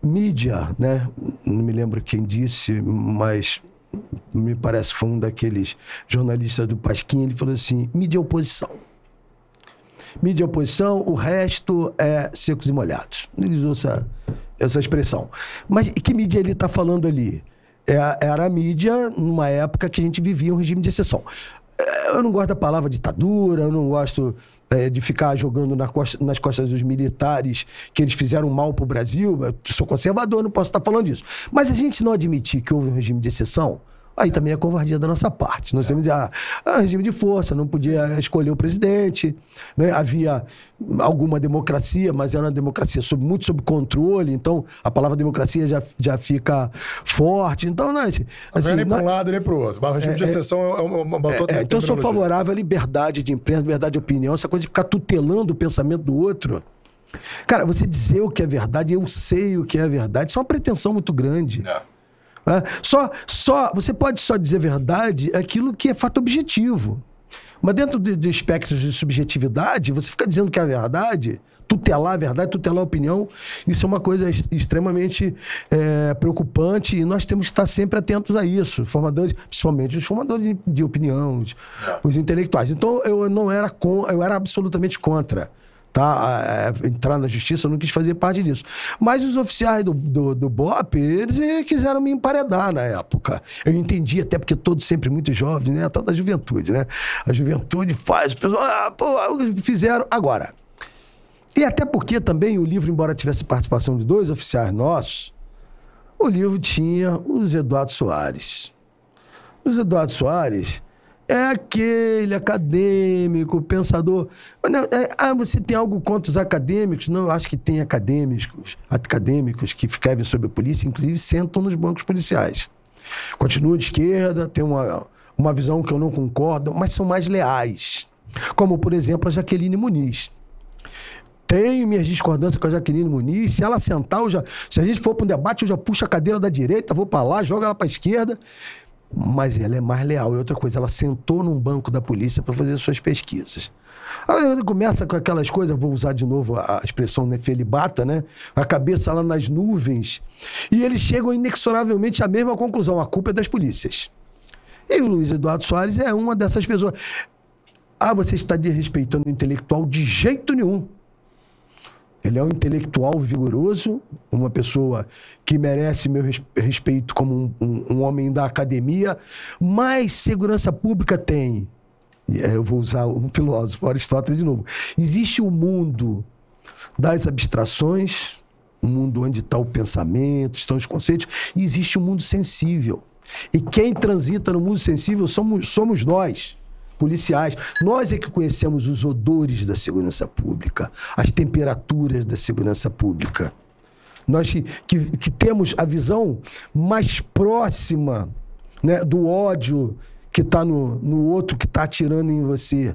Mídia, 0.00 0.70
né? 0.78 1.08
Não 1.44 1.62
me 1.62 1.72
lembro 1.72 2.00
quem 2.00 2.22
disse, 2.22 2.72
mas 2.80 3.62
me 4.32 4.54
parece 4.54 4.94
foi 4.94 5.08
um 5.08 5.18
daqueles 5.18 5.76
jornalistas 6.08 6.66
do 6.66 6.76
Pasquim. 6.76 7.24
Ele 7.24 7.34
falou 7.34 7.54
assim: 7.54 7.90
mídia 7.94 8.20
oposição. 8.20 8.70
Mídia 10.22 10.44
oposição, 10.44 11.02
o 11.06 11.14
resto 11.14 11.94
é 11.96 12.30
secos 12.34 12.68
e 12.68 12.72
molhados. 12.72 13.30
Ele 13.36 13.56
usou 13.56 13.72
essa, 13.72 14.06
essa 14.58 14.78
expressão. 14.78 15.30
Mas 15.68 15.88
que 15.88 16.12
mídia 16.12 16.38
ele 16.38 16.52
está 16.52 16.68
falando 16.68 17.08
ali? 17.08 17.42
é- 17.86 18.18
era 18.26 18.46
a 18.46 18.48
mídia 18.48 19.10
numa 19.10 19.48
época 19.48 19.88
que 19.88 20.00
a 20.00 20.04
gente 20.04 20.20
vivia 20.20 20.52
um 20.52 20.56
regime 20.56 20.80
de 20.80 20.88
exceção. 20.88 21.22
Eu 22.14 22.22
não 22.22 22.30
gosto 22.30 22.48
da 22.48 22.56
palavra 22.56 22.90
ditadura, 22.90 23.62
eu 23.62 23.72
não 23.72 23.88
gosto 23.88 24.34
é, 24.70 24.90
de 24.90 25.00
ficar 25.00 25.34
jogando 25.36 25.74
na 25.74 25.88
costa- 25.88 26.22
nas 26.22 26.38
costas 26.38 26.68
dos 26.70 26.82
militares 26.82 27.66
que 27.94 28.02
eles 28.02 28.14
fizeram 28.14 28.48
mal 28.50 28.72
pro 28.74 28.84
Brasil. 28.84 29.38
Eu 29.44 29.54
sou 29.68 29.86
conservador, 29.86 30.42
não 30.42 30.50
posso 30.50 30.68
estar 30.68 30.80
falando 30.80 31.06
disso. 31.06 31.22
Mas 31.50 31.70
a 31.70 31.74
gente 31.74 32.04
não 32.04 32.12
admitir 32.12 32.60
que 32.60 32.72
houve 32.74 32.88
um 32.88 32.94
regime 32.94 33.20
de 33.20 33.28
exceção, 33.28 33.80
aí 34.16 34.30
também 34.30 34.52
é 34.52 34.56
covardia 34.56 34.98
da 34.98 35.06
nossa 35.06 35.30
parte. 35.30 35.74
Nós 35.74 35.86
temos 35.86 36.06
ah, 36.08 36.30
ah, 36.64 36.78
regime 36.80 37.02
de 37.02 37.12
força, 37.12 37.54
não 37.54 37.66
podia 37.66 38.18
escolher 38.18 38.50
o 38.50 38.56
presidente, 38.56 39.34
né? 39.76 39.90
havia 39.90 40.44
alguma 40.98 41.38
democracia, 41.38 42.12
mas 42.12 42.34
era 42.34 42.44
uma 42.44 42.50
democracia 42.50 43.00
sob- 43.00 43.24
muito 43.24 43.44
sob 43.46 43.62
controle, 43.62 44.32
então 44.32 44.64
a 44.82 44.90
palavra 44.90 45.16
democracia 45.16 45.66
já, 45.66 45.82
já 45.98 46.18
fica 46.18 46.70
forte. 47.04 47.68
Então, 47.68 47.92
né, 47.92 48.02
assim, 48.02 48.24
Não 48.54 48.72
é 48.72 48.76
nem 48.76 48.86
para 48.86 49.02
um 49.02 49.04
lado 49.04 49.30
nem 49.30 49.40
para 49.40 49.54
o 49.54 49.58
outro. 49.60 49.80
Mas 49.80 49.90
o 49.90 49.94
regime 49.94 50.14
de 50.16 50.24
exceção 50.24 50.60
é 50.62 50.80
uma, 50.82 50.98
uma, 51.02 51.16
uma 51.18 51.28
outra 51.40 51.56
é, 51.56 51.62
então 51.62 51.78
eu 51.78 51.82
sou 51.82 51.96
favorável 51.96 52.52
à 52.52 52.54
liberdade 52.54 53.22
de 53.22 53.32
imprensa, 53.32 53.60
liberdade 53.62 53.92
de 53.92 53.98
opinião, 53.98 54.34
essa 54.34 54.48
coisa 54.48 54.62
de 54.62 54.66
ficar 54.68 54.84
tutelando 54.84 55.52
o 55.52 55.56
pensamento 55.56 56.02
do 56.02 56.14
outro. 56.14 56.62
Cara, 57.46 57.66
você 57.66 57.86
dizer 57.86 58.20
o 58.22 58.30
que 58.30 58.42
é 58.42 58.46
verdade, 58.46 58.94
eu 58.94 59.06
sei 59.06 59.58
o 59.58 59.64
que 59.64 59.78
é 59.78 59.86
verdade, 59.86 60.30
isso 60.30 60.38
é 60.38 60.40
uma 60.40 60.46
pretensão 60.46 60.92
muito 60.94 61.12
grande. 61.12 61.62
É. 61.66 61.82
né? 62.46 62.62
Só, 62.82 63.10
só, 63.26 63.70
você 63.74 63.92
pode 63.92 64.20
só 64.20 64.36
dizer 64.36 64.58
verdade 64.58 65.30
aquilo 65.34 65.74
que 65.74 65.88
é 65.88 65.94
fato 65.94 66.18
objetivo. 66.18 67.02
Mas 67.60 67.74
dentro 67.74 67.98
de, 67.98 68.16
de 68.16 68.28
espectros 68.28 68.80
de 68.80 68.92
subjetividade, 68.92 69.92
você 69.92 70.10
fica 70.10 70.26
dizendo 70.26 70.50
que 70.50 70.58
é 70.58 70.62
a 70.62 70.66
verdade, 70.66 71.40
tutelar 71.68 72.14
a 72.14 72.16
verdade, 72.16 72.50
tutelar 72.50 72.80
a 72.80 72.82
opinião, 72.82 73.28
isso 73.66 73.86
é 73.86 73.88
uma 73.88 74.00
coisa 74.00 74.26
ex- 74.26 74.44
extremamente 74.50 75.32
é, 75.70 76.12
preocupante 76.14 76.96
e 76.96 77.04
nós 77.04 77.24
temos 77.24 77.46
que 77.46 77.52
estar 77.52 77.66
sempre 77.66 77.98
atentos 78.00 78.36
a 78.36 78.44
isso. 78.44 78.84
Formadores, 78.84 79.32
principalmente 79.48 79.96
os 79.96 80.04
formadores 80.04 80.44
de, 80.44 80.58
de 80.66 80.82
opinião, 80.82 81.38
os, 81.38 81.54
os 82.02 82.16
intelectuais. 82.16 82.70
Então 82.72 83.00
eu 83.04 83.30
não 83.30 83.48
era 83.50 83.70
com, 83.70 84.06
eu 84.08 84.22
era 84.22 84.34
absolutamente 84.34 84.98
contra 84.98 85.48
tá? 85.92 86.72
É, 86.82 86.86
entrar 86.86 87.18
na 87.18 87.28
justiça, 87.28 87.66
eu 87.66 87.70
não 87.70 87.78
quis 87.78 87.90
fazer 87.90 88.14
parte 88.14 88.42
disso. 88.42 88.64
Mas 88.98 89.22
os 89.22 89.36
oficiais 89.36 89.84
do, 89.84 89.92
do, 89.92 90.34
do 90.34 90.48
BOP, 90.48 90.98
eles 90.98 91.38
eh, 91.38 91.62
quiseram 91.62 92.00
me 92.00 92.10
emparedar 92.10 92.72
na 92.72 92.82
época. 92.82 93.42
Eu 93.64 93.72
entendi, 93.72 94.20
até 94.20 94.38
porque 94.38 94.56
todos 94.56 94.84
sempre 94.84 95.10
muito 95.10 95.32
jovens, 95.32 95.74
né? 95.74 95.88
Tal 95.88 96.02
juventude, 96.14 96.72
né? 96.72 96.86
A 97.26 97.32
juventude 97.32 97.94
faz, 97.94 98.34
pessoal, 98.34 98.62
ah, 98.62 98.90
pô, 98.90 99.06
fizeram. 99.62 100.06
Agora, 100.10 100.54
e 101.56 101.64
até 101.64 101.84
porque 101.84 102.20
também 102.20 102.58
o 102.58 102.64
livro, 102.64 102.90
embora 102.90 103.14
tivesse 103.14 103.44
participação 103.44 103.96
de 103.96 104.04
dois 104.04 104.30
oficiais 104.30 104.72
nossos, 104.72 105.34
o 106.18 106.28
livro 106.28 106.58
tinha 106.58 107.18
os 107.18 107.54
Eduardo 107.54 107.92
Soares. 107.92 108.72
Os 109.64 109.76
Eduardo 109.76 110.12
Soares 110.12 110.82
é 111.32 111.50
aquele 111.50 112.34
acadêmico, 112.34 113.62
pensador. 113.62 114.28
É, 114.90 115.08
ah, 115.16 115.32
você 115.32 115.58
tem 115.58 115.74
algo 115.76 116.00
contra 116.00 116.30
os 116.30 116.36
acadêmicos? 116.36 117.08
Não, 117.08 117.22
eu 117.22 117.30
acho 117.30 117.48
que 117.48 117.56
tem 117.56 117.80
acadêmicos, 117.80 118.76
acadêmicos 118.90 119.72
que 119.72 119.86
escrevem 119.86 120.24
sobre 120.24 120.46
a 120.46 120.50
polícia, 120.50 120.86
inclusive 120.86 121.18
sentam 121.18 121.62
nos 121.62 121.74
bancos 121.74 122.02
policiais. 122.02 122.68
Continuam 123.38 123.78
de 123.78 123.84
esquerda, 123.84 124.46
tem 124.46 124.62
uma, 124.62 125.06
uma 125.36 125.54
visão 125.54 125.82
que 125.82 125.92
eu 125.92 125.98
não 125.98 126.10
concordo, 126.10 126.74
mas 126.74 126.92
são 126.92 127.06
mais 127.06 127.26
leais. 127.26 128.06
Como, 128.54 128.76
por 128.76 128.92
exemplo, 128.92 129.28
a 129.28 129.30
Jaqueline 129.30 129.76
Muniz. 129.76 130.30
Tenho 131.46 131.86
minhas 131.86 132.06
discordâncias 132.06 132.56
com 132.56 132.66
a 132.66 132.70
Jaqueline 132.70 133.08
Muniz. 133.08 133.54
Se 133.54 133.64
ela 133.64 133.78
sentar, 133.78 134.26
já, 134.30 134.42
se 134.70 134.80
a 134.80 134.84
gente 134.84 135.00
for 135.00 135.14
para 135.14 135.24
um 135.24 135.28
debate, 135.28 135.62
eu 135.62 135.68
já 135.68 135.76
puxo 135.76 136.04
a 136.04 136.08
cadeira 136.08 136.40
da 136.40 136.48
direita, 136.48 136.94
vou 136.94 137.04
para 137.04 137.22
lá, 137.22 137.42
jogo 137.42 137.64
ela 137.64 137.74
para 137.74 137.86
a 137.86 137.90
esquerda. 137.90 138.38
Mas 139.14 139.58
ela 139.58 139.76
é 139.76 139.80
mais 139.80 140.06
leal. 140.06 140.34
E 140.34 140.38
outra 140.38 140.56
coisa, 140.56 140.78
ela 140.78 140.88
sentou 140.88 141.42
num 141.42 141.58
banco 141.58 141.90
da 141.90 142.00
polícia 142.00 142.42
para 142.42 142.54
fazer 142.54 142.76
suas 142.78 142.98
pesquisas. 142.98 143.70
Aí 144.26 144.52
ele 144.52 144.62
começa 144.62 145.06
com 145.06 145.16
aquelas 145.16 145.50
coisas, 145.50 145.76
vou 145.78 145.92
usar 145.92 146.12
de 146.12 146.24
novo 146.24 146.56
a 146.56 146.80
expressão 146.84 147.26
nefelibata, 147.26 148.04
né? 148.04 148.24
A 148.54 148.64
cabeça 148.64 149.12
lá 149.12 149.22
nas 149.22 149.48
nuvens. 149.48 150.22
E 150.70 150.82
eles 150.84 151.00
chegam 151.00 151.32
inexoravelmente 151.32 152.22
à 152.22 152.28
mesma 152.28 152.56
conclusão: 152.56 153.00
a 153.00 153.06
culpa 153.06 153.30
é 153.30 153.32
das 153.32 153.48
polícias. 153.48 154.10
E 154.88 155.00
o 155.00 155.06
Luiz 155.06 155.32
Eduardo 155.32 155.64
Soares 155.64 155.98
é 155.98 156.12
uma 156.12 156.34
dessas 156.34 156.66
pessoas. 156.66 156.94
Ah, 157.98 158.12
você 158.12 158.34
está 158.34 158.56
desrespeitando 158.56 159.24
o 159.26 159.30
intelectual 159.30 159.86
de 159.86 160.04
jeito 160.04 160.54
nenhum. 160.54 160.88
Ele 162.24 162.38
é 162.38 162.42
um 162.42 162.48
intelectual 162.48 163.18
vigoroso, 163.18 164.00
uma 164.30 164.48
pessoa 164.48 165.06
que 165.44 165.58
merece 165.58 166.08
meu 166.08 166.22
res- 166.22 166.42
respeito 166.56 167.14
como 167.14 167.34
um, 167.34 167.66
um- 167.66 167.84
um 167.94 168.02
homem 168.02 168.30
da 168.32 168.44
academia, 168.44 169.18
mas 169.60 170.12
segurança 170.12 170.72
pública 170.72 171.18
tem. 171.18 171.66
Eh, 172.32 172.54
Eu 172.54 172.62
vou 172.62 172.78
usar 172.78 173.06
um 173.06 173.28
filósofo, 173.34 173.88
Aristóteles 173.88 174.38
de 174.38 174.44
novo. 174.44 174.64
Existe 174.96 175.42
o 175.42 175.50
mundo 175.50 176.24
das 176.98 177.26
abstrações, 177.26 178.40
um 178.82 178.88
mundo 178.88 179.22
onde 179.22 179.40
está 179.40 179.58
o 179.58 179.64
pensamento, 179.64 180.54
estão 180.56 180.76
os 180.76 180.86
conceitos, 180.86 181.26
e 181.56 181.64
existe 181.64 181.98
o 181.98 182.00
mundo 182.00 182.22
sensível. 182.22 183.02
E 183.52 183.60
quem 183.60 183.92
transita 183.94 184.52
no 184.52 184.60
mundo 184.60 184.78
sensível 184.78 185.26
somos, 185.26 185.68
somos 185.68 186.04
nós, 186.04 186.56
policiais. 187.02 187.56
Nós 187.80 188.12
é 188.12 188.16
que 188.16 188.30
conhecemos 188.30 188.86
os 188.86 189.04
odores 189.04 189.66
da 189.66 189.74
segurança 189.74 190.24
pública, 190.24 190.88
as 191.16 191.32
temperaturas 191.32 192.24
da 192.24 192.36
segurança 192.36 192.88
pública. 192.88 193.52
Nós 194.24 194.48
que, 194.52 194.62
que, 194.86 195.16
que 195.16 195.30
temos 195.32 195.74
a 195.76 195.84
visão 195.84 196.38
mais 196.72 197.20
próxima 197.20 198.28
né, 198.84 199.04
do 199.04 199.26
ódio 199.26 199.98
que 200.30 200.42
está 200.42 200.64
no, 200.64 200.94
no 201.00 201.24
outro 201.24 201.56
que 201.56 201.66
está 201.66 201.82
atirando 201.82 202.30
em 202.30 202.40
você. 202.42 202.94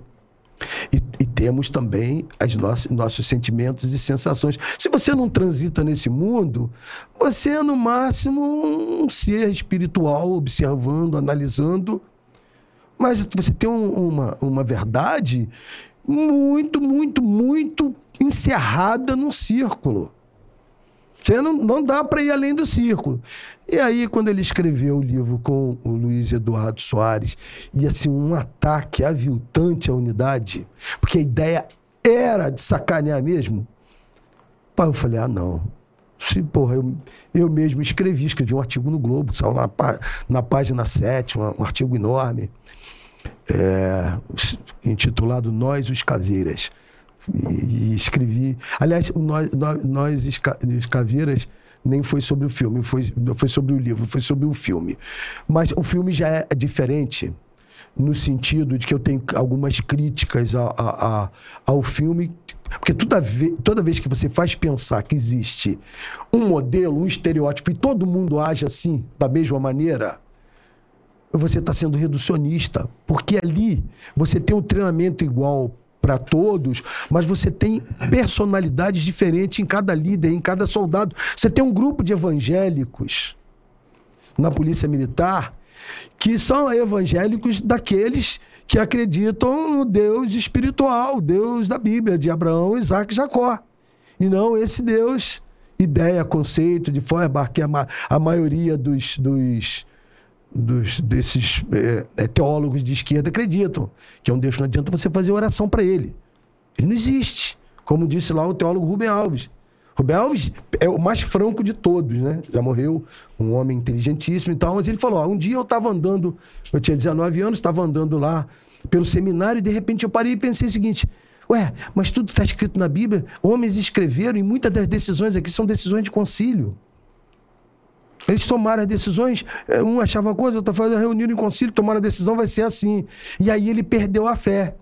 E, 0.91 0.97
e 1.19 1.25
temos 1.25 1.69
também 1.69 2.25
as 2.39 2.55
nossas, 2.55 2.89
nossos 2.89 3.27
sentimentos 3.27 3.91
e 3.91 3.99
sensações. 3.99 4.57
Se 4.79 4.87
você 4.87 5.13
não 5.13 5.27
transita 5.27 5.83
nesse 5.83 6.09
mundo, 6.09 6.71
você 7.19 7.49
é 7.49 7.61
no 7.61 7.75
máximo 7.75 9.03
um 9.03 9.09
ser 9.09 9.49
espiritual, 9.49 10.31
observando, 10.31 11.17
analisando. 11.17 12.01
Mas 12.97 13.19
você 13.35 13.51
tem 13.53 13.69
um- 13.69 13.91
uma, 14.07 14.37
uma 14.41 14.63
verdade 14.63 15.47
muito, 16.07 16.81
muito, 16.81 17.21
muito 17.21 17.95
encerrada 18.19 19.15
num 19.15 19.31
círculo. 19.31 20.11
Você 21.23 21.41
não, 21.41 21.51
não 21.53 21.83
dá 21.83 22.03
para 22.03 22.21
ir 22.21 22.31
além 22.31 22.55
do 22.55 22.65
círculo. 22.65 23.21
E 23.67 23.77
aí, 23.79 24.07
quando 24.07 24.29
ele 24.29 24.39
escreveu 24.41 24.97
o 24.97 25.01
livro 25.01 25.37
com 25.43 25.77
o 25.83 25.89
Luiz 25.89 26.31
Eduardo 26.31 26.79
Soares, 26.81 27.37
e 27.73 27.85
assim, 27.85 28.09
um 28.09 28.33
ataque 28.33 29.03
aviltante 29.03 29.91
à 29.91 29.93
unidade, 29.93 30.65
porque 31.01 31.17
a 31.17 31.21
ideia 31.21 31.65
era 32.01 32.49
de 32.49 32.61
sacanear 32.61 33.21
mesmo, 33.21 33.67
eu 34.77 34.93
falei, 34.93 35.19
ah, 35.19 35.27
não. 35.27 35.61
Se, 36.17 36.41
porra, 36.41 36.75
eu, 36.75 36.95
eu 37.33 37.49
mesmo 37.49 37.81
escrevi, 37.81 38.25
escrevi 38.25 38.53
um 38.55 38.59
artigo 38.59 38.89
no 38.89 38.97
Globo, 38.97 39.35
saiu 39.35 39.53
na, 39.53 39.69
na 40.29 40.41
página 40.41 40.85
7, 40.85 41.37
um, 41.37 41.53
um 41.59 41.63
artigo 41.63 41.95
enorme, 41.95 42.49
é, 43.51 44.13
intitulado 44.83 45.51
Nós 45.51 45.89
os 45.89 46.03
Caveiras. 46.03 46.69
E, 47.33 47.91
e 47.91 47.95
escrevi. 47.95 48.57
Aliás, 48.79 49.11
Nós, 49.15 49.49
Nós, 49.83 50.25
os 50.25 50.37
Ca- 50.37 50.57
os 50.77 50.85
Caveiras 50.85 51.47
nem 51.83 52.01
foi 52.03 52.21
sobre 52.21 52.45
o 52.45 52.49
filme, 52.49 52.83
foi, 52.83 53.13
foi 53.35 53.47
sobre 53.49 53.73
o 53.73 53.77
livro, 53.77 54.05
foi 54.05 54.21
sobre 54.21 54.45
o 54.45 54.53
filme. 54.53 54.97
Mas 55.47 55.71
o 55.75 55.83
filme 55.83 56.11
já 56.11 56.27
é 56.27 56.47
diferente 56.55 57.33
no 57.95 58.13
sentido 58.13 58.77
de 58.77 58.85
que 58.85 58.93
eu 58.93 58.99
tenho 58.99 59.21
algumas 59.35 59.79
críticas 59.79 60.53
a- 60.53 60.73
a- 60.77 61.07
a- 61.23 61.29
ao 61.65 61.81
filme, 61.81 62.31
porque 62.69 62.93
toda 62.93 63.19
vez, 63.19 63.53
toda 63.63 63.81
vez 63.81 63.99
que 63.99 64.07
você 64.09 64.29
faz 64.29 64.53
pensar 64.53 65.01
que 65.03 65.15
existe 65.15 65.79
um 66.31 66.47
modelo, 66.47 66.99
um 67.01 67.05
estereótipo, 67.05 67.71
e 67.71 67.73
todo 67.73 68.05
mundo 68.05 68.39
age 68.39 68.65
assim, 68.65 69.03
da 69.17 69.27
mesma 69.27 69.59
maneira, 69.59 70.19
você 71.31 71.59
está 71.59 71.73
sendo 71.73 71.97
reducionista, 71.97 72.89
porque 73.05 73.37
ali 73.41 73.83
você 74.15 74.39
tem 74.39 74.55
um 74.55 74.61
treinamento 74.61 75.23
igual 75.23 75.71
para 76.01 76.17
todos, 76.17 76.81
mas 77.09 77.25
você 77.25 77.51
tem 77.51 77.81
personalidades 78.09 79.03
diferentes 79.03 79.59
em 79.59 79.65
cada 79.65 79.93
líder, 79.93 80.31
em 80.31 80.39
cada 80.39 80.65
soldado. 80.65 81.15
Você 81.35 81.49
tem 81.49 81.63
um 81.63 81.73
grupo 81.73 82.03
de 82.03 82.13
evangélicos 82.13 83.35
na 84.37 84.49
Polícia 84.49 84.87
Militar 84.87 85.53
que 86.17 86.37
são 86.37 86.71
evangélicos 86.73 87.61
daqueles 87.61 88.39
que 88.65 88.79
acreditam 88.79 89.77
no 89.77 89.85
Deus 89.85 90.33
espiritual, 90.33 91.21
Deus 91.21 91.67
da 91.67 91.77
Bíblia, 91.77 92.17
de 92.17 92.29
Abraão, 92.29 92.77
Isaac 92.77 93.13
e 93.13 93.15
Jacó. 93.15 93.59
E 94.19 94.27
não 94.27 94.57
esse 94.57 94.81
Deus, 94.81 95.41
ideia, 95.79 96.25
conceito 96.25 96.91
de 96.91 96.99
Feuerbach, 96.99 97.51
que 97.51 97.65
ma- 97.65 97.87
a 98.09 98.19
maioria 98.19 98.77
dos, 98.77 99.17
dos, 99.17 99.85
dos- 100.53 100.99
desses 101.01 101.63
eh, 101.71 102.05
eh, 102.15 102.27
teólogos 102.27 102.83
de 102.83 102.93
esquerda 102.93 103.29
acreditam, 103.29 103.89
que 104.23 104.31
é 104.31 104.33
um 104.33 104.39
Deus 104.39 104.55
que 104.55 104.61
não 104.61 104.65
adianta 104.65 104.91
você 104.91 105.09
fazer 105.09 105.31
oração 105.31 105.67
para 105.67 105.83
ele. 105.83 106.15
Ele 106.77 106.87
não 106.87 106.93
existe. 106.93 107.57
Como 107.83 108.07
disse 108.07 108.33
lá 108.33 108.45
o 108.47 108.53
teólogo 108.53 108.85
Rubem 108.85 109.07
Alves. 109.07 109.49
Rubem 109.95 110.15
Alves 110.15 110.51
é 110.79 110.87
o 110.87 110.99
mais 110.99 111.21
franco 111.21 111.63
de 111.63 111.73
todos, 111.73 112.17
né? 112.17 112.41
Já 112.51 112.61
morreu, 112.61 113.03
um 113.39 113.53
homem 113.53 113.77
inteligentíssimo 113.77 114.53
e 114.53 114.55
tal, 114.55 114.75
mas 114.75 114.87
ele 114.87 114.97
falou: 114.97 115.19
ó, 115.19 115.27
um 115.27 115.37
dia 115.37 115.55
eu 115.55 115.61
estava 115.61 115.89
andando, 115.89 116.37
eu 116.71 116.79
tinha 116.79 116.95
19 116.95 117.41
anos, 117.41 117.57
estava 117.57 117.81
andando 117.81 118.17
lá 118.17 118.45
pelo 118.89 119.05
seminário 119.05 119.59
e 119.59 119.61
de 119.61 119.71
repente 119.71 120.03
eu 120.03 120.09
parei 120.09 120.33
e 120.33 120.37
pensei 120.37 120.67
o 120.67 120.71
seguinte: 120.71 121.07
ué, 121.49 121.73
mas 121.95 122.11
tudo 122.11 122.29
está 122.29 122.43
escrito 122.43 122.77
na 122.79 122.87
Bíblia, 122.87 123.25
homens 123.41 123.75
escreveram 123.75 124.37
e 124.37 124.43
muitas 124.43 124.71
das 124.71 124.85
decisões 124.85 125.35
aqui 125.35 125.49
são 125.49 125.65
decisões 125.65 126.03
de 126.03 126.11
concílio. 126.11 126.77
Eles 128.27 128.45
tomaram 128.45 128.83
as 128.83 128.87
decisões, 128.87 129.45
eh, 129.67 129.81
um 129.81 130.01
achava 130.01 130.29
uma 130.29 130.35
coisa, 130.35 130.57
outro 130.57 130.73
fazendo 130.73 130.99
reuniram 130.99 131.31
em 131.31 131.35
concílio, 131.35 131.73
tomaram 131.73 131.99
a 131.99 132.01
decisão, 132.01 132.35
vai 132.35 132.47
ser 132.47 132.63
assim. 132.63 133.05
E 133.39 133.49
aí 133.49 133.69
ele 133.69 133.83
perdeu 133.83 134.27
a 134.27 134.35
fé. 134.35 134.75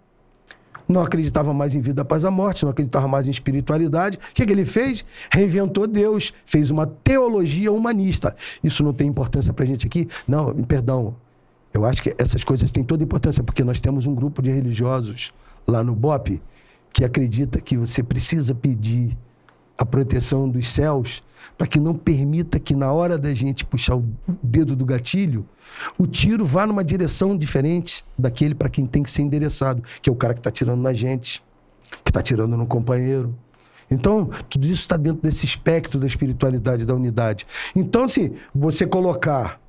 Não 0.87 1.01
acreditava 1.01 1.53
mais 1.53 1.73
em 1.73 1.79
vida 1.79 2.03
após 2.03 2.25
a 2.25 2.31
morte, 2.31 2.63
não 2.63 2.71
acreditava 2.71 3.07
mais 3.07 3.27
em 3.27 3.31
espiritualidade. 3.31 4.17
O 4.17 4.33
que, 4.33 4.45
que 4.45 4.51
ele 4.51 4.65
fez? 4.65 5.03
Reinventou 5.31 5.87
Deus, 5.87 6.31
fez 6.45 6.69
uma 6.69 6.85
teologia 6.85 7.71
humanista. 7.71 8.35
Isso 8.63 8.83
não 8.83 8.93
tem 8.93 9.07
importância 9.07 9.51
para 9.51 9.65
gente 9.65 9.87
aqui? 9.87 10.07
Não, 10.27 10.53
perdão. 10.63 11.15
Eu 11.73 11.85
acho 11.85 12.01
que 12.01 12.15
essas 12.17 12.43
coisas 12.43 12.71
têm 12.71 12.83
toda 12.83 13.03
importância, 13.03 13.43
porque 13.43 13.63
nós 13.63 13.81
temos 13.81 14.05
um 14.05 14.13
grupo 14.13 14.41
de 14.41 14.51
religiosos 14.51 15.33
lá 15.67 15.83
no 15.83 15.95
BOP 15.95 16.39
que 16.93 17.03
acredita 17.03 17.59
que 17.59 17.75
você 17.75 18.01
precisa 18.01 18.55
pedir 18.55 19.17
a 19.77 19.85
proteção 19.85 20.49
dos 20.49 20.67
céus 20.67 21.23
para 21.57 21.67
que 21.67 21.79
não 21.79 21.93
permita 21.93 22.59
que 22.59 22.75
na 22.75 22.91
hora 22.91 23.17
da 23.17 23.33
gente 23.33 23.63
puxar 23.63 23.95
o 23.95 24.05
dedo 24.43 24.75
do 24.75 24.85
gatilho, 24.85 25.45
o 25.97 26.05
tiro 26.05 26.45
vá 26.45 26.67
numa 26.67 26.83
direção 26.83 27.37
diferente 27.37 28.03
daquele 28.17 28.53
para 28.53 28.69
quem 28.69 28.85
tem 28.85 29.03
que 29.03 29.11
ser 29.11 29.21
endereçado, 29.21 29.81
que 30.01 30.09
é 30.09 30.13
o 30.13 30.15
cara 30.15 30.33
que 30.33 30.39
está 30.39 30.51
tirando 30.51 30.81
na 30.81 30.93
gente, 30.93 31.43
que 32.03 32.09
está 32.09 32.21
tirando 32.21 32.57
no 32.57 32.65
companheiro. 32.65 33.33
Então, 33.89 34.29
tudo 34.49 34.65
isso 34.65 34.81
está 34.81 34.97
dentro 34.97 35.21
desse 35.21 35.45
espectro 35.45 35.99
da 35.99 36.07
espiritualidade, 36.07 36.85
da 36.85 36.95
unidade. 36.95 37.45
Então, 37.75 38.07
se 38.07 38.33
você 38.53 38.85
colocar 38.85 39.59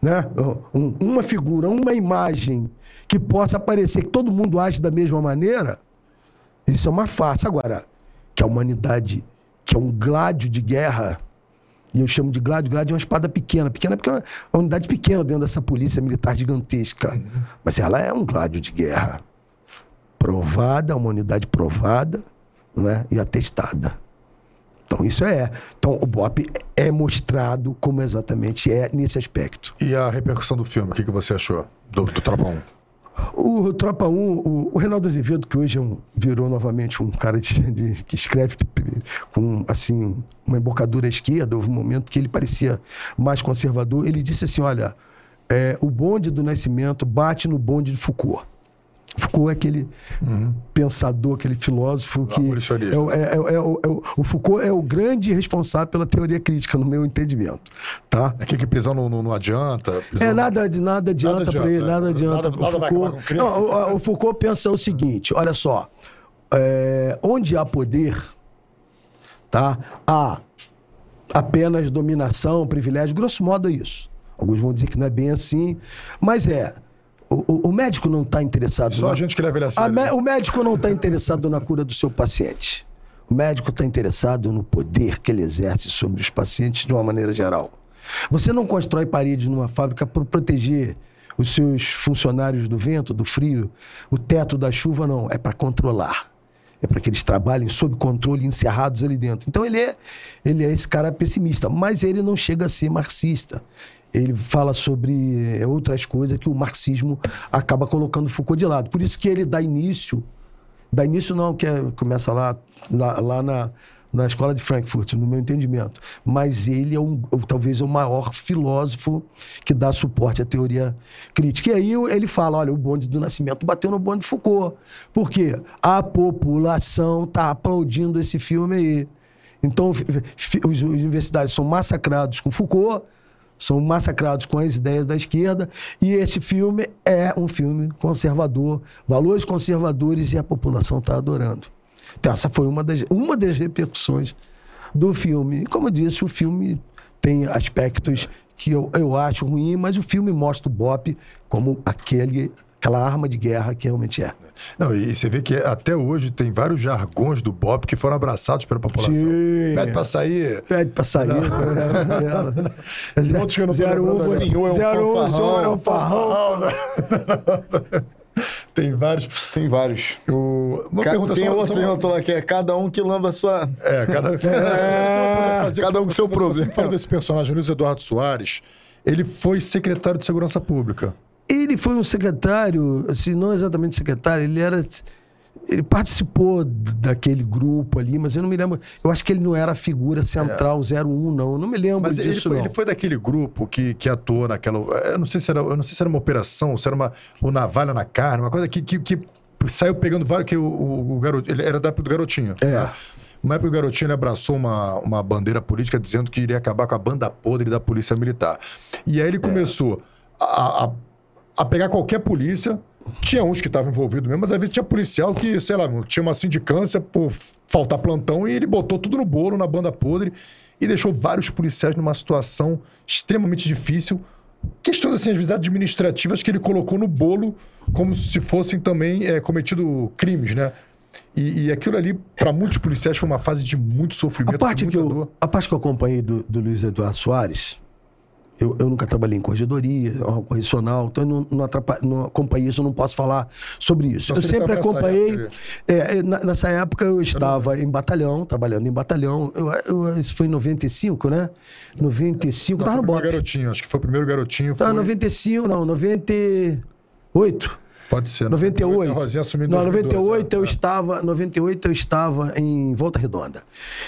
né, 0.00 0.26
um, 0.74 0.94
uma 0.98 1.22
figura, 1.22 1.68
uma 1.68 1.92
imagem 1.92 2.70
que 3.06 3.18
possa 3.18 3.60
parecer 3.60 4.02
que 4.04 4.10
todo 4.10 4.32
mundo 4.32 4.58
age 4.58 4.80
da 4.80 4.90
mesma 4.90 5.20
maneira, 5.20 5.78
isso 6.66 6.88
é 6.88 6.90
uma 6.90 7.06
farsa. 7.06 7.46
Agora, 7.46 7.84
a 8.44 8.46
humanidade, 8.46 9.24
que 9.64 9.76
é 9.76 9.78
um 9.78 9.90
gládio 9.90 10.48
de 10.48 10.60
guerra, 10.60 11.18
e 11.94 12.00
eu 12.00 12.08
chamo 12.08 12.32
de 12.32 12.40
gládio, 12.40 12.70
gládio 12.70 12.92
é 12.92 12.94
uma 12.94 12.98
espada 12.98 13.28
pequena. 13.28 13.70
Pequena 13.70 13.96
porque 13.96 14.10
é 14.10 14.22
uma 14.52 14.60
unidade 14.60 14.88
pequena 14.88 15.22
dentro 15.22 15.42
dessa 15.42 15.62
polícia 15.62 16.02
militar 16.02 16.34
gigantesca. 16.34 17.14
Uhum. 17.14 17.42
Mas 17.62 17.78
ela 17.78 18.00
é 18.00 18.12
um 18.12 18.26
gládio 18.26 18.60
de 18.60 18.72
guerra. 18.72 19.20
Provada, 20.18 20.96
uma 20.96 21.08
unidade 21.10 21.46
provada 21.46 22.20
né? 22.76 23.06
e 23.12 23.20
atestada. 23.20 23.96
Então, 24.86 25.04
isso 25.04 25.24
é. 25.24 25.50
Então, 25.78 25.96
o 26.00 26.06
BOP 26.06 26.46
é 26.76 26.90
mostrado 26.90 27.76
como 27.80 28.02
exatamente 28.02 28.72
é 28.72 28.90
nesse 28.92 29.16
aspecto. 29.16 29.74
E 29.80 29.94
a 29.94 30.10
repercussão 30.10 30.56
do 30.56 30.64
filme, 30.64 30.90
o 30.90 30.94
que, 30.94 31.04
que 31.04 31.10
você 31.10 31.34
achou 31.34 31.66
do, 31.90 32.04
do 32.04 32.20
Tropa 32.20 32.44
1? 32.44 32.58
O 33.32 33.72
Tropa 33.72 34.08
1, 34.08 34.12
o, 34.14 34.70
o 34.74 34.78
Reinaldo 34.78 35.06
Azevedo, 35.06 35.46
que 35.46 35.56
hoje 35.56 35.78
é 35.78 35.80
um, 35.80 35.98
virou 36.16 36.48
novamente 36.48 37.02
um 37.02 37.10
cara 37.10 37.40
de, 37.40 37.60
de, 37.70 38.04
que 38.04 38.14
escreve 38.14 38.56
com 39.32 39.64
assim 39.68 40.16
uma 40.46 40.56
embocadura 40.56 41.06
à 41.06 41.08
esquerda, 41.08 41.56
houve 41.56 41.70
um 41.70 41.72
momento 41.72 42.10
que 42.10 42.18
ele 42.18 42.28
parecia 42.28 42.80
mais 43.16 43.40
conservador. 43.40 44.06
Ele 44.06 44.22
disse 44.22 44.44
assim: 44.44 44.60
olha, 44.60 44.96
é, 45.48 45.78
o 45.80 45.90
bonde 45.90 46.30
do 46.30 46.42
nascimento 46.42 47.06
bate 47.06 47.48
no 47.48 47.58
bonde 47.58 47.92
de 47.92 47.98
Foucault. 47.98 48.44
Foucault 49.16 49.48
é 49.48 49.52
aquele 49.52 49.88
uhum. 50.20 50.52
pensador, 50.72 51.34
aquele 51.34 51.54
filósofo 51.54 52.26
que. 52.26 52.40
É, 52.40 52.98
o, 52.98 53.10
é, 53.10 53.22
é, 53.22 53.34
é, 53.34 53.60
o, 53.60 53.80
é 53.82 53.88
o 54.16 54.24
Foucault 54.24 54.66
é 54.66 54.72
o 54.72 54.82
grande 54.82 55.32
responsável 55.32 55.86
pela 55.86 56.04
teoria 56.04 56.40
crítica, 56.40 56.76
no 56.76 56.84
meu 56.84 57.04
entendimento. 57.06 57.70
Tá? 58.10 58.34
É 58.40 58.44
que, 58.44 58.56
que 58.56 58.66
prisão 58.66 58.92
não, 58.92 59.08
não, 59.08 59.22
não 59.22 59.32
adianta. 59.32 60.02
É, 60.18 60.32
nada, 60.32 60.68
nada 60.68 61.12
adianta, 61.12 61.52
para 61.52 61.70
ele, 61.70 61.86
nada 61.86 62.08
adianta. 62.08 62.50
Nada, 62.50 62.76
o, 62.76 62.80
Foucault, 62.80 63.34
não, 63.34 63.46
o, 63.46 63.94
o, 63.94 63.98
Foucault 63.98 64.38
pensa 64.38 64.70
o 64.70 64.76
seguinte: 64.76 65.32
olha 65.34 65.52
só. 65.52 65.88
É, 66.52 67.18
onde 67.22 67.56
há 67.56 67.64
poder, 67.64 68.16
tá? 69.50 69.76
há 70.06 70.40
apenas 71.32 71.90
dominação, 71.90 72.66
privilégio, 72.66 73.14
grosso 73.14 73.42
modo 73.42 73.68
é 73.68 73.72
isso. 73.72 74.08
Alguns 74.38 74.60
vão 74.60 74.72
dizer 74.72 74.86
que 74.86 74.98
não 74.98 75.06
é 75.06 75.10
bem 75.10 75.30
assim, 75.30 75.76
mas 76.20 76.46
é. 76.48 76.74
O, 77.28 77.68
o, 77.68 77.72
médico 77.72 78.08
não 78.08 78.22
está 78.22 78.42
interessado. 78.42 78.94
Só 78.94 79.06
na... 79.06 79.12
a 79.12 79.16
gente 79.16 79.34
que 79.34 79.42
leva 79.42 79.58
ele 79.58 79.64
a 79.64 79.70
sério. 79.70 80.00
A 80.00 80.04
me... 80.04 80.10
O 80.10 80.20
médico 80.20 80.62
não 80.62 80.74
está 80.74 80.90
interessado 80.90 81.48
na 81.48 81.60
cura 81.60 81.84
do 81.84 81.92
seu 81.92 82.10
paciente. 82.10 82.86
O 83.28 83.34
médico 83.34 83.70
está 83.70 83.84
interessado 83.84 84.52
no 84.52 84.62
poder 84.62 85.18
que 85.18 85.32
ele 85.32 85.42
exerce 85.42 85.88
sobre 85.90 86.20
os 86.20 86.28
pacientes 86.28 86.86
de 86.86 86.92
uma 86.92 87.02
maneira 87.02 87.32
geral. 87.32 87.72
Você 88.30 88.52
não 88.52 88.66
constrói 88.66 89.06
paredes 89.06 89.48
numa 89.48 89.66
fábrica 89.66 90.06
para 90.06 90.24
proteger 90.24 90.94
os 91.38 91.54
seus 91.54 91.86
funcionários 91.86 92.68
do 92.68 92.76
vento, 92.76 93.14
do 93.14 93.24
frio, 93.24 93.70
o 94.10 94.18
teto 94.18 94.58
da 94.58 94.70
chuva, 94.70 95.06
não. 95.06 95.28
É 95.30 95.38
para 95.38 95.52
controlar. 95.52 96.30
É 96.82 96.86
para 96.86 97.00
que 97.00 97.08
eles 97.08 97.22
trabalhem 97.22 97.68
sob 97.68 97.96
controle, 97.96 98.46
encerrados 98.46 99.02
ali 99.02 99.16
dentro. 99.16 99.48
Então 99.48 99.64
ele 99.64 99.80
é, 99.80 99.96
ele 100.44 100.62
é 100.62 100.70
esse 100.70 100.86
cara 100.86 101.10
pessimista, 101.10 101.68
mas 101.70 102.04
ele 102.04 102.20
não 102.20 102.36
chega 102.36 102.66
a 102.66 102.68
ser 102.68 102.90
marxista 102.90 103.62
ele 104.14 104.34
fala 104.34 104.72
sobre 104.72 105.58
é, 105.60 105.66
outras 105.66 106.06
coisas 106.06 106.38
que 106.38 106.48
o 106.48 106.54
marxismo 106.54 107.18
acaba 107.50 107.86
colocando 107.86 108.28
Foucault 108.28 108.58
de 108.58 108.64
lado. 108.64 108.88
Por 108.88 109.02
isso 109.02 109.18
que 109.18 109.28
ele 109.28 109.44
dá 109.44 109.60
início, 109.60 110.22
dá 110.92 111.04
início 111.04 111.34
não, 111.34 111.52
que 111.52 111.66
é, 111.66 111.82
começa 111.96 112.32
lá, 112.32 112.56
lá, 112.90 113.20
lá 113.20 113.42
na, 113.42 113.70
na 114.12 114.26
escola 114.26 114.54
de 114.54 114.62
Frankfurt, 114.62 115.14
no 115.14 115.26
meu 115.26 115.40
entendimento. 115.40 116.00
Mas 116.24 116.68
ele 116.68 116.94
é 116.94 117.00
um, 117.00 117.20
talvez 117.46 117.80
o 117.80 117.88
maior 117.88 118.32
filósofo 118.32 119.24
que 119.64 119.74
dá 119.74 119.92
suporte 119.92 120.40
à 120.40 120.44
teoria 120.46 120.96
crítica. 121.34 121.72
E 121.72 121.74
aí 121.74 121.92
ele 122.12 122.28
fala: 122.28 122.58
olha, 122.58 122.72
o 122.72 122.76
bonde 122.76 123.08
do 123.08 123.18
nascimento 123.18 123.66
bateu 123.66 123.90
no 123.90 123.98
bonde 123.98 124.20
de 124.20 124.26
Foucault. 124.26 124.76
Por 125.12 125.28
quê? 125.28 125.60
A 125.82 126.00
população 126.04 127.24
está 127.24 127.50
aplaudindo 127.50 128.20
esse 128.20 128.38
filme 128.38 128.76
aí. 128.76 129.08
Então, 129.60 129.90
os 130.68 130.82
universitários 130.82 131.54
são 131.54 131.64
massacrados 131.64 132.40
com 132.40 132.50
Foucault, 132.50 133.04
são 133.58 133.80
massacrados 133.80 134.46
com 134.46 134.58
as 134.58 134.76
ideias 134.76 135.06
da 135.06 135.16
esquerda. 135.16 135.68
E 136.00 136.12
esse 136.12 136.40
filme 136.40 136.88
é 137.04 137.32
um 137.36 137.48
filme 137.48 137.90
conservador, 137.98 138.82
valores 139.06 139.44
conservadores 139.44 140.32
e 140.32 140.38
a 140.38 140.44
população 140.44 140.98
está 140.98 141.16
adorando. 141.16 141.68
Então, 142.18 142.32
essa 142.32 142.48
foi 142.48 142.66
uma 142.66 142.84
das, 142.84 143.04
uma 143.10 143.36
das 143.36 143.58
repercussões 143.58 144.34
do 144.94 145.12
filme. 145.12 145.66
Como 145.66 145.88
eu 145.88 145.90
disse, 145.90 146.24
o 146.24 146.28
filme 146.28 146.80
tem 147.20 147.46
aspectos 147.46 148.28
que 148.56 148.70
eu, 148.70 148.90
eu 148.94 149.16
acho 149.16 149.44
ruim, 149.44 149.76
mas 149.76 149.96
o 149.96 150.02
filme 150.02 150.32
mostra 150.32 150.70
o 150.70 150.72
Bop 150.72 151.16
como 151.48 151.80
aquele 151.84 152.52
aquela 152.84 153.02
arma 153.02 153.28
de 153.28 153.38
guerra 153.38 153.74
que 153.74 153.88
realmente 153.88 154.22
é. 154.22 154.32
Não, 154.78 154.94
e 154.94 155.14
você 155.14 155.28
vê 155.28 155.42
que 155.42 155.56
até 155.56 155.96
hoje 155.96 156.30
tem 156.30 156.52
vários 156.52 156.78
jargões 156.78 157.42
do 157.42 157.50
BOP 157.50 157.86
que 157.86 157.96
foram 157.96 158.16
abraçados 158.16 158.66
pela 158.66 158.78
população. 158.78 159.14
Sim. 159.14 159.74
Pede 159.74 159.92
pra 159.92 160.04
sair. 160.04 160.62
Pede 160.62 160.90
pra 160.90 161.02
sair. 161.02 161.28
Não. 161.28 161.40
Outros 163.40 163.56
que 163.56 163.62
eu 163.62 163.66
não 163.66 163.74
01 163.74 165.62
é 165.62 165.68
um 165.68 165.78
farrão. 165.78 166.58
Tem 168.74 168.94
vários. 168.94 169.50
Tem 169.52 169.68
vários. 169.68 170.18
O... 170.28 170.84
Uma 170.90 171.04
Ca... 171.04 171.10
pergunta 171.10 171.34
tem 171.34 171.46
só, 171.46 171.56
outro 171.56 171.74
perguntou 171.74 172.10
lá 172.10 172.20
que 172.20 172.32
é 172.32 172.42
cada 172.42 172.76
um 172.76 172.90
que 172.90 173.00
lamba 173.00 173.28
a 173.28 173.32
sua. 173.32 173.70
É, 173.80 174.06
cada, 174.06 174.34
é... 174.34 175.72
cada 175.80 176.00
um 176.00 176.06
com 176.06 176.12
seu 176.12 176.28
problema. 176.28 176.66
Você 176.66 176.72
falou 176.72 176.90
desse 176.90 177.06
personagem, 177.08 177.54
Luiz 177.54 177.68
Eduardo 177.68 178.02
Soares. 178.02 178.60
Ele 179.06 179.22
foi 179.22 179.60
secretário 179.60 180.18
de 180.18 180.26
Segurança 180.26 180.60
Pública. 180.60 181.14
Ele 181.48 181.76
foi 181.76 181.94
um 181.94 182.02
secretário, 182.02 183.04
assim, 183.08 183.34
não 183.34 183.52
exatamente 183.52 183.96
secretário, 183.96 184.44
ele 184.44 184.60
era. 184.60 184.84
Ele 185.68 185.82
participou 185.82 186.64
daquele 186.64 187.42
grupo 187.42 187.98
ali, 187.98 188.18
mas 188.18 188.36
eu 188.36 188.42
não 188.42 188.50
me 188.50 188.56
lembro. 188.56 188.78
Eu 189.02 189.10
acho 189.10 189.24
que 189.24 189.32
ele 189.32 189.40
não 189.40 189.56
era 189.56 189.72
a 189.72 189.74
figura 189.74 190.22
central 190.22 190.80
é. 190.92 191.02
01, 191.02 191.30
não. 191.34 191.52
Eu 191.52 191.58
não 191.58 191.68
me 191.68 191.78
lembro 191.78 192.02
mas 192.02 192.16
disso. 192.16 192.28
Ele 192.28 192.40
foi, 192.40 192.56
não. 192.56 192.64
ele 192.64 192.74
foi 192.74 192.84
daquele 192.84 193.16
grupo 193.16 193.66
que, 193.66 193.94
que 193.94 194.08
atuou 194.08 194.48
naquela. 194.48 194.78
Eu 194.78 195.18
não 195.18 195.26
sei 195.26 195.40
se 195.40 195.50
era, 195.50 195.60
eu 195.60 195.76
não 195.76 195.82
sei 195.82 195.94
se 195.94 196.02
era 196.02 196.08
uma 196.08 196.18
operação, 196.18 196.76
se 196.76 196.86
era 196.86 196.94
uma, 196.94 197.12
uma 197.40 197.52
navalha 197.52 197.94
na 197.94 198.04
carne, 198.04 198.42
uma 198.42 198.50
coisa 198.50 198.68
que, 198.68 198.82
que, 198.82 198.98
que 198.98 199.18
saiu 199.66 199.94
pegando 199.94 200.24
vários. 200.24 200.48
Que 200.48 200.56
o, 200.56 200.64
o, 200.64 201.16
o 201.16 201.20
garoto. 201.20 201.50
Ele 201.50 201.62
era 201.62 201.80
da 201.80 201.88
época 201.88 202.02
do 202.02 202.10
garotinho. 202.10 202.54
É. 202.60 202.66
Né? 202.66 202.90
Uma 203.42 203.56
época 203.56 203.68
o 203.68 203.72
garotinho 203.72 204.12
abraçou 204.12 204.56
uma, 204.56 204.94
uma 205.00 205.22
bandeira 205.22 205.60
política 205.60 205.98
dizendo 205.98 206.30
que 206.30 206.40
iria 206.40 206.56
acabar 206.56 206.86
com 206.86 206.94
a 206.94 206.98
banda 206.98 207.28
podre 207.28 207.68
da 207.68 207.78
Polícia 207.78 208.16
Militar. 208.16 208.58
E 209.06 209.20
aí 209.20 209.28
ele 209.28 209.38
começou 209.38 210.02
é. 210.40 210.44
a, 210.44 210.84
a 210.84 210.92
a 211.56 211.64
pegar 211.64 211.88
qualquer 211.88 212.18
polícia. 212.20 212.78
Tinha 213.20 213.44
uns 213.44 213.60
que 213.60 213.68
estavam 213.68 213.90
envolvidos 213.90 214.26
mesmo, 214.26 214.40
mas 214.40 214.52
às 214.52 214.58
vezes 214.58 214.72
tinha 214.72 214.84
policial 214.84 215.34
que, 215.34 215.60
sei 215.60 215.76
lá, 215.76 215.88
tinha 216.06 216.22
uma 216.22 216.34
sindicância 216.34 217.00
por 217.00 217.32
faltar 217.66 217.98
plantão 217.98 218.48
e 218.48 218.52
ele 218.52 218.66
botou 218.66 218.98
tudo 218.98 219.16
no 219.16 219.24
bolo, 219.24 219.56
na 219.56 219.66
banda 219.66 219.92
podre, 219.92 220.32
e 220.80 220.86
deixou 220.86 221.12
vários 221.12 221.50
policiais 221.50 221.94
numa 221.94 222.14
situação 222.14 222.80
extremamente 223.06 223.66
difícil. 223.68 224.20
Questões, 224.82 225.14
assim, 225.14 225.30
às 225.30 225.36
vezes 225.36 225.50
administrativas 225.50 226.42
que 226.42 226.50
ele 226.50 226.58
colocou 226.58 226.98
no 226.98 227.06
bolo 227.06 227.54
como 227.92 228.14
se 228.14 228.40
fossem 228.40 228.80
também 228.80 229.26
é, 229.26 229.40
cometido 229.40 230.10
crimes, 230.16 230.54
né? 230.54 230.72
E, 231.36 231.64
e 231.64 231.72
aquilo 231.72 231.96
ali, 231.96 232.14
para 232.36 232.52
muitos 232.52 232.78
policiais, 232.78 233.16
foi 233.16 233.28
uma 233.28 233.38
fase 233.38 233.62
de 233.62 233.76
muito 233.76 234.14
sofrimento, 234.14 234.56
A 234.56 234.58
parte, 234.58 234.86
que 234.86 234.96
eu, 234.96 235.08
dor. 235.08 235.28
a 235.40 235.46
parte 235.46 235.68
que 235.68 235.74
eu 235.74 235.78
acompanhei 235.78 236.22
do, 236.22 236.44
do 236.48 236.60
Luiz 236.60 236.82
Eduardo 236.82 237.16
Soares, 237.16 237.80
eu, 238.60 238.76
eu 238.78 238.88
nunca 238.88 239.06
trabalhei 239.06 239.36
em 239.38 239.40
corregedoria, 239.40 240.12
órgão 240.20 240.42
correcional, 240.44 241.06
então 241.10 241.24
eu 241.24 241.28
não, 241.28 241.46
não, 241.50 241.68
não 242.02 242.24
acompanhei 242.26 242.68
isso, 242.68 242.80
eu 242.80 242.84
não 242.84 242.92
posso 242.92 243.16
falar 243.16 243.48
sobre 243.78 244.08
isso. 244.08 244.32
Então 244.32 244.42
eu 244.42 244.48
sempre 244.48 244.72
acompanhei. 244.72 245.48
é, 245.88 246.18
é, 246.18 246.22
nessa 246.22 246.68
época 246.68 247.04
eu 247.04 247.20
estava 247.20 247.78
em 247.78 247.88
batalhão, 247.88 248.44
trabalhando 248.46 248.86
em 248.86 248.92
batalhão. 248.92 249.52
Eu, 249.54 249.72
eu- 249.86 250.18
isso 250.18 250.34
foi 250.36 250.46
em 250.46 250.50
95, 250.50 251.28
né? 251.28 251.50
95, 252.00 252.78
Não, 252.78 252.84
tava 252.84 252.96
no 252.98 253.02
BOP. 253.02 253.22
garotinho, 253.22 253.70
acho 253.70 253.82
que 253.82 253.88
foi 253.88 253.98
o 253.98 254.00
primeiro 254.00 254.26
garotinho. 254.26 254.74
Foi- 254.74 254.92
95, 254.92 255.66
não, 255.68 255.84
98. 255.84 257.78
Pode 258.14 258.30
ser. 258.30 258.48
98. 258.48 259.10
A 259.10 259.14
Rosinha 259.14 259.40
assumiu 259.40 259.66
em 259.66 259.70
Não, 259.70 259.82
2012, 259.82 260.16
98 260.16 260.54
eu 260.54 260.62
é. 260.62 260.64
estava, 260.64 261.22
98 261.22 261.88
eu 261.88 261.92
estava 261.92 262.52
em 262.56 262.94
Volta 262.94 263.18
Redonda. 263.18 263.64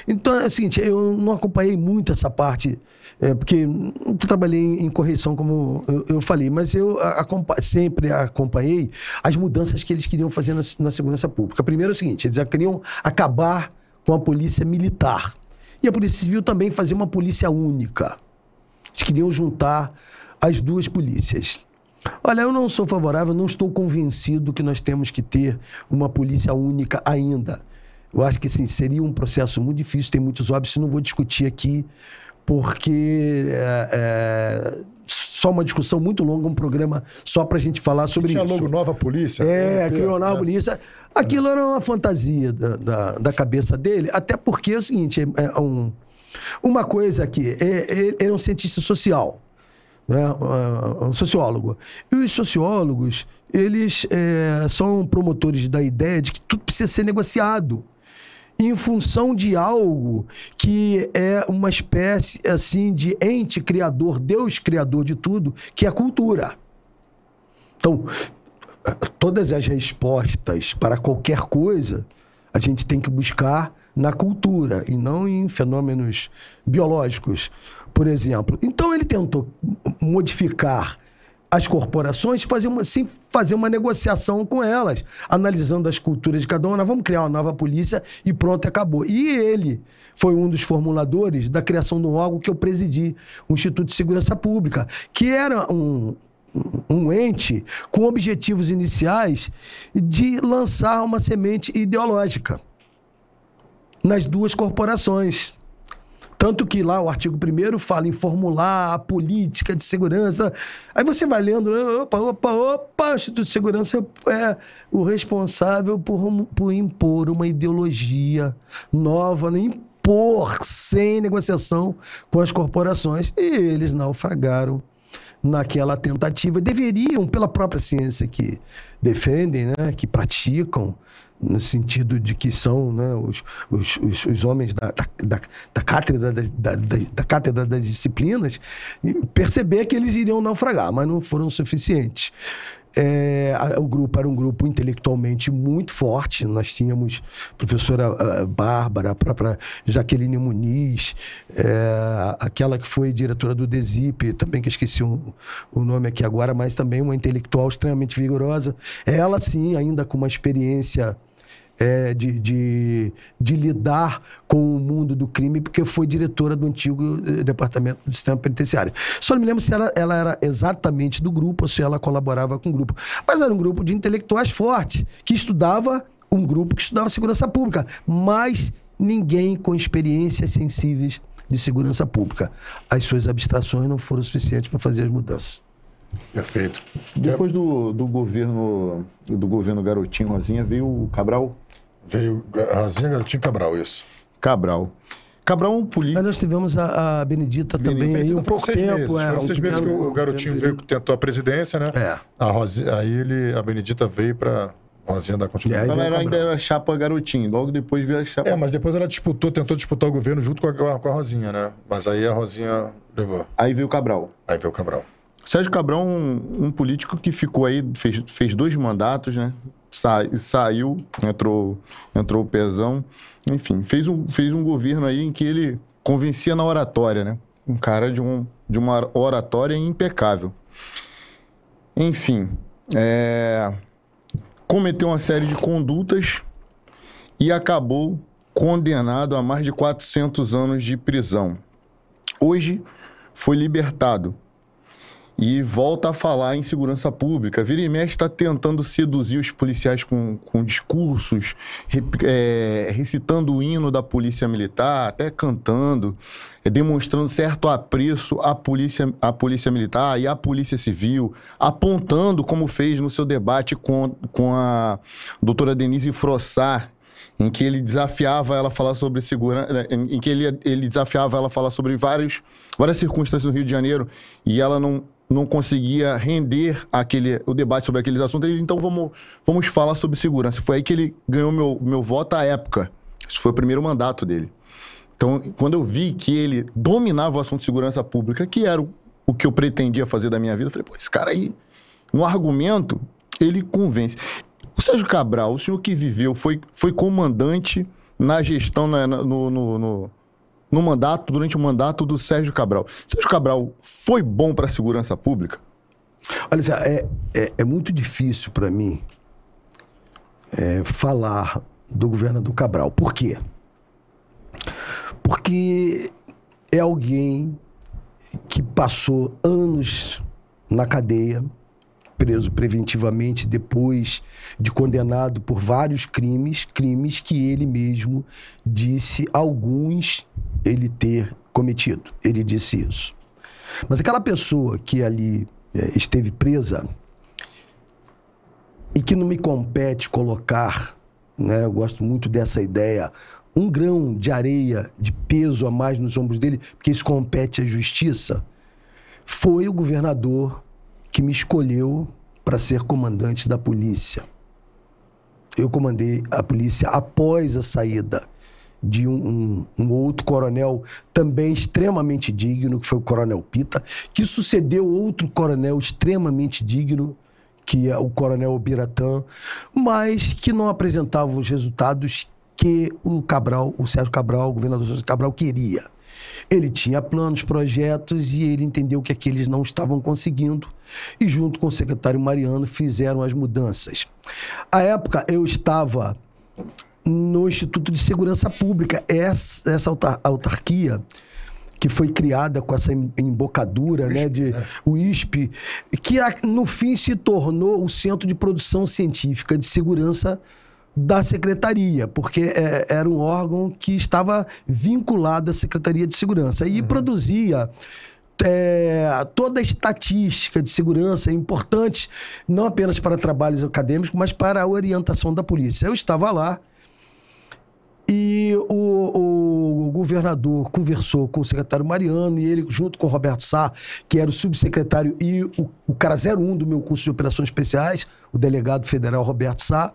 Então 0.06 0.32
é 0.38 0.46
o 0.46 0.50
seguinte, 0.50 0.80
eu 0.80 1.12
não 1.12 1.32
acompanhei 1.32 1.76
muito 1.76 2.12
essa 2.12 2.30
parte, 2.30 2.78
é, 3.20 3.34
porque 3.34 3.66
eu 4.06 4.14
trabalhei 4.16 4.60
em, 4.60 4.88
correção, 4.88 5.34
como 5.34 5.84
eu, 5.88 6.04
eu 6.08 6.20
falei, 6.20 6.48
mas 6.48 6.72
eu 6.72 6.98
sempre 7.60 8.12
acompanhei 8.12 8.90
as 9.24 9.34
mudanças 9.34 9.82
que 9.82 9.92
eles 9.92 10.06
queriam 10.06 10.30
fazer 10.30 10.54
na, 10.54 10.62
na 10.78 10.90
segurança 10.92 11.28
pública. 11.28 11.64
Primeiro 11.64 11.90
é 11.90 11.94
o 11.94 11.96
seguinte, 11.96 12.28
eles 12.28 12.38
queriam 12.48 12.80
acabar 13.02 13.72
com 14.06 14.14
a 14.14 14.20
polícia 14.20 14.64
militar. 14.64 15.34
E 15.82 15.88
a 15.88 15.92
Polícia 15.92 16.24
Civil 16.24 16.42
também 16.42 16.70
fazer 16.70 16.94
uma 16.94 17.08
polícia 17.08 17.50
única. 17.50 18.16
Eles 18.86 19.02
queriam 19.02 19.30
juntar 19.32 19.92
as 20.40 20.60
duas 20.60 20.86
polícias. 20.86 21.66
Olha, 22.22 22.42
eu 22.42 22.52
não 22.52 22.68
sou 22.68 22.86
favorável, 22.86 23.32
não 23.34 23.46
estou 23.46 23.70
convencido 23.70 24.52
que 24.52 24.62
nós 24.62 24.80
temos 24.80 25.10
que 25.10 25.22
ter 25.22 25.58
uma 25.90 26.08
polícia 26.08 26.52
única 26.54 27.02
ainda. 27.04 27.60
Eu 28.12 28.22
acho 28.22 28.40
que 28.40 28.48
sim, 28.48 28.66
seria 28.66 29.02
um 29.02 29.12
processo 29.12 29.60
muito 29.60 29.78
difícil, 29.78 30.10
tem 30.10 30.20
muitos 30.20 30.50
óbitos, 30.50 30.76
não 30.76 30.88
vou 30.88 31.00
discutir 31.00 31.46
aqui, 31.46 31.84
porque 32.46 33.46
é, 33.48 33.88
é, 33.92 34.78
só 35.06 35.50
uma 35.50 35.64
discussão 35.64 36.00
muito 36.00 36.24
longa, 36.24 36.48
um 36.48 36.54
programa 36.54 37.02
só 37.24 37.44
para 37.44 37.58
a 37.58 37.60
gente 37.60 37.80
falar 37.80 38.06
sobre 38.06 38.30
Tinha 38.30 38.44
isso. 38.44 38.54
logo 38.54 38.68
nova 38.68 38.94
polícia. 38.94 39.42
É, 39.44 39.84
né? 39.84 39.90
criou 39.90 40.18
na 40.18 40.30
É. 40.32 40.36
polícia. 40.36 40.80
Aquilo 41.14 41.48
era 41.48 41.64
uma 41.64 41.80
fantasia 41.80 42.52
da, 42.52 42.76
da, 42.76 43.12
da 43.12 43.32
cabeça 43.32 43.76
dele, 43.76 44.08
até 44.12 44.36
porque 44.36 44.72
é 44.72 44.78
o 44.78 44.82
seguinte, 44.82 45.20
é, 45.20 45.24
é 45.42 45.60
um, 45.60 45.92
uma 46.62 46.84
coisa 46.84 47.24
aqui, 47.24 47.56
é, 47.60 47.64
é, 47.64 47.98
ele 48.20 48.30
é 48.30 48.32
um 48.32 48.38
cientista 48.38 48.80
social, 48.80 49.42
né? 50.06 50.22
é 50.22 51.04
um 51.04 51.12
sociólogo. 51.12 51.76
E 52.10 52.16
os 52.16 52.32
sociólogos, 52.32 53.26
eles 53.52 54.06
é, 54.10 54.66
são 54.68 55.06
promotores 55.06 55.68
da 55.68 55.82
ideia 55.82 56.22
de 56.22 56.32
que 56.32 56.40
tudo 56.40 56.64
precisa 56.64 56.86
ser 56.86 57.04
negociado 57.04 57.84
em 58.58 58.74
função 58.74 59.34
de 59.34 59.54
algo 59.54 60.26
que 60.56 61.10
é 61.12 61.44
uma 61.48 61.68
espécie 61.68 62.40
assim 62.48 62.92
de 62.94 63.16
ente 63.20 63.60
criador, 63.60 64.18
Deus 64.18 64.58
criador 64.58 65.04
de 65.04 65.14
tudo, 65.14 65.54
que 65.74 65.84
é 65.84 65.88
a 65.88 65.92
cultura. 65.92 66.54
Então, 67.76 68.06
todas 69.18 69.52
as 69.52 69.66
respostas 69.66 70.72
para 70.72 70.96
qualquer 70.96 71.40
coisa 71.40 72.06
a 72.52 72.58
gente 72.58 72.86
tem 72.86 72.98
que 72.98 73.10
buscar 73.10 73.74
na 73.94 74.12
cultura 74.12 74.84
e 74.88 74.96
não 74.96 75.28
em 75.28 75.48
fenômenos 75.48 76.30
biológicos, 76.66 77.50
por 77.96 78.06
exemplo. 78.06 78.58
Então 78.60 78.94
ele 78.94 79.06
tentou 79.06 79.48
modificar 80.02 80.98
as 81.50 81.66
corporações, 81.66 82.42
fazer 82.42 82.68
uma, 82.68 82.84
sim, 82.84 83.08
fazer 83.30 83.54
uma 83.54 83.70
negociação 83.70 84.44
com 84.44 84.62
elas, 84.62 85.02
analisando 85.26 85.88
as 85.88 85.98
culturas 85.98 86.42
de 86.42 86.46
cada 86.46 86.68
uma. 86.68 86.76
Nós 86.76 86.86
vamos 86.86 87.02
criar 87.02 87.22
uma 87.22 87.30
nova 87.30 87.54
polícia 87.54 88.02
e 88.22 88.34
pronto, 88.34 88.68
acabou. 88.68 89.06
E 89.06 89.30
ele 89.30 89.80
foi 90.14 90.34
um 90.34 90.46
dos 90.50 90.60
formuladores 90.60 91.48
da 91.48 91.62
criação 91.62 91.98
de 91.98 92.06
um 92.06 92.12
órgão 92.12 92.38
que 92.38 92.50
eu 92.50 92.54
presidi, 92.54 93.16
o 93.48 93.54
Instituto 93.54 93.88
de 93.88 93.94
Segurança 93.94 94.36
Pública, 94.36 94.86
que 95.10 95.30
era 95.30 95.72
um, 95.72 96.14
um 96.90 97.10
ente 97.10 97.64
com 97.90 98.04
objetivos 98.04 98.68
iniciais 98.68 99.50
de 99.94 100.38
lançar 100.38 101.02
uma 101.02 101.18
semente 101.18 101.72
ideológica 101.74 102.60
nas 104.04 104.26
duas 104.26 104.54
corporações. 104.54 105.56
Tanto 106.38 106.66
que 106.66 106.82
lá 106.82 107.00
o 107.00 107.08
artigo 107.08 107.36
1 107.36 107.78
fala 107.78 108.06
em 108.06 108.12
formular 108.12 108.94
a 108.94 108.98
política 108.98 109.74
de 109.74 109.82
segurança. 109.82 110.52
Aí 110.94 111.02
você 111.02 111.26
vai 111.26 111.40
lendo, 111.40 111.70
né? 111.70 111.82
opa, 112.02 112.18
opa, 112.18 112.52
opa, 112.52 113.12
o 113.12 113.14
Instituto 113.14 113.44
de 113.44 113.50
Segurança 113.50 114.04
é 114.28 114.56
o 114.90 115.02
responsável 115.02 115.98
por, 115.98 116.46
por 116.54 116.72
impor 116.72 117.30
uma 117.30 117.46
ideologia 117.46 118.54
nova, 118.92 119.50
né? 119.50 119.60
impor 119.60 120.58
sem 120.62 121.20
negociação 121.20 121.94
com 122.30 122.40
as 122.40 122.52
corporações. 122.52 123.32
E 123.36 123.56
eles 123.56 123.94
naufragaram 123.94 124.82
naquela 125.42 125.96
tentativa. 125.96 126.60
Deveriam, 126.60 127.26
pela 127.26 127.48
própria 127.48 127.80
ciência 127.80 128.26
que 128.26 128.58
defendem, 129.00 129.66
né? 129.66 129.92
que 129.96 130.06
praticam, 130.06 130.94
no 131.40 131.60
sentido 131.60 132.18
de 132.18 132.34
que 132.34 132.50
são 132.50 132.92
né, 132.92 133.14
os, 133.14 133.42
os, 133.70 133.96
os, 133.98 134.26
os 134.26 134.44
homens 134.44 134.72
da, 134.74 134.92
da, 135.22 135.40
da, 135.74 135.82
cátedra, 135.82 136.32
da, 136.32 136.42
da, 136.42 136.74
da- 136.74 137.24
cátedra 137.24 137.66
das 137.66 137.84
disciplinas, 137.84 138.58
perceber 139.34 139.86
que 139.86 139.94
eles 139.94 140.14
iriam 140.14 140.40
naufragar, 140.40 140.92
mas 140.92 141.06
não 141.06 141.20
foram 141.20 141.50
suficientes. 141.50 142.32
É, 142.98 143.54
o 143.76 143.86
grupo 143.86 144.18
era 144.18 144.26
um 144.26 144.34
grupo 144.34 144.66
intelectualmente 144.66 145.50
muito 145.50 145.92
forte. 145.92 146.46
Nós 146.46 146.72
tínhamos 146.72 147.22
a 147.52 147.54
professora 147.54 148.06
ah, 148.06 148.46
Bárbara, 148.46 149.10
a 149.10 149.14
própria 149.14 149.58
Jaqueline 149.84 150.38
Muniz, 150.38 151.14
é, 151.54 152.34
aquela 152.40 152.78
que 152.78 152.86
foi 152.86 153.12
diretora 153.12 153.54
do 153.54 153.66
DESIP, 153.66 154.32
também 154.32 154.62
que 154.62 154.70
esqueci 154.70 155.02
o, 155.02 155.20
o 155.70 155.84
nome 155.84 156.08
aqui 156.08 156.24
agora, 156.24 156.54
mas 156.54 156.74
também 156.74 157.02
uma 157.02 157.14
intelectual 157.14 157.68
extremamente 157.68 158.18
vigorosa. 158.18 158.74
Ela, 159.04 159.38
sim, 159.38 159.76
ainda 159.76 160.02
com 160.02 160.16
uma 160.16 160.26
experiência 160.26 161.18
é, 161.78 162.14
de, 162.14 162.38
de, 162.38 163.12
de 163.40 163.56
lidar 163.56 164.22
com 164.46 164.76
o 164.76 164.80
mundo 164.80 165.14
do 165.14 165.26
crime, 165.26 165.60
porque 165.60 165.84
foi 165.84 166.06
diretora 166.06 166.56
do 166.56 166.66
antigo 166.66 167.18
eh, 167.26 167.44
Departamento 167.44 168.00
do 168.06 168.12
Sistema 168.12 168.36
Penitenciário. 168.36 168.92
Só 169.20 169.34
não 169.34 169.40
me 169.40 169.46
lembro 169.46 169.60
se 169.60 169.72
ela, 169.72 169.92
ela 169.94 170.14
era 170.14 170.38
exatamente 170.40 171.22
do 171.22 171.30
grupo 171.30 171.64
ou 171.64 171.68
se 171.68 171.82
ela 171.82 171.98
colaborava 171.98 172.58
com 172.58 172.70
o 172.70 172.72
grupo. 172.72 172.94
Mas 173.26 173.40
era 173.40 173.52
um 173.52 173.56
grupo 173.56 173.84
de 173.84 173.94
intelectuais 173.94 174.50
fortes, 174.50 175.04
que 175.24 175.34
estudava, 175.34 176.04
um 176.30 176.44
grupo 176.44 176.74
que 176.74 176.82
estudava 176.82 177.08
segurança 177.08 177.46
pública, 177.46 177.86
mas 178.06 178.72
ninguém 178.98 179.56
com 179.56 179.74
experiências 179.74 180.50
sensíveis 180.50 181.20
de 181.48 181.58
segurança 181.58 182.06
pública. 182.06 182.50
As 182.90 183.04
suas 183.04 183.28
abstrações 183.28 183.88
não 183.88 183.98
foram 183.98 184.22
suficientes 184.22 184.70
para 184.70 184.78
fazer 184.78 185.02
as 185.02 185.08
mudanças. 185.08 185.64
Perfeito. 186.32 186.82
Depois 187.14 187.52
do, 187.52 187.92
do 187.92 188.06
governo 188.06 189.04
do 189.26 189.46
governo 189.46 189.82
Garotinho 189.82 190.30
Rosinha 190.30 190.64
veio 190.64 190.86
o 190.86 191.08
Cabral. 191.12 191.56
Veio 192.08 192.44
a 192.72 192.80
Rosinha 192.80 193.08
Garotinho 193.10 193.40
Cabral, 193.42 193.76
isso. 193.76 194.04
Cabral. 194.40 194.90
Cabral 195.44 195.72
é 195.72 195.76
um 195.76 195.80
Mas 195.82 195.90
político. 195.90 196.22
nós 196.22 196.38
tivemos 196.38 196.76
a, 196.76 197.20
a 197.20 197.24
Benedita 197.24 197.78
também 197.78 198.16
aí 198.16 198.34
um 198.34 198.42
pouco 198.42 198.64
seis 198.66 198.76
tempo. 198.76 198.92
meses. 198.92 199.10
é, 199.14 199.28
Foram 199.28 199.42
um 199.42 199.46
seis 199.46 199.60
meses 199.60 199.80
que 199.80 199.88
o 199.88 200.12
garotinho 200.12 200.56
veio, 200.56 200.76
tentou 200.76 201.14
a 201.14 201.18
presidência, 201.18 201.78
né? 201.78 201.92
É. 201.94 202.16
A 202.38 202.50
Rosi, 202.50 202.88
aí 202.90 203.08
ele, 203.10 203.56
a 203.56 203.62
Benedita 203.62 204.08
veio 204.08 204.34
pra 204.34 204.70
Rosinha 205.06 205.38
dar 205.38 205.46
E 205.46 205.48
continuidade. 205.48 205.88
Ela 205.88 206.04
era, 206.04 206.18
ainda 206.18 206.36
era 206.36 206.58
chapa 206.58 206.96
Garotinho. 206.96 207.48
Logo 207.48 207.70
depois 207.70 208.04
veio 208.04 208.18
a 208.18 208.24
chapa. 208.24 208.48
É, 208.50 208.56
mas 208.56 208.72
depois 208.72 208.96
ela 208.96 209.06
disputou, 209.06 209.52
tentou 209.52 209.76
disputar 209.76 210.08
o 210.08 210.12
governo 210.12 210.42
junto 210.42 210.60
com 210.60 210.68
a, 210.68 210.98
com 210.98 211.08
a 211.08 211.12
Rosinha, 211.12 211.52
né? 211.52 211.72
Mas 211.88 212.08
aí 212.08 212.26
a 212.26 212.32
Rosinha 212.32 212.90
levou. 213.16 213.46
Aí 213.56 213.72
veio 213.72 213.86
o 213.86 213.90
Cabral. 213.90 214.32
Aí 214.48 214.58
veio 214.58 214.70
o 214.70 214.72
Cabral. 214.72 215.04
Sérgio 215.44 215.70
Cabral 215.70 216.00
é 216.00 216.02
um, 216.02 216.42
um 216.66 216.70
político 216.72 217.16
que 217.16 217.30
ficou 217.30 217.66
aí, 217.66 217.88
fez, 217.94 218.20
fez 218.26 218.52
dois 218.52 218.74
mandatos, 218.74 219.36
né? 219.36 219.52
Sa- 219.96 220.28
saiu, 220.36 221.04
entrou, 221.24 221.78
entrou 222.14 222.42
o 222.44 222.46
Pezão. 222.46 223.02
Enfim, 223.46 223.82
fez 223.82 224.06
um, 224.06 224.28
fez 224.28 224.52
um 224.52 224.62
governo 224.62 225.06
aí 225.06 225.22
em 225.22 225.32
que 225.32 225.42
ele 225.44 225.78
convencia 226.02 226.54
na 226.54 226.64
oratória, 226.64 227.24
né? 227.24 227.38
Um 227.66 227.76
cara 227.76 228.12
de, 228.12 228.20
um, 228.20 228.46
de 228.68 228.78
uma 228.78 229.08
oratória 229.14 229.74
impecável. 229.74 230.52
Enfim, 231.96 232.50
é, 232.94 233.72
cometeu 234.66 235.08
uma 235.08 235.18
série 235.18 235.46
de 235.46 235.54
condutas 235.54 236.42
e 237.40 237.50
acabou 237.50 238.20
condenado 238.52 239.34
a 239.34 239.42
mais 239.42 239.64
de 239.64 239.72
400 239.72 240.54
anos 240.54 240.84
de 240.84 240.96
prisão. 240.96 241.56
Hoje 242.38 242.82
foi 243.32 243.56
libertado 243.56 244.34
e 245.38 245.62
volta 245.62 246.10
a 246.10 246.12
falar 246.12 246.56
em 246.56 246.62
segurança 246.62 247.12
pública. 247.12 247.62
Vira 247.62 247.82
e 247.82 247.88
mexe 247.88 248.06
está 248.06 248.28
tentando 248.28 248.82
seduzir 248.82 249.38
os 249.38 249.50
policiais 249.50 250.02
com, 250.02 250.38
com 250.38 250.64
discursos, 250.64 251.54
é, 252.24 252.90
recitando 252.94 253.54
o 253.54 253.62
hino 253.62 253.90
da 253.90 254.02
polícia 254.02 254.48
militar, 254.48 255.08
até 255.08 255.30
cantando, 255.30 256.16
é, 256.64 256.70
demonstrando 256.70 257.28
certo 257.28 257.68
apreço 257.68 258.38
à 258.40 258.54
polícia, 258.54 259.12
à 259.20 259.32
polícia 259.32 259.70
militar 259.70 260.18
e 260.18 260.26
à 260.26 260.34
polícia 260.34 260.78
civil, 260.78 261.34
apontando 261.58 262.42
como 262.42 262.66
fez 262.66 262.98
no 262.98 263.10
seu 263.10 263.24
debate 263.24 263.76
com, 263.76 264.16
com 264.32 264.54
a 264.54 264.98
doutora 265.42 265.74
Denise 265.74 266.12
Frossar, 266.12 266.92
em 267.38 267.50
que 267.50 267.62
ele 267.62 267.82
desafiava 267.82 268.56
ela 268.56 268.68
a 268.68 268.70
falar 268.70 268.94
sobre 268.94 269.20
segurança, 269.20 269.70
né, 269.70 269.86
em 269.90 270.18
que 270.18 270.30
ele, 270.30 270.58
ele 270.64 270.88
desafiava 270.88 271.36
ela 271.36 271.48
a 271.48 271.50
falar 271.50 271.70
sobre 271.70 271.94
vários, 271.94 272.42
várias 272.78 272.96
circunstâncias 272.96 273.44
no 273.44 273.50
Rio 273.50 273.64
de 273.64 273.70
Janeiro 273.70 274.08
e 274.44 274.60
ela 274.60 274.80
não, 274.80 275.04
não 275.28 275.44
conseguia 275.44 276.16
render 276.16 276.86
aquele, 276.92 277.40
o 277.46 277.52
debate 277.52 277.86
sobre 277.86 278.00
aqueles 278.00 278.20
assuntos. 278.20 278.48
Ele, 278.48 278.60
então 278.60 278.78
vamos, 278.78 279.10
vamos 279.44 279.66
falar 279.66 279.94
sobre 279.94 280.18
segurança. 280.18 280.62
Foi 280.62 280.76
aí 280.76 280.82
que 280.82 280.92
ele 280.92 281.16
ganhou 281.28 281.50
meu, 281.50 281.78
meu 281.80 282.02
voto 282.02 282.34
à 282.34 282.44
época. 282.44 282.90
Isso 283.28 283.40
foi 283.40 283.50
o 283.50 283.54
primeiro 283.54 283.82
mandato 283.82 284.24
dele. 284.24 284.50
Então, 285.16 285.40
quando 285.56 285.74
eu 285.74 285.82
vi 285.82 286.12
que 286.12 286.36
ele 286.36 286.66
dominava 286.74 287.38
o 287.38 287.40
assunto 287.40 287.60
de 287.60 287.66
segurança 287.66 288.04
pública, 288.04 288.46
que 288.46 288.66
era 288.66 288.80
o, 288.80 288.88
o 289.26 289.34
que 289.34 289.46
eu 289.46 289.52
pretendia 289.52 290.06
fazer 290.06 290.30
da 290.30 290.38
minha 290.38 290.56
vida, 290.56 290.68
eu 290.68 290.70
falei, 290.70 290.84
pô, 290.84 290.94
esse 290.94 291.10
cara 291.10 291.30
aí, 291.30 291.52
no 292.12 292.24
argumento, 292.24 293.00
ele 293.40 293.62
convence. 293.62 294.16
O 294.76 294.82
Sérgio 294.82 295.06
Cabral, 295.06 295.54
o 295.54 295.58
senhor 295.58 295.80
que 295.80 295.94
viveu, 295.94 296.34
foi, 296.34 296.60
foi 296.74 296.92
comandante 296.92 297.86
na 298.18 298.42
gestão, 298.42 298.86
na, 298.86 299.06
no, 299.06 299.50
no, 299.50 299.78
no, 299.78 300.10
no, 300.70 300.82
mandato, 300.82 301.32
durante 301.32 301.56
o 301.56 301.60
mandato 301.60 302.04
do 302.04 302.18
Sérgio 302.18 302.52
Cabral. 302.52 302.86
Sérgio 303.06 303.28
Cabral 303.28 303.72
foi 303.82 304.22
bom 304.22 304.54
para 304.54 304.66
a 304.66 304.68
segurança 304.68 305.16
pública? 305.16 305.58
Olha, 306.50 306.62
é, 306.84 307.06
é, 307.34 307.52
é 307.58 307.64
muito 307.64 307.92
difícil 307.92 308.50
para 308.50 308.70
mim 308.70 309.02
é, 310.50 310.82
falar 310.84 311.60
do 311.88 312.08
governador 312.08 312.54
Cabral. 312.54 312.90
Por 312.90 313.12
quê? 313.12 313.38
Porque 315.22 316.10
é 316.70 316.78
alguém 316.78 317.58
que 318.48 318.62
passou 318.62 319.36
anos 319.42 320.22
na 320.68 320.86
cadeia, 320.86 321.44
preso 322.18 322.50
preventivamente 322.50 323.46
depois 323.46 324.22
de 324.58 324.70
condenado 324.70 325.40
por 325.40 325.60
vários 325.60 326.06
crimes, 326.06 326.64
crimes 326.64 327.20
que 327.20 327.50
ele 327.50 327.66
mesmo 327.66 328.24
disse 328.64 329.26
alguns 329.32 330.26
ele 330.66 330.88
ter 330.88 331.34
cometido. 331.52 332.12
Ele 332.22 332.42
disse 332.42 332.80
isso. 332.80 333.14
Mas 333.88 334.00
aquela 334.00 334.20
pessoa 334.20 334.78
que 334.78 335.02
ali 335.02 335.48
é, 335.74 335.92
esteve 335.96 336.30
presa 336.30 336.88
e 338.94 339.02
que 339.02 339.14
não 339.14 339.26
me 339.26 339.36
compete 339.36 340.08
colocar, 340.08 340.96
né, 341.36 341.64
eu 341.64 341.72
gosto 341.72 342.02
muito 342.02 342.28
dessa 342.28 342.62
ideia, 342.62 343.12
um 343.54 343.70
grão 343.70 344.14
de 344.14 344.30
areia 344.30 344.90
de 344.98 345.12
peso 345.12 345.66
a 345.66 345.70
mais 345.70 345.98
nos 345.98 346.16
ombros 346.16 346.38
dele, 346.38 346.60
porque 346.76 346.90
isso 346.90 347.04
compete 347.04 347.62
à 347.62 347.64
justiça, 347.64 348.44
foi 349.24 349.68
o 349.68 349.72
governador 349.72 350.62
que 351.10 351.22
me 351.22 351.32
escolheu 351.32 352.06
para 352.44 352.58
ser 352.58 352.82
comandante 352.82 353.48
da 353.48 353.58
polícia. 353.58 354.24
Eu 355.56 355.70
comandei 355.70 356.22
a 356.30 356.42
polícia 356.42 356.88
após 356.90 357.56
a 357.56 357.62
saída 357.62 358.22
de 358.82 359.06
um, 359.06 359.14
um, 359.14 359.66
um, 359.78 359.92
outro 359.92 360.24
coronel 360.24 360.82
também 361.12 361.52
extremamente 361.52 362.30
digno, 362.30 362.78
que 362.78 362.86
foi 362.86 362.98
o 362.98 363.00
coronel 363.00 363.42
Pita, 363.42 363.82
que 364.12 364.24
sucedeu 364.24 364.86
outro 364.86 365.28
coronel 365.28 365.78
extremamente 365.78 366.64
digno, 366.64 367.16
que 367.64 367.88
é 367.88 367.98
o 367.98 368.08
coronel 368.08 368.56
Biratã, 368.58 369.24
mas 369.74 370.32
que 370.32 370.52
não 370.52 370.68
apresentava 370.68 371.36
os 371.36 371.48
resultados 371.48 372.28
que 372.56 372.90
o 373.02 373.20
Cabral, 373.20 373.74
o 373.76 373.86
Sérgio 373.86 374.10
Cabral, 374.10 374.50
o 374.50 374.52
governador 374.52 374.86
Sérgio 374.86 375.04
Cabral 375.04 375.32
queria. 375.32 375.84
Ele 376.48 376.70
tinha 376.70 377.02
planos, 377.02 377.42
projetos 377.42 378.32
e 378.32 378.42
ele 378.42 378.64
entendeu 378.64 379.02
que 379.02 379.12
aqueles 379.12 379.48
não 379.48 379.62
estavam 379.62 380.00
conseguindo 380.00 380.68
e 381.20 381.28
junto 381.28 381.58
com 381.58 381.66
o 381.66 381.72
secretário 381.72 382.18
Mariano 382.20 382.66
fizeram 382.66 383.22
as 383.22 383.32
mudanças. 383.32 384.06
À 384.70 384.80
época 384.80 385.24
eu 385.28 385.44
estava 385.44 386.16
no 387.06 387.48
Instituto 387.48 387.92
de 387.92 387.98
Segurança 387.98 388.50
Pública, 388.50 389.02
essa, 389.08 389.70
essa 389.70 389.90
autarquia 390.22 391.00
que 391.78 391.88
foi 391.88 392.08
criada 392.08 392.62
com 392.62 392.74
essa 392.74 392.92
embocadura, 392.92 394.08
né, 394.08 394.28
de 394.28 394.50
né? 394.50 394.64
o 394.84 394.96
ISP, 394.96 395.50
que 396.02 396.16
no 396.42 396.64
fim 396.64 396.96
se 396.96 397.14
tornou 397.14 397.84
o 397.84 397.88
Centro 397.88 398.26
de 398.26 398.34
Produção 398.34 398.86
Científica 398.86 399.56
de 399.58 399.66
Segurança 399.66 400.40
da 400.96 401.22
secretaria, 401.22 402.08
porque 402.08 402.40
é, 402.56 402.86
era 402.88 403.08
um 403.08 403.18
órgão 403.18 403.70
que 403.70 403.94
estava 403.94 404.46
vinculado 404.66 405.50
à 405.50 405.54
Secretaria 405.54 406.06
de 406.06 406.16
Segurança 406.16 406.66
e 406.66 406.80
uhum. 406.80 406.86
produzia 406.86 407.68
é, 408.42 409.08
toda 409.34 409.60
a 409.60 409.62
estatística 409.62 410.62
de 410.62 410.70
segurança 410.70 411.30
importante, 411.30 412.08
não 412.48 412.66
apenas 412.66 412.98
para 412.98 413.16
trabalhos 413.18 413.62
acadêmicos, 413.62 414.10
mas 414.12 414.32
para 414.32 414.62
a 414.62 414.66
orientação 414.66 415.32
da 415.32 415.42
polícia. 415.42 415.86
Eu 415.86 415.92
estava 415.92 416.30
lá 416.30 416.58
e 418.08 418.54
o, 418.68 419.88
o, 419.88 419.90
governador 419.90 420.70
conversou 420.70 421.26
com 421.26 421.40
o 421.40 421.44
secretário 421.44 421.84
Mariano 421.84 422.38
e 422.38 422.44
ele, 422.44 422.66
junto 422.68 422.98
com 422.98 423.06
o 423.06 423.10
Roberto 423.10 423.42
Sá, 423.42 423.72
que 424.08 424.20
era 424.20 424.30
o 424.30 424.32
subsecretário 424.32 425.16
e 425.20 425.42
o, 425.42 425.70
o 425.86 425.94
cara 425.94 426.14
01 426.14 426.56
do 426.56 426.66
meu 426.66 426.80
curso 426.80 427.04
de 427.04 427.10
operações 427.10 427.48
especiais, 427.48 428.06
o 428.32 428.38
delegado 428.38 428.86
federal 428.86 429.22
Roberto 429.22 429.62
Sá, 429.62 429.92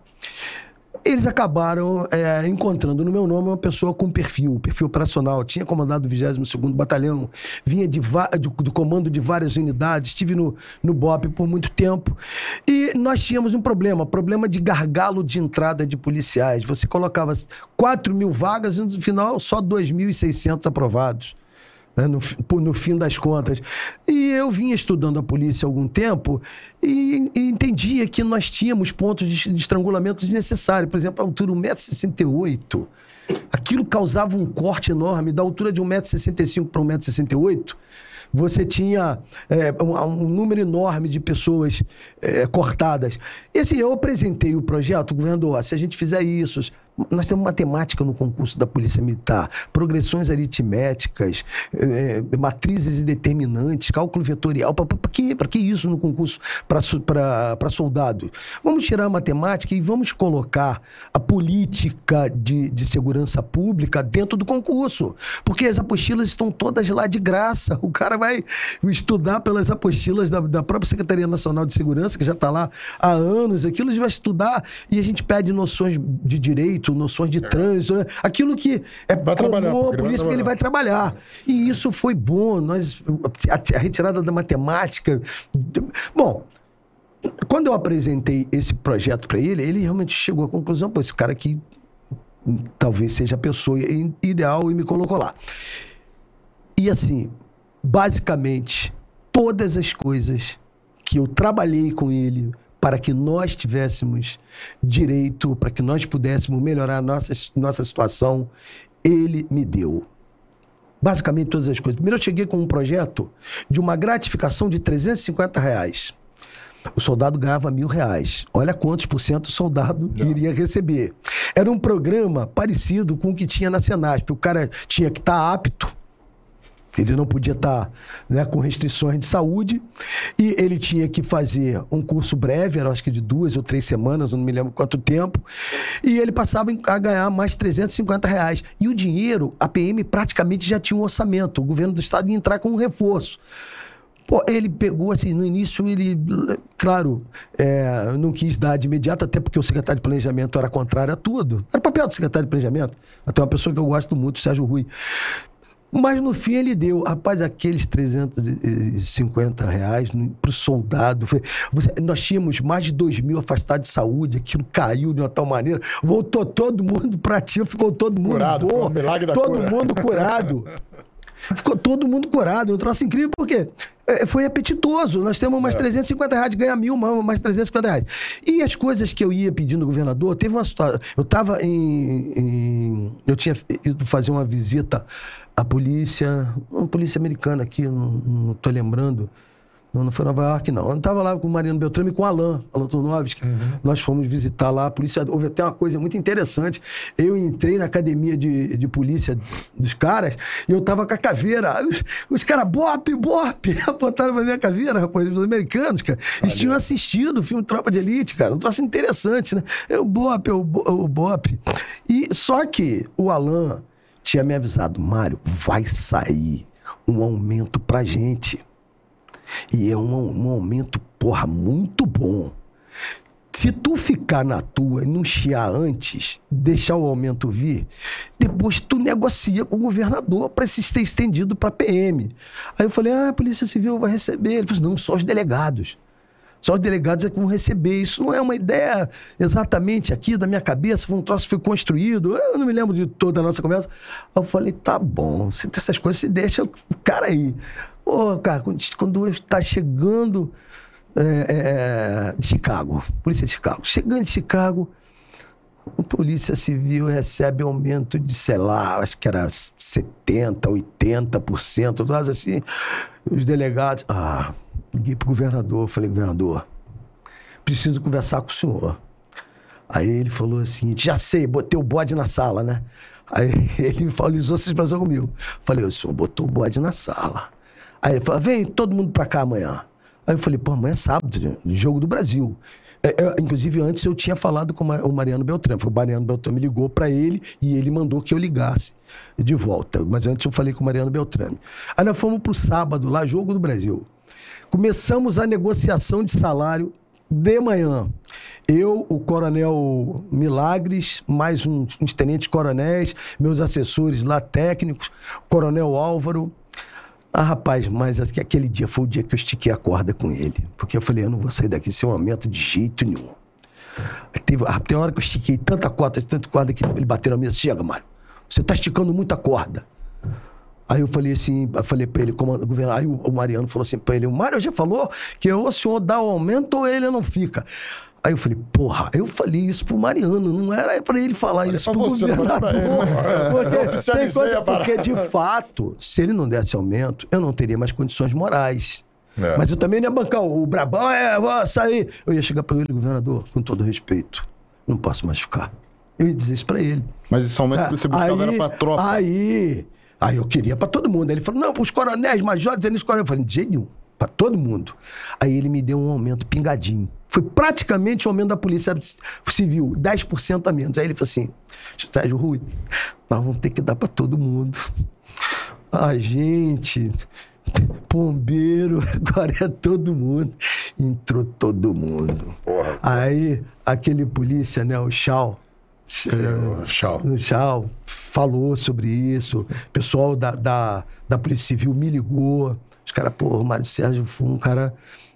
eles 1.03 1.26
acabaram 1.26 2.08
é, 2.11 2.48
encontrando 2.48 3.03
no 3.03 3.11
meu 3.11 3.26
nome 3.26 3.50
uma 3.50 3.58
pessoa 3.58 3.94
com 3.94 4.11
perfil, 4.11 4.60
perfil 4.60 4.88
operacional. 4.88 5.44
Tinha 5.44 5.66
comandado 5.66 6.08
o 6.08 6.11
22º 6.11 6.74
Batalhão, 6.74 7.30
vinha 7.66 7.88
de, 7.88 8.00
de, 8.00 8.50
do 8.50 8.72
comando 8.72 9.10
de 9.10 9.20
várias 9.20 9.56
unidades, 9.56 10.11
estive 10.11 10.36
no, 10.36 10.56
no 10.82 10.94
BOP 10.94 11.30
por 11.30 11.48
muito 11.48 11.72
tempo. 11.72 12.16
E 12.68 12.92
nós 12.95 13.24
tínhamos 13.24 13.53
um 13.53 13.61
problema, 13.61 14.06
problema 14.06 14.48
de 14.48 14.60
gargalo 14.60 15.24
de 15.24 15.40
entrada 15.40 15.86
de 15.86 15.98
policiais. 15.98 16.64
Você 16.64 16.86
colocava 16.86 17.34
4 17.76 18.14
mil 18.14 18.32
vagas 18.32 18.78
e 18.78 18.82
no 18.82 19.02
final 19.02 19.40
só 19.40 19.61
2.600 19.61 20.68
aprovados 20.68 21.36
no, 21.95 22.61
no 22.61 22.74
fim 22.74 22.98
das 22.98 23.18
contas. 23.18 23.61
E 24.08 24.30
eu 24.30 24.50
vinha 24.50 24.76
estudando 24.76 25.20
a 25.20 25.24
polícia 25.24 25.66
há 25.66 25.68
algum 25.68 25.88
tempo 25.88 26.42
e, 26.82 27.32
e 27.36 27.40
entendia 27.50 28.08
que 28.08 28.24
nós 28.24 28.50
tínhamos 28.50 28.92
pontos 28.92 29.30
de, 29.30 29.53
de 29.53 29.61
estrangulamento 29.61 30.24
desnecessários. 30.24 30.90
Por 30.90 30.98
exemplo, 30.98 31.24
a 31.24 31.28
altura 31.28 31.52
1,68m. 31.52 32.88
Aquilo 33.52 33.86
causava 33.86 34.38
um 34.38 34.45
corte 34.45 34.92
enorme, 34.92 35.32
da 35.32 35.42
altura 35.42 35.72
de 35.72 35.82
1,65m 35.82 36.68
para 36.68 36.82
1,68m 36.82 37.76
você 38.34 38.66
tinha 38.66 39.20
é, 39.50 39.74
um, 39.84 39.98
um, 39.98 40.30
número 40.30 40.61
enorme 40.61 41.10
de 41.10 41.20
pessoas 41.20 41.84
é, 42.22 42.48
cortadas. 42.48 43.20
E 43.53 43.60
assim, 43.60 43.78
eu 43.78 43.92
apresentei 43.92 44.56
o 44.56 44.61
projeto, 44.61 45.14
governador, 45.14 45.61
se 45.64 45.76
a 45.76 45.78
gente 45.78 45.98
fizer 45.98 46.22
isso, 46.22 46.72
nós 47.09 47.27
temos 47.27 47.43
matemática 47.43 48.03
no 48.03 48.13
concurso 48.13 48.57
da 48.57 48.67
Polícia 48.67 49.01
Militar, 49.01 49.49
progressões 49.71 50.30
aritméticas, 50.30 51.43
é, 51.73 52.23
matrizes 52.38 52.99
e 52.99 53.03
determinantes, 53.03 53.91
cálculo 53.91 54.23
vetorial. 54.23 54.73
Para 54.73 54.88
que, 55.09 55.35
que 55.35 55.59
isso 55.59 55.89
no 55.89 55.97
concurso 55.97 56.39
para 56.67 57.69
soldado? 57.69 58.31
Vamos 58.63 58.85
tirar 58.85 59.05
a 59.05 59.09
matemática 59.09 59.75
e 59.75 59.81
vamos 59.81 60.11
colocar 60.11 60.81
a 61.13 61.19
política 61.19 62.30
de, 62.30 62.69
de 62.69 62.85
segurança 62.85 63.41
pública 63.41 64.03
dentro 64.03 64.38
do 64.38 64.45
concurso. 64.45 65.15
Porque 65.43 65.65
as 65.65 65.80
apostilas 65.80 66.27
estão 66.27 66.51
todas 66.51 66.89
lá 66.89 67.07
de 67.07 67.19
graça. 67.19 67.77
O 67.81 67.91
cara 67.91 68.17
vai 68.17 68.43
estudar 68.83 69.39
pelas 69.41 69.71
apostilas 69.71 70.30
da, 70.30 70.39
da 70.39 70.63
própria 70.63 70.88
Secretaria 70.88 71.27
Nacional 71.27 71.65
de 71.65 71.73
Segurança, 71.73 72.17
que 72.17 72.23
já 72.23 72.33
está 72.33 72.49
lá 72.49 72.69
há 72.99 73.11
anos. 73.11 73.65
Aquilo 73.65 73.89
a 73.89 73.91
gente 73.91 73.99
vai 73.99 74.09
estudar 74.09 74.63
e 74.89 74.99
a 74.99 75.03
gente 75.03 75.23
pede 75.23 75.51
noções 75.51 75.97
de 75.99 76.39
direito 76.39 76.91
trânsito, 76.92 77.00
noções 77.00 77.30
de 77.30 77.38
é. 77.40 77.50
trânsito, 77.50 77.95
né? 77.95 78.06
aquilo 78.22 78.56
que 78.56 78.82
é 79.08 79.16
vai 79.16 79.36
comum 79.36 79.90
à 79.90 79.95
polícia, 79.95 80.26
porque 80.26 80.36
ele 80.36 80.44
vai 80.44 80.56
trabalhar. 80.56 81.16
E 81.48 81.70
isso 81.70 81.92
foi 81.92 82.14
bom. 82.14 82.60
Nós, 82.61 83.03
a, 83.50 83.78
a 83.78 83.80
retirada 83.80 84.22
da 84.22 84.32
matemática. 84.32 85.22
Bom, 86.16 86.45
quando 87.48 87.68
eu 87.68 87.74
apresentei 87.74 88.48
esse 88.52 88.74
projeto 88.74 89.28
para 89.28 89.40
ele, 89.40 89.61
ele 89.61 89.80
realmente 89.80 90.14
chegou 90.14 90.45
à 90.45 90.48
conclusão: 90.48 90.90
pô, 90.90 91.02
esse 91.02 91.14
cara 91.14 91.32
aqui 91.32 91.60
talvez 92.78 93.14
seja 93.14 93.36
a 93.36 93.38
pessoa 93.38 93.80
ideal 94.22 94.72
e 94.72 94.74
me 94.74 94.84
colocou 94.84 95.18
lá. 95.18 95.34
E 96.78 96.90
assim, 96.90 97.30
basicamente, 97.84 98.94
todas 99.32 99.78
as 99.78 99.94
coisas 99.94 100.60
que 101.06 101.20
eu 101.20 101.28
trabalhei 101.28 101.92
com 101.92 102.11
ele, 102.11 102.52
para 102.82 102.98
que 102.98 103.14
nós 103.14 103.56
tivéssemos 103.56 104.40
direito, 104.82 105.56
para 105.56 105.69
que 105.69 105.84
nós 105.84 106.03
pudéssemos 106.03 106.60
melhorar 106.60 106.98
a 106.98 107.01
nossa, 107.01 107.32
nossa 107.56 107.85
situação, 107.85 108.50
ele 109.03 109.45
me 109.51 109.64
deu. 109.64 110.03
Basicamente 111.00 111.50
todas 111.50 111.69
as 111.69 111.80
coisas. 111.80 111.95
Primeiro 111.95 112.18
eu 112.18 112.22
cheguei 112.22 112.45
com 112.48 112.58
um 112.58 112.68
projeto 112.68 113.30
de 113.69 113.80
uma 113.80 113.95
gratificação 113.95 114.68
de 114.68 114.80
350 114.80 115.60
reais. 115.60 116.14
O 116.95 117.00
soldado 117.00 117.38
ganhava 117.38 117.69
mil 117.69 117.88
reais. 117.88 118.45
Olha 118.51 118.74
quantos 118.74 119.06
por 119.06 119.19
cento 119.19 119.45
o 119.45 119.51
soldado 119.51 120.11
Não. 120.18 120.27
iria 120.27 120.51
receber. 120.51 121.14
Era 121.56 121.72
um 121.72 121.77
programa 121.77 122.48
parecido 122.48 123.16
com 123.16 123.30
o 123.30 123.35
que 123.35 123.45
tinha 123.45 123.69
na 123.69 123.80
Senasp. 123.80 124.32
O 124.32 124.35
cara 124.35 124.68
tinha 124.88 125.11
que 125.11 125.19
estar 125.19 125.34
tá 125.34 125.53
apto 125.53 126.00
Ele 126.98 127.16
não 127.16 127.26
podia 127.26 127.53
estar 127.53 127.92
né, 128.30 128.44
com 128.44 128.60
restrições 128.60 129.20
de 129.20 129.26
saúde 129.26 129.82
e 130.38 130.56
ele 130.58 130.78
tinha 130.78 131.08
que 131.08 131.24
fazer 131.24 131.82
um 131.90 132.02
curso 132.02 132.36
breve, 132.36 132.80
era 132.80 132.90
acho 132.90 133.03
que 133.03 133.11
de 133.11 133.22
duas 133.22 133.56
ou 133.56 133.64
três 133.64 133.86
semanas, 133.86 134.34
não 134.34 134.40
me 134.40 134.52
lembro 134.52 134.72
quanto 134.72 134.98
tempo, 134.98 135.42
e 136.03 136.20
ele 136.20 136.32
passava 136.32 136.72
a 136.84 137.00
ganhar 137.00 137.30
mais 137.30 137.56
350 137.56 138.28
reais. 138.28 138.64
E 138.80 138.88
o 138.88 138.94
dinheiro, 138.94 139.56
a 139.60 139.68
PM 139.68 140.03
praticamente 140.03 140.68
já 140.68 140.80
tinha 140.80 140.98
um 140.98 141.03
orçamento, 141.03 141.61
o 141.61 141.64
governo 141.64 141.94
do 141.94 142.02
estado 142.02 142.30
ia 142.30 142.36
entrar 142.36 142.60
com 142.60 142.70
um 142.70 142.76
reforço. 142.76 143.40
Pô, 144.28 144.42
ele 144.48 144.70
pegou 144.70 145.11
assim, 145.11 145.34
no 145.34 145.44
início 145.44 145.86
ele, 145.88 146.18
claro, 146.78 147.26
é, 147.58 148.14
não 148.18 148.32
quis 148.32 148.58
dar 148.58 148.78
de 148.78 148.88
imediato, 148.88 149.26
até 149.26 149.42
porque 149.42 149.60
o 149.60 149.64
secretário 149.64 150.00
de 150.00 150.03
planejamento 150.03 150.58
era 150.58 150.70
contrário 150.70 151.14
a 151.14 151.18
tudo. 151.18 151.66
Era 151.70 151.82
papel 151.82 152.08
do 152.08 152.14
secretário 152.14 152.45
de 152.45 152.50
planejamento. 152.50 152.98
Até 153.26 153.42
uma 153.42 153.48
pessoa 153.48 153.74
que 153.74 153.80
eu 153.80 153.86
gosto 153.86 154.16
muito, 154.16 154.40
Sérgio 154.40 154.64
Rui. 154.64 154.88
Mas 155.92 156.22
no 156.22 156.34
fim 156.34 156.53
ele 156.53 156.74
deu, 156.74 157.03
rapaz, 157.03 157.42
aqueles 157.42 157.86
350 157.86 159.66
reais 159.66 160.10
para 160.42 160.50
o 160.50 160.53
soldado. 160.53 161.28
Foi, 161.28 161.42
você, 161.72 161.92
nós 162.02 162.22
tínhamos 162.22 162.61
mais 162.61 162.86
de 162.86 162.94
2 162.94 163.20
mil 163.20 163.38
afastados 163.38 163.90
de 163.90 163.94
saúde, 163.94 164.38
aquilo 164.38 164.66
caiu 164.72 165.14
de 165.14 165.22
uma 165.22 165.30
tal 165.30 165.45
maneira. 165.45 165.82
Voltou 166.02 166.45
todo 166.45 166.84
mundo 166.84 167.18
para 167.18 167.42
ti, 167.42 167.64
ficou 167.66 167.92
todo 167.92 168.22
mundo 168.22 168.34
curado, 168.34 168.68
bom. 168.68 168.88
Um 168.88 168.90
milagre 168.90 169.26
da 169.26 169.34
todo 169.34 169.58
cura. 169.58 169.70
mundo 169.70 169.95
curado. 169.95 170.66
Ficou 171.56 171.76
todo 171.76 172.08
mundo 172.08 172.28
curado. 172.28 172.74
Um 172.74 172.78
troço 172.78 173.03
incrível, 173.03 173.32
porque 173.36 173.68
é, 174.06 174.26
foi 174.26 174.45
apetitoso. 174.45 175.22
Nós 175.22 175.40
temos 175.40 175.60
mais 175.61 175.76
é. 175.76 175.80
350 175.80 176.36
reais, 176.36 176.56
ganha 176.56 176.76
mil, 176.76 176.95
mais 176.95 177.40
350 177.40 177.88
reais. 177.88 178.06
E 178.45 178.61
as 178.61 178.76
coisas 178.76 179.11
que 179.14 179.24
eu 179.24 179.34
ia 179.34 179.52
pedindo 179.52 179.82
ao 179.82 179.88
governador, 179.88 180.36
teve 180.36 180.53
uma 180.53 180.64
situação. 180.64 181.00
Eu 181.18 181.24
estava 181.24 181.61
em, 181.64 182.34
em, 182.38 183.11
Eu 183.26 183.36
tinha 183.36 183.56
ido 183.84 184.06
fazer 184.06 184.32
uma 184.32 184.45
visita 184.45 185.06
à 185.61 185.65
polícia, 185.65 186.53
uma 186.72 186.88
polícia 186.88 187.19
americana 187.19 187.64
aqui, 187.64 187.88
não 187.88 188.51
estou 188.51 188.73
lembrando. 188.73 189.30
Não, 189.93 190.06
não 190.06 190.11
foi 190.11 190.23
Nova 190.23 190.41
York, 190.43 190.72
não. 190.72 190.90
Eu 190.90 190.98
estava 190.98 191.22
lá 191.22 191.38
com 191.38 191.48
o 191.48 191.51
Mariano 191.51 191.77
Beltrame 191.77 192.11
e 192.11 192.14
com 192.14 192.23
o 192.23 192.25
Alan, 192.25 192.64
Alan 192.73 192.88
Turnovski. 192.88 193.43
Uhum. 193.43 193.57
Nós 193.83 193.99
fomos 193.99 194.25
visitar 194.25 194.72
lá 194.72 194.85
a 194.85 194.91
polícia. 194.91 195.25
Houve 195.27 195.48
até 195.48 195.61
uma 195.64 195.73
coisa 195.73 195.99
muito 195.99 196.15
interessante. 196.15 196.81
Eu 197.17 197.35
entrei 197.35 197.77
na 197.77 197.85
academia 197.85 198.38
de, 198.38 198.77
de 198.77 198.88
polícia 198.88 199.38
dos 199.77 199.93
caras 199.93 200.38
e 200.67 200.72
eu 200.72 200.80
estava 200.80 201.06
com 201.06 201.14
a 201.14 201.17
caveira. 201.17 201.85
Os, 201.85 202.03
os 202.30 202.43
caras, 202.43 202.69
bop, 202.69 203.14
bop, 203.15 203.77
apontaram 203.85 204.33
pra 204.33 204.43
minha 204.43 204.57
caveira, 204.57 204.98
rapaz, 204.98 205.27
os 205.27 205.43
americanos, 205.43 206.01
cara. 206.01 206.17
Eles 206.41 206.56
tinham 206.56 206.73
assistido 206.73 207.40
o 207.40 207.43
filme 207.43 207.61
Tropa 207.61 207.91
de 207.91 207.99
Elite, 207.99 208.35
cara. 208.35 208.53
Um 208.53 208.59
troço 208.59 208.81
interessante, 208.81 209.56
né? 209.56 209.64
Eu, 209.90 210.06
bop, 210.06 210.49
o, 210.51 210.61
o 210.61 211.07
bop. 211.07 211.59
E 212.07 212.30
só 212.33 212.65
que 212.65 213.06
o 213.17 213.30
Alan 213.30 213.83
tinha 214.24 214.43
me 214.43 214.53
avisado, 214.53 215.00
Mário, 215.00 215.40
vai 215.43 215.83
sair 215.85 216.67
um 217.08 217.24
aumento 217.24 217.80
pra 217.80 218.03
gente. 218.03 218.64
E 219.74 219.91
é 219.91 219.98
um, 219.98 220.45
um 220.45 220.50
aumento, 220.50 221.00
porra, 221.19 221.45
muito 221.45 222.06
bom. 222.06 222.51
Se 223.53 223.72
tu 223.72 223.98
ficar 223.98 224.45
na 224.45 224.61
tua 224.61 225.03
e 225.03 225.06
não 225.06 225.24
chiar 225.24 225.69
antes, 225.69 226.40
deixar 226.50 226.95
o 226.95 227.06
aumento 227.06 227.50
vir, 227.50 227.85
depois 228.40 228.80
tu 228.80 228.98
negocia 228.98 229.66
com 229.66 229.75
o 229.75 229.80
governador 229.80 230.50
para 230.50 230.66
se 230.66 230.82
ser 230.82 231.01
estendido 231.01 231.56
para 231.56 231.69
PM. 231.69 232.30
Aí 232.80 232.85
eu 232.85 232.90
falei: 232.90 233.11
ah, 233.11 233.30
a 233.30 233.33
Polícia 233.33 233.67
Civil 233.67 234.00
vai 234.00 234.11
receber. 234.11 234.53
Ele 234.53 234.67
falou: 234.67 234.74
assim, 234.74 234.90
não, 234.90 234.98
só 234.98 235.16
os 235.16 235.24
delegados. 235.24 235.98
Só 236.61 236.75
os 236.75 236.80
delegados 236.80 237.25
é 237.25 237.30
que 237.30 237.38
vão 237.38 237.48
receber. 237.48 238.01
Isso 238.01 238.23
não 238.23 238.33
é 238.33 238.40
uma 238.40 238.56
ideia 238.56 239.09
exatamente 239.40 240.14
aqui 240.14 240.38
da 240.38 240.45
minha 240.45 240.61
cabeça, 240.61 241.07
foi 241.07 241.17
um 241.17 241.22
troço 241.22 241.45
que 241.45 241.49
foi 241.49 241.59
construído. 241.59 242.38
Eu 242.38 242.57
não 242.57 242.65
me 242.65 242.72
lembro 242.72 242.95
de 242.95 243.07
toda 243.07 243.40
a 243.40 243.43
nossa 243.43 243.61
conversa. 243.61 243.90
Eu 244.33 244.43
falei, 244.43 244.72
tá 244.72 244.99
bom, 244.99 245.49
se 245.49 245.67
tem 245.67 245.80
essas 245.80 245.98
coisas, 245.98 246.19
você 246.19 246.30
deixa 246.30 246.64
o 246.64 246.69
cara 247.03 247.25
aí. 247.25 247.53
Pô, 248.06 248.38
cara, 248.38 248.64
quando 248.98 249.27
está 249.27 249.59
chegando 249.59 250.51
é, 251.15 251.45
é, 251.49 252.35
de 252.38 252.48
Chicago, 252.48 253.03
polícia 253.23 253.45
de 253.45 253.53
Chicago, 253.53 253.81
chegando 253.83 254.23
de 254.23 254.31
Chicago, 254.31 254.90
a 255.98 256.03
polícia 256.03 256.56
civil 256.56 257.07
recebe 257.07 257.64
aumento 257.64 258.19
de, 258.19 258.33
sei 258.33 258.57
lá, 258.57 258.99
acho 258.99 259.17
que 259.17 259.27
era 259.27 259.45
70%, 259.48 260.61
80%, 261.01 261.95
tudo 261.95 262.14
assim. 262.14 262.61
Os 263.30 263.43
delegados, 263.43 264.06
ah, 264.07 264.53
liguei 264.93 265.16
pro 265.16 265.30
governador, 265.30 265.88
falei, 265.88 266.10
governador, 266.10 266.68
preciso 267.64 268.01
conversar 268.01 268.42
com 268.42 268.50
o 268.50 268.51
senhor. 268.51 269.00
Aí 269.88 270.10
ele 270.10 270.30
falou 270.30 270.60
assim, 270.60 270.95
já 270.95 271.18
sei, 271.18 271.45
botei 271.45 271.77
o 271.77 271.84
bode 271.84 272.16
na 272.16 272.26
sala, 272.26 272.64
né? 272.64 272.82
Aí 273.32 273.51
ele 273.80 274.10
falou, 274.10 274.38
usou 274.38 274.56
essa 274.56 274.69
expressão 274.69 275.00
comigo. 275.00 275.30
Falei, 275.64 275.84
o 275.84 275.92
senhor 275.92 276.14
botou 276.14 276.45
o 276.45 276.50
bode 276.50 276.80
na 276.80 276.92
sala. 276.92 277.50
Aí 278.01 278.16
ele 278.16 278.26
falou, 278.26 278.42
vem 278.42 278.66
todo 278.66 278.95
mundo 278.95 279.11
pra 279.11 279.26
cá 279.26 279.42
amanhã. 279.42 279.85
Aí 280.26 280.34
eu 280.34 280.38
falei, 280.38 280.58
pô, 280.58 280.74
amanhã 280.74 280.93
é 280.93 280.95
sábado, 280.95 281.58
jogo 281.66 282.00
do 282.00 282.08
Brasil. 282.08 282.56
É, 283.03 283.10
é, 283.10 283.35
inclusive, 283.40 283.82
antes 283.82 284.06
eu 284.06 284.14
tinha 284.14 284.35
falado 284.35 284.74
com 284.74 284.84
o 284.84 285.11
Mariano 285.11 285.43
Beltrame. 285.43 285.82
O 285.84 285.92
Mariano 285.92 286.26
Beltrame 286.26 286.60
ligou 286.60 286.88
para 286.88 287.10
ele 287.10 287.42
e 287.60 287.76
ele 287.76 287.90
mandou 287.90 288.22
que 288.22 288.34
eu 288.34 288.38
ligasse 288.38 288.93
de 289.38 289.56
volta. 289.56 290.03
Mas 290.06 290.27
antes 290.27 290.45
eu 290.45 290.51
falei 290.51 290.74
com 290.74 290.82
o 290.82 290.85
Mariano 290.85 291.10
Beltrame. 291.10 291.60
Aí 291.98 292.06
nós 292.06 292.18
fomos 292.18 292.40
pro 292.40 292.53
sábado 292.53 293.10
lá, 293.10 293.26
jogo 293.26 293.53
do 293.53 293.60
Brasil. 293.60 294.06
Começamos 294.72 295.38
a 295.38 295.45
negociação 295.45 296.24
de 296.24 296.32
salário 296.32 296.93
de 297.30 297.59
manhã. 297.59 298.09
Eu, 298.66 299.06
o 299.09 299.19
coronel 299.19 300.24
Milagres, 300.32 301.22
mais 301.27 301.67
uns, 301.67 301.98
uns 302.00 302.14
tenentes 302.14 302.48
coronéis, 302.48 303.14
meus 303.38 303.59
assessores 303.59 304.24
lá 304.24 304.40
técnicos, 304.40 305.11
coronel 305.50 305.98
Álvaro. 305.98 306.50
Ah, 307.33 307.43
rapaz, 307.43 307.90
mas 307.90 308.22
aquele 308.22 308.69
dia 308.69 308.88
foi 308.88 309.03
o 309.03 309.08
dia 309.08 309.22
que 309.24 309.35
eu 309.35 309.38
estiquei 309.38 309.74
a 309.74 309.75
corda 309.75 310.14
com 310.14 310.32
ele. 310.32 310.66
Porque 310.77 310.95
eu 310.95 311.01
falei, 311.01 311.25
eu 311.25 311.30
não 311.30 311.38
vou 311.38 311.51
sair 311.51 311.67
daqui 311.67 311.91
sem 311.91 312.08
um 312.08 312.14
aumento 312.14 312.48
de 312.48 312.58
jeito 312.58 313.03
nenhum. 313.03 313.33
Teve, 314.45 314.64
ah, 314.66 314.80
tem 314.80 314.98
hora 314.98 315.11
que 315.11 315.17
eu 315.17 315.22
estiquei 315.22 315.58
tanta 315.58 315.90
corda, 315.90 316.22
tanta 316.22 316.48
corda, 316.48 316.72
que 316.72 316.85
ele 316.85 317.03
bateu 317.03 317.32
na 317.32 317.38
mesa. 317.38 317.58
Chega, 317.58 317.83
Mário, 317.83 318.06
você 318.48 318.61
está 318.61 318.74
esticando 318.74 319.14
muita 319.14 319.35
corda. 319.35 319.85
Aí 320.88 321.01
eu 321.01 321.08
falei 321.08 321.32
assim, 321.32 321.69
eu 321.74 321.84
falei 321.84 322.06
pra 322.06 322.22
ele, 322.22 322.34
como 322.34 322.58
governador, 322.58 323.00
aí 323.00 323.06
o, 323.06 323.32
Mariano 323.32 323.68
falou 323.68 323.84
assim 323.84 323.98
pra 323.98 324.16
ele, 324.16 324.27
o 324.27 324.32
Mário 324.32 324.60
já 324.60 324.72
falou 324.72 325.10
que 325.40 325.51
ou 325.51 325.68
o 325.68 325.72
senhor 325.72 326.00
dá 326.00 326.22
o 326.22 326.30
aumento 326.30 326.77
ou 326.77 326.88
ele 326.88 327.10
não 327.10 327.24
fica. 327.24 327.66
Aí 328.24 328.34
eu 328.34 328.38
falei, 328.38 328.58
porra, 328.72 329.10
eu 329.14 329.26
falei 329.26 329.61
isso 329.61 329.84
pro 329.84 329.98
Mariano, 329.98 330.40
não 330.40 330.72
era 330.72 331.01
pra 331.01 331.19
ele 331.19 331.34
falar 331.34 331.61
Olha 331.61 331.76
isso 331.76 331.92
pro 331.92 332.01
você, 332.01 332.27
governador. 332.27 332.72
Porque, 333.51 334.11
tem 334.11 334.32
coisa, 334.32 334.61
porque, 334.61 334.98
de 334.98 335.16
fato, 335.16 335.95
se 335.98 336.22
ele 336.22 336.34
não 336.34 336.48
desse 336.48 336.76
aumento, 336.76 337.27
eu 337.32 337.40
não 337.40 337.51
teria 337.51 337.77
mais 337.77 337.92
condições 337.92 338.34
morais. 338.34 339.03
É. 339.38 339.58
Mas 339.58 339.72
eu 339.72 339.77
também 339.77 340.00
não 340.00 340.08
ia 340.08 340.11
bancar 340.11 340.43
o 340.43 340.66
Brabão, 340.68 341.10
é, 341.10 341.40
vou 341.40 341.66
sair. 341.66 342.10
Eu 342.26 342.34
ia 342.34 342.42
chegar 342.42 342.61
para 342.64 342.77
ele, 342.77 342.93
governador, 342.93 343.45
com 343.51 343.61
todo 343.61 343.84
respeito, 343.84 344.48
não 344.85 344.98
posso 344.98 345.26
mais 345.26 345.40
ficar. 345.40 345.72
Eu 346.19 346.27
ia 346.27 346.34
dizer 346.35 346.53
isso 346.53 346.66
pra 346.66 346.80
ele. 346.80 347.03
Mas 347.30 347.45
esse 347.45 347.60
aumento 347.60 347.85
que 347.85 347.98
você 347.98 348.08
buscava 348.08 348.43
aí, 348.43 348.50
era 348.50 348.58
pra 348.58 348.69
tropa. 348.69 349.11
Aí, 349.11 349.88
aí 350.22 350.38
eu 350.38 350.45
queria 350.45 350.75
pra 350.75 350.88
todo 350.88 351.09
mundo. 351.09 351.32
Aí 351.32 351.35
ele 351.35 351.43
falou, 351.43 351.59
não, 351.59 351.74
pros 351.74 351.90
coronéis, 351.90 352.41
majores, 352.43 352.80
tenentes 352.80 353.01
coronéis. 353.01 353.27
Eu 353.27 353.27
falei, 353.27 353.43
de 353.43 353.53
jeito 353.53 353.72
nenhum, 353.72 353.88
pra 354.19 354.27
todo 354.27 354.58
mundo. 354.58 354.93
Aí 355.40 355.58
ele 355.58 355.67
me 355.67 355.82
deu 355.82 356.00
um 356.00 356.11
aumento 356.11 356.45
pingadinho. 356.45 357.09
Foi 357.27 357.41
praticamente 357.41 358.27
o 358.27 358.30
aumento 358.30 358.50
da 358.50 358.58
Polícia 358.58 358.93
Civil, 359.48 359.95
10% 359.98 360.67
a 360.67 360.72
menos. 360.72 360.98
Aí 360.98 361.06
ele 361.06 361.16
falou 361.16 361.30
assim: 361.30 361.50
Sérgio 362.11 362.38
Rui, 362.38 362.61
nós 363.30 363.40
vamos 363.40 363.58
ter 363.58 363.72
que 363.72 363.82
dar 363.82 363.95
para 363.95 364.08
todo 364.08 364.38
mundo. 364.38 364.77
A 365.91 366.17
gente, 366.17 367.11
bombeiro, 368.09 369.01
agora 369.16 369.53
é 369.61 369.67
todo 369.69 370.14
mundo. 370.14 370.53
Entrou 371.00 371.45
todo 371.45 371.93
mundo. 371.93 372.53
Porra. 372.64 373.00
Aí, 373.01 373.64
aquele 373.85 374.25
polícia, 374.25 374.83
né, 374.83 375.00
o 375.00 375.09
Chau. 375.09 375.59
o 376.82 376.85
Chau. 376.85 377.22
O 377.24 377.38
Chau 377.38 377.90
falou 378.32 378.77
sobre 378.77 379.10
isso. 379.10 379.61
O 379.69 379.90
pessoal 379.92 380.35
da, 380.38 380.51
da, 380.51 381.03
da 381.27 381.38
Polícia 381.38 381.68
Civil 381.68 381.93
me 381.93 382.10
ligou. 382.10 382.77
Os 383.06 383.11
caras, 383.11 383.34
pô, 383.38 383.58
o 383.58 383.66
Mário 383.66 383.84
Sérgio 383.84 384.26
foi 384.26 384.48
um 384.48 384.58
cara 384.58 384.93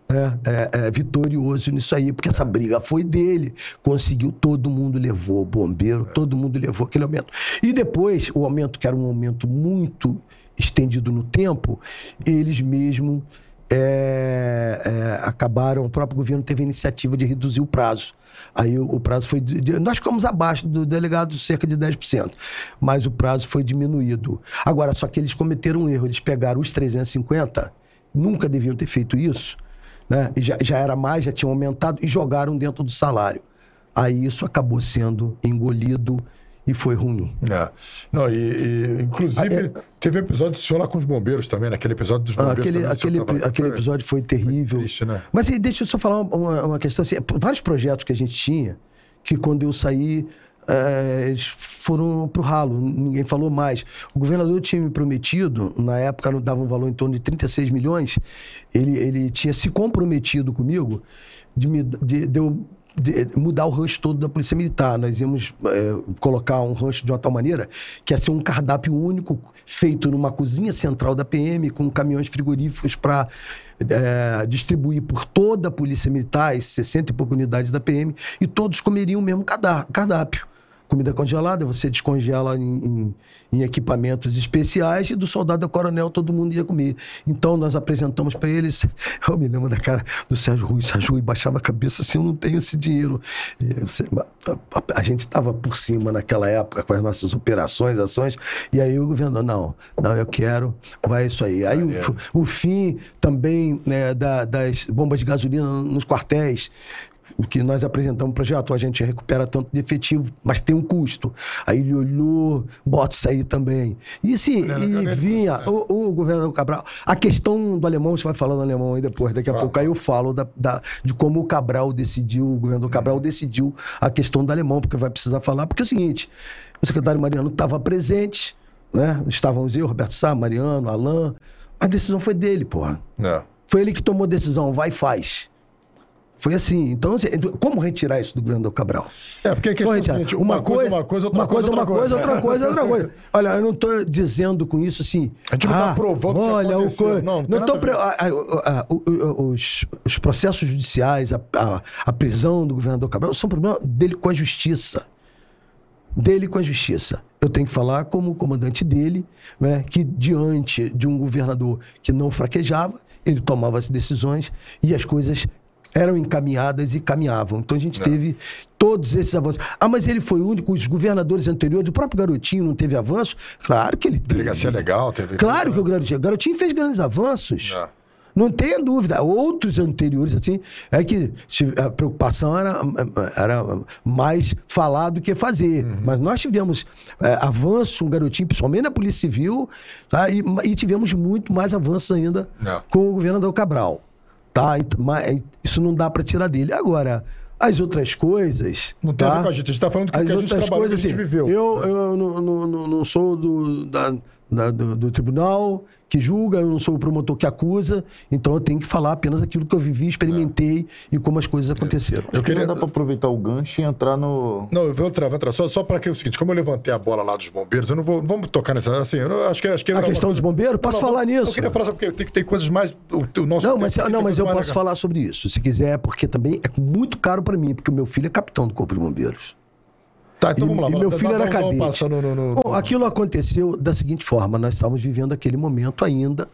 é, 0.08 0.16
é, 0.50 0.88
é, 0.88 0.92
vitorioso 0.92 1.72
nisso 1.72 1.94
aí, 1.94 2.14
porque 2.14 2.30
essa 2.30 2.46
briga 2.46 2.80
foi 2.80 3.04
dele. 3.04 3.54
Conseguiu, 3.84 4.32
todo 4.32 4.70
mundo 4.70 4.98
levou, 4.98 5.44
bombeiro, 5.44 6.06
todo 6.14 6.38
mundo 6.38 6.58
levou 6.58 6.88
aquele 6.88 7.04
aumento. 7.04 7.34
E 7.62 7.74
depois, 7.74 8.32
o 8.34 8.46
aumento, 8.46 8.80
que 8.80 8.88
era 8.88 8.96
um 8.96 9.06
aumento 9.06 9.46
muito 9.46 10.18
estendido 10.58 11.12
no 11.12 11.24
tempo, 11.24 11.78
eles 12.26 12.62
mesmo 12.62 13.22
é, 13.70 14.82
é, 14.86 15.28
acabaram, 15.28 15.86
o 15.86 15.90
próprio 15.90 16.18
governo 16.18 16.44
teve 16.44 16.62
a 16.62 16.66
iniciativa 16.66 17.18
de 17.18 17.26
reduzir 17.26 17.62
o 17.62 17.66
prazo. 17.66 18.14
Aí 18.54 18.78
o, 18.78 18.84
o 18.84 19.00
prazo 19.00 19.28
foi. 19.28 19.42
Nós 19.82 19.98
ficamos 19.98 20.26
abaixo 20.26 20.68
do 20.68 20.86
delegado 20.86 21.38
cerca 21.38 21.66
de 21.66 21.76
10%, 21.78 22.32
mas 22.80 23.06
o 23.06 23.12
prazo 23.12 23.48
foi 23.48 23.64
diminuído. 23.64 24.42
Agora, 24.66 24.94
só 24.94 25.08
que 25.08 25.20
eles 25.20 25.34
cometeram 25.34 25.82
um 25.82 25.90
erro, 25.90 26.06
eles 26.06 26.20
pegaram 26.20 26.60
os 26.60 26.72
350, 26.72 27.72
nunca 28.14 28.48
deviam 28.48 28.76
ter 28.76 28.86
feito 28.86 29.18
isso 29.18 29.58
né? 30.10 30.32
E 30.36 30.42
já, 30.42 30.58
já 30.62 30.78
era 30.78 30.96
mais, 30.96 31.24
já 31.24 31.32
tinham 31.32 31.52
aumentado 31.52 32.00
e 32.02 32.08
jogaram 32.08 32.58
dentro 32.58 32.84
do 32.84 32.92
salário. 32.92 33.42
Aí 33.96 34.26
isso 34.26 34.46
acabou 34.46 34.80
sendo 34.82 35.38
engolido 35.44 36.24
e 36.68 36.74
foi 36.74 36.96
ruim. 36.96 37.36
É. 37.50 37.70
Não, 38.12 38.30
e, 38.30 38.36
e, 38.36 39.02
inclusive, 39.04 39.56
Ah, 39.56 39.80
é- 39.80 39.84
teve 40.00 40.20
episódio 40.20 40.54
do 40.54 40.60
senhor 40.60 40.80
lá 40.80 40.88
com 40.88 40.98
os 40.98 41.06
bombeiros 41.06 41.48
também, 41.48 41.70
naquele 41.70 41.94
episódio 41.94 42.26
dos 42.26 42.38
Ah, 42.38 42.44
bombeiros. 42.44 42.66
aquele 42.68 42.84
o 42.86 42.92
aquele, 42.92 43.20
tava 43.24 43.40
aquele 43.40 43.68
foi- 43.70 43.78
episódio 43.78 44.06
foi 44.08 44.22
terrível. 44.22 44.80
triste, 44.80 45.06
né? 45.06 45.22
Mas 45.32 45.48
deixa 45.60 45.84
eu 45.84 45.88
só 45.88 45.98
falar 45.98 46.22
uma, 46.22 46.64
uma- 46.64 46.80
questão 46.80 47.04
assim. 47.04 47.16
Vários 47.36 47.62
projetos 47.62 48.04
que 48.04 48.12
a 48.12 48.16
gente 48.16 48.34
tinha, 48.34 48.78
que 49.24 49.36
quando 49.38 49.64
eu 49.64 49.72
saí, 49.74 50.26
eh, 50.68 51.26
eles 51.28 51.46
foram 51.46 52.28
pro 52.28 52.42
ralo, 52.42 52.80
ninguém 52.82 53.24
falou 53.24 53.50
mais. 53.52 53.86
O 54.16 54.20
governador 54.20 54.60
tinha 54.62 54.82
me 54.82 54.90
prometido, 54.90 55.72
na 55.78 56.00
época 56.00 56.32
não 56.32 56.42
dava 56.42 56.62
um 56.62 56.68
valor 56.68 56.90
em 56.90 56.94
torno 56.94 57.14
de 57.14 57.20
36 57.22 57.70
milhões, 57.70 58.18
ele, 58.74 58.98
ele 58.98 59.30
tinha 59.30 59.54
se 59.54 59.70
comprometido 59.70 60.52
comigo 60.52 61.04
de, 61.56 61.68
me, 61.68 61.84
de, 61.84 62.26
de 62.26 62.40
eu 62.40 62.66
de 63.00 63.28
mudar 63.38 63.66
o 63.66 63.70
rancho 63.70 64.00
todo 64.00 64.20
da 64.20 64.30
Polícia 64.30 64.56
Militar. 64.56 64.98
Nós 64.98 65.20
íamos 65.20 65.54
eh, 65.66 65.96
colocar 66.20 66.62
um 66.62 66.74
rancho 66.74 67.06
de 67.06 67.12
uma 67.12 67.18
tal 67.18 67.32
maneira 67.32 67.68
que 68.04 68.14
ia 68.14 68.18
ser 68.18 68.32
um 68.32 68.40
cardápio 68.40 68.96
único, 68.96 69.40
feito 69.66 70.10
numa 70.10 70.32
cozinha 70.32 70.72
central 70.72 71.14
da 71.14 71.26
PM, 71.26 71.70
com 71.70 71.90
caminhões 71.90 72.28
frigoríficos 72.28 72.96
para 72.96 73.28
distribuir 74.48 75.02
por 75.02 75.26
toda 75.26 75.68
a 75.68 75.72
Polícia 75.72 76.10
Militar, 76.10 76.56
as 76.56 76.66
60 76.66 77.12
e 77.12 77.14
poucas 77.14 77.36
unidades 77.36 77.72
da 77.72 77.80
PM, 77.80 78.16
e 78.40 78.48
todos 78.48 78.80
comeriam 78.80 79.20
o 79.20 79.24
mesmo 79.24 79.44
cardápio. 79.44 80.48
Comida 80.88 81.14
congelada, 81.14 81.66
você 81.66 81.90
descongela 81.90 82.56
em, 82.56 82.62
em- 82.86 83.16
em 83.52 83.62
equipamentos 83.64 84.38
especiais 84.38 85.10
e 85.10 85.16
do 85.16 85.26
soldado 85.26 85.64
ao 85.66 85.70
coronel 85.70 86.10
todo 86.10 86.32
mundo 86.34 86.54
ia 86.54 86.64
comer. 86.64 86.96
Então 87.26 87.58
nós 87.58 87.76
apresentamos 87.76 88.36
para 88.36 88.50
eles. 88.50 88.86
Eu 89.28 89.38
me 89.38 89.48
lembro 89.48 89.68
da 89.70 89.78
cara 89.78 90.04
do 90.30 90.36
Sérgio 90.38 90.68
Rui. 90.68 90.82
Sérgio 90.82 91.12
Rui 91.12 91.22
baixava 91.22 91.58
a 91.58 91.62
cabeça 91.62 92.02
assim: 92.02 92.18
eu 92.18 92.24
não 92.24 92.36
tenho 92.36 92.58
esse 92.58 92.78
dinheiro. 92.78 93.20
A, 94.46 94.52
a- 94.52 94.84
a 95.00 95.02
gente 95.04 95.22
estava 95.22 95.54
por 95.54 95.76
cima 95.76 96.12
naquela 96.12 96.48
época 96.50 96.84
com 96.84 96.94
as 96.94 97.02
nossas 97.02 97.34
operações, 97.34 97.98
ações, 97.98 98.36
e 98.72 98.80
aí 98.80 99.00
o 99.00 99.08
governador: 99.08 99.44
não, 99.44 99.76
não, 100.02 100.16
eu 100.16 100.26
quero, 100.26 100.76
vai 101.06 101.26
isso 101.26 101.44
aí. 101.44 101.66
Aí 101.66 101.82
o, 101.84 101.90
o 102.34 102.46
fim 102.46 102.98
também 103.20 103.82
né, 103.86 104.14
da- 104.14 104.46
das 104.46 104.86
bombas 104.86 105.20
de 105.20 105.26
gasolina 105.26 105.66
nos 105.82 106.04
quartéis 106.06 106.70
o 107.38 107.44
que 107.44 107.62
nós 107.62 107.84
apresentamos 107.84 108.32
o 108.32 108.34
projeto, 108.34 108.74
a 108.74 108.78
gente 108.78 109.04
recupera 109.04 109.46
tanto 109.46 109.68
de 109.74 109.80
efetivo, 109.80 110.32
mas 110.44 110.62
tem 110.62 110.76
um 110.76 110.82
custo. 110.82 111.34
Aí 111.68 111.80
ele 111.80 111.94
olhou, 111.94 112.66
bota 112.86 113.16
isso 113.16 113.28
aí 113.30 113.44
também. 113.44 113.98
E 114.24 114.38
sim, 114.38 114.64
e 115.04 115.08
vinha 115.16 115.58
o, 115.70 116.08
o 116.08 116.12
governador 116.12 116.54
Cabral. 116.54 116.86
A 117.06 117.16
questão 117.16 117.78
do 117.78 117.86
alemão, 117.86 118.16
você 118.16 118.24
vai 118.24 118.34
falando 118.34 118.62
alemão 118.62 118.94
aí 118.96 119.02
depois, 119.02 119.34
daqui 119.34 119.50
a 119.50 119.54
pouco. 119.54 119.80
Aí 119.80 119.86
eu 119.86 119.96
falo 119.96 120.34
da, 120.34 120.48
da- 120.56 120.82
de 121.04 121.14
como 121.14 121.42
o 121.42 121.46
Cabral 121.46 121.92
decidiu, 121.92 122.46
o 122.54 122.56
governador 122.58 122.90
Cabral 122.90 123.20
decidiu 123.20 123.74
a 124.00 124.10
questão 124.10 124.46
do 124.46 124.52
alemão, 124.52 124.80
porque 124.80 124.96
vai 124.96 125.10
precisar 125.10 125.42
falar. 125.42 125.68
Porque 125.68 125.82
é 125.82 125.86
o 125.86 125.88
seguinte: 125.88 126.30
o 126.82 126.86
secretário 126.86 127.20
Mariano 127.20 127.50
estava 127.50 127.80
presente, 127.80 128.56
né? 128.94 129.22
Estávamos 129.28 129.76
eu, 129.76 129.86
Roberto 129.88 130.14
Sá, 130.14 130.34
Mariano, 130.34 130.90
Alain. 130.90 131.36
A 131.80 131.88
decisão 131.88 132.20
foi 132.20 132.34
dele, 132.34 132.64
porra. 132.64 133.00
É. 133.20 133.42
Foi 133.68 133.82
ele 133.82 133.92
que 133.92 134.02
tomou 134.02 134.24
a 134.24 134.28
decisão, 134.28 134.72
vai 134.72 134.88
e 134.88 134.92
faz. 134.92 135.50
Foi 136.38 136.54
assim. 136.54 136.92
Então, 136.92 137.14
assim, 137.16 137.28
como 137.60 137.80
retirar 137.80 138.20
isso 138.20 138.36
do 138.36 138.42
governador 138.42 138.72
Cabral? 138.74 139.08
É, 139.44 139.56
porque 139.56 139.70
é 139.70 139.72
a 139.72 139.94
retirar? 139.96 140.16
seguinte, 140.16 140.36
uma, 140.36 140.62
coisa, 140.62 140.94
uma 140.96 141.04
coisa, 141.04 141.28
outra 141.28 141.40
uma 141.42 141.48
coisa, 141.48 141.68
outra 141.70 141.82
uma 141.82 141.86
coisa, 141.88 142.16
outra 142.18 142.42
coisa, 142.42 142.68
outra 142.68 142.86
coisa. 142.86 143.12
Olha, 143.34 143.50
eu 143.50 143.62
não 143.62 143.72
estou 143.72 144.06
dizendo 144.06 144.66
com 144.68 144.80
isso 144.80 145.02
assim. 145.02 145.32
A 145.50 145.56
gente 145.56 145.68
não 145.68 145.74
tá 145.74 145.94
provando 145.96 146.38
o 146.38 146.44
que 146.44 146.50
olha, 146.52 146.70
o 146.78 146.80
aconteceu. 146.82 147.08
co- 147.08 147.22
Não, 147.22 147.42
não 147.44 147.60
não 147.60 147.66
tô 147.66 147.78
pre- 147.80 147.92
a- 147.92 147.96
a- 148.20 148.80
a- 148.82 148.86
os, 149.42 149.86
os 150.04 150.20
processos 150.20 150.68
judiciais, 150.68 151.32
a 152.06 152.14
prisão 152.14 152.68
do 152.68 152.76
governador 152.76 153.10
Cabral, 153.10 153.34
são 153.34 153.50
problema 153.50 153.80
dele 153.82 154.16
com 154.16 154.30
a 154.30 154.34
justiça 154.34 155.06
dele 156.18 156.48
com 156.48 156.58
a 156.58 156.62
justiça. 156.62 157.22
Eu 157.42 157.50
tenho 157.50 157.68
que 157.68 157.74
falar 157.74 158.06
como 158.06 158.34
comandante 158.36 158.86
dele, 158.86 159.26
né, 159.60 159.84
que 159.90 160.02
diante 160.02 160.90
de 160.92 161.08
um 161.08 161.18
governador 161.18 161.80
que 162.02 162.14
não 162.14 162.32
fraquejava, 162.32 163.00
ele 163.26 163.42
tomava 163.42 163.78
as 163.78 163.90
decisões 163.90 164.50
e 164.82 164.96
as 164.96 165.04
coisas 165.04 165.46
eram 165.96 166.18
encaminhadas 166.18 166.94
e 166.94 167.00
caminhavam. 167.00 167.60
Então 167.60 167.78
a 167.78 167.80
gente 167.80 168.02
teve 168.02 168.36
todos 168.78 169.16
esses 169.16 169.34
avanços. 169.34 169.64
Ah, 169.80 169.88
mas 169.88 170.08
ele 170.08 170.20
foi 170.20 170.42
o 170.42 170.48
único, 170.48 170.74
os 170.74 170.86
governadores 170.86 171.48
anteriores, 171.48 171.88
o 171.88 171.94
próprio 171.94 172.18
Garotinho 172.18 172.66
não 172.66 172.76
teve 172.76 172.98
avanço? 172.98 173.38
Claro 173.64 173.96
que 173.98 174.10
ele 174.10 174.20
teve. 174.20 174.44
Delegacia 174.44 174.70
legal, 174.70 175.14
teve. 175.14 175.38
Claro 175.38 175.72
que 175.72 175.80
o 175.80 175.84
Garotinho, 175.84 176.20
o 176.20 176.22
Garotinho 176.22 176.58
fez 176.58 176.74
grandes 176.74 177.00
avanços. 177.00 177.74
É. 177.74 177.88
Não 178.36 178.52
tenha 178.52 178.84
dúvida. 178.84 179.22
Outros 179.22 179.80
anteriores, 179.80 180.36
assim, 180.36 180.60
é 180.92 181.02
que 181.06 181.32
a 181.78 181.90
preocupação 181.90 182.60
era, 182.60 182.82
era 183.38 183.64
mais 184.04 184.54
falar 184.68 185.12
do 185.12 185.22
que 185.22 185.34
fazer. 185.34 185.86
Uhum. 185.86 185.98
Mas 186.04 186.20
nós 186.20 186.42
tivemos 186.42 186.86
é, 187.22 187.38
avanço, 187.40 188.04
um 188.04 188.10
garotinho, 188.10 188.46
principalmente 188.46 188.84
na 188.84 188.92
Polícia 188.92 189.22
Civil, 189.22 189.70
tá? 190.10 190.30
e, 190.30 190.44
e 190.66 190.76
tivemos 190.76 191.14
muito 191.14 191.54
mais 191.54 191.74
avanços 191.74 192.12
ainda 192.12 192.50
Não. 192.60 192.84
com 192.90 193.10
o 193.10 193.14
governador 193.14 193.54
Cabral. 193.54 194.04
Tá? 194.56 194.80
Ent- 194.80 194.96
Mas 194.98 195.42
isso 195.62 195.82
não 195.82 195.94
dá 195.94 196.10
para 196.10 196.24
tirar 196.24 196.48
dele. 196.48 196.74
Agora, 196.74 197.26
as 197.60 197.82
outras 197.82 198.16
coisas. 198.16 198.96
Não 199.04 199.14
tem 199.14 199.28
a 199.28 199.32
tá? 199.32 199.38
ver 199.38 199.44
com 199.44 199.50
a 199.50 199.52
gente. 199.52 199.66
A 199.70 199.74
gente 199.74 199.82
tá 199.82 199.92
falando 199.92 200.08
do 200.08 200.12
que, 200.14 200.18
As 200.20 200.26
que 200.26 200.32
a 200.32 200.38
gente 200.38 200.50
trabalhou, 200.50 200.68
que 200.70 200.74
a 200.74 200.78
coisas, 200.78 201.02
gente 201.02 201.12
assim, 201.12 201.18
viveu. 201.18 201.50
Eu, 201.50 201.82
eu 201.84 202.16
não, 202.18 202.42
não- 202.42 202.68
não- 202.68 202.88
não 202.88 203.06
sou 203.06 203.36
do, 203.36 203.86
da- 203.86 204.16
da- 204.50 204.72
do, 204.72 204.96
do 204.96 205.12
tribunal 205.12 205.84
que 206.08 206.20
julga, 206.20 206.60
eu 206.60 206.68
não 206.70 206.80
sou 206.80 206.96
o 206.96 207.00
promotor 207.00 207.36
que 207.36 207.46
acusa, 207.48 208.06
então 208.32 208.54
eu 208.54 208.60
tenho 208.60 208.80
que 208.80 208.86
falar 208.86 209.12
apenas 209.14 209.42
aquilo 209.42 209.66
que 209.66 209.76
eu 209.76 209.80
vivi, 209.80 210.08
experimentei 210.08 210.86
e 211.12 211.18
como 211.18 211.40
as 211.40 211.48
coisas 211.48 211.72
aconteceram. 211.72 212.24
Eu 212.32 212.44
queria. 212.44 212.62
Não 212.66 212.74
dá 212.74 212.80
pra 212.80 212.86
aproveitar 212.88 213.28
o 213.28 213.36
gancho 213.38 213.82
e 213.82 213.84
entrar 213.84 214.16
no. 214.16 214.68
Não, 214.72 214.84
eu 214.84 214.94
vou 214.94 215.08
entrar, 215.08 215.28
vou 215.28 215.36
entrar. 215.36 215.52
Só, 215.52 215.68
só 215.68 215.84
para 215.84 216.00
que 216.00 216.08
é 216.08 216.12
o 216.12 216.16
seguinte, 216.16 216.38
como 216.38 216.52
eu 216.52 216.56
levantei 216.56 216.94
a 216.94 216.98
bola 217.00 217.24
lá 217.24 217.36
dos 217.36 217.50
bombeiros, 217.50 217.90
eu 217.90 217.96
não 217.96 218.04
vou. 218.04 218.22
Vamos 218.22 218.48
tocar 218.50 218.74
nessa. 218.76 219.02
Assim, 219.02 219.18
eu 219.18 219.28
não- 219.28 219.42
acho 219.48 219.62
que 219.62 219.68
acho 219.68 219.84
que 219.84 219.92
A 219.92 220.02
questão 220.04 220.32
dos 220.32 220.40
bombeiros? 220.40 220.80
Posso 220.80 221.02
falar 221.02 221.26
nisso? 221.26 221.50
Eu 221.50 221.54
queria 221.54 221.72
falar, 221.72 221.86
sabe, 221.86 221.98
porque 221.98 222.12
tem 222.14 222.26
que 222.26 222.32
ter 222.32 222.44
coisas 222.44 222.70
mais. 222.70 222.96
O, 223.12 223.42
o 223.42 223.46
nosso 223.46 223.68
Não, 223.68 223.78
mas, 223.78 223.98
não, 224.10 224.22
mas 224.22 224.38
eu 224.38 224.46
posso 224.46 224.60
legal. 224.60 224.74
falar 224.74 224.96
sobre 224.96 225.20
isso, 225.20 225.50
se 225.50 225.60
quiser, 225.60 225.98
porque 225.98 226.28
também 226.28 226.62
é 226.64 226.80
muito 226.80 227.18
caro 227.18 227.42
para 227.42 227.58
mim, 227.58 227.74
porque 227.74 227.90
o 227.90 227.94
meu 227.94 228.06
filho 228.06 228.28
é 228.28 228.30
capitão 228.30 228.68
do 228.68 228.74
Corpo 228.74 228.94
de 228.94 229.00
Bombeiros. 229.00 229.56
Tá, 230.40 230.52
então 230.52 230.66
E- 230.66 230.70
vamos 230.70 230.84
lá. 230.84 230.90
e 230.96 231.00
meu 231.00 231.12
filho 231.12 231.34
era 231.34 231.48
cadete. 231.48 231.78
passo 231.78 232.10
no- 232.10 232.22
no- 232.22 232.36
no- 232.36 232.56
Bom, 232.56 232.74
aquilo 232.74 233.06
aconteceu 233.06 233.76
da 233.78 233.94
seguinte 233.94 234.24
forma: 234.26 234.58
nós 234.58 234.74
estávamos 234.74 235.02
vivendo 235.02 235.32
aquele 235.34 235.58
momento 235.58 236.04
ainda. 236.06 236.48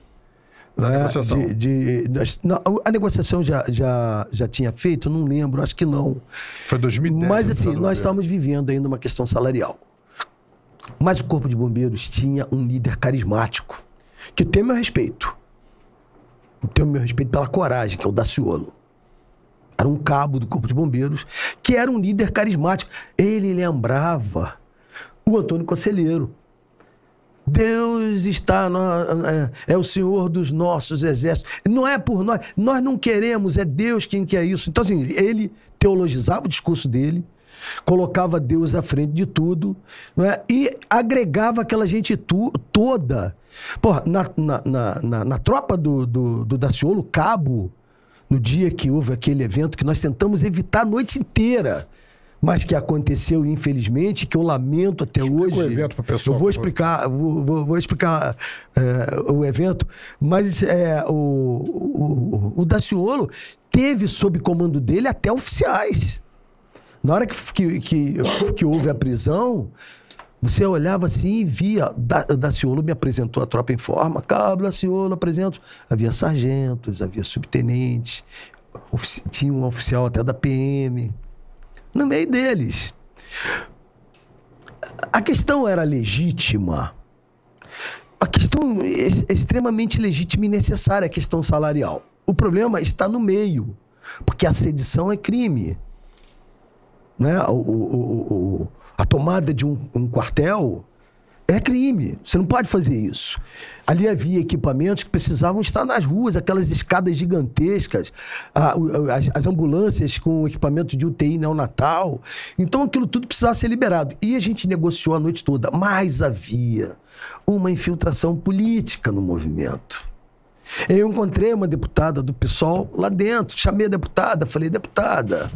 Da 0.78 0.90
né, 0.90 0.98
negociação. 1.00 1.38
de- 1.38 2.08
de- 2.08 2.40
não, 2.44 2.62
a 2.86 2.92
negociação 2.92 3.44
já, 3.44 3.66
já, 3.68 4.26
já 4.32 4.48
tinha 4.48 4.72
feito? 4.72 5.10
Não 5.10 5.26
lembro, 5.26 5.62
acho 5.62 5.76
que 5.76 5.86
não. 5.86 6.18
Foi 6.66 6.78
2010. 6.80 7.28
Mas 7.30 7.48
né, 7.48 7.54
assim, 7.54 7.76
nós 7.76 7.98
estamos 7.98 8.26
vivendo 8.26 8.70
ainda 8.70 8.88
uma 8.88 8.98
questão 8.98 9.26
salarial. 9.26 9.78
Mas 10.98 11.20
o 11.20 11.26
Corpo 11.26 11.50
de 11.50 11.56
Bombeiros 11.56 12.10
tinha 12.10 12.48
um 12.52 12.66
líder 12.66 12.96
carismático, 12.98 13.84
que 14.34 14.46
tem 14.46 14.64
meu 14.64 14.76
respeito. 14.76 15.36
Tem 16.74 16.86
o 16.86 16.88
meu 16.88 17.02
respeito 17.02 17.30
pela 17.30 17.48
coragem, 17.48 17.98
que 17.98 18.06
é 18.06 18.10
o 18.10 18.12
Daciolo. 18.12 18.74
Era 19.82 19.90
um 19.90 19.98
cabo 19.98 20.40
do 20.40 20.46
Corpo 20.46 20.68
de 20.68 20.74
Bombeiros, 20.74 21.26
que 21.64 21.76
era 21.76 21.90
um 21.90 22.00
líder 22.00 22.32
carismático. 22.32 22.92
Ele 23.18 23.52
lembrava 23.54 24.54
o 25.26 25.38
Antônio 25.38 25.66
Conselheiro. 25.66 26.32
Deus 27.46 28.26
está, 28.26 28.70
no- 28.70 28.80
é, 29.26 29.52
é 29.68 29.78
o 29.78 29.84
Senhor 29.84 30.30
dos 30.30 30.52
nossos 30.52 31.04
exércitos. 31.04 31.52
Não 31.68 31.88
é 31.88 31.98
por 31.98 32.24
nós, 32.24 32.40
nós 32.56 32.82
não 32.84 32.96
queremos, 32.98 33.58
é 33.58 33.66
Deus 33.66 34.06
quem 34.06 34.24
quer 34.24 34.44
isso. 34.46 34.70
Então, 34.70 34.84
assim, 34.84 35.02
ele 35.10 35.52
teologizava 35.80 36.46
o 36.46 36.50
discurso 36.50 36.88
dele, 36.88 37.26
colocava 37.84 38.40
Deus 38.40 38.76
à 38.76 38.82
frente 38.84 39.14
de 39.14 39.26
tudo, 39.26 39.76
não 40.16 40.26
é? 40.26 40.42
e 40.50 40.70
agregava 40.90 41.62
aquela 41.62 41.88
gente 41.88 42.16
tu- 42.16 42.52
toda. 42.72 43.36
Porra, 43.82 44.04
na, 44.06 44.30
na, 44.38 44.62
na, 45.02 45.26
na- 45.26 45.38
tropa 45.40 45.76
do, 45.76 46.06
do, 46.06 46.46
do 46.46 46.58
Daciolo, 46.58 47.04
Cabo, 47.04 47.72
no 48.32 48.40
dia 48.40 48.72
que 48.72 48.90
houve 48.90 49.12
aquele 49.14 49.44
evento 49.44 49.78
que 49.78 49.84
nós 49.84 50.00
tentamos 50.02 50.42
evitar 50.44 50.82
a 50.82 50.86
noite 50.86 51.20
inteira, 51.20 51.86
mas 52.42 52.64
que 52.64 52.74
aconteceu, 52.74 53.46
infelizmente, 53.46 54.26
que 54.26 54.36
eu 54.38 54.42
lamento 54.42 55.04
até 55.04 55.22
hoje. 55.22 55.60
o 55.60 55.64
evento 55.64 55.96
pro 55.96 56.04
pessoal, 56.06 56.36
Eu 56.36 56.40
vou 56.40 56.50
explicar, 56.50 57.08
vou, 57.10 57.44
vou- 57.44 57.66
vou 57.66 57.78
explicar 57.78 58.36
é, 58.76 59.32
o 59.32 59.44
evento, 59.46 59.86
mas 60.20 60.64
é, 60.64 61.04
o, 61.08 61.12
o, 61.14 62.54
o 62.62 62.66
Daciolo 62.66 63.30
teve 63.70 64.08
sob 64.08 64.40
comando 64.40 64.80
dele 64.80 65.08
até 65.08 65.32
oficiais. 65.32 66.22
Na 67.04 67.14
hora 67.16 67.26
que, 67.28 67.36
que, 67.54 67.80
que, 67.80 68.16
que 68.56 68.66
houve 68.66 68.90
a 68.90 68.96
prisão, 68.96 69.70
você 70.42 70.66
olhava 70.66 71.06
assim 71.06 71.42
e 71.42 71.46
via. 71.46 71.94
Da, 71.96 72.24
Daciolo 72.24 72.82
me 72.82 72.92
apresentou 72.92 73.44
a 73.44 73.46
tropa 73.46 73.72
em 73.74 73.78
forma. 73.78 74.22
Cabo 74.22 74.64
Daciolo, 74.64 75.14
apresento. 75.14 75.62
Havia 75.90 76.12
sargentos, 76.12 77.02
havia 77.02 77.24
subtenentes, 77.24 78.24
tinha 79.30 79.54
um 79.54 79.64
oficial 79.64 80.08
até 80.08 80.24
da 80.24 80.34
PM. 80.34 81.14
No 81.94 82.08
meio 82.08 82.30
deles. 82.30 82.94
A 85.14 85.22
questão 85.22 85.68
era 85.68 85.84
legítima. 85.84 86.96
A 88.20 88.28
questão 88.28 88.82
é 88.82 89.34
extremamente 89.34 90.00
legítima 90.00 90.46
e 90.46 90.50
necessária, 90.50 91.06
a 91.06 91.10
questão 91.10 91.44
salarial. 91.44 92.04
O 92.26 92.34
problema 92.34 92.80
está 92.80 93.08
no 93.08 93.20
meio, 93.20 93.76
porque 94.26 94.46
a 94.46 94.54
sedição 94.54 95.12
é 95.12 95.18
crime. 95.18 95.78
Né? 97.18 97.40
O, 97.48 97.52
o, 97.52 97.56
o, 97.56 98.34
o, 98.34 98.68
a 98.98 99.06
tomada 99.06 99.54
de 99.54 99.66
um, 99.66 99.78
um 99.94 100.08
quartel 100.08 100.86
é 101.48 101.60
crime. 101.60 102.18
Você 102.24 102.38
não 102.38 102.46
pode 102.46 102.70
fazer 102.70 102.96
isso. 102.96 103.38
Ali 103.86 104.08
havia 104.08 104.40
equipamentos 104.40 105.04
que 105.04 105.10
precisavam 105.10 105.60
estar 105.60 105.84
nas 105.84 106.06
ruas, 106.06 106.38
aquelas 106.38 106.72
escadas 106.72 107.18
gigantescas, 107.18 108.14
a- 108.56 108.74
as, 109.16 109.30
as 109.36 109.48
ambulâncias 109.48 110.18
com 110.18 110.48
equipamento 110.48 110.96
de 110.96 111.06
UTI 111.06 111.38
neonatal. 111.38 112.22
Então 112.58 112.84
aquilo 112.84 113.06
tudo 113.06 113.28
precisava 113.28 113.54
ser 113.54 113.68
liberado. 113.68 114.16
E 114.22 114.36
a 114.36 114.40
gente 114.40 114.66
negociou 114.68 115.14
a 115.16 115.20
noite 115.20 115.44
toda, 115.44 115.70
mas 115.72 116.22
havia 116.22 116.94
uma 117.46 117.70
infiltração 117.70 118.36
política 118.36 119.12
no 119.12 119.22
movimento. 119.22 120.10
Eu 120.88 121.10
encontrei 121.10 121.54
uma 121.54 121.68
deputada 121.68 122.24
do 122.24 122.32
PSOL 122.34 122.90
lá 122.96 123.10
dentro, 123.10 123.58
chamei 123.58 123.88
a 123.88 123.90
deputada, 123.90 124.46
falei, 124.46 124.70
deputada, 124.70 125.52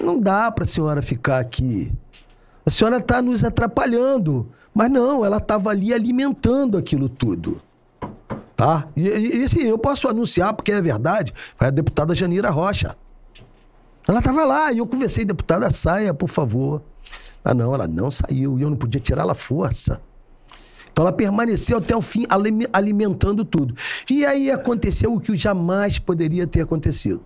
não 0.00 0.18
dá 0.18 0.50
para 0.50 0.64
a 0.64 0.66
senhora 0.66 1.02
ficar 1.02 1.38
aqui. 1.38 1.92
A 2.64 2.70
senhora 2.70 2.98
está 2.98 3.20
nos 3.20 3.44
atrapalhando. 3.44 4.48
Mas 4.74 4.90
não, 4.90 5.24
ela 5.24 5.36
estava 5.36 5.70
ali 5.70 5.92
alimentando 5.92 6.78
aquilo 6.78 7.08
tudo. 7.08 7.60
Tá? 8.56 8.88
E, 8.96 9.08
e, 9.08 9.40
e, 9.40 9.44
assim, 9.44 9.62
eu 9.62 9.76
posso 9.76 10.08
anunciar, 10.08 10.54
porque 10.54 10.72
é 10.72 10.80
verdade, 10.80 11.32
foi 11.56 11.66
a 11.66 11.70
deputada 11.70 12.14
Janira 12.14 12.50
Rocha. 12.50 12.96
Ela 14.08 14.18
estava 14.18 14.44
lá 14.44 14.72
e 14.72 14.78
eu 14.78 14.86
conversei, 14.86 15.24
deputada, 15.24 15.68
saia, 15.70 16.14
por 16.14 16.28
favor. 16.28 16.82
Ah, 17.44 17.54
não, 17.54 17.74
ela 17.74 17.86
não 17.86 18.10
saiu 18.10 18.58
e 18.58 18.62
eu 18.62 18.70
não 18.70 18.76
podia 18.76 19.00
tirá-la 19.00 19.34
força. 19.34 20.00
Então 20.92 21.04
ela 21.04 21.12
permaneceu 21.12 21.78
até 21.78 21.96
o 21.96 22.02
fim 22.02 22.26
alime- 22.28 22.68
alimentando 22.72 23.44
tudo. 23.44 23.74
E 24.10 24.24
aí 24.24 24.50
aconteceu 24.50 25.12
o 25.12 25.20
que 25.20 25.34
jamais 25.36 25.98
poderia 25.98 26.46
ter 26.46 26.60
acontecido. 26.60 27.22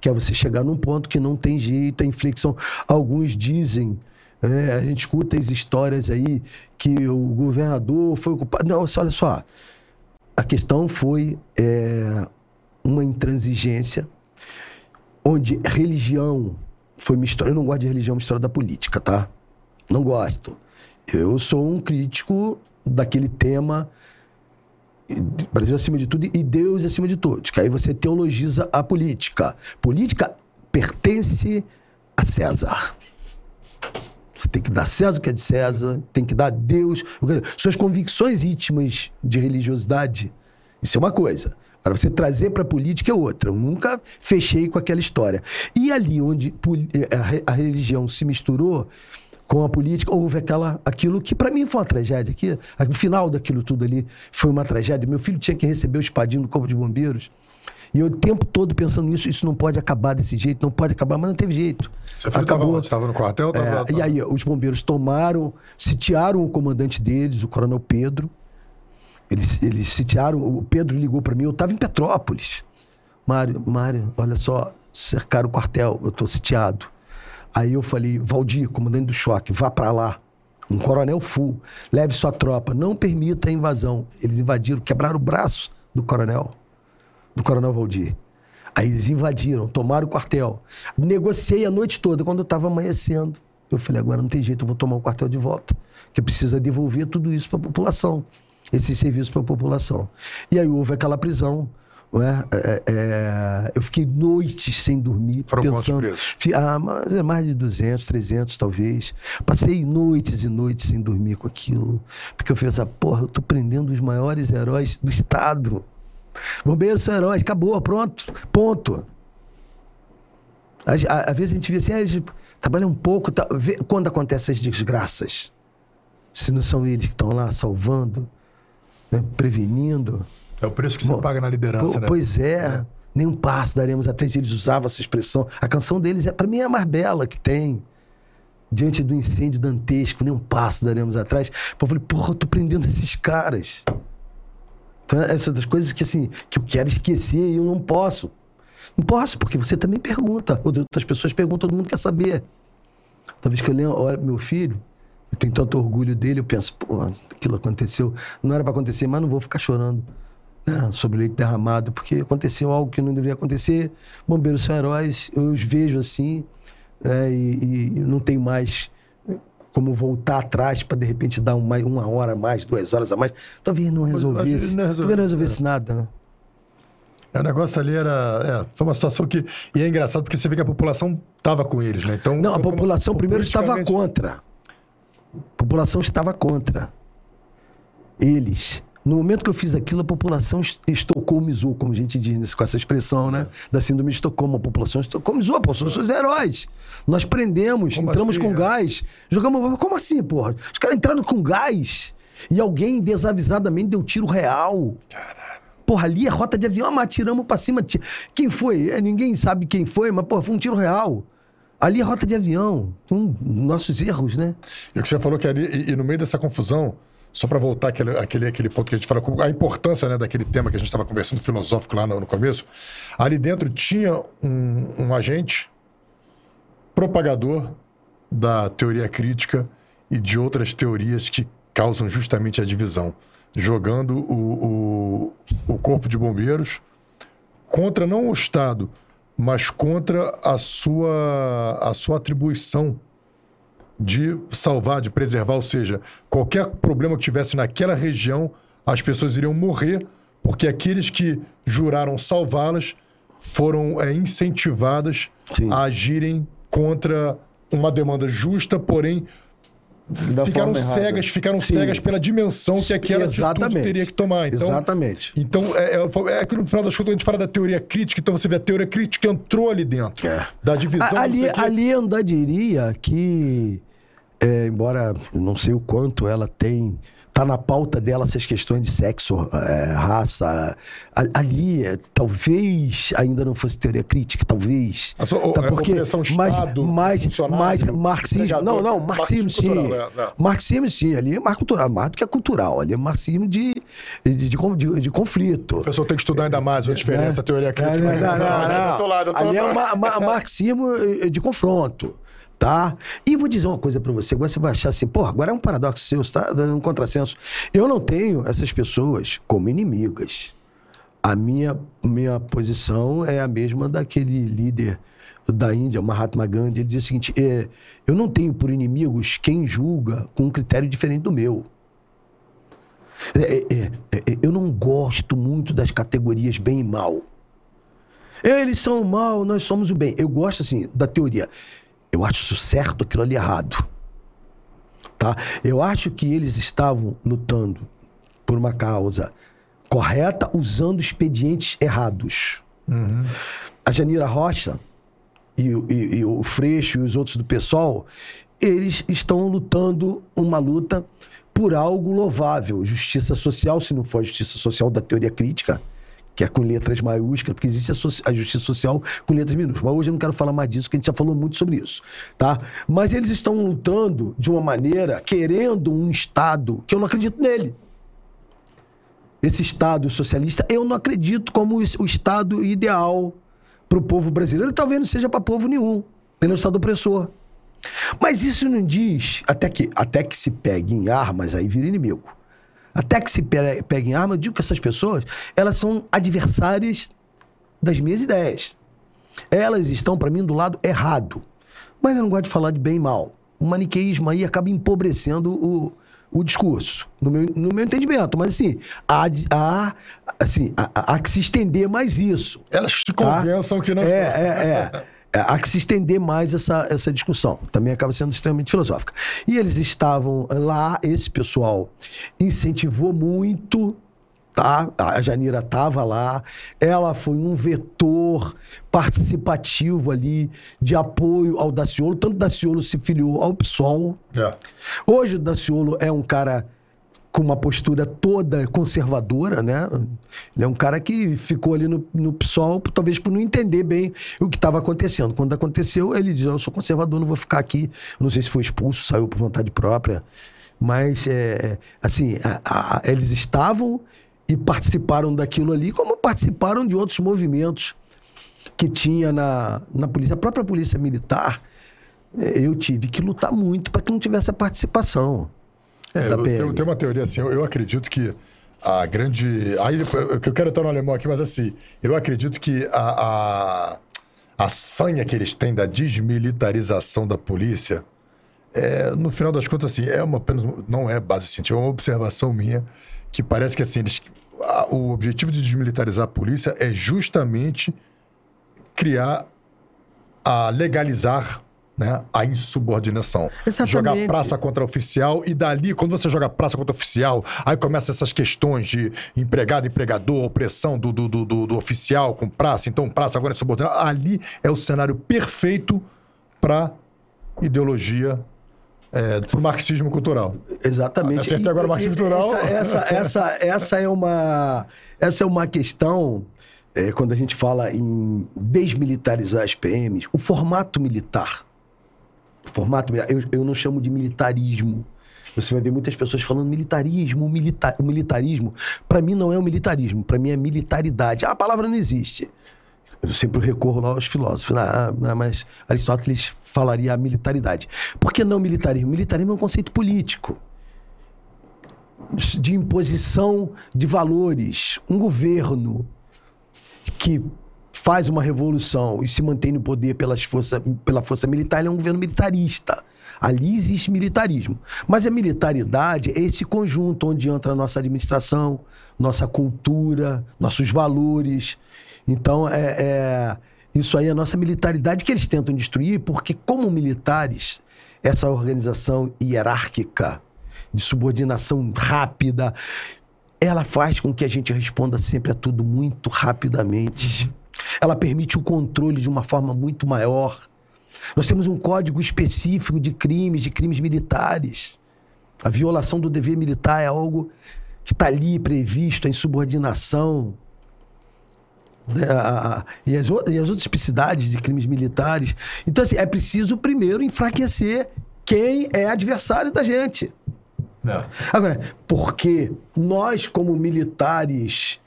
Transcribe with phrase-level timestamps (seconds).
[0.00, 2.56] Que é você chegar num ponto que não tem jeito, a inflexão.
[2.86, 3.98] Alguns dizem,
[4.40, 6.42] né, a gente escuta as histórias aí
[6.76, 8.68] que o governador foi ocupado.
[8.68, 9.42] Não, olha só.
[10.36, 12.26] A questão foi é,
[12.84, 14.08] uma intransigência
[15.24, 16.56] onde religião
[16.96, 17.50] foi misturada.
[17.50, 19.28] Eu não gosto de religião misturada da política, tá?
[19.90, 20.56] Não gosto.
[21.12, 23.90] Eu sou um crítico daquele tema
[25.52, 27.50] Brasil acima de tudo e Deus acima de todos.
[27.50, 29.56] Que aí você teologiza a política.
[29.80, 30.34] Política
[30.70, 31.64] pertence
[32.16, 32.94] a César.
[34.38, 37.02] Você tem que dar César o que é de César, tem que dar a Deus.
[37.02, 40.32] que é- Suas convicções íntimas de religiosidade,
[40.80, 41.56] isso é uma coisa.
[41.84, 43.50] Agora, você trazer para a política é outra.
[43.50, 45.42] Eu nunca fechei com aquela história.
[45.74, 46.54] E ali onde
[46.92, 48.86] eh, a re- a religião se misturou
[49.46, 52.30] com a política, houve aquela, aquilo que para mim foi uma tragédia.
[52.32, 52.58] Aqui,
[52.90, 55.08] o final daquilo tudo ali foi uma tragédia.
[55.08, 57.30] Meu filho tinha que receber o espadinho do Corpo de Bombeiros.
[57.92, 60.92] E eu o tempo todo pensando nisso, isso não pode acabar desse jeito, não pode
[60.92, 61.90] acabar, mas não teve jeito.
[62.16, 62.44] Seu filho
[62.76, 62.86] onde?
[62.86, 63.52] Estava no quartel?
[63.52, 68.28] Tava, É, tava- E aí, os bombeiros tomaram, sitiaram o comandante deles, o coronel Pedro.
[69.30, 72.64] Eles, eles sitiaram, o Pedro ligou para mim, eu estava em Petrópolis.
[73.26, 76.86] Mário, Mário, olha só, cercaram o quartel, eu estou sitiado.
[77.54, 80.18] Aí eu falei, Valdir, comandante do choque, vá para lá.
[80.70, 81.60] Um coronel full,
[81.92, 84.06] leve sua tropa, não permita a invasão.
[84.22, 86.50] Eles invadiram, quebraram o braço do coronel,
[87.38, 88.16] do coronel Valdir.
[88.74, 90.62] Aí eles invadiram, tomaram o quartel.
[90.96, 93.40] Negociei a noite toda, quando eu estava amanhecendo.
[93.70, 95.74] Eu falei, agora não tem jeito, eu vou tomar o quartel de volta.
[96.12, 98.24] Que precisa devolver tudo isso para a população.
[98.72, 100.08] Esse serviço para a população.
[100.50, 101.68] E aí houve aquela prisão.
[102.12, 102.44] Não é?
[102.52, 105.98] É, é, eu fiquei noites sem dormir, Foram pensando.
[105.98, 106.36] presos?
[106.54, 109.14] Ah, mas é mais de 200, 300 talvez.
[109.44, 112.02] Passei noites e noites sem dormir com aquilo.
[112.36, 115.84] Porque eu pensava, porra, eu tô prendendo os maiores heróis do Estado.
[116.64, 119.06] Bombeiros são heróis, acabou, pronto, ponto.
[120.86, 121.02] Às,
[121.36, 122.22] vezes a gente vê assim, ah, eles
[122.60, 125.52] trabalham um pouco, tá, vê quando acontecem as desgraças.
[126.32, 128.28] Se não são eles que estão lá salvando,
[129.10, 130.24] né, prevenindo.
[130.60, 132.06] É o preço que você Bom, paga na liderança, Po- né?
[132.06, 132.84] Pois é.
[133.14, 134.34] Nenhum passo daremos atrás.
[134.36, 135.46] Eles usavam essa expressão.
[135.60, 137.82] A canção deles, é, para mim, é a mais bela que tem.
[138.70, 141.50] Diante do incêndio dantesco, nem um passo daremos atrás.
[141.80, 143.84] Eu falei, porra, eu tô prendendo esses caras.
[145.08, 148.30] Então, essas das coisas que, assim, que eu quero esquecer e eu não posso.
[148.94, 150.60] Não posso, porque você também pergunta.
[150.62, 152.44] Outras pessoas perguntam, todo mundo quer saber.
[153.40, 154.78] Talvez que eu leia, olha, meu filho,
[155.32, 158.12] eu tenho tanto orgulho dele, eu penso, pô, aquilo aconteceu.
[158.42, 160.04] Não era para acontecer, mas não vou ficar chorando
[160.66, 163.90] né, sobre o leite derramado, porque aconteceu algo que não deveria acontecer.
[164.26, 166.44] Bombeiros são heróis, eu os vejo assim,
[167.02, 168.90] né, e, e não tenho mais
[169.72, 173.16] como voltar atrás para de repente dar uma, uma hora a mais, duas horas a
[173.16, 173.32] mais.
[173.62, 174.76] Talvez não resolvesse.
[174.76, 176.08] não resolve- Talvez não resolvesse nada, né?
[177.32, 178.64] É, o negócio ali era.
[178.64, 179.44] É, foi uma situação que.
[179.74, 182.14] E é engraçado porque você vê que a população estava com eles, né?
[182.14, 184.40] Então, Não, a como- população primeiro estava contra.
[185.34, 186.90] A população estava contra.
[188.18, 188.82] Eles.
[189.08, 192.62] No momento que eu fiz aquilo, a população est- estocolmizou, como a gente diz com
[192.62, 193.46] essa expressão, né?
[193.72, 194.58] Da síndrome de Estocolmo.
[194.58, 196.68] A população estocolmizou, pô, são seus heróis.
[197.06, 198.54] Nós prendemos, Como entramos assim, com é?
[198.54, 199.78] gás, jogamos.
[199.78, 200.54] Como assim, porra?
[200.70, 202.14] Os caras entraram com gás
[202.50, 204.94] e alguém desavisadamente deu tiro real.
[205.86, 207.82] Porra, ali é rota de avião, mas atiramos pra cima.
[208.34, 208.90] Quem foi?
[208.90, 211.24] É, ninguém sabe quem foi, mas, porra, foi um tiro real.
[211.80, 212.92] Ali é rota de avião.
[213.10, 214.54] Um, nossos erros, né?
[214.94, 216.96] E o que você falou que ali, e, e no meio dessa confusão,
[217.38, 220.70] só para voltar àquele, àquele ponto que a gente falou, a importância né, daquele tema
[220.70, 222.66] que a gente estava conversando filosófico lá no, no começo,
[223.16, 225.70] ali dentro tinha um, um agente
[226.96, 227.70] propagador
[228.28, 229.68] da teoria crítica
[230.10, 233.14] e de outras teorias que causam justamente a divisão,
[233.56, 235.32] jogando o,
[235.68, 236.82] o, o corpo de bombeiros
[237.68, 238.90] contra não o Estado,
[239.36, 242.98] mas contra a sua, a sua atribuição
[243.98, 248.50] de salvar, de preservar, ou seja, qualquer problema que tivesse naquela região,
[248.86, 250.06] as pessoas iriam morrer,
[250.42, 252.94] porque aqueles que juraram salvá-las
[253.40, 255.70] foram é, incentivadas Sim.
[255.72, 257.36] a agirem contra
[257.70, 259.26] uma demanda justa, porém
[260.08, 261.74] Da ficaram cegas, ficaram Sim.
[261.74, 263.82] cegas pela dimensão que aquela atitude Exatamente.
[263.82, 264.48] teria que tomar.
[264.48, 265.32] Então, Exatamente.
[265.36, 268.20] então, é, é, é aquilo no final das contas, a gente fala da teoria crítica,
[268.20, 270.26] então você vê a teoria crítica entrou ali dentro.
[270.26, 270.46] É.
[270.62, 271.08] Da divisão.
[271.14, 273.80] A- ali, ali eu ainda diria que,
[274.40, 276.98] é, embora não sei o quanto ela tem.
[277.30, 280.76] Tá na pauta dela essas questões de sexo, é, raça.
[281.14, 285.14] a- Ali, é, talvez ainda não fosse teoria crítica, talvez.
[285.16, 285.92] A sua- Tá é, porque
[286.34, 288.62] mais, Estado, mais marxismo.
[288.62, 289.68] Não, não, marxismo, Marxismo sim.
[289.74, 290.28] cultural, né?
[290.36, 292.80] Marxismo sim, ali é mais cultural, mais do que é cultural.
[292.80, 293.72] Ali é marxismo de,
[294.24, 295.72] de, de, de- de conflito.
[295.76, 297.98] O professor tem que estudar ainda mais a diferença, a teoria crítica.
[297.98, 298.46] Não, mas- não, não,
[299.56, 299.76] é um
[300.96, 302.16] eh, confronto.
[302.58, 302.96] Tá?
[303.24, 305.54] E vou dizer uma coisa pra você, agora você vai achar assim, porra, agora é
[305.54, 307.36] um paradoxo seu, você tá dando um contrassenso.
[307.72, 310.56] Eu não tenho essas pessoas como inimigas.
[311.22, 314.98] A minha, minha posição é a mesma daquele líder
[315.46, 316.80] da Índia, Mahatma Gandhi.
[316.80, 317.68] Ele diz o seguinte: é,
[318.06, 321.64] eu não tenho por inimigos quem julga com um critério diferente do meu.
[323.34, 327.22] É, é, é, é, eu não gosto muito das categorias bem e mal.
[328.42, 330.14] Eles são o mal, nós somos o bem.
[330.16, 331.48] Eu gosto, assim, da teoria.
[332.12, 333.76] Eu acho isso certo, aquilo ali errado.
[335.18, 335.36] Tá?
[335.64, 337.80] Eu acho que eles estavam lutando
[338.46, 339.32] por uma causa
[339.88, 342.62] correta usando expedientes errados.
[343.84, 344.78] A Janira Rocha
[345.56, 348.06] e, o- e- e o Freixo e os outros do PSOL,
[348.60, 351.04] eles estão lutando uma luta
[351.52, 352.84] por algo louvável.
[352.84, 355.80] Justiça social, se não for justiça social da teoria crítica,
[356.38, 359.82] que é com letras maiúsculas, porque existe a, so- a justiça social com letras minúsculas.
[359.92, 361.78] Mas hoje eu não quero falar mais disso, porque a gente já falou muito sobre
[361.78, 362.00] isso.
[362.38, 362.60] Tá?
[362.86, 367.74] Mas eles estão lutando de uma maneira, querendo um Estado que eu não acredito nele
[369.42, 373.34] esse Estado socialista, eu não acredito como o o Estado ideal
[373.88, 374.72] para o povo brasileiro.
[374.72, 376.04] Talvez não seja para povo nenhum.
[376.40, 377.30] Ele é um Estado opressor.
[378.20, 382.22] Mas isso não diz, até que, até que se pegue em armas, aí vira inimigo.
[382.98, 385.22] Até que se pe- pegue em armas, eu digo que essas pessoas,
[385.54, 387.08] elas são adversárias
[387.80, 388.76] das minhas ideias.
[389.52, 391.40] Elas estão, para mim, do lado errado.
[392.02, 393.32] Mas eu não gosto de falar de bem e mal.
[393.56, 395.92] O maniqueísmo aí acaba empobrecendo o,
[396.32, 398.36] o discurso, no meu, no meu entendimento.
[398.36, 399.94] Mas, assim, há, há,
[400.40, 402.60] assim, há, há que se estender mais isso.
[402.68, 403.36] Elas te tá?
[403.36, 405.04] convençam que não É, é, é.
[405.32, 407.58] É, Há que se estender mais essa, essa discussão.
[407.70, 409.12] Também acaba sendo extremamente filosófica.
[409.46, 411.90] E eles estavam lá, esse pessoal
[412.40, 413.96] incentivou muito,
[414.54, 414.90] tá?
[414.96, 416.42] A Janira estava lá,
[416.80, 418.56] ela foi um vetor
[418.90, 420.50] participativo ali
[420.80, 422.16] de apoio ao Daciolo.
[422.16, 424.18] Tanto Daciolo se filiou ao PSOL.
[424.34, 424.54] É.
[425.06, 426.66] Hoje o Daciolo é um cara
[427.30, 429.86] com uma postura toda conservadora, né?
[430.56, 434.12] Ele é um cara que ficou ali no, no PSOL, talvez por não entender bem
[434.40, 435.34] o que estava acontecendo.
[435.34, 437.90] Quando aconteceu, ele diz: Eu sou conservador, não vou ficar aqui.
[438.18, 440.22] Não sei se foi expulso, saiu por vontade própria.
[440.80, 444.00] Mas, é, assim, a- a- eles estavam
[444.48, 447.94] e participaram daquilo ali, como participaram de outros movimentos
[448.76, 450.34] que tinha na, na polícia.
[450.34, 451.60] A própria polícia militar,
[452.38, 455.50] eh, eu tive que lutar muito para que não tivesse a participação.
[456.14, 458.34] É, eu, eu tenho uma teoria assim, eu, eu acredito que
[458.82, 459.76] a grande.
[459.80, 463.98] Aí eu quero estar no alemão aqui, mas assim, eu acredito que a, a,
[464.56, 468.04] a sanha que eles têm da desmilitarização da polícia,
[468.72, 470.64] é, no final das contas, assim, é uma apenas.
[470.88, 472.84] Não é base científica, é uma observação minha,
[473.32, 474.22] que parece que assim, eles,
[474.62, 477.92] a- o objetivo de desmilitarizar a polícia é justamente
[478.94, 479.44] criar
[480.44, 481.62] a legalizar
[481.98, 483.50] né, a insubordinação.
[483.66, 483.90] Exatamente.
[483.92, 488.32] Jogar praça contra oficial e dali, quando você joga praça contra oficial, aí começa essas
[488.32, 493.36] questões de empregado, empregador, opressão do, do, do, do- do oficial com praça, então praça
[493.36, 493.98] agora é subordinado.
[493.98, 496.00] Ali é o cenário perfeito
[496.60, 496.92] para
[497.60, 498.38] ideologia,
[499.10, 500.54] é, para o marxismo cultural.
[500.84, 501.40] Exatamente.
[501.40, 502.54] Acertei agora o marketing cultural.
[502.54, 504.86] Essa, essa, essa, essa é uma,
[505.18, 506.44] essa é uma questão,
[506.94, 511.66] é, quando a gente fala em desmilitarizar as PMs, o formato militar.
[512.68, 515.04] Formato, eu, eu não chamo de militarismo.
[515.54, 518.72] Você vai ver muitas pessoas falando militarismo, milita, o militarismo.
[519.08, 521.44] Para mim não é o militarismo, para mim é militaridade.
[521.44, 522.48] Ah, a palavra não existe.
[523.20, 524.76] Eu sempre recorro lá aos filósofos.
[524.76, 527.88] Ah, ah, mas Aristóteles falaria a militaridade.
[528.20, 529.10] Por que não militarismo?
[529.10, 530.56] Militarismo é um conceito político
[532.60, 535.00] de imposição de valores.
[535.08, 536.06] Um governo
[537.18, 537.42] que
[537.98, 541.90] faz uma revolução e se mantém no poder pelas força, pela força militar, ele é
[541.90, 543.02] um governo militarista.
[543.40, 544.78] Ali existe militarismo.
[545.06, 548.80] Mas a militaridade é esse conjunto onde entra a nossa administração,
[549.18, 551.78] nossa cultura, nossos valores.
[552.26, 553.56] Então, é, é
[553.94, 557.80] isso aí é a nossa militaridade que eles tentam destruir, porque, como militares,
[558.22, 560.40] essa organização hierárquica,
[560.92, 562.72] de subordinação rápida,
[563.60, 567.52] ela faz com que a gente responda sempre a tudo muito rapidamente.
[568.00, 570.58] Ela permite o controle de uma forma muito maior.
[571.36, 574.98] Nós temos um código específico de crimes, de crimes militares.
[575.62, 577.50] A violação do dever militar é algo
[578.04, 580.54] que está ali previsto, a insubordinação.
[582.06, 585.54] né, a- a- e, as, e as outras tipicidades de crimes militares.
[585.86, 588.08] Então, assim, é preciso primeiro enfraquecer
[588.46, 590.32] quem é adversário da gente.
[591.04, 591.22] Não.
[591.52, 594.98] Agora, porque nós, como militares,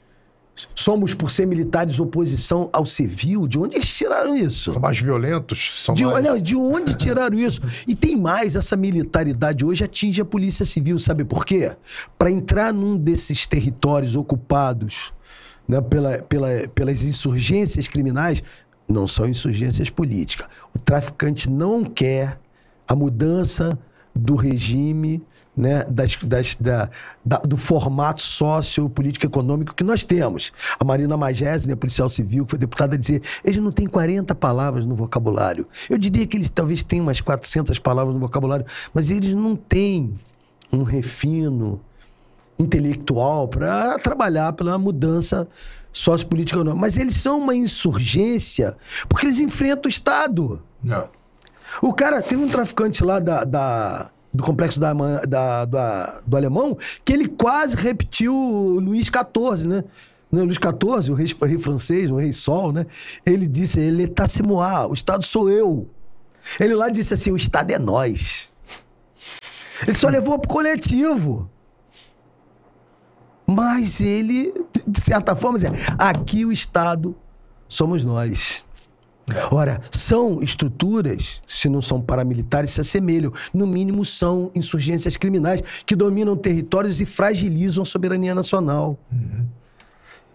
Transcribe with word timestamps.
somos, 0.74 1.14
por 1.14 1.30
ser 1.30 1.46
militares, 1.46 1.98
oposição 1.98 2.68
ao 2.72 2.84
civil? 2.84 3.46
De 3.46 3.58
onde 3.58 3.76
eles 3.76 3.88
tiraram 3.88 4.36
isso? 4.36 4.72
São 4.72 4.80
mais 4.80 4.98
violentos, 4.98 5.82
são 5.84 5.94
De, 5.94 6.04
mais... 6.04 6.24
não, 6.24 6.38
de 6.38 6.56
onde 6.56 6.94
tiraram 6.94 7.38
isso? 7.38 7.60
E 7.86 7.94
tem 7.94 8.16
mais, 8.16 8.56
essa 8.56 8.76
militaridade 8.76 9.64
hoje 9.64 9.84
atinge 9.84 10.20
a 10.20 10.24
polícia 10.24 10.64
civil, 10.64 10.98
sabe 10.98 11.24
por 11.24 11.44
quê? 11.44 11.72
Para 12.18 12.30
entrar 12.30 12.72
num 12.72 12.96
desses 12.96 13.46
territórios 13.46 14.16
ocupados 14.16 15.12
né, 15.66 15.80
pela, 15.80 16.18
pela, 16.22 16.48
pelas 16.74 17.02
insurgências 17.02 17.88
criminais, 17.88 18.42
não 18.88 19.06
são 19.06 19.26
insurgências 19.26 19.88
políticas. 19.88 20.46
O 20.74 20.78
traficante 20.78 21.48
não 21.48 21.84
quer 21.84 22.38
a 22.86 22.94
mudança 22.94 23.78
do 24.14 24.34
regime, 24.34 25.22
né, 25.56 25.84
das, 25.88 26.16
das- 26.16 26.56
da- 26.58 26.88
da- 27.24 27.38
do 27.38 27.56
formato 27.58 28.22
sociopolítico 28.22 29.26
econômico 29.26 29.74
que 29.74 29.84
nós 29.84 30.02
temos. 30.02 30.50
A 30.80 30.84
Marina 30.84 31.16
Magésine, 31.16 31.74
a 31.74 31.76
policial 31.76 32.08
civil, 32.08 32.44
que 32.44 32.50
foi 32.52 32.58
deputada, 32.58 32.96
dizia 32.96 33.20
eles 33.44 33.58
não 33.58 33.70
têm 33.70 33.86
40 33.86 34.34
palavras 34.34 34.86
no 34.86 34.94
vocabulário. 34.94 35.66
Eu 35.90 35.98
diria 35.98 36.26
que 36.26 36.36
eles 36.36 36.48
talvez 36.48 36.82
tenham 36.82 37.04
umas 37.04 37.20
400 37.20 37.78
palavras 37.78 38.14
no 38.14 38.20
vocabulário, 38.20 38.64
mas 38.94 39.10
eles 39.10 39.34
não 39.34 39.54
têm 39.54 40.14
um 40.72 40.82
refino 40.84 41.80
intelectual 42.58 43.48
para 43.48 43.98
trabalhar 43.98 44.52
pela 44.52 44.78
mudança 44.78 45.46
sociopolítica. 45.92 46.62
Mas 46.74 46.96
eles 46.96 47.16
são 47.16 47.38
uma 47.40 47.54
insurgência 47.54 48.76
porque 49.08 49.26
eles 49.26 49.40
enfrentam 49.40 49.82
o 49.84 49.88
Estado. 49.88 50.62
Não. 50.82 51.08
O 51.80 51.92
cara, 51.92 52.22
teve 52.22 52.42
um 52.42 52.48
traficante 52.48 53.02
lá 53.04 53.18
da, 53.18 53.44
da- 53.44 54.10
do 54.32 54.42
complexo 54.42 54.80
da, 54.80 54.92
da- 55.26 55.64
da- 55.64 56.20
do 56.26 56.36
Alemão 56.36 56.76
que 57.04 57.12
ele 57.12 57.28
quase 57.28 57.76
repetiu 57.76 58.34
Luís 58.34 59.06
XIV, 59.06 59.68
né? 59.68 59.84
Né, 60.30 60.42
Luís 60.42 60.56
XIV, 60.56 61.12
o 61.12 61.14
rei, 61.14 61.26
o 61.38 61.44
rei 61.44 61.58
francês, 61.58 62.10
o 62.10 62.16
rei 62.16 62.32
Sol, 62.32 62.72
né? 62.72 62.86
Ele 63.26 63.46
disse, 63.46 63.78
ele 63.78 64.08
tá 64.08 64.26
se 64.26 64.42
moar, 64.42 64.88
o 64.88 64.94
Estado 64.94 65.22
sou 65.26 65.50
eu. 65.50 65.86
Ele 66.58 66.74
lá 66.74 66.88
disse 66.88 67.12
assim, 67.12 67.30
o 67.30 67.36
Estado 67.36 67.70
é 67.70 67.78
nós. 67.78 68.50
Ele 69.86 69.96
só 69.96 70.08
levou 70.08 70.38
pro 70.38 70.48
coletivo. 70.48 71.50
Mas 73.46 74.00
ele, 74.00 74.54
de 74.86 75.00
certa 75.00 75.36
forma, 75.36 75.58
dizia, 75.58 75.72
aqui 75.98 76.44
o 76.46 76.52
Estado 76.52 77.14
somos 77.68 78.02
nós. 78.02 78.64
Ora, 79.50 79.80
são 79.90 80.42
estruturas, 80.42 81.40
se 81.46 81.68
não 81.68 81.80
são 81.80 82.00
paramilitares, 82.00 82.70
se 82.70 82.80
assemelham. 82.80 83.32
No 83.52 83.66
mínimo, 83.66 84.04
são 84.04 84.50
insurgências 84.54 85.16
criminais 85.16 85.62
que 85.86 85.94
dominam 85.94 86.36
territórios 86.36 87.00
e 87.00 87.06
fragilizam 87.06 87.82
a 87.82 87.86
soberania 87.86 88.34
nacional. 88.34 88.98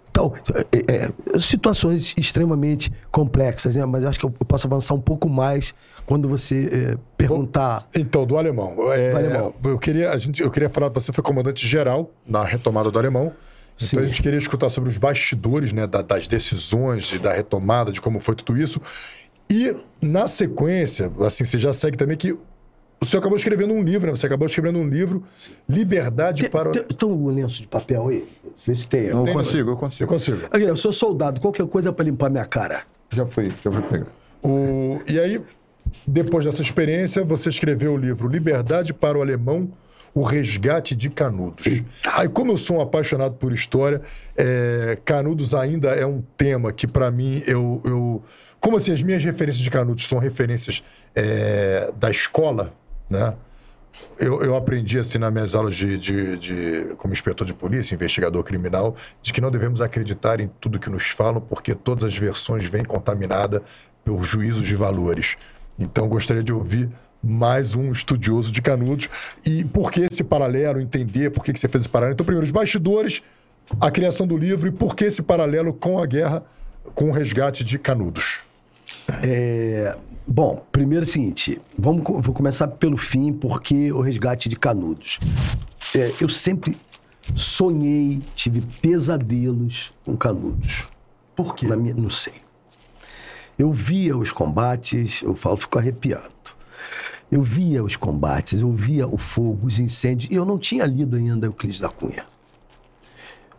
Então, 0.10 0.34
é, 0.72 1.12
é, 1.36 1.40
situações 1.40 2.16
extremamente 2.18 2.92
complexas, 3.12 3.76
né? 3.76 3.86
mas 3.86 4.02
eu 4.02 4.10
acho 4.10 4.20
que 4.20 4.26
eu 4.26 4.32
posso 4.32 4.66
avançar 4.66 4.96
um 4.96 5.00
pouco 5.00 5.30
mais 5.30 5.76
quando 6.08 6.28
você 6.28 6.70
é, 6.72 6.98
perguntar. 7.16 7.88
Então, 7.96 8.26
do 8.26 8.36
alemão. 8.36 8.92
É, 8.92 9.12
Do 9.12 9.18
alemão. 9.18 9.54
Eu, 9.64 9.78
queria, 9.78 10.12
a 10.12 10.18
gente, 10.18 10.42
eu 10.42 10.50
queria 10.50 10.70
falar, 10.70 10.90
você 10.90 11.14
foi 11.14 11.24
comandante 11.24 11.68
geral 11.68 12.10
na 12.26 12.44
retomada 12.44 12.90
do 12.90 12.98
alemão. 12.98 13.32
Então 13.78 13.88
Sim. 13.88 14.00
a 14.00 14.04
gente 14.06 14.22
queria 14.22 14.40
escutar 14.40 14.70
sobre 14.70 14.90
os 14.90 14.98
bastidores 14.98 15.72
né, 15.72 15.86
da- 15.88 16.02
das 16.02 16.28
decisões 16.28 17.14
e 17.14 17.20
da 17.20 17.32
retomada, 17.32 17.92
de 17.92 18.02
como 18.02 18.20
foi 18.20 18.36
tudo 18.36 18.58
isso. 18.60 18.82
E, 19.50 19.76
na 20.02 20.28
sequência, 20.28 21.12
assim, 21.22 21.46
você 21.46 21.60
já 21.60 21.72
segue 21.72 21.96
também 21.96 22.18
que 22.18 22.32
o 23.00 23.06
senhor 23.06 23.20
acabou 23.22 23.38
escrevendo 23.38 23.74
um 23.76 23.84
livro, 23.84 24.08
né? 24.10 24.18
Você 24.18 24.26
acabou 24.26 24.48
escrevendo 24.48 24.80
um 24.80 24.88
livro, 24.90 25.24
Liberdade 25.70 26.42
Tem, 26.44 26.50
para 26.52 26.70
o... 26.70 26.72
tem, 26.72 26.84
tem 26.84 27.08
um 27.10 27.28
lenço 27.30 27.62
de 27.62 27.68
papel 27.68 28.08
aí? 28.08 28.28
Vê 28.66 28.76
se 28.76 28.88
tem. 28.88 29.02
Eu 29.06 29.24
Tem- 29.24 29.34
consigo, 29.34 29.70
eu 29.70 29.74
Eu 29.74 29.78
consigo. 29.78 30.10
consigo. 30.10 30.40
Aqui, 30.52 30.64
Eu 30.64 30.76
sou 30.76 30.92
soldado, 30.92 31.40
qualquer 31.40 31.68
coisa 31.68 31.94
para 31.94 32.04
limpar 32.06 32.30
minha 32.32 32.46
cara. 32.46 32.82
Já 33.14 33.26
foi, 33.26 33.52
já 33.64 33.72
foi 33.72 33.82
pegar. 33.84 34.08
O... 34.44 35.00
E 35.08 35.20
aí, 35.20 35.40
depois 36.06 36.44
dessa 36.46 36.62
experiência, 36.64 37.24
você 37.24 37.50
escreveu 37.50 37.94
o 37.94 37.98
livro 37.98 38.28
Liberdade 38.28 38.94
para 38.94 39.18
o 39.18 39.22
Alemão, 39.22 39.70
o 40.20 40.24
resgate 40.24 40.96
de 40.96 41.10
Canudos. 41.10 41.84
Aí, 42.12 42.28
como 42.28 42.52
eu 42.52 42.58
sou 42.58 42.78
um 42.78 42.82
apaixonado 42.82 43.36
por 43.36 43.54
história, 43.54 44.02
é, 44.36 44.98
Canudos 45.06 45.54
ainda 45.54 45.90
é 45.90 46.06
um 46.06 46.24
tema 46.36 46.74
que, 46.74 46.88
para 46.88 47.12
mim, 47.12 47.44
eu, 47.46 47.82
eu... 47.86 48.24
Como 48.60 48.78
assim, 48.78 48.92
as 48.92 49.04
minhas 49.04 49.24
referências 49.24 49.64
de 49.64 49.70
Canudos 49.70 50.08
são 50.08 50.18
referências 50.18 50.82
é, 51.14 51.92
da 52.00 52.10
escola, 52.10 52.74
né? 53.08 53.36
Eu, 54.20 54.42
eu 54.42 54.56
aprendi, 54.56 54.98
assim, 54.98 55.20
nas 55.20 55.32
minhas 55.32 55.54
aulas 55.54 55.76
de, 55.76 55.96
de, 56.00 56.38
de- 56.38 56.96
como 56.98 57.14
inspetor 57.14 57.46
de 57.46 57.54
polícia, 57.54 57.94
investigador 57.94 58.44
criminal, 58.44 58.96
de 59.22 59.32
que 59.32 59.40
não 59.40 59.52
devemos 59.52 59.82
acreditar 59.82 60.40
em 60.40 60.50
tudo 60.60 60.80
que 60.80 60.90
nos 60.90 61.10
falam, 61.10 61.40
porque 61.40 61.76
todas 61.76 62.04
as 62.04 62.18
versões 62.18 62.66
vêm 62.66 62.84
contaminadas 62.84 63.62
por 64.04 64.24
juízos 64.24 64.66
de 64.68 64.76
valores. 64.76 65.38
Então, 65.78 66.08
gostaria 66.08 66.42
de 66.44 66.52
ouvir 66.52 66.90
mais 67.28 67.76
um 67.76 67.92
estudioso 67.92 68.52
de 68.52 68.62
Canudos 68.62 69.10
e 69.46 69.64
por 69.66 69.92
que 69.92 70.02
esse 70.02 70.24
paralelo, 70.24 70.80
entender 70.80 71.30
por 71.30 71.44
que, 71.44 71.54
que 71.54 71.60
você 71.60 71.68
fez 71.68 71.84
esse 71.84 71.90
paralelo. 71.90 72.14
Então, 72.14 72.26
primeiro, 72.26 72.46
os 72.46 72.52
bastidores, 72.52 73.22
a 73.80 73.92
criação 73.92 74.26
do 74.26 74.38
livro 74.38 74.68
e 74.70 74.72
por 74.72 74.96
que 74.96 75.06
esse 75.06 75.22
paralelo 75.22 75.74
com 75.74 76.00
a 76.00 76.06
guerra, 76.06 76.44
com 76.96 77.10
o 77.10 77.12
resgate 77.12 77.64
de 77.64 77.78
Canudos. 77.78 78.40
É, 79.22 79.96
bom, 80.26 80.66
primeiro 80.72 81.06
é 81.06 81.08
o 81.08 81.12
seguinte, 81.12 81.60
vamos, 81.78 82.04
vou 82.04 82.34
começar 82.34 82.68
pelo 82.68 82.98
fim, 82.98 83.34
porque 83.34 83.92
o 83.92 84.02
resgate 84.02 84.50
de 84.50 84.56
Canudos. 84.56 85.20
É, 85.96 86.12
eu 86.22 86.30
sempre 86.30 86.78
sonhei, 87.36 88.20
tive 88.36 88.62
pesadelos 88.82 89.94
com 90.06 90.16
Canudos. 90.16 90.88
Por 91.36 91.56
quê? 91.56 91.68
Na 91.68 91.76
minha, 91.76 91.94
não 91.94 92.10
sei. 92.10 92.34
Eu 93.58 93.72
via 93.72 94.16
os 94.16 94.32
combates, 94.32 95.22
eu 95.24 95.34
falo, 95.34 95.58
fico 95.58 95.80
arrepiado. 95.80 96.37
Eu 97.32 97.44
via 97.44 97.84
os 97.84 97.96
combates, 97.96 98.62
eu 98.62 98.72
via 98.72 99.08
o 99.08 99.18
fogo, 99.18 99.68
os 99.68 99.80
incêndios, 99.80 100.32
e 100.32 100.36
eu 100.36 100.46
não 100.46 100.58
tinha 100.58 100.86
lido 100.86 101.18
ainda 101.18 101.46
Euclides 101.46 101.80
da 101.80 101.90
Cunha. 101.90 102.26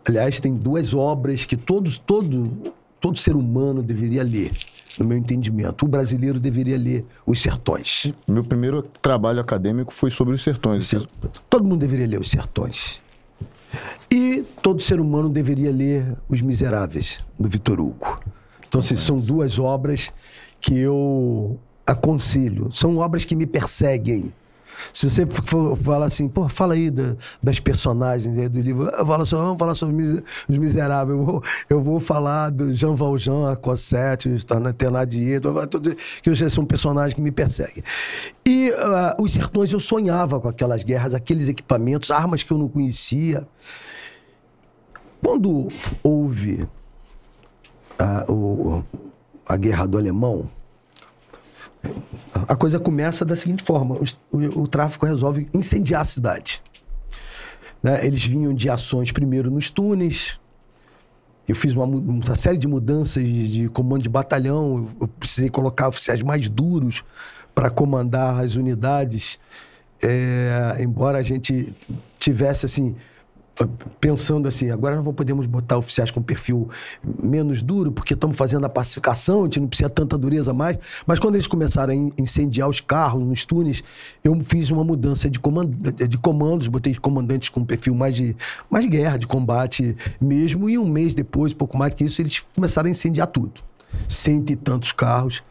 Aliás, 0.07 0.39
tem 0.39 0.55
duas 0.55 0.93
obras 0.93 1.45
que 1.45 1.55
todos, 1.55 1.97
todo, 1.97 2.73
todo 2.99 3.17
ser 3.17 3.35
humano 3.35 3.83
deveria 3.83 4.23
ler, 4.23 4.51
no 4.97 5.05
meu 5.05 5.17
entendimento. 5.17 5.85
O 5.85 5.87
brasileiro 5.87 6.39
deveria 6.39 6.77
ler 6.77 7.05
Os 7.25 7.41
Sertões. 7.41 8.11
Meu 8.27 8.43
primeiro 8.43 8.81
trabalho 9.01 9.39
acadêmico 9.39 9.93
foi 9.93 10.09
sobre 10.09 10.33
os 10.33 10.41
sertões. 10.41 10.91
Todo 11.47 11.63
mundo 11.63 11.79
deveria 11.79 12.07
ler 12.07 12.19
Os 12.19 12.29
Sertões. 12.29 13.01
E 14.09 14.43
todo 14.63 14.81
ser 14.81 14.99
humano 14.99 15.29
deveria 15.29 15.71
ler 15.71 16.17
Os 16.27 16.41
Miseráveis, 16.41 17.23
do 17.39 17.47
Vitor 17.47 17.79
Hugo. 17.79 18.19
Então, 18.67 18.79
assim, 18.79 18.97
são 18.97 19.19
duas 19.19 19.59
obras 19.59 20.11
que 20.59 20.77
eu 20.77 21.59
aconselho. 21.91 22.69
São 22.71 22.97
obras 22.97 23.25
que 23.25 23.35
me 23.35 23.45
perseguem. 23.45 24.33
Se 24.93 25.09
você 25.09 25.25
for 25.25 25.75
falar 25.75 26.05
assim, 26.05 26.29
pô, 26.29 26.47
fala 26.47 26.73
aí 26.73 26.89
da- 26.89 27.13
das 27.43 27.59
personagens 27.59 28.37
aí 28.37 28.47
do 28.47 28.61
livro, 28.61 28.89
só, 29.25 29.37
vamos 29.41 29.57
falar 29.57 29.75
sobre 29.75 29.93
os 29.93 29.99
Mise- 30.09 30.23
os 30.47 30.57
miseráveis. 30.57 31.19
Eu 31.19 31.25
vou, 31.25 31.43
eu 31.69 31.81
vou 31.81 31.99
falar 31.99 32.49
do 32.49 32.73
Jean 32.73 32.95
Valjean, 32.95 33.51
a 33.51 33.57
Cosette, 33.57 34.29
o 34.29 34.73
Thénardier, 34.73 35.41
todos- 35.41 35.95
que 36.23 36.49
são 36.49 36.63
personagens 36.65 37.13
que 37.13 37.21
me 37.21 37.29
perseguem. 37.31 37.83
E 38.45 38.71
ah, 38.77 39.17
os 39.19 39.33
sertões, 39.33 39.73
eu 39.73 39.81
sonhava 39.81 40.39
com 40.39 40.47
aquelas 40.47 40.81
guerras, 40.81 41.13
aqueles 41.13 41.49
equipamentos, 41.49 42.09
armas 42.09 42.41
que 42.41 42.51
eu 42.53 42.57
não 42.57 42.69
conhecia. 42.69 43.45
Quando 45.21 45.67
houve 46.01 46.65
a, 47.97 48.31
o- 48.31 48.81
a 49.45 49.57
guerra 49.57 49.85
do 49.85 49.97
alemão, 49.97 50.49
a 52.47 52.55
coisa 52.55 52.79
começa 52.79 53.23
da 53.25 53.35
seguinte 53.35 53.63
forma: 53.63 53.95
o, 53.95 54.37
o, 54.37 54.61
o 54.61 54.67
tráfico 54.67 55.05
resolve 55.05 55.47
incendiar 55.53 56.01
a 56.01 56.05
cidade. 56.05 56.61
Né? 57.81 58.05
Eles 58.05 58.25
vinham 58.25 58.53
de 58.53 58.69
ações 58.69 59.11
primeiro 59.11 59.49
nos 59.49 59.69
túneis. 59.69 60.39
Eu 61.47 61.55
fiz 61.55 61.73
uma, 61.73 61.85
uma 61.85 62.35
série 62.35 62.57
de 62.57 62.67
mudanças 62.67 63.23
de, 63.23 63.51
de 63.51 63.69
comando 63.69 64.03
de 64.03 64.09
batalhão. 64.09 64.87
Eu 64.99 65.07
precisei 65.07 65.49
colocar 65.49 65.87
oficiais 65.87 66.21
mais 66.21 66.47
duros 66.47 67.03
para 67.55 67.69
comandar 67.69 68.43
as 68.43 68.55
unidades. 68.55 69.39
É, 70.01 70.77
embora 70.79 71.17
a 71.17 71.23
gente 71.23 71.73
tivesse 72.19 72.65
assim 72.65 72.95
pensando 73.99 74.47
assim, 74.47 74.69
agora 74.71 74.95
não 74.95 75.13
podemos 75.13 75.45
botar 75.45 75.77
oficiais 75.77 76.11
com 76.11 76.21
perfil 76.21 76.69
menos 77.21 77.61
duro, 77.61 77.91
porque 77.91 78.13
estamos 78.13 78.37
fazendo 78.37 78.65
a 78.65 78.69
pacificação, 78.69 79.41
a 79.41 79.43
gente 79.45 79.59
não 79.59 79.67
precisa 79.67 79.89
tanta 79.89 80.17
dureza 80.17 80.53
mais. 80.53 80.77
Mas 81.05 81.19
quando 81.19 81.35
eles 81.35 81.47
começaram 81.47 81.91
a 81.91 81.95
in- 81.95 82.11
incendiar 82.17 82.69
os 82.69 82.79
carros 82.79 83.23
nos 83.23 83.45
túneis, 83.45 83.83
eu 84.23 84.33
fiz 84.43 84.71
uma 84.71 84.83
mudança 84.83 85.29
de, 85.29 85.39
de 86.07 86.17
comandos, 86.17 86.67
botei 86.67 86.95
comandantes 86.95 87.49
com 87.49 87.65
perfil 87.65 87.93
mais 87.93 88.15
de, 88.15 88.35
mais 88.69 88.85
guerra, 88.85 89.17
de 89.17 89.27
combate 89.27 89.95
mesmo, 90.19 90.69
e 90.69 90.77
um 90.77 90.87
mês 90.87 91.13
depois, 91.13 91.53
pouco 91.53 91.77
mais 91.77 91.93
que 91.93 92.03
isso, 92.03 92.21
eles 92.21 92.45
começaram 92.55 92.87
a 92.87 92.91
incendiar 92.91 93.27
tudo. 93.27 93.61
Cento 94.07 94.51
e 94.51 94.55
tantos 94.55 94.91
carros. 94.91 95.43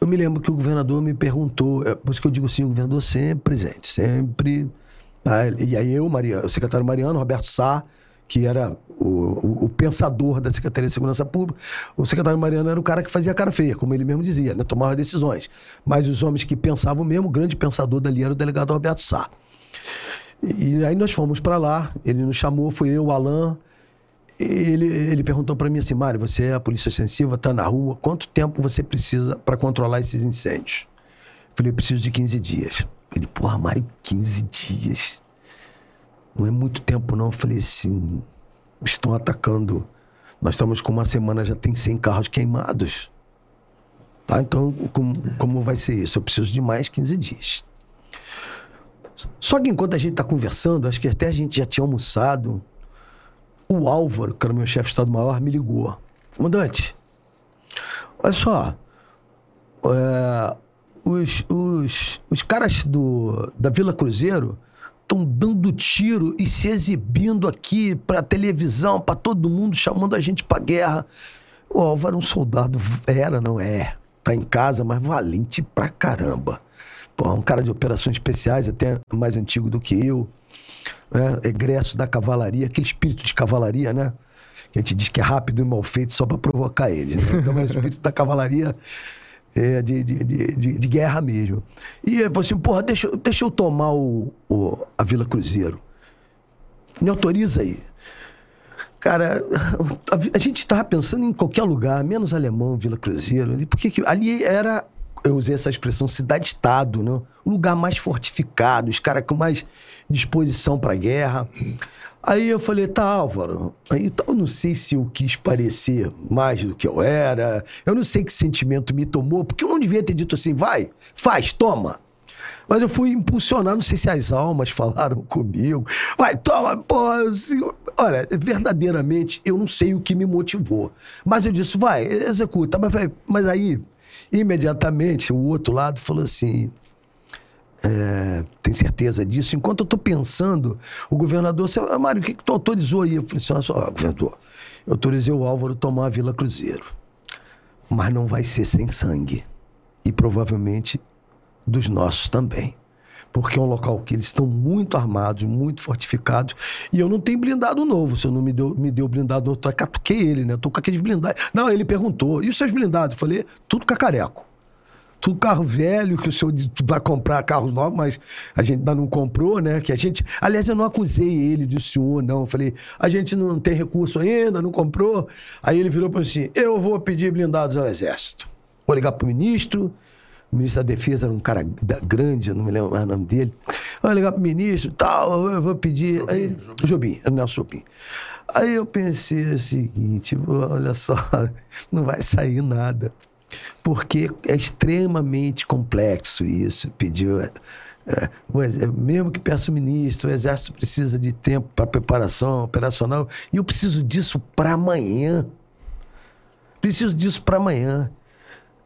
Eu 0.00 0.06
me 0.06 0.16
lembro 0.16 0.42
que 0.42 0.50
o 0.50 0.54
governador 0.54 1.00
me 1.00 1.14
perguntou, 1.14 1.82
é 1.82 1.94
por 1.94 2.10
isso 2.12 2.20
que 2.20 2.26
eu 2.26 2.30
digo 2.30 2.46
assim, 2.46 2.64
o 2.64 2.68
governador 2.68 3.02
sempre 3.02 3.36
presente, 3.36 3.88
sempre. 3.88 4.68
Ah, 5.26 5.46
e 5.58 5.76
aí 5.76 5.92
eu, 5.92 6.06
o 6.06 6.48
secretário 6.48 6.86
Mariano, 6.86 7.18
Roberto 7.18 7.46
Sá, 7.46 7.82
que 8.28 8.46
era 8.46 8.76
o, 8.88 9.04
o- 9.06 9.64
o 9.64 9.68
pensador 9.68 10.40
da 10.40 10.50
Secretaria 10.50 10.88
de 10.88 10.94
Segurança 10.94 11.24
Pública, 11.24 11.60
o 11.96 12.06
secretário 12.06 12.38
Mariano 12.38 12.68
era 12.70 12.78
o 12.78 12.82
cara 12.82 13.02
que 13.02 13.10
fazia 13.10 13.34
cara 13.34 13.50
feia, 13.52 13.74
como 13.76 13.92
ele 13.94 14.04
mesmo 14.04 14.22
dizia, 14.22 14.54
né? 14.54 14.64
tomava 14.64 14.94
decisões. 14.96 15.48
Mas 15.84 16.08
os 16.08 16.22
homens 16.22 16.44
que 16.44 16.56
pensavam 16.56 17.04
mesmo, 17.04 17.26
o 17.28 17.30
grande 17.30 17.56
pensador 17.56 18.00
dali 18.00 18.22
era 18.22 18.32
o 18.32 18.36
delegado 18.36 18.72
Roberto 18.72 19.02
Sá. 19.02 19.28
E 20.42 20.84
aí 20.84 20.94
nós 20.94 21.12
fomos 21.12 21.40
para 21.40 21.56
lá, 21.56 21.92
ele 22.04 22.22
nos 22.22 22.36
chamou, 22.36 22.70
foi 22.70 22.90
eu, 22.90 23.06
o 23.06 23.10
Alain, 23.10 23.56
ele, 24.38 24.86
ele 24.86 25.24
perguntou 25.24 25.56
para 25.56 25.70
mim 25.70 25.78
assim, 25.78 25.94
Mário, 25.94 26.20
você 26.20 26.44
é 26.44 26.54
a 26.54 26.60
polícia 26.60 26.88
ostensiva, 26.88 27.38
tá 27.38 27.54
na 27.54 27.64
rua, 27.64 27.96
quanto 27.96 28.28
tempo 28.28 28.60
você 28.62 28.82
precisa 28.82 29.36
para 29.36 29.56
controlar 29.56 30.00
esses 30.00 30.22
incêndios? 30.22 30.86
Falei, 31.54 31.70
eu 31.70 31.74
preciso 31.74 32.02
de 32.02 32.10
15 32.10 32.38
dias. 32.40 32.86
Ele, 33.14 33.26
porra, 33.26 33.56
Mário, 33.58 33.86
15 34.02 34.42
dias? 34.44 35.22
Não 36.34 36.46
é 36.46 36.50
muito 36.50 36.80
tempo 36.82 37.16
não. 37.16 37.26
Eu 37.26 37.32
falei 37.32 37.58
assim, 37.58 38.22
estão 38.84 39.14
atacando. 39.14 39.86
Nós 40.40 40.54
estamos 40.54 40.80
com 40.80 40.92
uma 40.92 41.04
semana, 41.04 41.44
já 41.44 41.54
tem 41.54 41.74
100 41.74 41.98
carros 41.98 42.28
queimados. 42.28 43.10
Tá, 44.26 44.40
então 44.40 44.72
como, 44.92 45.14
como 45.38 45.62
vai 45.62 45.76
ser 45.76 45.94
isso? 45.94 46.18
Eu 46.18 46.22
preciso 46.22 46.52
de 46.52 46.60
mais 46.60 46.88
15 46.88 47.16
dias. 47.16 47.64
Só 49.40 49.60
que 49.60 49.70
enquanto 49.70 49.94
a 49.94 49.98
gente 49.98 50.12
está 50.12 50.24
conversando, 50.24 50.88
acho 50.88 51.00
que 51.00 51.08
até 51.08 51.28
a 51.28 51.30
gente 51.30 51.56
já 51.56 51.64
tinha 51.64 51.84
almoçado, 51.84 52.62
o 53.68 53.88
Álvaro, 53.88 54.34
que 54.34 54.46
era 54.46 54.52
meu 54.52 54.66
chefe 54.66 54.84
de 54.84 54.90
Estado-Maior, 54.90 55.40
me 55.40 55.50
ligou. 55.50 55.96
Comandante, 56.36 56.94
olha 58.18 58.32
só, 58.32 58.74
é, 59.84 60.56
os, 61.06 61.44
os, 61.48 62.20
os 62.28 62.42
caras 62.42 62.82
do, 62.82 63.52
da 63.56 63.70
Vila 63.70 63.92
Cruzeiro 63.92 64.58
estão 65.02 65.24
dando 65.24 65.70
tiro 65.70 66.34
e 66.36 66.48
se 66.48 66.68
exibindo 66.68 67.46
aqui 67.46 67.94
pra 67.94 68.22
televisão, 68.22 69.00
pra 69.00 69.14
todo 69.14 69.48
mundo, 69.48 69.76
chamando 69.76 70.16
a 70.16 70.20
gente 70.20 70.42
pra 70.42 70.58
guerra. 70.58 71.06
O 71.70 71.80
Álvaro 71.80 72.16
é 72.16 72.18
um 72.18 72.22
soldado, 72.22 72.80
era, 73.06 73.40
não 73.40 73.60
é? 73.60 73.94
Tá 74.24 74.34
em 74.34 74.42
casa, 74.42 74.82
mas 74.82 75.00
valente 75.00 75.62
pra 75.62 75.88
caramba. 75.88 76.60
Pô, 77.16 77.32
um 77.32 77.40
cara 77.40 77.62
de 77.62 77.70
operações 77.70 78.16
especiais, 78.16 78.68
até 78.68 78.98
mais 79.14 79.36
antigo 79.36 79.70
do 79.70 79.78
que 79.78 80.04
eu. 80.04 80.28
Né? 81.08 81.38
Egresso 81.44 81.96
da 81.96 82.08
cavalaria, 82.08 82.66
aquele 82.66 82.86
espírito 82.86 83.24
de 83.24 83.32
cavalaria, 83.32 83.92
né? 83.92 84.12
Que 84.72 84.80
a 84.80 84.82
gente 84.82 84.94
diz 84.94 85.08
que 85.08 85.20
é 85.20 85.22
rápido 85.22 85.62
e 85.62 85.64
mal 85.64 85.84
feito 85.84 86.12
só 86.12 86.26
pra 86.26 86.36
provocar 86.36 86.90
eles. 86.90 87.14
Né? 87.14 87.38
Então, 87.38 87.56
é 87.56 87.62
o 87.62 87.64
espírito 87.64 88.00
da 88.00 88.10
cavalaria 88.10 88.74
é, 89.56 89.82
de, 89.82 90.04
de, 90.04 90.14
de, 90.24 90.72
de- 90.78 90.88
guerra 90.88 91.20
mesmo. 91.20 91.62
E 92.04 92.16
ele 92.20 92.28
falou 92.28 92.40
assim, 92.40 92.56
porra, 92.58 92.82
deixa, 92.82 93.06
eu- 93.06 93.16
deixa 93.16 93.44
eu 93.44 93.50
tomar 93.50 93.92
o, 93.92 94.32
o- 94.48 94.78
a 94.96 95.02
Vila 95.02 95.24
Cruzeiro. 95.24 95.80
Me 97.00 97.10
autoriza 97.10 97.62
aí. 97.62 97.78
Cara, 99.00 99.42
a, 100.10 100.36
a 100.36 100.38
gente 100.38 100.66
tava 100.66 100.84
pensando 100.84 101.24
em 101.24 101.32
qualquer 101.32 101.62
lugar, 101.62 102.02
menos 102.04 102.34
alemão, 102.34 102.76
Vila 102.76 102.96
Cruzeiro. 102.96 103.56
Porque 103.66 103.90
que, 103.90 104.02
ali 104.06 104.42
era, 104.44 104.84
eu 105.24 105.36
usei 105.36 105.54
essa 105.54 105.70
expressão, 105.70 106.08
cidade-estado, 106.08 107.02
né? 107.02 107.20
O 107.44 107.50
lugar 107.50 107.76
mais 107.76 107.98
fortificado, 107.98 108.90
os 108.90 108.98
caras 108.98 109.24
com 109.26 109.34
mais 109.34 109.64
disposição 110.10 110.78
para 110.78 110.94
guerra. 110.94 111.48
Aí 112.26 112.48
eu 112.48 112.58
falei, 112.58 112.88
tá, 112.88 113.04
Álvaro. 113.04 113.72
Aí 113.88 114.06
então, 114.06 114.26
eu 114.28 114.34
não 114.34 114.48
sei 114.48 114.74
se 114.74 114.96
eu 114.96 115.08
quis 115.14 115.36
parecer 115.36 116.10
mais 116.28 116.64
do 116.64 116.74
que 116.74 116.88
eu 116.88 117.00
era. 117.00 117.64
Eu 117.84 117.94
não 117.94 118.02
sei 118.02 118.24
que 118.24 118.32
sentimento 118.32 118.92
me 118.92 119.06
tomou, 119.06 119.44
porque 119.44 119.62
eu 119.62 119.68
não 119.68 119.78
devia 119.78 120.02
ter 120.02 120.12
dito 120.12 120.34
assim, 120.34 120.52
vai, 120.52 120.90
faz, 121.14 121.52
toma. 121.52 122.00
Mas 122.68 122.82
eu 122.82 122.88
fui 122.88 123.10
impulsionar, 123.10 123.76
não 123.76 123.80
sei 123.80 123.96
se 123.96 124.10
as 124.10 124.32
almas 124.32 124.70
falaram 124.70 125.22
comigo. 125.28 125.86
Vai, 126.18 126.36
toma, 126.36 126.76
porra. 126.76 127.18
Olha, 127.96 128.26
verdadeiramente, 128.36 129.40
eu 129.44 129.56
não 129.56 129.68
sei 129.68 129.94
o 129.94 130.00
que 130.00 130.12
me 130.12 130.26
motivou. 130.26 130.90
Mas 131.24 131.46
eu 131.46 131.52
disse, 131.52 131.78
vai, 131.78 132.04
executa. 132.04 132.76
Mas, 132.76 132.92
mas 133.24 133.46
aí, 133.46 133.80
imediatamente, 134.32 135.32
o 135.32 135.36
outro 135.36 135.72
lado 135.72 136.00
falou 136.00 136.24
assim: 136.24 136.72
é, 137.84 138.44
tem 138.62 138.72
certeza 138.72 139.24
disso? 139.24 139.56
Enquanto 139.56 139.80
eu 139.80 139.84
estou 139.84 139.98
pensando, 139.98 140.78
o 141.10 141.16
governador, 141.16 141.68
você, 141.68 141.80
"Ah, 141.80 141.98
Mário, 141.98 142.20
o 142.20 142.24
que, 142.24 142.34
que 142.34 142.44
tu 142.44 142.52
autorizou 142.52 143.02
aí? 143.02 143.16
Eu 143.16 143.22
falei 143.22 143.36
assim: 143.36 143.52
olha 143.52 143.62
só, 143.62 143.90
governador, 143.90 144.38
eu 144.86 144.94
autorizei 144.94 145.34
o 145.34 145.44
Álvaro 145.44 145.74
tomar 145.74 146.06
a 146.06 146.08
Vila 146.08 146.32
Cruzeiro. 146.32 146.84
Mas 147.88 148.12
não 148.12 148.26
vai 148.26 148.42
ser 148.42 148.64
sem 148.64 148.88
sangue. 148.88 149.44
E 150.04 150.12
provavelmente 150.12 151.00
dos 151.66 151.88
nossos 151.88 152.28
também. 152.28 152.74
Porque 153.32 153.58
é 153.58 153.62
um 153.62 153.66
local 153.66 153.98
que 154.00 154.14
eles 154.14 154.26
estão 154.26 154.46
muito 154.46 154.96
armados, 154.96 155.44
muito 155.44 155.82
fortificados. 155.82 156.54
E 156.92 156.98
eu 156.98 157.08
não 157.08 157.20
tenho 157.20 157.38
blindado 157.38 157.84
novo. 157.84 158.16
Se 158.16 158.26
eu 158.26 158.30
não 158.32 158.40
me 158.40 158.52
deu, 158.52 158.74
me 158.74 158.90
deu 158.90 159.06
blindado 159.06 159.50
novo, 159.50 159.60
eu 159.62 159.72
catuquei 159.72 160.18
ele, 160.18 160.44
né? 160.44 160.54
Eu 160.54 160.58
tô 160.58 160.70
com 160.70 160.78
aqueles 160.78 161.00
blindados. 161.00 161.50
Não, 161.52 161.68
ele 161.70 161.84
perguntou: 161.84 162.42
e 162.42 162.48
os 162.48 162.56
seus 162.56 162.70
blindados? 162.70 163.14
Eu 163.14 163.20
falei: 163.20 163.44
tudo 163.68 163.84
cacareco. 163.84 164.44
Tudo 165.20 165.38
carro 165.38 165.64
velho, 165.64 166.16
que 166.16 166.28
o 166.28 166.32
senhor 166.32 166.54
vai 166.84 167.00
comprar 167.00 167.42
carros 167.42 167.72
novos, 167.72 167.96
mas 167.96 168.20
a 168.54 168.62
gente 168.62 168.78
ainda 168.78 168.94
não 168.94 169.06
comprou, 169.06 169.60
né? 169.60 169.80
Que 169.80 169.92
a 169.92 169.96
gente. 169.96 170.24
Aliás, 170.40 170.68
eu 170.68 170.74
não 170.74 170.84
acusei 170.84 171.28
ele 171.28 171.66
de 171.66 171.80
senhor, 171.80 172.22
não. 172.22 172.40
Eu 172.40 172.46
falei, 172.46 172.74
a 172.98 173.08
gente 173.08 173.34
não 173.34 173.58
tem 173.58 173.74
recurso 173.74 174.18
ainda, 174.18 174.62
não 174.62 174.70
comprou. 174.70 175.28
Aí 175.62 175.80
ele 175.80 175.88
virou 175.88 176.10
para 176.10 176.20
assim: 176.20 176.50
eu 176.54 176.78
vou 176.78 177.00
pedir 177.00 177.32
blindados 177.32 177.76
ao 177.76 177.86
Exército. 177.86 178.48
Vou 178.86 178.94
ligar 178.94 179.12
pro 179.12 179.26
ministro. 179.26 179.92
O 180.52 180.56
ministro 180.56 180.82
da 180.82 180.86
Defesa 180.86 181.26
era 181.26 181.34
um 181.34 181.40
cara 181.40 181.66
grande, 182.06 182.50
eu 182.50 182.54
não 182.54 182.64
me 182.64 182.70
lembro 182.70 182.90
mais 182.90 183.02
o 183.02 183.06
nome 183.06 183.24
dele. 183.24 183.52
Vou 184.00 184.12
ligar 184.12 184.30
pro 184.30 184.40
ministro 184.40 184.92
tal, 184.92 185.50
eu 185.50 185.60
vou 185.60 185.74
pedir. 185.74 186.22
Aí, 186.30 186.56
Jobim, 186.84 187.20
é 187.24 187.28
o 187.28 187.32
Nelson 187.32 187.62
Jobim. 187.62 187.82
Aí 188.54 188.74
eu 188.74 188.86
pensei 188.86 189.44
o 189.46 189.58
seguinte: 189.58 190.38
olha 190.46 190.94
só, 190.94 191.16
não 191.90 192.04
vai 192.04 192.22
sair 192.22 192.62
nada 192.62 193.12
porque 193.82 194.30
é 194.46 194.54
extremamente 194.56 195.66
complexo 195.66 196.44
isso. 196.44 196.90
Pediu. 196.92 197.40
é, 197.40 197.50
é, 198.06 198.30
o 198.52 198.62
é, 198.62 198.68
mesmo 198.86 199.30
que 199.30 199.40
peça 199.40 199.70
o 199.70 199.74
ministro, 199.74 200.30
o 200.30 200.32
Exército 200.32 200.72
precisa 200.72 201.18
de 201.18 201.32
tempo 201.32 201.68
para 201.74 201.86
preparação 201.86 202.64
operacional, 202.64 203.28
e 203.52 203.56
eu 203.56 203.64
preciso 203.64 204.02
disso 204.02 204.38
para 204.54 204.72
amanhã. 204.72 205.46
Preciso 206.80 207.14
disso 207.14 207.42
para 207.42 207.56
amanhã. 207.56 208.10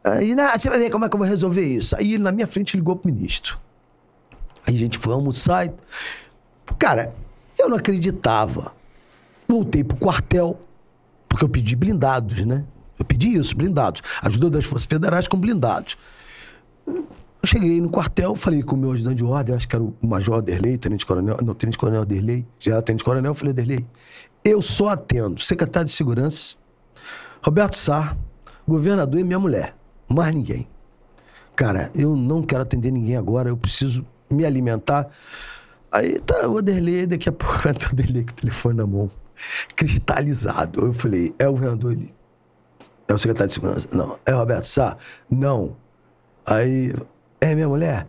Aí, 0.03 0.33
"Não, 0.33 0.49
você 0.51 0.69
vai 0.69 0.79
ver 0.79 0.89
como 0.89 1.05
é 1.05 1.09
que 1.09 1.15
eu 1.15 1.19
vou 1.19 1.27
resolver 1.27 1.61
isso. 1.61 1.95
Aí 1.95 2.15
ele 2.15 2.23
na 2.23 2.31
minha 2.31 2.47
frente 2.47 2.75
ligou 2.75 2.95
pro 2.95 3.11
ministro. 3.11 3.59
Aí 4.65 4.75
a 4.75 4.77
gente 4.77 4.97
foi 4.97 5.13
almoçar. 5.13 5.67
e- 5.67 5.73
Cara, 6.79 7.13
eu 7.59 7.69
não 7.69 7.77
acreditava. 7.77 8.73
Voltei 9.47 9.83
pro 9.83 9.97
quartel, 9.97 10.59
porque 11.29 11.43
eu 11.43 11.49
pedi 11.49 11.75
blindados, 11.75 12.45
né? 12.45 12.63
Eu 13.01 13.05
pedi 13.05 13.37
isso, 13.37 13.55
blindados. 13.55 14.01
Ajuda 14.21 14.49
das 14.49 14.65
Forças 14.65 14.87
Federais 14.87 15.27
com 15.27 15.37
blindados. 15.37 15.97
Eu 16.85 17.47
cheguei 17.47 17.81
no 17.81 17.89
quartel, 17.89 18.35
falei 18.35 18.61
com 18.61 18.75
o 18.75 18.77
meu 18.77 18.91
ajudante 18.91 19.15
de 19.15 19.23
ordem, 19.23 19.55
acho 19.55 19.67
que 19.67 19.75
era 19.75 19.83
o 19.83 19.95
Major 19.99 20.43
Derlei, 20.43 20.77
Tenente 20.77 21.03
Coronel, 21.03 21.37
não, 21.43 21.55
Tenente 21.55 21.75
Coronel 21.75 22.05
Derlei, 22.05 22.45
já 22.59 22.73
era 22.73 22.81
Tenente 22.83 23.03
Coronel, 23.03 23.31
eu 23.31 23.35
falei, 23.35 23.51
Derlei, 23.51 23.83
eu 24.45 24.61
só 24.61 24.89
atendo 24.89 25.41
secretário 25.41 25.87
de 25.87 25.91
Segurança, 25.91 26.55
Roberto 27.43 27.75
Sá, 27.75 28.15
governador 28.67 29.19
e 29.19 29.23
minha 29.23 29.39
mulher, 29.39 29.75
mais 30.07 30.35
ninguém. 30.35 30.67
Cara, 31.55 31.89
eu 31.95 32.15
não 32.15 32.43
quero 32.43 32.61
atender 32.61 32.91
ninguém 32.91 33.17
agora, 33.17 33.49
eu 33.49 33.57
preciso 33.57 34.05
me 34.29 34.45
alimentar. 34.45 35.09
Aí 35.91 36.19
tá 36.19 36.47
o 36.47 36.61
Derlei, 36.61 37.07
daqui 37.07 37.27
a 37.27 37.31
pouco 37.31 37.57
tá 37.73 37.89
o 37.91 37.95
Derlei 37.95 38.23
com 38.23 38.31
o 38.31 38.35
telefone 38.35 38.77
na 38.77 38.85
mão, 38.85 39.09
cristalizado. 39.75 40.85
Eu 40.85 40.93
falei, 40.93 41.33
é 41.39 41.47
o 41.47 41.53
governador? 41.53 41.93
Ele, 41.93 42.13
é 43.11 43.15
o 43.15 43.17
secretário 43.17 43.47
de 43.49 43.53
segurança? 43.53 43.87
Não. 43.91 44.17
É 44.25 44.31
Roberto 44.31 44.65
Sá? 44.65 44.97
Não. 45.29 45.75
Aí, 46.45 46.93
é 47.39 47.53
minha 47.53 47.67
mulher? 47.67 48.07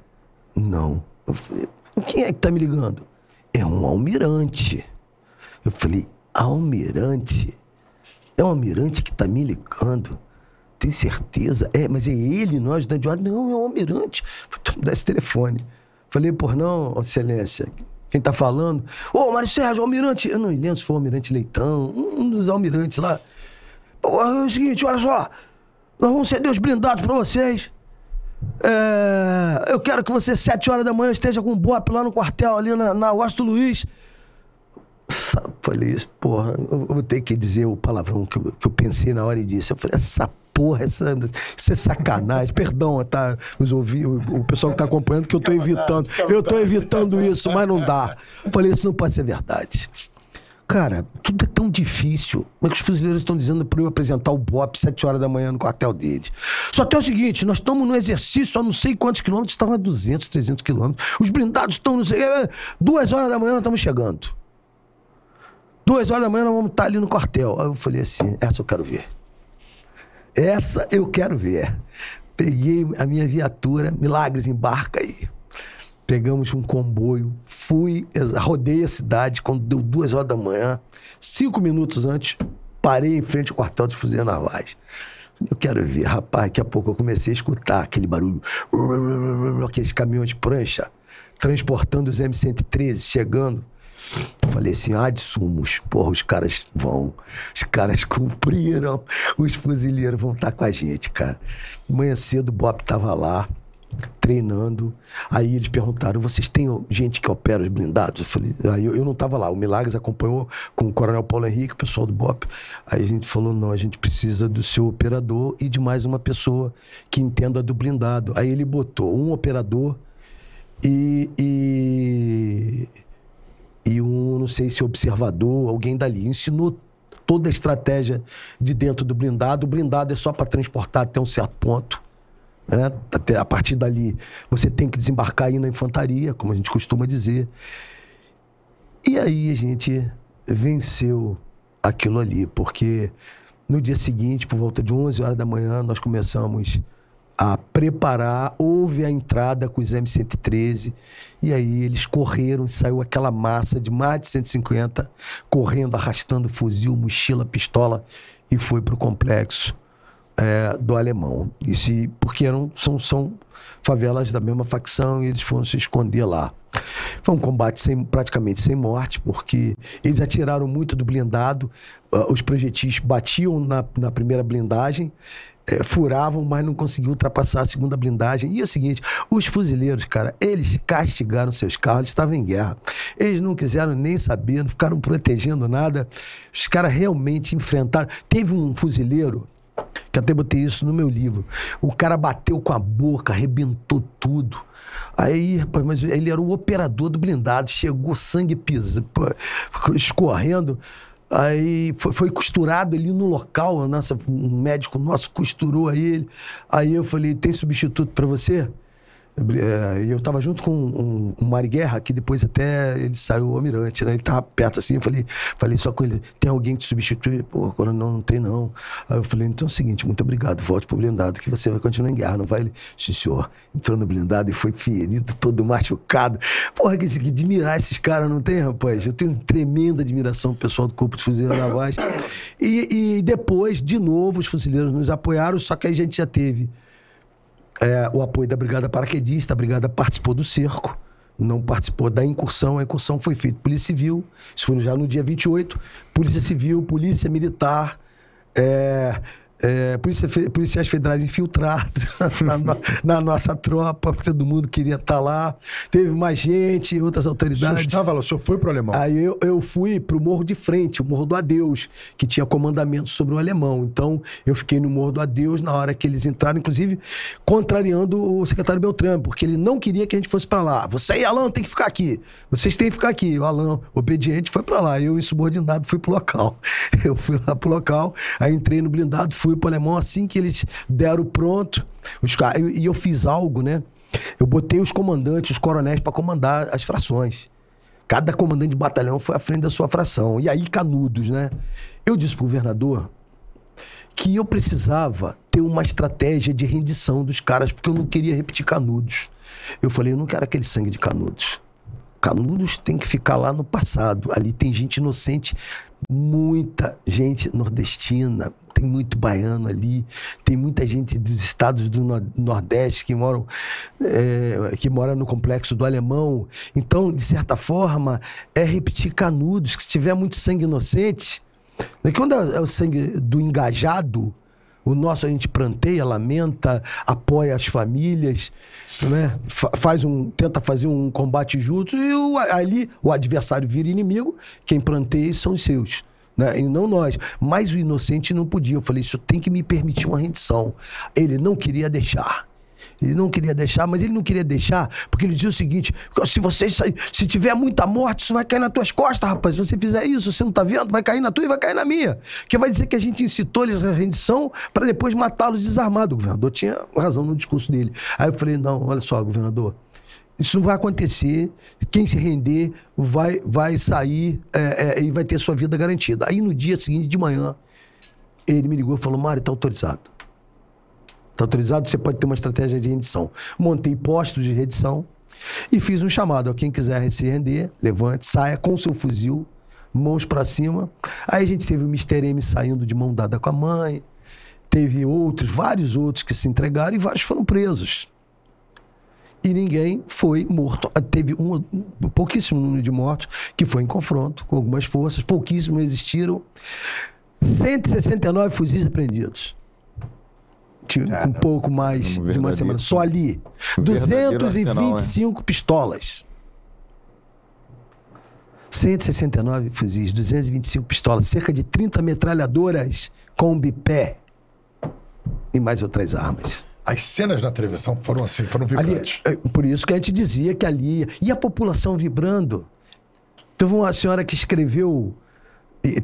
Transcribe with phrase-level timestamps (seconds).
[0.55, 1.03] Não.
[1.27, 1.69] Eu falei,
[2.07, 3.07] quem é que tá me ligando?
[3.53, 4.85] É um almirante.
[5.65, 7.57] Eu falei, almirante?
[8.37, 10.19] É um almirante que tá me ligando?
[10.79, 11.71] Tem certeza?
[11.73, 13.33] É, mas é ele, nós da ordem?
[13.33, 14.23] Não, é um almirante.
[14.25, 15.59] Falei, me dá esse telefone.
[16.09, 17.67] Falei, por não, excelência,
[18.11, 18.85] quem tá falando?
[19.13, 20.29] Ô, Mário Sérgio, almirante.
[20.29, 23.19] Eu não lembro se foi o almirante Leitão, um dos almirantes lá.
[24.03, 25.31] Pô, é o seguinte, olha só.
[25.99, 27.71] Nós vamos ceder os blindados pra vocês.
[28.65, 32.11] É, eu quero que você, sete horas da manhã, esteja com o Bop lá no
[32.11, 33.87] quartel, ali na, na Augusto Luiz.
[35.63, 39.15] Falei isso, porra, eu vou ter que dizer o palavrão que eu, que eu pensei
[39.15, 39.73] na hora e disse.
[39.73, 41.15] Eu falei, essa porra, essa,
[41.57, 42.53] isso é sacanagem.
[42.53, 43.37] Perdão, tá?
[43.59, 46.09] Os ouvi, o, o pessoal que tá acompanhando que eu tô evitando.
[46.29, 48.17] Eu tô evitando isso, mas não dá.
[48.51, 49.89] Falei, isso não pode ser verdade.
[50.73, 52.47] Cara, tudo é tão difícil.
[52.59, 55.29] Como é que os fuzileiros estão dizendo para eu apresentar o BOP sete horas da
[55.29, 56.33] manhã no quartel deles?
[56.73, 59.77] Só tem o seguinte, nós estamos no exercício a não sei quantos quilômetros, estavam a
[59.77, 61.07] 200, 300 quilômetros.
[61.21, 62.23] Os blindados estão, não sei...
[62.23, 62.49] É,
[62.81, 64.35] duas horas da manhã nós estamos chegando.
[65.85, 67.61] Duas horas da manhã nós vamos estar ali no quartel.
[67.61, 69.05] Aí eu falei assim, essa eu quero ver.
[70.35, 71.77] Essa eu quero ver.
[72.35, 75.29] Peguei a minha viatura, Milagres, embarca aí.
[76.07, 78.07] Pegamos um comboio, fui,
[78.37, 80.81] rodei a cidade quando deu duas horas da manhã.
[81.21, 82.37] Cinco minutos antes,
[82.83, 84.77] parei em frente ao quartel de fuzileiros navais.
[85.51, 88.41] Eu quero ver, rapaz, daqui a pouco eu comecei a escutar aquele barulho,
[89.67, 90.91] aqueles caminhões de prancha,
[91.39, 93.65] transportando os M113, chegando.
[94.53, 95.81] Falei assim, ah, de sumos.
[95.89, 97.15] Porra, os caras vão.
[97.55, 99.03] Os caras cumpriram.
[99.39, 101.41] Os fuzileiros vão estar com a gente, cara.
[101.89, 103.49] Manhã cedo o Bob tava lá
[104.21, 104.95] treinando.
[105.31, 108.21] Aí eles perguntaram: vocês têm gente que opera os blindados?
[108.21, 109.51] Eu falei: aí eu, eu não estava lá.
[109.51, 112.47] O Milagres acompanhou com o Coronel Paulo Henrique, o pessoal do BOP.
[112.87, 116.19] Aí a gente falou: não, a gente precisa do seu operador e de mais uma
[116.19, 116.73] pessoa
[117.11, 118.33] que entenda do blindado.
[118.37, 119.97] Aí ele botou um operador
[120.85, 122.89] e, e,
[123.85, 126.27] e um, não sei se observador, alguém dali.
[126.27, 126.79] Ensinou
[127.27, 128.23] toda a estratégia
[128.61, 129.67] de dentro do blindado.
[129.67, 132.02] O blindado é só para transportar até um certo ponto
[132.77, 132.93] né?
[133.13, 134.17] Até a partir dali,
[134.51, 137.49] você tem que desembarcar aí na infantaria, como a gente costuma dizer.
[139.07, 140.11] E aí a gente
[140.47, 141.37] venceu
[141.83, 143.11] aquilo ali, porque
[143.69, 146.81] no dia seguinte, por volta de 11 horas da manhã, nós começamos
[147.37, 150.93] a preparar, houve a entrada com os M113,
[151.43, 155.11] e aí eles correram, saiu aquela massa de mais de 150,
[155.51, 158.05] correndo, arrastando fuzil, mochila, pistola,
[158.51, 159.75] e foi para o complexo
[160.37, 161.51] é, do alemão.
[161.61, 163.33] E se, porque eram, são, são
[163.83, 166.53] favelas da mesma facção e eles foram se esconder lá.
[167.23, 171.71] Foi um combate sem, praticamente sem morte, porque eles atiraram muito do blindado,
[172.11, 175.13] uh, os projetis batiam na, na primeira blindagem,
[175.67, 178.53] é, furavam, mas não conseguiam ultrapassar a segunda blindagem.
[178.53, 182.77] E é o seguinte: os fuzileiros, cara, eles castigaram seus carros, eles estavam em guerra.
[183.17, 186.09] Eles não quiseram nem saber, não ficaram protegendo nada.
[186.53, 188.09] Os caras realmente enfrentaram.
[188.29, 189.47] Teve um fuzileiro
[190.11, 191.45] que até botei isso no meu livro.
[191.81, 194.61] O cara bateu com a boca, arrebentou tudo.
[195.17, 199.05] Aí, rapaz, mas ele era o operador do blindado, chegou sangue pisa,
[199.95, 200.79] escorrendo.
[201.31, 206.29] Aí foi, foi, costurado ali no local, nossa, um médico nosso costurou aí ele.
[206.71, 208.69] Aí eu falei: tem substituto para você?
[209.35, 214.05] É, eu estava junto com um, um Mari Guerra, que depois até ele saiu almirante,
[214.05, 214.13] né?
[214.13, 215.25] Ele tava perto assim, eu falei,
[215.57, 217.43] falei só com ele, tem alguém que te substitui?
[217.43, 218.71] Pô, agora não, não tem não.
[219.09, 221.81] Aí eu falei, então é o seguinte, muito obrigado, volte pro blindado, que você vai
[221.81, 222.61] continuar em guerra, não vai?
[222.61, 226.39] Ele, sim senhor, entrou no blindado e foi ferido, todo machucado.
[226.75, 229.07] Porra, que, que admirar esses caras, não tem, rapaz?
[229.07, 231.97] Eu tenho tremenda admiração pro pessoal do Corpo de Fuzileiros Navais.
[232.61, 236.69] E, e depois, de novo, os fuzileiros nos apoiaram, só que a gente já teve
[237.81, 240.99] é, o apoio da Brigada Paraquedista, a Brigada participou do cerco,
[241.39, 245.23] não participou da incursão, a incursão foi feita Polícia Civil, isso foi já no dia
[245.23, 245.79] 28,
[246.13, 247.99] Polícia Civil, Polícia Militar,
[248.55, 249.21] é,
[249.63, 252.09] é, polícia, policiais federais infiltrados
[252.43, 255.55] na, na, nossa tropa, porque todo mundo queria estar tá lá.
[255.91, 257.63] Teve mais gente, outras autoridades.
[257.63, 258.95] O senhor estava lá, o senhor foi para o alemão?
[258.95, 262.45] Aí eu, eu fui para o Morro de Frente, o Morro do Adeus, que tinha
[262.45, 263.85] comandamento sobre o alemão.
[263.85, 266.99] Então eu fiquei no Morro do Adeus na hora que eles entraram, inclusive
[267.45, 270.87] contrariando o secretário Beltrame, porque ele não queria que a gente fosse para lá.
[270.89, 272.21] Você e Alan tem que ficar aqui.
[272.51, 273.39] Vocês têm que ficar aqui.
[273.39, 275.01] O Alan, obediente, foi para lá.
[275.01, 276.57] Eu, insubordinado, fui para o local.
[277.05, 280.39] Eu fui lá para o local, aí entrei no blindado, fui pro alemão assim que
[280.39, 281.87] eles deram pronto.
[282.21, 282.37] Os,
[282.75, 283.83] e eu fiz algo, né?
[284.39, 287.51] Eu botei os comandantes, os coronéis para comandar as frações.
[288.07, 290.39] Cada comandante de batalhão foi à frente da sua fração.
[290.39, 291.51] E aí, canudos, né?
[292.05, 293.11] Eu disse pro governador
[294.15, 298.65] que eu precisava ter uma estratégia de rendição dos caras, porque eu não queria repetir
[298.65, 299.31] Canudos.
[299.81, 301.61] Eu falei, eu não quero aquele sangue de Canudos.
[302.21, 304.31] Canudos tem que ficar lá no passado.
[304.33, 305.57] Ali tem gente inocente,
[306.11, 310.05] muita gente nordestina, tem muito baiano ali,
[310.45, 312.03] tem muita gente dos estados do
[312.37, 313.47] Nordeste que moram
[314.01, 316.49] é, que mora no complexo do Alemão.
[316.75, 318.21] Então, de certa forma,
[318.55, 321.43] é repetir Canudos, que se tiver muito sangue inocente,
[322.03, 324.35] né, quando é o sangue do engajado,
[324.85, 328.53] o nosso a gente planteia, lamenta, apoia as famílias,
[329.03, 329.39] né?
[329.49, 334.37] faz um, tenta fazer um combate junto e o, ali o adversário vira inimigo,
[334.67, 336.05] quem planteia são os seus.
[336.37, 336.61] Né?
[336.61, 337.19] E não nós.
[337.39, 338.77] Mas o inocente não podia.
[338.77, 340.75] Eu falei, isso tem que me permitir uma rendição.
[341.15, 342.49] Ele não queria deixar.
[343.03, 346.41] Ele não queria deixar, mas ele não queria deixar porque ele dizia o seguinte: se
[346.41, 349.55] você se tiver muita morte, isso vai cair nas tuas costas, rapaz.
[349.55, 351.75] Se você fizer isso, você não tá vendo, vai cair na tua e vai cair
[351.75, 352.19] na minha.
[352.49, 356.15] Que vai dizer que a gente incitou eles a rendição para depois matá-los desarmados.
[356.15, 357.93] O governador tinha razão no discurso dele.
[358.19, 359.75] Aí eu falei: não, olha só, governador.
[360.39, 361.53] Isso não vai acontecer.
[361.91, 366.27] Quem se render vai, vai sair é, é, e vai ter sua vida garantida.
[366.29, 367.55] Aí no dia seguinte de manhã,
[368.47, 370.01] ele me ligou e falou: Mário, está autorizado.
[371.33, 373.31] Está autorizado, você pode ter uma estratégia de rendição.
[373.59, 375.05] Montei postos de rendição
[375.71, 379.47] e fiz um chamado a quem quiser se render, levante, saia com seu fuzil,
[379.93, 380.91] mãos para cima.
[381.27, 384.03] Aí a gente teve o Mister M saindo de mão dada com a mãe,
[384.69, 388.09] teve outros, vários outros que se entregaram e vários foram presos.
[389.43, 390.89] E ninguém foi morto.
[391.11, 395.83] Teve um, um pouquíssimo número de mortos que foi em confronto com algumas forças, pouquíssimos
[395.83, 396.43] existiram.
[397.41, 399.57] 169 fuzis apreendidos
[401.01, 402.79] um pouco mais de uma semana.
[402.79, 403.41] Só ali.
[403.79, 405.43] 225 arsenal, né?
[405.45, 406.25] pistolas.
[408.71, 414.17] 169 fuzis, 225 pistolas, cerca de 30 metralhadoras com bipé
[415.53, 416.67] e mais outras armas.
[416.85, 419.21] As cenas na televisão foram assim, foram vibrantes.
[419.25, 421.07] Ali, é, por isso que a gente dizia que ali.
[421.21, 422.67] E a população vibrando.
[423.57, 425.15] Teve uma senhora que escreveu.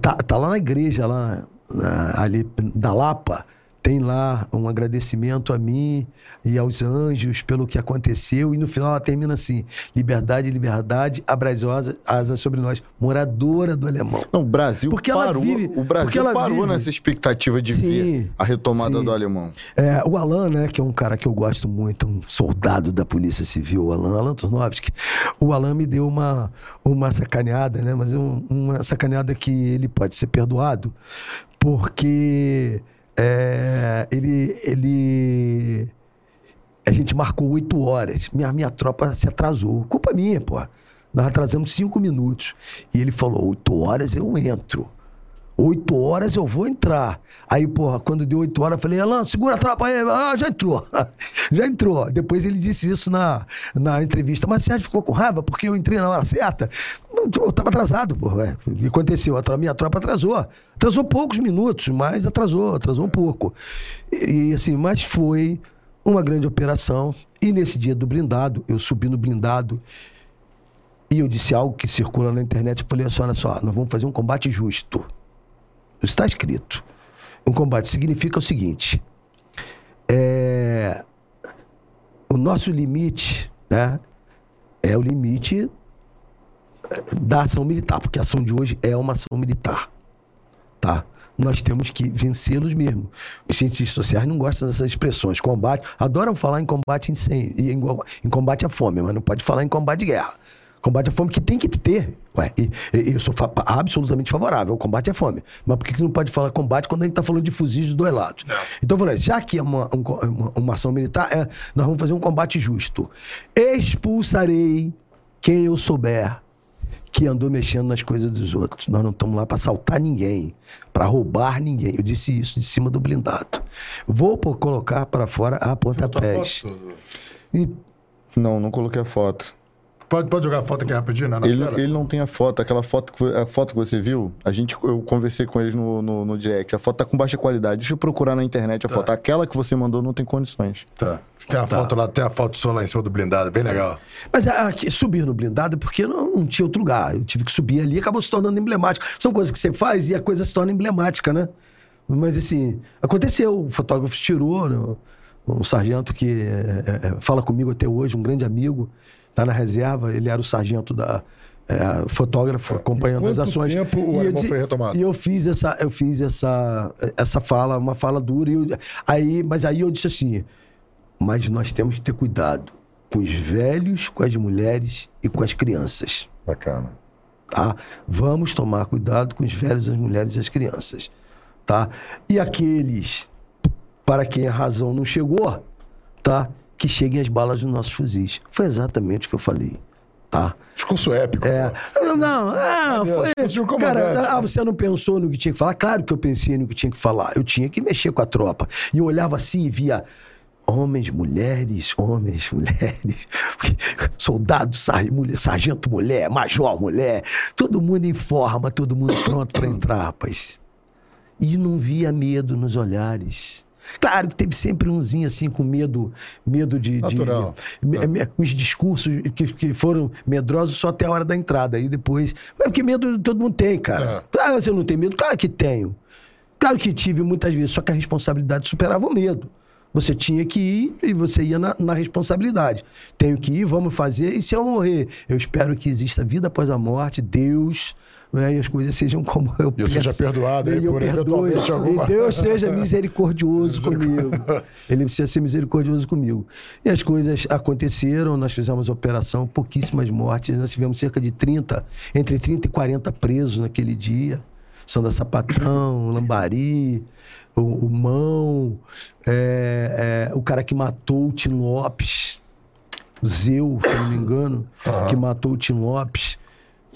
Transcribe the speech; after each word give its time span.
Tá, 0.01 0.15
tá 0.15 0.37
lá 0.37 0.51
na 0.51 0.59
igreja, 0.59 1.07
lá 1.07 1.45
na, 1.69 2.23
ali 2.23 2.47
da 2.75 2.93
Lapa 2.93 3.45
tem 3.83 4.01
lá 4.01 4.47
um 4.53 4.69
agradecimento 4.69 5.53
a 5.53 5.59
mim 5.59 6.07
e 6.45 6.59
aos 6.59 6.83
anjos 6.83 7.43
pelo 7.43 7.67
que 7.67 7.79
aconteceu. 7.79 8.55
E 8.55 8.59
no 8.59 8.67
final 8.67 8.91
ela 8.91 9.01
termina 9.01 9.35
assim: 9.35 9.65
liberdade, 9.95 10.51
liberdade, 10.51 11.23
abraçosa 11.27 11.97
asas 12.07 12.41
sobre 12.41 12.61
nós. 12.61 12.83
Moradora 13.01 13.77
do 13.77 13.87
alemão. 13.87 14.25
Não, 14.33 14.43
o 14.43 14.45
Brasil 14.45 14.91
porque 14.91 15.13
parou. 15.13 15.31
Ela 15.31 15.41
vive, 15.41 15.71
o 15.75 15.85
Brasil 15.85 16.25
parou 16.33 16.63
vive. 16.63 16.69
nessa 16.69 16.91
expectativa 16.91 17.63
de 17.63 17.73
sim, 17.73 17.89
ver 17.89 18.33
a 18.39 18.45
retomada 18.45 18.99
sim. 18.99 19.05
do 19.05 19.11
alemão. 19.11 19.53
É, 19.77 20.03
o 20.05 20.17
Alan, 20.17 20.51
né, 20.51 20.69
que 20.69 20.81
é 20.81 20.85
um 20.85 20.93
cara 20.93 21.17
que 21.17 21.27
eu 21.27 21.33
gosto 21.33 21.69
muito, 21.69 22.07
um 22.07 22.21
soldado 22.27 22.93
da 22.93 23.05
Polícia 23.05 23.45
Civil, 23.45 23.87
o 23.87 23.93
Alan, 23.93 24.19
Alan 24.19 24.35
Turnovski. 24.35 24.91
O 25.39 25.53
Alan 25.53 25.75
me 25.75 25.87
deu 25.87 26.07
uma, 26.07 26.53
uma 26.85 27.11
sacaneada, 27.13 27.81
né? 27.81 27.95
Mas 27.95 28.13
um, 28.13 28.45
uma 28.51 28.83
sacaneada 28.83 29.35
que 29.35 29.51
ele 29.51 29.89
pode 29.89 30.17
ser 30.17 30.27
perdoado, 30.27 30.93
porque 31.59 32.83
é, 33.19 34.07
ele, 34.13 34.55
ele. 34.65 35.91
A 36.87 36.93
gente 36.93 37.17
marcou 37.17 37.51
oito 37.51 37.81
horas. 37.81 38.29
Minha, 38.33 38.53
minha 38.53 38.71
tropa 38.71 39.13
se 39.13 39.29
atrasou. 39.29 39.85
Culpa 39.89 40.13
minha, 40.15 40.41
pô. 40.41 40.55
Nós 41.13 41.27
atrasamos 41.27 41.73
cinco 41.73 41.99
minutos. 41.99 42.55
E 42.95 43.01
ele 43.01 43.11
falou: 43.11 43.49
oito 43.49 43.81
horas 43.81 44.15
eu 44.15 44.39
entro. 44.39 44.89
Oito 45.61 46.01
horas 46.01 46.37
eu 46.37 46.47
vou 46.47 46.69
entrar. 46.69 47.21
Aí, 47.51 47.67
porra, 47.67 47.99
quando 47.99 48.25
deu 48.25 48.39
oito 48.39 48.63
horas, 48.63 48.79
eu 48.79 48.81
falei, 48.81 49.01
Alan, 49.01 49.25
segura 49.25 49.57
a 49.57 49.59
tropa 49.59 49.89
aí. 49.89 49.99
Ah, 50.09 50.37
já 50.37 50.47
entrou. 50.47 50.87
já 51.51 51.67
entrou. 51.67 52.09
Depois 52.13 52.47
ele 52.47 52.61
disse 52.61 52.89
isso 52.89 53.11
na, 53.11 53.45
na 53.75 54.01
entrevista. 54.01 54.47
Mas 54.47 54.63
você 54.63 54.79
ficou 54.79 55.03
com 55.03 55.11
raiva 55.11 55.43
porque 55.43 55.69
eu 55.69 55.75
entrei 55.75 55.99
na 55.99 56.11
hora 56.11 56.25
certa? 56.25 56.71
Eu 57.13 57.51
tava 57.51 57.71
atrasado, 57.71 58.15
porra. 58.15 58.57
O 58.65 58.71
que 58.71 58.87
aconteceu? 58.87 59.37
A 59.37 59.57
minha 59.57 59.75
tropa 59.75 59.99
atrasou. 59.99 60.47
Atrasou 60.77 61.03
poucos 61.03 61.41
minutos, 61.41 61.89
mas 61.89 62.25
atrasou, 62.25 62.77
atrasou 62.77 63.07
um 63.07 63.11
pouco. 63.11 63.53
E, 64.13 64.53
assim, 64.53 64.77
mas 64.77 65.03
foi 65.03 65.61
uma 66.05 66.23
grande 66.23 66.47
operação. 66.47 67.13
E 67.43 67.53
nesse 67.53 67.77
dia 67.77 67.97
do 67.97 68.07
blindado, 68.07 68.65
eu 68.69 68.79
subi 68.79 69.09
no 69.09 69.19
blindado 69.19 69.83
e 71.11 71.19
eu 71.19 71.27
disse 71.27 71.53
algo 71.53 71.75
que 71.75 71.89
circula 71.89 72.31
na 72.31 72.41
internet. 72.41 72.83
Eu 72.83 72.89
falei 72.89 73.07
assim: 73.07 73.23
olha 73.23 73.35
só, 73.35 73.59
nós 73.61 73.75
vamos 73.75 73.91
fazer 73.91 74.07
um 74.07 74.13
combate 74.13 74.49
justo. 74.49 75.05
Está 76.03 76.27
escrito. 76.27 76.85
Um 77.47 77.53
combate 77.53 77.89
significa 77.89 78.39
o 78.39 78.43
seguinte: 78.43 79.03
é, 80.11 81.05
o 82.29 82.37
nosso 82.37 82.71
limite 82.71 83.51
né, 83.69 83.99
é 84.83 84.97
o 84.97 85.01
limite 85.01 85.71
da 87.21 87.43
ação 87.43 87.65
militar, 87.65 88.01
porque 88.01 88.19
a 88.19 88.23
ação 88.23 88.43
de 88.43 88.55
hoje 88.55 88.79
é 88.83 88.97
uma 88.97 89.13
ação 89.13 89.37
militar. 89.37 89.91
Tá? 90.81 91.05
Nós 91.37 91.61
temos 91.61 91.91
que 91.91 92.09
vencê-los 92.09 92.75
mesmo. 92.75 93.11
Os 93.49 93.57
cientistas 93.57 93.91
sociais 93.91 94.27
não 94.27 94.39
gostam 94.39 94.67
dessas 94.67 94.87
expressões. 94.87 95.41
Combate, 95.41 95.87
adoram 95.99 96.35
falar 96.35 96.61
em 96.61 96.67
combate 96.67 97.13
em, 97.31 97.71
em, 97.71 97.81
em 98.25 98.29
combate 98.29 98.67
à 98.67 98.69
fome, 98.69 99.01
mas 99.03 99.15
não 99.15 99.23
pode 99.23 99.45
falar 99.45 99.63
em 99.63 99.69
combate 99.69 100.01
de 100.01 100.07
guerra. 100.07 100.35
Combate 100.81 101.09
à 101.09 101.13
fome 101.13 101.31
que 101.31 101.41
tem 101.41 101.59
que 101.59 101.69
ter. 101.69 102.17
Ué, 102.37 102.53
e, 102.57 102.71
e 102.95 103.13
eu 103.13 103.21
sou 103.21 103.35
fa 103.35 103.51
absolutamente 103.67 104.31
favorável 104.31 104.75
ao 104.75 104.79
combate 104.79 105.11
à 105.11 105.15
fome. 105.15 105.43
Mas 105.67 105.77
por 105.77 105.85
que, 105.85 105.95
que 105.95 106.03
não 106.03 106.11
pode 106.11 106.31
falar 106.31 106.51
combate 106.51 106.89
quando 106.89 107.03
a 107.03 107.05
gente 107.05 107.13
está 107.13 107.23
falando 107.23 107.43
de 107.43 107.51
fuzis 107.51 107.87
de 107.87 107.95
dois 107.95 108.13
lados? 108.13 108.45
Não. 108.47 108.57
Então 108.83 108.97
eu 108.97 108.99
falei, 109.01 109.17
já 109.17 109.41
que 109.41 109.59
é 109.59 109.63
uma, 109.63 109.89
uma, 109.89 110.53
uma 110.57 110.75
ação 110.75 110.93
militar, 110.93 111.29
é, 111.33 111.49
nós 111.75 111.87
vamos 111.87 111.99
fazer 111.99 112.13
um 112.13 112.21
combate 112.21 112.59
justo. 112.59 113.11
Expulsarei 113.55 114.93
quem 115.41 115.65
eu 115.65 115.77
souber 115.77 116.41
que 117.11 117.27
andou 117.27 117.51
mexendo 117.51 117.89
nas 117.89 118.03
coisas 118.03 118.31
dos 118.31 118.55
outros. 118.55 118.89
Nós 118.89 119.03
não 119.03 119.11
estamos 119.11 119.37
lá 119.37 119.47
para 119.47 119.57
assaltar 119.57 120.01
ninguém, 120.01 120.55
para 120.93 121.05
roubar 121.07 121.61
ninguém. 121.61 121.95
Eu 121.97 122.03
disse 122.03 122.39
isso 122.39 122.61
de 122.61 122.67
cima 122.67 122.91
do 122.91 123.01
blindado. 123.01 123.63
Vou 124.07 124.37
colocar 124.39 125.07
para 125.07 125.27
fora 125.27 125.57
a 125.57 125.75
pontapés. 125.75 126.63
Não, 128.37 128.61
não 128.61 128.71
coloquei 128.71 129.03
a 129.03 129.05
foto. 129.05 129.58
Pode, 130.09 130.31
pode 130.31 130.45
jogar 130.45 130.61
a 130.61 130.63
foto 130.63 130.85
aqui 130.85 130.93
rapidinho, 130.93 131.29
né? 131.29 131.39
Ele, 131.43 131.63
ele, 131.83 131.93
não 131.93 132.07
tem 132.07 132.21
a 132.21 132.27
foto. 132.27 132.63
Aquela 132.63 132.83
foto 132.83 133.13
que, 133.13 133.25
a 133.25 133.45
foto 133.45 133.71
que 133.71 133.77
você 133.77 134.01
viu, 134.01 134.33
a 134.43 134.51
gente, 134.51 134.75
eu 134.83 135.03
conversei 135.03 135.45
com 135.45 135.61
eles 135.61 135.75
no, 135.75 136.01
no, 136.01 136.25
no 136.25 136.39
direct. 136.39 136.75
A 136.75 136.79
foto 136.79 136.97
tá 136.97 137.05
com 137.05 137.15
baixa 137.17 137.37
qualidade. 137.37 137.81
Deixa 137.81 137.93
eu 137.93 137.97
procurar 137.99 138.35
na 138.35 138.43
internet 138.43 138.87
a 138.87 138.89
tá. 138.89 138.95
foto. 138.95 139.11
Aquela 139.11 139.47
que 139.47 139.55
você 139.55 139.77
mandou 139.77 140.01
não 140.01 140.15
tem 140.15 140.25
condições. 140.25 140.87
Tá. 140.97 141.21
Tem 141.47 141.61
a 141.61 141.67
tá. 141.67 141.77
foto 141.77 141.95
lá, 141.95 142.09
tem 142.09 142.25
a 142.25 142.31
foto 142.31 142.57
só 142.57 142.73
lá 142.73 142.83
em 142.83 142.87
cima 142.87 143.03
do 143.03 143.11
blindado, 143.11 143.51
bem 143.51 143.63
legal. 143.63 144.01
Mas 144.33 144.47
aqui, 144.47 144.91
subir 144.91 145.27
no 145.27 145.35
blindado 145.35 145.77
é 145.77 145.79
porque 145.79 146.07
não, 146.07 146.37
não 146.37 146.47
tinha 146.47 146.65
outro 146.65 146.81
lugar. 146.81 147.15
Eu 147.15 147.23
tive 147.25 147.45
que 147.45 147.53
subir 147.53 147.81
ali 147.81 147.97
e 147.97 147.99
acabou 147.99 148.23
se 148.23 148.31
tornando 148.31 148.59
emblemático. 148.59 149.05
São 149.19 149.31
coisas 149.31 149.53
que 149.53 149.59
você 149.59 149.75
faz 149.75 150.09
e 150.09 150.15
a 150.15 150.21
coisa 150.21 150.43
se 150.43 150.55
torna 150.55 150.73
emblemática, 150.73 151.35
né? 151.35 151.51
Mas 152.09 152.35
assim, 152.35 152.81
aconteceu. 153.03 153.65
O 153.67 153.69
fotógrafo 153.69 154.17
tirou, 154.17 154.69
né? 154.71 154.97
um 155.47 155.65
sargento 155.65 156.13
que 156.13 156.27
é, 156.27 156.85
é, 157.07 157.07
é, 157.09 157.21
fala 157.21 157.43
comigo 157.43 157.71
até 157.71 157.89
hoje, 157.89 158.17
um 158.17 158.23
grande 158.23 158.45
amigo, 158.45 158.91
está 159.39 159.47
na 159.47 159.53
reserva, 159.53 160.13
ele 160.13 160.29
era 160.29 160.41
o 160.41 160.45
sargento 160.45 160.93
da, 160.93 161.23
é, 161.69 162.09
fotógrafo 162.09 162.75
acompanhando 162.75 163.27
as 163.29 163.39
ações. 163.39 163.73
tempo 163.73 164.01
o 164.01 164.23
E 164.23 164.27
eu 164.27 164.37
foi 164.37 164.59
retomado? 164.59 164.97
E 164.97 165.01
eu 165.01 165.13
fiz 165.15 165.47
essa, 165.47 165.77
eu 165.81 165.91
fiz 165.91 166.21
essa, 166.21 166.93
essa 167.17 167.41
fala, 167.41 167.79
uma 167.79 167.95
fala 167.95 168.21
dura. 168.21 168.51
E 168.51 168.55
eu- 168.55 168.67
aí, 169.07 169.43
mas 169.43 169.65
aí 169.65 169.81
eu 169.81 169.91
disse 169.91 170.09
assim: 170.09 170.45
mas 171.21 171.49
nós 171.49 171.71
temos 171.71 171.97
que 171.97 172.01
ter 172.01 172.13
cuidado 172.15 172.73
com 173.13 173.21
os 173.21 173.31
velhos, 173.31 174.09
com 174.09 174.25
as 174.25 174.35
mulheres 174.35 175.09
e 175.23 175.29
com 175.29 175.45
as 175.45 175.53
crianças. 175.53 176.29
Bacana. 176.47 176.91
Tá? 177.51 177.77
Vamos 178.07 178.55
tomar 178.55 178.87
cuidado 178.87 179.35
com 179.35 179.45
os 179.45 179.53
velhos, 179.53 179.89
as 179.89 179.97
mulheres 179.97 180.37
e 180.37 180.41
as 180.41 180.49
crianças. 180.49 181.11
Tá? 181.65 181.89
E 182.29 182.41
aqueles 182.41 183.29
para 184.05 184.25
quem 184.25 184.49
a 184.49 184.51
razão 184.53 184.93
não 184.95 185.05
chegou, 185.05 185.65
tá? 186.23 186.49
Que 186.79 186.89
cheguem 186.89 187.21
as 187.21 187.29
balas 187.29 187.61
dos 187.61 187.71
nossos 187.71 187.93
fuzis. 187.93 188.41
Foi 188.51 188.65
exatamente 188.65 189.27
o 189.27 189.29
que 189.29 189.35
eu 189.35 189.39
falei. 189.39 189.79
Tá? 190.31 190.55
Discurso 190.75 191.13
épico. 191.13 191.49
É, 191.49 191.73
não, 192.17 192.51
ah, 192.51 193.03
Deus, 193.03 193.55
foi. 193.55 193.63
um 193.63 193.67
comandante, 193.67 194.15
Cara, 194.15 194.33
ah, 194.33 194.41
você 194.41 194.63
não 194.63 194.75
pensou 194.75 195.19
no 195.19 195.29
que 195.31 195.39
tinha 195.39 195.53
que 195.53 195.59
falar? 195.59 195.75
Claro 195.75 196.05
que 196.05 196.13
eu 196.13 196.19
pensei 196.19 196.57
no 196.57 196.67
que 196.67 196.75
tinha 196.75 196.91
que 196.91 196.97
falar. 196.97 197.33
Eu 197.35 197.43
tinha 197.43 197.69
que 197.69 197.81
mexer 197.81 198.13
com 198.13 198.23
a 198.23 198.27
tropa. 198.27 198.69
E 198.93 198.99
eu 198.99 199.05
olhava 199.05 199.37
assim 199.37 199.65
e 199.65 199.71
via 199.71 200.05
homens, 200.67 201.09
mulheres, 201.09 201.95
homens, 201.97 202.51
mulheres, 202.53 203.27
soldado, 204.19 204.77
sargento, 204.77 205.91
mulher, 205.91 206.29
major, 206.29 206.79
mulher, 206.79 207.25
todo 207.57 207.81
mundo 207.81 208.05
em 208.05 208.13
forma, 208.13 208.71
todo 208.71 208.95
mundo 208.95 209.15
pronto 209.25 209.59
para 209.59 209.67
entrar, 209.67 210.03
rapaz. 210.05 210.61
E 211.41 211.57
não 211.57 211.79
via 211.79 212.13
medo 212.13 212.57
nos 212.57 212.77
olhares. 212.77 213.65
Claro 214.01 214.29
que 214.29 214.37
teve 214.37 214.55
sempre 214.55 214.89
umzinho 214.89 215.27
assim 215.27 215.49
com 215.49 215.63
medo, 215.65 216.13
medo 216.47 216.79
de, 216.79 216.97
de- 216.97 217.01
Natural. 217.03 217.55
me- 217.83 218.07
me- 218.07 218.29
os 218.37 218.49
discursos 218.51 219.21
que, 219.35 219.53
que 219.53 219.75
foram 219.75 220.11
medrosos 220.27 220.77
só 220.77 220.89
até 220.89 221.07
a 221.07 221.11
hora 221.11 221.25
da 221.25 221.35
entrada. 221.37 221.77
Aí 221.77 221.89
depois. 221.89 222.35
É 222.61 222.65
porque 222.65 222.83
medo 222.83 223.19
todo 223.19 223.39
mundo 223.41 223.55
tem, 223.55 223.79
cara. 223.79 224.25
Ah, 224.39 224.53
você 224.53 224.71
não 224.71 224.85
tem 224.85 224.97
medo? 224.97 225.17
Claro 225.17 225.37
que 225.37 225.49
tenho. 225.49 225.95
Claro 226.59 226.77
que 226.77 226.93
tive 226.93 227.23
muitas 227.23 227.55
vezes, 227.55 227.71
só 227.71 227.81
que 227.81 227.93
a 227.93 227.95
responsabilidade 227.95 228.69
superava 228.69 229.07
o 229.07 229.13
medo. 229.15 229.49
Você 229.95 230.15
tinha 230.15 230.45
que 230.45 230.61
ir 230.61 230.97
e 231.03 231.13
você 231.15 231.43
ia 231.43 231.59
na, 231.59 231.75
na 231.79 231.95
responsabilidade. 231.95 232.85
Tenho 233.17 233.39
que 233.39 233.51
ir, 233.53 233.65
vamos 233.65 233.95
fazer. 233.95 234.35
E 234.35 234.43
se 234.43 234.55
eu 234.55 234.63
morrer? 234.65 235.09
Eu 235.29 235.37
espero 235.37 235.75
que 235.75 235.89
exista 235.89 236.23
vida 236.23 236.49
após 236.49 236.69
a 236.71 236.77
morte, 236.77 237.23
Deus, 237.23 237.95
né, 238.33 238.55
e 238.55 238.59
as 238.59 238.69
coisas 238.69 238.95
sejam 238.95 239.25
como 239.25 239.55
eu 239.59 239.73
E 239.77 239.81
eu 239.81 239.87
seja 239.91 240.11
penso. 240.11 240.23
perdoado 240.25 240.71
aí 240.71 240.79
E 240.81 240.85
eu 240.85 240.93
por 240.93 241.01
perdoe. 241.03 241.55
alguma- 241.71 242.05
E 242.05 242.07
Deus 242.07 242.37
seja 242.37 242.71
misericordioso 242.73 243.81
comigo. 243.83 244.31
Ele 244.89 245.05
precisa 245.05 245.27
ser 245.27 245.41
misericordioso 245.41 246.07
comigo. 246.07 246.47
E 246.85 246.91
as 246.91 247.03
coisas 247.03 247.47
aconteceram, 247.49 248.37
nós 248.37 248.53
fizemos 248.53 248.89
operação, 248.89 249.47
pouquíssimas 249.47 250.11
mortes. 250.11 250.57
Nós 250.59 250.71
tivemos 250.71 250.99
cerca 250.99 251.21
de 251.21 251.31
30, 251.31 251.85
entre 252.15 252.39
30 252.39 252.67
e 252.67 252.71
40 252.71 253.11
presos 253.13 253.61
naquele 253.61 253.95
dia. 253.95 254.41
Sandra 254.87 255.11
Sapatão, 255.11 256.11
Lambari, 256.11 257.03
o, 257.55 257.61
o 257.61 257.91
Mão, 257.91 258.79
é, 259.27 260.29
é, 260.31 260.35
o 260.35 260.41
cara 260.41 260.63
que 260.65 260.75
matou 260.75 261.29
o 261.29 261.33
Tim 261.33 261.51
Lopes, 261.51 262.41
o 263.23 263.29
Zeu, 263.29 263.79
se 263.83 263.89
eu 263.91 263.99
não 264.03 264.09
me 264.11 264.17
engano, 264.17 264.67
que 265.09 265.15
matou 265.17 265.53
o 265.53 265.57
Tim 265.59 265.75
Lopes. 265.75 266.39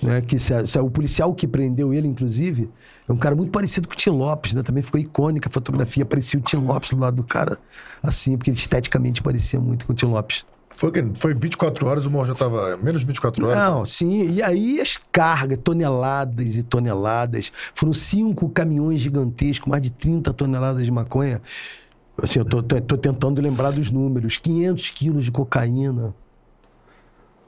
Né, 0.03 0.21
que 0.21 0.39
se, 0.39 0.67
se- 0.67 0.79
o 0.79 0.91
policial 0.91 1.33
que 1.35 1.47
prendeu 1.47 1.95
ele, 1.95 2.09
inclusive, 2.09 2.69
é 3.09 3.13
um 3.13 3.17
cara 3.17 3.37
muito 3.37 3.51
parecido 3.53 3.87
com 3.87 3.95
o 3.95 3.97
Tim 3.97 4.11
Lopes, 4.11 4.53
né? 4.55 4.63
Também 4.63 4.83
ficou 4.83 4.99
icônica 5.01 5.49
a 5.49 5.53
fotografia, 5.53 6.05
parecia 6.05 6.41
o 6.41 6.43
Tim 6.43 6.57
Lopes 6.57 6.91
do 6.93 6.99
lado 6.99 7.17
do 7.17 7.23
cara, 7.25 7.57
assim, 8.03 8.37
porque 8.37 8.51
ele 8.51 8.59
esteticamente 8.59 9.23
parecia 9.23 9.61
muito 9.61 9.87
com 9.87 9.93
o 9.93 9.97
Tim 9.97 10.07
Lopes. 10.07 10.45
Foi, 10.75 10.91
foi 11.15 11.35
24 11.35 11.87
horas, 11.87 12.07
o 12.07 12.11
morro 12.11 12.27
já 12.27 12.35
tava 12.35 12.77
menos 12.79 13.03
de 13.03 13.07
24 13.07 13.47
horas. 13.47 13.57
Não, 13.59 13.85
sim. 13.87 14.33
E 14.33 14.43
aí 14.43 14.81
as 14.81 14.99
cargas, 15.13 15.59
toneladas 15.63 16.57
e 16.57 16.63
toneladas. 16.63 17.53
Foram 17.75 17.93
cinco 17.93 18.49
caminhões 18.49 19.01
gigantescos, 19.01 19.69
mais 19.69 19.83
de 19.83 19.91
30 19.93 20.33
toneladas 20.33 20.85
de 20.85 20.91
maconha. 20.91 21.41
Assim, 22.21 22.39
eu 22.39 22.45
tô, 22.45 22.63
tô- 22.63 22.81
tô 22.81 22.97
tentando 22.97 23.41
lembrar 23.43 23.71
dos 23.71 23.91
números. 23.91 24.39
500 24.39 24.91
quilos 24.91 25.25
de 25.25 25.31
cocaína. 25.31 26.15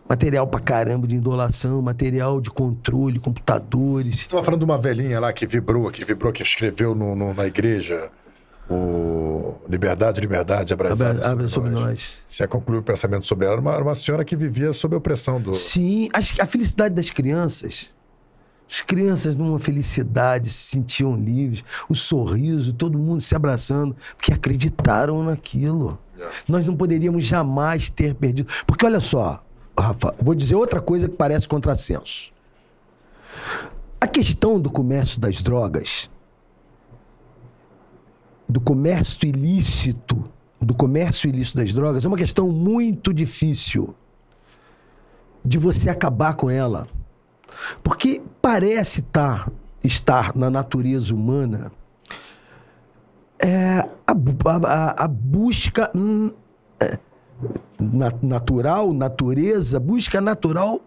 Material 0.09 0.47
pra 0.47 0.61
caramba 0.61 1.07
de 1.07 1.17
indolação, 1.17 1.81
material 1.81 2.41
de 2.41 2.51
controle, 2.51 3.19
computadores. 3.19 4.21
Você 4.21 4.29
tava 4.29 4.45
falando 4.45 4.61
de 4.61 4.65
uma 4.67 4.77
velhinha 4.77 5.19
lá 5.19 5.33
que 5.33 5.47
vibrou, 5.47 5.91
que 5.91 6.05
vibrou, 6.05 6.31
que 6.33 6.43
escreveu 6.43 6.95
no- 6.95 7.17
no- 7.17 7.33
na 7.33 7.47
igreja 7.47 8.11
o 8.69 9.55
Liberdade, 9.69 10.21
Liberdade, 10.21 10.73
abraçada 10.73 11.27
abre 11.29 11.49
sobre 11.49 11.71
nós. 11.71 12.23
Você 12.27 12.47
concluiu 12.47 12.81
o 12.81 12.83
pensamento 12.83 13.27
sobre 13.27 13.45
ela. 13.47 13.55
Era 13.55 13.61
uma, 13.61 13.79
uma 13.79 13.95
senhora 13.95 14.25
que 14.25 14.37
vivia 14.37 14.73
sob 14.73 14.95
a 14.95 14.99
opressão 14.99 15.41
do... 15.41 15.55
Sim, 15.55 16.09
que 16.35 16.41
a 16.41 16.47
felicidade 16.47 16.95
das 16.95 17.11
crianças. 17.11 17.95
As 18.69 18.81
crianças 18.81 19.37
numa 19.37 19.59
felicidade, 19.59 20.49
se 20.49 20.71
sentiam 20.71 21.15
livres, 21.15 21.63
o 21.89 21.95
sorriso, 21.95 22.73
todo 22.73 22.99
mundo 22.99 23.21
se 23.21 23.35
abraçando, 23.37 23.95
porque 24.17 24.33
acreditaram 24.33 25.23
naquilo. 25.23 25.99
Nós 26.49 26.65
não 26.65 26.75
poderíamos 26.75 27.25
jamais 27.25 27.91
ter 27.91 28.15
perdido. 28.15 28.49
Porque 28.67 28.87
olha 28.87 29.01
só, 29.01 29.44
Rafa, 29.79 30.15
vou 30.21 30.35
dizer 30.35 30.55
outra 30.55 30.81
coisa 30.81 31.09
que 31.09 31.17
parece 31.17 31.49
contrassenso. 31.49 32.33
A 34.01 34.07
questão 34.07 34.61
do 34.61 34.71
comércio 34.71 35.21
das 35.21 35.41
drogas, 35.43 36.09
do 38.49 38.61
comércio 38.61 39.27
ilícito, 39.27 40.25
do 40.61 40.75
comércio 40.75 41.29
ilícito 41.29 41.59
das 41.59 41.73
drogas, 41.73 42.05
é 42.05 42.09
uma 42.09 42.17
questão 42.17 42.49
muito 42.49 43.13
difícil 43.13 43.95
de 45.45 45.59
você 45.59 45.91
acabar 45.91 46.35
com 46.35 46.49
ela. 46.49 46.87
Porque 47.83 48.23
parece 48.41 49.03
tá, 49.03 49.51
estar 49.83 50.35
na 50.37 50.51
natureza 50.51 51.15
humana 51.15 51.71
é, 53.39 53.79
a, 54.07 54.13
a- 54.67 55.05
a- 55.05 55.09
busca 55.09 55.91
hum, 55.95 56.33
é, 56.81 56.99
natural, 58.23 58.93
natureza, 58.93 59.79
busca 59.81 60.21
natural 60.21 60.81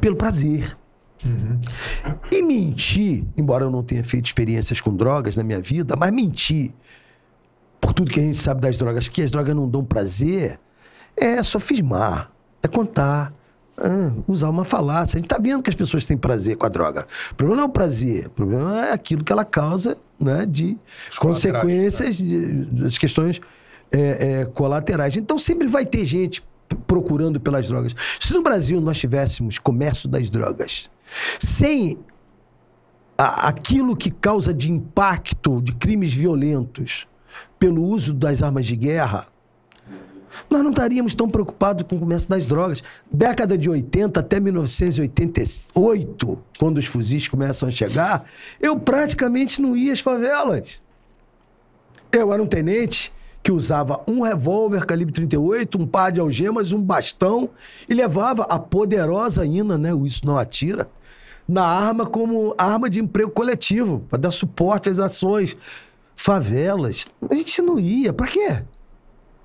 pelo 0.00 0.16
prazer. 0.16 0.76
E 2.30 2.42
mentir, 2.42 3.24
embora 3.36 3.64
eu 3.64 3.70
não 3.70 3.82
tenha 3.82 4.04
feito 4.04 4.26
experiências 4.26 4.80
com 4.80 4.94
drogas 4.94 5.34
na 5.34 5.42
minha 5.42 5.60
vida, 5.60 5.96
mas 5.96 6.12
mentir, 6.12 6.72
por 7.80 7.92
tudo 7.92 8.10
que 8.10 8.20
a 8.20 8.22
gente 8.22 8.38
sabe 8.38 8.60
das 8.60 8.76
drogas, 8.76 9.08
que 9.08 9.22
as 9.22 9.30
drogas 9.30 9.54
não 9.56 9.68
dão 9.68 9.84
prazer, 9.84 10.60
é 11.16 11.42
sofismar, 11.42 12.30
é 12.62 12.68
contar, 12.68 13.32
ah, 13.78 14.12
usar 14.28 14.50
uma 14.50 14.64
falácia. 14.64 15.16
A 15.16 15.18
gente 15.20 15.28
tá 15.28 15.38
vendo 15.40 15.62
que 15.62 15.70
as 15.70 15.76
pessoas 15.76 16.04
têm 16.04 16.16
prazer 16.16 16.56
com 16.56 16.66
a 16.66 16.68
droga. 16.68 17.06
O 17.32 17.34
problema 17.34 17.56
não 17.62 17.64
é 17.64 17.70
o 17.70 17.72
prazer, 17.72 18.26
o 18.26 18.30
problema 18.30 18.86
é 18.86 18.92
aquilo 18.92 19.24
que 19.24 19.32
ela 19.32 19.44
causa 19.44 19.96
né, 20.20 20.46
de 20.46 20.76
consequências 21.18 22.16
de- 22.18 22.64
das 22.66 22.98
questões 22.98 23.40
é, 23.90 24.40
é, 24.40 24.44
colaterais. 24.46 25.16
Então 25.16 25.38
sempre 25.38 25.66
vai 25.68 25.86
ter 25.86 26.04
gente 26.04 26.42
procurando 26.86 27.38
pelas 27.40 27.66
drogas. 27.68 27.94
Se 28.20 28.32
no 28.34 28.42
Brasil 28.42 28.80
nós 28.80 28.98
tivéssemos 28.98 29.58
comércio 29.58 30.08
das 30.08 30.28
drogas 30.30 30.90
sem 31.38 31.98
a- 33.16 33.46
aquilo 33.48 33.96
que 33.96 34.10
causa 34.10 34.52
de 34.52 34.70
impacto 34.72 35.62
de 35.62 35.72
crimes 35.72 36.12
violentos 36.12 37.06
pelo 37.58 37.82
uso 37.84 38.12
das 38.12 38.42
armas 38.42 38.66
de 38.66 38.74
guerra, 38.76 39.26
nós 40.50 40.62
não 40.62 40.68
estaríamos 40.70 41.14
tão 41.14 41.30
preocupados 41.30 41.86
com 41.88 41.96
o 41.96 42.00
comércio 42.00 42.28
das 42.28 42.44
drogas. 42.44 42.82
Década 43.10 43.56
de 43.56 43.70
80 43.70 44.20
até 44.20 44.38
1988, 44.38 46.38
quando 46.58 46.76
os 46.78 46.84
fuzis 46.86 47.26
começam 47.28 47.68
a 47.68 47.72
chegar, 47.72 48.24
eu 48.60 48.78
praticamente 48.78 49.62
não 49.62 49.76
ia 49.76 49.92
às 49.92 50.00
favelas. 50.00 50.82
Eu 52.12 52.32
era 52.32 52.42
um 52.42 52.46
tenente 52.46 53.12
que 53.46 53.52
usava 53.52 54.02
um 54.08 54.22
revólver 54.22 54.84
calibre 54.84 55.14
38, 55.14 55.80
um 55.80 55.86
par 55.86 56.10
de 56.10 56.18
algemas, 56.18 56.72
um 56.72 56.82
bastão 56.82 57.48
e 57.88 57.94
levava 57.94 58.42
a 58.42 58.58
poderosa 58.58 59.46
INA, 59.46 59.78
né? 59.78 59.94
O 59.94 60.04
Isso 60.04 60.26
Não 60.26 60.36
Atira, 60.36 60.88
na 61.46 61.64
arma 61.64 62.04
como 62.06 62.56
arma 62.58 62.90
de 62.90 62.98
emprego 62.98 63.30
coletivo, 63.30 64.04
para 64.08 64.18
dar 64.18 64.32
suporte 64.32 64.90
às 64.90 64.98
ações. 64.98 65.56
Favelas, 66.16 67.06
a 67.30 67.36
gente 67.36 67.62
não 67.62 67.78
ia. 67.78 68.12
Para 68.12 68.26
quê? 68.26 68.64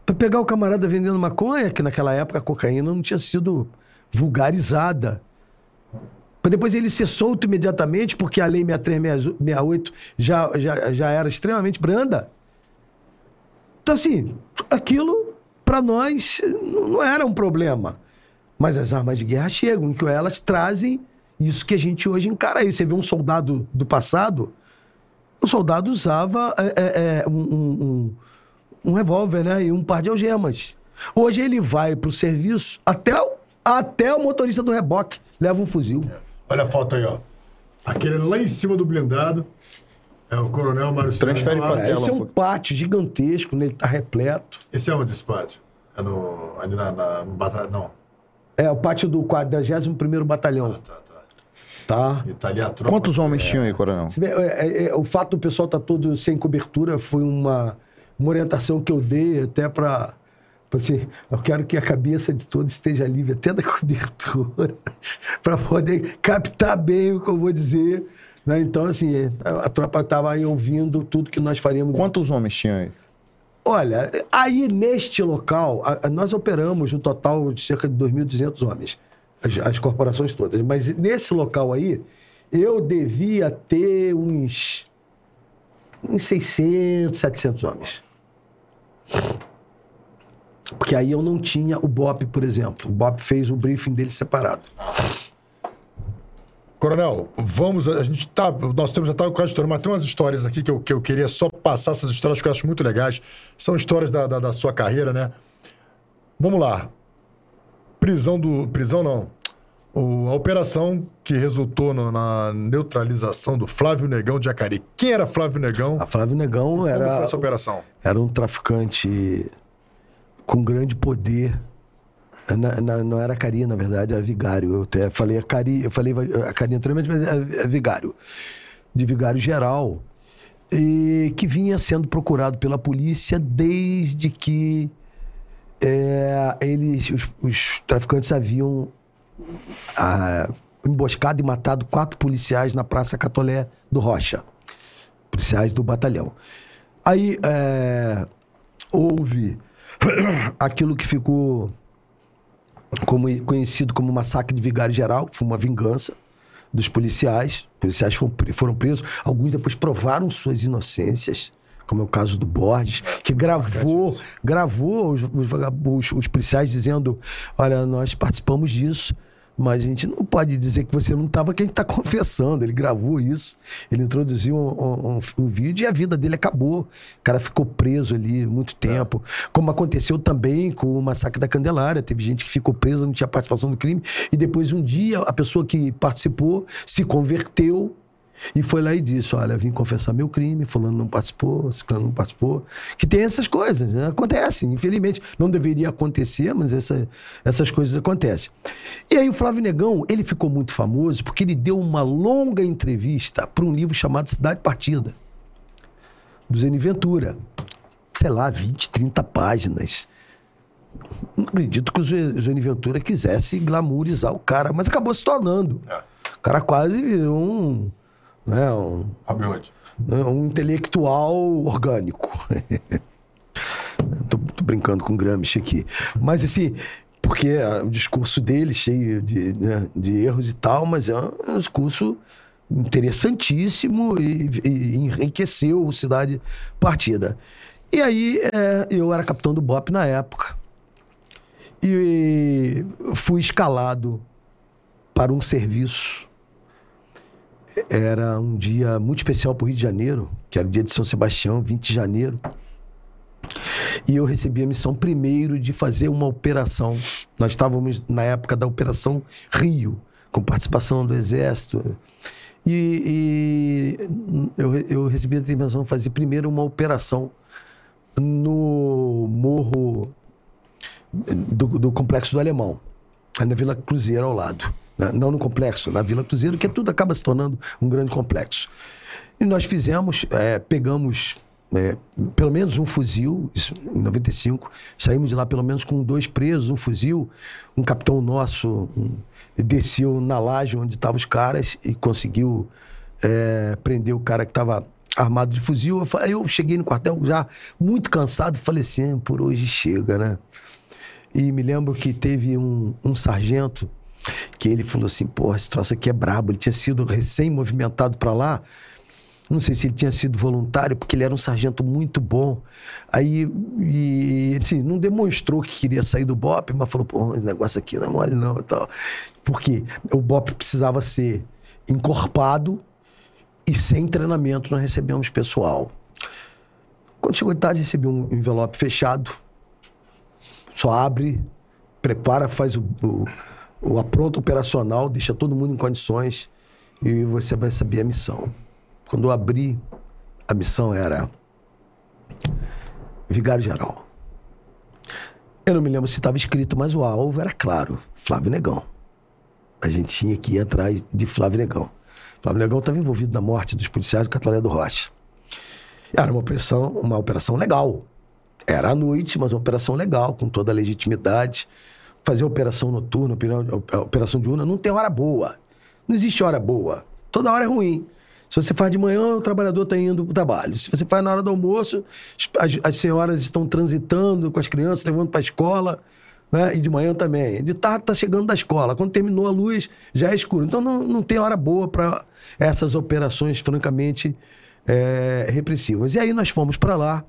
Para 0.03 0.15
pegar 0.15 0.39
o 0.39 0.45
camarada 0.45 0.87
vendendo 0.87 1.19
maconha, 1.19 1.69
que 1.69 1.83
naquela 1.83 2.11
época 2.11 2.39
a 2.39 2.41
cocaína 2.41 2.91
não 2.91 3.03
tinha 3.03 3.19
sido 3.19 3.69
vulgarizada. 4.11 5.21
Para 6.41 6.49
depois 6.49 6.73
ele 6.73 6.89
ser 6.89 7.05
solto 7.05 7.45
imediatamente, 7.45 8.15
porque 8.15 8.41
a 8.41 8.47
lei 8.47 8.65
6368 8.65 9.93
já, 10.17 10.49
já, 10.55 10.91
já 10.91 11.11
era 11.11 11.29
extremamente 11.29 11.79
branda. 11.79 12.31
Então, 13.91 13.95
assim, 13.95 14.35
aquilo 14.69 15.33
para 15.65 15.81
nós 15.81 16.39
não 16.61 17.03
era 17.03 17.25
um 17.25 17.33
problema. 17.33 17.99
Mas 18.57 18.77
as 18.77 18.93
armas 18.93 19.19
de 19.19 19.25
guerra 19.25 19.49
chegam, 19.49 19.91
que 19.91 20.05
elas 20.05 20.39
trazem 20.39 21.01
isso 21.37 21.65
que 21.65 21.73
a 21.73 21.77
gente 21.77 22.07
hoje 22.07 22.29
encara 22.29 22.59
aí. 22.59 22.71
Você 22.71 22.85
vê 22.85 22.93
um 22.93 23.01
soldado 23.01 23.67
do 23.73 23.85
passado, 23.85 24.53
o 25.41 25.47
soldado 25.47 25.91
usava 25.91 26.53
é, 26.57 26.63
é, 26.67 27.23
é, 27.25 27.25
um, 27.27 27.33
um, 27.33 27.83
um- 27.83 28.15
um 28.83 28.93
revólver 28.93 29.43
né? 29.43 29.63
e 29.65 29.71
um 29.71 29.83
par 29.83 30.01
de 30.01 30.09
algemas. 30.09 30.77
Hoje 31.13 31.41
ele 31.41 31.59
vai 31.59 31.93
para 31.95 32.09
o 32.09 32.11
serviço, 32.13 32.79
até 32.85 33.11
Até 33.63 34.13
o 34.15 34.23
motorista 34.23 34.63
do 34.63 34.71
reboque 34.71 35.19
leva 35.39 35.61
um 35.61 35.65
fuzil. 35.67 36.01
Olha 36.49 36.63
a 36.63 36.67
foto 36.67 36.95
aí, 36.95 37.03
ó. 37.05 37.17
Aquele 37.85 38.17
lá 38.17 38.37
em 38.39 38.47
cima 38.47 38.75
do 38.77 38.85
blindado 38.85 39.45
é 40.31 40.39
o 40.39 40.49
Coronel 40.49 40.93
Mário 40.93 41.11
Transfere 41.15 41.59
Ah, 41.59 41.75
tela. 41.75 41.89
Esse 41.91 42.09
é 42.09 42.13
um 42.13 42.25
pátio 42.25 42.73
gigantesco, 42.75 43.53
né? 43.55 43.65
ele 43.65 43.73
tá 43.73 43.85
repleto. 43.85 44.61
Esse 44.71 44.89
é 44.89 44.95
onde 44.95 45.11
esse 45.11 45.23
pátio? 45.23 45.59
É 45.95 46.01
no. 46.01 46.53
Ali 46.61 46.73
na. 46.73 46.89
na 46.91 47.25
no 47.25 47.33
batalhão. 47.33 47.69
Não. 47.69 47.91
É 48.55 48.71
o 48.71 48.75
pátio 48.77 49.09
do 49.09 49.23
41º 49.23 50.23
Batalhão, 50.23 50.73
Tá, 50.73 50.93
tá. 50.93 51.21
tá? 51.87 52.23
E 52.27 52.33
tá 52.33 52.47
ali 52.47 52.61
a 52.61 52.69
tropa. 52.69 52.89
Quantos 52.89 53.17
homens 53.19 53.43
tinham 53.43 53.63
aí, 53.63 53.73
coronel? 53.73 54.07
É, 54.21 54.67
é, 54.67 54.83
é, 54.85 54.95
o 54.95 55.03
fato 55.03 55.31
do 55.31 55.39
pessoal 55.39 55.65
estar 55.65 55.79
todo 55.79 56.15
sem 56.15 56.37
cobertura 56.37 56.97
foi 56.97 57.23
uma, 57.23 57.77
uma 58.17 58.29
orientação 58.29 58.79
que 58.81 58.91
eu 58.91 59.01
dei 59.01 59.43
até 59.43 59.67
para 59.67 60.13
assim, 60.73 61.07
eu 61.29 61.37
quero 61.39 61.65
que 61.65 61.75
a 61.75 61.81
cabeça 61.81 62.33
de 62.33 62.47
todos 62.47 62.71
esteja 62.71 63.05
livre 63.05 63.33
até 63.33 63.51
da 63.51 63.63
cobertura 63.63 64.75
para 65.43 65.57
poder 65.57 66.17
captar 66.21 66.77
bem 66.77 67.11
o 67.13 67.19
que 67.19 67.29
eu 67.29 67.37
vou 67.37 67.51
dizer. 67.51 68.05
Né? 68.45 68.59
Então, 68.59 68.85
assim, 68.85 69.31
a, 69.43 69.65
a 69.65 69.69
tropa 69.69 70.01
estava 70.01 70.31
aí 70.31 70.45
ouvindo 70.45 71.03
tudo 71.03 71.29
que 71.29 71.39
nós 71.39 71.59
faríamos. 71.59 71.95
Quantos 71.95 72.29
homens 72.29 72.55
tinham 72.55 72.77
aí? 72.77 72.91
Olha, 73.63 74.09
aí 74.31 74.67
neste 74.67 75.21
local, 75.21 75.83
a- 75.85 75.99
a- 76.07 76.09
nós 76.09 76.33
operamos 76.33 76.93
um 76.93 76.99
total 76.99 77.51
de 77.53 77.61
cerca 77.61 77.87
de 77.87 77.93
2.200 77.95 78.61
homens, 78.67 78.99
as, 79.43 79.57
as 79.59 79.77
corporações 79.79 80.33
todas. 80.33 80.59
Mas 80.61 80.87
nesse 80.97 81.33
local 81.33 81.71
aí, 81.71 82.01
eu 82.51 82.81
devia 82.81 83.51
ter 83.51 84.15
uns, 84.15 84.87
uns 86.09 86.23
600, 86.23 87.19
700 87.19 87.63
homens. 87.63 88.03
Porque 90.79 90.95
aí 90.95 91.11
eu 91.11 91.21
não 91.21 91.37
tinha 91.37 91.77
o 91.77 91.87
BOP, 91.87 92.25
por 92.25 92.43
exemplo. 92.43 92.89
O 92.89 92.93
BOP 92.93 93.19
fez 93.19 93.49
o 93.49 93.55
briefing 93.55 93.93
dele 93.93 94.09
separado. 94.09 94.61
Coronel, 96.81 97.29
vamos. 97.37 97.87
A 97.87 98.03
gente 98.03 98.27
tá. 98.29 98.51
Nós 98.51 98.91
temos 98.91 99.07
já 99.07 99.13
tá 99.13 99.29
quase 99.29 99.51
história, 99.51 99.69
mas 99.69 99.83
tem 99.83 99.91
umas 99.91 100.01
histórias 100.03 100.47
aqui 100.47 100.63
que 100.63 100.71
eu, 100.71 100.79
que 100.79 100.91
eu 100.91 100.99
queria 100.99 101.27
só 101.27 101.47
passar 101.47 101.91
essas 101.91 102.09
histórias 102.09 102.41
que 102.41 102.47
eu 102.47 102.51
acho 102.51 102.65
muito 102.65 102.83
legais. 102.83 103.21
São 103.55 103.75
histórias 103.75 104.09
da, 104.09 104.25
da, 104.25 104.39
da 104.39 104.51
sua 104.51 104.73
carreira, 104.73 105.13
né? 105.13 105.31
Vamos 106.39 106.59
lá. 106.59 106.89
Prisão 107.99 108.39
do. 108.39 108.67
Prisão 108.69 109.03
não. 109.03 109.27
O- 109.93 110.27
a 110.29 110.33
operação 110.33 111.05
que 111.23 111.35
resultou 111.37 111.93
no- 111.93 112.11
na 112.11 112.51
neutralização 112.51 113.55
do 113.59 113.67
Flávio 113.67 114.07
Negão 114.07 114.39
de 114.39 114.49
Acari. 114.49 114.81
Quem 114.97 115.11
era 115.11 115.27
Flávio 115.27 115.59
Negão? 115.61 115.97
A 115.99 116.07
Flávio 116.07 116.35
Negão 116.35 116.69
Como 116.71 116.81
foi 116.83 116.91
era, 116.91 117.17
essa 117.23 117.37
operação? 117.37 117.81
era 118.03 118.19
um 118.19 118.27
traficante 118.27 119.51
com 120.47 120.63
grande 120.63 120.95
poder. 120.95 121.61
Não 122.55 123.19
era 123.19 123.35
Cari, 123.35 123.65
na 123.65 123.75
verdade, 123.75 124.13
era 124.13 124.21
vigário. 124.21 124.73
Eu 124.73 124.81
até 124.83 125.09
falei 125.09 125.37
a 125.37 125.43
Cari, 125.43 125.83
eu 125.83 125.91
falei 125.91 126.13
a 126.47 126.53
Cari 126.53 126.75
anteriormente, 126.75 127.09
mas 127.09 127.21
é, 127.21 127.63
é 127.63 127.67
vigário. 127.67 128.15
De 128.93 129.05
vigário 129.05 129.39
geral. 129.39 130.01
E 130.71 131.33
que 131.35 131.45
vinha 131.45 131.77
sendo 131.77 132.07
procurado 132.07 132.57
pela 132.57 132.77
polícia 132.77 133.37
desde 133.37 134.29
que 134.29 134.89
é, 135.81 136.55
eles, 136.61 137.09
os, 137.09 137.31
os 137.41 137.81
traficantes 137.85 138.31
haviam 138.31 138.87
ah, 139.97 140.49
emboscado 140.85 141.41
e 141.41 141.45
matado 141.45 141.85
quatro 141.85 142.17
policiais 142.17 142.73
na 142.73 142.83
Praça 142.83 143.17
Catolé 143.17 143.67
do 143.91 143.99
Rocha. 143.99 144.43
Policiais 145.29 145.73
do 145.73 145.83
batalhão. 145.83 146.33
Aí 147.03 147.37
é, 147.43 148.27
houve 148.91 149.57
aquilo 150.59 150.95
que 150.95 151.07
ficou 151.07 151.71
como, 153.05 153.27
conhecido 153.43 153.93
como 153.93 154.11
massacre 154.11 154.55
de 154.55 154.61
vigário 154.61 154.93
geral, 154.93 155.27
foi 155.31 155.47
uma 155.47 155.57
vingança 155.57 156.13
dos 156.73 156.87
policiais. 156.87 157.67
Os 157.73 157.79
policiais 157.79 158.15
foram, 158.15 158.33
foram 158.53 158.75
presos, 158.75 159.03
alguns 159.23 159.51
depois 159.51 159.75
provaram 159.75 160.29
suas 160.29 160.63
inocências, 160.63 161.51
como 161.87 162.01
é 162.01 162.05
o 162.05 162.07
caso 162.07 162.37
do 162.37 162.45
Borges, 162.45 163.01
que 163.23 163.33
gravou, 163.33 164.17
gravou 164.43 165.11
os, 165.11 165.21
os, 165.23 165.51
os- 165.85 166.11
os 166.13 166.27
policiais 166.27 166.69
dizendo: 166.71 167.19
Olha, 167.57 167.85
nós 167.85 168.13
participamos 168.15 168.71
disso. 168.71 169.13
Mas 169.61 169.83
a 169.83 169.85
gente 169.85 170.07
não 170.07 170.25
pode 170.25 170.57
dizer 170.57 170.83
que 170.85 170.93
você 170.93 171.15
não 171.15 171.25
estava, 171.25 171.53
que 171.53 171.63
a 171.63 171.65
gente 171.65 171.71
está 171.73 171.83
confessando. 171.85 172.63
Ele 172.65 172.73
gravou 172.73 173.19
isso, 173.19 173.57
ele 173.91 174.03
introduziu 174.03 174.55
um, 174.55 175.15
um- 175.15 175.19
um- 175.39 175.47
vídeo 175.47 175.83
e 175.83 175.87
a 175.87 175.91
vida 175.91 176.17
dele 176.17 176.35
acabou. 176.35 176.81
O 176.81 176.87
cara 177.23 177.39
ficou 177.39 177.65
preso 177.65 178.15
ali 178.15 178.45
muito 178.45 178.73
tempo. 178.75 179.21
Como 179.51 179.69
aconteceu 179.71 180.17
também 180.17 180.71
com 180.71 180.97
o 180.97 181.01
massacre 181.01 181.39
da 181.39 181.47
Candelária. 181.47 182.01
Teve 182.01 182.23
gente 182.23 182.43
que 182.45 182.49
ficou 182.49 182.73
presa, 182.73 183.05
não 183.05 183.13
tinha 183.13 183.27
participação 183.27 183.69
no 183.69 183.77
crime. 183.77 184.01
E 184.31 184.37
depois, 184.37 184.71
um 184.71 184.81
dia, 184.81 185.19
a 185.19 185.33
pessoa 185.33 185.65
que 185.65 185.91
participou 185.93 186.65
se 186.85 187.03
converteu 187.03 187.95
e 188.55 188.61
foi 188.63 188.81
lá 188.81 188.93
e 188.95 189.01
disse: 189.01 189.35
Olha, 189.35 189.57
vim 189.57 189.71
confessar 189.71 190.13
meu 190.13 190.27
crime, 190.29 190.65
fulano 190.65 190.97
não 190.97 191.07
participou, 191.07 191.71
ciclano 191.71 192.05
não 192.05 192.11
participou. 192.11 192.65
Que 192.97 193.05
tem 193.05 193.21
essas 193.21 193.47
coisas, 193.47 193.93
né? 193.93 194.07
acontecem, 194.07 194.71
infelizmente. 194.73 195.21
Não 195.37 195.49
deveria 195.49 195.89
acontecer, 195.89 196.53
mas 196.53 196.73
essa- 196.73 197.07
essas 197.45 197.69
coisas 197.71 197.95
acontecem. 197.95 198.49
E 199.11 199.15
aí 199.17 199.29
o 199.29 199.33
Flávio 199.33 199.61
Negão, 199.61 200.05
ele 200.09 200.23
ficou 200.23 200.49
muito 200.49 200.73
famoso 200.73 201.23
porque 201.23 201.43
ele 201.43 201.55
deu 201.55 201.79
uma 201.79 202.01
longa 202.01 202.63
entrevista 202.63 203.45
para 203.47 203.63
um 203.65 203.73
livro 203.73 203.93
chamado 203.93 204.29
Cidade 204.29 204.59
Partida, 204.61 205.13
do 206.49 206.57
Zeni 206.57 206.77
Ventura. 206.77 207.37
Sei 208.13 208.29
lá, 208.29 208.49
20, 208.49 208.89
30 208.89 209.23
páginas. 209.23 210.07
Não 211.37 211.45
acredito 211.45 211.91
que 211.93 212.01
o 212.01 212.03
Zé 212.03 212.31
Ventura 212.55 212.99
quisesse 212.99 213.57
glamourizar 213.59 214.33
o 214.33 214.39
cara, 214.39 214.73
mas 214.73 214.87
acabou 214.87 215.13
se 215.13 215.23
tornando. 215.23 215.81
O 216.37 216.41
cara 216.41 216.59
quase 216.59 217.01
virou 217.01 217.37
um, 217.39 217.91
né, 218.45 218.71
um, 218.71 219.05
Abiode. 219.25 219.73
né, 219.99 220.23
um 220.23 220.45
intelectual 220.45 221.35
orgânico. 221.65 222.37
tô, 224.29 224.37
tô 224.37 224.63
brincando 224.63 225.03
com 225.03 225.15
Gramsci 225.15 225.59
aqui. 225.59 225.85
Mas 226.19 226.43
assim, 226.43 226.75
porque 227.21 227.49
ah, 227.49 227.83
o 227.83 227.89
discurso 227.89 228.41
dele 228.41 228.73
cheio 228.73 229.21
de, 229.21 229.53
né, 229.53 229.87
de 229.95 230.21
erros 230.21 230.49
e 230.49 230.53
tal, 230.53 230.85
mas 230.85 231.09
é 231.09 231.15
um, 231.15 231.31
é 231.47 231.51
um 231.51 231.57
discurso 231.57 232.17
interessantíssimo 232.69 234.19
e, 234.19 234.49
e 234.63 234.97
enriqueceu 234.97 235.85
o 235.85 235.91
Cidade 235.91 236.41
Partida. 236.79 237.37
E 237.91 238.01
aí 238.01 238.39
é, 238.53 238.87
eu 238.89 239.13
era 239.13 239.23
capitão 239.23 239.53
do 239.53 239.61
BOP 239.61 239.91
na 239.91 240.05
época. 240.05 240.57
E 241.83 242.85
fui 243.15 243.41
escalado 243.41 244.21
para 245.13 245.33
um 245.33 245.41
serviço 245.41 246.29
era 247.89 248.39
um 248.39 248.55
dia 248.55 248.99
muito 248.99 249.19
especial 249.19 249.55
para 249.55 249.65
o 249.65 249.67
Rio 249.67 249.75
de 249.75 249.81
Janeiro, 249.81 250.29
que 250.49 250.59
era 250.59 250.67
o 250.67 250.71
dia 250.71 250.83
de 250.83 250.91
São 250.91 251.03
Sebastião, 251.03 251.61
20 251.61 251.81
de 251.81 251.93
janeiro. 251.93 252.39
E 254.07 254.15
eu 254.15 254.25
recebi 254.25 254.63
a 254.63 254.67
missão 254.67 254.93
primeiro 254.93 255.59
de 255.59 255.73
fazer 255.73 256.09
uma 256.09 256.25
operação. 256.25 256.97
Nós 257.37 257.51
estávamos 257.51 258.03
na 258.07 258.23
época 258.23 258.55
da 258.55 258.65
Operação 258.65 259.21
Rio, 259.51 259.99
com 260.31 260.41
participação 260.41 261.05
do 261.05 261.13
Exército. 261.13 261.95
E, 262.65 263.97
e 263.99 264.09
eu, 264.57 264.75
eu 264.77 265.07
recebi 265.07 265.37
a 265.37 265.39
determinação 265.39 265.83
de 265.83 265.89
fazer 265.89 266.09
primeiro 266.11 266.47
uma 266.47 266.63
operação 266.63 267.31
no 268.19 269.27
morro 269.29 270.13
do, 271.11 271.67
do 271.79 271.91
Complexo 271.91 272.33
do 272.33 272.39
Alemão, 272.39 272.79
na 273.39 273.55
Vila 273.55 273.75
Cruzeiro 273.75 274.25
ao 274.25 274.33
lado. 274.33 274.71
Né? 275.01 275.11
Não 275.11 275.31
no 275.31 275.39
complexo, 275.39 275.91
na 275.91 276.03
Vila 276.03 276.23
Cruzeiro, 276.23 276.57
que 276.57 276.69
tudo 276.69 276.91
acaba 276.91 277.15
se 277.15 277.23
tornando 277.23 277.57
um 277.81 277.89
grande 277.89 278.11
complexo. 278.11 278.69
E 279.39 279.45
nós 279.45 279.65
fizemos, 279.65 280.25
é, 280.29 280.59
pegamos 280.59 281.37
é, 281.73 281.97
pelo 282.35 282.51
menos 282.51 282.77
um 282.77 282.85
fuzil, 282.85 283.49
isso 283.55 283.73
em 283.95 283.99
95, 283.99 284.69
saímos 284.97 285.29
de 285.29 285.35
lá 285.35 285.45
pelo 285.45 285.63
menos 285.63 285.83
com 285.83 286.03
dois 286.03 286.27
presos, 286.27 286.69
um 286.69 286.75
fuzil, 286.75 287.29
um 287.75 287.81
capitão 287.81 288.21
nosso 288.21 288.87
um, 288.95 289.11
desceu 289.57 290.21
na 290.21 290.37
laje 290.37 290.77
onde 290.77 290.95
estavam 290.95 291.15
os 291.15 291.25
caras 291.25 291.77
e 291.83 291.95
conseguiu 291.95 292.67
é, 293.23 293.75
prender 293.83 294.13
o 294.13 294.19
cara 294.19 294.45
que 294.45 294.51
estava 294.51 294.85
armado 295.17 295.53
de 295.53 295.59
fuzil. 295.59 296.03
Eu, 296.27 296.47
cheguei 296.47 296.77
no 296.77 296.83
quartel 296.83 297.19
já 297.23 297.47
muito 297.79 298.09
cansado 298.09 298.57
falei 298.57 298.81
assim, 298.81 299.17
por 299.17 299.41
hoje 299.41 299.65
chega, 299.65 300.17
né? 300.17 300.37
E 301.33 301.51
me 301.51 301.63
lembro 301.63 301.93
que 301.93 302.13
teve 302.13 302.57
um, 302.57 302.93
um 303.03 303.15
sargento 303.15 303.89
que 304.57 304.69
ele 304.69 304.83
falou 304.83 305.05
assim: 305.05 305.25
porra, 305.25 305.55
esse 305.55 305.69
troço 305.69 305.93
aqui 305.93 306.09
é 306.09 306.13
brabo. 306.13 306.51
Ele 306.51 306.57
tinha 306.57 306.73
sido 306.73 307.05
recém-movimentado 307.05 308.17
para 308.17 308.33
lá. 308.33 308.61
Não 309.49 309.59
sei 309.59 309.75
se 309.75 309.87
ele 309.87 309.93
tinha 309.93 310.11
sido 310.11 310.37
voluntário, 310.37 310.95
porque 310.95 311.15
ele 311.15 311.25
era 311.25 311.33
um 311.33 311.37
sargento 311.37 311.83
muito 311.83 312.21
bom. 312.21 312.61
Aí, 313.11 313.51
e, 313.79 314.57
assim, 314.61 314.81
não 314.81 314.97
demonstrou 314.97 315.61
que 315.61 315.71
queria 315.71 316.01
sair 316.03 316.23
do 316.23 316.35
BOP, 316.35 316.73
mas 316.73 316.89
falou: 316.89 317.05
pô, 317.05 317.35
esse 317.35 317.45
negócio 317.45 317.79
aqui 317.79 317.97
não 317.97 318.05
é 318.05 318.09
mole 318.09 318.35
não 318.35 318.57
e 318.59 318.63
tal. 318.63 318.89
Porque 319.43 319.83
o 320.11 320.21
BOP 320.21 320.53
precisava 320.53 321.01
ser 321.01 321.43
encorpado 321.89 322.81
e 323.67 323.75
sem 323.77 324.07
treinamento 324.07 324.71
nós 324.71 324.81
recebemos 324.81 325.29
pessoal. 325.29 325.91
Quando 327.19 327.35
chegou 327.35 327.53
de 327.53 327.59
tarde, 327.59 327.81
recebi 327.81 328.07
um 328.07 328.29
envelope 328.31 328.77
fechado. 328.77 329.31
Só 330.73 330.91
abre 330.91 331.39
prepara, 332.01 332.47
faz 332.47 332.75
o, 332.75 332.83
o, 333.03 333.25
o 333.81 333.97
apronto 333.97 334.39
operacional, 334.39 335.09
deixa 335.09 335.33
todo 335.33 335.55
mundo 335.55 335.73
em 335.73 335.77
condições 335.77 336.49
e 337.01 337.23
você 337.23 337.55
vai 337.55 337.71
saber 337.71 338.01
a 338.01 338.03
missão. 338.03 338.53
Quando 339.09 339.27
eu 339.27 339.31
abri, 339.31 339.77
a 340.47 340.53
missão 340.53 340.93
era 340.93 341.29
Vigário 343.27 343.63
Geral. 343.63 344.05
Eu 345.65 345.75
não 345.75 345.81
me 345.81 345.89
lembro 345.89 346.07
se 346.07 346.15
estava 346.15 346.37
escrito, 346.37 346.77
mas 346.77 346.93
o 346.93 347.03
alvo 347.03 347.41
era 347.41 347.51
claro: 347.51 347.97
Flávio 348.13 348.51
Negão. 348.51 348.83
A 349.81 349.89
gente 349.89 350.15
tinha 350.15 350.37
que 350.37 350.55
ir 350.55 350.59
atrás 350.59 351.03
de 351.11 351.25
Flávio 351.25 351.57
Negão. 351.57 351.89
Flávio 352.41 352.59
Negão 352.59 352.79
estava 352.79 352.97
envolvido 352.97 353.33
na 353.33 353.41
morte 353.41 353.75
dos 353.75 353.87
policiais 353.87 354.27
do 354.27 354.29
Catalé 354.29 354.61
do 354.61 354.69
Rocha. 354.69 355.11
Era 356.15 356.31
uma 356.31 356.39
operação, 356.39 356.89
uma 356.89 357.17
operação 357.17 357.55
legal. 357.55 358.05
Era 358.67 358.91
à 358.91 358.95
noite, 358.95 359.39
mas 359.39 359.51
uma 359.51 359.59
operação 359.59 359.95
legal, 359.95 360.33
com 360.33 360.49
toda 360.49 360.71
a 360.71 360.75
legitimidade. 360.75 361.67
Fazer 362.23 362.43
operação 362.43 362.91
noturna, 362.91 363.37
operação 364.03 364.39
diurna, 364.39 364.65
não 364.65 364.77
tem 364.77 364.91
hora 364.91 365.09
boa. 365.09 365.55
Não 366.07 366.15
existe 366.15 366.43
hora 366.43 366.59
boa. 366.59 367.05
Toda 367.31 367.51
hora 367.51 367.63
é 367.63 367.67
ruim. 367.67 368.05
Se 368.49 368.61
você 368.61 368.73
faz 368.73 368.91
de 368.91 368.97
manhã, 368.97 369.35
o 369.35 369.41
trabalhador 369.41 369.83
está 369.83 369.97
indo 369.97 370.25
para 370.25 370.31
o 370.31 370.33
trabalho. 370.33 370.77
Se 370.77 370.91
você 370.91 371.05
faz 371.05 371.23
na 371.23 371.31
hora 371.31 371.41
do 371.41 371.49
almoço, 371.49 372.03
as, 372.59 372.77
as 372.83 372.97
senhoras 372.97 373.39
estão 373.39 373.65
transitando 373.65 374.51
com 374.51 374.59
as 374.59 374.67
crianças, 374.67 375.05
levando 375.05 375.29
para 375.29 375.39
a 375.39 375.41
escola. 375.41 376.03
Né? 376.51 376.75
E 376.75 376.79
de 376.79 376.89
manhã 376.89 377.13
também. 377.13 377.63
De 377.63 377.73
tarde 377.73 378.03
está 378.03 378.13
chegando 378.13 378.47
da 378.47 378.53
escola. 378.53 378.93
Quando 378.93 379.11
terminou 379.11 379.47
a 379.47 379.51
luz, 379.51 379.89
já 380.13 380.31
é 380.31 380.35
escuro. 380.35 380.65
Então 380.65 380.81
não, 380.81 381.01
não 381.01 381.23
tem 381.23 381.39
hora 381.39 381.55
boa 381.55 381.87
para 381.87 382.25
essas 382.59 382.93
operações, 382.93 383.61
francamente, 383.61 384.35
é, 384.85 385.47
repressivas. 385.49 386.15
E 386.15 386.19
aí 386.19 386.33
nós 386.33 386.49
fomos 386.49 386.75
para 386.75 386.97
lá 386.97 387.23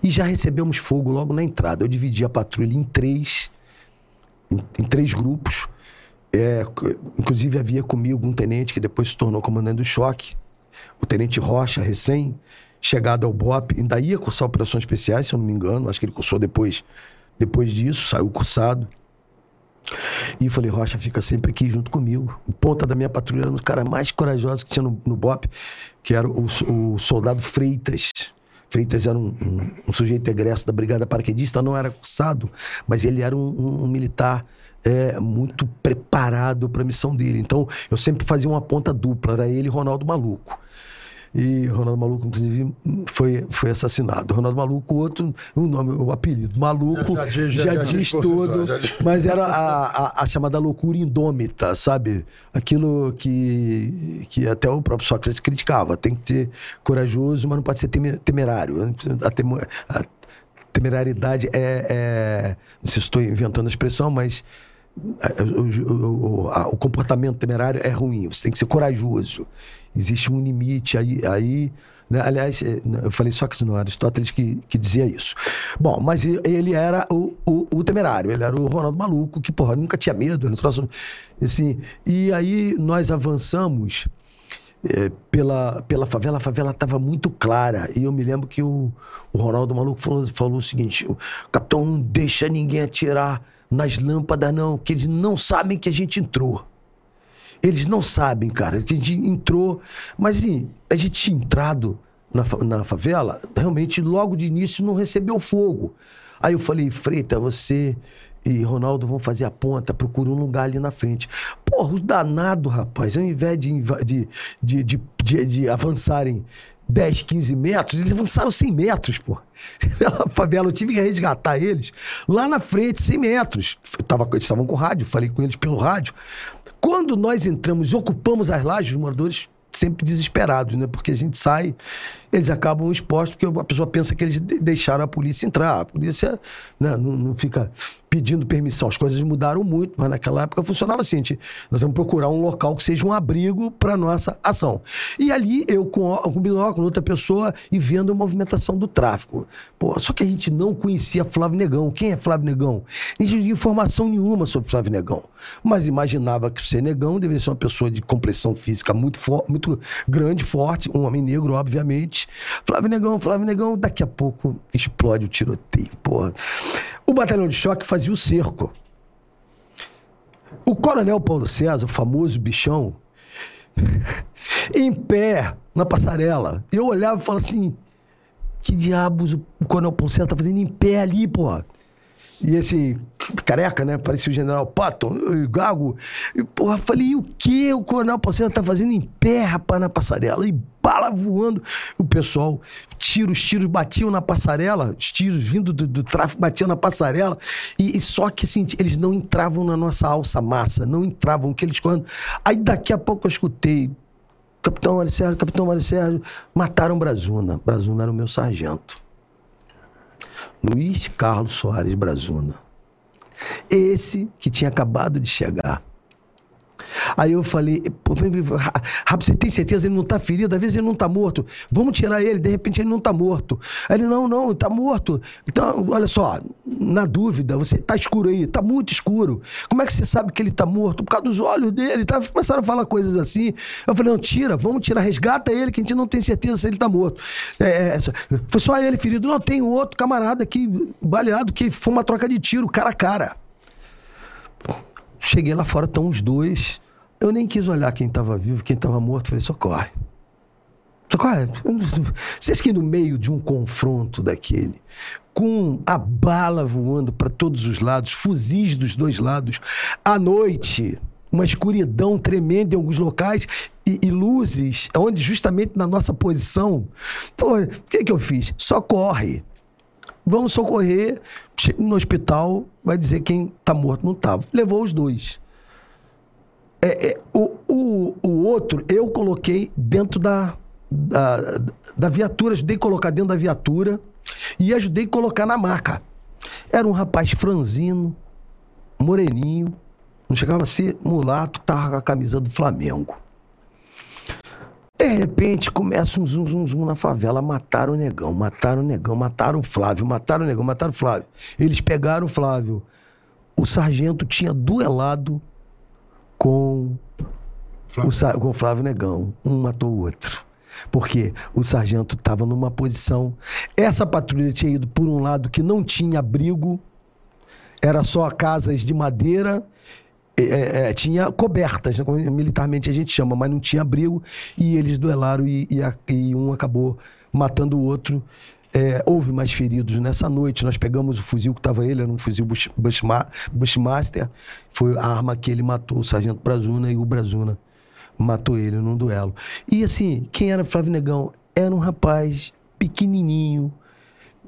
e 0.00 0.10
já 0.10 0.24
recebemos 0.24 0.76
fogo 0.76 1.10
logo 1.10 1.34
na 1.34 1.42
entrada. 1.42 1.84
Eu 1.84 1.88
dividi 1.88 2.24
a 2.24 2.28
patrulha 2.28 2.74
em 2.74 2.84
três, 2.84 3.50
em, 4.50 4.58
em 4.78 4.84
três 4.84 5.12
grupos. 5.12 5.68
É, 6.32 6.62
inclusive 7.18 7.58
havia 7.58 7.82
comigo 7.82 8.24
um 8.26 8.32
tenente 8.32 8.72
que 8.72 8.78
depois 8.78 9.10
se 9.10 9.16
tornou 9.16 9.42
comandante 9.42 9.78
do 9.78 9.84
choque, 9.84 10.36
o 11.00 11.06
tenente 11.06 11.40
Rocha, 11.40 11.82
recém 11.82 12.38
chegado 12.80 13.26
ao 13.26 13.32
BOP, 13.32 13.74
ainda 13.76 13.98
ia 14.00 14.16
cursar 14.16 14.46
operações 14.46 14.82
especiais, 14.82 15.26
se 15.26 15.34
eu 15.34 15.38
não 15.38 15.44
me 15.44 15.52
engano, 15.52 15.88
acho 15.88 16.00
que 16.00 16.06
ele 16.06 16.12
cursou 16.12 16.38
depois, 16.38 16.84
depois 17.38 17.70
disso, 17.70 18.08
saiu 18.08 18.28
cursado. 18.30 18.88
E 20.40 20.48
falei, 20.48 20.70
Rocha, 20.70 20.98
fica 20.98 21.20
sempre 21.20 21.50
aqui 21.50 21.68
junto 21.68 21.90
comigo. 21.90 22.40
O 22.46 22.52
ponta 22.52 22.86
da 22.86 22.94
minha 22.94 23.08
patrulha 23.08 23.42
era 23.42 23.50
um 23.50 23.54
dos 23.54 23.62
caras 23.62 23.84
mais 23.88 24.10
corajosos 24.10 24.62
que 24.62 24.70
tinha 24.70 24.82
no, 24.82 25.00
no 25.04 25.16
BOP, 25.16 25.46
que 26.02 26.14
era 26.14 26.28
o, 26.28 26.46
o 26.68 26.98
soldado 26.98 27.42
Freitas. 27.42 28.10
Freitas 28.70 29.06
era 29.06 29.18
um, 29.18 29.34
um, 29.42 29.70
um, 29.88 29.92
sujeito 29.92 30.28
egresso 30.28 30.66
da 30.66 30.72
Brigada 30.72 31.06
Paraquedista, 31.06 31.60
não 31.60 31.76
era 31.76 31.90
cursado, 31.90 32.48
mas 32.86 33.04
ele 33.04 33.20
era 33.20 33.36
um, 33.36 33.82
um 33.84 33.88
militar 33.88 34.46
é, 34.84 35.18
muito 35.18 35.66
preparado 35.82 36.68
para 36.68 36.82
a 36.82 36.84
missão 36.84 37.14
dele. 37.14 37.38
Então, 37.38 37.68
eu 37.90 37.96
sempre 37.96 38.24
fazia 38.24 38.48
uma 38.48 38.60
ponta 38.60 38.92
dupla, 38.92 39.32
era 39.32 39.48
ele 39.48 39.66
e 39.66 39.70
Ronaldo 39.70 40.06
Maluco. 40.06 40.58
E 41.32 41.66
Ronaldo 41.66 41.96
Maluco, 41.96 42.26
inclusive, 42.26 42.74
foi, 43.06 43.46
foi 43.50 43.70
assassinado. 43.70 44.34
Ronaldo 44.34 44.56
Maluco, 44.56 44.94
outro, 44.96 45.32
o 45.54 45.66
nome, 45.66 45.92
o 45.92 46.10
apelido, 46.10 46.58
Maluco, 46.58 47.14
já, 47.14 47.26
já, 47.26 47.48
já, 47.48 47.74
já 47.74 47.82
diz 47.84 48.10
tudo, 48.10 48.66
mas 49.04 49.26
era 49.26 49.44
a, 49.44 49.86
a, 49.86 50.22
a, 50.24 50.26
chamada 50.26 50.58
loucura 50.58 50.98
indômita, 50.98 51.74
sabe? 51.76 52.26
Aquilo 52.52 53.14
que, 53.16 54.26
que 54.28 54.48
até 54.48 54.68
o 54.68 54.82
próprio 54.82 55.06
Sócrates 55.06 55.38
criticava. 55.38 55.96
Tem 55.96 56.16
que 56.16 56.28
ser 56.28 56.50
corajoso, 56.82 57.46
mas 57.46 57.56
não 57.56 57.62
pode 57.62 57.78
ser 57.78 57.88
temerário. 57.88 58.94
A, 59.22 59.30
tem, 59.30 59.46
a 59.88 60.02
temerariedade 60.72 61.48
é, 61.52 61.86
é. 61.88 62.56
Não 62.82 62.90
sei 62.90 63.00
se 63.00 63.06
estou 63.06 63.22
inventando 63.22 63.66
a 63.66 63.70
expressão, 63.70 64.10
mas 64.10 64.42
o, 65.00 65.92
o, 65.92 66.72
o, 66.72 66.76
comportamento 66.76 67.36
temerário 67.36 67.80
é 67.82 67.90
ruim, 67.90 68.28
você 68.28 68.44
tem 68.44 68.52
que 68.52 68.58
ser 68.58 68.66
corajoso. 68.66 69.46
Existe 69.96 70.32
um 70.32 70.42
limite 70.42 70.98
aí. 70.98 71.20
aí 71.26 71.72
né? 72.10 72.20
Aliás, 72.24 72.60
é, 72.62 72.80
eu 73.04 73.10
falei 73.10 73.32
só 73.32 73.46
que 73.46 73.64
não 73.64 73.74
era 73.74 73.82
Aristóteles 73.82 74.32
que, 74.32 74.58
que 74.68 74.76
dizia 74.76 75.06
isso. 75.06 75.34
Bom, 75.78 76.00
mas 76.00 76.24
ele 76.24 76.74
era 76.74 77.06
o, 77.08 77.34
o, 77.46 77.84
temerário, 77.84 78.32
ele 78.32 78.42
era 78.42 78.54
o 78.54 78.66
Ronaldo 78.66 78.98
Maluco, 78.98 79.40
que, 79.40 79.52
porra, 79.52 79.76
nunca 79.76 79.96
tinha 79.96 80.12
medo. 80.12 80.50
Né? 80.50 80.56
Assim, 81.40 81.78
e 82.04 82.32
aí 82.32 82.74
nós 82.76 83.12
avançamos. 83.12 84.08
É, 84.82 85.12
pela, 85.30 85.82
pela 85.82 86.06
favela, 86.06 86.38
a 86.38 86.40
favela 86.40 86.70
estava 86.70 86.98
muito 86.98 87.28
clara. 87.28 87.90
E 87.94 88.04
eu 88.04 88.12
me 88.12 88.24
lembro 88.24 88.48
que 88.48 88.62
o, 88.62 88.90
o 89.30 89.36
Ronaldo 89.36 89.74
Maluco 89.74 90.00
falou, 90.00 90.26
falou 90.28 90.56
o 90.56 90.62
seguinte: 90.62 91.06
capitão 91.52 91.84
não 91.84 92.00
deixa 92.00 92.48
ninguém 92.48 92.80
atirar 92.80 93.42
nas 93.70 93.98
lâmpadas, 93.98 94.52
não, 94.52 94.76
que 94.76 94.92
eles 94.92 95.06
não 95.06 95.36
sabem 95.36 95.78
que 95.78 95.88
a 95.88 95.92
gente 95.92 96.18
entrou. 96.18 96.66
Eles 97.62 97.86
não 97.86 98.00
sabem, 98.00 98.50
cara, 98.50 98.82
que 98.82 98.94
a 98.94 98.96
gente 98.96 99.14
entrou. 99.14 99.80
Mas 100.18 100.38
assim, 100.38 100.70
a 100.88 100.96
gente 100.96 101.10
tinha 101.10 101.36
entrado 101.36 101.98
na, 102.32 102.44
na 102.64 102.84
favela, 102.84 103.40
realmente 103.56 104.00
logo 104.00 104.36
de 104.36 104.46
início 104.46 104.84
não 104.84 104.94
recebeu 104.94 105.38
fogo. 105.38 105.94
Aí 106.42 106.54
eu 106.54 106.58
falei, 106.58 106.90
Freita, 106.90 107.38
você 107.38 107.96
e 108.44 108.62
Ronaldo 108.62 109.06
vão 109.06 109.18
fazer 109.18 109.44
a 109.44 109.50
ponta, 109.50 109.92
procura 109.92 110.30
um 110.30 110.34
lugar 110.34 110.64
ali 110.64 110.78
na 110.78 110.90
frente. 110.90 111.28
Porra, 111.64 111.92
os 111.92 112.00
danados, 112.00 112.72
rapaz, 112.72 113.16
ao 113.16 113.22
invés 113.22 113.58
de, 113.58 113.82
de, 114.62 114.82
de, 114.82 115.44
de 115.44 115.68
avançarem 115.68 116.44
10, 116.90 117.22
15 117.22 117.56
metros, 117.56 118.00
eles 118.00 118.12
avançaram 118.12 118.50
100 118.50 118.72
metros, 118.72 119.18
pô. 119.18 119.38
Favela, 120.30 120.68
eu 120.68 120.72
tive 120.72 120.94
que 120.94 121.00
resgatar 121.00 121.58
eles 121.58 121.92
lá 122.28 122.48
na 122.48 122.58
frente, 122.58 123.02
100 123.02 123.18
metros. 123.18 123.78
Eu 123.98 124.04
tava, 124.04 124.28
eles 124.32 124.44
estavam 124.44 124.66
com 124.66 124.74
rádio, 124.74 125.06
falei 125.06 125.28
com 125.28 125.42
eles 125.42 125.56
pelo 125.56 125.76
rádio. 125.76 126.14
Quando 126.80 127.16
nós 127.16 127.46
entramos 127.46 127.92
e 127.92 127.96
ocupamos 127.96 128.50
as 128.50 128.64
lajes, 128.64 128.92
os 128.92 128.98
moradores 128.98 129.48
sempre 129.72 130.04
desesperados, 130.04 130.74
né? 130.74 130.86
Porque 130.86 131.10
a 131.10 131.16
gente 131.16 131.38
sai, 131.38 131.74
eles 132.32 132.50
acabam 132.50 132.90
expostos, 132.90 133.36
porque 133.36 133.58
a 133.58 133.64
pessoa 133.64 133.86
pensa 133.86 134.14
que 134.14 134.22
eles 134.22 134.38
deixaram 134.38 135.04
a 135.04 135.08
polícia 135.08 135.46
entrar. 135.46 135.80
A 135.80 135.84
polícia 135.84 136.38
né, 136.78 136.96
não, 136.96 137.12
não 137.12 137.34
fica 137.34 137.70
pedindo 138.10 138.44
permissão. 138.44 138.88
As 138.88 138.96
coisas 138.96 139.22
mudaram 139.22 139.62
muito, 139.62 139.94
mas 139.96 140.10
naquela 140.10 140.42
época 140.42 140.62
funcionava 140.64 141.00
assim: 141.02 141.18
gente, 141.18 141.38
nós 141.70 141.80
temos 141.80 141.92
que 141.92 141.94
procurar 141.94 142.28
um 142.28 142.42
local 142.42 142.74
que 142.74 142.82
seja 142.82 143.06
um 143.06 143.12
abrigo 143.12 143.70
para 143.70 143.96
nossa 143.96 144.36
ação. 144.42 144.82
E 145.18 145.30
ali 145.30 145.64
eu 145.68 145.86
com, 145.86 146.16
com 146.16 146.40
binóculo, 146.40 146.86
outra 146.86 147.00
pessoa, 147.00 147.54
e 147.70 147.78
vendo 147.78 148.10
a 148.12 148.14
movimentação 148.14 148.76
do 148.76 148.88
tráfico. 148.88 149.46
Pô, 149.78 149.98
só 149.98 150.12
que 150.12 150.24
a 150.24 150.26
gente 150.26 150.50
não 150.50 150.74
conhecia 150.74 151.24
Flávio 151.24 151.56
Negão. 151.56 151.90
Quem 151.90 152.12
é 152.12 152.16
Flávio 152.16 152.46
Negão? 152.46 152.82
A 153.18 153.22
gente 153.22 153.34
não 153.34 153.42
tinha 153.42 153.52
informação 153.52 154.08
nenhuma 154.08 154.44
sobre 154.44 154.68
Flávio 154.68 154.90
Negão. 154.90 155.22
Mas 155.62 155.86
imaginava 155.86 156.50
que 156.50 156.66
ser 156.66 156.82
Negão 156.82 157.20
deveria 157.20 157.40
ser 157.40 157.50
uma 157.50 157.56
pessoa 157.56 157.90
de 157.90 158.02
complexão 158.02 158.54
física 158.56 158.92
muito, 158.92 159.20
muito 159.48 159.78
grande, 160.08 160.42
forte, 160.42 160.90
um 160.94 161.02
homem 161.02 161.22
negro, 161.22 161.54
obviamente. 161.54 162.19
Flávio 162.64 162.88
Negão, 162.88 163.20
Flávio 163.20 163.46
Negão, 163.46 163.76
daqui 163.76 164.02
a 164.02 164.06
pouco 164.06 164.56
explode 164.72 165.26
o 165.26 165.28
tiroteio, 165.28 165.90
porra. 166.02 166.32
O 167.06 167.12
batalhão 167.12 167.48
de 167.48 167.54
choque 167.54 167.84
fazia 167.84 168.12
o 168.12 168.16
cerco. 168.16 168.72
O 170.64 170.74
coronel 170.74 171.20
Paulo 171.20 171.46
César, 171.46 171.84
o 171.84 171.88
famoso 171.88 172.38
bichão, 172.38 172.94
em 174.74 174.92
pé 174.92 175.54
na 175.74 175.86
passarela. 175.86 176.64
Eu 176.72 176.86
olhava 176.86 177.20
e 177.20 177.24
falava 177.24 177.44
assim: 177.44 177.76
que 178.60 178.74
diabos 178.74 179.34
o 179.34 179.64
coronel 179.66 179.92
Paulo 179.92 180.10
César 180.10 180.26
tá 180.26 180.36
fazendo 180.36 180.58
em 180.58 180.66
pé 180.66 181.00
ali, 181.00 181.26
porra? 181.26 181.64
E 182.42 182.56
esse 182.56 182.98
careca, 183.44 183.84
né? 183.84 183.98
Parecia 183.98 184.30
o 184.30 184.34
general 184.34 184.66
Patton, 184.66 185.08
o 185.08 185.48
Gago. 185.48 185.96
E, 186.34 186.42
porra, 186.42 186.78
falei, 186.78 187.08
e 187.08 187.16
o 187.16 187.22
que 187.22 187.72
o 187.72 187.82
Coronel 187.82 188.18
Pocena 188.18 188.50
tá 188.50 188.62
fazendo 188.62 188.92
em 188.92 189.00
pé, 189.00 189.42
rapaz, 189.42 189.80
na 189.80 189.88
passarela? 189.88 190.46
E 190.46 190.52
bala 190.82 191.10
voando. 191.10 191.62
O 191.98 192.04
pessoal, 192.04 192.60
tiros, 192.98 193.38
os 193.38 193.44
tiros 193.44 193.66
batiam 193.66 194.10
na 194.10 194.20
passarela, 194.20 194.94
os 194.98 195.12
tiros 195.12 195.42
vindo 195.42 195.72
do, 195.72 195.86
do 195.86 196.02
tráfico 196.02 196.40
batiam 196.40 196.68
na 196.68 196.76
passarela. 196.76 197.38
E, 197.78 197.96
e, 197.96 198.00
só 198.00 198.30
que, 198.30 198.44
assim, 198.44 198.66
eles 198.78 198.96
não 198.96 199.12
entravam 199.12 199.64
na 199.64 199.76
nossa 199.76 200.08
alça 200.08 200.40
massa, 200.40 200.84
não 200.84 201.04
entravam, 201.04 201.52
que 201.52 201.64
eles 201.64 201.80
correndo. 201.80 202.06
Aí 202.44 202.56
daqui 202.56 202.92
a 202.92 202.98
pouco 202.98 203.26
eu 203.26 203.30
escutei. 203.30 203.90
Capitão 204.62 204.96
Mário 204.96 205.10
Sérgio, 205.10 205.36
Capitão 205.38 205.66
Mário 205.66 205.80
Sérgio, 205.80 206.22
mataram 206.54 206.98
Brazuna. 206.98 207.58
Brazuna 207.64 208.02
era 208.02 208.12
o 208.12 208.14
meu 208.14 208.28
sargento. 208.28 209.02
Luiz 210.62 211.08
Carlos 211.08 211.52
Soares 211.52 211.94
Brazuna. 211.94 212.54
Esse 213.68 214.28
que 214.38 214.50
tinha 214.50 214.68
acabado 214.68 215.20
de 215.20 215.28
chegar. 215.28 215.82
Aí 217.16 217.32
eu 217.32 217.42
falei, 217.42 217.82
Rapo, 219.06 219.24
você 219.24 219.34
tem 219.34 219.50
certeza 219.50 219.86
ele 219.86 219.94
não 219.94 220.02
está 220.02 220.18
ferido? 220.18 220.54
Às 220.54 220.60
vezes 220.60 220.76
ele 220.76 220.86
não 220.86 220.92
está 220.92 221.08
morto. 221.08 221.44
Vamos 221.70 221.96
tirar 221.96 222.22
ele, 222.22 222.38
de 222.38 222.48
repente 222.48 222.80
ele 222.80 222.88
não 222.88 222.98
está 222.98 223.12
morto. 223.12 223.58
Aí 223.88 223.98
ele, 223.98 224.06
não, 224.06 224.28
não, 224.28 224.52
está 224.52 224.68
morto. 224.68 225.20
Então, 225.46 225.86
olha 225.90 226.06
só, 226.06 226.38
na 226.64 227.04
dúvida, 227.06 227.56
você 227.56 227.76
está 227.76 227.96
escuro 227.96 228.28
aí, 228.28 228.44
está 228.44 228.62
muito 228.62 228.92
escuro. 228.92 229.40
Como 229.68 229.82
é 229.82 229.86
que 229.86 229.92
você 229.92 230.04
sabe 230.04 230.32
que 230.32 230.42
ele 230.42 230.50
está 230.50 230.66
morto? 230.66 231.02
Por 231.02 231.10
causa 231.10 231.24
dos 231.24 231.40
olhos 231.40 231.72
dele. 231.72 232.04
Tá, 232.04 232.20
começaram 232.20 232.60
a 232.60 232.64
falar 232.64 232.86
coisas 232.86 233.16
assim. 233.16 233.52
Eu 233.86 233.94
falei, 233.94 234.12
não, 234.12 234.18
tira, 234.18 234.56
vamos 234.56 234.80
tirar, 234.82 235.00
resgata 235.00 235.52
ele, 235.52 235.70
que 235.70 235.80
a 235.80 235.84
gente 235.84 235.94
não 235.94 236.06
tem 236.06 236.20
certeza 236.20 236.56
se 236.58 236.66
ele 236.66 236.76
está 236.76 236.88
morto. 236.88 237.22
É, 237.58 237.96
é, 237.96 237.98
foi 238.48 238.60
só 238.60 238.78
ele 238.78 238.96
ferido. 238.96 239.28
Não, 239.28 239.40
tem 239.40 239.62
outro 239.62 239.96
camarada 239.96 240.42
aqui, 240.42 240.68
baleado, 241.00 241.52
que 241.52 241.70
foi 241.70 241.92
uma 241.92 242.04
troca 242.04 242.28
de 242.28 242.38
tiro, 242.38 242.66
cara 242.66 242.90
a 242.90 242.94
cara. 242.94 243.36
Cheguei 245.18 245.54
lá 245.54 245.64
fora, 245.64 245.84
estão 245.84 246.08
os 246.08 246.20
dois. 246.20 246.80
Eu 247.20 247.30
nem 247.30 247.46
quis 247.46 247.68
olhar 247.68 247.92
quem 247.92 248.06
estava 248.06 248.38
vivo, 248.38 248.64
quem 248.64 248.74
estava 248.74 248.98
morto. 248.98 249.28
Falei, 249.28 249.42
socorre. 249.42 249.90
Socorre. 251.12 251.48
Vocês 252.40 252.62
que 252.62 252.72
no 252.72 252.82
meio 252.82 253.18
de 253.18 253.30
um 253.30 253.38
confronto 253.38 254.22
daquele, 254.22 254.80
com 255.34 255.82
a 255.84 255.98
bala 255.98 256.64
voando 256.64 257.12
para 257.12 257.28
todos 257.28 257.66
os 257.66 257.80
lados, 257.80 258.12
fuzis 258.12 258.74
dos 258.74 258.96
dois 258.96 259.18
lados, 259.18 259.60
à 260.02 260.18
noite, 260.18 260.98
uma 261.30 261.44
escuridão 261.44 262.18
tremenda 262.18 262.74
em 262.74 262.78
alguns 262.78 262.96
locais 262.96 263.46
e, 263.86 264.00
e 264.02 264.10
luzes, 264.10 264.88
onde 264.96 265.20
justamente 265.20 265.76
na 265.76 265.86
nossa 265.86 266.14
posição. 266.14 266.88
O 267.38 267.66
que, 267.86 268.02
que 268.02 268.12
eu 268.12 268.18
fiz? 268.18 268.54
Socorre. 268.56 269.44
Vamos 270.24 270.54
socorrer. 270.54 271.20
No 271.76 271.96
hospital, 271.96 272.64
vai 272.82 272.96
dizer 272.96 273.20
quem 273.20 273.52
está 273.60 273.74
morto 273.74 274.06
não 274.06 274.12
estava. 274.12 274.42
Levou 274.54 274.82
os 274.82 274.94
dois. 274.94 275.38
É, 276.82 277.10
é, 277.10 277.20
o, 277.34 277.56
o, 277.68 278.16
o 278.22 278.44
outro, 278.44 278.84
eu 278.88 279.08
coloquei 279.08 279.70
dentro 279.76 280.18
da, 280.18 280.54
da, 280.90 281.60
da 281.96 282.08
viatura, 282.08 282.54
ajudei 282.54 282.76
a 282.76 282.78
colocar 282.78 283.10
dentro 283.10 283.28
da 283.28 283.36
viatura 283.36 284.00
e 284.58 284.72
ajudei 284.72 285.04
a 285.04 285.08
colocar 285.08 285.44
na 285.44 285.58
maca. 285.58 286.02
Era 286.72 286.86
um 286.88 286.92
rapaz 286.92 287.32
franzino, 287.32 288.16
moreninho, 288.98 289.74
não 290.28 290.34
chegava 290.36 290.62
a 290.62 290.66
ser 290.66 290.96
mulato, 291.04 291.60
tava 291.60 291.90
com 291.90 291.96
a 291.96 292.02
camisa 292.02 292.40
do 292.40 292.48
Flamengo. 292.48 293.14
De 294.96 295.06
repente 295.06 295.70
começa 295.70 296.20
um 296.20 296.26
zum, 296.26 296.46
zum, 296.46 296.66
zum 296.66 296.84
na 296.84 296.94
favela. 296.94 297.40
Mataram 297.40 297.94
o 297.94 297.96
negão, 297.96 298.32
mataram 298.32 298.82
o 298.82 298.84
negão, 298.84 299.16
mataram 299.16 299.58
o 299.60 299.62
Flávio, 299.62 300.04
mataram 300.04 300.44
o 300.44 300.46
negão, 300.46 300.62
mataram 300.62 300.90
o 300.90 300.94
Flávio. 300.94 301.26
Eles 301.58 301.80
pegaram 301.80 302.26
o 302.26 302.28
Flávio. 302.28 302.82
O 303.56 303.66
sargento 303.66 304.24
tinha 304.24 304.52
duelado 304.52 305.40
com 306.40 306.96
o, 308.06 308.10
sa- 308.10 308.32
com 308.32 308.48
o 308.48 308.52
Flávio 308.54 308.82
Negão. 308.82 309.34
Um 309.44 309.58
matou 309.60 309.90
o 309.92 309.98
outro. 310.00 310.42
Porque 310.90 311.34
o 311.54 311.62
sargento 311.62 312.16
estava 312.16 312.46
numa 312.46 312.70
posição. 312.70 313.34
Essa 313.76 314.06
patrulha 314.06 314.50
tinha 314.50 314.72
ido 314.72 314.88
por 314.88 315.06
um 315.06 315.18
lado 315.18 315.50
que 315.50 315.62
não 315.62 315.84
tinha 315.84 316.18
abrigo, 316.20 316.80
era 317.82 318.02
só 318.02 318.30
casas 318.30 318.80
de 318.80 318.94
madeira. 318.94 319.62
é, 320.38 320.88
é, 320.90 320.94
tinha 320.94 321.30
cobertas, 321.30 321.98
né, 321.98 322.04
como 322.04 322.16
militarmente 322.30 322.88
a 322.88 322.92
gente 322.92 323.12
chama, 323.12 323.36
mas 323.36 323.50
não 323.50 323.60
tinha 323.60 323.82
abrigo. 323.82 324.22
E 324.56 324.76
eles 324.76 324.96
duelaram 324.96 325.46
e, 325.46 325.68
e 325.70 325.80
e 326.14 326.34
um 326.34 326.52
acabou 326.52 326.96
matando 327.30 327.76
o 327.78 327.82
outro. 327.82 328.22
É, 328.72 329.02
houve 329.04 329.32
mais 329.32 329.52
feridos 329.52 329.98
nessa 329.98 330.28
noite. 330.28 330.64
Nós 330.64 330.76
pegamos 330.76 331.18
o 331.18 331.22
fuzil 331.22 331.52
que 331.52 331.60
estava 331.60 331.84
ele, 331.84 332.02
era 332.02 332.10
um 332.10 332.16
fuzil 332.18 332.44
Bush, 332.44 332.68
Bushma- 332.76 333.26
Bushmaster. 333.52 334.28
Foi 334.68 334.96
a 334.96 335.06
arma 335.06 335.34
que 335.36 335.50
ele 335.50 335.62
matou 335.62 335.98
o 335.98 336.04
sargento 336.04 336.40
Brazuna 336.42 336.90
e 336.92 336.96
o 336.96 337.04
Brazuna 337.04 337.58
matou 338.16 338.58
ele 338.58 338.76
num 338.76 338.96
duelo. 338.96 339.34
E 339.70 339.82
assim, 339.82 340.26
quem 340.30 340.52
era 340.52 340.62
Flávio 340.62 340.92
Negão? 340.92 341.32
Era 341.54 341.74
um 341.74 341.78
rapaz 341.78 342.52
pequenininho, 342.78 343.72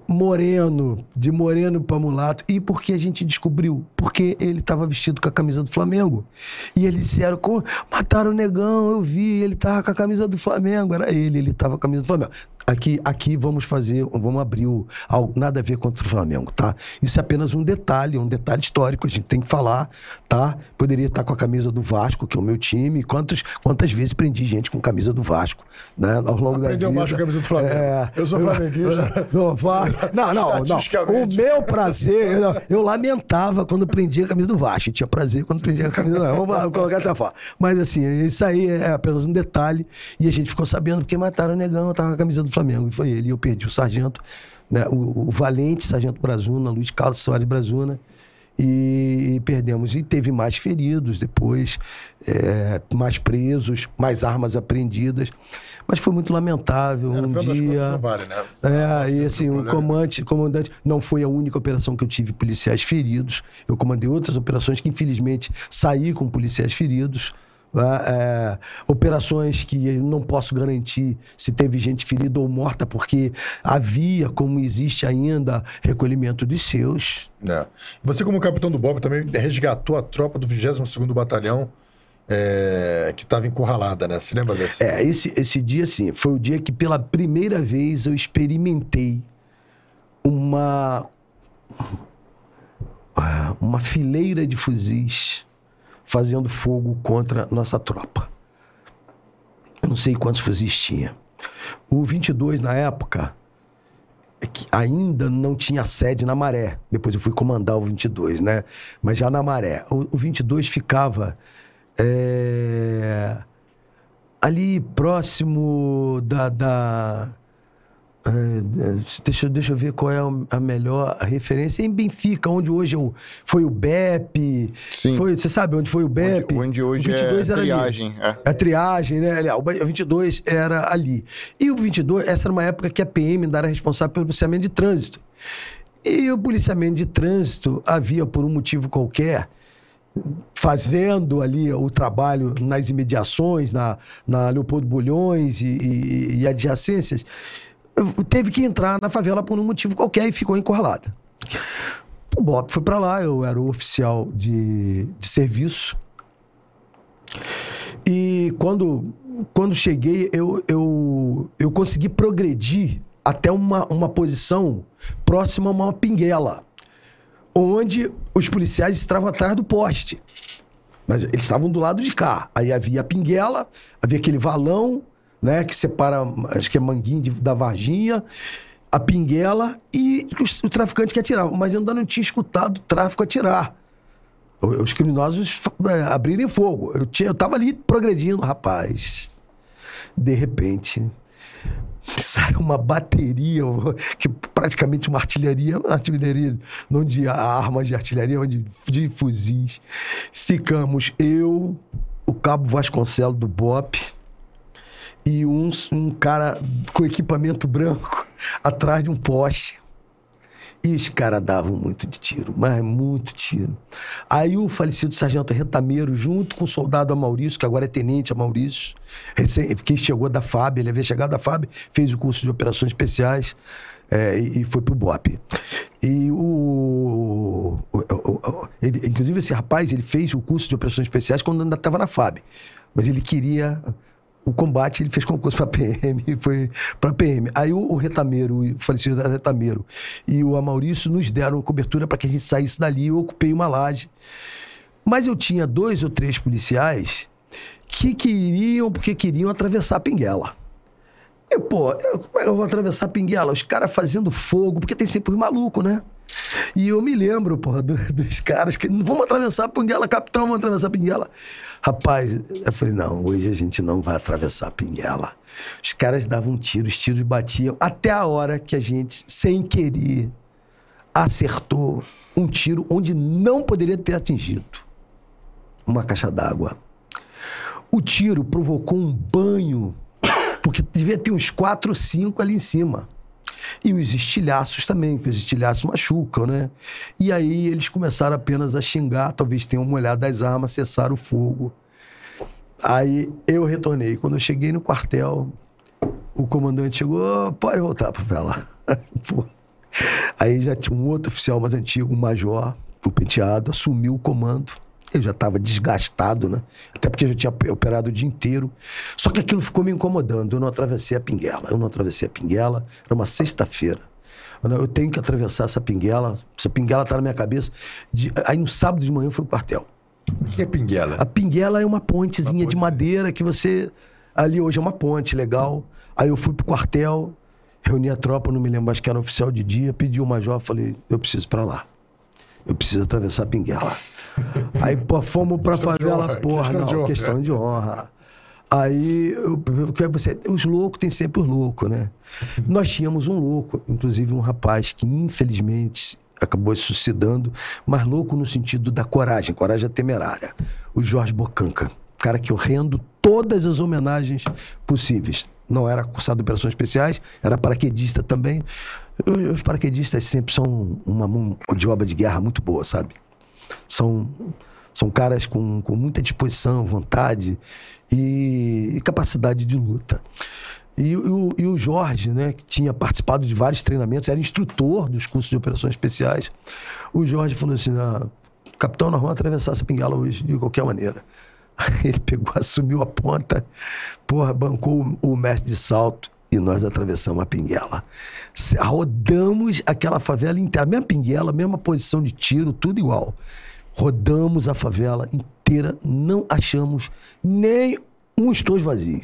moreno, 0.08 1.04
de 1.14 1.30
moreno 1.30 1.80
para 1.80 1.98
mulato. 1.98 2.44
E 2.48 2.60
por 2.60 2.80
que 2.82 2.92
a 2.92 2.98
gente 2.98 3.24
descobriu? 3.24 3.84
Porque 3.96 4.36
ele 4.40 4.60
estava 4.60 4.86
vestido 4.86 5.20
com 5.20 5.28
a 5.28 5.32
camisa 5.32 5.62
do 5.62 5.70
Flamengo. 5.70 6.24
E 6.74 6.86
eles 6.86 7.02
disseram, 7.06 7.36
"Como? 7.36 7.62
mataram 7.90 8.30
o 8.30 8.34
negão, 8.34 8.90
eu 8.92 9.00
vi, 9.00 9.40
ele 9.42 9.54
estava 9.54 9.82
com 9.82 9.90
a 9.90 9.94
camisa 9.94 10.26
do 10.28 10.38
Flamengo. 10.38 10.94
Era 10.94 11.10
ele, 11.12 11.38
ele 11.38 11.50
estava 11.50 11.72
com 11.74 11.76
a 11.76 11.80
camisa 11.80 12.02
do 12.02 12.06
Flamengo. 12.06 12.30
Aqui, 12.64 13.00
aqui 13.04 13.36
vamos 13.36 13.64
fazer, 13.64 14.04
vamos 14.04 14.40
abrir 14.40 14.66
o, 14.66 14.86
algo, 15.08 15.32
nada 15.36 15.58
a 15.58 15.62
ver 15.62 15.76
contra 15.76 16.06
o 16.06 16.08
Flamengo, 16.08 16.52
tá? 16.52 16.76
Isso 17.02 17.18
é 17.18 17.20
apenas 17.20 17.54
um 17.54 17.62
detalhe, 17.62 18.16
um 18.16 18.26
detalhe 18.28 18.62
histórico, 18.62 19.04
a 19.04 19.10
gente 19.10 19.24
tem 19.24 19.40
que 19.40 19.48
falar, 19.48 19.90
tá? 20.28 20.56
Poderia 20.78 21.06
estar 21.06 21.24
com 21.24 21.32
a 21.32 21.36
camisa 21.36 21.72
do 21.72 21.82
Vasco, 21.82 22.24
que 22.24 22.36
é 22.36 22.40
o 22.40 22.42
meu 22.42 22.56
time. 22.56 23.02
Quantas, 23.02 23.42
quantas 23.64 23.90
vezes 23.90 24.12
prendi 24.12 24.44
gente 24.46 24.70
com 24.70 24.80
camisa 24.80 25.12
do 25.12 25.22
Vasco, 25.22 25.64
né? 25.98 26.22
Ao 26.24 26.36
longo 26.36 26.60
da 26.60 26.66
Aprendeu 26.68 26.90
vida. 26.90 27.00
mais 27.00 27.10
com 27.10 27.16
a 27.16 27.18
camisa 27.18 27.40
do 27.40 27.46
Flamengo. 27.46 27.74
Eu 28.14 28.26
sou 28.26 28.40
flamenguista. 28.40 29.28
Não, 29.32 29.56
Vasco. 29.56 29.91
Não, 30.12 30.34
não, 30.34 30.64
não. 30.64 30.78
O 31.08 31.34
meu 31.34 31.62
prazer, 31.62 32.38
eu, 32.38 32.62
eu 32.68 32.82
lamentava 32.82 33.64
quando 33.64 33.86
prendia 33.86 34.24
a 34.24 34.28
camisa 34.28 34.48
do 34.48 34.56
Vasco. 34.56 34.90
Tinha 34.90 35.06
prazer 35.06 35.44
quando 35.44 35.60
prendia 35.60 35.86
a 35.86 35.90
camisa 35.90 36.16
do 36.16 36.22
Vasco. 36.22 36.46
Vamos 36.46 36.72
colocar 36.74 36.96
essa 36.96 37.14
forma. 37.14 37.34
Mas 37.58 37.78
assim, 37.78 38.24
isso 38.24 38.44
aí 38.44 38.68
é 38.68 38.92
apenas 38.92 39.24
um 39.24 39.32
detalhe. 39.32 39.86
E 40.18 40.28
a 40.28 40.30
gente 40.30 40.50
ficou 40.50 40.66
sabendo 40.66 40.98
porque 40.98 41.16
mataram 41.16 41.54
o 41.54 41.56
negão, 41.56 41.88
eu 41.88 41.94
tava 41.94 42.10
com 42.10 42.14
a 42.14 42.18
camisa 42.18 42.42
do 42.42 42.50
Flamengo. 42.50 42.88
E 42.88 42.92
foi 42.92 43.10
ele. 43.10 43.28
E 43.28 43.30
eu 43.30 43.38
perdi 43.38 43.66
o 43.66 43.70
sargento, 43.70 44.20
né? 44.70 44.84
o, 44.88 45.28
o 45.28 45.30
valente 45.30 45.86
sargento 45.86 46.20
Brazuna, 46.20 46.70
Luiz 46.70 46.90
Carlos 46.90 47.18
Soares 47.18 47.46
Brazuna. 47.46 47.98
E, 48.58 49.40
perdemos. 49.44 49.94
E 49.94 50.02
teve 50.02 50.30
mais 50.30 50.56
feridos 50.56 51.18
depois, 51.18 51.78
é, 52.26 52.80
mais 52.94 53.18
presos, 53.18 53.88
mais 53.96 54.22
armas 54.24 54.56
apreendidas. 54.56 55.30
Mas 55.86 55.98
foi 55.98 56.12
muito 56.12 56.32
lamentável. 56.32 57.14
É, 57.16 57.20
um 57.20 57.32
dia. 57.32 57.92
não 57.92 57.98
vale, 57.98 58.24
né? 58.26 58.44
É, 58.62 59.10
e 59.10 59.24
assim, 59.24 59.50
o 59.50 59.64
comandante, 59.64 60.22
comandante 60.22 60.70
não 60.84 61.00
foi 61.00 61.22
a 61.22 61.28
única 61.28 61.58
operação 61.58 61.96
que 61.96 62.04
eu 62.04 62.08
tive 62.08 62.32
policiais 62.32 62.82
feridos. 62.82 63.42
Eu 63.66 63.76
comandei 63.76 64.08
outras 64.08 64.36
operações 64.36 64.80
que, 64.80 64.88
infelizmente, 64.88 65.50
saí 65.70 66.12
com 66.12 66.28
policiais 66.28 66.72
feridos. 66.72 67.34
Né? 67.72 68.00
É, 68.06 68.58
operações 68.86 69.64
que 69.64 69.88
eu 69.88 70.02
não 70.02 70.20
posso 70.20 70.54
garantir 70.54 71.16
se 71.36 71.50
teve 71.50 71.78
gente 71.78 72.04
ferida 72.04 72.38
ou 72.38 72.48
morta, 72.48 72.84
porque 72.84 73.32
havia, 73.64 74.28
como 74.28 74.60
existe 74.60 75.06
ainda, 75.06 75.64
recolhimento 75.82 76.44
de 76.44 76.58
seus. 76.58 77.30
É. 77.48 77.66
Você, 78.04 78.24
como 78.24 78.38
capitão 78.40 78.70
do 78.70 78.78
Bob, 78.78 79.00
também 79.00 79.24
resgatou 79.26 79.96
a 79.96 80.02
tropa 80.02 80.38
do 80.38 80.46
22º 80.46 81.12
Batalhão 81.12 81.70
é, 82.28 83.12
que 83.16 83.24
estava 83.24 83.46
encurralada, 83.46 84.06
né? 84.06 84.18
Você 84.18 84.34
lembra 84.34 84.54
desse? 84.54 84.82
É, 84.84 85.02
esse, 85.02 85.32
esse 85.36 85.60
dia, 85.60 85.86
sim, 85.86 86.12
foi 86.12 86.32
o 86.32 86.38
dia 86.38 86.58
que 86.58 86.72
pela 86.72 86.98
primeira 86.98 87.60
vez 87.60 88.06
eu 88.06 88.14
experimentei 88.14 89.22
uma. 90.24 91.06
uma 93.60 93.80
fileira 93.80 94.46
de 94.46 94.56
fuzis 94.56 95.46
fazendo 96.12 96.46
fogo 96.46 96.98
contra 97.02 97.48
nossa 97.50 97.78
tropa. 97.78 98.28
Eu 99.80 99.88
não 99.88 99.96
sei 99.96 100.14
quantos 100.14 100.42
fuzis 100.42 100.76
tinha. 100.78 101.16
O 101.88 102.04
22, 102.04 102.60
na 102.60 102.74
época, 102.74 103.34
é 104.38 104.46
ainda 104.70 105.30
não 105.30 105.56
tinha 105.56 105.86
sede 105.86 106.26
na 106.26 106.34
Maré. 106.34 106.78
Depois 106.90 107.14
eu 107.14 107.20
fui 107.20 107.32
comandar 107.32 107.78
o 107.78 107.80
22, 107.80 108.42
né? 108.42 108.62
Mas 109.00 109.16
já 109.16 109.30
na 109.30 109.42
Maré. 109.42 109.86
O, 109.90 110.06
o 110.14 110.18
22 110.18 110.68
ficava 110.68 111.38
é, 111.98 113.38
ali 114.38 114.80
próximo 114.80 116.20
da. 116.22 116.50
da 116.50 117.28
deixa, 119.24 119.46
eu- 119.46 119.50
deixa 119.50 119.72
eu 119.72 119.76
ver 119.76 119.92
qual 119.92 120.10
é 120.10 120.18
a 120.50 120.60
melhor 120.60 121.16
referência. 121.20 121.82
Em 121.82 121.90
Benfica, 121.90 122.48
onde 122.48 122.70
hoje 122.70 122.94
é 122.94 122.98
o- 122.98 123.12
foi 123.44 123.64
o 123.64 123.70
BEP. 123.70 124.72
Sim. 124.90 125.16
Foi, 125.16 125.36
você 125.36 125.48
sabe 125.48 125.76
onde 125.76 125.90
foi 125.90 126.04
o 126.04 126.08
BEP? 126.08 126.54
Onde, 126.54 126.68
onde 126.68 126.82
hoje 126.82 127.10
o 127.10 127.12
22 127.12 127.50
é 127.50 127.52
ali. 127.52 127.62
triagem. 127.62 128.14
É. 128.20 128.36
A 128.44 128.52
triagem, 128.54 129.20
né? 129.20 129.54
O 129.54 129.62
22 129.86 130.42
era 130.46 130.92
ali. 130.92 131.24
E 131.58 131.70
o 131.70 131.76
22, 131.76 132.28
essa 132.28 132.48
era 132.48 132.52
uma 132.52 132.62
época 132.64 132.88
que 132.90 133.02
a 133.02 133.06
PM 133.06 133.44
ainda 133.44 133.58
era 133.58 133.68
responsável 133.68 134.12
pelo 134.12 134.26
policiamento 134.26 134.62
de 134.62 134.68
trânsito. 134.68 135.20
E 136.04 136.30
o 136.30 136.38
policiamento 136.38 136.94
de 136.96 137.06
trânsito 137.06 137.82
havia, 137.86 138.26
por 138.26 138.44
um 138.44 138.48
motivo 138.48 138.88
qualquer, 138.88 139.48
fazendo 140.54 141.40
ali 141.40 141.72
o 141.72 141.88
trabalho 141.88 142.54
nas 142.60 142.88
imediações, 142.90 143.72
na, 143.72 143.96
na 144.26 144.50
Leopoldo 144.50 144.86
Bulhões 144.86 145.60
e, 145.62 145.66
e, 145.66 146.38
e 146.40 146.46
adjacências, 146.46 147.24
teve 148.28 148.50
que 148.50 148.64
entrar 148.64 148.98
na 149.00 149.08
favela 149.08 149.42
por 149.42 149.58
um 149.58 149.64
motivo 149.64 149.94
qualquer 149.94 150.28
e 150.28 150.32
ficou 150.32 150.56
encurralada. 150.56 151.14
O 152.36 152.42
Bob 152.42 152.70
foi 152.70 152.82
para 152.82 152.98
lá, 152.98 153.22
eu 153.22 153.44
era 153.44 153.60
o 153.60 153.68
oficial 153.68 154.28
de, 154.34 155.04
de 155.18 155.28
serviço. 155.28 155.96
E 158.06 158.54
quando, 158.58 159.12
quando 159.52 159.74
cheguei, 159.74 160.28
eu, 160.32 160.62
eu, 160.66 161.50
eu 161.58 161.70
consegui 161.70 162.08
progredir 162.08 163.00
até 163.24 163.50
uma, 163.52 163.86
uma 163.86 164.08
posição 164.08 164.84
próxima 165.24 165.70
a 165.70 165.72
uma 165.72 165.92
pinguela, 165.92 166.64
onde 167.54 168.10
os 168.34 168.48
policiais 168.48 168.96
estavam 168.96 169.28
atrás 169.28 169.54
do 169.54 169.62
poste. 169.62 170.20
Mas 171.06 171.22
eles 171.24 171.42
estavam 171.42 171.70
do 171.70 171.78
lado 171.78 172.02
de 172.02 172.14
cá. 172.14 172.48
Aí 172.54 172.72
havia 172.72 173.00
a 173.00 173.04
pinguela, 173.04 173.68
havia 174.00 174.18
aquele 174.18 174.38
valão, 174.38 175.02
né, 175.42 175.64
que 175.64 175.74
separa, 175.74 176.18
acho 176.56 176.70
que 176.70 176.78
é 176.78 176.80
manguinho 176.80 177.20
de- 177.20 177.30
da 177.32 177.52
Varginha, 177.52 178.22
a 178.90 179.00
pinguela 179.00 179.76
e 179.92 180.28
os- 180.40 180.62
o 180.62 180.68
traficante 180.68 181.12
que 181.12 181.18
atirava. 181.20 181.50
Mas 181.50 181.74
eu 181.74 181.80
ainda 181.80 181.92
não 181.92 182.04
tinha 182.06 182.22
escutado 182.22 182.76
o 182.78 182.80
tráfico 182.80 183.22
atirar 183.22 183.74
o- 184.60 184.82
os 184.82 184.92
criminosos 184.92 185.60
é, 185.88 186.02
abrirem 186.04 186.46
fogo. 186.48 186.92
Eu, 186.94 187.04
tinha, 187.06 187.28
eu 187.30 187.34
tava 187.34 187.56
ali 187.56 187.72
progredindo, 187.72 188.40
rapaz. 188.42 189.30
De 190.16 190.34
repente, 190.34 191.02
sai 192.18 192.52
uma 192.54 192.76
bateria, 192.78 193.62
que 194.18 194.28
praticamente 194.28 195.08
uma 195.08 195.18
artilharia, 195.18 195.78
uma 195.78 195.94
artilharia, 195.94 196.56
não 196.90 197.02
de 197.02 197.26
armas 197.26 197.88
de 197.88 197.94
artilharia, 197.94 198.38
mas 198.38 198.48
de, 198.48 198.64
de 198.86 199.08
fuzis. 199.08 199.80
Ficamos 200.32 201.12
eu, 201.18 201.76
o 202.26 202.32
Cabo 202.34 202.68
Vasconcelos 202.68 203.36
do 203.36 203.48
BOP 203.48 203.96
e 205.24 205.46
um, 205.46 205.70
um 205.90 206.10
cara 206.10 206.60
com 206.92 207.04
equipamento 207.04 207.66
branco 207.66 208.26
atrás 208.62 209.02
de 209.02 209.10
um 209.10 209.16
poste. 209.16 209.80
E 210.84 210.96
os 210.96 211.08
caras 211.08 211.40
davam 211.40 211.76
muito 211.76 212.08
de 212.08 212.18
tiro, 212.18 212.52
mas 212.56 212.82
muito 212.82 213.32
tiro. 213.32 213.76
Aí 214.28 214.56
o 214.56 214.68
falecido 214.68 215.14
sargento 215.14 215.54
Retameiro, 215.54 216.12
junto 216.16 216.56
com 216.56 216.64
o 216.64 216.66
soldado 216.66 217.12
Amaurício, 217.12 217.56
que 217.56 217.64
agora 217.64 217.84
é 217.84 217.88
tenente 217.88 218.32
Amaurício, 218.32 218.96
que 219.84 219.96
chegou 219.96 220.28
da 220.28 220.40
FAB, 220.40 220.78
ele 220.78 220.90
havia 220.90 221.04
chegado 221.04 221.30
da 221.30 221.38
FAB, 221.38 221.68
fez 221.92 222.12
o 222.12 222.18
curso 222.18 222.42
de 222.42 222.50
operações 222.50 222.90
especiais 222.90 223.54
é, 224.10 224.36
e, 224.40 224.62
e, 224.62 224.64
foi 224.64 224.82
pro 224.82 224.92
BOP. 224.92 225.38
E 226.02 226.30
o, 226.32 227.78
o, 227.92 227.98
o 227.98 228.68
ele, 228.82 229.06
inclusive 229.06 229.38
esse 229.38 229.54
rapaz, 229.54 229.92
ele 229.92 230.02
fez 230.02 230.34
o 230.34 230.40
curso 230.40 230.68
de 230.68 230.74
operações 230.74 231.06
especiais 231.06 231.42
quando 231.42 231.62
ainda 231.62 231.76
estava 231.76 231.96
na 231.96 232.08
FAB. 232.08 232.40
Mas 232.92 233.06
ele 233.06 233.20
queria 233.20 233.80
o 234.44 234.52
combate, 234.52 235.02
ele 235.02 235.10
fez 235.10 235.24
concurso 235.24 235.56
para 235.56 235.66
PM 235.68 236.24
foi 236.40 236.70
para 237.00 237.12
PM. 237.12 237.50
Aí 237.54 237.72
o, 237.72 237.78
o 237.78 237.96
Retameiro, 237.96 238.60
o 238.60 238.78
falecido 238.78 239.20
Retameiro 239.22 239.84
e 240.26 240.42
o 240.42 240.56
Amaurício 240.56 241.10
nos 241.10 241.30
deram 241.30 241.62
cobertura 241.62 242.06
para 242.06 242.18
que 242.18 242.26
a 242.26 242.30
gente 242.30 242.42
saísse 242.44 242.78
dali. 242.78 243.06
Eu 243.06 243.18
ocupei 243.18 243.52
uma 243.52 243.68
laje. 243.68 244.10
Mas 245.04 245.26
eu 245.26 245.34
tinha 245.34 245.66
dois 245.66 246.02
ou 246.02 246.10
três 246.10 246.38
policiais 246.38 247.28
que 247.86 248.14
queriam, 248.14 248.90
porque 248.90 249.14
queriam 249.14 249.50
atravessar 249.50 249.96
a 249.96 250.00
Pinguela. 250.00 250.56
E, 251.50 251.58
pô, 251.58 251.92
eu, 251.92 252.18
como 252.18 252.38
é 252.38 252.42
que 252.42 252.48
eu 252.48 252.56
vou 252.56 252.64
atravessar 252.64 253.06
a 253.06 253.08
Pinguela? 253.08 253.52
Os 253.52 253.62
caras 253.62 253.92
fazendo 253.92 254.30
fogo, 254.30 254.80
porque 254.80 254.94
tem 254.94 255.06
sempre 255.06 255.32
os 255.32 255.38
malucos, 255.38 255.84
né? 255.84 256.02
E 256.74 256.88
eu 256.88 257.00
me 257.02 257.14
lembro, 257.14 257.56
porra, 257.58 257.82
do, 257.82 257.94
dos 258.12 258.40
caras 258.40 258.76
que 258.76 258.88
vamos 258.88 259.22
atravessar 259.22 259.64
a 259.64 259.68
Pinguela, 259.68 260.08
capitão, 260.08 260.42
vamos 260.42 260.58
atravessar 260.58 260.86
a 260.86 260.90
Pinguela. 260.90 261.30
Rapaz, 261.82 262.40
eu 262.64 262.72
falei, 262.72 262.94
não, 262.94 263.24
hoje 263.24 263.48
a 263.48 263.54
gente 263.54 263.82
não 263.82 264.00
vai 264.00 264.16
atravessar 264.16 264.68
a 264.68 264.70
Pinguela. 264.70 265.32
Os 265.82 265.92
caras 265.92 266.26
davam 266.26 266.56
tiros, 266.56 266.92
os 266.92 266.98
tiros 266.98 267.22
batiam, 267.22 267.76
até 267.78 268.10
a 268.10 268.24
hora 268.24 268.58
que 268.58 268.76
a 268.76 268.80
gente, 268.80 269.24
sem 269.28 269.62
querer, 269.62 270.30
acertou 271.14 272.02
um 272.36 272.46
tiro 272.46 272.86
onde 272.88 273.14
não 273.14 273.62
poderia 273.62 273.98
ter 273.98 274.14
atingido. 274.14 274.64
Uma 275.86 276.04
caixa 276.04 276.30
d'água. 276.30 276.76
O 277.90 278.00
tiro 278.00 278.42
provocou 278.42 278.96
um 278.96 279.12
banho, 279.12 279.94
porque 280.62 280.82
devia 280.92 281.18
ter 281.18 281.30
uns 281.30 281.50
quatro 281.50 281.90
ou 281.90 281.94
cinco 281.94 282.40
ali 282.40 282.54
em 282.54 282.58
cima. 282.58 283.08
E 283.84 283.92
os 283.92 284.12
estilhaços 284.14 284.86
também, 284.86 285.18
que 285.18 285.28
os 285.28 285.36
estilhaços 285.36 285.84
machucam, 285.84 286.46
né? 286.46 286.70
E 287.18 287.32
aí 287.32 287.66
eles 287.68 287.88
começaram 287.88 288.36
apenas 288.36 288.74
a 288.74 288.80
xingar, 288.80 289.32
talvez 289.32 289.66
tenham 289.66 289.84
uma 289.84 289.94
olhada 289.94 290.26
das 290.26 290.42
armas, 290.42 290.72
cessaram 290.72 291.14
o 291.14 291.16
fogo. 291.16 291.72
Aí 292.82 293.30
eu 293.46 293.64
retornei. 293.64 294.16
Quando 294.16 294.34
eu 294.34 294.40
cheguei 294.40 294.72
no 294.72 294.80
quartel, 294.80 295.52
o 296.34 296.46
comandante 296.46 296.98
chegou, 296.98 297.52
pode 297.52 297.80
voltar 297.80 298.10
para 298.10 298.22
vela. 298.22 298.68
aí 300.38 300.60
já 300.60 300.74
tinha 300.74 300.96
um 300.96 301.08
outro 301.08 301.30
oficial 301.30 301.60
mais 301.60 301.74
antigo, 301.74 302.12
um 302.12 302.16
major, 302.16 302.74
o 303.04 303.10
penteado, 303.10 303.70
assumiu 303.70 304.14
o 304.14 304.18
comando. 304.18 304.72
Eu 305.12 305.20
já 305.20 305.32
estava 305.32 305.58
desgastado, 305.58 306.48
né? 306.48 306.62
Até 306.94 307.08
porque 307.08 307.24
eu 307.24 307.28
já 307.28 307.34
tinha 307.34 307.52
operado 307.70 308.08
o 308.08 308.12
dia 308.12 308.26
inteiro. 308.26 308.70
Só 309.16 309.30
que 309.30 309.40
aquilo 309.40 309.60
ficou 309.60 309.84
me 309.84 309.90
incomodando. 309.90 310.56
Eu 310.56 310.60
não 310.60 310.68
atravessei 310.68 311.16
a 311.16 311.20
Pinguela. 311.20 311.68
Eu 311.70 311.78
não 311.78 311.86
atravessei 311.86 312.26
a 312.26 312.30
Pinguela. 312.30 312.86
Era 313.04 313.14
uma 313.14 313.26
sexta-feira. 313.26 314.00
Eu 314.62 314.86
tenho 314.86 315.10
que 315.10 315.18
atravessar 315.18 315.64
essa 315.64 315.80
Pinguela. 315.80 316.34
Essa 316.56 316.70
Pinguela 316.70 317.02
está 317.02 317.16
na 317.16 317.22
minha 317.22 317.34
cabeça. 317.34 317.70
De... 318.12 318.32
Aí 318.46 318.56
no 318.56 318.68
sábado 318.68 319.04
de 319.04 319.10
manhã 319.10 319.26
eu 319.26 319.32
fui 319.32 319.44
pro 319.44 319.50
quartel. 319.50 319.86
O 320.40 320.44
que 320.44 320.62
é 320.62 320.66
Pinguela? 320.66 321.16
A 321.16 321.26
Pinguela 321.26 321.82
é 321.82 321.84
uma 321.84 322.00
pontezinha 322.00 322.52
uma 322.52 322.64
ponte. 322.64 322.70
de 322.70 322.76
madeira 322.76 323.32
que 323.32 323.42
você. 323.42 323.90
Ali 324.34 324.60
hoje 324.60 324.78
é 324.78 324.80
uma 324.80 324.92
ponte 324.92 325.34
legal. 325.36 325.84
Aí 326.16 326.28
eu 326.28 326.36
fui 326.36 326.52
pro 326.52 326.64
quartel, 326.64 327.32
reuni 327.82 328.08
a 328.08 328.16
tropa, 328.16 328.52
não 328.52 328.60
me 328.60 328.68
lembro, 328.68 328.90
acho 328.90 329.02
que 329.02 329.10
era 329.10 329.18
oficial 329.18 329.50
de 329.50 329.62
dia, 329.62 329.92
pedi 329.92 330.20
o 330.20 330.26
major, 330.26 330.60
falei, 330.60 330.94
eu 331.08 331.18
preciso 331.18 331.48
para 331.48 331.64
lá. 331.64 331.86
Eu 332.66 332.74
preciso 332.74 333.02
atravessar 333.04 333.44
a 333.44 333.46
Pinguela. 333.46 333.96
Aí, 334.80 334.96
pô, 334.96 335.20
fomos 335.20 335.60
pra 335.60 335.74
questão 335.74 335.92
favela, 335.92 336.36
porra, 336.36 336.70
questão 336.70 336.80
não, 336.80 337.00
de 337.00 337.06
questão 337.06 337.42
de 337.42 337.52
honra. 337.52 338.10
Aí, 338.70 339.32
eu, 339.32 339.62
você, 340.10 340.38
os 340.48 340.64
loucos 340.64 340.98
tem 340.98 341.10
sempre 341.10 341.42
os 341.42 341.46
loucos, 341.46 341.90
né? 341.90 342.08
Nós 342.66 342.90
tínhamos 342.90 343.26
um 343.26 343.38
louco, 343.38 343.82
inclusive 343.86 344.32
um 344.32 344.40
rapaz 344.40 344.92
que 344.92 345.04
infelizmente 345.04 346.18
acabou 346.40 346.74
se 346.74 346.82
suicidando, 346.82 347.52
mas 347.86 348.06
louco 348.06 348.34
no 348.34 348.46
sentido 348.46 348.90
da 348.90 349.04
coragem, 349.04 349.54
coragem 349.54 349.88
temerária. 349.90 350.54
O 350.94 351.02
Jorge 351.02 351.32
Bocanca, 351.32 351.90
cara 352.18 352.38
que 352.38 352.50
eu 352.50 352.56
rendo 352.56 352.98
todas 353.20 353.66
as 353.66 353.78
homenagens 353.78 354.44
possíveis. 354.86 355.46
Não 355.68 355.88
era 355.88 356.04
cursado 356.04 356.38
de 356.38 356.42
operações 356.42 356.72
especiais, 356.72 357.20
era 357.42 357.56
paraquedista 357.56 358.22
também. 358.22 358.62
Os 359.52 359.62
paraquedistas 359.62 360.24
sempre 360.24 360.52
são 360.52 361.00
uma 361.06 361.26
mão 361.26 361.56
de 361.76 361.88
obra 361.88 362.06
de 362.06 362.14
guerra 362.14 362.40
muito 362.40 362.60
boa, 362.60 362.84
sabe? 362.84 363.14
São, 363.88 364.28
são 364.92 365.10
caras 365.10 365.46
com, 365.46 365.80
com 365.82 365.96
muita 365.96 366.20
disposição, 366.20 366.84
vontade 366.84 367.58
e, 368.10 368.92
e 368.94 369.00
capacidade 369.00 369.64
de 369.64 369.76
luta. 369.76 370.20
E, 370.96 371.08
e, 371.08 371.16
o, 371.16 371.48
e, 371.56 371.66
o, 371.66 371.78
Jorge, 371.78 372.30
né, 372.30 372.52
que 372.52 372.64
tinha 372.64 372.92
participado 372.92 373.46
de 373.46 373.54
vários 373.54 373.82
treinamentos, 373.82 374.28
era 374.28 374.38
instrutor 374.38 375.08
dos 375.08 375.26
cursos 375.26 375.48
de 375.48 375.56
operações 375.56 375.92
especiais. 375.92 376.50
O 377.14 377.24
Jorge 377.24 377.54
falou 377.54 377.74
assim: 377.74 377.96
ah, 377.96 378.26
capitão, 378.78 379.10
nós 379.10 379.20
vamos 379.20 379.32
atravessar 379.32 379.72
essa 379.72 379.84
pingala 379.84 380.16
hoje 380.16 380.44
de 380.44 380.58
qualquer 380.58 380.84
maneira. 380.84 381.24
Ele 382.04 382.18
pegou, 382.18 382.52
assumiu 382.56 383.02
a 383.02 383.06
ponta, 383.06 383.64
porra, 384.26 384.52
bancou 384.52 385.18
o, 385.20 385.36
mestre 385.36 385.70
de 385.70 385.76
salto 385.76 386.30
e 386.50 386.58
nós 386.58 386.84
atravessamos 386.84 387.42
a 387.42 387.46
Pinguela. 387.46 388.04
Rodamos 388.78 389.82
aquela 389.86 390.20
favela 390.20 390.60
inteira, 390.60 390.86
mesma 390.86 391.06
Pinguela, 391.06 391.52
mesma 391.52 391.78
posição 391.78 392.22
de 392.22 392.30
tiro, 392.30 392.72
tudo 392.72 392.98
igual. 392.98 393.34
Rodamos 393.92 394.68
a 394.68 394.74
favela 394.74 395.28
inteira, 395.32 395.96
não 396.04 396.46
achamos 396.48 397.10
nem 397.42 397.98
um 398.38 398.50
estojo 398.52 398.84
vazio. 398.84 399.22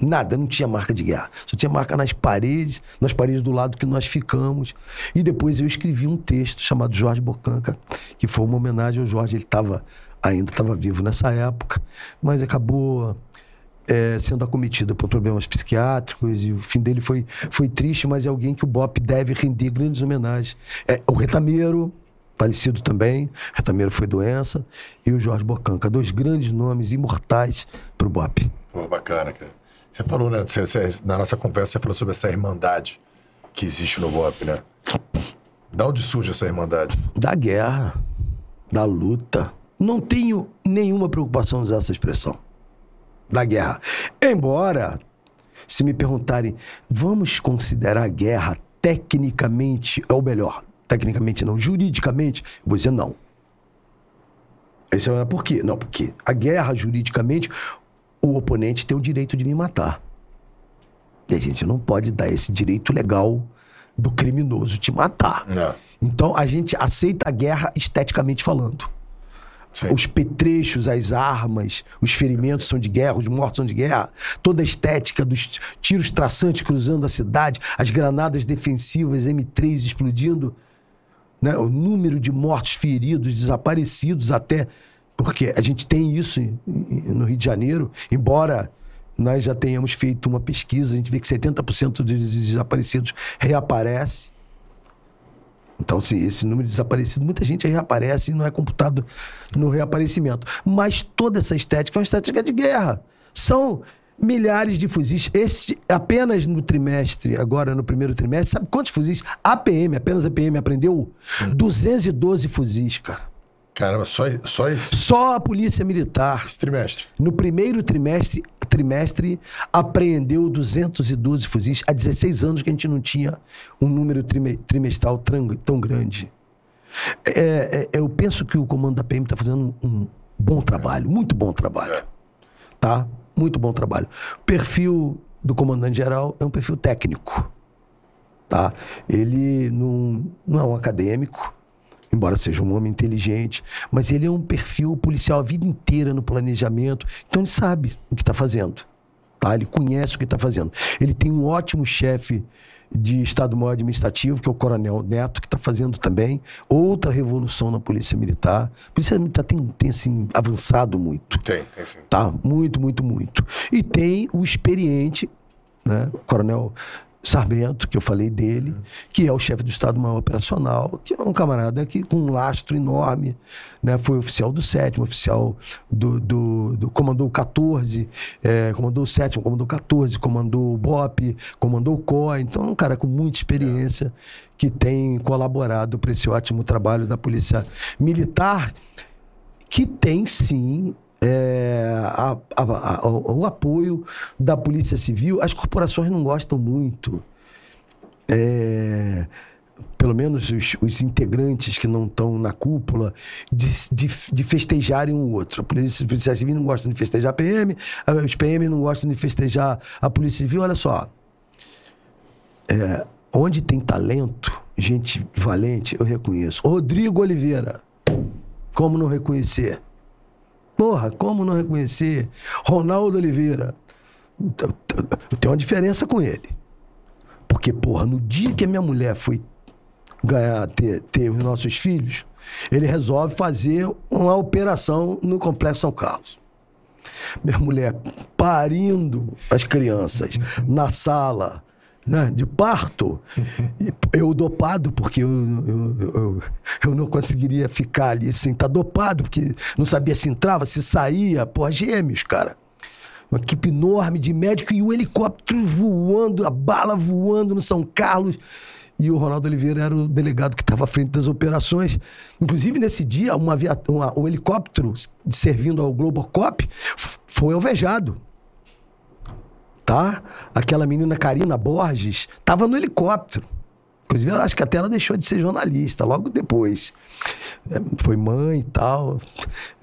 Nada, 0.00 0.36
não 0.36 0.46
tinha 0.46 0.66
marca 0.66 0.92
de 0.92 1.02
guerra. 1.02 1.30
Só 1.46 1.56
tinha 1.56 1.70
marca 1.70 1.96
nas 1.96 2.12
paredes, 2.12 2.82
nas 3.00 3.12
paredes 3.12 3.42
do 3.42 3.52
lado 3.52 3.78
que 3.78 3.86
nós 3.86 4.06
ficamos. 4.06 4.74
E 5.14 5.22
depois 5.22 5.60
eu 5.60 5.66
escrevi 5.66 6.06
um 6.06 6.16
texto 6.16 6.60
chamado 6.60 6.94
Jorge 6.94 7.20
Bocanca, 7.20 7.76
que 8.18 8.26
foi 8.26 8.44
uma 8.44 8.56
homenagem 8.56 9.00
ao 9.00 9.06
Jorge. 9.06 9.36
Ele 9.36 9.44
estava 9.44 9.84
ainda 10.24 10.50
estava 10.50 10.74
vivo 10.74 11.02
nessa 11.02 11.30
época, 11.30 11.80
mas 12.22 12.42
acabou 12.42 13.16
é, 13.86 14.18
sendo 14.18 14.44
acometido 14.44 14.94
por 14.94 15.08
problemas 15.08 15.46
psiquiátricos 15.46 16.44
e 16.44 16.52
o 16.52 16.58
fim 16.58 16.80
dele 16.80 17.00
foi, 17.00 17.26
foi 17.50 17.68
triste, 17.68 18.06
mas 18.06 18.24
é 18.24 18.28
alguém 18.28 18.54
que 18.54 18.64
o 18.64 18.66
BOP 18.66 18.98
deve 19.00 19.34
render 19.34 19.70
grandes 19.70 20.00
homenagens. 20.00 20.56
É, 20.88 21.02
o 21.06 21.12
Retameiro, 21.12 21.92
falecido 22.36 22.80
também, 22.80 23.30
Retameiro 23.52 23.90
foi 23.90 24.06
doença, 24.06 24.64
e 25.04 25.12
o 25.12 25.20
Jorge 25.20 25.44
Bocanca, 25.44 25.90
dois 25.90 26.10
grandes 26.10 26.50
nomes 26.52 26.92
imortais 26.92 27.68
para 27.98 28.06
o 28.06 28.10
BOP. 28.10 28.50
Pô, 28.72 28.88
bacana, 28.88 29.32
cara. 29.32 29.52
Você 29.92 30.02
falou, 30.02 30.30
né? 30.30 30.42
Você, 30.44 30.66
você, 30.66 30.94
na 31.04 31.18
nossa 31.18 31.36
conversa, 31.36 31.72
você 31.72 31.78
falou 31.78 31.94
sobre 31.94 32.12
essa 32.12 32.28
irmandade 32.28 33.00
que 33.52 33.64
existe 33.64 34.00
no 34.00 34.10
BOP, 34.10 34.44
né? 34.44 34.60
Da 35.72 35.86
onde 35.86 36.02
surge 36.02 36.30
essa 36.30 36.46
irmandade? 36.46 36.98
Da 37.14 37.34
guerra, 37.34 37.94
da 38.72 38.84
luta. 38.84 39.52
Não 39.78 40.00
tenho 40.00 40.48
nenhuma 40.66 41.08
preocupação 41.08 41.60
em 41.60 41.62
usar 41.64 41.76
essa 41.76 41.92
expressão 41.92 42.38
da 43.28 43.44
guerra. 43.44 43.80
Embora, 44.22 44.98
se 45.66 45.82
me 45.82 45.92
perguntarem, 45.92 46.54
vamos 46.88 47.40
considerar 47.40 48.02
a 48.02 48.08
guerra 48.08 48.56
tecnicamente, 48.80 50.02
ou 50.08 50.22
melhor, 50.22 50.62
tecnicamente 50.86 51.44
não, 51.44 51.58
juridicamente, 51.58 52.42
eu 52.42 52.62
vou 52.66 52.76
dizer 52.76 52.90
não. 52.90 53.14
Esse 54.92 55.10
é 55.10 55.24
por 55.24 55.42
quê? 55.42 55.62
Não, 55.62 55.76
porque 55.76 56.14
a 56.24 56.32
guerra, 56.32 56.74
juridicamente, 56.74 57.50
o 58.22 58.36
oponente 58.36 58.86
tem 58.86 58.96
o 58.96 59.00
direito 59.00 59.36
de 59.36 59.44
me 59.44 59.54
matar. 59.54 60.00
E 61.28 61.34
a 61.34 61.38
gente 61.38 61.66
não 61.66 61.78
pode 61.78 62.12
dar 62.12 62.28
esse 62.28 62.52
direito 62.52 62.92
legal 62.92 63.42
do 63.96 64.10
criminoso 64.10 64.78
te 64.78 64.92
matar. 64.92 65.46
Não. 65.48 65.74
Então 66.00 66.36
a 66.36 66.46
gente 66.46 66.76
aceita 66.78 67.28
a 67.28 67.32
guerra 67.32 67.72
esteticamente 67.74 68.44
falando. 68.44 68.88
Sim. 69.74 69.88
Os 69.92 70.06
petrechos, 70.06 70.86
as 70.86 71.12
armas, 71.12 71.84
os 72.00 72.12
ferimentos 72.12 72.66
são 72.66 72.78
de 72.78 72.88
guerra, 72.88 73.18
os 73.18 73.26
mortos 73.26 73.56
são 73.56 73.66
de 73.66 73.74
guerra. 73.74 74.08
Toda 74.40 74.62
a 74.62 74.64
estética 74.64 75.24
dos 75.24 75.60
tiros 75.80 76.10
traçantes 76.10 76.62
cruzando 76.62 77.04
a 77.04 77.08
cidade, 77.08 77.58
as 77.76 77.90
granadas 77.90 78.46
defensivas 78.46 79.26
M3 79.26 79.74
explodindo, 79.74 80.54
né? 81.42 81.56
o 81.56 81.68
número 81.68 82.20
de 82.20 82.30
mortos, 82.30 82.72
feridos, 82.72 83.34
desaparecidos 83.34 84.30
até. 84.30 84.68
Porque 85.16 85.52
a 85.56 85.60
gente 85.60 85.86
tem 85.86 86.16
isso 86.16 86.40
no 86.68 87.24
Rio 87.24 87.36
de 87.36 87.44
Janeiro, 87.44 87.90
embora 88.10 88.70
nós 89.16 89.44
já 89.44 89.54
tenhamos 89.54 89.92
feito 89.92 90.26
uma 90.28 90.40
pesquisa, 90.40 90.94
a 90.94 90.96
gente 90.96 91.10
vê 91.10 91.20
que 91.20 91.26
70% 91.26 92.02
dos 92.02 92.46
desaparecidos 92.46 93.12
reaparece. 93.38 94.33
Então, 95.80 95.98
assim, 95.98 96.24
esse 96.24 96.46
número 96.46 96.66
de 96.66 96.72
desaparecidos, 96.72 97.24
muita 97.24 97.44
gente 97.44 97.66
reaparece 97.66 98.30
e 98.30 98.34
não 98.34 98.46
é 98.46 98.50
computado 98.50 99.04
no 99.56 99.68
reaparecimento. 99.68 100.46
Mas 100.64 101.02
toda 101.02 101.38
essa 101.38 101.56
estética 101.56 101.98
é 101.98 102.00
uma 102.00 102.04
estética 102.04 102.42
de 102.42 102.52
guerra. 102.52 103.02
São 103.32 103.82
milhares 104.20 104.78
de 104.78 104.86
fuzis. 104.86 105.28
Esse, 105.34 105.76
apenas 105.88 106.46
no 106.46 106.62
trimestre, 106.62 107.36
agora 107.36 107.74
no 107.74 107.82
primeiro 107.82 108.14
trimestre, 108.14 108.50
sabe 108.52 108.68
quantos 108.70 108.92
fuzis? 108.92 109.22
A 109.42 109.56
PM, 109.56 109.96
apenas 109.96 110.24
a 110.24 110.30
PM 110.30 110.56
aprendeu 110.56 111.10
212 111.54 112.48
fuzis, 112.48 112.98
cara. 112.98 113.34
Caramba, 113.74 114.04
só, 114.04 114.22
só 114.44 114.68
esse, 114.68 114.94
Só 114.94 115.34
a 115.34 115.40
Polícia 115.40 115.84
Militar, 115.84 116.44
esse 116.46 116.56
trimestre. 116.56 117.06
no 117.18 117.32
primeiro 117.32 117.82
trimestre, 117.82 118.40
trimestre, 118.74 119.38
apreendeu 119.72 120.50
212 120.50 121.46
fuzis. 121.46 121.84
Há 121.86 121.92
16 121.92 122.42
anos 122.42 122.62
que 122.62 122.68
a 122.70 122.72
gente 122.72 122.88
não 122.88 123.00
tinha 123.00 123.38
um 123.80 123.88
número 123.88 124.22
trime- 124.24 124.56
trimestral 124.66 125.22
tão 125.64 125.78
grande. 125.78 126.30
É, 127.24 127.30
é, 127.32 127.88
eu 127.92 128.08
penso 128.08 128.44
que 128.44 128.58
o 128.58 128.66
comando 128.66 128.96
da 128.96 129.04
PM 129.04 129.24
está 129.24 129.36
fazendo 129.36 129.72
um 129.82 130.06
bom 130.36 130.60
trabalho, 130.60 131.08
muito 131.08 131.34
bom 131.36 131.52
trabalho. 131.52 132.04
Tá? 132.80 133.06
Muito 133.36 133.58
bom 133.60 133.72
trabalho. 133.72 134.08
O 134.40 134.44
perfil 134.44 135.20
do 135.42 135.54
comandante-geral 135.54 136.36
é 136.40 136.44
um 136.44 136.50
perfil 136.50 136.76
técnico. 136.76 137.50
Tá? 138.48 138.72
Ele 139.08 139.70
não, 139.70 140.24
não 140.46 140.58
é 140.60 140.64
um 140.64 140.74
acadêmico, 140.74 141.54
embora 142.14 142.38
seja 142.38 142.62
um 142.62 142.74
homem 142.74 142.90
inteligente, 142.90 143.62
mas 143.90 144.10
ele 144.10 144.26
é 144.26 144.30
um 144.30 144.40
perfil 144.40 144.96
policial 144.96 145.40
a 145.40 145.42
vida 145.42 145.66
inteira 145.66 146.14
no 146.14 146.22
planejamento, 146.22 147.06
então 147.28 147.42
ele 147.42 147.50
sabe 147.50 147.98
o 148.10 148.14
que 148.14 148.22
está 148.22 148.32
fazendo. 148.32 148.82
Tá? 149.38 149.54
Ele 149.54 149.66
conhece 149.66 150.16
o 150.16 150.18
que 150.18 150.24
está 150.24 150.38
fazendo. 150.38 150.72
Ele 151.00 151.12
tem 151.12 151.30
um 151.30 151.44
ótimo 151.44 151.84
chefe 151.84 152.42
de 152.94 153.22
Estado-Maior 153.22 153.72
Administrativo, 153.72 154.40
que 154.40 154.48
é 154.48 154.52
o 154.52 154.54
Coronel 154.54 155.02
Neto, 155.02 155.40
que 155.40 155.46
está 155.46 155.58
fazendo 155.58 155.98
também 155.98 156.40
outra 156.68 157.10
revolução 157.10 157.70
na 157.70 157.80
Polícia 157.80 158.16
Militar. 158.16 158.70
A 158.88 158.90
Polícia 158.92 159.18
Militar 159.18 159.42
tem, 159.42 159.58
tem 159.76 159.90
assim, 159.90 160.28
avançado 160.32 160.98
muito 160.98 161.38
Tem, 161.40 161.64
tem 161.74 161.84
sim. 161.84 161.98
tá? 162.08 162.32
Muito, 162.42 162.80
muito, 162.80 163.02
muito. 163.02 163.44
E 163.72 163.82
tem 163.82 164.28
o 164.32 164.44
experiente, 164.44 165.28
né? 165.84 166.08
O 166.12 166.18
Coronel 166.18 166.72
Sarmento, 167.24 167.88
que 167.88 167.96
eu 167.96 168.00
falei 168.00 168.28
dele, 168.28 168.74
que 169.12 169.26
é 169.26 169.32
o 169.32 169.38
chefe 169.38 169.62
do 169.62 169.70
Estado-Maior 169.70 170.18
Operacional, 170.18 171.00
que 171.02 171.14
é 171.14 171.22
um 171.22 171.32
camarada 171.32 171.84
que 171.86 172.02
com 172.02 172.16
um 172.16 172.30
lastro 172.30 172.76
enorme, 172.76 173.36
né? 173.82 173.96
Foi 173.98 174.18
oficial 174.18 174.52
do 174.52 174.60
sétimo, 174.60 175.04
oficial 175.04 175.56
do, 175.90 176.20
do, 176.20 176.76
do 176.76 176.90
comandou 176.90 177.26
o 177.26 177.30
14, 177.30 178.08
é, 178.42 178.72
comandou 178.72 179.04
o 179.04 179.06
sétimo, 179.06 179.42
comandou 179.42 179.64
o 179.64 179.68
14, 179.68 180.18
comandou 180.18 180.74
o 180.74 180.78
BOP, 180.78 181.36
comandou 181.58 181.94
o 181.94 181.98
COI, 181.98 182.42
então 182.42 182.64
é 182.64 182.66
um 182.66 182.74
cara 182.74 182.96
com 182.96 183.06
muita 183.06 183.38
experiência 183.38 184.12
que 184.56 184.70
tem 184.70 185.18
colaborado 185.18 185.98
para 185.98 186.12
esse 186.12 186.28
ótimo 186.28 186.62
trabalho 186.62 187.06
da 187.06 187.16
Polícia 187.16 187.66
Militar 187.98 188.72
que 189.68 189.86
tem 189.86 190.24
sim 190.24 190.94
é, 191.24 191.90
a- 192.04 192.36
a- 192.56 192.96
a- 193.02 193.08
o, 193.08 193.46
apoio 193.46 194.04
da 194.38 194.56
Polícia 194.56 194.96
Civil. 194.96 195.40
As 195.42 195.54
corporações 195.54 196.10
não 196.10 196.22
gostam 196.22 196.58
muito. 196.58 197.22
É, 198.28 199.26
pelo 199.98 200.14
menos 200.14 200.50
os, 200.50 200.76
os 200.80 201.00
integrantes 201.00 201.78
que 201.78 201.88
não 201.88 202.06
estão 202.06 202.38
na 202.38 202.52
cúpula, 202.52 203.12
de, 203.50 203.66
de, 203.90 204.08
de 204.32 204.42
festejarem 204.44 205.14
um 205.14 205.32
outro. 205.32 205.62
A 205.62 205.64
Polícia, 205.64 206.04
a 206.04 206.08
Polícia 206.08 206.34
Civil 206.34 206.54
não 206.54 206.64
gosta 206.64 206.88
de 206.88 206.94
festejar 206.94 207.30
a 207.30 207.32
PM, 207.32 207.76
a- 208.06 208.12
os 208.12 208.34
PM 208.36 208.68
não 208.68 208.80
gostam 208.82 209.08
de 209.10 209.16
festejar 209.16 209.78
a 210.00 210.10
Polícia 210.10 210.38
Civil. 210.44 210.62
Olha 210.62 210.74
só, 210.74 211.08
é, 212.68 213.04
onde 213.34 213.62
tem 213.62 213.80
talento, 213.80 214.52
gente 214.76 215.26
valente, 215.36 215.96
eu 215.98 216.04
reconheço. 216.04 216.60
Rodrigo 216.66 217.20
Oliveira, 217.22 217.80
como 218.74 218.96
não 218.98 219.06
reconhecer? 219.06 219.80
Porra, 220.76 221.10
como 221.10 221.44
não 221.44 221.56
reconhecer? 221.56 222.28
Ronaldo 222.66 223.16
Oliveira. 223.16 223.74
Tem 225.40 225.50
uma 225.50 225.56
diferença 225.56 226.06
com 226.06 226.20
ele. 226.20 226.48
Porque, 227.46 227.72
porra, 227.72 228.04
no 228.04 228.20
dia 228.20 228.52
que 228.52 228.64
a 228.64 228.66
minha 228.66 228.82
mulher 228.82 229.14
foi 229.14 229.40
ganhar, 230.22 230.68
ter, 230.70 231.00
ter 231.02 231.30
os 231.30 231.42
nossos 231.42 231.76
filhos, 231.76 232.26
ele 232.70 232.86
resolve 232.86 233.34
fazer 233.34 233.88
uma 234.10 234.34
operação 234.34 235.18
no 235.22 235.38
Complexo 235.38 235.82
São 235.82 235.92
Carlos. 235.92 236.38
Minha 237.42 237.58
mulher 237.58 237.94
parindo 238.36 239.34
as 239.50 239.64
crianças 239.64 240.36
na 240.66 240.88
sala 240.88 241.62
né, 242.06 242.30
de 242.34 242.44
parto, 242.44 243.20
e 243.80 243.92
eu 244.12 244.34
dopado, 244.34 244.92
porque 244.92 245.22
eu, 245.22 245.28
eu, 245.28 245.96
eu, 246.00 246.42
eu 246.84 246.94
não 246.94 247.06
conseguiria 247.06 247.68
ficar 247.68 248.10
ali 248.10 248.32
sem 248.32 248.52
estar 248.52 248.68
dopado, 248.68 249.24
porque 249.24 249.54
não 249.78 249.84
sabia 249.84 250.14
se 250.14 250.28
entrava, 250.28 250.66
se 250.66 250.82
saía, 250.82 251.46
porra, 251.46 251.70
gêmeos, 251.70 252.22
cara. 252.22 252.56
Uma 253.30 253.40
equipe 253.40 253.70
enorme 253.70 254.18
de 254.18 254.32
médico 254.32 254.72
e 254.72 254.82
o 254.82 254.92
helicóptero 254.92 255.64
voando, 255.64 256.46
a 256.46 256.50
bala 256.50 256.94
voando 256.94 257.54
no 257.54 257.62
São 257.62 257.82
Carlos. 257.82 258.38
E 258.96 259.10
o 259.10 259.16
Ronaldo 259.16 259.48
Oliveira 259.48 259.82
era 259.82 259.96
o 259.96 260.06
delegado 260.06 260.54
que 260.54 260.62
estava 260.62 260.84
à 260.84 260.86
frente 260.86 261.10
das 261.10 261.26
operações. 261.26 261.98
Inclusive, 262.40 262.78
nesse 262.78 263.04
dia, 263.04 263.34
uma 263.34 263.56
uma, 263.88 264.16
um 264.16 264.28
helicóptero 264.28 264.92
servindo 265.30 265.82
ao 265.82 265.92
Globocop 265.92 266.68
foi 267.26 267.54
alvejado. 267.54 268.16
Tá? 269.84 270.22
Aquela 270.54 270.86
menina 270.86 271.16
Karina 271.16 271.56
Borges 271.58 272.26
estava 272.38 272.66
no 272.66 272.76
helicóptero. 272.76 273.46
Inclusive, 274.06 274.30
eu 274.30 274.40
acho 274.40 274.54
que 274.56 274.62
até 274.62 274.78
ela 274.78 274.88
deixou 274.88 275.16
de 275.16 275.24
ser 275.26 275.38
jornalista 275.40 276.04
logo 276.04 276.28
depois. 276.30 276.92
É, 277.70 277.80
Foi 278.02 278.16
mãe 278.16 278.60
e 278.60 278.64
tal. 278.64 279.18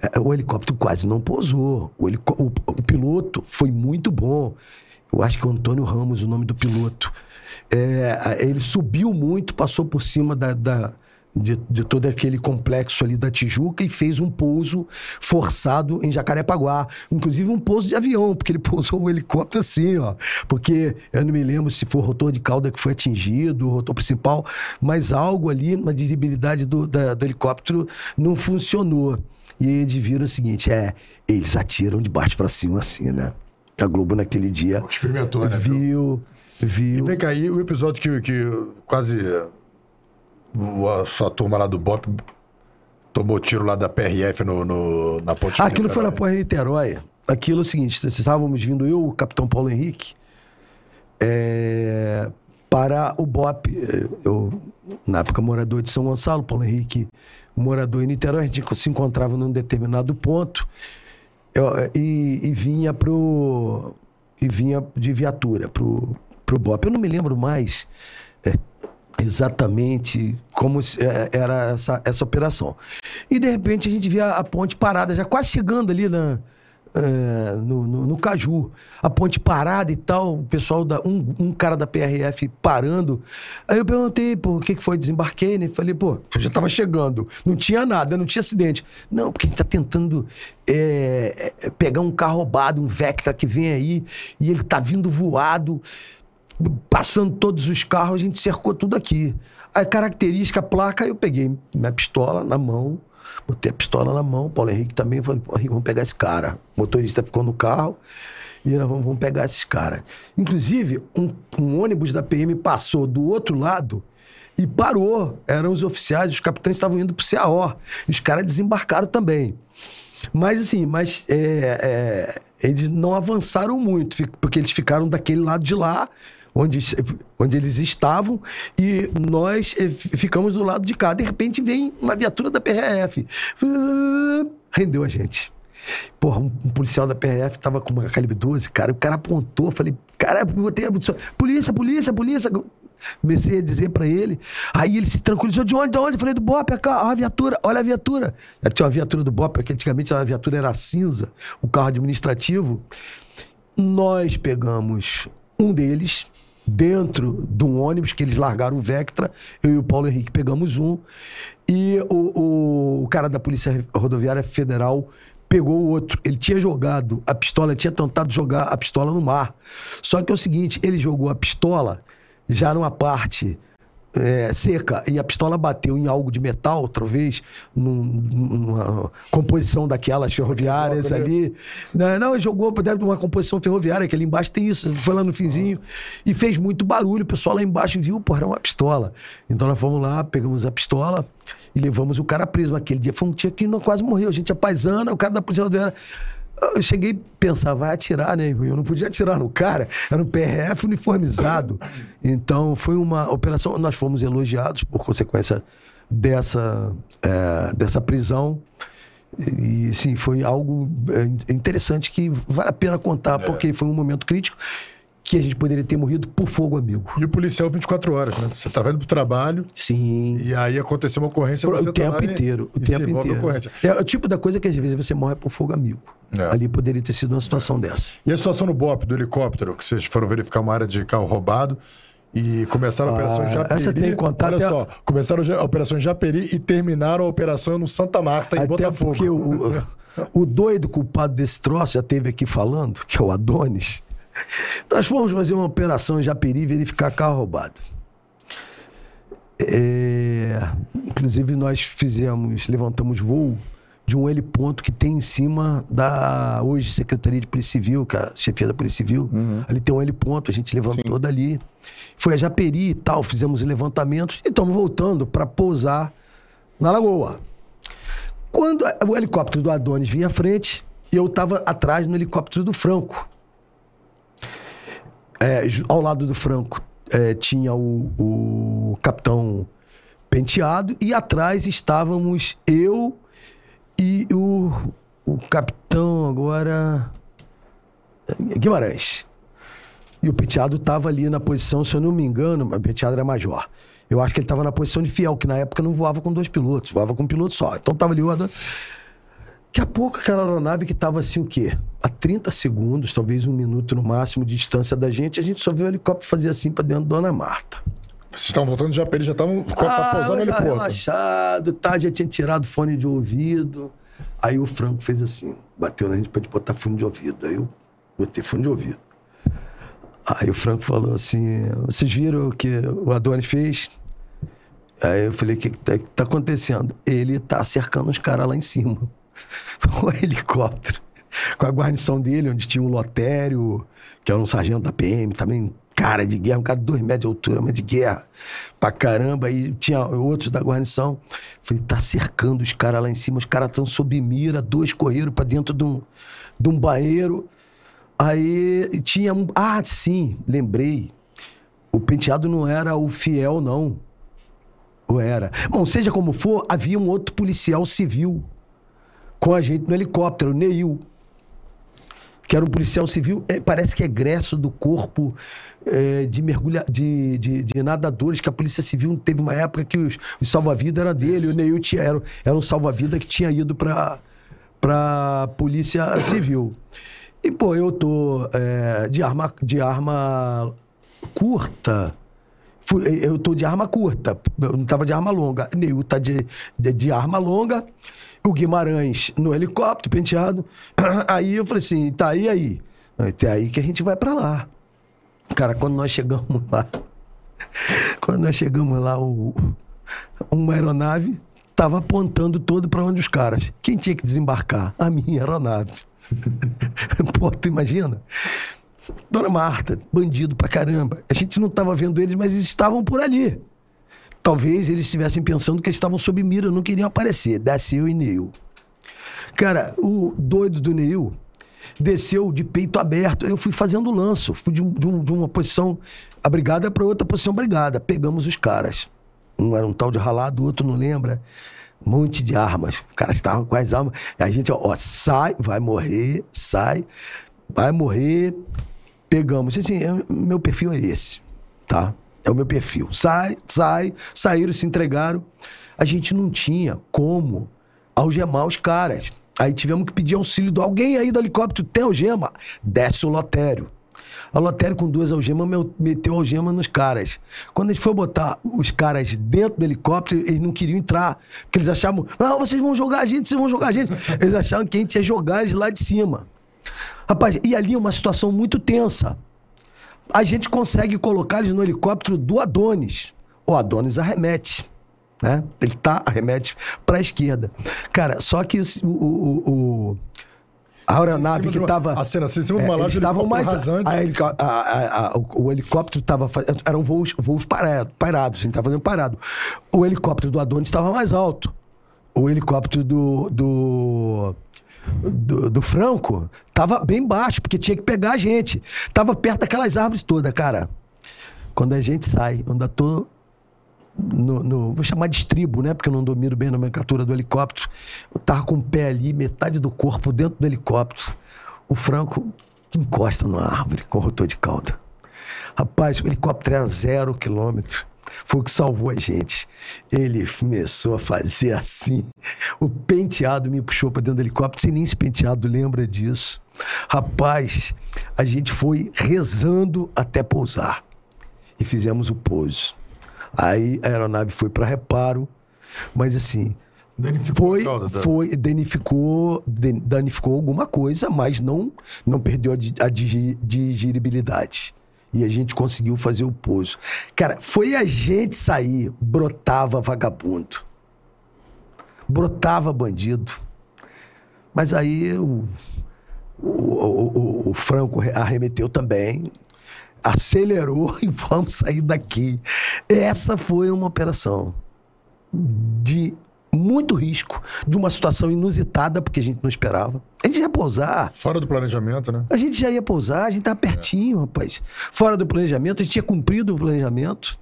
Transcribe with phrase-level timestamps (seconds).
[0.01, 1.91] É, O helicóptero quase não pousou.
[1.97, 4.53] O, o- o piloto foi muito bom.
[5.11, 7.11] Eu acho que é o Antônio Ramos, o nome do piloto.
[7.69, 10.93] É, ele subiu muito, passou por cima da, da-
[11.35, 14.87] de, de todo aquele complexo ali da Tijuca e fez um pouso
[15.19, 16.87] forçado em Jacarepaguá.
[17.11, 20.15] Inclusive um pouso de avião, porque ele pousou o helicóptero assim, ó.
[20.47, 23.71] Porque eu não me lembro se foi o rotor de cauda que foi atingido, o
[23.71, 24.45] rotor principal,
[24.81, 27.87] mas algo ali na dirigibilidade do, da- do helicóptero
[28.17, 29.17] não funcionou.
[29.59, 30.93] E aí eles viram o seguinte: é,
[31.27, 33.31] eles atiram de baixo para cima assim, né?
[33.81, 35.57] A Globo naquele dia Experimentou, né?
[35.57, 36.21] viu,
[36.59, 37.05] viu.
[37.05, 38.47] Vem cá, aí o episódio que, que
[38.85, 39.17] quase
[41.01, 42.07] a sua turma lá do BOP
[43.13, 45.61] tomou tiro lá da PRF no, no- na ponte.
[45.61, 46.11] Aquilo foi na.
[46.11, 46.97] Porra Niterói.
[47.27, 50.13] Aquilo é o seguinte: estávamos vindo eu, o capitão Paulo Henrique,
[51.19, 52.29] é,
[52.69, 53.67] para o BOP.
[54.23, 54.61] Eu,
[55.05, 57.07] na época, morador de São Gonçalo, Paulo Henrique,
[57.55, 60.67] morador em Niterói, a gente se encontrava num determinado ponto
[61.53, 63.93] eu- e, e vinha pro.
[64.41, 66.15] E vinha de viatura pro,
[66.45, 66.85] pro BOP.
[66.85, 67.87] Eu não me lembro mais
[69.19, 72.75] exatamente como se- é, era essa, essa operação.
[73.29, 76.39] E de repente a gente via a ponte parada, já quase chegando ali na,
[76.93, 78.71] é, no, no, no Caju.
[79.01, 80.99] A ponte parada e tal, o pessoal da.
[81.01, 83.21] Um, um cara da PRF parando.
[83.67, 85.67] Aí eu perguntei por que, que foi, desembarquei, né?
[85.67, 87.27] Falei, pô, eu já tava chegando.
[87.45, 88.83] Não tinha nada, não tinha acidente.
[89.09, 90.27] Não, porque a gente tá tentando
[90.67, 94.03] é, é, pegar um carro roubado, um Vectra que vem aí,
[94.39, 95.81] e ele tá vindo voado
[96.89, 99.35] passando todos os carros, a gente cercou tudo aqui.
[99.73, 102.99] A característica, a placa, eu peguei minha pistola na mão,
[103.47, 106.59] botei a pistola na mão, Paulo Henrique também, falei, Paulo Henrique, vamos pegar esse cara.
[106.75, 107.97] O motorista ficou no carro
[108.65, 110.03] e nós vamos, vamos pegar esses caras.
[110.37, 114.03] Inclusive, um, um ônibus da PM passou do outro lado
[114.57, 115.39] e parou.
[115.47, 117.75] Eram os oficiais, os capitães estavam indo pro CAO.
[118.07, 119.57] Os caras desembarcaram também.
[120.31, 125.73] Mas assim, mas é, é, eles não avançaram muito, porque eles ficaram daquele lado de
[125.73, 126.07] lá,
[126.53, 126.79] onde,
[127.39, 128.41] onde eles estavam,
[128.77, 131.13] e nós eh, fi- ficamos do lado de cá.
[131.13, 133.25] De repente vem uma viatura da PRF.
[133.63, 135.51] Ah, Rendeu a gente.
[136.19, 138.91] Porra, um, um policial da PRF tava com uma calibre 12, cara.
[138.91, 140.91] O cara apontou, falei, cara, botei a
[141.37, 142.51] polícia, polícia, polícia.
[143.19, 144.39] Comecei a dizer pra ele.
[144.75, 145.63] Aí ele se tranquilizou.
[145.63, 145.91] De onde?
[145.91, 146.17] De onde?
[146.19, 148.35] Falei, do BOP, cá, ó, a viatura, olha a viatura.
[148.63, 152.79] Aí Tinha uma viatura do BOP, que antigamente a viatura era cinza, o carro administrativo.
[153.75, 155.27] Nós pegamos
[155.59, 156.27] um deles
[156.71, 159.31] dentro de um ônibus que eles largaram o Vectra.
[159.61, 160.97] Eu e o Paulo Henrique pegamos um.
[161.69, 165.09] E o, o, o cara da Polícia Rodoviária Federal
[165.49, 166.19] pegou o outro.
[166.23, 169.53] Ele tinha jogado a pistola, tinha tentado jogar a pistola no mar.
[170.01, 172.01] Só que é o seguinte, ele jogou a pistola
[172.47, 173.59] já numa parte
[174.13, 177.41] é, seca e a pistola bateu em algo de metal, talvez,
[177.75, 181.53] num- numa composição daquelas ferroviárias ali.
[181.93, 185.13] Não, não, jogou por dentro de uma composição ferroviária, que ali embaixo tem isso, foi
[185.13, 185.79] lá no finzinho,
[186.25, 187.23] e fez muito barulho.
[187.23, 189.13] O pessoal lá embaixo viu, porra, era uma pistola.
[189.49, 191.25] Então nós fomos lá, pegamos a pistola
[191.73, 192.75] e levamos o cara preso.
[192.75, 194.29] Aquele dia foi um dia que quase morreu.
[194.29, 195.93] A gente é paisana, o cara da polícia rodoviária.
[196.61, 198.49] Eu cheguei a pensar, vai atirar, né?
[198.49, 201.79] Eu não podia atirar no cara, era um PRF uniformizado.
[202.23, 203.77] Então foi uma operação.
[203.77, 205.63] Nós fomos elogiados por consequência
[206.09, 206.91] dessa,
[207.21, 208.61] é, dessa prisão.
[209.39, 214.25] E sim, foi algo é, interessante que vale a pena contar, porque foi um momento
[214.25, 214.57] crítico
[215.31, 217.09] que a gente poderia ter morrido por fogo amigo.
[217.17, 218.49] E o policial 24 horas, né?
[218.53, 220.37] Você tá vendo pro trabalho Sim.
[220.43, 222.69] e aí aconteceu uma ocorrência, Pro- você o tá tempo e- inteiro.
[222.75, 223.41] O e tempo inteiro.
[223.81, 226.01] É o tipo da coisa que às vezes você morre por fogo amigo.
[226.37, 226.43] É.
[226.51, 228.11] Ali poderia ter sido uma situação dessa.
[228.25, 231.25] E a situação no BOP, do helicóptero, que vocês foram verificar uma área de carro
[231.25, 231.77] roubado
[232.33, 233.73] e começaram a operação Ah, Japeri.
[233.81, 238.21] essa tem contar Olha só, começaram a operação Japeri e terminaram a operação no Santa
[238.21, 239.11] Marta, em Até Botafogo.
[239.11, 239.77] porque o,
[240.33, 244.03] o, o doido culpado desse troço já teve aqui falando, que é o Adonis.
[244.89, 247.75] Nós fomos fazer uma operação em Japeri e verificar carro roubado.
[249.59, 250.59] É,
[251.05, 253.57] inclusive, nós fizemos, levantamos voo
[254.05, 258.19] de um heliponto que tem em cima da hoje Secretaria de Polícia Civil, que é
[258.19, 259.29] a chefia da Polícia Civil.
[259.69, 261.59] Ali tem um heliponto, a gente levantou dali.
[262.17, 266.11] Foi a Japeri e tal, fizemos os levantamentos e estamos voltando para pousar
[266.79, 267.39] na Lagoa.
[268.51, 273.29] Quando o helicóptero do Adonis vinha à frente, eu estava atrás no helicóptero do Franco.
[275.41, 276.79] É, ao lado do Franco
[277.11, 279.67] é, tinha o, o capitão
[280.29, 283.17] Penteado e atrás estávamos eu
[283.99, 284.71] e o,
[285.25, 287.11] o capitão agora
[288.39, 289.25] Guimarães.
[290.23, 293.25] E o Penteado estava ali na posição, se eu não me engano, o Penteado era
[293.25, 293.67] major.
[294.09, 296.31] Eu acho que ele estava na posição de fiel, que na época não voava com
[296.31, 297.75] dois pilotos, voava com um piloto só.
[297.75, 298.29] Então estava ali o.
[299.71, 301.77] Daqui a pouco aquela aeronave que estava assim o quê?
[302.03, 305.71] A 30 segundos, talvez um minuto no máximo de distância da gente, a gente só
[305.71, 307.77] viu o helicóptero fazer assim para dentro da Dona Marta.
[308.29, 310.63] Vocês estavam voltando de Japeri, já estavam pra pousar no já heliporto.
[310.65, 313.89] relaxado, tá, já tinha tirado o fone de ouvido.
[314.41, 317.47] Aí o Franco fez assim, bateu na gente pra gente botar fone de ouvido.
[317.47, 317.69] Aí eu
[318.17, 318.99] botei fone de ouvido.
[320.27, 322.67] Aí o Franco falou assim: vocês viram o que
[323.05, 323.89] o Adonis fez?
[325.01, 326.93] Aí eu falei: o que, que tá, que tá acontecendo?
[327.05, 328.97] Ele tá cercando os caras lá em cima.
[330.03, 331.01] O helicóptero.
[331.57, 333.85] Com a guarnição dele, onde tinha um Lotério,
[334.23, 337.19] que era um sargento da PM, também cara de guerra, um cara de dois metros
[337.21, 338.25] de altura, mas de guerra
[338.79, 339.47] pra caramba.
[339.47, 341.19] Aí tinha outros da guarnição.
[341.61, 345.31] Falei, tá cercando os caras lá em cima, os caras estão sob mira, dois correram
[345.31, 346.01] pra dentro de um,
[346.59, 347.47] de um banheiro.
[348.17, 349.47] Aí tinha um.
[349.55, 351.11] Ah, sim, lembrei.
[351.91, 353.99] O penteado não era o fiel, não.
[355.07, 355.51] Ou era?
[355.69, 358.43] Bom, seja como for, havia um outro policial civil
[359.41, 360.99] com a gente no helicóptero, o Neil.
[362.47, 365.33] Que era um policial civil, é, parece que é egresso do corpo
[365.85, 369.97] é, de mergulha de, de, de nadadores, que a Polícia Civil teve uma época que
[369.97, 373.73] os, os salva-vida era dele, o Neil tinha, era, era um salva-vida que tinha ido
[373.73, 374.19] para
[374.81, 376.73] para Polícia Civil.
[377.43, 380.73] E, pô, eu tô é, de, arma, de arma
[381.33, 382.13] curta.
[382.81, 385.69] Fui- eu tô de arma curta, eu não tava de arma longa.
[385.77, 386.45] Neil tá de,
[386.77, 387.85] de, de arma longa.
[388.43, 390.65] O Guimarães no helicóptero, penteado.
[391.27, 392.81] Aí eu falei assim, tá, e aí?
[393.17, 394.67] Até aí que a gente vai pra lá.
[395.55, 396.87] Cara, quando nós chegamos lá,
[398.19, 399.53] quando nós chegamos lá, o,
[400.49, 401.39] uma aeronave
[401.75, 403.71] tava apontando todo pra onde os caras.
[403.81, 404.95] Quem tinha que desembarcar?
[404.97, 405.91] A minha aeronave.
[407.37, 408.21] Pô, tu imagina?
[409.29, 411.23] Dona Marta, bandido pra caramba.
[411.29, 413.61] A gente não estava vendo eles, mas eles estavam por ali.
[414.43, 417.59] Talvez eles estivessem pensando que eles estavam sob mira, não queriam aparecer.
[417.59, 418.51] Desce eu e Neil.
[419.55, 421.31] Cara, o doido do Neil
[421.99, 423.45] desceu de peito aberto.
[423.45, 425.97] Eu fui fazendo lanço, fui de, de um- de uma posição
[426.43, 427.99] abrigada para outra posição brigada.
[427.99, 429.09] Pegamos os caras.
[429.59, 431.39] Um era um tal de ralado, o outro não lembra.
[432.03, 432.95] Um monte de armas.
[433.09, 434.13] Os caras estavam com as armas.
[434.39, 437.05] E a gente, ó, ó, sai, vai morrer, sai,
[437.69, 438.55] vai morrer.
[439.29, 439.77] Pegamos.
[439.77, 441.41] Assim, é- meu perfil é esse,
[441.87, 442.11] tá?
[442.43, 443.11] É o meu perfil.
[443.11, 445.43] Sai, sai, saíram, se entregaram.
[445.97, 447.69] A gente não tinha como
[448.15, 449.31] algemar os caras.
[449.59, 451.87] Aí tivemos que pedir auxílio de alguém aí do helicóptero.
[451.87, 452.51] Tem algema?
[452.81, 453.89] Desce o lotério.
[454.53, 457.39] A lotério com duas algemas meteu algema nos caras.
[457.73, 461.39] Quando a gente foi botar os caras dentro do helicóptero, eles não queriam entrar.
[461.63, 464.11] Porque eles achavam, não, vocês vão jogar a gente, vocês vão jogar a gente.
[464.39, 466.47] Eles achavam que a gente ia jogar eles lá de cima.
[467.29, 469.37] Rapaz, e ali é uma situação muito tensa.
[470.33, 473.33] A gente consegue colocar eles no helicóptero do Adonis.
[473.65, 474.89] O Adonis arremete.
[475.41, 475.63] Né?
[475.81, 477.71] Ele tá, arremete para a esquerda.
[478.13, 479.71] Cara, só que o, o,
[480.11, 480.17] o-
[481.07, 482.13] a aeronave que estava.
[482.13, 483.67] a cena, assim, em cima de uma eles laje, estavam mais.
[485.35, 486.49] o, o helicóptero estava.
[486.85, 489.37] Eram voos, voos parado, parados, a gente estava fazendo parado.
[489.91, 491.73] O helicóptero do Adonis estava mais alto.
[492.33, 493.49] O helicóptero do.
[493.49, 494.55] do
[495.23, 498.81] do, do Franco tava bem baixo, porque tinha que pegar a gente.
[499.13, 500.89] Tava perto daquelas árvores todas, cara.
[501.73, 503.25] Quando a gente sai, eu ainda tô
[504.17, 505.93] no, no- vou chamar de estribo, né?
[505.93, 507.89] Porque eu não domino bem a nomenclatura do helicóptero.
[508.33, 511.33] Eu tava com o pé ali, metade do corpo dentro do helicóptero.
[511.87, 512.51] O Franco
[512.95, 514.99] encosta numa árvore com rotor de cauda.
[515.77, 518.05] Rapaz, o helicóptero era zero quilômetro.
[518.45, 519.67] Foi o que salvou a gente.
[520.11, 522.23] Ele começou a fazer assim.
[522.79, 524.81] O penteado me puxou para dentro do helicóptero.
[524.81, 526.61] Sem nem esse penteado lembra disso.
[527.09, 527.93] Rapaz,
[528.37, 531.03] a gente foi rezando até pousar.
[531.79, 532.95] E fizemos o pouso.
[533.55, 535.47] Aí a aeronave foi para reparo.
[536.15, 536.73] Mas assim,
[537.53, 541.91] foi, a cauda da- foi danificou, dan- danificou alguma coisa, mas não,
[542.25, 544.93] não perdeu a, a digeribilidade.
[545.33, 546.97] E a gente conseguiu fazer o pouso.
[547.35, 550.77] Cara, foi a gente sair, brotava vagabundo.
[552.27, 553.51] Brotava bandido.
[554.73, 555.65] Mas aí o,
[556.61, 559.51] o, o- o- Franco arremeteu também,
[560.23, 562.59] acelerou e vamos sair daqui.
[563.09, 564.73] Essa foi uma operação
[565.53, 566.33] de
[566.75, 570.21] muito risco, de uma situação inusitada, porque a gente não esperava.
[570.43, 571.31] A gente ia pousar.
[571.33, 572.45] Fora do planejamento, né?
[572.49, 574.81] A gente já ia pousar, a gente estava pertinho, rapaz.
[575.11, 577.59] Fora do planejamento, a gente tinha cumprido o planejamento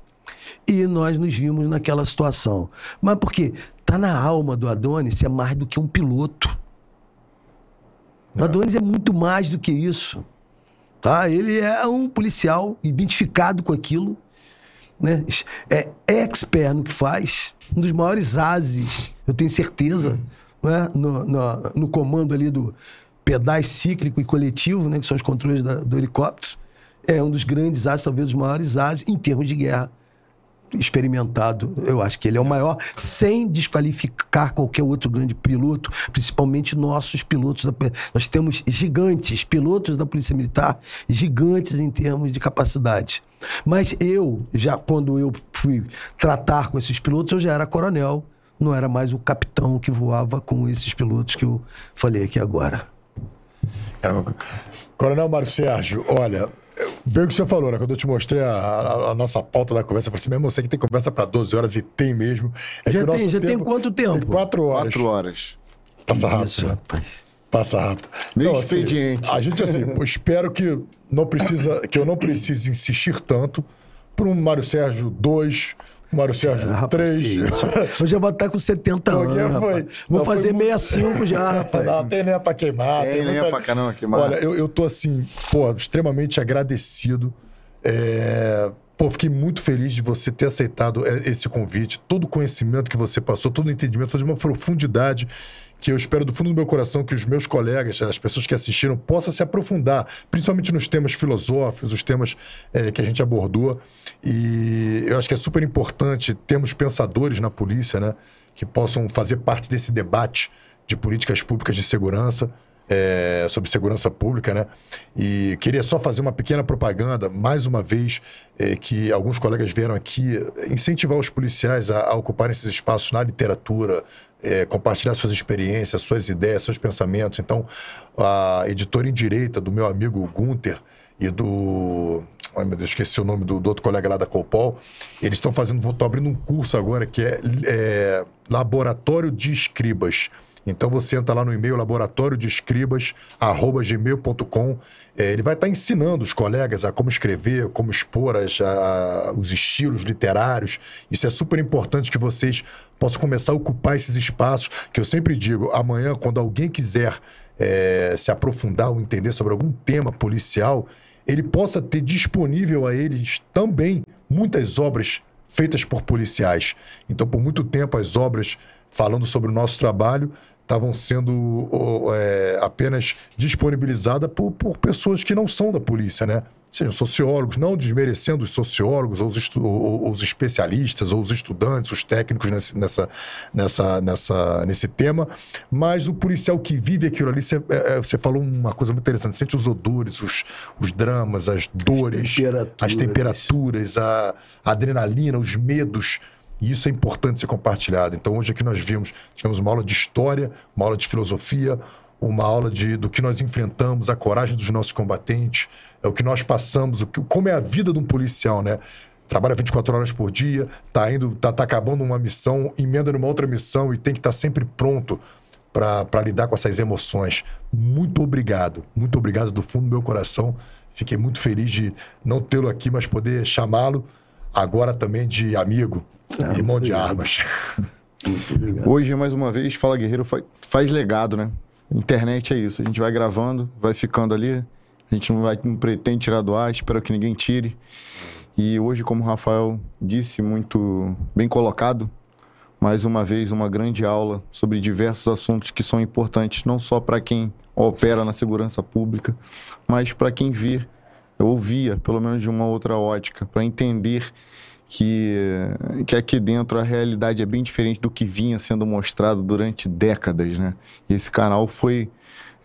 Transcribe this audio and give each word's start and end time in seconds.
e 0.68 0.86
nós 0.86 1.18
nos 1.18 1.34
vimos 1.34 1.68
naquela 1.68 2.06
situação. 2.06 2.70
Mas 3.02 3.16
por 3.18 3.32
quê? 3.32 3.54
Tá 3.86 3.98
na 3.98 4.18
alma 4.18 4.56
do 4.56 4.68
Adonis 4.68 5.16
ser 5.16 5.30
mais 5.30 5.56
do 5.56 5.66
que 5.66 5.80
um 5.80 5.88
piloto. 5.88 6.58
O 8.36 8.44
Adonis 8.44 8.76
é 8.76 8.82
muito 8.82 9.14
mais 9.14 9.50
do 9.50 9.58
que 9.58 9.72
isso. 9.72 10.24
Tá? 11.02 11.30
Ele 11.30 11.60
é 11.60 11.86
um 11.88 12.08
policial 12.08 12.78
identificado 12.84 13.64
com 13.64 13.74
aquilo, 13.74 14.18
né? 15.00 15.24
É 15.70 15.88
expert 16.08 16.74
no 16.76 16.84
que 16.84 16.92
faz, 16.92 17.54
um 17.76 17.82
dos 17.82 17.92
maiores 17.92 18.38
ases, 18.38 19.16
eu 19.28 19.34
tenho 19.34 19.50
certeza, 19.50 20.20
né? 20.62 20.90
no, 20.94 21.26
no, 21.26 21.72
no 21.76 21.88
comando 21.88 22.34
ali 22.34 22.50
do 22.50 22.74
pedais 23.24 23.68
cíclico 23.68 24.20
e 24.20 24.24
coletivo, 24.24 24.90
né? 24.90 25.00
que 25.00 25.06
são 25.06 25.16
os 25.16 25.22
controles 25.22 25.62
da- 25.64 25.76
do 25.76 25.98
helicóptero. 25.98 26.58
É 27.08 27.22
um 27.24 27.30
dos 27.32 27.44
grandes 27.44 27.88
ases, 27.88 28.04
talvez 28.04 28.30
os 28.30 28.34
maiores 28.34 28.78
ases 28.78 29.06
em 29.08 29.18
termos 29.18 29.48
de 29.48 29.56
guerra 29.56 29.92
experimentado. 30.78 31.74
Eu 31.86 32.02
acho 32.02 32.20
que 32.20 32.28
ele 32.28 32.38
é 32.38 32.42
o 32.42 32.46
maior, 32.46 32.78
sem 32.96 33.48
desqualificar 33.48 34.54
qualquer 34.54 34.84
outro 34.84 35.10
grande 35.10 35.34
piloto, 35.34 35.92
principalmente 36.12 36.76
nossos 36.76 37.24
pilotos. 37.24 37.66
Da, 37.66 37.74
nós 38.14 38.28
temos 38.28 38.64
gigantes, 38.68 39.44
pilotos 39.44 39.96
da 39.96 40.06
Polícia 40.06 40.36
Militar, 40.36 40.80
gigantes 41.08 41.80
em 41.80 41.90
termos 41.90 42.32
de 42.32 42.40
capacidade. 42.40 43.24
Mas 43.66 43.96
eu, 44.00 44.46
já 44.54 44.78
quando 44.78 45.18
eu 45.18 45.32
fui 45.52 45.84
tratar 46.18 46.70
com 46.70 46.78
esses 46.78 47.00
pilotos, 47.00 47.32
eu 47.34 47.40
já 47.40 47.54
era 47.54 47.66
coronel, 47.66 48.24
não 48.60 48.76
era 48.76 48.90
mais 48.90 49.14
o 49.14 49.18
capitão 49.18 49.80
que 49.80 49.90
voava 49.90 50.42
com 50.42 50.68
esses 50.68 50.94
pilotos 50.94 51.36
que 51.36 51.46
eu 51.46 51.62
falei 51.96 52.24
aqui 52.24 52.40
agora. 52.40 52.88
Coronel 54.98 55.30
Mário 55.30 55.48
Sérgio, 55.48 56.06
olha, 56.10 56.50
bem 57.06 57.24
o 57.24 57.28
que 57.28 57.34
você 57.34 57.46
falou, 57.46 57.72
né? 57.72 57.78
Quando 57.78 57.92
eu 57.92 57.98
te 57.98 58.08
mostrei 58.08 58.42
a, 58.42 58.52
a- 58.54 59.12
a 59.12 59.16
nossa 59.16 59.42
pauta 59.44 59.74
da 59.74 59.84
conversa, 59.84 60.08
eu 60.08 60.12
falei 60.12 60.22
assim, 60.22 60.30
meu 60.30 60.38
irmão, 60.38 60.50
você 60.52 60.62
que 60.62 60.68
tem 60.68 60.80
conversa 60.80 61.12
para 61.12 61.26
12 61.26 61.56
horas 61.56 61.76
e 61.76 61.82
tem 61.82 62.14
mesmo. 62.14 62.52
É 62.86 62.92
Já 62.92 63.00
que 63.04 63.10
o 63.10 63.14
tem- 63.16 63.30
já 63.30 63.40
tem 63.40 63.60
quanto 63.60 63.92
tempo? 63.92 64.20
Tem 64.20 64.28
quatro 64.28 64.64
horas. 64.66 64.94
Quatro 64.94 65.06
horas. 65.06 65.58
Passa 66.06 66.28
rápido, 66.28 66.48
Isso, 66.48 66.64
né? 66.66 66.70
rapaz. 66.72 67.24
Passa 67.52 67.80
rápido. 67.82 68.10
Meio 68.36 68.52
Não, 68.54 68.60
assim, 68.60 68.78
expediente. 68.78 69.30
a 69.30 69.42
gente, 69.42 69.64
assim, 69.64 69.84
espero 70.04 70.52
que, 70.52 70.80
não 71.12 71.26
precisa, 71.26 71.82
que 71.82 71.98
eu 71.98 72.06
não 72.06 72.16
precise 72.16 72.70
insistir 72.70 73.20
tanto 73.20 73.64
para 74.16 74.28
um 74.28 74.36
Mário 74.36 74.64
Sérgio 74.64 75.10
2, 75.10 75.76
um 75.76 75.89
Mário 76.12 76.34
Sérgio 76.34 76.70
Rapaz, 76.70 76.90
3. 76.90 77.22
que 77.22 77.28
isso. 77.48 77.66
Eu 78.02 78.08
já 78.08 78.18
vou 78.18 78.30
estar 78.32 78.50
com 78.50 78.58
70 78.58 79.12
Não, 79.12 79.22
anos. 79.22 79.60
foi? 79.60 79.82
Vou 80.10 80.18
Não, 80.20 80.26
foi 80.26 80.36
fazer 80.38 80.52
muito- 80.54 80.80
65 80.80 81.26
já, 81.26 81.52
rapaz. 81.64 81.86
Não, 81.86 82.08
tem 82.08 82.24
lenha 82.24 82.40
pra 82.40 82.54
queimar. 82.54 83.04
Tem 83.04 83.22
lenha 83.22 83.42
muita- 83.44 83.50
pra 83.58 83.62
caramba 83.62 83.94
queimar. 83.94 84.20
Olha, 84.22 84.36
eu, 84.38 84.56
eu 84.56 84.68
tô 84.68 84.86
assim, 84.86 85.28
pô, 85.52 85.72
extremamente 85.72 86.40
agradecido. 86.42 87.34
É, 87.84 88.70
Pô, 88.98 89.10
fiquei 89.10 89.30
muito 89.30 89.62
feliz 89.62 89.94
de 89.94 90.02
você 90.02 90.30
ter 90.30 90.46
aceitado 90.48 91.08
é, 91.08 91.20
esse 91.30 91.48
convite. 91.48 92.02
Todo 92.06 92.26
o 92.26 92.28
conhecimento 92.28 92.92
que 92.92 92.98
você 92.98 93.22
passou, 93.22 93.50
todo 93.50 93.68
o 93.68 93.72
entendimento 93.72 94.12
foi 94.12 94.18
de 94.18 94.26
uma 94.26 94.36
profundidade 94.36 95.26
que 95.80 95.92
eu 95.92 95.98
espero 95.98 96.26
do 96.26 96.34
fundo 96.34 96.50
do 96.50 96.56
meu 96.56 96.66
coração 96.66 97.04
que 97.04 97.16
os 97.16 97.26
meus 97.26 97.48
colegas, 97.48 98.02
as 98.02 98.20
pessoas 98.20 98.46
que 98.46 98.54
assistiram, 98.54 98.98
possam 98.98 99.34
se 99.34 99.42
aprofundar, 99.42 100.06
principalmente 100.30 100.74
nos 100.74 100.88
temas 100.88 101.14
filosóficos, 101.14 101.94
os 101.94 102.04
temas 102.04 102.36
é, 102.74 102.92
que 102.92 103.02
a 103.02 103.06
gente 103.06 103.22
abordou. 103.22 103.80
E 104.24 105.04
eu 105.08 105.18
acho 105.18 105.28
que 105.28 105.34
é 105.34 105.38
super 105.38 105.64
importante 105.64 106.34
termos 106.34 106.74
pensadores 106.74 107.40
na 107.40 107.50
polícia, 107.50 108.00
né? 108.00 108.16
Que 108.54 108.66
possam 108.66 109.08
fazer 109.10 109.38
parte 109.38 109.70
desse 109.70 109.92
debate 109.92 110.52
de 110.86 110.98
políticas 110.98 111.42
públicas 111.42 111.76
de 111.76 111.84
segurança. 111.84 112.52
é, 112.90 113.46
sobre 113.50 113.70
segurança 113.70 114.10
pública, 114.10 114.54
né? 114.54 114.66
E 115.16 115.56
queria 115.62 115.84
só 115.84 116.00
fazer 116.00 116.22
uma 116.22 116.32
pequena 116.32 116.64
propaganda, 116.64 117.30
mais 117.30 117.68
uma 117.68 117.84
vez, 117.84 118.20
é, 118.58 118.76
que 118.76 119.12
alguns 119.12 119.38
colegas 119.38 119.72
vieram 119.72 119.94
aqui 119.94 120.40
incentivar 120.70 121.18
os 121.18 121.30
policiais 121.30 121.92
a, 121.92 122.02
a 122.02 122.16
ocuparem 122.16 122.52
esses 122.52 122.66
espaços 122.66 123.12
na 123.12 123.22
literatura, 123.22 124.04
é, 124.42 124.66
compartilhar 124.66 125.16
suas 125.16 125.34
experiências, 125.34 126.02
suas 126.02 126.30
ideias, 126.30 126.64
seus 126.64 126.78
pensamentos. 126.78 127.40
Então, 127.40 127.66
a 128.18 128.64
editora 128.68 129.08
em 129.10 129.14
direita 129.14 129.60
do 129.60 129.72
meu 129.72 129.86
amigo 129.86 130.26
Gunter 130.34 130.80
e 131.20 131.30
do. 131.30 132.24
Ai, 132.56 132.66
meu 132.66 132.78
Deus, 132.78 132.90
esqueci 132.90 133.20
o 133.22 133.24
nome 133.24 133.44
do, 133.44 133.60
do 133.60 133.68
outro 133.68 133.84
colega 133.84 134.10
lá 134.10 134.18
da 134.18 134.26
Copol. 134.26 134.80
Eles 135.22 135.38
estão 135.38 135.52
fazendo, 135.52 135.88
estão 135.88 136.06
abrindo 136.06 136.30
um 136.30 136.34
curso 136.34 136.78
agora 136.78 137.06
que 137.06 137.24
é, 137.24 137.40
é 137.66 138.26
Laboratório 138.50 139.30
de 139.32 139.52
Escribas. 139.52 140.30
Então 140.70 140.90
você 140.90 141.18
entra 141.18 141.36
lá 141.36 141.44
no 141.44 141.54
e-mail 141.54 141.76
laboratório 141.76 142.38
de 142.38 142.48
escribas@gmail.com. 142.48 144.78
É, 145.18 145.32
ele 145.32 145.44
vai 145.44 145.54
estar 145.54 145.68
ensinando 145.68 146.24
os 146.24 146.34
colegas 146.34 146.86
a 146.86 146.92
como 146.92 147.10
escrever, 147.10 147.70
como 147.70 147.92
expor 147.92 148.36
as, 148.36 148.60
a, 148.62 149.34
os 149.36 149.52
estilos 149.52 150.04
literários. 150.04 150.80
Isso 151.10 151.26
é 151.28 151.30
super 151.30 151.60
importante 151.60 152.12
que 152.12 152.18
vocês 152.18 152.64
possam 152.98 153.22
começar 153.22 153.52
a 153.52 153.56
ocupar 153.56 153.96
esses 153.96 154.16
espaços. 154.16 154.70
Que 154.94 155.00
eu 155.00 155.06
sempre 155.06 155.36
digo, 155.36 155.70
amanhã 155.72 156.16
quando 156.16 156.40
alguém 156.40 156.70
quiser 156.70 157.20
é, 157.60 158.16
se 158.18 158.32
aprofundar 158.32 158.90
ou 158.90 159.02
entender 159.02 159.32
sobre 159.32 159.54
algum 159.54 159.72
tema 159.72 160.12
policial, 160.12 160.88
ele 161.28 161.44
possa 161.44 161.82
ter 161.82 162.02
disponível 162.02 162.88
a 162.88 162.96
eles 162.96 163.42
também 163.54 164.04
muitas 164.30 164.80
obras 164.80 165.22
feitas 165.48 165.84
por 165.84 166.02
policiais. 166.02 166.76
Então, 167.10 167.28
por 167.28 167.42
muito 167.42 167.64
tempo, 167.64 167.98
as 167.98 168.16
obras 168.16 168.58
falando 168.90 169.26
sobre 169.26 169.50
o 169.50 169.54
nosso 169.54 169.78
trabalho 169.78 170.32
estavam 170.70 170.94
sendo 170.94 171.68
é, 172.14 172.60
apenas 172.62 173.16
disponibilizadas 173.36 174.30
por, 174.32 174.52
por, 174.52 174.78
pessoas 174.78 175.24
que 175.24 175.34
não 175.34 175.48
são 175.48 175.72
da 175.72 175.80
polícia, 175.80 176.28
né? 176.28 176.44
Sejam 176.72 176.92
sociólogos, 176.92 177.58
não 177.58 177.76
desmerecendo 177.76 178.44
os 178.44 178.52
sociólogos, 178.52 179.20
ou 179.20 179.28
os, 179.28 179.56
ou 179.56 180.12
os 180.12 180.22
especialistas, 180.22 181.12
ou 181.12 181.20
os 181.20 181.32
estudantes, 181.32 181.92
os 181.92 182.04
técnicos 182.04 182.52
nesse, 182.52 182.78
nessa, 182.78 183.10
nessa, 183.52 184.00
nessa, 184.00 184.66
nesse 184.68 184.88
tema, 184.88 185.28
mas 185.72 186.08
o 186.08 186.14
policial 186.14 186.60
que 186.60 186.78
vive 186.78 187.08
aquilo 187.08 187.30
ali, 187.30 187.42
você, 187.42 187.56
é, 187.70 187.96
é 187.96 187.98
você 187.98 188.20
falou 188.20 188.44
uma 188.44 188.72
coisa 188.72 188.94
muito 188.94 189.02
interessante, 189.02 189.36
sente 189.36 189.56
os 189.56 189.66
odores, 189.66 190.22
os, 190.22 190.44
os 190.80 190.92
dramas, 190.92 191.50
as 191.50 191.68
dores, 191.74 192.30
as 192.30 192.36
temperaturas, 192.36 192.76
as 192.80 192.96
temperaturas 192.96 193.98
a, 193.98 194.36
a 194.64 194.72
adrenalina, 194.72 195.40
os 195.40 195.56
medos 195.56 196.20
e 196.62 196.72
isso 196.72 196.88
é 196.88 196.92
importante 196.92 197.40
ser 197.40 197.48
compartilhado. 197.48 198.16
Então, 198.16 198.38
hoje 198.38 198.52
aqui 198.52 198.64
nós 198.64 198.80
vimos, 198.80 199.14
tivemos 199.36 199.60
uma 199.60 199.72
aula 199.72 199.84
de 199.84 199.94
história, 199.94 200.52
uma 200.76 200.86
aula 200.86 200.98
de 200.98 201.08
filosofia, 201.08 201.80
uma 202.22 202.44
aula 202.44 202.70
de, 202.70 202.98
do 202.98 203.10
que 203.10 203.22
nós 203.22 203.40
enfrentamos, 203.40 204.10
a 204.10 204.16
coragem 204.16 204.56
dos 204.56 204.70
nossos 204.70 204.92
combatentes, 204.92 205.70
é 206.04 206.08
o 206.08 206.12
que 206.12 206.24
nós 206.24 206.44
passamos, 206.44 207.02
o 207.02 207.08
que, 207.08 207.22
como 207.22 207.48
é 207.48 207.54
a 207.54 207.60
vida 207.60 207.94
de 207.94 208.00
um 208.00 208.04
policial, 208.04 208.62
né? 208.62 208.80
Trabalha 209.28 209.54
24 209.54 209.96
horas 209.96 210.12
por 210.12 210.32
dia, 210.32 210.68
tá 210.92 211.12
indo, 211.12 211.36
tá, 211.36 211.52
tá 211.52 211.64
acabando 211.64 212.04
uma 212.04 212.18
missão, 212.18 212.74
emenda 212.78 213.12
numa 213.14 213.28
outra 213.28 213.46
missão 213.46 213.94
e 213.94 213.98
tem 213.98 214.14
que 214.14 214.20
estar 214.20 214.32
tá 214.32 214.34
sempre 214.34 214.66
pronto 214.66 215.20
para 215.72 216.22
lidar 216.24 216.48
com 216.48 216.56
essas 216.56 216.80
emoções. 216.80 217.44
Muito 217.72 218.24
obrigado, 218.24 218.84
muito 218.96 219.20
obrigado 219.20 219.52
do 219.52 219.62
fundo 219.62 219.86
do 219.86 219.90
meu 219.90 220.02
coração. 220.02 220.56
Fiquei 220.92 221.16
muito 221.16 221.40
feliz 221.40 221.72
de 221.72 221.94
não 222.26 222.42
tê-lo 222.42 222.68
aqui, 222.68 222.90
mas 222.90 223.06
poder 223.06 223.46
chamá-lo 223.46 224.06
agora 224.54 224.94
também 224.94 225.28
de 225.28 225.56
amigo, 225.56 226.04
ah, 226.44 226.54
irmão 226.54 226.80
de 226.80 226.94
armas. 226.94 227.44
Hoje, 228.86 229.16
mais 229.16 229.34
uma 229.34 229.52
vez, 229.52 229.76
Fala 229.76 229.98
Guerreiro 229.98 230.26
faz, 230.26 230.92
legado, 230.92 231.38
né? 231.38 231.50
Internet 231.92 232.54
é 232.54 232.58
isso. 232.58 232.82
A 232.82 232.86
gente 232.86 233.00
vai 233.00 233.12
gravando, 233.12 233.70
vai 233.80 233.94
ficando 233.94 234.34
ali. 234.34 234.64
A 235.12 235.16
gente 235.16 235.32
não, 235.34 235.42
vai, 235.42 235.58
não 235.64 235.76
pretende 235.76 236.20
tirar 236.20 236.42
do 236.42 236.56
ar, 236.56 236.70
espero 236.72 237.02
que 237.02 237.12
ninguém 237.12 237.34
tire. 237.34 237.76
E 238.58 238.80
hoje, 238.80 239.04
como 239.04 239.24
o 239.24 239.26
Rafael 239.26 239.80
disse, 240.02 240.42
muito 240.42 241.16
bem 241.36 241.48
colocado, 241.48 242.10
mais 242.80 243.06
uma 243.06 243.26
vez, 243.26 243.52
uma 243.52 243.68
grande 243.68 244.06
aula 244.06 244.44
sobre 244.52 244.80
diversos 244.80 245.28
assuntos 245.28 245.72
que 245.72 245.82
são 245.82 246.00
importantes 246.00 246.66
não 246.66 246.78
só 246.78 247.00
para 247.00 247.20
quem 247.20 247.52
opera 247.76 248.24
na 248.24 248.34
segurança 248.34 248.84
pública, 248.84 249.36
mas 249.88 250.14
para 250.14 250.32
quem 250.32 250.52
vê 250.52 250.86
eu 251.40 251.48
ouvia, 251.48 251.96
pelo 251.98 252.20
menos 252.20 252.42
de 252.42 252.50
uma 252.50 252.66
outra 252.66 252.98
ótica, 252.98 253.46
para 253.46 253.64
entender 253.64 254.32
que, 254.86 255.36
que 256.06 256.16
aqui 256.16 256.40
dentro 256.40 256.78
a 256.78 256.84
realidade 256.84 257.42
é 257.42 257.46
bem 257.46 257.64
diferente 257.64 258.02
do 258.02 258.10
que 258.10 258.26
vinha 258.26 258.60
sendo 258.60 258.86
mostrado 258.86 259.42
durante 259.42 259.88
décadas, 259.88 260.58
né? 260.58 260.74
E 261.08 261.14
esse 261.14 261.32
canal 261.32 261.68
foi 261.68 262.10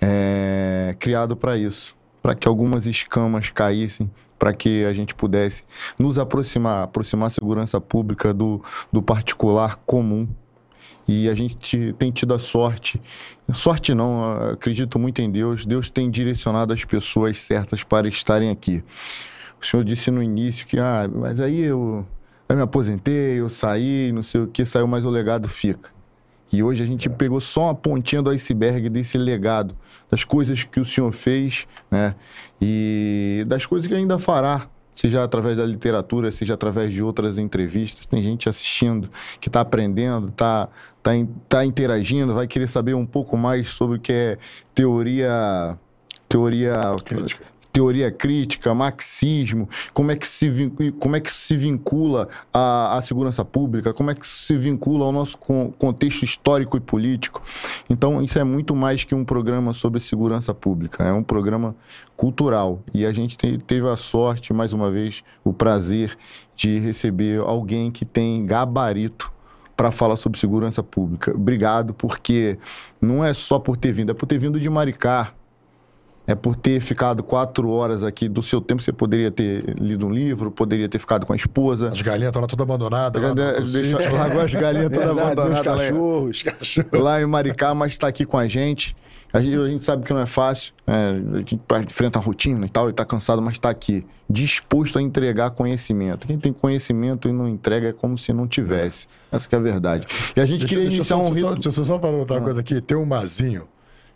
é, 0.01 0.97
criado 0.99 1.37
para 1.37 1.57
isso, 1.57 1.95
para 2.21 2.35
que 2.35 2.49
algumas 2.49 2.87
escamas 2.87 3.51
caíssem, 3.51 4.11
para 4.39 4.53
que 4.53 4.85
a 4.85 4.93
gente 4.93 5.15
pudesse 5.15 5.65
nos 5.99 6.19
aproximar, 6.19 6.83
aproximar 6.83 7.29
a 7.29 7.31
segurança 7.31 7.81
pública 7.81 8.35
do, 8.35 8.63
do 8.93 9.03
particular 9.03 9.77
comum, 9.87 10.27
e 11.07 11.29
a 11.29 11.35
gente 11.35 11.95
tem 11.99 12.11
tido 12.11 12.33
a 12.33 12.39
sorte, 12.39 13.01
sorte 13.53 13.95
não, 13.95 14.53
acredito 14.53 14.99
muito 14.99 15.21
em 15.21 15.31
Deus, 15.31 15.67
Deus 15.67 15.91
tem 15.91 16.11
direcionado 16.11 16.73
as 16.73 16.85
pessoas 16.85 17.41
certas 17.41 17.83
para 17.83 18.09
estarem 18.09 18.51
aqui. 18.51 18.83
O 19.61 19.65
senhor 19.67 19.85
disse 19.85 20.11
no 20.11 20.23
início 20.23 20.67
que, 20.67 20.79
ah, 20.79 21.09
mas 21.13 21.41
aí 21.41 21.61
eu, 21.61 22.07
eu 22.49 22.57
me 22.57 22.63
aposentei, 22.63 23.41
eu 23.41 23.49
saí, 23.49 24.13
não 24.13 24.23
sei 24.23 24.43
o 24.43 24.47
que, 24.47 24.65
saiu, 24.65 24.87
mas 24.87 25.05
o 25.05 25.11
legado 25.11 25.49
fica. 25.49 25.91
E 26.53 26.63
hoje 26.63 26.83
a 26.83 26.87
gente 26.87 27.09
pegou 27.11 27.41
só 27.41 27.65
uma 27.65 27.75
pontinha 27.75 28.23
do 28.23 28.31
iceberg 28.31 28.89
desse 28.89 29.19
legado, 29.19 29.77
das 30.11 30.23
coisas 30.23 30.63
que 30.63 30.79
o 30.79 30.85
senhor 30.85 31.13
fez, 31.13 31.67
né? 31.91 32.15
E 32.61 33.45
das 33.49 33.67
coisas 33.67 33.89
que 33.89 33.95
ainda 33.95 34.19
fará 34.19 34.69
seja 34.95 35.25
através 35.25 35.57
da 35.57 35.67
literatura, 35.67 36.31
seja 36.31 36.55
através 36.55 36.93
de 36.93 37.03
outras 37.03 37.39
entrevistas. 37.39 38.07
Tem 38.07 38.23
gente 38.23 38.49
assistindo 38.49 39.11
que 39.41 39.49
está 39.49 39.61
aprendendo, 39.61 40.29
está 40.29 40.69
tá, 41.03 41.11
tá 41.49 41.65
interagindo, 41.65 42.35
vai 42.35 42.47
querer 42.47 42.69
saber 42.69 42.95
um 42.95 43.07
pouco 43.07 43.37
mais 43.37 43.69
sobre 43.69 43.99
o 43.99 44.01
que 44.01 44.13
é 44.13 44.39
teoria 44.75 45.79
teoria 46.29 46.75
crítica 47.05 47.54
teoria 47.75 48.09
crítica, 48.09 48.73
marxismo, 48.73 49.69
como 49.93 50.13
é 50.13 50.17
que 50.17 50.25
se, 50.29 50.49
como 51.01 51.17
é 51.17 51.21
que 51.21 51.31
se 51.31 51.57
vincula 51.57 52.29
à, 52.53 52.97
à 52.97 53.03
segurança 53.03 53.45
pública, 53.45 53.93
como 53.93 54.13
é 54.13 54.15
que 54.15 54.25
se 54.25 54.57
vincula 54.57 55.05
ao 55.05 55.11
nosso 55.11 55.37
contexto 55.37 56.23
histórico 56.25 56.77
e 56.77 56.81
político. 56.81 57.43
Então, 57.91 58.23
isso 58.23 58.39
é 58.39 58.45
muito 58.45 58.77
mais 58.77 59.03
que 59.03 59.13
um 59.13 59.25
programa 59.25 59.75
sobre 59.75 59.99
segurança 59.99 60.55
pública, 60.55 61.03
é 61.03 61.13
um 61.13 61.25
programa 61.25 61.75
cultural. 62.17 62.81
E 62.95 63.05
a 63.05 63.13
gente 63.13 63.37
te, 63.37 63.59
teve 63.59 63.89
a 63.89 63.97
sorte, 63.97 64.53
mais 64.53 64.73
uma 64.73 64.89
vez, 64.89 65.25
o 65.43 65.53
prazer 65.53 66.17
de 66.55 66.79
receber 66.79 67.41
alguém 67.41 67.91
que 67.91 68.05
tem 68.05 68.47
gabarito 68.47 69.33
para 69.77 69.91
falar 69.91 70.17
sobre 70.17 70.39
segurança 70.39 70.81
pública. 70.81 71.33
Obrigado, 71.35 71.93
porque 71.93 72.57
não 73.01 73.25
é 73.25 73.35
só 73.35 73.59
por 73.59 73.77
ter 73.77 73.91
vindo, 73.91 74.11
é 74.11 74.15
por 74.15 74.27
ter 74.27 74.39
vindo 74.39 74.61
de 74.61 74.71
Maricá, 74.71 75.35
é 76.27 76.35
por 76.35 76.57
ter 76.57 76.81
ficado 76.81 77.23
quatro 77.23 77.69
horas 77.71 78.03
aqui 78.03 78.29
do 78.29 78.43
seu 78.43 78.61
tempo, 78.61 78.83
você 78.83 78.93
poderia 78.93 79.31
ter 79.31 79.75
lido 79.79 80.07
um 80.07 80.11
livro, 80.11 80.51
poderia 80.51 80.89
ter 80.89 80.99
ficado 80.99 81.27
com 81.27 81.33
a 81.33 81.37
esposa. 81.37 81.89
As 81.89 82.01
galinhas 82.01 82.29
estão 82.29 82.41
lá 82.41 82.49
todas 82.49 82.63
abandonadas. 82.63 83.23
Lá 83.23 83.35
Deixa, 83.35 84.11
largou 84.11 84.41
as 84.41 84.55
galinhas 84.55 84.91
todas 84.91 85.09
abandonadas. 85.09 85.59
Os 85.59 85.61
cachorros, 85.61 86.45
lá, 86.45 86.53
cachorros. 86.53 87.03
lá 87.03 87.21
em 87.21 87.27
Maricá, 87.27 87.75
mas 87.75 87.93
está 87.93 88.09
aqui 88.09 88.25
com 88.25 88.39
a 88.39 88.49
gente. 88.49 88.97
A 89.35 89.43
gente, 89.43 89.57
a 89.57 89.67
gente, 89.67 89.85
sabe 89.85 90.05
que 90.05 90.13
não 90.13 90.21
é 90.21 90.27
fácil, 90.27 90.73
é, 90.87 91.21
a 91.35 91.39
gente 91.39 91.61
enfrenta 91.89 92.21
a 92.21 92.23
rotina 92.23 92.65
e 92.67 92.69
tal, 92.69 92.87
e 92.87 92.91
está 92.91 93.05
cansado, 93.05 93.43
mas 93.43 93.57
está 93.57 93.69
aqui, 93.69 94.07
disposto 94.31 94.97
a 94.97 95.03
entregar 95.03 95.51
conhecimento. 95.51 96.25
Quem 96.25 96.39
tem 96.39 96.53
conhecimento 96.53 97.29
e 97.29 97.33
não 97.33 97.49
entrega 97.49 97.89
é 97.89 97.93
como 97.93 98.17
se 98.17 98.33
não 98.33 98.47
tivesse. 98.47 99.09
Essa 99.33 99.49
é 99.51 99.57
a 99.57 99.59
verdade. 99.59 100.07
E 100.37 100.41
a 100.41 100.47
gente 100.47 100.61
deixa, 100.61 100.69
queria 100.69 100.85
deixa 100.85 100.97
iniciar 100.99 101.17
só, 101.17 101.25
um 101.25 101.33
rito... 101.33 101.55
Deixa 101.55 101.81
eu 101.81 101.85
só 101.85 101.99
falar 101.99 102.17
outra 102.17 102.39
ah. 102.39 102.41
coisa 102.41 102.61
aqui. 102.61 102.81
Tem 102.81 102.97
um 102.97 103.05
Mazinho 103.05 103.67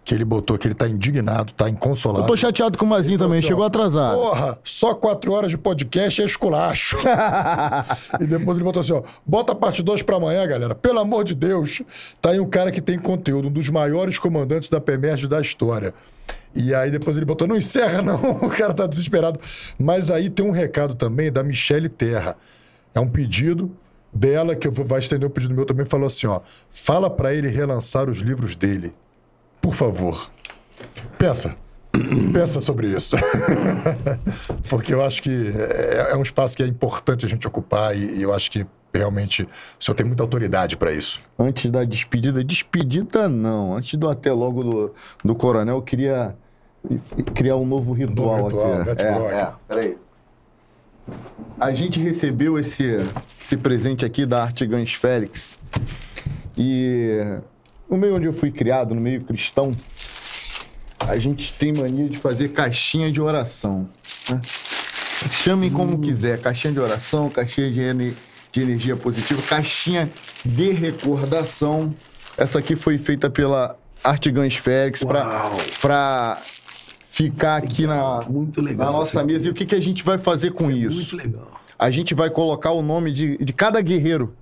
que 0.08 0.14
ele 0.14 0.24
botou 0.24 0.56
que 0.56 0.66
ele 0.66 0.74
tá 0.74 0.88
indignado, 0.88 1.52
tá 1.52 1.68
inconsolável. 1.68 2.24
Eu 2.24 2.28
tô 2.28 2.34
chateado 2.34 2.78
com 2.78 2.86
o 2.86 2.88
Mazinho 2.88 3.18
também, 3.18 3.42
chegou 3.42 3.62
atrasado. 3.62 4.16
Porra, 4.16 4.58
só 4.64 4.94
quatro 4.94 5.34
horas 5.34 5.50
de 5.50 5.58
podcast 5.58 6.22
é 6.22 6.24
esculacho. 6.24 6.96
e 8.18 8.24
depois 8.24 8.56
ele 8.56 8.64
botou 8.64 8.80
assim, 8.80 8.94
ó, 8.94 9.02
bota 9.26 9.52
a 9.52 9.54
parte 9.54 9.82
2 9.82 10.00
pra 10.00 10.16
amanhã, 10.16 10.46
galera. 10.46 10.74
Pelo 10.74 10.98
amor 10.98 11.24
de 11.24 11.34
Deus. 11.34 11.82
Tá 12.22 12.30
aí 12.30 12.40
um 12.40 12.48
cara 12.48 12.72
que 12.72 12.80
tem 12.80 12.98
conteúdo, 12.98 13.48
um 13.48 13.50
dos 13.50 13.68
maiores 13.68 14.18
comandantes 14.18 14.70
da 14.70 14.80
PEMERG 14.80 15.28
da 15.28 15.42
história. 15.42 15.92
E 16.54 16.74
aí 16.74 16.90
depois 16.90 17.18
ele 17.18 17.26
botou, 17.26 17.46
não 17.46 17.58
encerra 17.58 18.00
não, 18.00 18.16
o 18.40 18.48
cara 18.48 18.72
tá 18.72 18.86
desesperado. 18.86 19.38
Mas 19.78 20.10
aí 20.10 20.30
tem 20.30 20.42
um 20.42 20.52
recado 20.52 20.94
também 20.94 21.30
da 21.30 21.42
Michele 21.44 21.90
Terra. 21.90 22.34
É 22.94 23.00
um 23.00 23.10
pedido 23.10 23.70
dela, 24.10 24.56
que 24.56 24.66
eu 24.66 24.72
vou, 24.72 24.86
vai 24.86 25.00
estender 25.00 25.28
o 25.28 25.30
pedido 25.30 25.52
meu 25.52 25.66
também, 25.66 25.84
falou 25.84 26.06
assim, 26.06 26.26
ó, 26.26 26.40
fala 26.70 27.10
para 27.10 27.34
ele 27.34 27.48
relançar 27.48 28.08
os 28.08 28.20
livros 28.20 28.56
dele. 28.56 28.94
Por 29.68 29.74
favor, 29.74 30.30
pensa. 31.18 31.54
Pensa 32.32 32.58
sobre 32.58 32.86
isso. 32.86 33.16
Porque 34.70 34.94
eu 34.94 35.04
acho 35.04 35.22
que 35.22 35.52
é, 35.54 36.12
é, 36.12 36.16
um 36.16 36.22
espaço 36.22 36.56
que 36.56 36.62
é 36.62 36.66
importante 36.66 37.26
a 37.26 37.28
gente 37.28 37.46
ocupar 37.46 37.94
e, 37.94 38.16
e 38.16 38.22
eu 38.22 38.32
acho 38.32 38.50
que 38.50 38.66
realmente 38.94 39.42
o 39.42 39.84
senhor 39.84 39.94
tem 39.94 40.06
muita 40.06 40.22
autoridade 40.22 40.74
para 40.74 40.90
isso. 40.90 41.22
Antes 41.38 41.70
da 41.70 41.84
despedida, 41.84 42.42
despedida 42.42 43.28
não. 43.28 43.76
Antes 43.76 43.94
do 43.96 44.08
até 44.08 44.32
logo 44.32 44.64
do, 44.64 44.94
do 45.22 45.34
coronel, 45.34 45.76
eu 45.76 45.82
queria 45.82 46.34
criar 47.34 47.56
um 47.56 47.66
novo 47.66 47.92
ritual, 47.92 48.48
novo 48.48 48.56
ritual 48.56 49.26
aqui. 49.26 49.34
É, 49.34 49.38
é, 49.38 49.52
peraí. 49.68 49.98
A 51.60 51.74
gente 51.74 52.00
recebeu 52.00 52.58
esse, 52.58 52.96
esse 53.38 53.58
presente 53.58 54.02
aqui 54.02 54.24
da 54.24 54.44
Artigans 54.44 54.94
Félix. 54.94 55.58
E 56.56 57.38
no 57.90 57.96
meio 57.96 58.16
onde 58.16 58.26
eu 58.26 58.32
fui 58.32 58.50
criado, 58.50 58.94
no 58.94 59.00
meio 59.00 59.22
cristão, 59.22 59.72
a 61.06 61.16
gente 61.16 61.52
tem 61.54 61.72
mania 61.72 62.08
de 62.08 62.18
fazer 62.18 62.48
caixinha 62.48 63.10
de 63.10 63.20
oração. 63.20 63.88
Né? 64.30 64.40
Chamem 65.30 65.70
como 65.70 65.96
hum. 65.96 66.00
quiser, 66.00 66.40
caixinha 66.40 66.72
de 66.72 66.80
oração, 66.80 67.30
caixinha 67.30 67.70
de, 67.70 68.14
de 68.52 68.62
energia 68.62 68.96
positiva, 68.96 69.40
caixinha 69.42 70.10
de 70.44 70.70
recordação. 70.70 71.94
Essa 72.36 72.58
aqui 72.58 72.76
foi 72.76 72.98
feita 72.98 73.30
pela 73.30 73.76
Artigans 74.04 74.54
Félix 74.54 75.02
para 75.02 76.40
ficar 77.02 77.56
aqui 77.56 77.86
na, 77.86 78.20
legal, 78.58 78.86
na 78.86 78.92
nossa 78.92 79.24
mesa. 79.24 79.48
E 79.48 79.50
o 79.50 79.54
que, 79.54 79.66
que 79.66 79.74
a 79.74 79.80
gente 79.80 80.04
vai 80.04 80.18
fazer 80.18 80.52
com 80.52 80.70
isso? 80.70 81.00
isso? 81.00 81.16
Muito 81.16 81.26
legal. 81.26 81.60
A 81.78 81.90
gente 81.90 82.14
vai 82.14 82.28
colocar 82.28 82.72
o 82.72 82.82
nome 82.82 83.12
de, 83.12 83.36
de 83.38 83.52
cada 83.52 83.80
guerreiro 83.80 84.34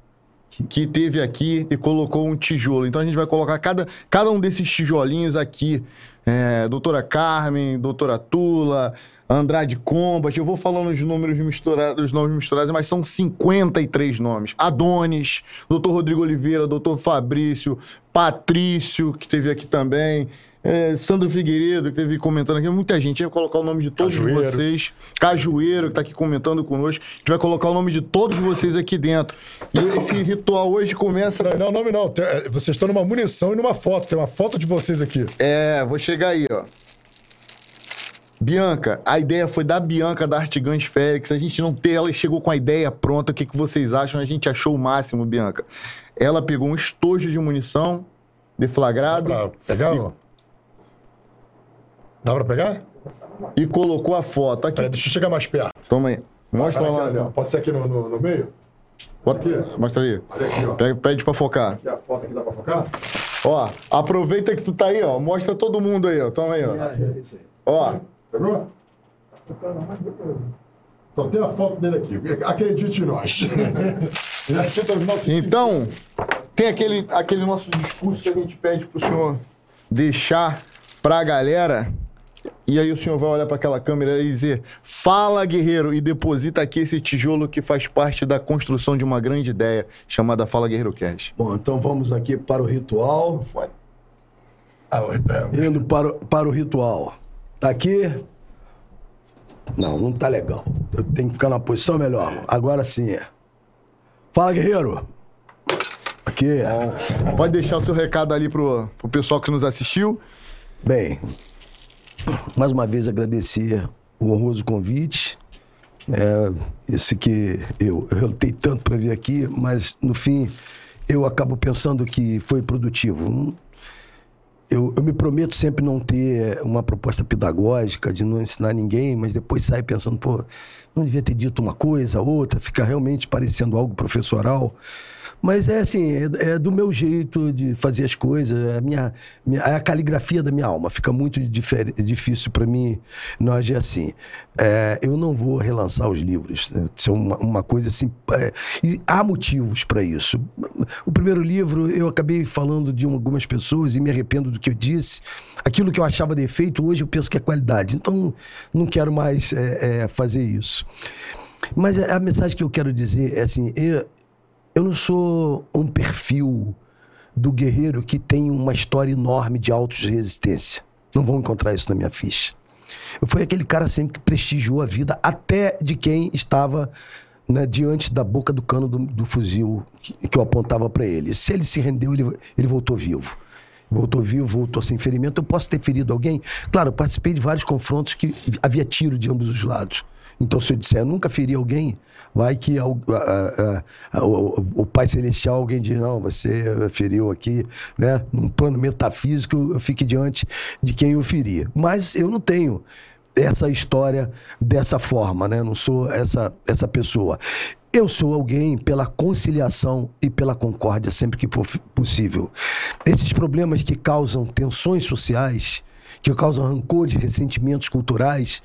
que 0.65 0.86
teve 0.86 1.20
aqui 1.20 1.67
e 1.70 1.76
colocou 1.76 2.26
um 2.26 2.36
tijolo. 2.36 2.86
Então 2.86 3.01
a 3.01 3.05
gente 3.05 3.17
vai 3.17 3.26
colocar 3.26 3.59
cada, 3.59 3.86
cada 4.09 4.31
um 4.31 4.41
desses 4.41 4.70
tijolinhos 4.70 5.36
aqui. 5.36 5.83
É, 6.25 6.67
doutora 6.68 7.05
Carmen, 7.05 7.78
doutora 7.78 8.18
Tula, 8.18 8.94
Andrade 9.28 9.76
Combat. 9.76 10.36
Eu 10.36 10.44
vou 10.44 10.57
falando 10.57 10.89
os 10.89 11.01
números 11.01 11.39
misturados, 11.39 12.05
os 12.05 12.12
nomes 12.12 12.36
misturados, 12.36 12.73
mas 12.73 12.86
são 12.86 13.05
53 13.05 14.18
nomes. 14.18 14.55
Adonis, 14.59 15.43
doutor 15.68 15.93
Rodrigo 15.93 16.23
Oliveira, 16.23 16.67
doutor 16.67 16.99
Fabrício, 16.99 17.78
Patrício, 18.12 19.12
que 19.12 19.28
teve 19.28 19.51
aqui 19.51 19.67
também. 19.67 20.28
É, 20.69 20.97
Sandro 20.97 21.31
Figueiredo, 21.31 21.91
que 21.91 21.95
teve 21.95 22.19
comentando 22.19 22.57
aqui, 22.57 22.69
muita 22.69 23.01
gente. 23.01 23.23
vai 23.23 23.31
colocar 23.31 23.61
o 23.61 23.62
nome 23.62 23.85
de 23.85 23.91
todos 23.93 24.17
Cajueiro. 24.17 24.43
vocês. 24.43 24.93
Cajueiro, 25.20 25.86
que 25.86 25.93
está 25.93 26.01
aqui 26.01 26.12
comentando 26.12 26.65
conosco. 26.65 27.05
A 27.05 27.19
gente 27.19 27.28
vai 27.28 27.39
colocar 27.39 27.70
o 27.70 27.75
nome 27.75 27.93
de 27.93 28.01
todos 28.01 28.36
vocês 28.36 28.75
aqui 28.75 28.99
dentro. 28.99 29.36
E 29.73 29.78
esse 29.78 30.25
ritual 30.25 30.73
hoje 30.73 30.93
começa. 30.93 31.45
Não, 31.45 31.67
não, 31.67 31.70
nome 31.70 31.93
não. 31.93 32.12
É, 32.19 32.49
vocês 32.49 32.75
estão 32.75 32.89
numa 32.89 33.05
munição 33.05 33.53
e 33.53 33.57
numa 33.57 33.75
foto. 33.75 34.09
Tem 34.09 34.19
uma 34.19 34.27
foto 34.27 34.59
de 34.59 34.67
vocês 34.67 35.01
aqui. 35.01 35.25
É, 35.39 35.85
vou 35.85 36.01
chegar 36.01 36.31
aí, 36.31 36.49
ó. 36.51 36.65
Bianca, 38.41 39.01
a 39.07 39.20
ideia 39.20 39.47
foi 39.47 39.62
da 39.62 39.78
Bianca 39.78 40.27
da 40.27 40.36
Artigans 40.36 40.83
Félix. 40.83 41.31
A 41.31 41.39
gente 41.39 41.62
não 41.62 41.73
tem, 41.73 41.95
ela 41.95 42.12
chegou 42.12 42.41
com 42.41 42.51
a 42.51 42.57
ideia 42.57 42.91
pronta. 42.91 43.31
O 43.31 43.35
que, 43.35 43.47
que 43.47 43.57
vocês 43.57 43.93
acham? 43.93 44.20
A 44.20 44.25
gente 44.25 44.49
achou 44.49 44.75
o 44.75 44.78
máximo, 44.78 45.25
Bianca. 45.25 45.65
Ela 46.19 46.43
pegou 46.43 46.67
um 46.67 46.75
estojo 46.75 47.31
de 47.31 47.39
munição 47.39 48.05
deflagrado. 48.59 49.31
E... 49.31 50.25
Dá 52.26 52.34
pra 52.34 52.44
pegar? 52.44 52.82
E 53.55 53.68
colocou 53.68 54.16
a 54.16 54.20
foto. 54.20 54.66
Aqui. 54.66 54.88
Deixa 54.88 55.06
eu 55.06 55.12
chegar 55.12 55.30
mais 55.30 55.46
perto. 55.46 55.70
Toma 55.88 56.08
aí. 56.08 56.18
Mostra 56.50 56.90
lá. 56.90 57.06
Ali, 57.06 57.18
Pode 57.32 57.46
ser 57.46 57.58
aqui 57.58 57.70
no, 57.70 57.86
no, 57.86 58.08
no 58.08 58.20
meio? 58.20 58.48
Bota 59.24 59.38
aqui. 59.38 59.78
Mostra 59.78 60.02
aí. 60.02 60.20
Olha 60.28 60.46
aqui, 60.48 60.66
ó. 60.66 60.74
Pede, 60.74 60.94
pede 60.96 61.24
pra 61.24 61.32
focar. 61.32 61.74
Aqui 61.74 61.88
a 61.88 61.96
foto 61.96 62.24
aqui 62.24 62.34
dá 62.34 62.40
pra 62.40 62.52
focar? 62.52 62.84
Ó, 63.44 63.68
aproveita 63.92 64.56
que 64.56 64.62
tu 64.62 64.72
tá 64.72 64.86
aí, 64.86 65.05
ó. 65.05 65.20
Mostra 65.20 65.55
todo 65.55 65.80
mundo 65.80 66.08
aí, 66.08 66.20
ó. 66.20 66.32
Toma 66.32 66.55
aí, 66.55 66.64
ó. 66.64 66.74
Ó. 67.64 67.94
Pegou? 68.32 68.66
Só 71.14 71.28
tem 71.28 71.40
a 71.40 71.48
foto 71.50 71.80
dele 71.80 71.98
aqui. 71.98 72.44
Acredite 72.44 73.02
em 73.02 73.06
nós. 73.06 73.40
então, 75.28 75.86
tem 76.56 76.66
aquele, 76.66 77.06
aquele 77.08 77.46
nosso 77.46 77.70
discurso 77.70 78.20
que 78.20 78.30
a 78.30 78.34
gente 78.34 78.56
pede 78.56 78.84
pro 78.86 78.98
senhor 78.98 79.36
deixar 79.88 80.60
pra 81.00 81.22
galera. 81.22 81.92
E 82.66 82.78
aí 82.78 82.91
o 82.91 82.97
senhor 82.97 83.16
vai 83.18 83.31
olhar 83.31 83.47
para 83.47 83.57
aquela 83.57 83.81
câmera 83.81 84.18
e 84.20 84.25
dizer: 84.25 84.62
"Fala, 84.83 85.44
guerreiro", 85.44 85.94
e 85.94 86.00
deposita 86.00 86.62
aqui 86.62 86.81
esse 86.81 87.00
tijolo 87.00 87.49
que 87.49 87.62
faz 87.62 87.86
parte 87.86 88.26
da 88.26 88.39
construção 88.41 88.97
de 88.97 89.05
uma 89.05 89.20
grande 89.20 89.50
ideia 89.50 89.86
chamada 90.08 90.47
Fala 90.47 90.68
Guerreiro 90.68 90.92
Cast. 90.92 91.34
Bom, 91.36 91.55
então 91.55 91.81
vamos 91.81 92.12
aqui 92.12 92.36
para 92.36 92.62
o 92.62 92.66
ritual. 92.66 93.44
Ah, 94.91 95.00
Indo 95.52 95.81
para, 95.83 96.12
para 96.12 96.49
o 96.49 96.50
ritual. 96.50 97.15
Tá 97.58 97.70
aqui. 97.70 98.10
Não, 99.76 99.99
não 99.99 100.12
tá 100.12 100.28
legal. 100.28 100.65
Eu 100.97 101.02
tenho 101.02 101.28
que 101.28 101.34
ficar 101.34 101.49
na 101.49 101.58
posição 101.58 101.99
melhor. 101.99 102.44
Agora 102.47 102.84
sim. 102.84 103.10
É. 103.10 103.26
Fala, 104.33 104.52
guerreiro. 104.52 105.07
Aqui. 106.25 106.47
Pode 107.36 107.52
deixar 107.52 107.78
o 107.78 107.81
seu 107.81 107.94
recado 107.94 108.34
ali 108.34 108.49
pro, 108.49 108.89
pro 108.99 109.08
pessoal 109.08 109.41
que 109.41 109.50
nos 109.50 109.65
assistiu. 109.65 110.20
Bem, 110.84 111.18
mais 112.56 112.72
uma 112.72 112.86
vez 112.86 113.08
agradecer 113.08 113.88
o 114.18 114.32
honroso 114.32 114.64
convite. 114.64 115.38
É, 116.08 116.52
esse 116.92 117.16
que 117.16 117.58
eu, 117.80 118.06
eu 118.10 118.28
lutei 118.28 118.52
tanto 118.52 118.82
para 118.82 118.96
vir 118.96 119.10
aqui, 119.10 119.46
mas 119.48 119.96
no 120.00 120.14
fim 120.14 120.48
eu 121.08 121.24
acabo 121.26 121.56
pensando 121.56 122.05
que 122.05 122.38
foi 122.40 122.62
produtivo 122.62 123.55
eu, 124.68 124.92
eu, 124.96 125.02
me 125.02 125.12
prometo 125.12 125.55
sempre 125.55 125.84
não 125.84 126.00
ter 126.00 126.60
uma 126.62 126.82
proposta 126.82 127.22
pedagógica 127.22 128.12
de 128.12 128.24
não 128.24 128.42
ensinar 128.42 128.72
ninguém, 128.72 129.14
mas 129.14 129.32
depois 129.32 129.64
sai 129.64 129.82
pensando, 129.82 130.18
pô, 130.18 130.44
não 130.94 131.05
devia 131.05 131.22
ter 131.22 131.34
dito 131.34 131.62
uma 131.62 131.72
coisa, 131.72 132.20
outra, 132.20 132.58
fica 132.58 132.84
realmente 132.84 133.28
parecendo 133.28 133.76
algo 133.76 133.94
professoral. 133.94 134.74
Mas 135.40 135.68
é 135.68 135.80
assim, 135.80 136.12
é, 136.12 136.52
é, 136.52 136.58
do 136.58 136.70
meu 136.72 136.90
jeito 136.92 137.52
de 137.52 137.74
fazer 137.74 138.05
as 138.05 138.14
coisas, 138.14 138.74
é 138.74 138.78
a, 138.78 138.80
minha, 138.80 139.12
minha, 139.44 139.60
é 139.60 139.74
a 139.74 139.80
caligrafia 139.80 140.42
da 140.42 140.50
minha 140.50 140.66
alma. 140.66 140.90
Fica 140.90 141.12
muito 141.12 141.40
difícil 141.40 142.50
para 142.50 142.66
mim 142.66 142.98
não 143.38 143.52
agir 143.52 143.76
assim. 143.76 144.12
É, 144.58 144.98
eu 145.02 145.16
não 145.16 145.34
vou 145.34 145.56
relançar 145.56 146.08
os 146.08 146.20
livros. 146.20 146.70
Né? 146.70 146.86
Isso 146.96 147.10
é 147.10 147.12
uma, 147.12 147.36
uma 147.38 147.62
coisa 147.62 147.88
assim. 147.88 148.10
É, 148.32 148.52
e 148.82 149.00
há 149.06 149.22
motivos 149.22 149.84
para 149.84 150.02
isso. 150.02 150.40
O 151.05 151.12
primeiro 151.12 151.42
livro, 151.42 151.90
eu 151.90 152.08
acabei 152.08 152.44
falando 152.44 152.92
de 152.92 153.06
algumas 153.06 153.46
pessoas 153.46 153.96
e 153.96 154.00
me 154.00 154.10
arrependo 154.10 154.50
do 154.50 154.58
que 154.58 154.70
eu 154.70 154.74
disse. 154.74 155.20
Aquilo 155.64 155.90
que 155.90 156.00
eu 156.00 156.05
achava 156.05 156.34
defeito, 156.34 156.84
hoje 156.84 157.02
eu 157.02 157.06
penso 157.06 157.30
que 157.30 157.36
é 157.36 157.40
qualidade. 157.40 157.96
Então, 157.96 158.32
não 158.72 158.86
quero 158.86 159.12
mais 159.12 159.52
é, 159.52 160.06
fazer 160.08 160.42
isso. 160.42 160.86
Mas 161.74 161.98
a 161.98 162.20
mensagem 162.20 162.56
que 162.56 162.62
eu 162.62 162.70
quero 162.70 162.92
dizer 162.92 163.36
é 163.36 163.42
assim: 163.42 163.72
eu, 163.74 164.06
eu 164.76 164.84
não 164.84 164.92
sou 164.92 165.66
um 165.74 165.86
perfil 165.86 166.74
do 167.34 167.50
guerreiro 167.50 168.02
que 168.02 168.18
tem 168.18 168.50
uma 168.50 168.74
história 168.74 169.10
enorme 169.10 169.58
de 169.58 169.72
autos 169.72 169.96
de 169.96 170.10
resistência. 170.10 170.82
Não 171.14 171.24
vão 171.24 171.38
encontrar 171.38 171.72
isso 171.72 171.88
na 171.88 171.94
minha 171.94 172.10
ficha. 172.10 172.52
Eu 173.18 173.26
fui 173.26 173.42
aquele 173.42 173.64
cara 173.64 173.88
sempre 173.88 174.12
que 174.12 174.20
prestigiou 174.20 174.82
a 174.82 174.86
vida 174.86 175.18
até 175.22 175.78
de 175.80 175.96
quem 175.96 176.30
estava 176.34 176.90
né, 177.48 177.64
diante 177.64 178.12
da 178.12 178.22
boca 178.22 178.52
do 178.52 178.60
cano 178.60 178.86
do, 178.86 178.98
do 178.98 179.24
fuzil 179.24 179.82
que, 179.98 180.12
que, 180.28 180.36
eu 180.36 180.42
apontava 180.42 180.90
para 180.90 181.06
ele. 181.06 181.34
Se 181.34 181.55
ele 181.55 181.64
se 181.64 181.80
rendeu, 181.80 182.12
ele, 182.12 182.36
ele 182.56 182.66
voltou 182.66 182.98
vivo. 182.98 183.38
Voltou 183.90 184.20
vivo, 184.20 184.46
voltou 184.46 184.82
sem 184.82 184.98
ferimento. 184.98 185.40
Eu 185.40 185.44
posso 185.44 185.70
ter 185.70 185.80
ferido 185.80 186.12
alguém? 186.12 186.42
Claro, 186.70 186.92
participei 186.92 187.32
de 187.32 187.40
vários 187.40 187.64
confrontos 187.64 188.12
que 188.12 188.34
havia 188.62 188.84
tiro 188.84 189.18
de 189.18 189.30
ambos 189.30 189.48
os 189.48 189.62
lados. 189.64 190.05
Então, 190.40 190.60
se 190.60 190.73
eu 190.73 190.76
disser, 190.76 191.00
eu 191.00 191.06
nunca 191.06 191.28
feri 191.28 191.55
alguém, 191.55 191.97
vai 192.34 192.56
que 192.56 192.78
a, 192.78 192.84
a, 192.84 193.82
a, 194.12 194.24
o, 194.24 194.66
o, 194.74 194.86
Pai 194.86 195.08
Celestial, 195.08 195.56
alguém 195.56 195.81
diz, 195.81 195.98
não, 195.98 196.20
você 196.20 196.89
feriu 196.90 197.31
aqui, 197.31 197.65
né? 197.97 198.23
Num 198.31 198.48
plano 198.48 198.78
metafísico, 198.78 199.73
eu 199.73 199.81
fique 199.81 200.05
diante 200.05 200.47
de 200.82 200.92
quem 200.92 201.12
eu 201.12 201.23
feri. 201.23 201.66
Mas 201.74 202.15
eu 202.15 202.28
não 202.31 202.39
tenho 202.39 202.84
essa 203.34 203.68
história 203.68 204.31
dessa 204.60 204.98
forma, 204.98 205.48
né? 205.48 205.62
Não 205.62 205.74
sou 205.74 206.10
essa, 206.10 206.52
essa 206.66 206.86
pessoa. 206.86 207.39
Eu 207.92 208.08
sou 208.08 208.34
alguém 208.34 208.76
pela 208.76 209.06
conciliação 209.06 210.10
e 210.20 210.28
pela 210.28 210.55
concórdia 210.55 211.10
sempre 211.10 211.39
que 211.39 211.48
possível. 211.94 212.50
Esses 213.06 213.32
problemas 213.32 213.82
que 213.82 213.94
causam 213.94 214.44
tensões 214.44 215.05
sociais, 215.05 215.82
que 216.30 216.34
causam 216.34 216.66
rancores, 216.66 217.14
ressentimentos 217.14 217.88
culturais. 217.88 218.60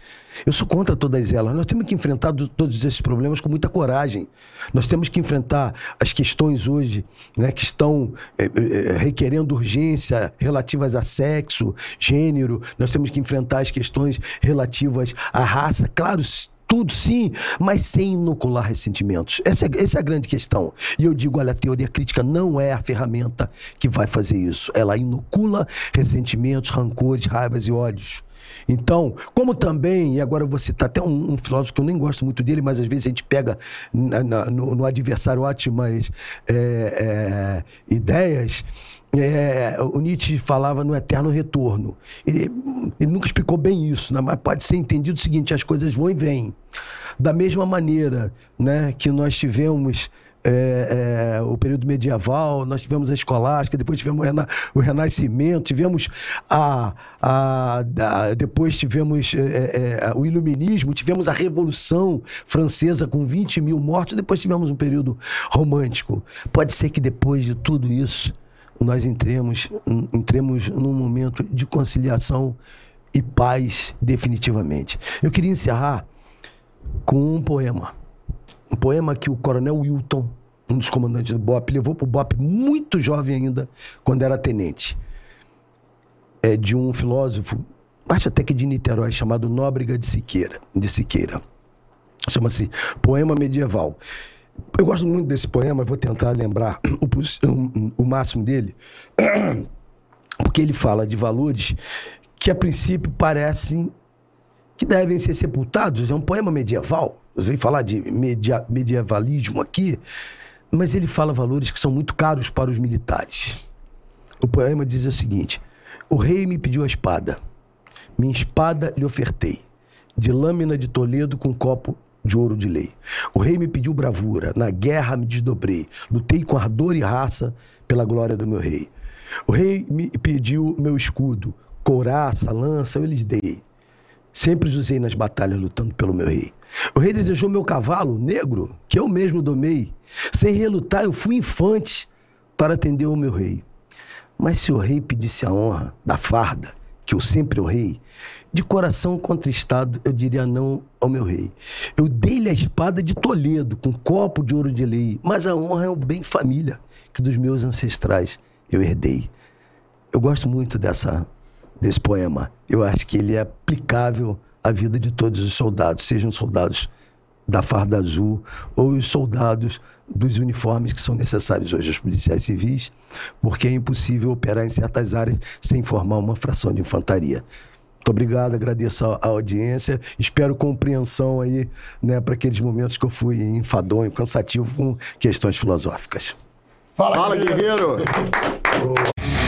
Eu 0.45 0.51
sou 0.51 0.65
contra 0.65 0.95
todas 0.95 1.31
elas. 1.31 1.53
Nós 1.53 1.65
temos 1.65 1.85
que 1.85 1.93
enfrentar 1.93 2.33
todos 2.33 2.83
esses 2.83 3.01
problemas 3.01 3.39
com 3.39 3.49
muita 3.49 3.69
coragem. 3.69 4.27
Nós 4.73 4.87
temos 4.87 5.09
que 5.09 5.19
enfrentar 5.19 5.75
as 5.99 6.11
questões 6.11 6.67
hoje 6.67 7.05
né, 7.37 7.51
que 7.51 7.63
estão 7.63 8.13
é, 8.37 8.45
é, 8.45 8.97
requerendo 8.97 9.53
urgência 9.53 10.33
relativas 10.39 10.95
a 10.95 11.03
sexo, 11.03 11.75
gênero. 11.99 12.61
Nós 12.79 12.91
temos 12.91 13.11
que 13.11 13.19
enfrentar 13.19 13.59
as 13.59 13.69
questões 13.69 14.19
relativas 14.41 15.13
à 15.31 15.43
raça. 15.43 15.87
Claro, 15.93 16.23
tudo 16.71 16.93
sim, 16.93 17.33
mas 17.59 17.81
sem 17.81 18.13
inocular 18.13 18.63
ressentimentos. 18.65 19.41
Essa 19.43 19.65
é, 19.65 19.69
essa 19.83 19.97
é 19.97 19.99
a 19.99 20.01
grande 20.01 20.25
questão. 20.29 20.71
E 20.97 21.03
eu 21.03 21.13
digo, 21.13 21.37
olha, 21.37 21.51
a 21.51 21.53
teoria 21.53 21.85
crítica 21.89 22.23
não 22.23 22.61
é 22.61 22.71
a 22.71 22.79
ferramenta 22.81 23.51
que 23.77 23.89
vai 23.89 24.07
fazer 24.07 24.37
isso. 24.37 24.71
Ela 24.73 24.95
inocula 24.95 25.67
ressentimentos, 25.93 26.69
rancores, 26.69 27.25
raivas 27.25 27.67
e 27.67 27.73
ódios. 27.73 28.23
Então, 28.69 29.13
como 29.33 29.53
também, 29.53 30.15
e 30.15 30.21
agora 30.21 30.45
vou 30.45 30.57
citar 30.57 30.85
até 30.85 31.01
um, 31.01 31.33
um 31.33 31.37
filósofo 31.37 31.73
que 31.73 31.81
eu 31.81 31.85
nem 31.85 31.97
gosto 31.97 32.23
muito 32.23 32.41
dele, 32.41 32.61
mas 32.61 32.79
às 32.79 32.87
vezes 32.87 33.05
a 33.05 33.09
gente 33.09 33.23
pega 33.25 33.57
na- 33.93 34.23
na- 34.23 34.45
no, 34.45 34.73
no 34.73 34.85
adversário 34.85 35.41
ótimas 35.41 36.09
é, 36.47 36.53
é, 36.55 37.93
ideias. 37.93 38.63
É, 39.13 39.75
o 39.81 39.99
Nietzsche 39.99 40.37
falava 40.37 40.83
no 40.85 40.95
eterno 40.95 41.29
retorno. 41.29 41.97
Ele, 42.25 42.49
ele 42.99 43.11
nunca 43.11 43.25
explicou 43.27 43.57
bem 43.57 43.89
isso, 43.89 44.13
né? 44.13 44.21
mas 44.21 44.37
pode 44.37 44.63
ser 44.63 44.77
entendido 44.77 45.17
o 45.17 45.21
seguinte: 45.21 45.53
as 45.53 45.63
coisas 45.63 45.93
vão 45.93 46.09
e 46.09 46.13
vêm. 46.13 46.53
Da 47.19 47.33
mesma 47.33 47.65
maneira 47.65 48.31
né, 48.57 48.93
que 48.97 49.11
nós 49.11 49.37
tivemos 49.37 50.09
é, 50.43 51.35
é, 51.37 51.41
o 51.41 51.57
período 51.57 51.85
medieval, 51.85 52.65
nós 52.65 52.81
tivemos 52.81 53.11
a 53.11 53.13
escolástica, 53.13 53.77
depois 53.77 53.99
tivemos 53.99 54.21
o, 54.21 54.23
rena- 54.23 54.47
o 54.73 54.79
renascimento, 54.79 55.65
tivemos 55.65 56.07
a, 56.49 56.93
a- 57.21 57.83
a- 57.99 58.33
depois 58.33 58.77
tivemos 58.77 59.33
é, 59.35 59.39
é, 59.39 59.99
é, 60.07 60.13
o 60.15 60.25
iluminismo, 60.25 60.93
tivemos 60.93 61.27
a 61.27 61.33
revolução 61.33 62.21
francesa 62.45 63.05
com 63.07 63.25
20 63.25 63.59
mil 63.61 63.77
mortos, 63.79 64.15
depois 64.15 64.39
tivemos 64.41 64.71
um 64.71 64.75
período 64.75 65.17
romântico. 65.51 66.23
Pode 66.51 66.71
ser 66.73 66.89
que 66.89 67.01
depois 67.01 67.43
de 67.43 67.53
tudo 67.53 67.91
isso 67.91 68.33
nós 68.83 69.05
entremos, 69.05 69.69
entremos 70.11 70.69
num 70.69 70.93
momento 70.93 71.43
de 71.43 71.65
conciliação 71.65 72.55
e 73.13 73.21
paz 73.21 73.95
definitivamente. 74.01 74.99
Eu 75.21 75.29
queria 75.29 75.51
encerrar 75.51 76.05
com 77.05 77.35
um 77.35 77.41
poema. 77.41 77.93
Um 78.71 78.75
poema 78.75 79.15
que 79.15 79.29
o 79.29 79.35
coronel 79.35 79.77
Wilton, 79.77 80.27
um 80.69 80.77
dos 80.77 80.89
comandantes 80.89 81.33
do 81.33 81.39
BOP, 81.39 81.71
levou 81.71 81.93
para 81.93 82.05
o 82.05 82.07
BOP 82.07 82.33
muito 82.37 82.99
jovem 82.99 83.35
ainda, 83.35 83.69
quando 84.03 84.23
era 84.23 84.37
tenente. 84.37 84.97
É 86.41 86.57
de 86.57 86.75
um 86.75 86.91
filósofo, 86.93 87.63
acho 88.09 88.29
até 88.29 88.43
que 88.43 88.53
de 88.53 88.65
Niterói, 88.65 89.11
chamado 89.11 89.49
Nóbrega 89.49 89.97
de 89.97 90.05
Siqueira. 90.05 90.59
De 90.75 90.87
Siqueira. 90.87 91.41
Chama-se 92.29 92.69
Poema 93.01 93.35
Medieval. 93.35 93.97
Eu 94.77 94.85
gosto 94.85 95.05
muito 95.07 95.27
desse 95.27 95.47
poema, 95.47 95.83
vou 95.83 95.97
tentar 95.97 96.31
lembrar 96.31 96.79
o, 96.99 97.05
o- 97.47 97.91
o 97.97 98.05
máximo 98.05 98.43
dele, 98.43 98.75
porque 100.37 100.61
ele 100.61 100.73
fala 100.73 101.05
de 101.05 101.15
valores 101.15 101.75
que 102.37 102.49
a 102.49 102.55
princípio 102.55 103.11
parecem 103.11 103.91
que 104.77 104.85
devem 104.85 105.19
ser 105.19 105.33
sepultados. 105.35 106.09
É 106.09 106.15
um 106.15 106.21
poema 106.21 106.51
medieval. 106.51 107.21
Você 107.35 107.49
vem 107.49 107.57
falar 107.57 107.81
de 107.83 108.01
media- 108.11 108.65
medievalismo 108.67 109.61
aqui, 109.61 109.99
mas 110.71 110.95
ele 110.95 111.07
fala 111.07 111.31
valores 111.31 111.69
que 111.71 111.79
são 111.79 111.91
muito 111.91 112.15
caros 112.15 112.49
para 112.49 112.69
os 112.71 112.77
militares. 112.77 113.69
O 114.41 114.47
poema 114.47 114.85
diz 114.85 115.05
o 115.05 115.11
seguinte: 115.11 115.61
O 116.09 116.15
rei 116.15 116.45
me 116.47 116.57
pediu 116.57 116.83
a 116.83 116.87
espada, 116.87 117.37
minha 118.17 118.31
espada 118.33 118.93
lhe 118.97 119.05
ofertei, 119.05 119.59
de 120.17 120.31
lâmina 120.31 120.77
de 120.77 120.87
Toledo 120.87 121.37
com 121.37 121.53
copo 121.53 121.95
de 122.23 122.37
ouro 122.37 122.55
de 122.55 122.67
lei. 122.67 122.91
O 123.33 123.39
rei 123.39 123.57
me 123.57 123.67
pediu 123.67 123.93
bravura, 123.93 124.53
na 124.55 124.69
guerra 124.69 125.17
me 125.17 125.25
desdobrei, 125.25 125.87
lutei 126.09 126.43
com 126.43 126.57
ardor 126.57 126.95
e 126.95 127.01
raça 127.01 127.53
pela 127.87 128.05
glória 128.05 128.37
do 128.37 128.47
meu 128.47 128.59
rei. 128.59 128.89
O 129.47 129.51
rei 129.51 129.85
me 129.89 130.09
pediu 130.09 130.75
meu 130.79 130.95
escudo, 130.95 131.53
couraça, 131.83 132.51
lança, 132.51 132.99
eu 132.99 133.05
lhes 133.05 133.23
dei. 133.23 133.63
Sempre 134.33 134.69
os 134.69 134.75
usei 134.75 134.99
nas 134.99 135.13
batalhas 135.13 135.59
lutando 135.59 135.93
pelo 135.93 136.13
meu 136.13 136.27
rei. 136.27 136.53
O 136.95 136.99
rei 136.99 137.11
desejou 137.11 137.49
meu 137.49 137.63
cavalo 137.63 138.17
negro, 138.17 138.75
que 138.87 138.97
eu 138.97 139.07
mesmo 139.07 139.41
domei. 139.41 139.93
Sem 140.31 140.53
relutar, 140.53 141.03
eu 141.03 141.11
fui 141.11 141.35
infante 141.35 142.07
para 142.55 142.75
atender 142.75 143.07
o 143.07 143.15
meu 143.15 143.31
rei. 143.31 143.63
Mas 144.37 144.59
se 144.59 144.71
o 144.71 144.77
rei 144.77 145.01
pedisse 145.01 145.45
a 145.45 145.51
honra 145.51 145.93
da 146.05 146.17
farda, 146.17 146.73
que 147.05 147.13
eu 147.13 147.19
sempre 147.19 147.59
honrei, 147.59 147.99
de 148.53 148.63
coração 148.63 149.17
contristado, 149.17 150.01
eu 150.03 150.11
diria 150.11 150.45
não 150.45 150.83
ao 150.99 151.07
meu 151.07 151.23
rei. 151.23 151.51
Eu 151.95 152.07
dei-lhe 152.07 152.49
a 152.49 152.53
espada 152.53 153.01
de 153.01 153.13
Toledo, 153.13 153.77
com 153.77 153.93
copo 153.93 154.43
de 154.43 154.53
ouro 154.53 154.71
de 154.71 154.85
lei, 154.85 155.19
mas 155.23 155.47
a 155.47 155.55
honra 155.55 155.85
é 155.85 155.89
o 155.89 155.95
bem 155.95 156.21
família 156.21 156.79
que 157.13 157.21
dos 157.21 157.37
meus 157.37 157.63
ancestrais 157.63 158.37
eu 158.69 158.81
herdei. 158.81 159.29
Eu 160.11 160.19
gosto 160.19 160.49
muito 160.49 160.77
dessa, 160.77 161.25
desse 161.79 161.99
poema. 161.99 162.51
Eu 162.67 162.83
acho 162.83 163.07
que 163.07 163.17
ele 163.17 163.35
é 163.35 163.41
aplicável 163.41 164.37
à 164.63 164.71
vida 164.71 164.99
de 164.99 165.11
todos 165.11 165.41
os 165.43 165.53
soldados, 165.53 166.05
sejam 166.05 166.31
soldados 166.31 166.89
da 167.47 167.61
farda 167.61 167.97
azul 167.97 168.43
ou 168.75 168.89
os 168.89 169.07
soldados 169.07 169.81
dos 170.07 170.37
uniformes 170.37 170.93
que 170.93 171.01
são 171.01 171.15
necessários 171.15 171.73
hoje 171.73 171.89
aos 171.89 171.99
policiais 171.99 172.43
civis, 172.43 172.91
porque 173.41 173.67
é 173.67 173.71
impossível 173.71 174.31
operar 174.31 174.65
em 174.65 174.69
certas 174.69 175.13
áreas 175.13 175.37
sem 175.61 175.81
formar 175.81 176.17
uma 176.17 176.35
fração 176.35 176.73
de 176.73 176.81
infantaria. 176.81 177.43
Muito 178.01 178.09
obrigado, 178.09 178.55
agradeço 178.55 179.05
a, 179.05 179.27
audiência, 179.27 180.01
espero 180.17 180.55
compreensão 180.55 181.39
aí, 181.39 181.69
né, 182.01 182.19
para 182.19 182.33
aqueles 182.33 182.59
momentos 182.59 182.97
que 182.97 183.05
eu 183.05 183.11
fui 183.11 183.39
enfadonho, 183.39 184.09
cansativo 184.09 184.67
com 184.75 184.97
questões 185.19 185.55
filosóficas. 185.55 186.35
Fala, 186.95 187.35
guerreiro! 187.35 187.97
Boa. 188.81 189.40